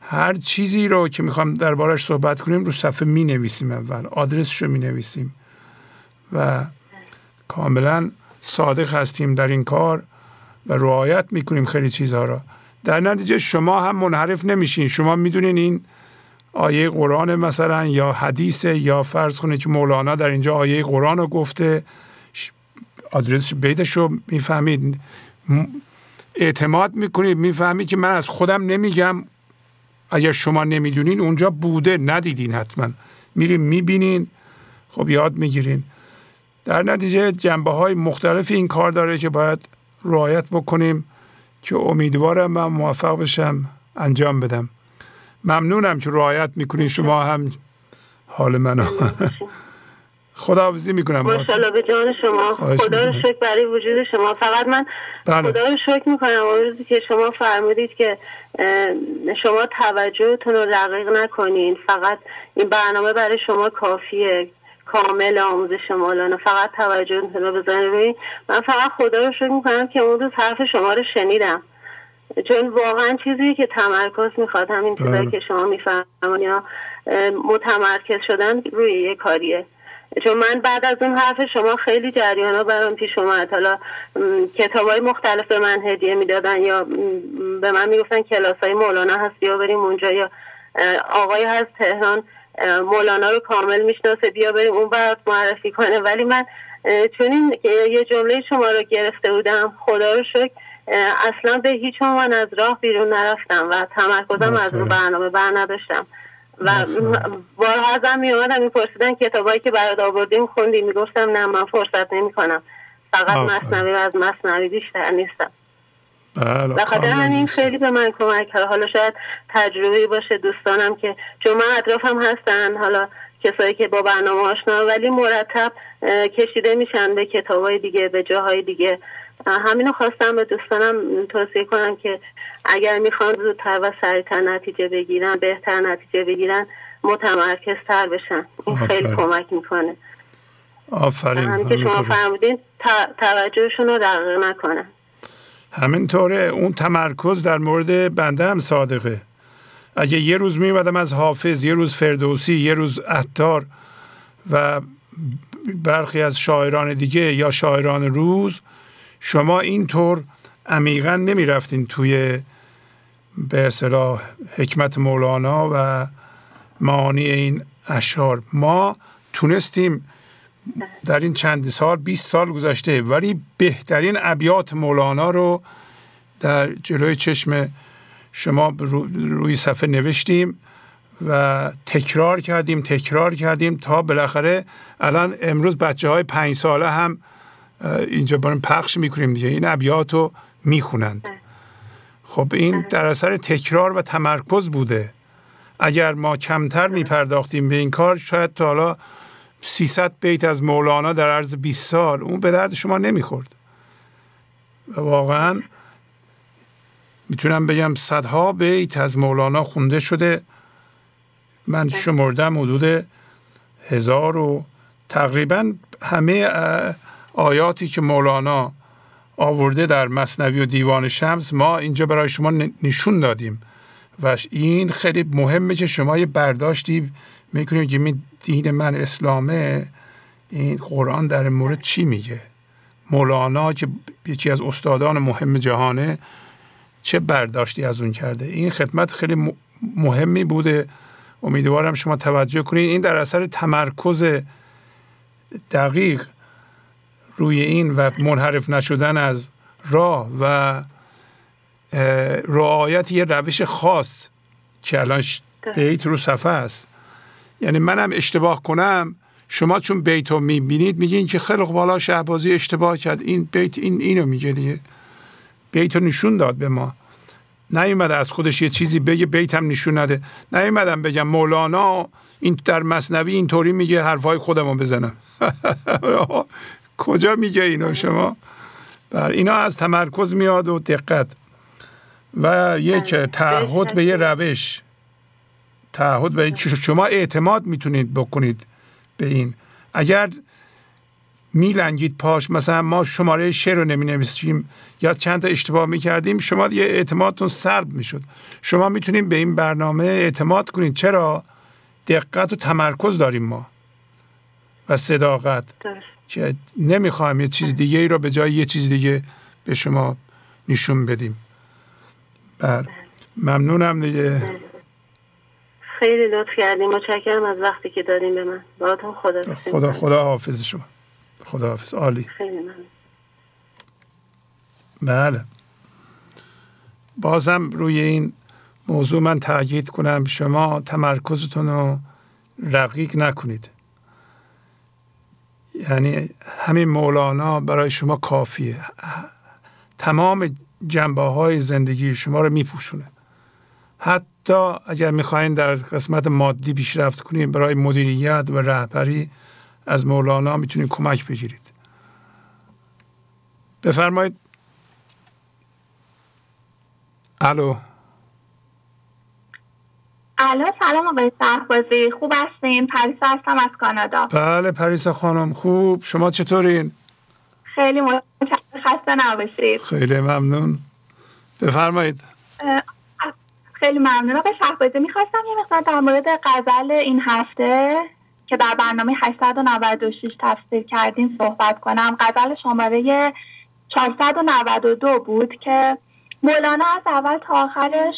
هر 0.01 0.33
چیزی 0.33 0.87
رو 0.87 1.07
که 1.07 1.23
می‌خوام 1.23 1.53
دربارش 1.53 2.05
صحبت 2.05 2.41
کنیم 2.41 2.63
رو 2.63 2.71
صفحه 2.71 3.07
می 3.07 3.23
نویسیم 3.23 3.71
اول 3.71 4.05
آدرسش 4.05 4.61
رو 4.61 4.67
می 4.67 4.79
نویسیم 4.79 5.35
و 6.33 6.65
کاملا 7.47 8.11
صادق 8.41 8.93
هستیم 8.93 9.35
در 9.35 9.47
این 9.47 9.63
کار 9.63 10.03
و 10.67 10.73
رعایت 10.73 11.25
می‌کنیم 11.31 11.65
خیلی 11.65 11.89
چیزها 11.89 12.25
را 12.25 12.41
در 12.83 12.99
نتیجه 12.99 13.37
شما 13.37 13.81
هم 13.81 13.95
منحرف 13.95 14.45
نمیشین. 14.45 14.87
شما 14.87 15.15
می‌دونین 15.15 15.57
این 15.57 15.81
آیه 16.53 16.89
قرآن 16.89 17.35
مثلا 17.35 17.85
یا 17.85 18.11
حدیث 18.11 18.65
یا 18.65 19.03
فرض 19.03 19.37
کنید 19.39 19.59
که 19.59 19.69
مولانا 19.69 20.15
در 20.15 20.29
اینجا 20.29 20.55
آیه 20.55 20.83
قرآن 20.83 21.17
رو 21.17 21.27
گفته. 21.27 21.83
آدرس 23.11 23.53
بیتش 23.53 23.91
رو 23.97 24.17
می‌فهمید. 24.27 24.99
اعتماد 26.35 26.93
می‌کنید. 26.93 27.37
می‌فهمید 27.37 27.87
که 27.87 27.97
من 27.97 28.11
از 28.11 28.27
خودم 28.27 28.65
نمیگم. 28.65 29.23
اگر 30.11 30.31
شما 30.31 30.63
نمی‌دونین 30.63 31.21
اونجا 31.21 31.49
بوده. 31.49 31.97
ندیدین 31.97 32.53
حتما. 32.53 32.89
میرین 33.35 33.61
می‌بینین. 33.61 34.27
خب 34.91 35.09
یاد 35.09 35.37
می‌گیرین. 35.37 35.83
در 36.65 36.83
نتیجه 36.83 37.31
جنبه 37.31 37.71
های 37.71 37.93
مختلف 37.93 38.51
این 38.51 38.67
کار 38.67 38.91
داره 38.91 39.17
که 39.17 39.29
باید 39.29 39.69
رعایت 40.05 40.49
بکنیم 40.49 41.05
که 41.61 41.75
امیدوارم 41.75 42.51
من 42.51 42.65
موفق 42.65 43.19
بشم. 43.19 43.69
انجام 43.95 44.39
بدم. 44.39 44.69
ممنونم 45.43 45.99
که 45.99 46.09
رعایت 46.09 46.51
می‌کنین. 46.55 46.87
شما 46.87 47.23
هم 47.23 47.51
حال 48.27 48.57
منو. 48.57 48.85
خداحافظی 50.37 50.93
می‌کنم 50.93 51.21
ماشاءالله 51.21 51.71
به 51.71 51.81
جان 51.81 52.13
شما. 52.21 52.53
خدا 52.77 53.05
رو 53.05 53.11
شکر 53.11 53.37
برای 53.41 53.65
وجود 53.65 54.03
شما. 54.11 54.33
فقط 54.33 54.67
من 54.67 54.85
بله. 55.25 55.51
خدا 55.51 55.67
رو 55.67 55.77
شکر 55.85 56.09
می‌کنم. 56.09 56.41
روزی 56.63 56.83
که 56.83 56.99
شما 57.07 57.31
فرمودید 57.31 57.95
که 57.95 58.17
شما 59.43 59.65
توجهتون 59.79 60.53
رو 60.53 60.59
رقیق 60.59 61.09
نکنین. 61.17 61.77
فقط 61.87 62.19
این 62.55 62.69
برنامه 62.69 63.13
برای 63.13 63.37
شما 63.47 63.69
کافیه. 63.69 64.49
کامل 64.85 65.37
آموزش 65.37 65.91
مولانا 65.91 66.37
فقط 66.37 66.69
توجهتون 66.77 67.43
رو 67.43 67.61
بزنید 67.61 68.15
من 68.49 68.61
فقط 68.61 68.91
خدا 68.97 69.27
رو 69.27 69.33
شکر 69.33 69.47
می‌کنم 69.47 69.87
که 69.87 69.99
اون 69.99 70.19
روز 70.19 70.31
حرف 70.35 70.57
شما 70.71 70.93
رو 70.93 71.03
شنیدم. 71.13 71.61
چون 72.47 72.69
واقعا 72.69 73.17
چیزی 73.23 73.55
که 73.55 73.67
تمرکز 73.75 74.39
می‌خواد 74.39 74.71
همین 74.71 74.95
چیزایی 74.95 75.21
بله. 75.21 75.31
که 75.31 75.39
شما 75.47 75.63
میفهمون 75.63 76.41
یا 76.41 76.63
متمرکز 77.43 78.17
شدن 78.27 78.61
روی 78.71 79.01
یه 79.01 79.15
کاریه. 79.15 79.65
چون 80.23 80.37
من 80.37 80.61
بعد 80.61 80.85
از 80.85 80.95
اون 81.01 81.17
حرف 81.17 81.37
شما 81.53 81.75
خیلی 81.75 82.11
جریان 82.11 82.55
ها 82.55 82.63
برام 82.63 82.95
پیش 82.95 83.17
اومد. 83.17 83.49
حالا 83.51 83.79
کتاب 84.59 84.89
های 84.89 84.99
مختلف 84.99 85.47
به 85.47 85.59
من 85.59 85.87
هدیه 85.87 86.15
می‌دادن 86.15 86.63
یا 86.63 86.83
به 87.61 87.71
من 87.71 87.89
می‌گفتن 87.89 88.21
کلاس 88.21 88.55
های 88.63 88.73
مولانا 88.73 89.13
هست 89.13 89.35
بیا 89.39 89.57
بریم 89.57 89.79
اونجا 89.79 90.11
یا 90.11 90.29
آقای 91.09 91.43
هست 91.43 91.67
تهران 91.79 92.23
مولانا 92.83 93.29
رو 93.29 93.39
کامل 93.39 93.81
می‌شناسه 93.81 94.31
بیا 94.33 94.51
بریم 94.51 94.73
اون 94.73 94.89
برات 94.89 95.17
معرفی 95.27 95.71
کنه. 95.71 95.99
ولی 95.99 96.23
من 96.23 96.45
چون 97.17 97.31
این 97.31 97.55
یه 97.63 98.03
جمله 98.03 98.41
شما 98.49 98.71
رو 98.71 98.83
گرفته 98.89 99.31
بودم 99.31 99.73
خدا 99.85 100.13
رو 100.13 100.23
شکر 100.33 100.51
اصلا 100.97 101.57
به 101.57 101.69
هیچ 101.69 101.95
عنوان 102.01 102.33
از 102.33 102.47
راه 102.57 102.79
بیرون 102.81 103.13
نرفتم 103.13 103.69
و 103.69 103.85
تمرکزم 103.95 104.53
از 104.53 104.73
رو 104.73 104.85
برنامه 104.85 105.29
بر 105.29 105.51
نداشتم 105.53 106.07
و 106.61 106.71
بارها 107.57 107.95
ازم 107.95 108.19
می 108.19 108.33
میپرسیدن 108.59 109.15
کتابایی 109.15 109.59
که 109.59 109.71
برات 109.71 109.99
آوردیم 109.99 110.47
خوندی؟ 110.47 110.81
می‌گفتم 110.81 111.29
نه 111.29 111.45
من 111.45 111.65
فرصت 111.65 112.13
نمی 112.13 112.33
کنم 112.33 112.63
فقط 113.13 113.37
مصنوی 113.37 113.91
و 113.91 113.95
از 113.95 114.15
مصنوی 114.15 114.69
بیشتر 114.69 115.11
نیستم. 115.11 115.51
بله 116.35 116.73
و 116.73 116.85
خاطر 116.85 117.07
همین 117.07 117.47
خیلی 117.47 117.77
به 117.77 117.91
من 117.91 118.11
کمک 118.19 118.47
کرد. 118.53 118.67
حالا 118.67 118.87
شاید 118.87 119.13
تجربه 119.49 120.07
باشه 120.07 120.37
دوستانم 120.37 120.95
که 120.95 121.15
چون 121.39 121.53
من 121.53 121.77
اطرافم 121.77 122.21
هستن 122.21 122.77
حالا 122.77 123.07
کسایی 123.43 123.73
که 123.73 123.87
با 123.87 124.01
برنامه 124.01 124.41
آشنا 124.41 124.85
ولی 124.85 125.09
مرتب 125.09 125.71
کشیده 126.37 126.75
میشن 126.75 127.15
به 127.15 127.25
کتابای 127.25 127.79
دیگه 127.79 128.07
به 128.07 128.23
جاهای 128.23 128.61
دیگه. 128.61 128.99
همینو 129.47 129.91
خواستم 129.91 130.35
به 130.35 130.43
دوستانم 130.43 131.25
توصیه 131.25 131.63
کنم 131.63 131.95
که 131.95 132.19
اگر 132.67 132.99
می‌خوان 132.99 133.35
زودتر 133.35 133.79
و 133.83 133.91
سریعتر 134.01 134.41
نتیجه 134.41 134.87
بگیرن 134.87 135.35
بهتر 135.35 135.79
نتیجه 135.81 136.23
بگیرن 136.23 136.67
متمرکز 137.03 137.75
تر 137.87 138.07
بشن. 138.07 138.45
این 138.67 138.77
خیلی 138.77 139.15
کمک 139.15 139.45
می‌کنه. 139.53 139.95
آفرین. 140.91 141.43
همین 141.43 141.69
که 141.69 141.77
شما 141.77 142.03
فرمودین 142.03 142.59
توجهشون 143.19 143.87
رو 143.87 143.97
دقیق 143.97 144.43
نکنن. 144.43 144.85
همینطوره. 145.71 146.37
اون 146.37 146.73
تمرکز 146.73 147.43
در 147.43 147.57
مورد 147.57 148.15
بنده 148.15 148.49
هم 148.49 148.59
صادقه. 148.59 149.21
اگه 149.95 150.19
یه 150.19 150.37
روز 150.37 150.57
میومدم 150.57 150.95
از 150.95 151.13
حافظ 151.13 151.63
یه 151.63 151.73
روز 151.73 151.95
فردوسی 151.95 152.53
یه 152.53 152.73
روز 152.73 152.99
عطار 152.99 153.65
و 154.51 154.81
برخی 155.75 156.21
از 156.21 156.39
شاعران 156.39 156.93
دیگه 156.93 157.33
یا 157.33 157.51
شاعران 157.51 158.13
روز 158.13 158.61
شما 159.19 159.59
اینطور 159.59 160.23
عمیقا 160.65 161.15
نمی 161.15 161.45
رفتین 161.45 161.87
توی 161.87 162.39
به 163.37 163.67
اصطلاح 163.67 164.21
حکمت 164.55 164.97
مولانا 164.97 165.69
و 165.73 166.07
معانی 166.81 167.25
این 167.25 167.63
اشعار. 167.87 168.41
ما 168.53 168.95
تونستیم 169.33 170.05
در 171.05 171.19
این 171.19 171.33
چند 171.33 171.69
سال 171.69 171.97
20 171.97 172.29
سال 172.29 172.51
گذشته 172.51 173.01
ولی 173.01 173.41
بهترین 173.57 174.17
ابیات 174.21 174.73
مولانا 174.73 175.29
رو 175.29 175.61
در 176.39 176.73
جلوی 176.73 177.15
چشم 177.15 177.69
شما 178.31 178.73
روی 179.13 179.55
صفحه 179.55 179.89
نوشتیم 179.89 180.59
و 181.27 181.71
تکرار 181.85 182.41
کردیم 182.41 182.81
تکرار 182.81 183.35
کردیم 183.35 183.77
تا 183.77 184.01
بالاخره 184.01 184.65
الان 184.99 185.35
امروز 185.41 185.77
بچه 185.77 186.09
های 186.09 186.23
پنج 186.23 186.55
ساله 186.55 186.89
هم 186.89 187.17
اینجا 188.07 188.37
بریم 188.37 188.61
پخش 188.61 188.97
می‌کنیم 188.97 189.33
دیگه. 189.33 189.47
این 189.47 189.65
ابیات 189.65 190.13
رو 190.13 190.31
می‌خونند. 190.65 191.27
خب 192.27 192.47
این 192.53 192.85
در 192.89 193.05
اثر 193.05 193.37
تکرار 193.37 193.97
و 193.97 194.01
تمرکز 194.01 194.69
بوده. 194.69 195.13
اگر 195.79 196.13
ما 196.13 196.37
کمتر 196.37 196.87
میپرداختیم 196.87 197.69
به 197.69 197.75
این 197.75 197.91
کار 197.91 198.17
شاید 198.17 198.53
تا 198.53 198.65
حالا 198.65 198.97
300 199.61 200.13
بیت 200.19 200.43
از 200.43 200.63
مولانا 200.63 201.13
در 201.13 201.29
عرض 201.29 201.55
20 201.55 201.89
سال 201.89 202.21
اون 202.21 202.39
به 202.39 202.51
درد 202.51 202.73
شما 202.73 202.97
نمی‌خورد. 202.97 203.55
و 204.87 205.01
واقعا 205.01 205.61
می‌تونم 207.29 207.67
بگم 207.67 207.95
صدها 207.95 208.51
بیت 208.51 208.97
از 208.97 209.17
مولانا 209.17 209.63
خونده 209.63 209.99
شده. 209.99 210.41
من 211.67 211.89
شمردم 211.89 212.59
حدود 212.59 213.05
هزار 213.89 214.37
و 214.37 214.65
تقریبا 215.09 215.73
همه 216.01 216.49
آیاتی 217.33 217.87
که 217.87 218.01
مولانا 218.01 218.71
آورده 219.37 219.85
در 219.85 220.07
مصنوی 220.07 220.59
و 220.59 220.65
دیوان 220.65 221.07
شمس 221.07 221.53
ما 221.53 221.77
اینجا 221.77 222.05
برای 222.05 222.29
شما 222.29 222.53
نشون 222.83 223.19
دادیم. 223.19 223.61
و 224.23 224.37
این 224.49 224.89
خیلی 224.89 225.23
مهمه 225.23 225.75
که 225.75 225.87
شما 225.87 226.17
یه 226.17 226.25
برداشتی 226.25 227.11
می‌کنید 227.53 227.89
که 227.89 228.15
دین 228.43 228.71
من 228.71 228.95
اسلامه. 228.95 229.87
این 230.49 230.75
قرآن 230.75 231.27
در 231.27 231.49
مورد 231.49 231.81
چی 231.81 232.05
میگه؟ 232.05 232.41
مولانا 233.11 233.73
که 233.73 233.87
یکی 234.25 234.49
از 234.49 234.61
استادان 234.61 235.19
مهم 235.19 235.57
جهانه 235.57 236.17
چه 237.01 237.19
برداشتی 237.19 237.83
از 237.83 238.01
اون 238.01 238.11
کرده؟ 238.11 238.45
این 238.45 238.69
خدمت 238.69 239.13
خیلی 239.13 239.53
مهمی 239.95 240.43
بوده. 240.43 240.87
امیدوارم 241.43 241.93
شما 241.93 242.15
توجه 242.15 242.63
کنید. 242.63 242.89
این 242.89 243.01
در 243.01 243.15
اثر 243.15 243.45
تمرکز 243.45 244.25
دقیق 245.71 246.27
روی 247.37 247.61
این 247.61 247.95
و 247.95 248.09
منحرف 248.19 248.69
نشدن 248.69 249.17
از 249.17 249.49
راه 249.89 250.29
و 250.39 250.83
رعایت 252.47 253.11
یه 253.11 253.23
روش 253.23 253.61
خاص 253.61 254.29
که 254.83 254.99
الان 254.99 255.23
بیت 255.75 256.05
رو 256.05 256.17
صفحه 256.17 256.51
است. 256.51 256.87
یعنی 257.61 257.79
منم 257.79 258.09
اشتباه 258.13 258.63
کنم 258.63 259.15
شما 259.47 259.79
چون 259.79 260.01
بیت 260.01 260.31
رو 260.31 260.39
می‌بینید 260.39 260.97
میگین 260.97 261.27
که 261.27 261.39
خیلی 261.39 261.65
بالا 261.65 261.99
شهبازی 261.99 262.53
اشتباه 262.53 262.97
کرد 262.97 263.21
این 263.21 263.49
بیت 263.51 263.77
این 263.77 264.01
اینو 264.01 264.25
میگه 264.25 264.51
دیگه. 264.51 264.79
بیت 265.71 265.95
رو 265.95 266.03
نشون 266.03 266.37
داد 266.37 266.55
به 266.55 266.69
ما. 266.69 266.93
نیومده 267.71 268.15
از 268.15 268.31
خودش 268.31 268.61
یه 268.61 268.69
چیزی 268.69 268.99
بگه 268.99 269.25
بیت 269.25 269.53
هم 269.53 269.67
نشون 269.67 269.97
نده. 269.97 270.21
نیومدم 270.51 271.01
بگم 271.01 271.27
مولانا 271.27 272.09
این 272.39 272.59
در 272.65 272.83
مصنوی 272.83 273.35
اینطوری 273.35 273.71
میگه 273.71 274.03
حرفای 274.03 274.37
خودم 274.37 274.67
رو 274.69 274.75
بزنم. 274.75 275.13
کجا 276.97 277.35
میگه 277.35 277.61
اینا 277.61 277.93
شما؟ 277.93 278.37
بر 279.09 279.31
اینا 279.31 279.53
از 279.53 279.77
تمرکز 279.77 280.33
میاد 280.33 280.67
و 280.67 280.79
دقت. 280.79 281.31
و 282.41 282.77
یک 282.79 283.15
تعهد 283.15 283.95
به 283.95 284.05
یه 284.05 284.15
روش. 284.15 284.81
تعهد 285.93 286.31
به 286.31 286.55
شما 286.55 287.05
اعتماد 287.05 287.65
می‌تونید 287.65 288.13
بکنید 288.13 288.65
به 289.17 289.27
این. 289.27 289.53
اگر 289.93 290.29
میلنگید 291.53 292.17
پاش 292.17 292.49
مثلا 292.49 292.81
ما 292.81 293.03
شماره 293.03 293.51
شعر 293.51 293.75
رو 293.75 293.85
نمی 293.85 294.05
نویسیم 294.05 294.69
یا 295.01 295.13
چند 295.13 295.41
تا 295.41 295.47
اشتباه 295.47 295.85
می 295.85 295.99
کردیم 295.99 296.37
شما 296.37 296.67
یه 296.67 296.83
اعتمادتون 296.83 297.47
سرد 297.47 297.87
می‌شد. 297.87 298.21
شما 298.61 298.89
می‌تونید 298.89 299.29
به 299.29 299.35
این 299.35 299.55
برنامه 299.55 300.03
اعتماد 300.03 300.69
کنید. 300.69 300.93
چرا؟ 300.93 301.43
دقت 302.07 302.53
و 302.53 302.55
تمرکز 302.55 303.17
داریم 303.17 303.43
ما. 303.43 303.67
و 304.89 304.97
صداقت. 304.97 305.63
که 306.27 306.55
نمی‌خوایم 306.77 307.39
یه 307.39 307.47
چیز 307.47 307.75
دیگه 307.75 307.99
ای 307.99 308.07
رو 308.07 308.19
به 308.19 308.29
جای 308.29 308.51
یه 308.51 308.65
چیز 308.65 308.89
دیگه 308.89 309.21
به 309.65 309.73
شما 309.73 310.17
نشون 310.69 311.05
بدیم. 311.05 311.37
بله. 312.59 312.87
ممنونم 313.37 313.99
دیگه. 313.99 314.41
خیلی 315.99 316.27
لطف 316.27 316.49
کردیم. 316.57 316.89
متشکرم 316.89 317.43
از 317.43 317.57
وقتی 317.57 317.89
که 317.89 318.03
دادیم 318.03 318.35
به 318.35 318.43
من. 318.43 318.61
باهاتون 318.79 319.13
خدا 319.13 319.55
خدا 319.55 319.93
خدا 319.93 320.23
حافظ 320.23 320.63
شما. 320.63 320.85
خدا 321.45 321.69
حافظ. 321.69 321.93
عالی. 321.93 322.23
خیلی 322.23 322.59
ممنون. 322.59 322.85
بله. 325.01 325.45
بازم 327.17 327.69
روی 327.69 327.99
این 327.99 328.33
موضوع 328.87 329.21
من 329.21 329.39
تاکید 329.39 329.89
کنم. 329.89 330.25
شما 330.25 330.81
تمرکزتون 330.81 331.67
رو 331.69 331.99
رقیق 332.63 333.17
نکنید. 333.17 333.69
یعنی 335.89 336.29
همین 336.59 336.89
مولانا 336.89 337.59
برای 337.59 337.89
شما 337.89 338.17
کافیه. 338.17 338.85
تمام 339.97 340.57
جنبه 340.87 341.21
های 341.21 341.59
زندگی 341.59 342.15
شما 342.15 342.41
رو 342.41 342.49
میپوشونه. 342.49 343.11
حتی 343.99 344.73
اگر 344.85 345.11
می‌خواین 345.11 345.53
در 345.53 345.75
قسمت 345.75 346.27
مادی 346.27 346.73
پیشرفت 346.73 347.21
کنید 347.21 347.51
برای 347.51 347.73
مدیریت 347.73 348.45
و 348.49 348.57
رهبری 348.57 349.29
از 349.85 350.05
مولانا 350.05 350.57
می‌تونید 350.57 350.89
کمک 350.89 351.25
بگیرید. 351.25 351.71
بفرمایید. 353.83 354.37
الو. 357.41 357.75
الو 360.39 360.65
سلام 360.79 361.07
آقای 361.07 361.31
سربازی 361.39 362.11
خوب 362.19 362.33
هستین؟ 362.35 362.87
پریسا 362.87 363.25
هستم 363.27 363.55
از 363.59 363.77
کانادا. 363.79 364.25
بله 364.25 364.71
پریسا 364.71 365.13
خانم 365.13 365.53
خوب. 365.53 366.03
شما 366.03 366.31
چطورین؟ 366.31 366.91
خیلی 367.63 368.01
متشکرم. 368.01 368.81
خسته 368.85 369.15
نباشید. 369.15 369.81
خیلی 369.81 370.19
ممنون. 370.19 370.77
بفرمایید. 371.61 372.21
خیلی 373.73 373.99
ممنون. 373.99 374.35
آقای 374.35 374.53
شهبازی 374.59 374.99
می‌خواستم 374.99 375.39
یه 375.47 375.55
مقدار 375.59 375.81
در 375.81 375.99
مورد 375.99 376.25
غزل 376.43 376.91
این 376.91 377.21
هفته 377.27 378.01
که 378.47 378.57
در 378.57 378.75
برنامه 378.79 379.13
896 379.23 380.31
تفسیر 380.39 380.83
کردین 380.83 381.35
صحبت 381.37 381.79
کنم. 381.79 382.17
غزل 382.19 382.55
شماره 382.63 383.33
492 383.95 385.19
بود 385.19 385.53
که 385.63 385.97
مولانا 386.43 386.85
از 386.95 387.01
اول 387.05 387.37
تا 387.37 387.53
آخرش 387.53 388.15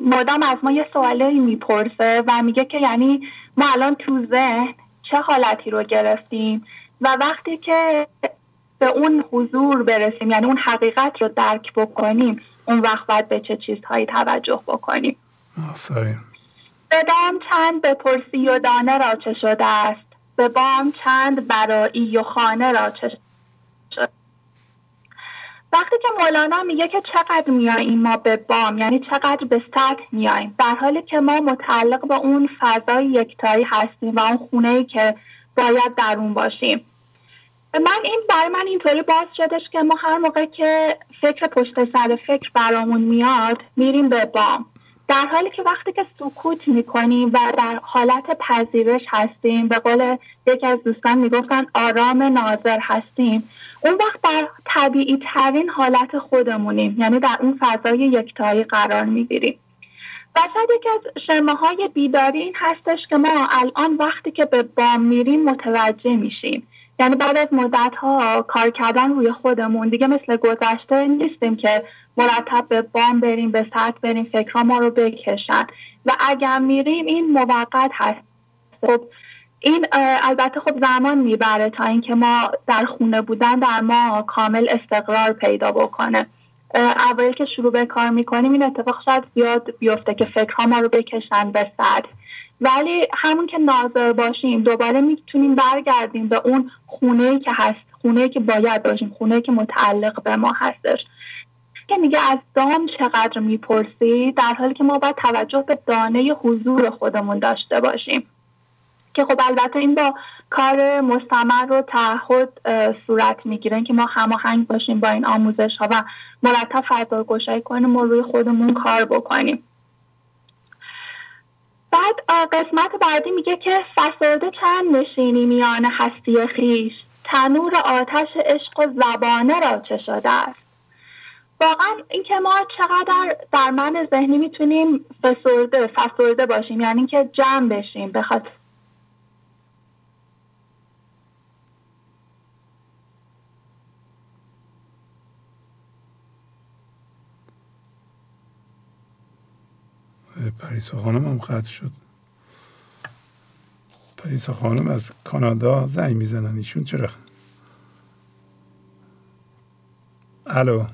مدام 0.00 0.42
از 0.42 0.56
ما 0.62 0.70
یه 0.70 0.86
سوالی 0.92 1.38
می‌پرسه 1.38 2.22
و 2.26 2.42
میگه 2.42 2.64
که 2.64 2.78
یعنی 2.82 3.20
ما 3.56 3.64
الان 3.72 3.94
تو 3.94 4.26
ذهن 4.26 4.74
چه 5.10 5.16
حالتی 5.16 5.70
رو 5.70 5.82
گرفتیم 5.82 6.64
و 7.00 7.16
وقتی 7.20 7.56
که 7.56 8.06
به 8.78 8.86
اون 8.86 9.24
حضور 9.32 9.82
برسیم 9.82 10.30
یعنی 10.30 10.46
اون 10.46 10.58
حقیقت 10.58 11.12
رو 11.20 11.28
درک 11.28 11.72
بکنیم 11.72 12.40
اون 12.64 12.78
وقت 12.78 13.06
باید 13.06 13.28
به 13.28 13.40
چه 13.40 13.56
چیزهایی 13.56 14.06
توجه 14.06 14.60
بکنیم؟ 14.66 15.16
آفرین. 15.70 16.18
به 16.88 16.96
دام 17.08 17.38
چند 17.50 17.82
بپرسی 17.82 18.48
و 18.48 18.58
دانه 18.58 18.98
را 18.98 19.14
چه 19.24 19.34
شده 19.40 19.64
است؟ 19.64 20.08
به 20.36 20.48
بام 20.48 20.92
چند 21.04 21.48
برایی 21.48 22.16
و 22.16 22.22
خانه 22.22 22.72
را 22.72 22.90
چه 22.90 23.18
وقتی 25.72 25.96
که 26.02 26.08
مولانا 26.24 26.62
میگه 26.62 26.88
که 26.88 27.00
چقدر 27.00 27.50
میاییم 27.50 28.02
ما 28.02 28.16
به 28.16 28.36
بام 28.36 28.78
یعنی 28.78 28.98
چقدر 29.10 29.46
به 29.50 29.62
سطح 29.74 30.02
میاییم 30.12 30.54
در 30.58 30.74
حالی 30.80 31.02
که 31.02 31.20
ما 31.20 31.40
متعلق 31.40 32.08
به 32.08 32.14
اون 32.14 32.48
فضای 32.60 33.06
یکتایی 33.06 33.66
هستیم 33.70 34.16
و 34.16 34.20
اون 34.20 34.36
خونه 34.36 34.68
ای 34.68 34.84
که 34.84 35.14
باید 35.56 35.94
در 35.96 36.14
اون 36.18 36.34
باشیم. 36.34 36.84
من 37.74 37.98
این 38.04 38.20
برای 38.28 38.48
من 38.48 38.66
اینطوری 38.66 39.02
باز 39.02 39.26
شدش 39.36 39.62
که 39.72 39.78
ما 39.78 39.94
هر 40.00 40.16
موقع 40.16 40.44
که 40.44 40.98
فکر 41.20 41.46
پشت 41.46 41.92
سر 41.92 42.18
فکر 42.26 42.50
برامون 42.54 43.00
میاد 43.00 43.62
میریم 43.76 44.08
به 44.08 44.24
بام. 44.24 44.66
در 45.08 45.26
حالی 45.32 45.50
که 45.50 45.62
وقتی 45.62 45.92
که 45.92 46.06
سکوت 46.18 46.68
می‌کنیم 46.68 47.28
و 47.28 47.38
در 47.58 47.80
حالت 47.82 48.38
پذیرش 48.38 49.02
هستیم 49.08 49.68
به 49.68 49.78
قول 49.78 50.16
یکی 50.46 50.66
از 50.66 50.78
دوستان 50.84 51.18
می‌گفتن 51.18 51.66
آرام 51.74 52.22
ناظر 52.22 52.78
هستیم. 52.82 53.48
اون 53.80 53.94
وقت 53.94 54.22
در 54.22 54.48
طبیعی 54.74 55.18
ترین 55.34 55.68
حالت 55.68 56.18
خودمونیم. 56.18 56.96
یعنی 56.98 57.18
در 57.18 57.36
اون 57.40 57.58
فضای 57.60 57.98
یکتایی 57.98 58.64
قرار 58.64 59.04
می‌گیریم. 59.04 59.58
و 60.36 60.40
شاید 60.54 60.68
یکی 60.76 60.88
از 60.88 61.22
شمه 61.26 61.52
های 61.52 61.88
بیداری 61.94 62.38
این 62.38 62.54
هستش 62.56 63.06
که 63.06 63.16
ما 63.16 63.28
الان 63.50 63.96
وقتی 63.96 64.30
که 64.30 64.44
به 64.44 64.62
بام 64.62 65.00
میریم 65.00 65.44
متوجه 65.44 66.16
میشیم. 66.16 66.66
یعنی 67.00 67.16
بعد 67.16 67.38
از 67.38 67.48
مدت 67.52 67.94
ها 67.98 68.42
کار 68.42 68.70
کردن 68.70 69.10
روی 69.14 69.32
خودمون 69.32 69.88
دیگه 69.88 70.06
مثل 70.06 70.36
گذشته 70.36 71.06
نیستیم 71.06 71.56
که 71.56 71.84
مرتب 72.16 72.66
به 72.68 72.82
بام 72.82 73.20
بریم 73.20 73.50
به 73.50 73.66
سطح 73.74 73.98
بریم 74.02 74.24
فکرها 74.24 74.62
ما 74.62 74.78
رو 74.78 74.90
بکشن. 74.90 75.66
و 76.06 76.12
اگر 76.28 76.58
میریم 76.58 77.06
این 77.06 77.32
موقت 77.32 77.90
هست. 77.92 78.20
خب 78.80 79.00
این 79.60 79.86
البته 80.22 80.60
خب 80.60 80.84
زمان 80.86 81.18
می‌بره 81.18 81.70
تا 81.70 81.84
اینکه 81.84 82.14
ما 82.14 82.50
در 82.66 82.84
خونه 82.84 83.22
بودن 83.22 83.54
در 83.54 83.80
ما 83.80 84.22
کامل 84.22 84.66
استقرار 84.70 85.32
پیدا 85.32 85.72
بکنه. 85.72 86.26
اول 86.74 87.32
که 87.32 87.44
شروع 87.56 87.72
به 87.72 87.84
کار 87.84 88.10
می‌کنیم 88.10 88.52
این 88.52 88.62
اتفاق 88.62 89.02
شاید 89.04 89.24
زیاد 89.34 89.74
بیفته 89.78 90.14
که 90.14 90.24
فکرها 90.34 90.66
ما 90.66 90.78
رو 90.78 90.88
بکشن 90.88 91.52
به 91.52 91.72
سطح 91.78 92.08
ولی 92.60 93.06
همون 93.18 93.46
که 93.46 93.58
ناظر 93.58 94.12
باشیم 94.12 94.62
دوباره 94.62 95.00
می‌تونیم 95.00 95.54
برگردیم 95.54 96.28
به 96.28 96.40
اون 96.44 96.70
خونه 96.86 97.38
که 97.38 97.50
هست 97.54 97.88
خونه 98.02 98.28
که 98.28 98.40
باید 98.40 98.82
باشیم 98.82 99.14
خونه 99.18 99.40
که 99.40 99.52
متعلق 99.52 100.22
به 100.22 100.36
ما 100.36 100.52
هستش. 100.56 100.98
که 101.88 101.96
میگه 101.96 102.18
از 102.30 102.38
دام 102.54 102.86
چقدر 102.98 103.38
می‌پرسی؟ 103.38 104.32
در 104.32 104.54
حالی 104.58 104.74
که 104.74 104.84
ما 104.84 104.98
باید 104.98 105.16
توجه 105.16 105.64
به 105.68 105.78
دانه 105.86 106.32
حضور 106.42 106.90
خودمون 106.90 107.38
داشته 107.38 107.80
باشیم. 107.80 108.26
که 109.18 109.24
خب 109.24 109.40
البته 109.48 109.78
این 109.78 109.94
با 109.94 110.14
کار 110.50 111.00
مستمر 111.00 111.66
رو 111.68 111.80
تعهد 111.80 112.48
صورت 113.06 113.36
می‌گیره 113.44 113.82
که 113.82 113.92
ما 113.92 114.06
هماهنگ 114.10 114.66
باشیم 114.66 115.00
با 115.00 115.08
این 115.08 115.26
آموزش 115.26 115.70
ها 115.80 115.88
و 115.90 116.02
مرتب 116.42 116.84
فضا 116.88 117.24
گشایی 117.24 117.62
کنیم 117.62 117.96
و 117.96 118.04
روی 118.04 118.22
خودمون 118.22 118.74
کار 118.74 119.04
بکنیم. 119.04 119.62
بعد 121.92 122.14
قسمت 122.52 122.90
بعدی 123.00 123.30
میگه 123.30 123.56
که 123.56 123.80
فسرده 123.96 124.50
چند 124.60 124.96
نشینی 124.96 125.46
میان 125.46 125.84
هستی 125.98 126.46
خیش؟ 126.56 126.92
تنور 127.24 127.72
آتش 127.84 128.28
عشق 128.36 128.78
و 128.78 128.82
زبانه 128.82 129.60
را 129.60 129.82
چه 129.88 129.98
شده 129.98 130.30
است؟ 130.30 130.58
واقعا 131.60 131.96
اینکه 132.08 132.34
ما 132.34 132.54
چقدر 132.78 133.36
در 133.52 133.70
من 133.70 134.08
ذهنی 134.10 134.38
می‌تونیم 134.38 135.04
فسرده 135.22 135.86
فسرده 135.86 136.46
باشیم 136.46 136.80
یعنی 136.80 137.06
که 137.06 137.30
جمع 137.32 137.68
بشیم 137.68 138.12
به 138.12 138.22
خاطر 138.22 138.50
پریسا 150.58 151.02
خانم 151.02 151.28
هم 151.28 151.38
قطع 151.38 151.70
شد. 151.70 151.92
پریسا 154.16 154.54
خانم 154.54 154.88
از 154.88 155.12
کانادا 155.24 155.86
زنگ 155.86 156.16
می‌زنن 156.16 156.56
ایشون 156.56 156.84
چرا؟ 156.84 157.10
الو. 160.46 160.86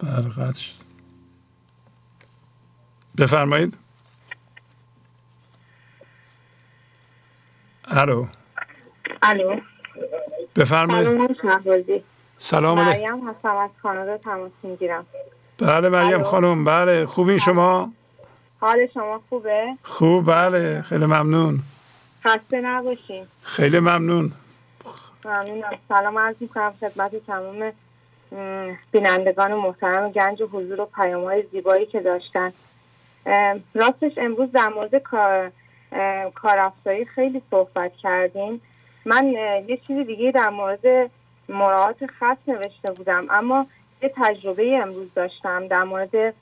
بله 0.00 0.52
شد. 0.52 0.84
بفرمایید. 3.18 3.76
الو. 7.84 8.28
الو. 9.22 9.60
بفرمایید. 10.56 12.04
سلام 12.38 12.80
مریم 12.80 13.28
هستم 13.28 13.56
از 13.56 13.70
کانادا 13.82 14.18
تماس 14.18 14.50
می‌گیرم 14.62 15.06
بله 15.58 15.88
مریم 15.88 16.22
خانم 16.22 16.64
بله. 16.64 17.06
خوبین 17.06 17.38
شما؟ 17.38 17.92
حال 18.60 18.86
شما 18.94 19.20
خوبه؟ 19.28 19.66
خوب 19.82 20.26
بله. 20.26 20.82
خیلی 20.82 21.06
ممنون. 21.06 21.60
خسته 22.24 22.60
نباشین. 22.60 23.26
خیلی 23.42 23.78
ممنون. 23.78 24.32
ممنونم. 25.24 25.78
سلام 25.88 26.18
عرض 26.18 26.34
می‌کنم 26.40 26.74
خدمت 26.80 27.26
تمام 27.26 27.72
بینندگان 28.92 29.54
محترم 29.54 30.10
گنج 30.10 30.42
و 30.42 30.46
حضور 30.46 30.80
و 30.80 30.88
پیام 30.96 31.24
های 31.24 31.44
زیبایی 31.52 31.86
که 31.86 32.00
داشتن. 32.00 32.52
راستش 33.74 34.12
امروز 34.16 34.52
در 34.52 34.68
مورد 34.68 34.96
کار 34.96 35.50
کارافزایی 36.34 37.04
خیلی 37.04 37.42
صحبت 37.50 37.92
کردیم. 38.02 38.60
من 39.04 39.26
یه 39.68 39.76
چیز 39.86 40.06
دیگه 40.06 40.30
در 40.30 40.48
مورد 40.48 41.10
مراعات 41.48 42.06
خاص 42.06 42.38
نوشته 42.46 42.92
بودم 42.92 43.26
اما 43.30 43.66
یه 44.02 44.12
تجربه 44.16 44.78
امروز 44.78 45.14
داشتم 45.14 45.66
در 45.66 45.82
مورد 45.82 46.34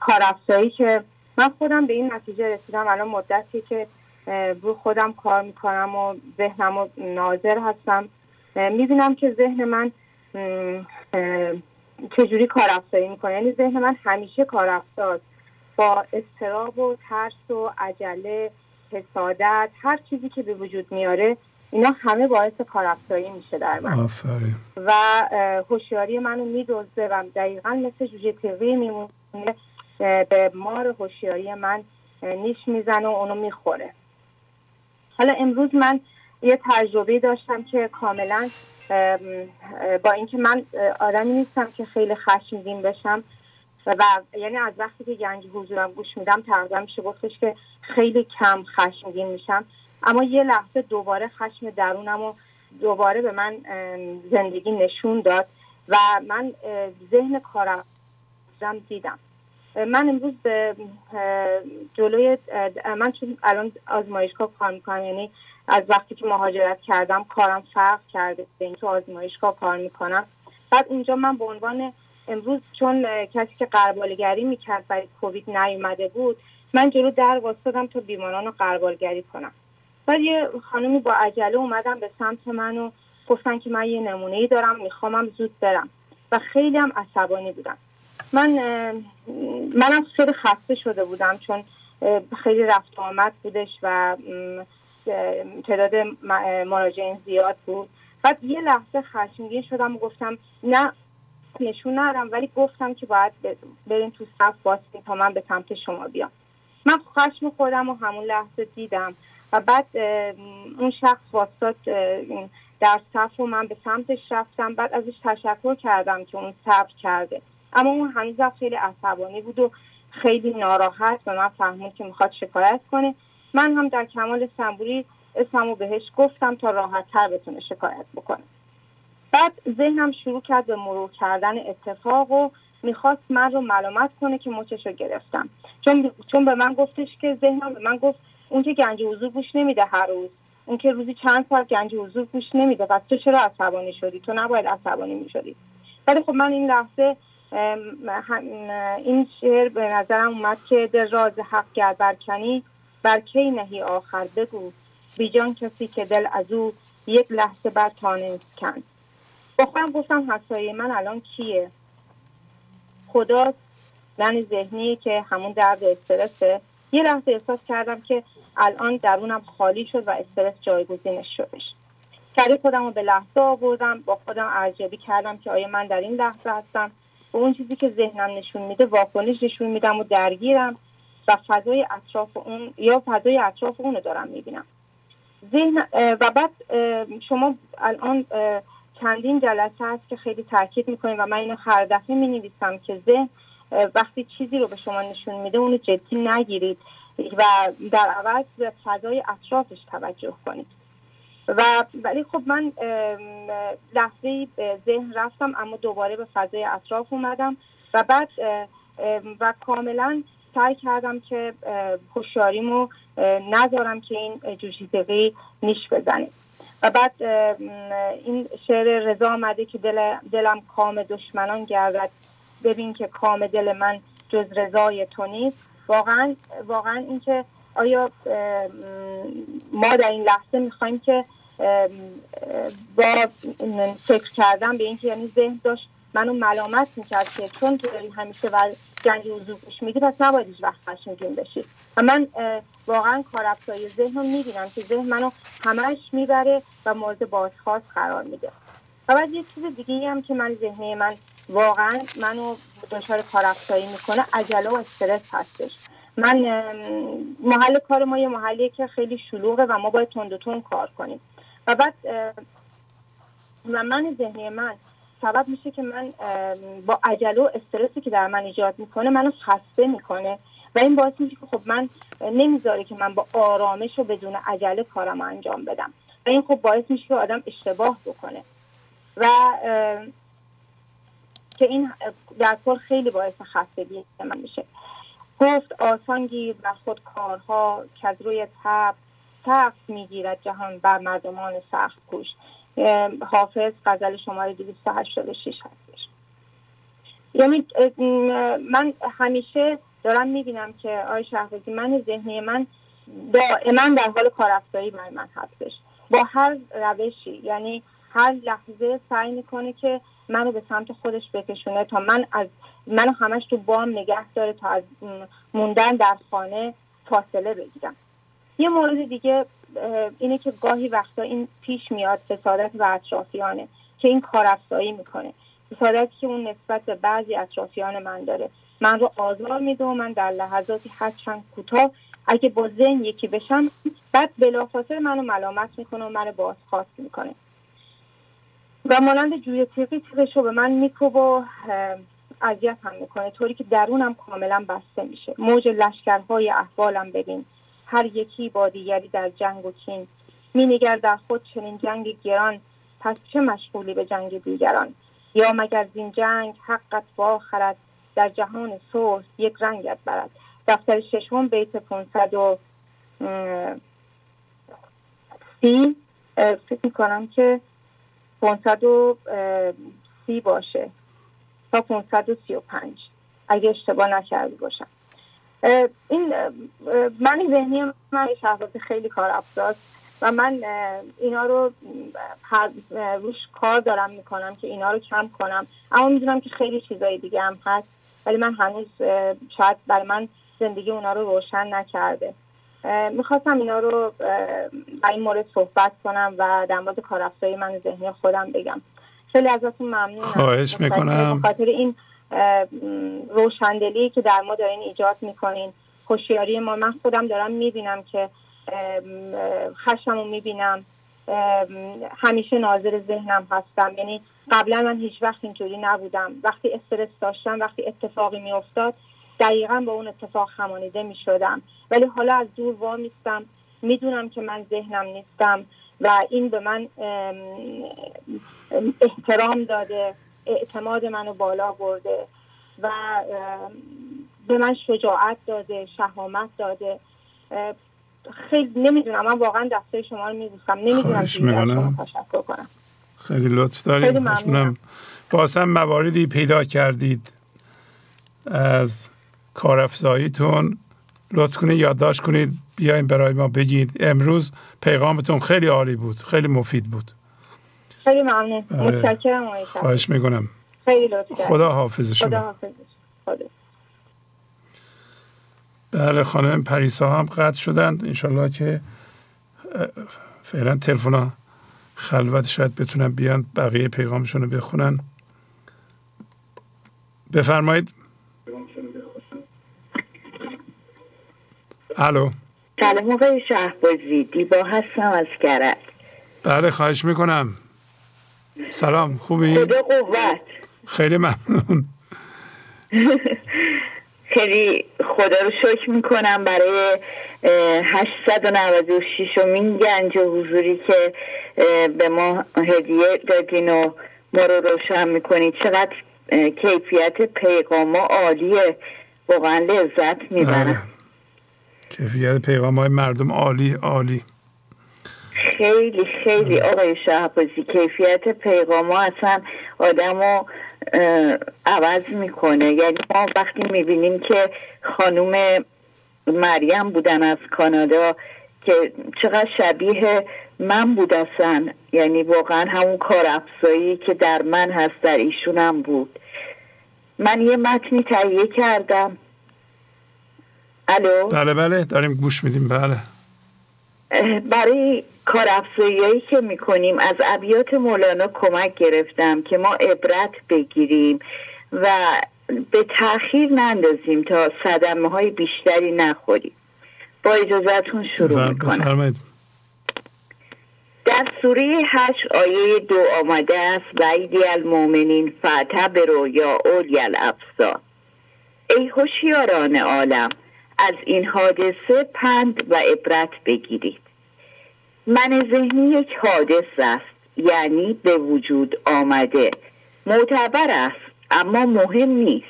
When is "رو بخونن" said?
474.42-474.98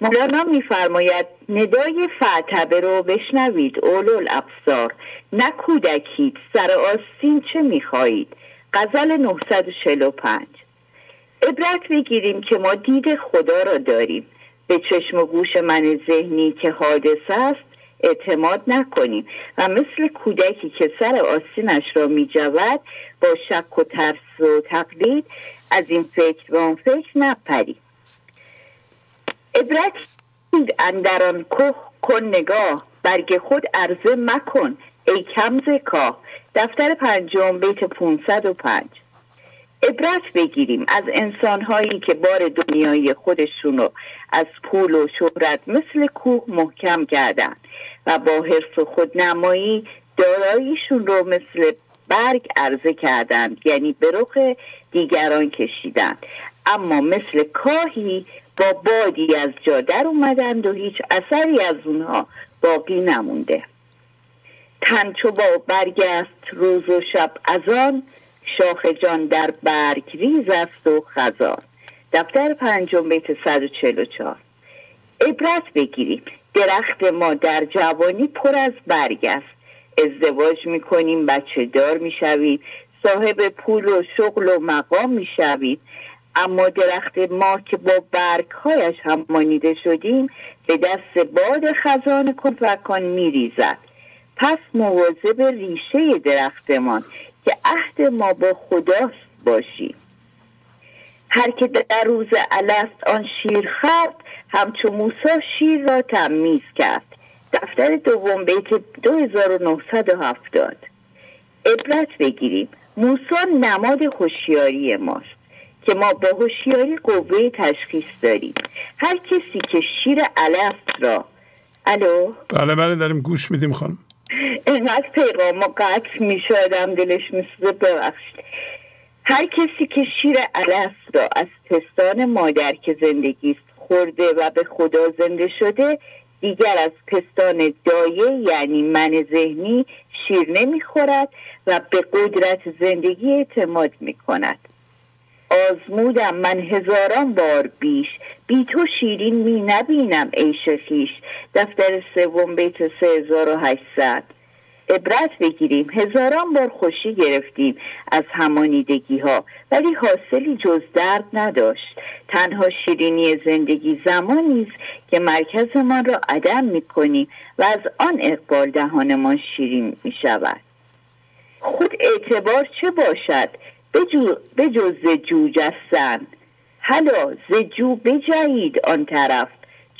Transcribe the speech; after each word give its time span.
مولانا 0.00 0.44
میفرماید 0.44 1.26
ندای 1.48 2.08
فعتبه 2.20 2.80
رو 2.80 3.02
بشنوید 3.02 3.84
اولو 3.84 4.24
افزار 4.30 4.94
نه 5.32 5.50
کودکید 5.50 6.36
سر 6.54 6.68
آستین 6.72 7.42
چه 7.52 7.62
می‌خواهید؟ 7.62 8.28
غزل 8.72 9.16
945 9.16 10.46
عبرت 11.42 11.88
بگیریم 11.90 12.40
که 12.40 12.58
ما 12.58 12.74
دید 12.74 13.18
خدا 13.18 13.62
را 13.62 13.78
داریم. 13.78 14.26
به 14.66 14.80
چشم 14.90 15.16
و 15.16 15.24
گوش 15.24 15.56
من 15.64 16.00
ذهنی 16.10 16.52
که 16.52 16.70
حادث 16.70 17.30
است 17.30 17.69
اعتماد 18.02 18.62
نکنیم. 18.66 19.26
و 19.58 19.68
مثل 19.68 20.08
کودکی 20.08 20.72
که 20.78 20.92
سر 21.00 21.22
آستینش 21.26 21.84
را 21.94 22.06
می 22.06 22.26
جود 22.26 22.80
با 23.22 23.28
شک 23.48 23.78
و 23.78 23.84
ترس 23.84 24.40
و 24.40 24.60
تقلید 24.70 25.24
از 25.70 25.90
این 25.90 26.02
فکر 26.02 26.54
و 26.54 26.58
آن 26.58 26.74
فکر 26.74 27.10
نپریم. 27.14 27.76
عبرت 29.54 29.92
اندران 30.78 31.46
که 31.50 31.74
کن 32.02 32.24
نگاه 32.24 32.86
برگ 33.02 33.38
خود 33.38 33.62
عرضه 33.74 34.16
مکن 34.18 34.76
ای 35.04 35.24
کم 35.36 35.60
زکا 35.66 36.16
دفتر 36.54 36.94
پنجم 36.94 37.58
بیت 37.58 37.84
505 37.84 38.84
عبرت 39.82 40.22
بگیریم 40.34 40.86
از 40.88 41.02
انسانهایی 41.14 42.00
که 42.06 42.14
بار 42.14 42.48
دنیای 42.48 43.14
خودشونو 43.14 43.88
از 44.32 44.46
پول 44.62 44.94
و 44.94 45.06
شهرت 45.18 45.60
مثل 45.66 46.06
کوه 46.06 46.44
محکم 46.48 47.04
کردن 47.04 47.54
و 48.06 48.18
با 48.18 48.32
حرف 48.32 48.78
و 48.78 48.84
خودنمایی 48.84 49.86
داراییشون 50.16 51.06
رو 51.06 51.28
مثل 51.28 51.72
برگ 52.08 52.48
عرضه 52.56 52.94
کردند 52.94 53.58
یعنی 53.64 53.96
به 53.98 54.10
رخ 54.14 54.56
دیگران 54.92 55.50
کشیدند 55.50 56.18
اما 56.66 57.00
مثل 57.00 57.42
کاهی 57.52 58.26
با 58.56 58.72
بادی 58.72 59.34
از 59.34 59.50
جا 59.62 59.80
در 59.80 60.06
اومدند 60.06 60.66
و 60.66 60.72
هیچ 60.72 60.94
اثری 61.10 61.60
از 61.60 61.76
اونها 61.84 62.26
باقی 62.62 63.00
نمونده. 63.00 63.62
تن 64.82 65.12
چو 65.12 65.30
با 65.30 65.44
برگست 65.66 66.52
روز 66.52 66.88
و 66.88 67.00
شب 67.12 67.32
از 67.44 67.60
آن 67.68 68.02
شاخ 68.58 68.86
جان 69.02 69.26
در 69.26 69.50
برگ 69.62 70.02
ریز 70.14 70.48
است 70.48 70.86
و 70.86 71.00
خزان. 71.00 71.62
دفتر 72.12 72.54
پنجم 72.54 73.08
بیت 73.08 73.24
144 73.44 74.36
عبرت 75.26 75.62
بگیریم. 75.74 76.22
درخت 76.54 77.12
ما 77.12 77.34
در 77.34 77.64
جوانی 77.64 78.26
پر 78.26 78.56
از 78.56 78.72
برگ 78.86 79.24
است. 79.24 79.60
ازدواج 79.98 80.66
می‌کنیم 80.66 81.26
بچه 81.26 81.64
دار 81.64 81.98
می‌شویم. 81.98 82.60
صاحب 83.02 83.48
پول 83.48 83.84
و 83.84 84.02
شغل 84.16 84.48
و 84.48 84.58
مقام 84.60 85.10
می‌شویم. 85.10 85.80
اما 86.36 86.68
درخت 86.68 87.18
ما 87.18 87.58
که 87.70 87.76
با 87.76 87.92
برگهایش 88.12 88.96
هم 89.02 89.26
مانیده 89.28 89.76
شدیم 89.84 90.26
به 90.66 90.76
دست 90.76 91.26
باد 91.26 91.72
خزان 91.82 92.34
کن 92.84 93.02
میریزد. 93.02 93.78
پس 94.36 94.58
مواظب 94.74 95.42
ریشه 95.42 96.18
درختمان. 96.18 97.04
که 97.44 97.52
عهد 97.64 98.12
ما 98.12 98.32
با 98.32 98.56
خداست 98.70 99.30
باشیم 99.44 99.94
هر 101.30 101.50
که 101.50 101.66
در 101.66 102.04
روز 102.06 102.26
الست 102.50 103.06
آن 103.06 103.26
شیر 103.42 103.68
خرد 103.80 104.14
همچو 104.48 104.92
موسا 104.92 105.40
شیر 105.58 105.88
را 105.88 106.02
تمیز 106.02 106.60
کرد. 106.74 107.02
دفتر 107.52 107.96
دوم 107.96 108.44
بیت 108.44 108.68
2970 109.02 110.76
عبرت 111.66 112.08
بگیریم 112.18 112.68
موسا 112.96 113.44
نماد 113.60 114.02
هوشیاری 114.02 114.96
ماست 114.96 115.24
که 115.86 115.94
ما 115.94 116.12
با 116.12 116.28
هوشیاری 116.28 116.96
قوه 116.96 117.50
تشخیص 117.50 118.04
داریم. 118.22 118.54
هر 118.98 119.16
کسی 119.16 119.58
که 119.72 119.80
شیر 120.04 120.18
الست 120.36 121.02
را 121.02 121.24
الو؟ 121.86 122.32
بله 122.48 122.74
بله 122.74 122.94
داریم 122.94 123.20
گوش 123.20 123.50
میدیم 123.50 123.72
خانم. 123.72 123.98
اینقدر 124.66 125.08
پیغام 125.14 125.60
قطع 125.60 126.18
می‌شدم 126.20 126.94
دلش 126.94 127.22
میسوزه 127.30 127.72
ببخشید. 127.72 128.44
هر 129.24 129.46
کسی 129.46 129.86
که 129.86 130.04
شیر 130.22 130.36
الست 130.54 131.14
را 131.14 131.28
از 131.36 131.46
پستان 131.70 132.24
مادر 132.24 132.72
که 132.72 132.96
زندگی 133.02 133.56
خورده 133.76 134.28
و 134.28 134.50
به 134.50 134.64
خدا 134.64 135.08
زنده 135.18 135.48
شده 135.58 135.98
دیگر 136.40 136.76
از 136.78 136.90
پستان 137.06 137.74
دایه 137.84 138.32
یعنی 138.48 138.82
من 138.82 139.26
ذهنی 139.32 139.86
شیر 140.28 140.50
نمی‌خورد 140.50 141.28
و 141.66 141.80
به 141.90 142.00
قدرت 142.12 142.60
زندگی 142.80 143.32
اعتماد 143.32 143.90
می‌کند. 144.00 144.58
آزمودم 145.50 146.36
من 146.36 146.60
هزاران 146.60 147.34
بار 147.34 147.70
بیش. 147.80 148.06
بی 148.46 148.64
تو 148.64 148.84
شیرین 149.00 149.34
می 149.34 149.60
نبینم 149.60 150.30
عیش 150.36 150.68
خیش 150.88 151.10
دفتر 151.54 152.02
سوم 152.14 152.54
بیت 152.56 152.76
3800 153.00 154.22
عبرت 154.90 155.30
بگیریم. 155.40 155.86
هزاران 155.92 156.52
بار 156.52 156.68
خوشی 156.68 157.14
گرفتیم 157.14 157.76
از 158.12 158.22
همانیدگی 158.30 159.18
ها 159.18 159.44
ولی 159.72 159.94
حاصلی 159.94 160.56
جز 160.56 160.80
درد 160.94 161.24
نداشت. 161.32 162.00
تنها 162.28 162.66
شیرینی 162.84 163.40
زندگی 163.46 164.02
زمانی 164.06 164.62
است 164.62 164.80
که 165.10 165.18
مرکزمان 165.18 166.04
را 166.04 166.20
عدم 166.28 166.64
می 166.64 166.82
کنیم 166.82 167.28
و 167.58 167.62
از 167.62 167.92
آن 167.98 168.18
اقبال 168.20 168.70
دهانمان 168.70 169.38
شیرین 169.56 169.96
می 170.04 170.12
شود. 170.22 170.60
خود 171.60 171.96
اعتبار 172.00 172.68
چه 172.80 172.90
باشد؟ 172.90 173.48
به 174.56 174.68
جز 174.68 174.92
زجو 175.04 175.48
جستن. 175.48 176.26
حالا 176.82 177.36
زجو 177.50 177.96
بجهید 177.96 178.80
آن 178.84 179.04
طرف. 179.04 179.48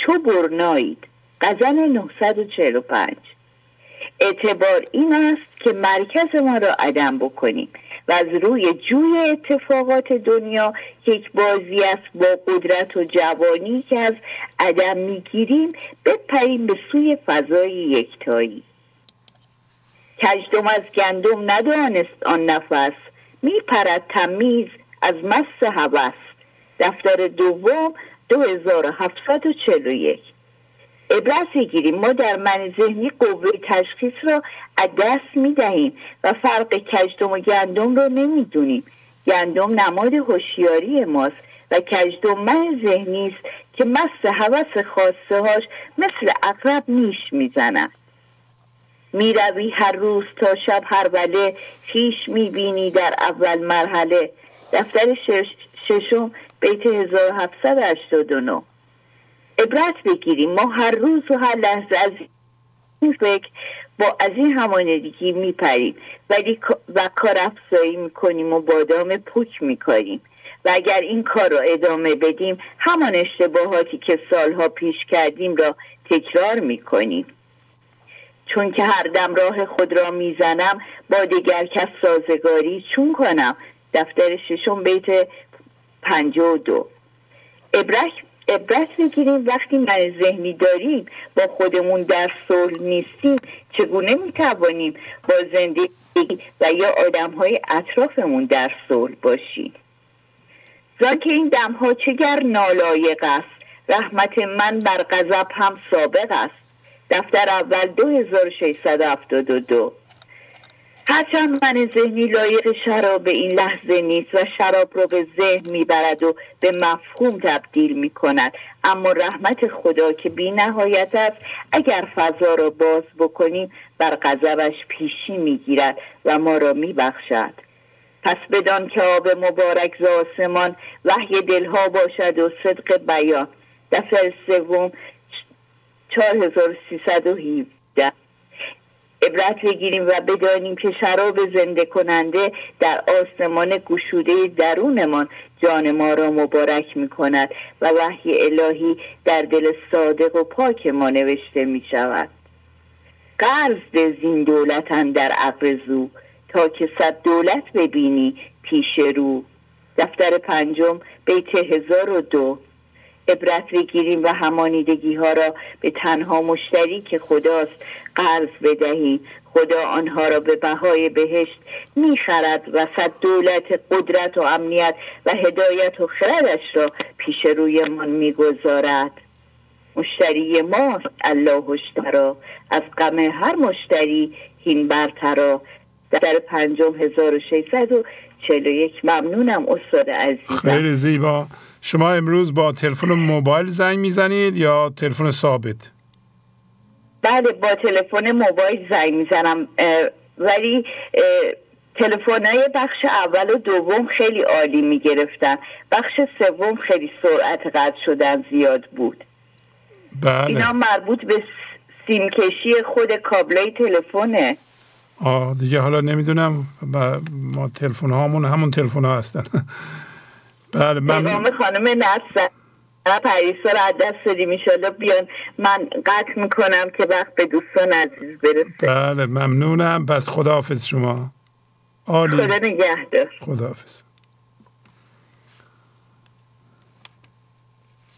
چو 0.07 0.19
برنایید. 0.19 0.99
غزل 1.41 1.75
945 1.75 3.17
اعتبار 4.21 4.85
این 4.93 5.13
است 5.13 5.61
که 5.61 5.73
مرکز 5.73 6.43
ما 6.43 6.59
را 6.59 6.73
عدم 6.79 7.19
بکنیم 7.19 7.69
و 8.09 8.13
از 8.13 8.43
روی 8.43 8.73
جوی 8.73 9.19
اتفاقات 9.19 10.13
دنیا 10.13 10.73
یک 11.07 11.33
بازی 11.33 11.85
است 11.85 12.03
با 12.15 12.27
قدرت 12.47 12.97
و 12.97 13.05
جوانی 13.05 13.85
که 13.91 13.99
از 13.99 14.13
عدم 14.59 14.99
می‌گیریم 14.99 15.73
بپریم 16.05 16.67
به 16.67 16.75
سوی 16.93 17.19
فضای 17.27 17.73
یکتایی. 17.73 18.63
کجدم 20.23 20.67
از 20.67 20.83
گندم 20.95 21.51
ندانست 21.51 22.27
آن 22.27 22.45
نفس. 22.45 22.93
میپرد 23.43 24.05
تمیز 24.09 24.67
از 25.03 25.15
مس 25.25 25.71
هوس. 25.77 26.13
دفتر 26.81 27.27
دوم 27.27 27.95
2741 28.29 30.21
عبرت 31.11 31.47
بگیریم 31.55 31.95
ما 31.95 32.13
در 32.13 32.37
من 32.37 32.75
ذهنی 32.81 33.11
قوه 33.21 33.51
تشخیص 33.69 34.13
را 34.23 34.43
از 34.77 34.89
دست 34.99 35.37
می 35.37 35.55
دهیم 35.55 35.97
و 36.25 36.33
فرق 36.43 36.75
کجدم 36.75 37.31
و 37.31 37.39
گندم 37.39 37.97
رو 37.97 38.09
نمی‌دونیم. 38.09 38.85
گندم 39.27 39.81
نماد 39.81 40.15
هوشیاری 40.15 41.05
ماست 41.05 41.37
و 41.71 41.81
کجدم 41.81 42.39
من 42.39 42.81
ذهنی 42.85 43.27
است 43.27 43.49
که 43.73 43.85
مس 43.85 44.33
هوس 44.41 44.85
خاصه 44.95 45.41
هاش 45.41 45.63
مثل 45.99 46.33
اقرب 46.43 46.85
نیش 46.89 47.33
می‌زند 47.33 47.91
می‌روی 49.13 49.71
هر 49.71 49.93
روز 49.93 50.25
تا 50.41 50.55
شب 50.67 50.83
هر 50.87 51.11
وله 51.13 51.57
خیش 51.83 52.15
می‌بینی 52.29 52.91
در 52.91 53.15
اول 53.19 53.59
مرحله. 53.59 54.31
دفتر 54.73 55.15
شش 55.27 55.47
ششم 55.89 56.31
بیت 56.61 56.87
1789 56.87 58.63
عبرت 59.59 59.95
بگیریم 60.05 60.51
ما 60.51 60.73
هر 60.73 60.91
روز 60.91 61.23
و 61.31 61.39
هر 61.39 61.57
لحظه 61.57 61.99
از 62.05 62.13
این 63.01 63.13
فکر 63.13 63.49
با 63.99 64.17
از 64.21 64.31
این 64.37 64.59
همانگی 64.59 65.33
میپریم. 65.33 65.97
ولی 66.31 66.61
و 66.95 67.09
کار 67.15 67.35
افزایی 67.41 67.97
می‌کنیم 67.97 68.53
و 68.53 68.61
بادام 68.61 69.17
پوک 69.17 69.63
می‌کنیم 69.63 70.21
و 70.65 70.71
اگر 70.75 71.01
این 71.01 71.23
کار 71.23 71.51
را 71.51 71.61
ادامه 71.61 72.15
بدیم 72.15 72.59
همان 72.79 73.13
اشتباهاتی 73.15 73.99
که 73.99 74.21
سالها 74.31 74.69
پیش 74.69 74.97
کردیم 75.11 75.57
را 75.57 75.77
تکرار 76.11 76.61
می‌کنیم. 76.61 77.27
چون 78.55 78.73
که 78.73 78.85
هر 78.85 79.03
دم 79.03 79.35
راه 79.35 79.67
خود 79.67 79.99
را 79.99 80.11
می‌زنم 80.11 80.81
با 81.11 81.25
دیگر 81.25 81.67
کس 81.67 81.87
سازگاری 82.03 82.85
چون 82.97 83.13
کنم؟ 83.13 83.57
دفتر 83.95 84.37
ششم 84.49 84.83
بیت 84.83 85.29
پنجه 86.03 86.43
و 86.43 86.57
دو. 86.57 86.89
عبرت 87.75 88.11
عبرت 88.49 88.89
می‌گیریم. 88.99 89.47
وقتی 89.47 89.79
من 89.79 90.21
ذهنی 90.23 90.53
داریم 90.53 91.07
با 91.37 91.43
خودمون 91.57 92.03
در 92.03 92.31
صلح 92.49 92.83
نیستیم 92.83 93.37
چگونه 93.79 94.15
می‌توانیم 94.15 94.95
با 95.29 95.35
زندگی 95.55 95.91
و 96.61 96.73
یا 96.73 96.89
آدم 97.07 97.31
های 97.31 97.61
اطرافمون 97.69 98.45
در 98.45 98.71
صلح 98.89 99.15
باشیم؟ 99.23 99.75
زان 101.01 101.19
که 101.19 101.33
این 101.33 101.49
دمها 101.49 101.95
چگر 101.95 102.43
نالایق 102.43 103.23
است؟ 103.23 103.61
رحمت 103.89 104.39
من 104.39 104.79
بر 104.79 105.03
غضب 105.11 105.47
هم 105.51 105.79
سابق 105.91 106.27
است. 106.31 106.61
دفتر 107.11 107.49
اول 107.49 107.87
2672 107.97 109.93
هرچند 111.07 111.65
من 111.65 111.91
ذهنی 111.95 112.27
لایق 112.27 112.77
شراب 112.85 113.29
این 113.29 113.53
لحظه 113.53 114.01
نیست 114.01 114.35
و 114.35 114.39
شراب 114.59 114.99
رو 114.99 115.07
به 115.07 115.27
ذهن 115.41 115.71
می‌برد 115.71 116.23
و 116.23 116.35
به 116.61 116.73
مفهوم 116.73 117.41
تبدیل 117.45 117.99
می‌کند 117.99 118.53
اما 118.85 119.13
رحمت 119.13 119.69
خدا 119.69 120.13
که 120.13 120.29
بی 120.29 120.51
نهایت 120.51 121.15
است 121.15 121.37
اگر 121.73 122.09
فضا 122.17 122.55
را 122.55 122.71
باز 122.71 123.03
بکنیم 123.19 123.73
بر 123.99 124.17
غضبش 124.23 124.75
پیشی 124.89 125.37
می‌گیرد 125.37 125.99
و 126.25 126.39
ما 126.39 126.57
را 126.57 126.73
میبخشد. 126.73 127.55
پس 128.23 128.37
بدان 128.53 128.89
که 128.89 129.03
آب 129.03 129.29
مبارک 129.29 129.93
ز 130.01 130.05
آسمان 130.07 130.77
وحی 131.05 131.43
دلها 131.43 131.89
باشد 131.89 132.39
و 132.39 132.51
صدق 132.63 132.97
بیان. 133.07 133.49
دفتر 133.93 134.33
سوم 134.47 134.93
4317 136.11 138.13
عبرت 139.23 139.57
بگیریم 139.65 140.07
و 140.07 140.11
بدانیم 140.29 140.77
که 140.77 140.95
شراب 141.01 141.39
زنده 141.55 141.85
کننده 141.85 142.53
در 142.81 143.05
آسمان 143.21 143.79
گشوده 143.87 144.33
درونمان 144.57 145.29
جان 145.63 145.91
ما 145.91 146.15
را 146.15 146.31
مبارک 146.31 146.97
می 146.97 147.09
کند 147.09 147.51
و 147.81 147.89
وحی 147.89 148.45
الهی 148.45 148.97
در 149.25 149.43
دل 149.43 149.73
صادق 149.93 150.37
و 150.37 150.45
پاک 150.45 150.87
ما 150.87 151.11
نوشته 151.11 151.65
می 151.65 151.85
شود 151.91 152.29
قرض 153.39 154.17
زین 154.21 154.45
دولتن 154.45 155.11
در 155.11 155.33
اقرزو 155.47 156.09
تا 156.49 156.69
که 156.69 156.91
صد 156.99 157.23
دولت 157.23 157.65
ببینی 157.75 158.37
پیش 158.63 158.99
رو. 159.17 159.45
دفتر 159.99 160.39
پنجم 160.39 161.01
بیت 161.25 161.55
هزار 161.55 162.11
و 162.11 162.21
دو. 162.21 162.59
عبرت 163.31 163.71
بگیریم 163.73 164.23
و 164.23 164.29
همانیدگی 164.29 165.15
ها 165.15 165.33
را 165.33 165.55
به 165.81 165.93
تنها 166.05 166.43
مشتری 166.43 167.01
که 167.01 167.19
خداست 167.19 167.85
قرض 168.15 168.49
بدهیم 168.63 169.21
خدا 169.55 169.89
آنها 169.89 170.29
را 170.29 170.41
به 170.41 170.57
بهای 170.57 171.09
بهشت 171.09 171.59
می‌خرد 171.97 172.63
وسط 172.73 173.11
دولت 173.21 173.81
قدرت 173.91 174.39
و 174.39 174.43
امنیت 174.43 174.95
و 175.27 175.31
هدایت 175.31 176.01
و 176.01 176.07
خردش 176.07 176.63
را 176.75 176.93
پیش 177.17 177.37
رویمان 177.57 178.09
می‌گذارد. 178.09 179.11
مشتری 179.97 180.63
ماست 180.63 181.07
الله 181.25 181.71
اشترا 181.71 182.37
از 182.71 182.83
غم 182.99 183.19
هر 183.19 183.57
مشتری 183.57 184.35
هین 184.65 184.89
برترا 184.89 185.63
در 186.11 186.39
پنجم 186.49 186.95
هزار 187.01 187.35
و 187.35 187.39
و 187.91 188.03
چهل 188.49 188.67
و 188.67 188.71
یک. 188.71 188.93
ممنونم 189.05 189.67
استاد 189.69 190.11
عزیزم. 190.11 190.71
خیلی 190.71 190.95
زیبا. 190.95 191.47
شما 191.81 192.13
امروز 192.13 192.55
با 192.55 192.73
تلفن 192.73 193.13
موبایل 193.13 193.67
زنگ 193.67 193.99
می‌زنید 193.99 194.57
یا 194.57 194.93
تلفن 194.97 195.31
ثابت؟ 195.31 195.91
بله 197.23 197.53
با 197.53 197.75
تلفن 197.75 198.33
موبایل 198.33 198.87
زنگ 198.91 199.15
می‌زنم 199.15 199.69
ولی 200.39 200.85
تلفن 201.95 202.45
های 202.45 202.69
بخش 202.75 203.05
اول 203.05 203.51
و 203.55 203.59
دوم 203.59 204.09
خیلی 204.19 204.43
عالی 204.43 204.83
می‌گرفتن. 204.83 205.57
بخش 205.93 206.21
سوم 206.39 206.77
خیلی 206.89 207.11
سرعت 207.23 207.61
قطع 207.77 207.97
شدن 208.07 208.45
زیاد 208.51 208.85
بود. 208.97 209.25
بله. 210.23 210.47
اینا 210.47 210.73
مربوط 210.73 211.25
به 211.25 211.45
سیمکشی 212.07 212.83
خود 212.95 213.13
کابلای 213.13 213.75
تلفنه. 213.79 214.57
آه 215.21 215.55
دیگه 215.55 215.81
حالا 215.81 216.01
نمی‌دونم 216.01 216.67
ما 217.33 217.69
تلفن 217.69 218.11
هامون 218.11 218.45
همون 218.45 218.71
تلفن 218.71 219.05
ها 219.05 219.19
هستن. 219.19 219.45
بله 220.73 221.01
من 221.01 221.59
خانم 221.59 221.89
نصر 221.89 222.49
پریسا 223.25 223.71
رو 223.73 223.79
از 223.79 223.95
دست 224.01 224.25
دادیم 224.27 224.51
ایشالله 224.51 224.91
بیان 224.91 225.29
من 225.59 225.89
قطع 226.07 226.33
می‌کنم 226.37 226.91
که 226.99 227.07
وقت 227.11 227.35
به 227.35 227.45
دوستان 227.47 227.93
عزیز 227.93 228.39
برسه. 228.39 228.87
بله 228.87 229.27
ممنونم. 229.27 230.07
پس 230.07 230.29
خداحافظ 230.29 230.87
شما. 230.87 231.31
عالی. 232.07 232.37
خدا 232.37 232.57
نگهدار. 232.57 233.31
خداحافظ. 233.41 234.03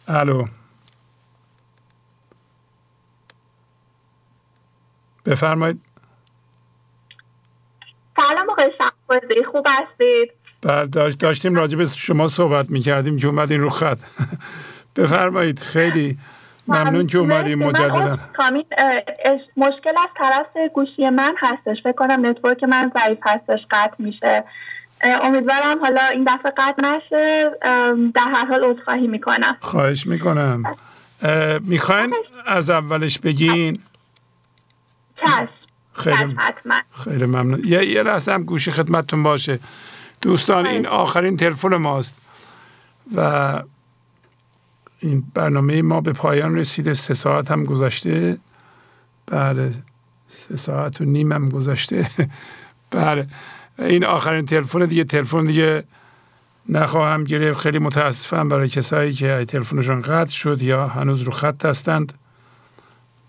الو. 0.09 0.47
بفرمایید. 5.27 5.81
سلام 8.17 8.51
آقای 8.51 8.71
شهبازی 8.79 9.45
خوب 9.53 9.67
هستید؟ 9.69 10.33
داشتیم 11.19 11.55
راجع 11.55 11.79
به 11.79 11.87
شما 11.87 12.29
صحبت 12.29 12.71
می‌کردیم 12.71 13.19
که 13.19 13.27
اومدین 13.27 13.61
رو 13.61 13.71
خط. 13.71 13.99
بفرمایید 14.97 15.59
خیلی 15.59 16.19
ممنون 16.69 17.07
که 17.07 17.19
اومدیم 17.19 17.59
مجددا. 17.59 18.19
مشکل 19.57 19.93
از 19.97 20.09
طرف 20.19 20.47
گوشی 20.75 21.11
من 21.11 21.35
هستش. 21.39 21.83
فکر 21.83 21.93
کنم 21.93 22.27
نتورک 22.27 22.65
من 22.65 22.93
ضعیف 22.99 23.19
هستش 23.23 23.61
قطع 23.71 23.95
میشه. 23.99 24.45
امیدوارم 25.23 25.81
حالا 25.83 26.01
این 26.13 26.25
دفعه 26.25 26.53
قطع 26.57 26.83
نشه. 26.83 27.51
در 28.15 28.31
هر 28.35 28.47
حال 28.47 28.65
عذرخواهی 28.65 29.07
می‌کنم. 29.07 29.57
خواهش 29.61 30.07
می‌کنم. 30.07 30.63
می‌خواین 31.61 32.15
از 32.47 32.71
اولش 32.71 33.19
بگین؟ 33.19 33.79
خیلی 35.95 36.37
خیلی 37.05 37.27
ممنون. 37.27 37.63
یه, 37.65 37.87
یه 37.87 38.03
لحظه 38.03 38.33
هم 38.33 38.45
گوشی 38.45 38.71
خدمتتون 38.71 39.23
باشه. 39.23 39.59
دوستان 40.23 40.67
این 40.67 40.87
آخرین 40.87 41.37
تلفن 41.37 41.77
ماست. 41.77 42.21
و 43.17 43.63
این 45.01 45.25
برنامه 45.35 45.83
ما 45.83 46.01
به 46.01 46.13
پایان 46.13 46.57
رسیده. 46.57 46.95
سه 46.95 47.15
ساعت 47.15 47.51
هم 47.51 47.65
گذشته. 47.65 48.39
بله 49.27 49.73
سه 50.27 50.57
ساعت 50.57 51.01
و 51.01 51.05
نیم 51.05 51.33
هم 51.33 51.49
گذشته. 51.49 52.11
بله. 52.91 53.27
این 53.79 54.05
آخرین 54.05 54.47
تلفن 54.47 54.87
دیگه 54.87 55.05
تلفن 55.05 55.45
دیگه 55.45 55.85
نخواهم 56.69 57.25
گرفت. 57.25 57.59
خیلی 57.59 57.79
متاسفم 57.79 58.49
برای 58.49 58.69
کسایی 58.69 59.13
که 59.13 59.45
تلفنشون 59.49 60.03
قطع 60.03 60.33
شد 60.33 60.63
یا 60.63 60.87
هنوز 60.87 61.23
رو 61.23 61.33
خط 61.33 61.65
هستند. 61.65 62.13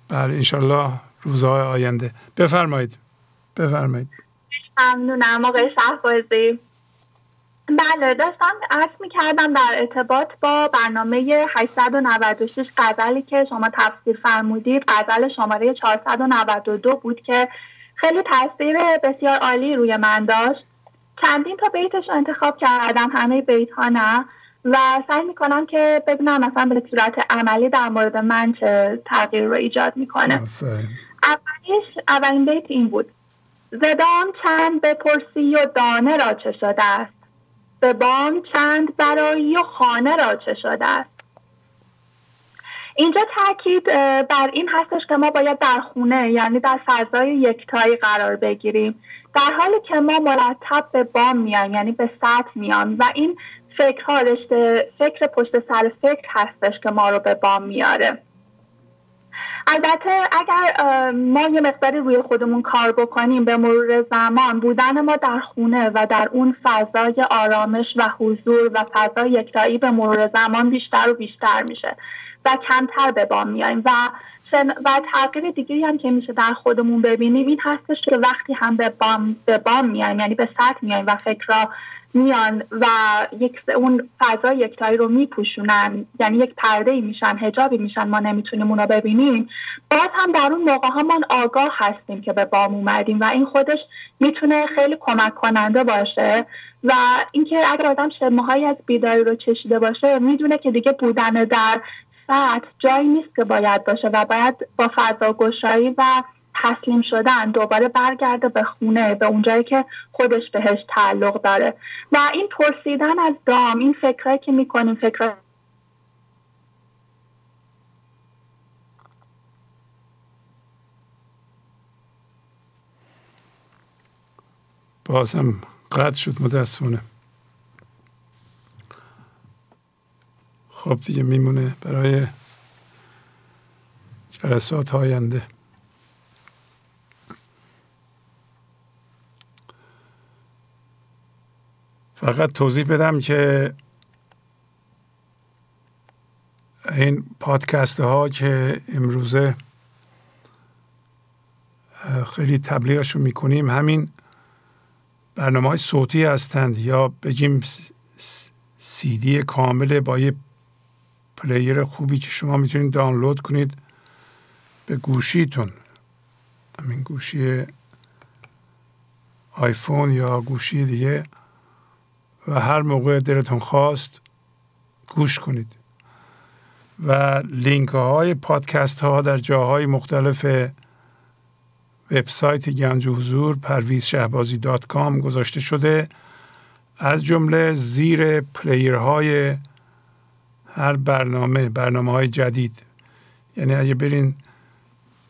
بله 0.09 0.33
انشالله 0.33 0.91
روزهای 1.22 1.61
آینده. 1.61 2.13
بفرمایید. 2.38 2.97
بفرمایید. 3.57 4.09
ممنونم. 4.80 5.45
آقای 5.45 5.69
شهبازی. 5.80 6.59
بله 7.67 8.14
داشتم 8.14 8.56
عرض 8.72 8.90
می 9.00 9.09
کردم 9.09 9.53
در 9.53 9.77
ارتباط 9.77 10.27
با 10.42 10.67
برنامه 10.67 11.45
896 11.58 12.67
غزلی 12.77 13.22
که 13.22 13.45
شما 13.50 13.69
تفسیر 13.74 14.19
فرمودید. 14.24 14.83
غزل 14.88 15.30
شماره 15.35 15.74
492 15.74 16.95
بود 16.95 17.22
که 17.22 17.48
خیلی 17.95 18.22
تاثیر 18.22 18.77
بسیار 19.03 19.38
عالی 19.38 19.75
روی 19.75 19.98
من 19.98 20.25
داشت. 20.25 20.64
چندین 21.24 21.58
تا 21.58 21.69
بیتش 21.69 22.09
انتخاب 22.09 22.58
کردم 22.58 23.09
همه 23.14 23.42
بیت 23.42 23.72
ها 23.72 23.90
نه. 23.90 24.25
و 24.66 24.77
سعی 25.09 25.24
می‌کنم 25.24 25.66
که 25.66 26.03
ببینم 26.08 26.42
مثلا 26.42 26.66
به 26.66 26.83
صورت 26.90 27.14
عملی 27.30 27.69
در 27.69 27.90
مورد 27.90 28.17
من 28.17 28.53
چه 28.53 29.01
تغییر 29.06 29.43
رو 29.43 29.56
ایجاد 29.56 29.93
می‌کنه. 29.98 30.40
اولیش 31.24 31.98
اولین 32.08 32.45
بیت 32.45 32.64
این 32.67 32.90
بود. 32.90 33.11
زدام 33.72 34.33
چند 34.43 34.82
بپرسی 34.82 35.56
و 35.56 35.66
دانه 35.75 36.17
را 36.17 36.33
چه 36.33 36.51
شده 36.51 36.83
است؟ 36.83 37.23
به 37.83 37.93
بام 37.93 38.43
چند 38.53 38.97
برایی 38.97 39.57
و 39.57 39.63
خانه 39.63 40.15
را 40.15 40.35
چه 40.35 40.53
شده 40.61 40.85
است؟ 40.85 41.09
اینجا 42.95 43.21
تاکید 43.35 43.83
بر 44.29 44.49
این 44.53 44.69
هستش 44.69 45.01
که 45.09 45.17
ما 45.17 45.29
باید 45.29 45.59
در 45.59 45.79
خونه 45.93 46.31
یعنی 46.31 46.59
در 46.59 46.79
فضای 46.85 47.35
یکتایی 47.35 47.95
قرار 47.95 48.35
بگیریم. 48.35 48.99
در 49.35 49.57
حالی 49.59 49.75
که 49.87 49.99
ما 49.99 50.19
مرتب 50.19 50.89
به 50.91 51.03
بام 51.03 51.37
میایم 51.37 51.73
یعنی 51.73 51.91
به 51.91 52.09
سطح 52.21 52.49
میایم 52.55 52.97
و 52.99 53.03
این 53.15 53.37
فکرها 53.77 54.21
رشته 54.21 54.91
فکر 54.99 55.27
پشت 55.27 55.51
سر 55.51 55.91
فکر 56.01 56.27
هستش 56.29 56.79
که 56.83 56.91
ما 56.91 57.09
رو 57.09 57.19
به 57.19 57.35
بام 57.35 57.63
میاره. 57.63 58.21
البته 59.67 60.11
اگر 60.32 61.11
ما 61.11 61.42
یه 61.42 61.61
مقداری 61.61 61.98
روی 61.98 62.22
خودمون 62.22 62.61
کار 62.61 62.92
بکنیم 62.92 63.45
به 63.45 63.58
مرور 63.58 64.06
زمان 64.11 64.59
بودن 64.59 65.01
ما 65.01 65.16
در 65.16 65.40
خونه 65.40 65.90
و 65.90 66.08
در 66.09 66.30
اون 66.32 66.56
فضای 66.64 67.25
آرامش 67.32 67.85
و 67.95 68.09
حضور 68.19 68.72
و 68.74 68.85
فضای 68.93 69.32
یکتایی 69.32 69.77
به 69.77 69.92
مرور 69.92 70.30
زمان 70.33 70.69
بیشتر 70.69 71.09
و 71.09 71.14
بیشتر 71.14 71.64
میشه 71.69 71.95
و 72.45 72.58
کمتر 72.69 73.11
به 73.11 73.25
بام 73.25 73.50
میایم 73.50 73.82
و 73.85 73.90
و 74.85 75.01
تغییر 75.14 75.51
دیگه 75.51 75.88
هم 75.88 75.98
که 75.98 76.09
میشه 76.09 76.33
در 76.33 76.53
خودمون 76.64 77.01
ببینیم 77.01 77.48
این 77.48 77.59
هستش 77.64 78.01
که 78.06 78.17
وقتی 78.17 78.53
هم 78.53 78.75
به 78.75 78.90
بام 78.90 79.35
به 79.45 79.58
بام 79.58 79.90
میایم 79.90 80.19
یعنی 80.19 80.35
به 80.35 80.50
سطح 80.58 80.77
میایم 80.82 81.06
و 81.08 81.16
فکرها 81.16 81.69
میان 82.14 82.64
و 82.72 82.85
یک 83.40 83.59
اون 83.75 84.09
فضا 84.19 84.53
یکتایی 84.53 84.98
رو 84.98 85.08
میپوشونن. 85.08 86.06
یعنی 86.19 86.38
یک 86.38 86.53
پرده 86.58 86.92
ای 86.92 87.01
میشن 87.01 87.38
هجابی 87.38 87.77
میشن 87.77 88.08
ما 88.08 88.19
نمی‌تونیم 88.19 88.69
اونا 88.69 88.85
ببینیم. 88.85 89.50
باز 89.92 90.09
هم 90.14 90.32
در 90.32 90.50
اون 90.51 90.61
موقع 90.61 90.88
ها 90.88 91.03
ما 91.03 91.19
آگاه 91.30 91.69
هستیم 91.74 92.22
که 92.22 92.33
به 92.33 92.45
بام 92.45 92.75
اومدیم 92.75 93.19
و 93.19 93.30
این 93.33 93.45
خودش 93.45 93.80
می‌تونه 94.19 94.66
خیلی 94.75 94.98
کمک 95.00 95.35
کننده 95.35 95.83
باشه 95.83 96.45
و 96.83 96.93
اینکه 97.32 97.56
اگر 97.72 97.85
آدم 97.85 98.09
شماهایی 98.19 98.66
از 98.66 98.75
بیداری 98.85 99.24
رو 99.24 99.35
چشیده 99.35 99.80
باشه 99.80 100.19
می‌دونه 100.19 100.58
که 100.58 100.72
دیگه 100.72 100.92
بودن 100.92 101.30
در 101.30 101.82
سطح 102.27 102.67
جایی 102.80 103.08
نیست 103.08 103.35
که 103.35 103.43
باید 103.43 103.83
باشه 103.83 104.09
و 104.14 104.25
باید 104.25 104.56
با 104.77 104.88
فضا 104.95 105.33
گشایی 105.33 105.95
و 105.98 106.03
تسلیم 106.64 107.01
شدن 107.09 107.51
دوباره 107.51 107.88
برگرده 107.88 108.49
به 108.49 108.64
خونه 108.64 109.15
به 109.15 109.25
اونجایی 109.25 109.64
که 109.64 109.85
خودش 110.11 110.49
بهش 110.53 110.80
تعلق 110.95 111.41
داره. 111.41 111.73
و 112.11 112.17
این 112.33 112.49
پرسیدن 112.57 113.19
از 113.19 113.33
دام 113.45 113.80
این 113.80 113.95
فکرهایی 114.01 114.40
که 114.40 114.51
می‌کنیم 114.51 114.95
فکر 114.95 115.33
بازم 125.06 125.61
قطع 125.91 126.17
شد 126.17 126.41
متاسفانه. 126.41 127.01
خب 130.69 130.99
دیگه 131.01 131.23
میمونه 131.23 131.75
برای 131.82 132.27
جلسات 134.32 134.95
آینده. 134.95 135.52
فقط 142.24 142.52
توضیح 142.52 142.85
بدم 142.85 143.19
که 143.19 143.74
این 146.92 147.26
پادکست 147.40 148.00
ها 148.00 148.30
که 148.30 148.82
امروزه 148.88 149.56
خیلی 152.35 152.58
تبلیغشون 152.58 153.22
می‌کنیم 153.22 153.69
همین 153.69 154.10
برنامه 155.35 155.68
های 155.68 155.77
صوتی 155.77 156.24
هستند 156.24 156.77
یا 156.77 157.08
بگیم 157.24 157.60
سیدی 158.77 159.43
کامل 159.43 160.00
با 160.00 160.19
یه 160.19 160.35
player 161.38 161.83
خوبی 161.84 162.19
که 162.19 162.30
شما 162.30 162.58
می‌تونید 162.58 162.93
دانلود 162.93 163.40
کنید 163.40 163.74
به 164.85 164.98
گوشیتون. 164.98 165.74
همین 166.80 167.02
گوشی 167.02 167.64
آیفون 169.52 170.11
یا 170.11 170.42
گوشی 170.42 170.85
دیگه. 170.85 171.24
و 172.47 172.59
هر 172.59 172.81
موقع 172.81 173.19
دلتون 173.19 173.59
خواست 173.59 174.22
گوش 175.07 175.39
کنید. 175.39 175.75
و 177.05 177.41
لینک 177.49 177.89
های 177.89 178.33
پادکست 178.33 179.01
ها 179.01 179.22
در 179.22 179.38
جاهای 179.38 179.85
مختلف 179.85 180.45
وبسایت 182.11 182.69
گنج 182.69 183.07
حضور 183.07 183.55
پرویز 183.55 184.05
شهبازی 184.05 184.57
dot 184.57 184.88
com 184.88 185.19
گذاشته 185.19 185.59
شده. 185.59 186.09
از 186.97 187.23
جمله 187.23 187.73
زیر 187.73 188.41
player 188.41 188.93
های 188.93 189.57
هر 190.65 190.95
برنامه 190.95 191.69
برنامه 191.69 192.11
های 192.11 192.27
جدید. 192.27 192.83
یعنی 193.57 193.75
اگه 193.75 193.95
برین 193.95 194.35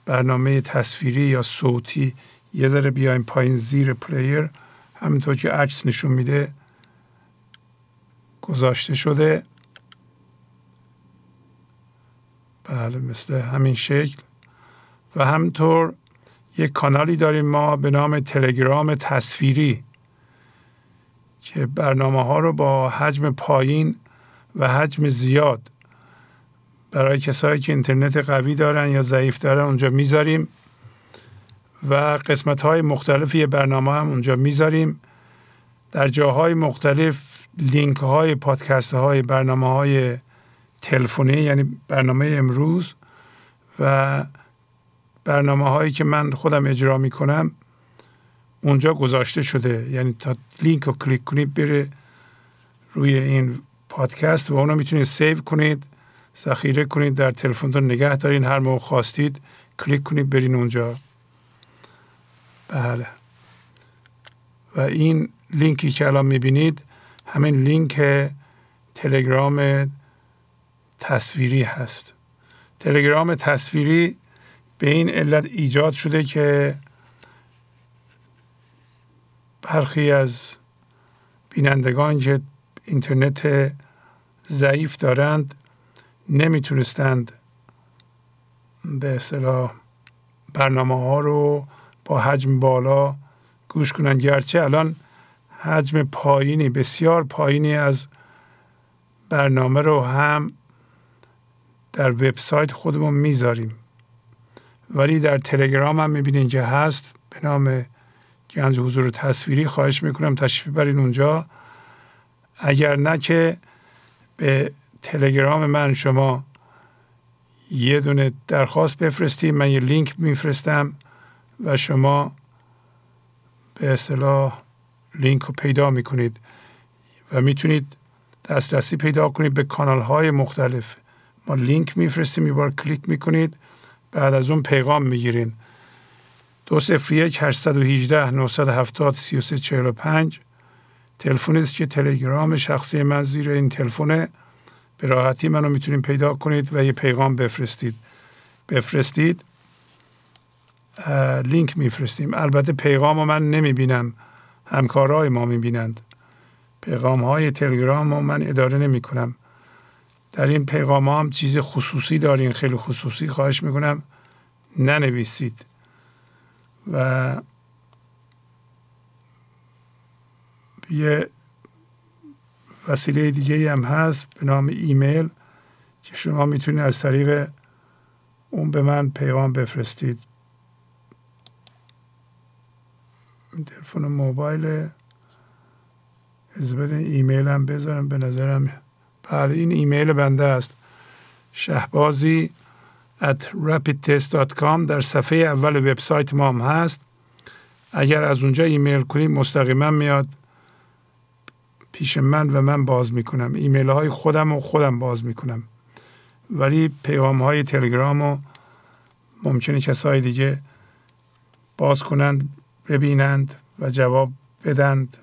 برنامه 0.06 0.62
تصویری 0.62 1.22
یا 1.22 1.42
صوتی 1.42 2.14
یه 2.54 2.68
ذره 2.68 2.92
بیایم 2.92 3.24
پایین 3.24 3.56
زیر 3.56 3.94
player 3.94 4.50
همینطور 4.96 5.36
که 5.36 5.50
عکس 5.50 5.86
نشون 5.86 6.12
میده 6.12 6.54
گذاشته 8.44 8.94
شده. 8.96 9.44
بله 12.64 12.98
مثل 12.98 13.34
همین 13.42 13.74
شکل. 13.74 14.22
و 15.16 15.26
همینطور 15.26 15.94
یک 16.58 16.72
کانالی 16.72 17.16
داریم 17.16 17.46
ما 17.46 17.76
به 17.76 17.92
نام 17.92 18.20
تلگرام 18.20 18.96
تصویری 18.96 19.84
که 21.42 21.66
برنامه 21.66 22.24
ها 22.24 22.40
رو 22.40 22.54
با 22.54 22.90
حجم 22.90 23.32
پایین 23.32 23.96
و 24.56 24.68
حجم 24.68 25.08
زیاد 25.08 25.72
برای 26.92 27.20
کسایی 27.20 27.60
که 27.60 27.74
اینترنت 27.74 28.18
قوی 28.18 28.56
دارن 28.56 28.90
یا 28.90 29.02
ضعیف 29.02 29.40
دارن 29.40 29.66
اونجا 29.66 29.90
می‌ذاریم 29.90 30.48
و 31.90 31.96
قسمت 32.26 32.62
های 32.62 32.82
مختلف 32.82 33.36
یه 33.36 33.48
برنامه 33.48 33.92
هم 33.92 34.10
اونجا 34.10 34.36
می‌ذاریم. 34.36 35.00
در 35.92 36.08
جاهای 36.08 36.54
مختلف 36.54 37.33
لینک 37.58 37.98
های 37.98 38.36
پادکست 38.36 38.94
های 38.94 39.22
برنامه 39.22 39.68
های 39.68 40.18
تلفنی 40.82 41.42
یعنی 41.42 41.80
برنامه 41.88 42.26
امروز 42.26 42.94
و 43.80 44.26
برنامه 45.24 45.70
هایی 45.70 45.92
که 45.92 46.04
من 46.04 46.32
خودم 46.32 46.66
اجرا 46.66 46.98
می 46.98 47.10
کنم 47.10 47.52
اونجا 48.62 48.94
گذاشته 48.94 49.42
شده. 49.42 49.90
یعنی 49.90 50.14
تا 50.20 50.36
لینک 50.62 50.84
رو 50.84 50.94
کلیک 50.94 51.24
کنید 51.24 51.54
بره 51.54 51.88
روی 52.94 53.14
این 53.18 53.62
پادکست 53.90 54.52
و 54.52 54.56
اونو 54.56 54.76
می‌تونید 54.76 55.06
save 55.06 55.42
کنید 55.42 55.84
ذخیره 56.38 56.86
کنید 56.86 57.16
در 57.16 57.32
تلفنتون 57.32 57.86
نگه 57.86 58.16
دارین. 58.16 58.44
هر 58.44 58.60
موقع 58.60 58.80
خواستید 58.80 59.42
کلیک 59.80 60.04
کنید 60.04 60.30
برین 60.30 60.56
اونجا. 60.56 60.96
بله. 62.68 63.08
و 64.76 64.82
این 64.82 65.30
لینکی 65.54 65.92
که 65.92 66.08
الان 66.08 66.26
می‌بینید 66.26 66.84
همین 67.26 67.64
لینک 67.64 68.02
تلگرام 68.96 69.90
تصویری 71.00 71.64
هست. 71.64 72.14
تلگرام 72.80 73.36
تصویری 73.36 74.18
به 74.78 74.90
این 74.90 75.10
علت 75.10 75.46
ایجاد 75.46 75.94
شده 75.94 76.24
که 76.24 76.76
برخی 79.62 80.12
از 80.12 80.58
بینندگان 81.50 82.20
که 82.20 82.42
اینترنت 82.86 83.72
ضعیف 84.48 84.98
دارند 84.98 85.56
نمی‌تونستند 86.30 87.32
به 88.86 89.16
اصطلاح 89.16 89.74
برنامه 90.54 90.96
ها 91.00 91.20
رو 91.20 91.68
با 92.06 92.20
حجم 92.20 92.60
بالا 92.60 93.16
گوش 93.70 93.94
کنند. 93.94 94.22
گرچه 94.22 94.62
الان 94.62 94.96
حجم 95.64 96.04
پایینی 96.04 96.70
بسیار 96.70 97.24
پایینی 97.24 97.76
از 97.76 98.08
برنامه 99.30 99.82
رو 99.82 100.02
هم 100.02 100.54
در 101.94 102.12
وبسایت 102.12 102.72
خودمون 102.72 103.14
می‌ذاریم. 103.14 103.76
ولی 104.90 105.20
در 105.20 105.38
تلگرام 105.38 106.00
هم 106.00 106.10
می‌بینین 106.10 106.48
که 106.48 106.62
هست. 106.64 107.16
به 107.30 107.40
نام 107.44 107.86
گنج 108.56 108.80
حضور 108.80 109.10
تصویری 109.10 109.68
خواهش 109.68 110.04
می‌کنم 110.04 110.36
تشریف 110.36 110.76
برین 110.76 111.00
اونجا. 111.00 111.46
اگر 112.58 112.96
نه 112.96 113.18
که 113.18 113.58
به 114.38 114.72
تلگرام 115.02 115.66
من 115.66 115.94
شما 115.94 116.44
یه 117.72 118.00
دونه 118.00 118.32
درخواست 118.48 118.98
بفرستید 118.98 119.54
من 119.54 119.72
یه 119.72 119.80
لینک 119.80 120.16
میفرستم 120.18 120.94
و 121.64 121.78
شما 121.78 122.32
به 123.76 123.94
اصطلاح 123.94 124.63
لینک 125.16 125.44
رو 125.44 125.54
پیدا 125.54 125.90
می‌کنید 125.90 126.38
و 127.32 127.42
می‌تونید 127.42 127.88
دسترسی 128.50 128.98
پیدا 128.98 129.30
کنید 129.30 129.54
به 129.54 129.64
کانال 129.64 130.02
های 130.02 130.32
مختلف. 130.32 130.96
ما 131.48 131.56
لینک 131.56 131.98
میفرستیم 131.98 132.48
یه 132.48 132.54
بار 132.54 132.72
کلیک 132.72 133.02
می‌کنید 133.08 133.56
بعد 134.12 134.34
از 134.34 134.50
اون 134.50 134.64
پیغام 134.64 135.04
می‌گیرین. 135.04 135.54
دو 136.66 136.80
یک 137.12 137.38
هشتصد 137.42 137.78
و 137.78 137.82
هیجده 137.82 138.32
نهصد 138.32 138.70
هفتاد 138.70 139.16
سی 139.16 139.38
و 139.38 139.42
سه 139.42 139.58
چهل 139.58 139.86
و 139.86 139.92
پنج. 139.92 140.40
تلفنی 141.20 141.60
است 141.60 141.76
که 141.76 141.86
تلگرام 141.86 142.58
شخصی 142.58 143.04
من 143.04 143.24
زیر 143.24 143.50
این 143.50 143.70
تلفن. 143.70 144.28
به 144.98 145.08
راحتی 145.08 145.48
منو 145.48 145.70
می‌تونید 145.70 146.02
پیدا 146.02 146.34
کنید 146.34 146.70
و 146.74 146.84
یه 146.84 146.92
پیغام 146.92 147.36
بفرستید. 147.36 147.96
بفرستید 148.70 149.44
لینک 151.46 151.78
میفرستیم. 151.78 152.34
البته 152.34 152.74
پیغام 152.74 153.20
رو 153.20 153.26
من 153.26 153.50
نمی‌بینم. 153.50 154.14
همکارای 154.74 155.30
ما 155.30 155.46
می‌بینند. 155.46 156.00
پیغام 156.82 157.24
های 157.24 157.52
تلگرام 157.52 158.14
رو 158.14 158.20
من 158.20 158.44
اداره 158.48 158.78
نمی 158.78 159.02
کنم 159.02 159.36
در 160.32 160.48
این 160.48 160.66
پیغام 160.66 161.10
هم 161.10 161.30
چیز 161.30 161.58
خصوصی 161.58 162.20
دارین 162.20 162.52
خیلی 162.52 162.76
خصوصی 162.76 163.28
خواهش 163.28 163.64
می‌کنم. 163.64 164.04
ننویسید. 164.80 165.66
و 166.92 167.36
یه 170.90 171.30
وسیله 172.88 173.32
دیگه 173.32 173.72
هم 173.72 173.84
هست 173.84 174.28
به 174.40 174.46
نام 174.46 174.68
ایمیل 174.68 175.30
که 176.04 176.16
شما 176.16 176.46
می‌تونید 176.46 176.80
از 176.80 177.00
طریق 177.00 177.48
اون 178.50 178.72
به 178.72 178.82
من 178.82 179.10
پیغام 179.10 179.54
بفرستید. 179.54 180.20
تلفن 183.66 184.02
موبایل. 184.02 184.90
از 186.56 186.76
بدین 186.76 186.98
ایمیل 186.98 187.48
هم 187.48 187.66
بذارم 187.66 188.08
به 188.08 188.18
نظرم 188.18 188.82
بله 189.32 189.54
این 189.54 189.72
ایمیل 189.72 190.14
بنده 190.14 190.46
است. 190.46 190.76
شهبازی 191.54 192.50
at 193.22 193.42
rapidtest.com 193.68 194.86
در 194.88 195.02
صفحه 195.02 195.38
اول 195.38 195.76
وبسایت 195.76 196.34
ما 196.34 196.50
هم 196.50 196.62
هست. 196.62 197.02
اگر 197.92 198.24
از 198.24 198.44
اونجا 198.44 198.64
ایمیل 198.64 199.02
کنید 199.02 199.30
مستقیما 199.30 199.92
میاد 199.92 200.28
پیش 201.92 202.18
من 202.18 202.50
و 202.50 202.62
من 202.62 202.86
باز 202.86 203.14
می‌کنم. 203.14 203.54
ایمیل 203.54 203.90
های 203.90 204.10
خودم 204.10 204.52
و 204.52 204.62
خودم 204.62 205.00
باز 205.00 205.26
می‌کنم. 205.26 205.64
ولی 206.50 206.92
پیغام 207.04 207.42
های 207.42 207.64
تلگرام 207.64 208.22
و 208.22 208.38
ممکنه 209.44 209.82
کسای 209.82 210.22
دیگه 210.22 210.60
باز 211.78 212.04
کنند. 212.04 212.50
ببینند 212.88 213.56
و 213.80 213.90
جواب 213.90 214.32
بدند. 214.66 215.18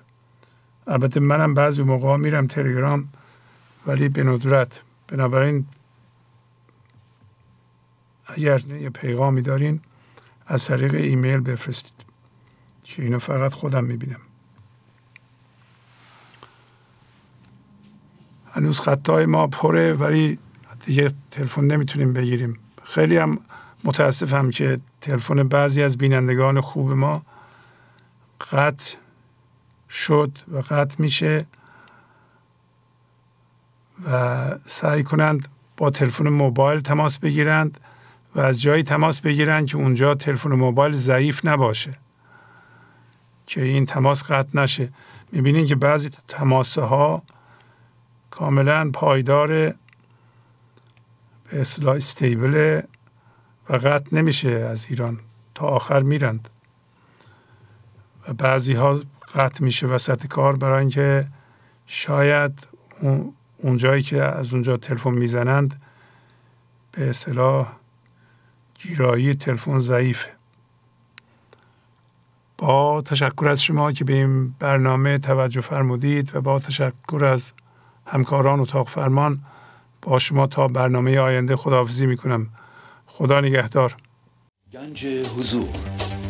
البته 0.87 1.19
منم 1.19 1.53
بعضی 1.53 1.83
موقع 1.83 2.17
میرم 2.17 2.47
تلگرام 2.47 3.09
ولی 3.87 4.09
به 4.09 4.23
ندرت. 4.23 4.81
بنابراین 5.07 5.65
اگر 8.27 8.59
یه 8.67 8.89
پیغامی 8.89 9.41
دارین 9.41 9.79
از 10.47 10.65
طریق 10.65 10.93
ایمیل 10.93 11.39
بفرستید 11.39 11.93
که 12.83 13.03
اینو 13.03 13.19
فقط 13.19 13.53
خودم 13.53 13.83
می‌بینم. 13.83 14.19
هنوز 18.51 18.79
خطای 18.79 19.25
ما 19.25 19.47
پره 19.47 19.93
ولی 19.93 20.39
دیگه 20.85 21.11
تلفن 21.31 21.63
نمی‌تونیم 21.63 22.13
بگیریم. 22.13 22.59
خیلی 22.83 23.17
هم 23.17 23.39
متاسفم 23.83 24.49
که 24.49 24.79
تلفن 25.01 25.43
بعضی 25.43 25.83
از 25.83 25.97
بینندگان 25.97 26.61
خوب 26.61 26.91
ما 26.91 27.25
قطع 28.51 28.95
شد 29.89 30.37
و 30.47 30.57
قطع 30.57 30.95
میشه 30.99 31.45
و 34.05 34.45
سعی 34.65 35.03
کنند 35.03 35.47
با 35.77 35.89
تلفن 35.89 36.29
موبایل 36.29 36.79
تماس 36.79 37.19
بگیرند 37.19 37.79
و 38.35 38.39
از 38.39 38.61
جایی 38.61 38.83
تماس 38.83 39.21
بگیرند 39.21 39.67
که 39.67 39.77
اونجا 39.77 40.15
تلفن 40.15 40.49
موبایل 40.49 40.95
ضعیف 40.95 41.45
نباشه 41.45 41.97
که 43.47 43.61
این 43.61 43.85
تماس 43.85 44.23
قطع 44.23 44.49
نشه. 44.53 44.89
می‌بینین 45.31 45.65
که 45.65 45.75
بعضی 45.75 46.09
تماس 46.27 46.77
ها 46.79 47.23
کاملا 48.31 48.89
پایدار 48.93 49.47
به 49.47 49.75
اصطلاح 51.51 51.95
استیبله 51.95 52.87
و 53.69 53.75
قطع 53.75 54.15
نمیشه 54.15 54.49
از 54.49 54.87
ایران. 54.89 55.19
تا 55.55 55.65
آخر 55.65 55.99
میرند. 55.99 56.49
بعضی 58.37 58.73
ها 58.73 58.99
قطع 59.35 59.63
میشه 59.63 59.87
وسط 59.87 60.27
کار 60.27 60.55
برای 60.55 60.79
اینکه 60.79 61.27
شاید 61.87 62.67
اون 63.57 63.77
جایی 63.77 64.03
که 64.03 64.23
از 64.23 64.53
اونجا 64.53 64.77
تلفن 64.77 65.11
می‌زنند 65.11 65.81
به 66.91 67.09
اصطلاح 67.09 67.71
گیرایی 68.79 69.33
تلفن 69.33 69.79
ضعیفه. 69.79 70.29
با 72.57 73.01
تشکر 73.01 73.47
از 73.47 73.63
شما 73.63 73.91
که 73.91 74.03
به 74.03 74.13
این 74.13 74.49
برنامه 74.59 75.17
توجه 75.17 75.61
فرمودید 75.61 76.35
و 76.35 76.41
با 76.41 76.59
تشکر 76.59 77.25
از 77.25 77.53
همکاران 78.07 78.59
اتاق 78.59 78.89
فرمان 78.89 79.39
با 80.01 80.19
شما 80.19 80.47
تا 80.47 80.67
برنامه 80.67 81.19
آینده 81.19 81.55
خداحافظی 81.55 82.05
می‌کنم. 82.05 82.47
خدا 83.07 83.41
نگهدار. 83.41 83.95
گنج 84.73 85.05
حضور. 85.05 86.10